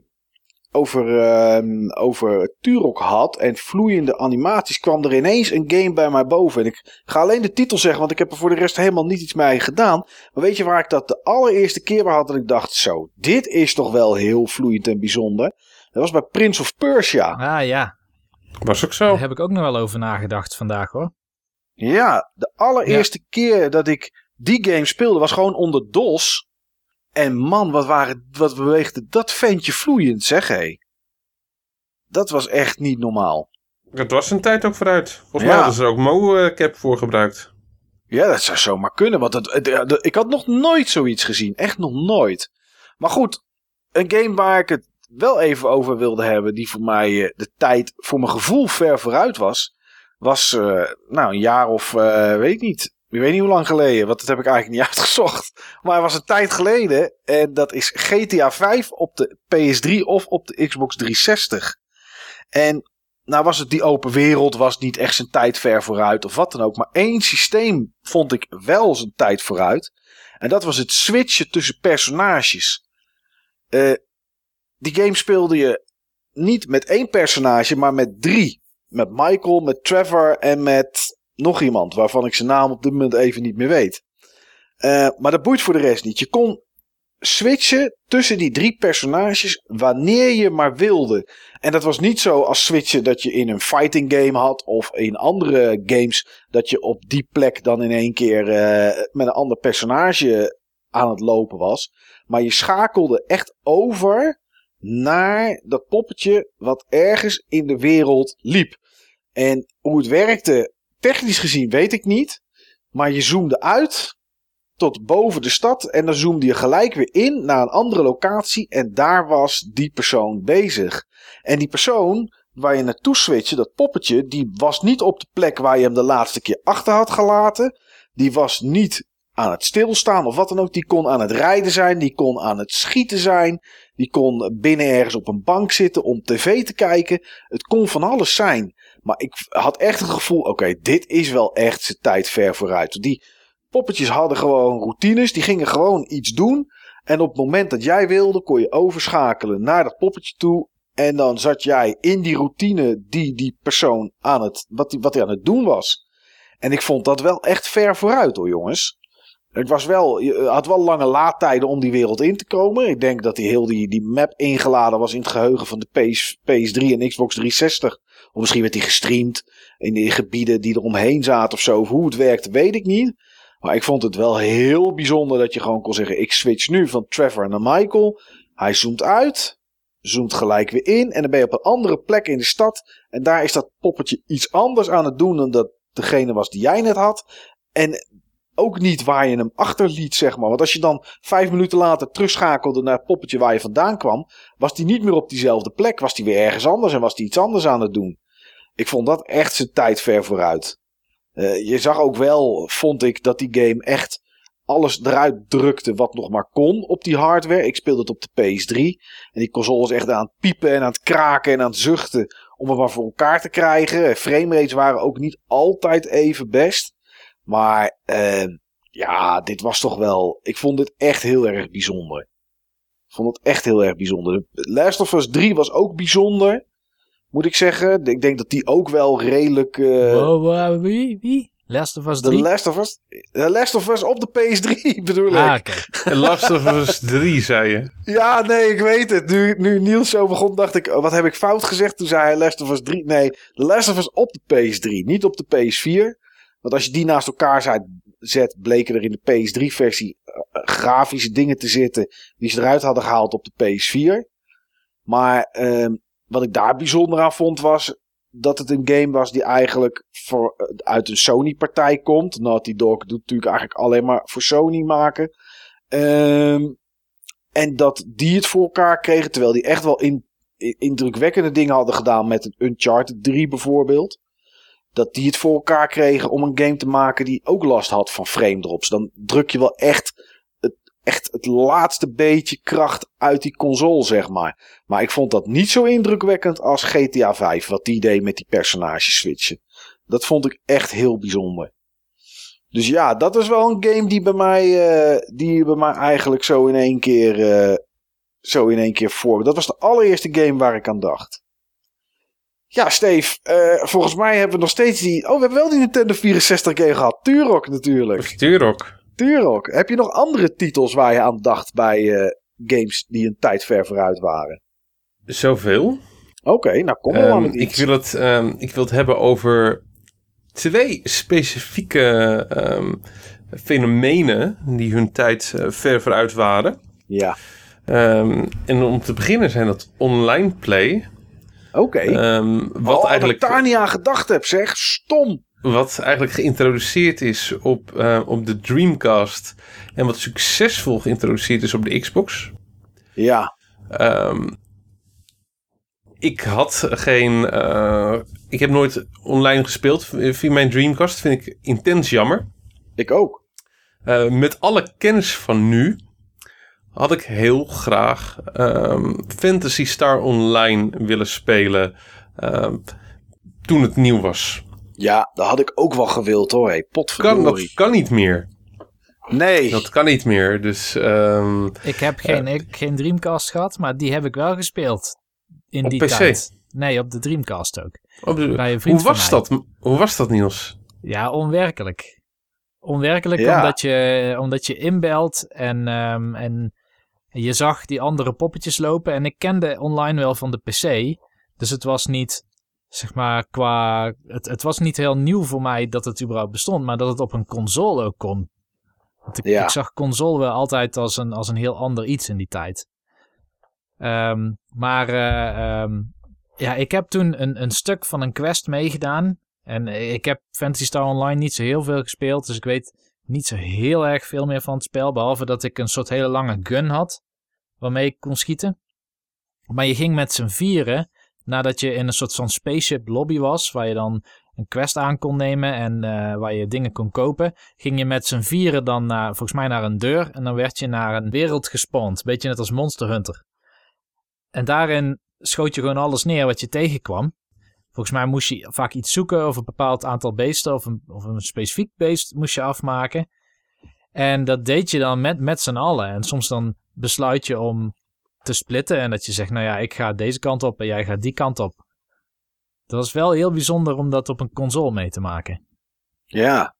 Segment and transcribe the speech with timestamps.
[0.71, 6.25] over, ehm, over Turok had en vloeiende animaties, kwam er ineens een game bij mij
[6.25, 6.61] boven.
[6.61, 9.05] En ik ga alleen de titel zeggen, want ik heb er voor de rest helemaal
[9.05, 10.03] niet iets mee gedaan.
[10.33, 13.09] Maar weet je waar ik dat de allereerste keer bij had en ik dacht, zo,
[13.15, 15.45] dit is toch wel heel vloeiend en bijzonder.
[15.91, 17.31] Dat was bij Prince of Persia.
[17.31, 17.97] Ah ja,
[18.59, 19.09] Was ook zo.
[19.09, 21.13] daar heb ik ook nog wel over nagedacht vandaag hoor.
[21.73, 26.47] Ja, de allereerste keer dat ik die game speelde was gewoon onder DOS.
[27.11, 30.77] En man, wat, waren, wat beweegde dat ventje vloeiend, zeg hé.
[32.07, 33.49] Dat was echt niet normaal.
[33.91, 35.11] Het was een tijd ook vooruit.
[35.11, 35.47] Volgens Ja.
[35.47, 37.51] mij hadden ze er ook mocap voor gebruikt.
[38.07, 41.55] Ja, dat zou zomaar kunnen, want het- ik had nog nooit zoiets gezien.
[41.55, 42.51] Echt nog nooit.
[42.97, 43.43] Maar goed,
[43.91, 47.51] een game waar ik het wel even over wilde hebben, die voor mij eh, de
[47.57, 49.75] tijd voor mijn gevoel ver vooruit was,
[50.17, 53.67] was eh, nou een jaar of, eh, weet ik niet, Ik weet niet hoe lang
[53.67, 55.51] geleden, want dat heb ik eigenlijk niet uitgezocht.
[55.81, 57.13] Maar het was een tijd geleden.
[57.23, 61.75] En dat is GTA 5 op de PS3 of op de Xbox 360.
[62.49, 62.91] En
[63.23, 66.51] nou was het die open wereld, was niet echt zijn tijd ver vooruit of wat
[66.51, 66.75] dan ook.
[66.75, 69.91] Maar één systeem vond ik wel zijn tijd vooruit.
[70.37, 72.87] En dat was het switchen tussen personages.
[73.67, 73.93] Eh,
[74.77, 75.83] die game speelde je
[76.31, 78.61] niet met één personage, maar met drie.
[78.87, 83.13] Met Michael, met Trevor en met nog iemand waarvan ik zijn naam op dit moment
[83.13, 84.03] even niet meer weet.
[84.75, 86.19] Eh, maar dat boeit voor de rest niet.
[86.19, 86.61] Je kon
[87.19, 91.27] switchen tussen die drie personages wanneer je maar wilde.
[91.59, 94.93] En dat was niet zo als switchen dat je in een fighting game had of
[94.93, 99.33] in andere games dat je op die plek dan in één keer eh, met een
[99.33, 101.91] ander personage aan het lopen was.
[102.25, 104.41] Maar je schakelde echt over
[104.79, 108.77] naar dat poppetje wat ergens in de wereld liep.
[109.31, 110.73] En hoe het werkte,
[111.03, 112.41] technisch gezien weet ik niet.
[112.89, 114.17] Maar je zoomde uit
[114.75, 118.67] tot boven de stad en dan zoomde je gelijk weer in naar een andere locatie
[118.69, 121.03] en daar was die persoon bezig.
[121.41, 125.57] En die persoon waar je naartoe switchte, dat poppetje, die was niet op de plek
[125.57, 127.79] waar je hem de laatste keer achter had gelaten.
[128.13, 130.73] Die was niet aan het stilstaan of wat dan ook.
[130.73, 133.59] Die kon aan het rijden zijn, die kon aan het schieten zijn.
[133.95, 137.25] Die kon binnen ergens op een bank zitten om tv te kijken.
[137.47, 138.73] Het kon van alles zijn.
[139.03, 143.01] Maar ik had echt het gevoel, oké, dit is wel echt zijn tijd ver vooruit.
[143.01, 143.23] Die
[143.69, 146.67] poppetjes hadden gewoon routines, die gingen gewoon iets doen.
[147.03, 150.67] En op het moment dat jij wilde, kon je overschakelen naar dat poppetje toe.
[150.93, 155.13] En dan zat jij in die routine die die persoon aan het, wat hij wat
[155.13, 156.07] die aan het doen was.
[156.59, 158.97] En ik vond dat wel echt ver vooruit hoor jongens.
[159.49, 162.87] Het was wel, je had wel lange laadtijden om die wereld in te komen.
[162.87, 165.87] Ik denk dat die heel die, die map ingeladen was in het geheugen van de
[165.91, 167.97] PS, PS3 en Xbox 360.
[168.33, 169.43] Of misschien werd die gestreamd
[169.77, 171.85] in die gebieden die er omheen zaten of zo.
[171.85, 173.13] Hoe het werkte weet ik niet.
[173.59, 176.87] Maar ik vond het wel heel bijzonder dat je gewoon kon zeggen: ik switch nu
[176.87, 178.21] van Trevor naar Michael.
[178.53, 179.59] Hij zoomt uit,
[179.99, 181.11] zoomt gelijk weer in.
[181.11, 182.81] En dan ben je op een andere plek in de stad.
[183.09, 186.61] En daar is dat poppetje iets anders aan het doen dan dat degene was die
[186.61, 187.25] jij net had.
[187.71, 188.05] En
[188.55, 190.49] ook niet waar je hem achterliet, zeg maar.
[190.49, 194.25] Want als je dan vijf minuten later terugschakelde naar het poppetje waar je vandaan kwam,
[194.57, 195.99] was die niet meer op diezelfde plek.
[195.99, 198.17] Was die weer ergens anders en was die iets anders aan het doen.
[198.75, 200.79] Ik vond dat echt zijn tijd ver vooruit.
[201.33, 204.21] Uh, je zag ook wel, vond ik, dat die game echt
[204.65, 207.65] alles eruit drukte wat nog maar kon op die hardware.
[207.65, 208.75] Ik speelde het op de PS3
[209.31, 211.79] en die console was echt aan het piepen en aan het kraken en aan het
[211.79, 214.15] zuchten om het maar voor elkaar te krijgen.
[214.15, 216.93] Framerates waren ook niet altijd even best.
[217.43, 218.45] Maar uh,
[218.89, 220.39] ja, dit was toch wel.
[220.41, 222.21] Ik vond dit echt heel erg bijzonder.
[223.07, 224.45] Ik vond het echt heel erg bijzonder.
[224.51, 226.65] Last of Us 3 was ook bijzonder.
[227.33, 228.05] Moet ik zeggen.
[228.05, 229.77] Ik denk dat die ook wel redelijk.
[229.77, 231.17] Uh, Wow, wow, wie?
[231.21, 231.51] Wie?
[231.65, 232.41] Last of Us de 3?
[232.41, 232.99] Last of Us.
[233.31, 235.33] The Last of Us op de PS3 bedoel ik.
[235.33, 235.71] Ah, oké.
[236.03, 237.89] En Last of Us 3, zei je.
[238.11, 239.29] Ja, nee, ik weet het.
[239.29, 241.97] Nu, nu Niels zo begon, dacht ik, oh, wat heb ik fout gezegd?
[241.97, 243.05] Toen zei hij Last of Us 3.
[243.05, 246.19] Nee, The Last of Us op de PS3, niet op de PS4.
[246.61, 247.85] Want als je die naast elkaar
[248.19, 250.17] zet, bleken er in de PS3-versie
[250.51, 254.29] grafische dingen te zitten die ze eruit hadden gehaald op de PS4.
[255.01, 255.93] Maar ehm,
[256.33, 257.95] wat ik daar bijzonder aan vond was
[258.29, 262.39] dat het een game was die eigenlijk voor, eh, uit een Sony-partij komt.
[262.39, 265.29] Naughty Dog doet natuurlijk eigenlijk alleen maar voor Sony maken.
[265.87, 266.71] Ehm,
[267.51, 270.25] en dat die het voor elkaar kregen, terwijl die echt wel in,
[270.57, 274.19] in- indrukwekkende dingen hadden gedaan met een Uncharted 3 bijvoorbeeld.
[274.91, 278.11] Dat die het voor elkaar kregen om een game te maken die ook last had
[278.11, 278.89] van frame drops.
[278.89, 280.32] Dan druk je wel echt
[281.03, 284.81] echt het laatste beetje kracht uit die console, zeg maar.
[284.85, 288.45] Maar ik vond dat niet zo indrukwekkend als GTA 5, wat die deed met die
[288.49, 289.59] personages switchen.
[290.05, 291.73] Dat vond ik echt heel bijzonder.
[292.69, 296.43] Dus ja, dat is wel een game die bij mij, eh, die bij mij eigenlijk
[296.43, 297.77] zo in één keer, eh,
[298.39, 299.43] zo in één keer voor.
[299.43, 301.41] Dat was de allereerste game waar ik aan dacht.
[302.67, 305.23] Ja, Steve, eh, volgens mij hebben we nog steeds die.
[305.23, 307.19] Oh, we hebben wel die Nintendo 64 game gehad.
[307.21, 308.21] Turok natuurlijk.
[308.21, 309.02] Turok.
[309.15, 309.67] Turok.
[309.71, 312.27] Heb je nog andere titels waar je aan dacht bij eh,
[312.65, 314.61] games die een tijd ver vooruit waren?
[315.25, 315.97] Zoveel.
[316.43, 317.77] Oké, nou kom maar Ehm, met ik, iets.
[317.83, 319.83] wil het, ehm, ik wil het hebben over
[320.53, 321.99] twee specifieke
[322.49, 322.93] ehm,
[323.63, 326.79] fenomenen die hun tijd eh, ver vooruit waren.
[327.07, 327.37] Ja,
[328.65, 331.07] en om te beginnen zijn dat online play.
[331.71, 332.11] oké.
[332.73, 334.77] Wat, Wat eigenlijk, ik daar niet aan gedacht heb, zeg.
[334.77, 335.43] Stom.
[335.71, 339.55] Wat eigenlijk geïntroduceerd is op, eh, op de Dreamcast.
[339.95, 342.51] En wat succesvol geïntroduceerd is op de Xbox.
[343.13, 343.57] Ja,
[343.89, 344.49] Ehm,
[346.19, 347.49] ik had geen.
[347.49, 348.19] eh,
[348.49, 351.19] ik heb nooit online gespeeld via mijn Dreamcast.
[351.19, 352.47] Vind ik intens jammer.
[352.95, 353.43] Ik ook.
[354.03, 355.99] Eh, met alle kennis van nu
[356.89, 361.95] had ik heel graag ehm, Fantasy Star Online willen spelen
[362.35, 362.77] ehm,
[363.61, 364.65] toen het nieuw was.
[364.95, 366.67] Ja, dat had ik ook wel gewild hoor.
[366.69, 366.85] Hey,
[367.17, 368.47] Kan, dat kan niet meer.
[369.27, 369.69] Nee.
[369.69, 370.61] Dat kan niet meer.
[370.61, 375.15] Dus ehm, Ik heb geen, ik, geen Dreamcast gehad, maar die heb ik wel gespeeld.
[375.69, 376.09] In Op die PC?
[376.09, 376.51] tijd.
[376.69, 377.97] Nee, op de Dreamcast ook.
[378.21, 379.39] op de- Bij een vriend hoe van was mij.
[379.39, 379.63] dat?
[379.79, 380.77] Hoe was dat, Niels?
[381.01, 382.21] Ja, onwerkelijk.
[382.79, 383.55] Onwerkelijk Ja.
[383.59, 386.73] omdat, je, omdat je inbelt en, ehm, en
[387.29, 389.13] je zag die andere poppetjes lopen.
[389.13, 391.15] En ik kende online wel van de PC.
[391.57, 392.43] Dus het was niet,
[392.95, 394.05] zeg maar, qua...
[394.27, 397.19] Het, het was niet heel nieuw voor mij dat het überhaupt bestond, maar dat het
[397.19, 398.49] op een console ook kon.
[399.23, 399.63] Want ik, Ja.
[399.63, 402.87] ik zag console wel altijd als een, als een heel ander iets in die tijd.
[403.97, 406.01] Ehm, maar ehm,
[406.55, 409.37] ja, ik heb toen een, een stuk van een quest meegedaan.
[409.63, 412.45] En ik heb Fantasy Star Online niet zo heel veel gespeeld.
[412.47, 412.93] Dus ik weet
[413.25, 415.11] niet zo heel erg veel meer van het spel.
[415.11, 417.21] Behalve dat ik een soort hele lange gun had.
[417.77, 418.77] Waarmee ik kon schieten.
[419.65, 421.09] Maar je ging met z'n vieren.
[421.43, 423.71] Nadat je in een soort van spaceship lobby was.
[423.71, 424.23] Waar je dan
[424.55, 425.73] een quest aan kon nemen.
[425.73, 427.53] En eh, waar je dingen kon kopen.
[427.75, 430.31] Ging je met z'n vieren dan naar, volgens mij naar een deur.
[430.31, 432.23] En dan werd je naar een wereld gespawned.
[432.23, 433.45] Beetje net als Monster Hunter.
[434.49, 437.33] En daarin schoot je gewoon alles neer wat je tegenkwam.
[437.91, 441.23] Volgens mij moest je vaak iets zoeken of een bepaald aantal beesten of een, of
[441.23, 443.27] een specifiek beest moest je afmaken.
[444.11, 446.07] En dat deed je dan met, met z'n allen.
[446.07, 447.95] En soms dan besluit je om
[448.43, 451.05] te splitten en dat je zegt, nou ja, ik ga deze kant op en jij
[451.05, 451.85] gaat die kant op.
[452.85, 455.67] Dat was wel heel bijzonder om dat op een console mee te maken.
[456.25, 456.75] Ja.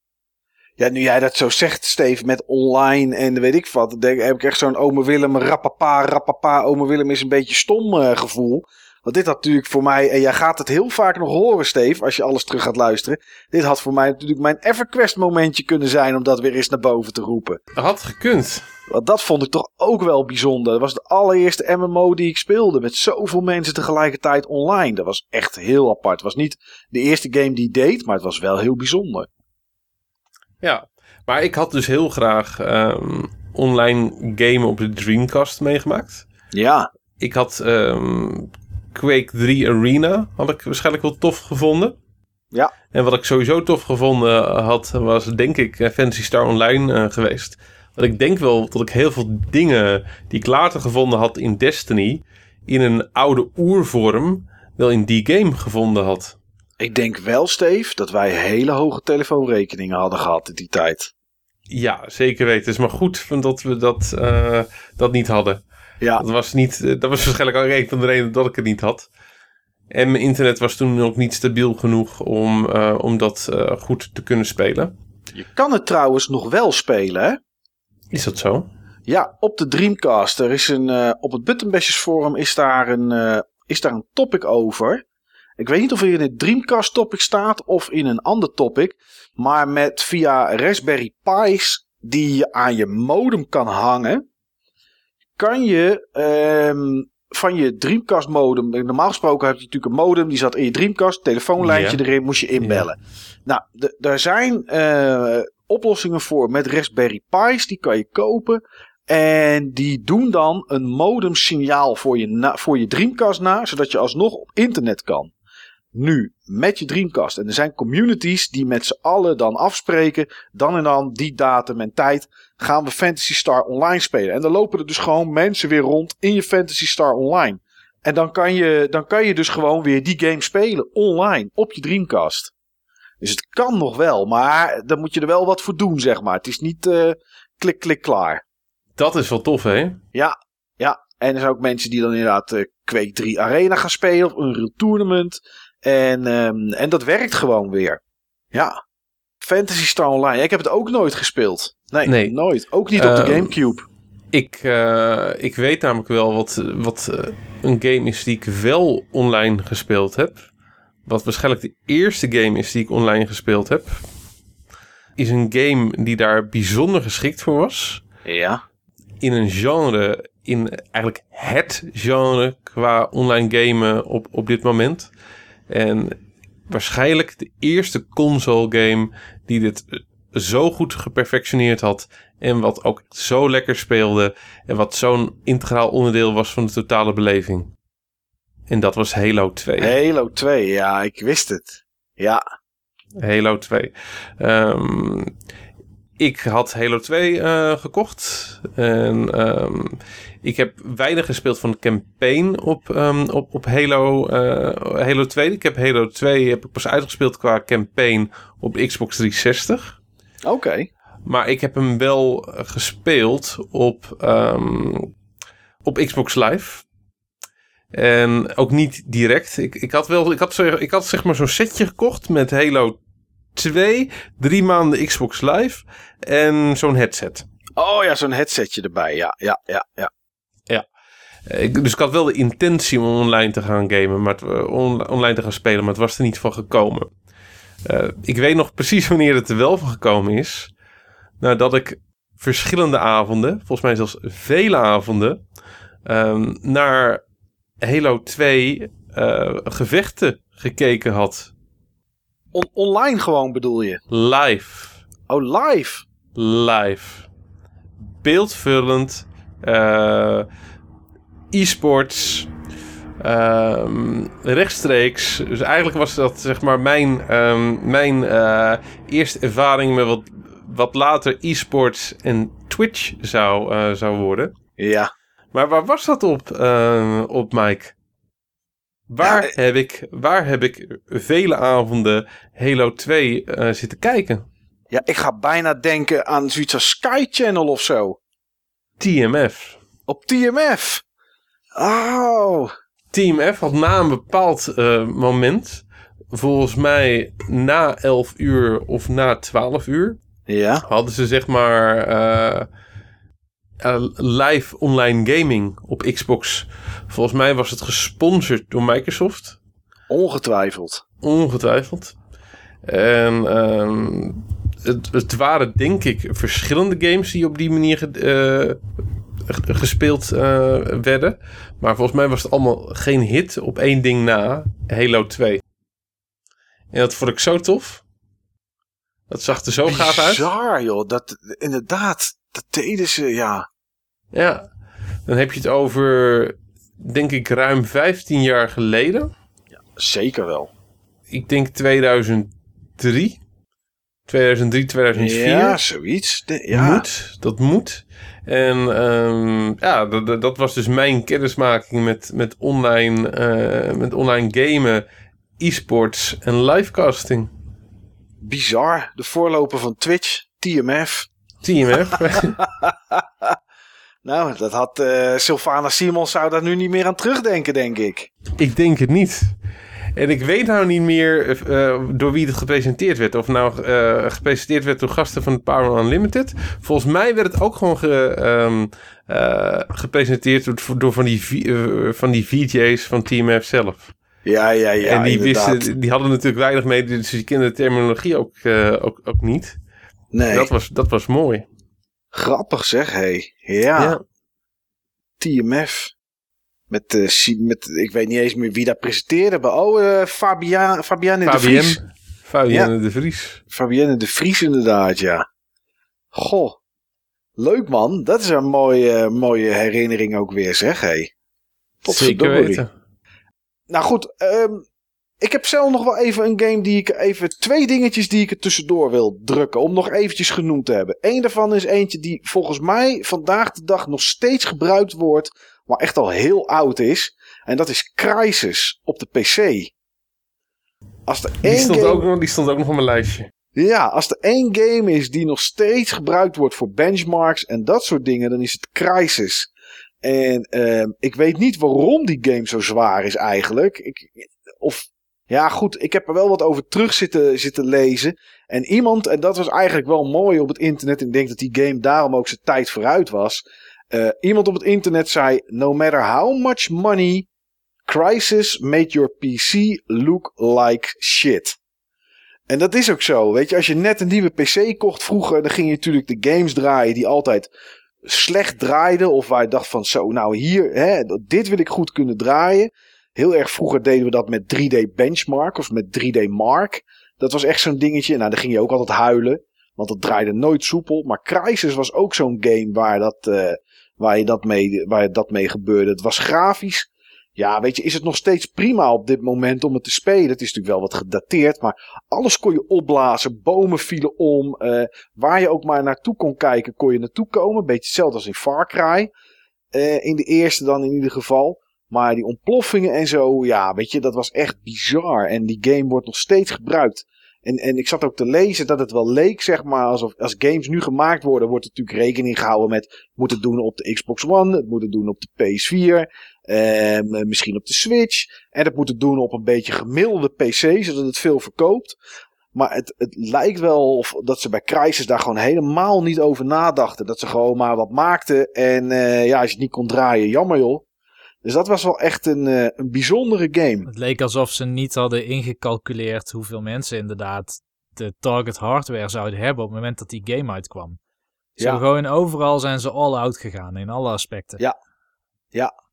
[0.75, 3.89] Ja, nu jij dat zo zegt, Steve, met online en weet ik wat.
[3.89, 7.55] Dan denk, heb ik echt zo'n ome Willem, rappapa, rappapa, ome Willem is een beetje
[7.55, 8.63] stom eh, gevoel.
[9.03, 12.03] Want dit had natuurlijk voor mij, en jij gaat het heel vaak nog horen, Steve,
[12.03, 13.19] als je alles terug gaat luisteren.
[13.49, 16.79] Dit had voor mij natuurlijk mijn EverQuest momentje kunnen zijn om dat weer eens naar
[16.79, 17.61] boven te roepen.
[17.73, 18.63] Had gekund.
[18.89, 20.71] Want dat vond ik toch ook wel bijzonder.
[20.71, 22.79] Dat was de allereerste MMO die ik speelde.
[22.79, 24.95] Met zoveel mensen tegelijkertijd online.
[24.95, 26.13] Dat was echt heel apart.
[26.13, 26.57] Het was niet
[26.89, 29.27] de eerste game die deed, maar het was wel heel bijzonder.
[30.59, 30.89] Ja,
[31.25, 33.23] maar ik had dus heel graag ehm,
[33.53, 36.25] online gamen op de Dreamcast meegemaakt.
[36.49, 38.45] Ja, Ik had ehm,
[38.93, 41.95] Quake 3 Arena, had ik waarschijnlijk wel tof gevonden.
[42.47, 42.73] Ja.
[42.91, 47.11] En wat ik sowieso tof gevonden had, was denk ik eh, Fantasy Star Online eh,
[47.11, 47.57] geweest.
[47.95, 51.57] Want ik denk wel dat ik heel veel dingen die ik later gevonden had in
[51.57, 52.21] Destiny,
[52.65, 56.39] in een oude oervorm, wel in die game gevonden had.
[56.77, 61.13] ik denk wel, Steve, dat wij hele hoge telefoonrekeningen hadden gehad in die tijd.
[61.59, 62.59] Ja, zeker weten.
[62.59, 64.59] Het is maar goed dat we dat, eh,
[64.95, 65.63] dat niet hadden.
[66.03, 68.55] Ja, Dat was, niet, eh, dat was waarschijnlijk ook een van de redenen dat ik
[68.55, 69.09] het niet had.
[69.87, 74.15] En mijn internet was toen nog niet stabiel genoeg om, eh, om dat eh, goed
[74.15, 74.97] te kunnen spelen.
[75.33, 77.35] je kan het trouwens nog wel spelen, hè?
[78.07, 78.67] Is dat zo?
[79.01, 80.39] Ja, op de Dreamcast.
[80.39, 85.07] Er is een, op het Buttonbashers forum is daar, een, is daar een topic over.
[85.55, 88.95] Ik weet niet of er in het Dreamcast topic staat of in een ander topic.
[89.33, 94.32] Maar met via Raspberry Pi's die je aan je modem kan hangen.
[95.43, 98.69] Kan je ehm, van je Dreamcast modem.
[98.69, 100.27] Normaal gesproken heb je natuurlijk een modem.
[100.27, 101.23] Die zat in je Dreamcast.
[101.23, 102.23] Telefoonlijntje erin.
[102.23, 102.99] Moest je inbellen.
[103.43, 103.61] Nou,
[103.97, 107.67] daar zijn eh, oplossingen voor met Raspberry Pi's.
[107.67, 108.69] Die kan je kopen.
[109.05, 113.65] En die doen dan een modemsignaal voor je, na, voor je Dreamcast na.
[113.65, 115.31] Zodat je alsnog op internet kan.
[115.91, 117.37] Nu, met je Dreamcast.
[117.37, 120.27] En er zijn communities die met z'n allen dan afspreken.
[120.51, 122.27] Dan en dan, die datum en tijd.
[122.63, 124.33] Gaan we Fantasy Star Online spelen.
[124.33, 127.59] En dan lopen er dus gewoon mensen weer rond in je Fantasy Star Online.
[128.01, 130.89] En dan kan je, dan kan je dus gewoon weer die game spelen.
[130.93, 131.49] Online.
[131.53, 132.53] Op je Dreamcast.
[133.17, 134.25] Dus het kan nog wel.
[134.25, 136.35] Maar dan moet je er wel wat voor doen, zeg maar.
[136.35, 137.11] Het is niet eh,
[137.57, 138.47] klik, klik, klaar.
[138.95, 139.89] Dat is wel tof, hè?
[140.11, 141.07] Ja, ja.
[141.17, 144.25] En er zijn ook mensen die dan inderdaad eh Quake 3 Arena gaan spelen.
[144.25, 145.39] Of Unreal Tournament.
[145.79, 148.03] En, ehm, en dat werkt gewoon weer.
[148.47, 148.87] Ja.
[149.37, 150.43] Fantasy Star Online.
[150.43, 151.75] Ik heb het ook nooit gespeeld.
[151.93, 152.31] Nee, Nee.
[152.31, 152.67] nooit.
[152.69, 153.81] Ook niet op de Ehm, Gamecube.
[154.29, 157.31] Ik, eh, ik weet namelijk wel wat, wat eh,
[157.61, 160.51] een game is die ik wel online gespeeld heb.
[161.05, 163.87] Wat waarschijnlijk de eerste game is die ik online gespeeld heb.
[165.15, 168.03] Is een game die daar bijzonder geschikt voor was.
[168.23, 168.71] Ja.
[169.19, 175.11] in een genre, in eigenlijk het genre qua online gamen op, op dit moment.
[175.67, 176.07] En
[176.67, 179.09] waarschijnlijk de eerste console game
[179.45, 179.85] die dit
[180.33, 182.07] zo goed geperfectioneerd had.
[182.39, 184.35] En wat ook zo lekker speelde.
[184.65, 187.75] En wat zo'n integraal onderdeel was van de totale beleving.
[188.65, 189.81] En dat was Halo 2.
[189.81, 190.67] Halo 2.
[190.67, 191.85] Ja, ik wist het.
[192.13, 192.61] Ja.
[193.19, 193.91] Halo 2.
[194.37, 195.21] Ehm,
[196.17, 198.59] ik had Halo 2 eh, gekocht.
[198.75, 199.85] En ehm,
[200.41, 205.51] ik heb weinig gespeeld van de campaign op, ehm, op, op Halo, eh, Halo 2.
[205.51, 210.01] Ik heb Halo 2 heb ik pas uitgespeeld qua campaign op Xbox 360.
[210.45, 210.87] Oké.
[211.23, 214.95] Maar ik heb hem wel eh, gespeeld op, ehm,
[215.81, 216.83] op Xbox Live.
[217.89, 219.57] En ook niet direct.
[219.57, 222.99] Ik, ik had wel, ik had, ik had zeg maar zo'n setje gekocht met Halo
[223.53, 225.83] 2, drie maanden Xbox Live
[226.19, 227.47] en zo'n headset.
[227.73, 229.15] Oh ja, zo'n headsetje erbij.
[229.15, 230.11] Ja, ja, ja, ja.
[231.43, 234.41] Eh, Ik, dus ik had wel de intentie om online te gaan gamen, maar het,
[234.43, 237.09] eh, on- online te gaan spelen, maar het was er niet van gekomen.
[237.85, 240.73] Eh, ik weet nog precies wanneer het er wel van gekomen is.
[241.39, 241.99] Nadat ik
[242.35, 245.47] verschillende avonden, volgens mij zelfs vele avonden,
[246.03, 247.23] ehm, naar
[247.77, 251.53] Halo 2 eh, gevechten gekeken had.
[252.51, 254.01] On- online gewoon bedoel je?
[254.07, 254.87] Live.
[255.27, 256.05] Oh, live.
[256.33, 257.27] live.
[258.21, 259.27] Beeldvullend.
[259.61, 260.41] eh,
[261.49, 262.47] e-sports.
[263.23, 265.37] Ehm, rechtstreeks.
[265.47, 268.73] Dus eigenlijk was dat zeg maar mijn, ehm, mijn eh,
[269.05, 270.21] eerste ervaring met wat,
[270.67, 274.61] wat later e-sports en Twitch zou, eh, zou worden.
[274.75, 275.15] Ja.
[275.51, 277.93] Maar waar was dat op, eh, op Mike?
[279.07, 284.51] Waar, Ja, eh, heb ik, waar heb ik vele avonden Halo 2 eh, zitten kijken?
[284.87, 288.21] Ja, ik ga bijna denken aan zoiets als Sky Channel of zo.
[288.97, 289.77] TMF.
[290.05, 291.03] Op TMF.
[291.77, 292.71] Oh.
[293.13, 295.85] Team F had na een bepaald eh, moment,
[296.29, 300.83] volgens mij na 11 uur of na 12 uur, Ja.
[300.87, 302.61] hadden ze zeg maar eh,
[303.77, 306.67] eh, live online gaming op Xbox.
[307.07, 309.61] Volgens mij was het gesponsord door Microsoft,
[310.07, 311.07] Ongetwijfeld.
[311.19, 312.15] ongetwijfeld.
[312.85, 314.31] En ehm,
[314.81, 318.09] het, het waren denk ik verschillende games die op die manier
[319.47, 321.37] gespeeld eh, werden.
[321.79, 325.61] Maar volgens mij was het allemaal geen hit op één ding na, Halo 2.
[326.91, 328.03] En dat vond ik zo tof.
[329.27, 330.29] Dat zag er zo gaaf uit.
[330.29, 331.07] Bizar, joh.
[331.07, 333.71] Dat, inderdaad, dat deden ze, ja.
[334.29, 334.71] Ja,
[335.25, 336.55] dan heb je het over,
[336.95, 339.35] denk ik, ruim 15 jaar geleden.
[339.95, 340.69] Zeker wel.
[341.23, 343.41] Ik denk 2003.
[344.25, 345.47] 2003, 2004.
[345.47, 346.43] Ja, zoiets.
[346.45, 346.91] De- ja.
[346.93, 348.05] Moet, dat moet.
[348.45, 350.05] En ehm, ja,
[350.39, 355.05] dat, was dus mijn kennismaking met, met, online, eh, met online gamen,
[355.57, 357.49] e-sports en livecasting.
[358.39, 359.11] Bizar.
[359.15, 361.27] De voorloper van Twitch, TMF.
[361.61, 362.17] TMF.
[364.23, 368.31] Nou, dat had eh Sylvana Simons zou daar nu niet meer aan terugdenken, denk ik.
[368.55, 369.55] ik denk het niet.
[370.15, 373.35] En ik weet nou niet meer eh, door wie het gepresenteerd werd.
[373.35, 376.53] Of nou eh, gepresenteerd werd door gasten van Power Unlimited.
[376.79, 378.85] Volgens mij werd het ook gewoon ge, ehm,
[379.25, 384.13] eh, gepresenteerd door, door van, die, eh, van die VJ's van TMF zelf.
[384.43, 385.07] Ja, ja, ja.
[385.07, 385.73] en die, inderdaad.
[385.73, 389.41] wisten, die hadden natuurlijk weinig mee, dus die kenden de terminologie ook, eh, ook, ook
[389.41, 389.77] niet.
[390.29, 391.65] Nee, Dat, was, dat was mooi.
[392.29, 393.39] grappig zeg, hé.
[393.55, 394.23] Ja,
[395.37, 396.13] TMF.
[396.93, 399.59] Met, eh, met, ik weet niet eens meer wie dat presenteerde.
[399.59, 402.01] Maar, oh, eh Fabia, Fabienne de Vries.
[402.43, 403.63] Fabienne, de Vries.
[403.67, 405.53] Fabienne de Vries inderdaad, ja.
[406.29, 406.73] Goh.
[407.51, 408.23] Leuk man.
[408.23, 411.07] Dat is een mooie, mooie herinnering ook weer, zeg, hé.
[411.09, 411.35] Zeker
[411.99, 412.67] Potverdorie.
[412.67, 412.91] weten.
[413.85, 414.73] Nou goed, ehm,
[415.37, 417.49] ik heb zelf nog wel even een game die ik even...
[417.49, 419.81] Twee dingetjes die ik er tussendoor wil drukken.
[419.81, 421.17] Om nog eventjes genoemd te hebben.
[421.21, 425.72] Eén daarvan is eentje die volgens mij vandaag de dag nog steeds gebruikt wordt.
[425.83, 427.35] Maar echt al heel oud is.
[427.63, 429.91] En dat is Crysis op de PC.
[431.25, 432.09] Als er Die stond, game...
[432.11, 433.51] ook, nog- die stond ook nog op mijn lijstje.
[433.69, 438.03] Ja, als er één game is die nog steeds gebruikt wordt voor benchmarks en dat
[438.03, 439.71] soort dingen, dan is het Crysis.
[440.19, 443.97] En ehm, ik weet niet waarom die game zo zwaar is eigenlijk.
[443.97, 444.31] Ik,
[444.77, 445.03] of,
[445.43, 448.37] ja goed, ik heb er wel wat over terug zitten, zitten lezen.
[448.65, 451.57] En iemand, en dat was eigenlijk wel mooi op het internet, en ik denk dat
[451.57, 453.63] die game daarom ook zijn tijd vooruit was.
[454.07, 457.47] Eh, iemand op het internet zei, no matter how much money,
[458.05, 461.81] Crysis made your PC look like shit.
[462.65, 463.51] En dat is ook zo.
[463.51, 466.49] Weet je, als je net een nieuwe PC kocht vroeger, dan ging je natuurlijk de
[466.49, 467.69] games draaien die altijd
[468.21, 469.31] slecht draaiden.
[469.31, 472.91] Of waar je dacht van zo, nou hier, hè, dit wil ik goed kunnen draaien.
[473.31, 477.03] Heel erg vroeger deden we dat met 3D Benchmark of met 3D Mark.
[477.37, 478.37] Dat was echt zo'n dingetje.
[478.37, 479.63] Nou, dan ging je ook altijd huilen.
[479.93, 481.23] Want dat draaide nooit soepel.
[481.23, 483.73] Maar Crysis was ook zo'n game waar, dat, eh,
[484.15, 486.11] waar, je dat mee, waar dat mee gebeurde.
[486.11, 487.11] Het was grafisch
[487.51, 490.49] Ja, weet je, is het nog steeds prima op dit moment om het te spelen.
[490.49, 493.61] Het is natuurlijk wel wat gedateerd, maar alles kon je opblazen.
[493.61, 494.75] Bomen vielen om.
[494.75, 497.85] eh, waar je ook maar naartoe kon kijken, kon je naartoe komen.
[497.85, 499.31] Beetje hetzelfde als in Far Cry.
[499.89, 501.81] Eh, in de eerste dan in ieder geval.
[502.07, 505.47] Maar die ontploffingen en zo, ja, weet je, dat was echt bizar.
[505.47, 507.25] En die game wordt nog steeds gebruikt.
[507.63, 510.55] En, en ik zat ook te lezen dat het wel leek, zeg maar, alsof als
[510.57, 514.13] games nu gemaakt worden, wordt er natuurlijk rekening gehouden met, moet het doen op de
[514.13, 518.45] Xbox One, het moet het doen op de PS4, ehm, misschien op de Switch.
[518.69, 522.17] En het moet het doen op een beetje gemiddelde PC, zodat het veel verkoopt.
[522.71, 526.65] Maar het, het lijkt wel of dat ze bij Crysis daar gewoon helemaal niet over
[526.65, 527.25] nadachten.
[527.25, 528.71] Dat ze gewoon maar wat maakten.
[528.71, 531.05] En eh, ja, als je het niet kon draaien, jammer joh.
[531.63, 534.05] Dus dat was wel echt een, eh, een bijzondere game.
[534.05, 539.83] Het leek alsof ze niet hadden ingecalculeerd hoeveel mensen inderdaad de target hardware zouden hebben
[539.83, 541.19] op het moment dat die game uitkwam.
[541.73, 541.97] Zo Ja.
[541.97, 544.79] gewoon overal zijn ze all out gegaan in alle aspecten.
[544.81, 544.97] Ja.
[545.69, 546.03] Ja,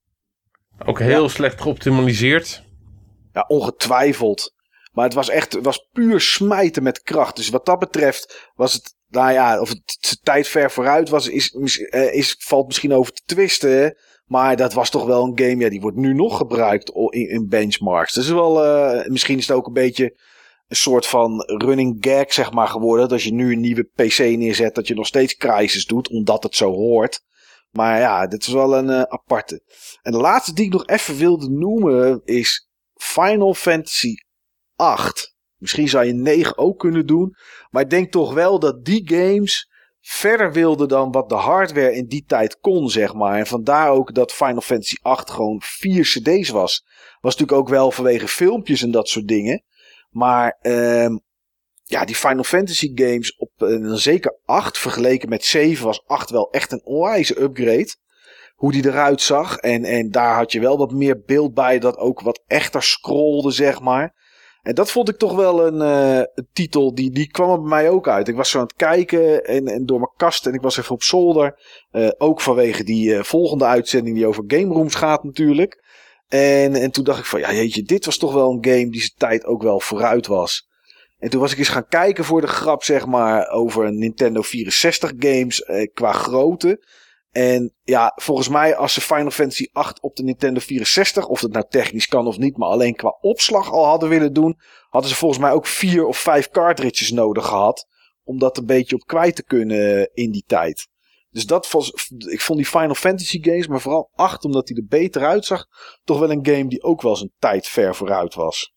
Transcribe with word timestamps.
Ook 0.87 0.99
heel 0.99 1.29
slecht 1.29 1.61
geoptimaliseerd. 1.61 2.65
Ja, 3.33 3.45
ongetwijfeld. 3.49 4.55
Maar 4.93 5.05
het 5.05 5.15
was 5.15 5.29
echt 5.29 5.53
het 5.53 5.65
was 5.65 5.89
puur 5.93 6.20
smijten 6.20 6.83
met 6.83 7.03
kracht. 7.03 7.37
Dus 7.37 7.49
wat 7.49 7.67
dat 7.67 7.79
betreft 7.79 8.51
was 8.55 8.73
het, 8.73 8.95
nou 9.09 9.33
ja, 9.33 9.61
of 9.61 9.69
het 9.69 10.19
tijd 10.23 10.49
ver 10.49 10.70
vooruit 10.70 11.09
was, 11.09 11.29
is, 11.29 11.51
eh, 11.91 12.15
is, 12.15 12.37
valt 12.39 12.67
misschien 12.67 12.93
over 12.93 13.12
te 13.12 13.23
twisten. 13.25 13.97
Maar 14.31 14.57
dat 14.57 14.73
was 14.73 14.91
toch 14.91 15.05
wel 15.05 15.25
een 15.25 15.39
game, 15.39 15.57
ja, 15.57 15.68
die 15.68 15.81
wordt 15.81 15.97
nu 15.97 16.15
nog 16.15 16.36
gebruikt 16.36 16.91
in, 17.10 17.49
benchmarks. 17.49 18.12
Dus 18.12 18.28
wel, 18.28 18.65
eh, 18.65 19.09
misschien 19.09 19.39
is 19.39 19.47
het 19.47 19.57
ook 19.57 19.67
een 19.67 19.73
beetje 19.73 20.18
een 20.68 20.76
soort 20.76 21.07
van 21.07 21.41
running 21.41 21.97
gag, 22.00 22.33
zeg 22.33 22.52
maar, 22.52 22.68
geworden. 22.68 23.02
Dat 23.02 23.12
als 23.12 23.25
je 23.25 23.33
nu 23.33 23.52
een 23.52 23.60
nieuwe 23.60 23.83
PC 23.94 24.18
neerzet, 24.18 24.75
dat 24.75 24.86
je 24.86 24.94
nog 24.94 25.07
steeds 25.07 25.36
Crysis 25.36 25.86
doet, 25.86 26.09
omdat 26.09 26.42
het 26.42 26.57
zo 26.57 26.73
hoort. 26.73 27.20
Maar 27.70 27.99
ja, 27.99 28.26
dit 28.26 28.42
is 28.42 28.52
wel 28.52 28.76
een 28.76 28.91
eh, 28.91 29.02
aparte. 29.02 29.62
En 30.02 30.12
de 30.12 30.18
laatste 30.18 30.52
die 30.52 30.65
ik 30.65 30.73
nog 30.73 30.86
even 30.86 31.17
wilde 31.17 31.50
noemen 31.50 32.20
is 32.25 32.68
Final 32.94 33.55
Fantasy 33.55 34.15
8. 34.76 35.36
Misschien 35.57 35.89
zou 35.89 36.05
je 36.05 36.12
9 36.12 36.59
ook 36.59 36.78
kunnen 36.78 37.07
doen. 37.07 37.34
Maar 37.70 37.83
ik 37.83 37.91
denk 37.91 38.12
toch 38.12 38.34
wel 38.34 38.59
dat 38.59 38.84
die 38.84 39.02
games 39.05 39.69
verder 40.01 40.53
wilden 40.53 40.89
dan 40.89 41.12
wat 41.12 41.29
de 41.29 41.35
hardware 41.35 41.95
in 41.95 42.07
die 42.07 42.25
tijd 42.27 42.59
kon, 42.61 42.91
zeg 42.91 43.15
maar. 43.15 43.39
En 43.39 43.47
vandaar 43.47 43.91
ook 43.91 44.15
dat 44.15 44.33
Final 44.33 44.61
Fantasy 44.61 44.97
8 45.03 45.31
gewoon 45.31 45.61
4 45.62 46.03
cd's 46.03 46.49
was. 46.49 46.85
Was 47.20 47.37
natuurlijk 47.37 47.59
ook 47.59 47.69
wel 47.69 47.91
vanwege 47.91 48.29
filmpjes 48.29 48.83
en 48.83 48.91
dat 48.91 49.09
soort 49.09 49.29
dingen. 49.29 49.62
Maar 50.11 50.59
ehm, 50.61 51.17
ja, 51.85 52.05
die 52.05 52.15
Final 52.15 52.45
Fantasy 52.45 52.93
games 52.95 53.37
op 53.37 53.51
dan 53.57 53.99
zeker 53.99 54.39
8 54.45 54.79
vergeleken 54.79 55.29
met 55.29 55.45
7 55.45 55.85
was 55.85 56.07
8 56.07 56.31
wel 56.31 56.51
echt 56.51 56.73
een 56.73 56.85
onwijze 56.85 57.41
upgrade. 57.41 57.95
Hoe 58.55 58.73
die 58.73 58.87
eruit 58.87 59.20
zag. 59.20 59.57
En, 59.57 59.85
en 59.85 60.11
daar 60.11 60.35
had 60.37 60.53
je 60.53 60.61
wel 60.61 60.79
wat 60.79 60.93
meer 60.93 61.23
beeld 61.27 61.55
bij 61.55 61.79
dat 61.79 61.97
ook 61.97 62.20
wat 62.20 62.43
echter 62.47 62.83
scrolde, 62.83 63.51
zeg 63.51 63.81
maar. 63.81 64.15
En 64.63 64.75
dat 64.75 64.91
vond 64.91 65.09
ik 65.09 65.17
toch 65.17 65.35
wel 65.35 65.67
een, 65.67 65.81
eh, 65.81 66.25
een 66.35 66.49
titel, 66.53 66.95
die, 66.95 67.11
die 67.11 67.31
kwam 67.31 67.51
er 67.51 67.61
bij 67.61 67.69
mij 67.69 67.91
ook 67.91 68.09
uit. 68.09 68.29
Ik 68.29 68.37
was 68.37 68.51
zo 68.51 68.59
aan 68.59 68.65
het 68.65 68.77
kijken 68.77 69.45
en, 69.45 69.69
en 69.69 69.87
door 69.87 69.99
mijn 69.99 70.13
kast 70.17 70.47
en 70.47 70.55
ik 70.55 70.61
was 70.61 70.77
even 70.77 70.95
op 70.95 71.03
zolder. 71.03 71.59
Eh, 71.91 72.09
ook 72.19 72.41
vanwege 72.41 72.85
die 72.85 73.15
eh, 73.15 73.23
volgende 73.23 73.65
uitzending 73.65 74.17
die 74.17 74.27
over 74.27 74.45
game 74.47 74.75
rooms 74.75 74.95
gaat 74.95 75.25
natuurlijk. 75.25 75.85
En, 76.29 76.75
en 76.75 76.91
toen 76.91 77.05
dacht 77.05 77.19
ik 77.19 77.25
van, 77.25 77.41
ja 77.41 77.53
jeetje, 77.53 77.83
dit 77.83 78.05
was 78.05 78.17
toch 78.17 78.33
wel 78.33 78.51
een 78.51 78.65
game 78.65 78.91
die 78.91 79.01
zijn 79.01 79.15
tijd 79.17 79.45
ook 79.45 79.63
wel 79.63 79.81
vooruit 79.81 80.27
was. 80.27 80.69
En 81.19 81.31
toen 81.31 81.41
was 81.41 81.53
ik 81.53 81.59
eens 81.59 81.69
gaan 81.69 81.89
kijken 81.89 82.25
voor 82.25 82.41
de 82.41 82.47
grap, 82.47 82.83
zeg 82.83 83.07
maar, 83.07 83.49
over 83.49 83.93
Nintendo 83.93 84.43
64 84.43 85.13
games 85.19 85.65
qua 85.95 86.13
grootte. 86.13 86.85
En 87.31 87.75
ja, 87.83 88.12
volgens 88.17 88.49
mij 88.49 88.76
als 88.76 88.92
ze 88.92 89.00
Final 89.00 89.31
Fantasy 89.31 89.68
8 89.73 90.00
op 90.00 90.17
de 90.17 90.23
Nintendo 90.23 90.60
64, 90.60 91.26
of 91.26 91.41
dat 91.41 91.52
nou 91.52 91.65
technisch 91.68 92.07
kan 92.07 92.26
of 92.26 92.39
niet, 92.39 92.57
maar 92.57 92.68
alleen 92.68 92.94
qua 92.94 93.17
opslag 93.20 93.70
al 93.70 93.84
hadden 93.84 94.09
willen 94.09 94.33
doen, 94.33 94.59
hadden 94.89 95.10
ze 95.10 95.17
volgens 95.17 95.41
mij 95.41 95.52
ook 95.52 95.67
vier 95.67 96.07
of 96.07 96.18
vijf 96.18 96.49
cartridges 96.49 97.10
nodig 97.10 97.47
gehad. 97.47 97.86
Om 98.23 98.39
dat 98.39 98.59
een 98.59 98.67
beetje 98.67 98.94
op 98.94 99.07
kwijt 99.07 99.36
te 99.36 99.44
kunnen 99.44 100.10
in 100.12 100.31
die 100.31 100.44
tijd. 100.47 100.89
Dus 101.31 101.47
dat 101.47 101.70
was, 101.70 101.92
ik 102.17 102.41
vond 102.41 102.59
die 102.59 102.68
Final 102.68 102.94
Fantasy 102.94 103.42
games, 103.42 103.67
maar 103.67 103.81
vooral 103.81 104.10
8 104.15 104.44
omdat 104.44 104.67
die 104.67 104.76
er 104.76 104.86
beter 104.86 105.25
uitzag, 105.25 105.67
toch 106.05 106.18
wel 106.18 106.31
een 106.31 106.47
game 106.47 106.68
die 106.68 106.83
ook 106.83 107.02
wel 107.02 107.17
zijn 107.17 107.33
tijd 107.39 107.67
ver 107.67 107.94
vooruit 107.94 108.34
was. 108.34 108.73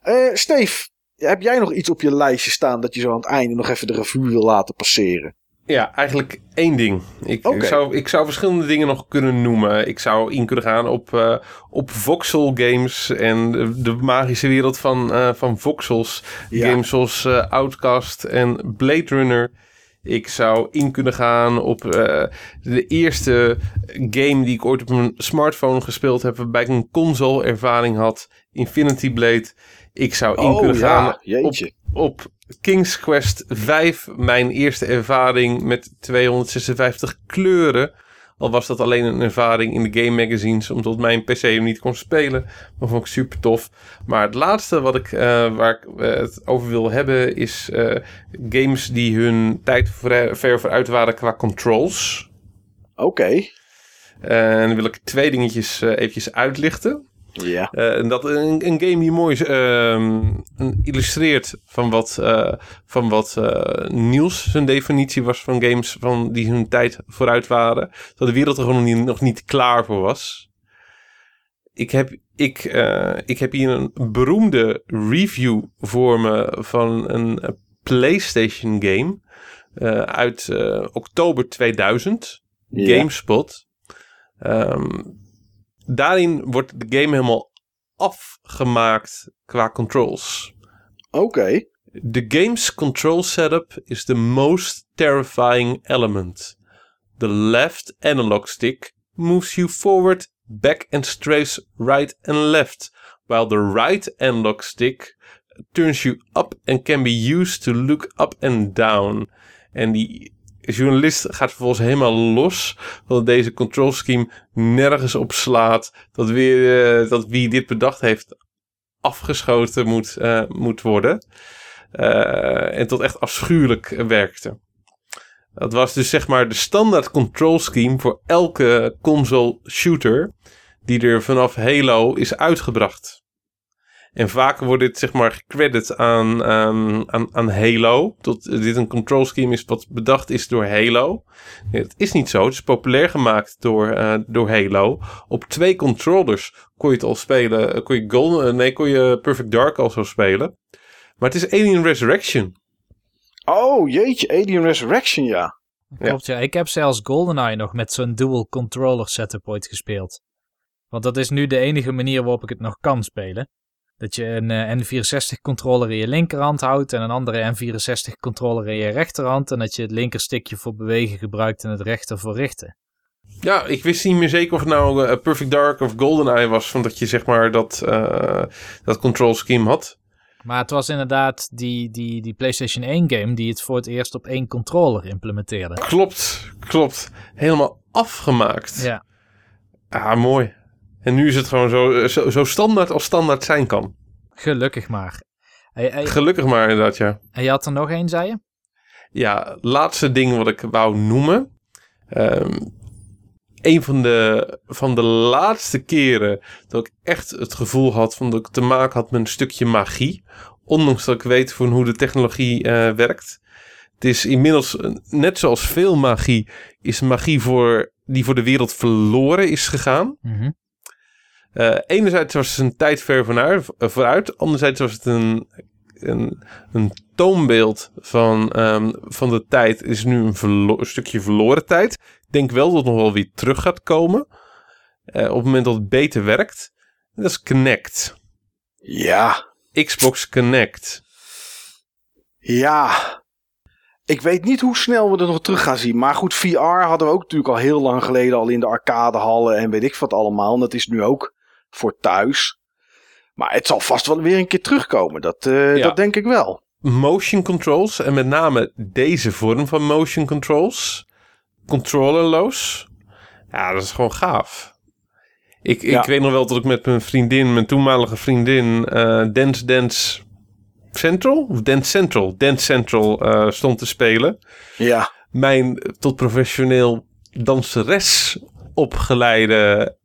Eh 0.00 0.34
Steve, 0.34 0.88
heb 1.14 1.42
jij 1.42 1.58
nog 1.58 1.72
iets 1.72 1.90
op 1.90 2.00
je 2.00 2.14
lijstje 2.14 2.50
staan 2.50 2.80
dat 2.80 2.94
je 2.94 3.00
zo 3.00 3.10
aan 3.10 3.16
het 3.16 3.26
einde 3.26 3.54
nog 3.54 3.68
even 3.68 3.86
de 3.86 3.92
revue 3.92 4.28
wil 4.28 4.42
laten 4.42 4.74
passeren? 4.74 5.36
Ja, 5.66 5.94
eigenlijk 5.94 6.40
één 6.54 6.76
ding. 6.76 7.02
Ik, 7.24 7.46
zou, 7.58 7.96
ik 7.96 8.08
zou 8.08 8.24
verschillende 8.24 8.66
dingen 8.66 8.86
nog 8.86 9.08
kunnen 9.08 9.42
noemen. 9.42 9.88
Ik 9.88 9.98
zou 9.98 10.32
in 10.32 10.46
kunnen 10.46 10.64
gaan 10.64 10.88
op, 10.88 11.14
eh, 11.14 11.36
op 11.70 11.90
voxel 11.90 12.52
games 12.54 13.10
en 13.10 13.50
de, 13.76 13.92
magische 13.92 14.48
wereld 14.48 14.78
van, 14.78 15.12
eh, 15.12 15.34
van 15.34 15.58
voxels. 15.58 16.22
Ja. 16.50 16.70
Games 16.70 16.88
zoals 16.88 17.24
eh, 17.24 17.46
Outcast 17.48 18.24
en 18.24 18.74
Blade 18.76 19.04
Runner. 19.04 19.50
Ik 20.02 20.28
zou 20.28 20.68
in 20.70 20.90
kunnen 20.90 21.12
gaan 21.12 21.60
op 21.62 21.80
de 22.62 22.86
eerste 22.88 23.58
game 24.10 24.44
die 24.44 24.54
ik 24.54 24.64
ooit 24.64 24.82
op 24.82 24.88
mijn 24.88 25.12
smartphone 25.16 25.80
gespeeld 25.80 26.22
heb, 26.22 26.36
waarbij 26.36 26.62
ik 26.62 26.68
een 26.68 26.88
console 26.90 27.44
ervaring 27.44 27.96
had, 27.96 28.30
Infinity 28.52 29.12
Blade. 29.12 29.46
Ik 29.92 30.14
zou 30.14 30.40
in 30.40 30.48
Oh 30.48 30.58
kunnen 30.58 30.78
ja, 30.78 31.02
gaan 31.04 31.18
jeetje. 31.20 31.66
op 31.66 31.72
King's 32.60 33.00
Quest 33.00 33.44
5 33.48 34.08
mijn 34.16 34.50
eerste 34.50 34.86
ervaring 34.86 35.62
met 35.62 35.90
256 36.00 37.18
kleuren. 37.26 37.92
Al 38.38 38.50
was 38.50 38.66
dat 38.66 38.80
alleen 38.80 39.04
een 39.04 39.20
ervaring 39.20 39.74
in 39.74 39.90
de 39.90 40.02
game 40.02 40.24
magazines, 40.24 40.70
omdat 40.70 40.98
mijn 40.98 41.24
PC 41.24 41.40
hem 41.40 41.64
niet 41.64 41.78
kon 41.78 41.94
spelen. 41.94 42.46
Dat 42.78 42.88
vond 42.88 43.00
ik 43.00 43.06
super 43.06 43.40
tof. 43.40 43.70
Maar 44.06 44.22
het 44.22 44.34
laatste 44.34 44.80
wat 44.80 44.94
ik, 44.94 45.12
eh, 45.12 45.56
waar 45.56 45.70
ik 45.70 46.00
eh, 46.00 46.14
het 46.14 46.46
over 46.46 46.68
wil 46.68 46.90
hebben, 46.90 47.36
is 47.36 47.70
eh, 47.70 47.96
games 48.48 48.86
die 48.86 49.16
hun 49.16 49.60
tijd 49.64 49.90
ver, 49.90 50.36
ver 50.36 50.60
vooruit 50.60 50.88
waren 50.88 51.14
qua 51.14 51.34
controls. 51.34 52.30
Oké. 52.94 53.44
En 54.20 54.66
dan 54.66 54.74
wil 54.74 54.84
ik 54.84 54.98
twee 55.04 55.30
dingetjes 55.30 55.80
eventjes 55.80 56.32
uitlichten. 56.32 57.06
Ja. 57.42 57.70
Eh, 57.70 57.98
en 57.98 58.08
dat 58.08 58.24
een, 58.24 58.66
een 58.66 58.80
game 58.80 58.98
die 58.98 59.12
mooi 59.12 59.36
ehm, 59.36 60.32
illustreert 60.82 61.54
van 61.64 61.90
wat, 61.90 62.18
eh, 62.20 62.52
van 62.84 63.08
wat 63.08 63.36
eh, 63.36 63.88
Niels 63.88 64.50
zijn 64.50 64.64
definitie 64.64 65.22
was 65.22 65.42
van 65.42 65.62
games 65.62 65.96
van 66.00 66.32
die 66.32 66.50
hun 66.50 66.68
tijd 66.68 66.98
vooruit 67.06 67.46
waren. 67.46 67.90
Dat 68.14 68.28
de 68.28 68.34
wereld 68.34 68.56
er 68.56 68.64
gewoon 68.64 68.84
nog 68.84 68.94
niet, 68.94 69.04
nog 69.04 69.20
niet 69.20 69.44
klaar 69.44 69.84
voor 69.84 70.00
was. 70.00 70.50
Ik 71.72 71.90
heb, 71.90 72.16
ik, 72.36 72.64
ik 73.26 73.38
heb 73.38 73.52
hier 73.52 73.68
een 73.68 73.92
beroemde 74.12 74.82
review 74.86 75.62
voor 75.78 76.20
me 76.20 76.56
van 76.58 77.10
een 77.10 77.56
PlayStation 77.82 78.82
game 78.82 79.18
uit 80.06 80.48
oktober 80.92 81.48
2000. 81.48 82.42
Ja. 82.68 82.96
GameSpot. 82.96 83.66
Ehm, 84.38 85.02
daarin 85.86 86.44
wordt 86.44 86.80
de 86.80 86.98
game 86.98 87.16
helemaal 87.16 87.50
afgemaakt 87.96 89.30
qua 89.44 89.70
controls. 89.70 90.54
Oké. 91.10 91.64
The 92.12 92.24
game's 92.28 92.74
control 92.74 93.22
setup 93.22 93.78
is 93.84 94.04
the 94.04 94.14
most 94.14 94.86
terrifying 94.94 95.80
element. 95.82 96.56
The 97.18 97.28
left 97.28 97.94
analog 98.00 98.48
stick 98.48 98.92
moves 99.14 99.54
you 99.54 99.68
forward, 99.68 100.28
back 100.44 100.86
and 100.90 101.06
strays 101.06 101.66
right 101.76 102.18
and 102.22 102.36
left, 102.36 102.92
while 103.26 103.46
the 103.46 103.72
right 103.72 104.20
analog 104.20 104.62
stick 104.62 105.16
turns 105.72 106.02
you 106.02 106.16
up 106.34 106.54
and 106.66 106.84
can 106.84 107.02
be 107.02 107.10
used 107.10 107.62
to 107.62 107.72
look 107.72 108.12
up 108.16 108.34
and 108.40 108.74
down. 108.74 109.28
En 109.72 109.92
die 109.92 110.35
journalist 110.66 111.26
gaat 111.34 111.48
vervolgens 111.48 111.80
helemaal 111.80 112.12
los 112.12 112.78
dat 113.06 113.26
deze 113.26 113.52
control 113.52 113.92
scheme 113.92 114.30
nergens 114.52 115.14
op 115.14 115.32
slaat. 115.32 115.92
Dat, 116.12 116.28
weer, 116.28 117.02
eh, 117.02 117.10
dat 117.10 117.26
wie 117.26 117.48
dit 117.48 117.66
bedacht 117.66 118.00
heeft 118.00 118.36
afgeschoten 119.00 119.86
moet, 119.86 120.16
eh, 120.16 120.42
moet 120.48 120.82
worden. 120.82 121.26
Eh, 121.90 122.78
en 122.78 122.86
tot 122.86 123.00
echt 123.00 123.20
afschuwelijk 123.20 123.88
werkte. 123.88 124.58
Dat 125.54 125.72
was 125.72 125.92
dus 125.92 126.10
zeg 126.10 126.28
maar 126.28 126.48
de 126.48 126.54
standaard 126.54 127.10
control 127.10 127.58
scheme 127.58 127.98
voor 127.98 128.20
elke 128.26 128.96
console 129.00 129.58
shooter. 129.70 130.34
die 130.84 131.00
er 131.00 131.22
vanaf 131.22 131.54
Halo 131.54 132.12
is 132.12 132.36
uitgebracht. 132.36 133.25
En 134.16 134.28
vaak 134.28 134.58
wordt 134.58 134.82
dit 134.82 134.98
zeg 134.98 135.12
maar 135.12 135.30
gecredit 135.32 135.96
aan, 135.96 136.44
aan, 136.44 137.12
aan, 137.12 137.34
aan 137.34 137.50
Halo. 137.50 138.16
Dat 138.20 138.42
dit 138.42 138.76
een 138.76 138.88
control 138.88 139.24
scheme 139.24 139.52
is 139.52 139.64
wat 139.64 139.86
bedacht 139.90 140.30
is 140.30 140.48
door 140.48 140.66
Halo. 140.66 141.22
Nee, 141.70 141.82
het 141.82 141.94
is 141.96 142.12
niet 142.12 142.28
zo. 142.28 142.44
Het 142.44 142.52
is 142.52 142.60
populair 142.60 143.08
gemaakt 143.08 143.56
door, 143.58 143.90
eh, 143.90 144.18
door 144.26 144.48
Halo. 144.50 144.98
Op 145.28 145.44
twee 145.44 145.76
controllers 145.76 146.54
kon 146.76 146.88
je 146.90 146.94
het 146.96 147.04
al 147.04 147.14
spelen. 147.14 147.74
eh, 147.74 147.82
Kon 147.82 147.96
je, 147.96 148.04
Golden, 148.10 148.48
eh, 148.48 148.54
nee, 148.54 148.72
kon 148.72 148.88
je 148.88 149.18
Perfect 149.22 149.50
Dark 149.50 149.78
al 149.78 149.90
zo 149.90 150.02
spelen. 150.02 150.56
Maar 151.16 151.30
het 151.30 151.42
is 151.42 151.50
Alien 151.50 151.82
Resurrection. 151.82 152.54
Oh, 153.44 153.88
jeetje, 153.90 154.28
Alien 154.28 154.62
Resurrection, 154.62 155.26
ja. 155.26 155.60
Klopt, 155.98 156.26
ja. 156.26 156.38
Ik 156.38 156.54
heb 156.54 156.68
zelfs 156.68 157.00
GoldenEye 157.02 157.56
nog 157.56 157.72
met 157.72 157.92
zo'n 157.92 158.14
dual 158.14 158.46
controller 158.48 159.08
setup 159.08 159.48
ooit 159.48 159.66
gespeeld. 159.66 160.20
Want 160.88 161.02
dat 161.02 161.16
is 161.16 161.30
nu 161.30 161.46
de 161.46 161.58
enige 161.58 161.92
manier 161.92 162.22
waarop 162.22 162.42
ik 162.42 162.48
het 162.48 162.60
nog 162.60 162.76
kan 162.80 163.02
spelen. 163.02 163.48
Dat 163.96 164.14
je 164.14 164.24
een 164.24 164.50
eh, 164.50 164.76
N64 164.78 165.40
controller 165.42 165.90
in 165.90 165.96
je 165.96 166.08
linkerhand 166.08 166.60
houdt 166.60 166.92
en 166.92 167.02
een 167.02 167.10
andere 167.10 167.54
N64 167.54 168.12
controller 168.20 168.68
in 168.68 168.76
je 168.76 168.88
rechterhand. 168.88 169.50
En 169.50 169.58
dat 169.58 169.74
je 169.74 169.82
het 169.82 169.90
linkerstikje 169.90 170.56
voor 170.56 170.74
bewegen 170.74 171.18
gebruikt 171.18 171.64
en 171.64 171.70
het 171.70 171.80
rechter 171.80 172.18
voor 172.18 172.36
richten. 172.36 172.76
Ja, 173.40 173.64
ik 173.64 173.82
wist 173.82 174.04
niet 174.04 174.16
meer 174.16 174.28
zeker 174.28 174.54
of 174.54 174.60
het 174.60 174.68
nou 174.68 175.06
eh, 175.06 175.16
Perfect 175.22 175.50
Dark 175.50 175.80
of 175.80 175.94
GoldenEye 175.96 176.46
was. 176.46 176.70
Van 176.70 176.82
dat 176.82 176.98
je 176.98 177.06
zeg 177.06 177.26
maar 177.26 177.50
dat, 177.50 177.82
eh, 177.82 178.42
dat 178.84 178.98
control 178.98 179.34
scheme 179.34 179.68
had. 179.68 179.98
Maar 180.42 180.58
het 180.58 180.70
was 180.70 180.88
inderdaad 180.88 181.48
die, 181.52 181.90
die, 181.90 182.22
die 182.22 182.34
PlayStation 182.34 182.84
1 182.84 183.10
game 183.10 183.34
die 183.34 183.48
het 183.48 183.62
voor 183.62 183.76
het 183.76 183.86
eerst 183.86 184.14
op 184.14 184.26
één 184.26 184.48
controller 184.48 185.04
implementeerde. 185.04 185.74
Klopt, 185.74 186.50
klopt. 186.58 187.10
Helemaal 187.34 187.82
afgemaakt. 187.90 188.82
Ja, 188.82 189.04
Ah, 189.88 190.16
mooi. 190.16 190.54
En 191.06 191.14
nu 191.14 191.26
is 191.26 191.36
het 191.36 191.48
gewoon 191.48 191.68
zo, 191.68 192.06
zo, 192.06 192.30
zo 192.30 192.44
standaard 192.44 192.90
als 192.90 193.04
standaard 193.04 193.44
zijn 193.44 193.66
kan. 193.66 193.94
gelukkig 194.30 194.88
maar. 194.88 195.22
Hey, 195.72 195.88
hey, 195.88 196.06
Gelukkig 196.06 196.44
maar 196.44 196.70
inderdaad, 196.70 196.96
ja. 196.96 197.18
en 197.30 197.42
je 197.42 197.50
had 197.50 197.66
er 197.66 197.72
nog 197.72 197.90
één, 197.90 198.08
zei 198.08 198.28
je? 198.28 198.38
Ja, 199.10 199.58
laatste 199.60 200.12
ding 200.12 200.36
wat 200.36 200.48
ik 200.48 200.60
wou 200.60 200.96
noemen. 200.96 201.58
Ehm, 202.08 202.58
een 203.60 203.82
van 203.82 204.02
de, 204.02 204.58
van 204.66 204.94
de 204.94 205.02
laatste 205.02 205.78
keren 205.78 206.40
dat 206.68 206.86
ik 206.86 206.92
echt 207.02 207.30
het 207.30 207.54
gevoel 207.54 207.92
had 207.92 208.16
van 208.16 208.30
dat 208.30 208.40
ik 208.46 208.52
te 208.52 208.60
maken 208.60 209.00
had 209.00 209.10
met 209.10 209.20
een 209.20 209.26
stukje 209.26 209.66
magie. 209.66 210.24
Ondanks 210.64 211.04
dat 211.04 211.14
ik 211.14 211.22
weet 211.22 211.52
van 211.52 211.68
hoe 211.68 211.84
de 211.84 211.94
technologie 211.94 212.62
eh, 212.62 212.90
werkt. 212.90 213.40
Het 213.94 214.04
is 214.04 214.26
inmiddels, 214.26 214.76
eh, 214.76 214.90
net 215.08 215.38
zoals 215.38 215.66
veel 215.66 215.96
magie, 215.96 216.48
is 216.80 217.00
magie 217.00 217.40
voor, 217.40 217.92
die 218.04 218.24
voor 218.24 218.34
de 218.34 218.42
wereld 218.42 218.72
verloren 218.72 219.50
is 219.50 219.68
gegaan. 219.68 220.16
Mhm. 220.20 220.50
Eh, 221.56 221.76
enerzijds 221.86 222.34
was 222.34 222.48
het 222.56 222.58
een 222.58 222.76
tijd 222.76 223.02
ver 223.02 223.38
eh, 223.78 223.88
vooruit. 223.88 224.38
Anderzijds 224.38 224.80
was 224.80 224.92
het 224.92 225.04
een, 225.04 225.48
een, 225.94 226.44
een 226.72 226.92
toonbeeld 227.14 227.90
van, 227.96 228.50
ehm, 228.52 228.92
van 229.00 229.30
de 229.30 229.44
tijd. 229.48 229.82
Is 229.82 230.04
nu 230.04 230.16
een, 230.24 230.34
verlo- 230.34 230.78
een 230.78 230.86
stukje 230.86 231.20
verloren 231.20 231.66
tijd. 231.66 231.92
Ik 231.92 232.32
denk 232.32 232.50
wel 232.50 232.68
dat 232.68 232.76
het 232.76 232.86
nog 232.86 232.94
wel 232.94 233.12
weer 233.12 233.30
terug 233.34 233.60
gaat 233.62 233.82
komen. 233.82 234.26
eh, 235.04 235.28
op 235.30 235.36
het 235.36 235.44
moment 235.44 235.64
dat 235.64 235.74
het 235.74 235.88
beter 235.88 236.24
werkt. 236.24 236.72
Dat 237.12 237.24
is 237.24 237.42
Connect. 237.42 238.14
Ja, 238.76 239.46
Xbox 239.72 240.28
Connect. 240.28 241.02
ja. 242.38 242.90
Ik 244.04 244.20
weet 244.20 244.44
niet 244.44 244.60
hoe 244.60 244.76
snel 244.76 245.10
we 245.10 245.18
er 245.18 245.26
nog 245.26 245.40
terug 245.40 245.62
gaan 245.62 245.76
zien. 245.78 245.98
Maar 245.98 246.14
goed, 246.14 246.34
VR 246.34 246.58
hadden 246.58 247.06
we 247.08 247.12
ook 247.14 247.22
natuurlijk 247.22 247.50
al 247.50 247.56
heel 247.56 247.80
lang 247.80 248.04
geleden 248.04 248.38
al 248.38 248.48
in 248.48 248.60
de 248.60 248.66
arcadehallen 248.66 249.56
en 249.56 249.70
weet 249.70 249.82
ik 249.84 249.94
wat 249.96 250.12
allemaal. 250.12 250.54
En 250.54 250.60
dat 250.60 250.74
is 250.74 250.86
nu 250.86 251.02
ook 251.02 251.34
voor 251.70 251.96
thuis. 252.00 252.58
Maar 253.34 253.52
het 253.52 253.66
zal 253.66 253.80
vast 253.80 254.06
wel 254.06 254.22
weer 254.22 254.38
een 254.38 254.46
keer 254.46 254.62
terugkomen. 254.62 255.20
Dat, 255.20 255.46
eh, 255.46 255.76
Ja. 255.76 255.82
dat 255.82 255.96
denk 255.96 256.16
ik 256.16 256.24
wel. 256.24 256.62
Motion 256.78 257.42
controls. 257.42 258.00
En 258.00 258.14
met 258.14 258.26
name 258.26 258.72
deze 258.76 259.32
vorm 259.32 259.66
van 259.66 259.82
motion 259.82 260.26
controls. 260.26 261.06
Controllerloos. 261.66 262.86
Ja, 263.50 263.72
dat 263.72 263.82
is 263.82 263.92
gewoon 263.92 264.12
gaaf. 264.12 264.74
Ik, 265.62 265.82
Ja. 265.82 266.00
ik 266.00 266.06
weet 266.06 266.20
nog 266.20 266.30
wel 266.32 266.46
dat 266.46 266.56
ik 266.56 266.64
met 266.64 266.86
mijn 266.86 267.00
vriendin, 267.00 267.52
mijn 267.52 267.66
toenmalige 267.66 268.16
vriendin, 268.16 268.84
eh 268.84 269.24
Dance 269.32 269.64
Dance 269.64 270.20
Central? 270.92 271.46
Of 271.50 271.62
Dance 271.62 271.90
Central? 271.90 272.34
Dance 272.36 272.64
Central 272.64 273.20
eh, 273.20 273.50
stond 273.50 273.78
te 273.78 273.86
spelen. 273.86 274.38
Ja, 274.76 275.10
Mijn 275.30 275.94
tot 275.98 276.16
professioneel 276.16 277.06
danseres 277.30 278.38
opgeleide 278.74 279.96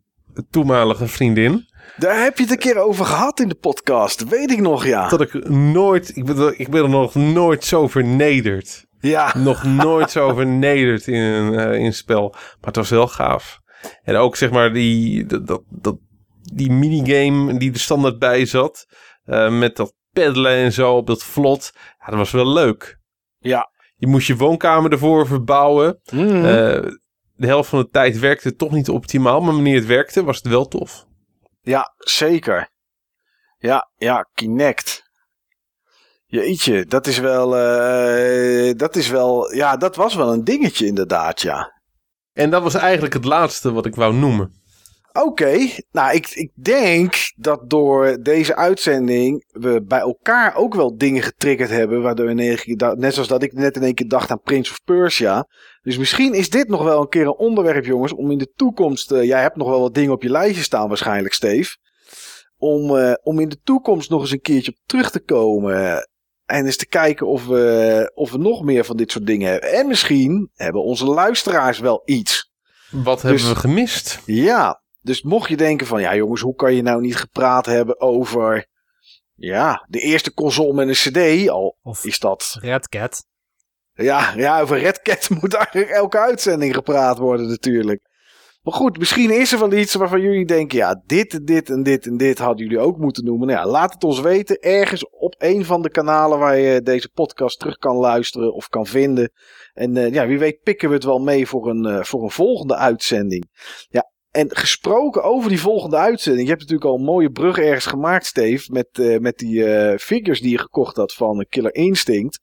toenmalige 0.49 1.07
vriendin. 1.07 1.65
daar 1.97 2.23
heb 2.23 2.37
je 2.37 2.43
het 2.43 2.51
een 2.51 2.57
keer 2.57 2.77
over 2.77 3.05
gehad 3.05 3.39
in 3.39 3.47
de 3.47 3.55
podcast. 3.55 4.27
Weet 4.29 4.51
ik 4.51 4.59
nog, 4.61 4.85
ja. 4.85 5.07
Dat 5.09 5.21
ik 5.21 5.49
nooit, 5.49 6.15
ik 6.17 6.25
ben, 6.25 6.59
ik 6.59 6.69
ben 6.69 6.83
er 6.83 6.89
nog 6.89 7.15
nooit 7.15 7.63
zo 7.65 7.87
vernederd. 7.87 8.85
Ja, 8.99 9.33
nog 9.37 9.63
nooit 9.63 10.11
zo 10.11 10.33
vernederd 10.33 11.07
in 11.07 11.21
een, 11.21 11.53
eh, 11.59 11.79
in 11.79 11.93
spel. 11.93 12.29
Maar 12.29 12.41
het 12.61 12.75
was 12.75 12.89
wel 12.89 13.07
gaaf. 13.07 13.59
En 14.03 14.15
ook 14.15 14.35
zeg 14.35 14.51
maar 14.51 14.73
die, 14.73 15.25
dat, 15.25 15.47
dat, 15.47 15.61
dat- 15.69 15.97
die 16.53 16.71
minigame 16.71 17.57
die 17.57 17.71
er 17.73 17.79
standaard 17.79 18.19
bij 18.19 18.45
zat. 18.45 18.85
eh, 19.23 19.57
met 19.59 19.75
dat 19.75 19.93
peddelen 20.13 20.51
en 20.51 20.71
zo 20.73 20.95
op 20.95 21.07
dat 21.07 21.23
vlot. 21.23 21.71
Ja, 21.99 22.05
dat 22.05 22.15
was 22.15 22.31
wel 22.31 22.47
leuk. 22.53 22.97
ja. 23.39 23.69
Je 23.95 24.07
moest 24.07 24.27
je 24.27 24.35
woonkamer 24.35 24.91
ervoor 24.91 25.27
verbouwen. 25.27 25.99
Mhm. 26.11 26.45
Eh, 26.45 26.91
de 27.41 27.47
helft 27.47 27.69
van 27.69 27.79
de 27.79 27.89
tijd 27.89 28.19
werkte 28.19 28.47
het 28.47 28.57
toch 28.57 28.71
niet 28.71 28.89
optimaal. 28.89 29.41
Maar 29.41 29.53
wanneer 29.53 29.75
het 29.75 29.85
werkte, 29.85 30.23
was 30.23 30.37
het 30.37 30.47
wel 30.47 30.67
tof. 30.67 31.05
Ja, 31.61 31.93
zeker. 31.97 32.69
Ja, 33.57 33.89
ja, 33.95 34.29
Kinect. 34.33 35.09
Jeetje, 36.25 36.85
dat 36.85 37.07
is 37.07 37.17
wel, 37.17 37.57
eh, 37.57 38.73
dat 38.77 38.95
is 38.95 39.09
wel, 39.09 39.53
ja, 39.53 39.77
dat 39.77 39.95
was 39.95 40.15
wel 40.15 40.33
een 40.33 40.43
dingetje 40.43 40.85
inderdaad, 40.85 41.41
ja. 41.41 41.81
En 42.33 42.49
dat 42.49 42.63
was 42.63 42.73
eigenlijk 42.73 43.13
het 43.13 43.25
laatste 43.25 43.71
wat 43.71 43.85
ik 43.85 43.95
wou 43.95 44.13
noemen. 44.13 44.60
Oké, 45.13 45.57
nou 45.91 46.15
ik, 46.15 46.27
ik 46.29 46.51
denk 46.53 47.15
dat 47.35 47.69
door 47.69 48.17
deze 48.21 48.55
uitzending 48.55 49.45
we 49.51 49.83
bij 49.87 49.99
elkaar 49.99 50.55
ook 50.55 50.73
wel 50.75 50.97
dingen 50.97 51.21
getriggerd 51.21 51.69
hebben. 51.69 52.01
Waardoor 52.01 52.25
we 52.25 52.31
in 52.31 52.39
één 52.39 52.55
keer 52.57 52.77
da- 52.77 52.93
net 52.93 53.13
zoals 53.13 53.27
dat 53.27 53.43
ik 53.43 53.53
net 53.53 53.75
in 53.75 53.83
één 53.83 53.93
keer 53.93 54.07
dacht 54.07 54.31
aan 54.31 54.41
Prince 54.41 54.71
of 54.71 54.83
Persia. 54.83 55.47
Dus 55.81 55.97
misschien 55.97 56.33
is 56.33 56.49
dit 56.49 56.67
nog 56.67 56.83
wel 56.83 57.01
een 57.01 57.09
keer 57.09 57.21
een 57.25 57.35
onderwerp 57.37 57.85
jongens 57.85 58.13
om 58.13 58.31
in 58.31 58.37
de 58.37 58.51
toekomst, 58.55 59.11
eh, 59.11 59.23
jij 59.23 59.41
hebt 59.41 59.55
nog 59.55 59.67
wel 59.67 59.79
wat 59.79 59.93
dingen 59.93 60.11
op 60.11 60.23
je 60.23 60.29
lijstje 60.29 60.63
staan 60.63 60.87
waarschijnlijk 60.87 61.33
Steve. 61.33 61.77
Om, 62.57 62.97
eh, 62.97 63.13
om 63.23 63.39
in 63.39 63.49
de 63.49 63.59
toekomst 63.63 64.09
nog 64.09 64.21
eens 64.21 64.31
een 64.31 64.41
keertje 64.41 64.71
op 64.71 64.77
terug 64.85 65.11
te 65.11 65.19
komen. 65.23 66.07
En 66.45 66.65
eens 66.65 66.77
te 66.77 66.87
kijken 66.87 67.27
of 67.27 67.45
we, 67.47 68.11
of 68.13 68.31
we 68.31 68.37
nog 68.37 68.63
meer 68.63 68.85
van 68.85 68.97
dit 68.97 69.11
soort 69.11 69.25
dingen 69.25 69.51
hebben. 69.51 69.71
En 69.73 69.87
misschien 69.87 70.49
hebben 70.53 70.83
onze 70.83 71.05
luisteraars 71.05 71.79
wel 71.79 72.01
iets. 72.05 72.51
Wat 72.91 73.21
Dus- 73.21 73.29
hebben 73.41 73.53
we 73.53 73.59
gemist? 73.59 74.19
Ja, 74.25 74.80
dus 75.01 75.21
mocht 75.21 75.49
je 75.49 75.57
denken 75.57 75.87
van, 75.87 76.01
ja 76.01 76.15
jongens, 76.15 76.41
hoe 76.41 76.55
kan 76.55 76.75
je 76.75 76.81
nou 76.81 77.01
niet 77.01 77.15
gepraat 77.15 77.65
hebben 77.65 78.01
over, 78.01 78.67
ja, 79.35 79.85
de 79.87 79.99
eerste 79.99 80.33
console 80.33 80.73
met 80.73 80.87
een 80.87 80.93
cd, 80.93 81.49
al 81.49 81.77
Of 81.81 82.05
is 82.05 82.19
dat, 82.19 82.57
Red 82.59 82.89
Cat. 82.89 83.25
ja, 83.93 84.33
ja, 84.35 84.61
over 84.61 84.79
Red 84.79 85.01
Cat 85.01 85.29
moet 85.41 85.53
eigenlijk 85.53 85.89
elke 85.89 86.19
uitzending 86.19 86.73
gepraat 86.73 87.17
worden 87.17 87.47
natuurlijk. 87.47 88.09
Maar 88.61 88.73
goed, 88.73 88.97
misschien 88.97 89.31
is 89.31 89.51
er 89.51 89.59
wel 89.59 89.73
iets 89.73 89.93
waarvan 89.93 90.21
jullie 90.21 90.45
denken, 90.45 90.77
ja, 90.77 91.01
dit 91.05 91.33
en 91.33 91.45
dit 91.45 91.69
en 91.69 91.83
dit 91.83 92.05
en 92.05 92.17
dit 92.17 92.37
hadden 92.37 92.65
jullie 92.65 92.79
ook 92.79 92.97
moeten 92.97 93.25
noemen. 93.25 93.47
Nou 93.47 93.59
ja, 93.59 93.71
laat 93.71 93.93
het 93.93 94.03
ons 94.03 94.19
weten, 94.19 94.59
ergens 94.59 95.09
op 95.09 95.35
een 95.37 95.65
van 95.65 95.81
de 95.81 95.89
kanalen 95.89 96.39
waar 96.39 96.57
je 96.57 96.81
deze 96.81 97.09
podcast 97.13 97.59
terug 97.59 97.75
kan 97.75 97.95
luisteren 97.95 98.53
of 98.53 98.67
kan 98.67 98.85
vinden. 98.85 99.31
En 99.73 99.97
eh, 99.97 100.13
ja, 100.13 100.27
wie 100.27 100.39
weet 100.39 100.61
pikken 100.61 100.89
we 100.89 100.95
het 100.95 101.03
wel 101.03 101.19
mee 101.19 101.47
voor 101.47 101.69
een, 101.69 101.85
eh, 101.85 102.03
voor 102.03 102.23
een 102.23 102.31
volgende 102.31 102.75
uitzending. 102.75 103.49
Ja, 103.89 104.11
en 104.31 104.55
gesproken 104.55 105.23
over 105.23 105.49
die 105.49 105.59
volgende 105.59 105.97
uitzending. 105.97 106.43
Je 106.43 106.49
hebt 106.49 106.61
natuurlijk 106.61 106.89
al 106.89 106.97
een 106.97 107.05
mooie 107.05 107.31
brug 107.31 107.57
ergens 107.57 107.85
gemaakt, 107.85 108.25
Steve. 108.25 108.71
Met, 108.71 108.87
eh, 108.91 109.17
met 109.17 109.37
die 109.37 109.65
eh, 109.65 109.97
figures 109.97 110.41
die 110.41 110.51
je 110.51 110.59
gekocht 110.59 110.95
had 110.95 111.13
van 111.13 111.45
Killer 111.49 111.75
Instinct. 111.75 112.39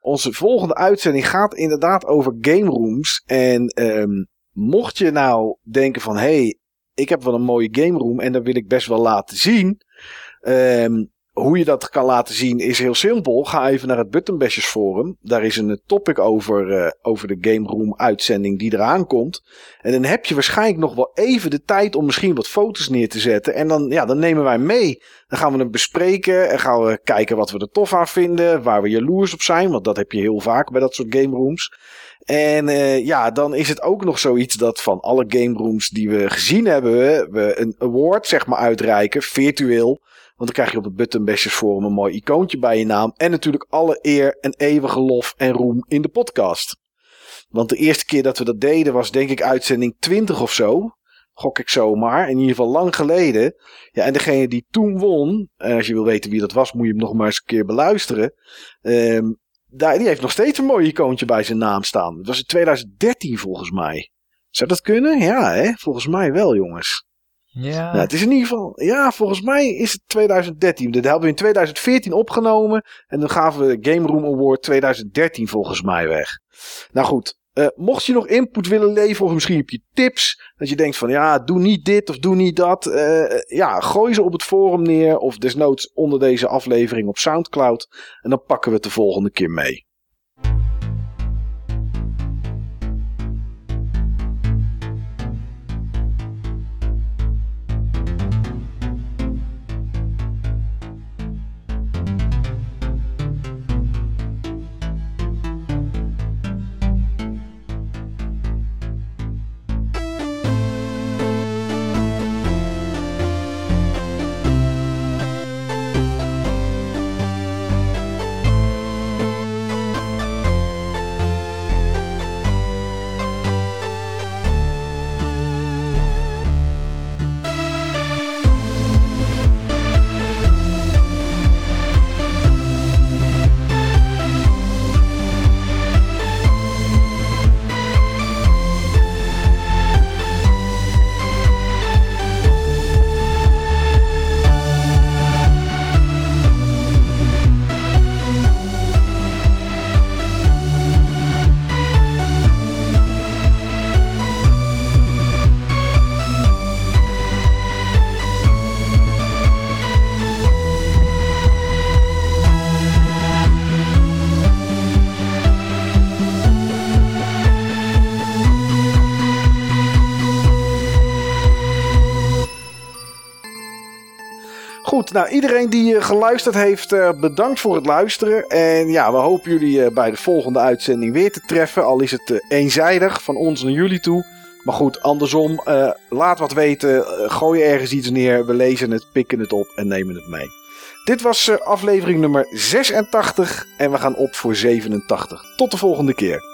Onze 0.00 0.32
volgende 0.32 0.74
uitzending 0.74 1.28
gaat 1.28 1.54
inderdaad 1.54 2.06
over 2.06 2.36
game 2.40 2.70
rooms. 2.70 3.22
En 3.26 3.66
ehm, 3.66 4.24
mocht 4.50 4.98
je 4.98 5.10
nou 5.10 5.56
denken 5.62 6.02
van... 6.02 6.16
Hé, 6.16 6.22
hey, 6.22 6.58
ik 6.94 7.08
heb 7.08 7.22
wel 7.22 7.34
een 7.34 7.42
mooie 7.42 7.68
game 7.70 7.98
room 7.98 8.20
en 8.20 8.32
dat 8.32 8.42
wil 8.42 8.56
ik 8.56 8.68
best 8.68 8.86
wel 8.86 9.00
laten 9.00 9.36
zien. 9.36 9.80
Ehm, 10.40 11.04
hoe 11.32 11.58
je 11.58 11.64
dat 11.64 11.88
kan 11.88 12.04
laten 12.04 12.34
zien 12.34 12.58
is 12.58 12.78
heel 12.78 12.94
simpel. 12.94 13.44
Ga 13.44 13.68
even 13.68 13.88
naar 13.88 13.98
het 13.98 14.10
Buttonbashers 14.10 14.66
forum. 14.66 15.16
Daar 15.20 15.44
is 15.44 15.56
een 15.56 15.70
eh, 15.70 15.76
topic 15.86 16.18
over, 16.18 16.70
eh, 16.70 16.90
over 17.02 17.28
de 17.28 17.36
Game 17.40 17.68
Room 17.68 17.94
uitzending 17.96 18.58
die 18.58 18.74
eraan 18.74 19.06
komt. 19.06 19.42
En 19.80 19.92
dan 19.92 20.04
heb 20.04 20.24
je 20.24 20.34
waarschijnlijk 20.34 20.78
nog 20.78 20.94
wel 20.94 21.10
even 21.14 21.50
de 21.50 21.62
tijd 21.62 21.96
om 21.96 22.04
misschien 22.04 22.34
wat 22.34 22.48
foto's 22.48 22.88
neer 22.88 23.08
te 23.08 23.20
zetten. 23.20 23.54
En 23.54 23.68
dan, 23.68 23.88
ja, 23.88 24.04
dan 24.04 24.18
nemen 24.18 24.44
wij 24.44 24.58
mee. 24.58 25.02
Dan 25.28 25.38
gaan 25.38 25.52
we 25.52 25.58
hem 25.58 25.70
bespreken 25.70 26.50
en 26.50 26.58
gaan 26.58 26.84
we 26.84 27.00
kijken 27.04 27.36
wat 27.36 27.50
we 27.50 27.58
er 27.58 27.70
tof 27.70 27.94
aan 27.94 28.08
vinden. 28.08 28.62
Waar 28.62 28.82
we 28.82 28.88
jaloers 28.88 29.34
op 29.34 29.42
zijn, 29.42 29.70
want 29.70 29.84
dat 29.84 29.96
heb 29.96 30.12
je 30.12 30.20
heel 30.20 30.40
vaak 30.40 30.70
bij 30.70 30.80
dat 30.80 30.94
soort 30.94 31.14
game 31.14 31.36
rooms. 31.36 31.70
En 32.24 32.68
eh, 32.68 33.06
ja, 33.06 33.30
dan 33.30 33.54
is 33.54 33.68
het 33.68 33.82
ook 33.82 34.04
nog 34.04 34.18
zoiets 34.18 34.54
dat 34.54 34.82
van 34.82 35.00
alle 35.00 35.24
game 35.28 35.58
rooms 35.58 35.88
die 35.88 36.10
we 36.10 36.30
gezien 36.30 36.66
hebben, 36.66 37.30
we 37.30 37.60
een 37.60 37.74
award 37.78 38.26
zeg 38.26 38.46
maar 38.46 38.58
uitreiken, 38.58 39.22
virtueel. 39.22 40.00
Want 40.42 40.54
dan 40.54 40.64
krijg 40.64 40.82
je 40.82 40.88
op 40.88 40.92
het 40.92 41.02
Button 41.02 41.24
Bashers 41.24 41.54
Forum 41.54 41.84
een 41.84 41.92
mooi 41.92 42.14
icoontje 42.14 42.58
bij 42.58 42.78
je 42.78 42.84
naam. 42.84 43.12
En 43.16 43.30
natuurlijk 43.30 43.66
alle 43.68 43.98
eer 44.00 44.36
en 44.40 44.54
eeuwige 44.56 45.00
lof 45.00 45.34
en 45.36 45.52
roem 45.52 45.84
in 45.88 46.02
de 46.02 46.08
podcast. 46.08 46.76
Want 47.48 47.68
de 47.68 47.76
eerste 47.76 48.04
keer 48.04 48.22
dat 48.22 48.38
we 48.38 48.44
dat 48.44 48.60
deden 48.60 48.92
was 48.92 49.10
denk 49.10 49.30
ik 49.30 49.42
uitzending 49.42 49.96
20 49.98 50.40
of 50.40 50.52
zo. 50.52 50.90
Gok 51.32 51.58
ik 51.58 51.68
zomaar. 51.68 52.28
In 52.28 52.38
ieder 52.38 52.54
geval 52.54 52.70
lang 52.70 52.96
geleden. 52.96 53.54
Ja, 53.90 54.04
en 54.04 54.12
degene 54.12 54.48
die 54.48 54.66
toen 54.70 54.98
won. 54.98 55.50
En 55.56 55.76
als 55.76 55.86
je 55.86 55.92
wil 55.92 56.04
weten 56.04 56.30
wie 56.30 56.40
dat 56.40 56.52
was, 56.52 56.72
moet 56.72 56.86
je 56.86 56.92
hem 56.92 57.00
nog 57.00 57.12
maar 57.14 57.26
eens 57.26 57.36
een 57.36 57.56
keer 57.56 57.64
beluisteren. 57.64 58.34
Ehm, 58.80 59.32
daar, 59.66 59.98
die 59.98 60.06
heeft 60.06 60.20
nog 60.20 60.30
steeds 60.30 60.58
een 60.58 60.64
mooi 60.64 60.86
icoontje 60.86 61.26
bij 61.26 61.42
zijn 61.42 61.58
naam 61.58 61.82
staan. 61.82 62.16
Dat 62.16 62.26
was 62.26 62.38
in 62.38 62.46
2013 62.46 63.38
volgens 63.38 63.70
mij. 63.70 64.10
Zou 64.50 64.68
dat 64.68 64.80
kunnen? 64.80 65.18
Ja, 65.18 65.52
hè? 65.52 65.72
volgens 65.72 66.06
mij 66.06 66.32
wel, 66.32 66.56
jongens. 66.56 67.10
Ja, 67.54 67.90
Nou, 67.90 67.98
het 67.98 68.12
is 68.12 68.22
in 68.22 68.30
ieder 68.30 68.48
geval, 68.48 68.82
ja, 68.82 69.10
volgens 69.10 69.40
mij 69.40 69.68
is 69.68 69.92
het 69.92 70.02
2013. 70.06 70.90
Dat 70.90 71.04
hebben 71.04 71.22
we 71.22 71.28
in 71.28 71.34
2014 71.34 72.12
opgenomen. 72.12 72.84
En 73.06 73.20
dan 73.20 73.30
gaven 73.30 73.66
we 73.66 73.78
de 73.78 73.90
Game 73.90 74.06
Room 74.06 74.24
Award 74.24 74.62
2013 74.62 75.48
volgens 75.48 75.82
mij 75.82 76.08
weg. 76.08 76.38
Nou 76.92 77.06
goed, 77.06 77.38
eh, 77.52 77.66
mocht 77.74 78.04
je 78.04 78.12
nog 78.12 78.26
input 78.26 78.68
willen 78.68 78.92
leveren, 78.92 79.26
of 79.26 79.32
misschien 79.32 79.56
heb 79.56 79.68
je 79.70 79.82
tips. 79.92 80.52
Dat 80.56 80.68
je 80.68 80.76
denkt 80.76 80.96
van, 80.96 81.10
ja, 81.10 81.38
doe 81.38 81.58
niet 81.58 81.84
dit 81.84 82.10
of 82.10 82.18
doe 82.18 82.34
niet 82.34 82.56
dat. 82.56 82.86
eh, 82.86 83.40
ja, 83.56 83.80
gooi 83.80 84.14
ze 84.14 84.22
op 84.22 84.32
het 84.32 84.42
forum 84.42 84.82
neer. 84.82 85.16
Of 85.16 85.36
desnoods 85.36 85.92
onder 85.92 86.18
deze 86.18 86.48
aflevering 86.48 87.08
op 87.08 87.18
Soundcloud. 87.18 87.88
En 88.20 88.30
dan 88.30 88.42
pakken 88.46 88.70
we 88.70 88.74
het 88.76 88.84
de 88.84 88.90
volgende 88.90 89.30
keer 89.30 89.50
mee. 89.50 89.86
Nou 175.12 175.28
iedereen 175.28 175.70
die 175.70 175.96
eh, 175.96 176.04
geluisterd 176.04 176.54
heeft, 176.54 176.92
eh, 176.92 177.10
bedankt 177.20 177.60
voor 177.60 177.74
het 177.74 177.86
luisteren. 177.86 178.46
En 178.48 178.88
ja, 178.88 179.12
we 179.12 179.18
hopen 179.18 179.50
jullie 179.50 179.84
eh, 179.84 179.92
bij 179.92 180.10
de 180.10 180.16
volgende 180.16 180.58
uitzending 180.58 181.12
weer 181.12 181.32
te 181.32 181.40
treffen. 181.46 181.84
Al 181.84 182.00
is 182.00 182.10
het 182.10 182.44
eenzijdig 182.48 183.22
van 183.22 183.36
ons 183.36 183.62
naar 183.62 183.72
jullie 183.72 184.00
toe. 184.00 184.24
Maar 184.64 184.74
goed, 184.74 185.02
andersom, 185.02 185.62
laat 186.08 186.38
wat 186.38 186.52
weten. 186.52 187.04
gooi 187.30 187.62
ergens 187.62 187.92
iets 187.92 188.10
neer. 188.10 188.46
We 188.46 188.54
lezen 188.54 188.90
het, 188.90 189.06
pikken 189.12 189.38
het 189.38 189.52
op 189.52 189.72
en 189.74 189.88
nemen 189.88 190.14
het 190.14 190.28
mee. 190.28 190.46
Dit 191.04 191.22
was 191.22 191.50
aflevering 191.60 192.20
nummer 192.20 192.46
86 192.50 193.66
en 193.76 193.90
we 193.90 193.98
gaan 193.98 194.16
op 194.16 194.34
voor 194.34 194.56
87. 194.56 195.42
Tot 195.56 195.70
de 195.70 195.76
volgende 195.76 196.14
keer. 196.14 196.51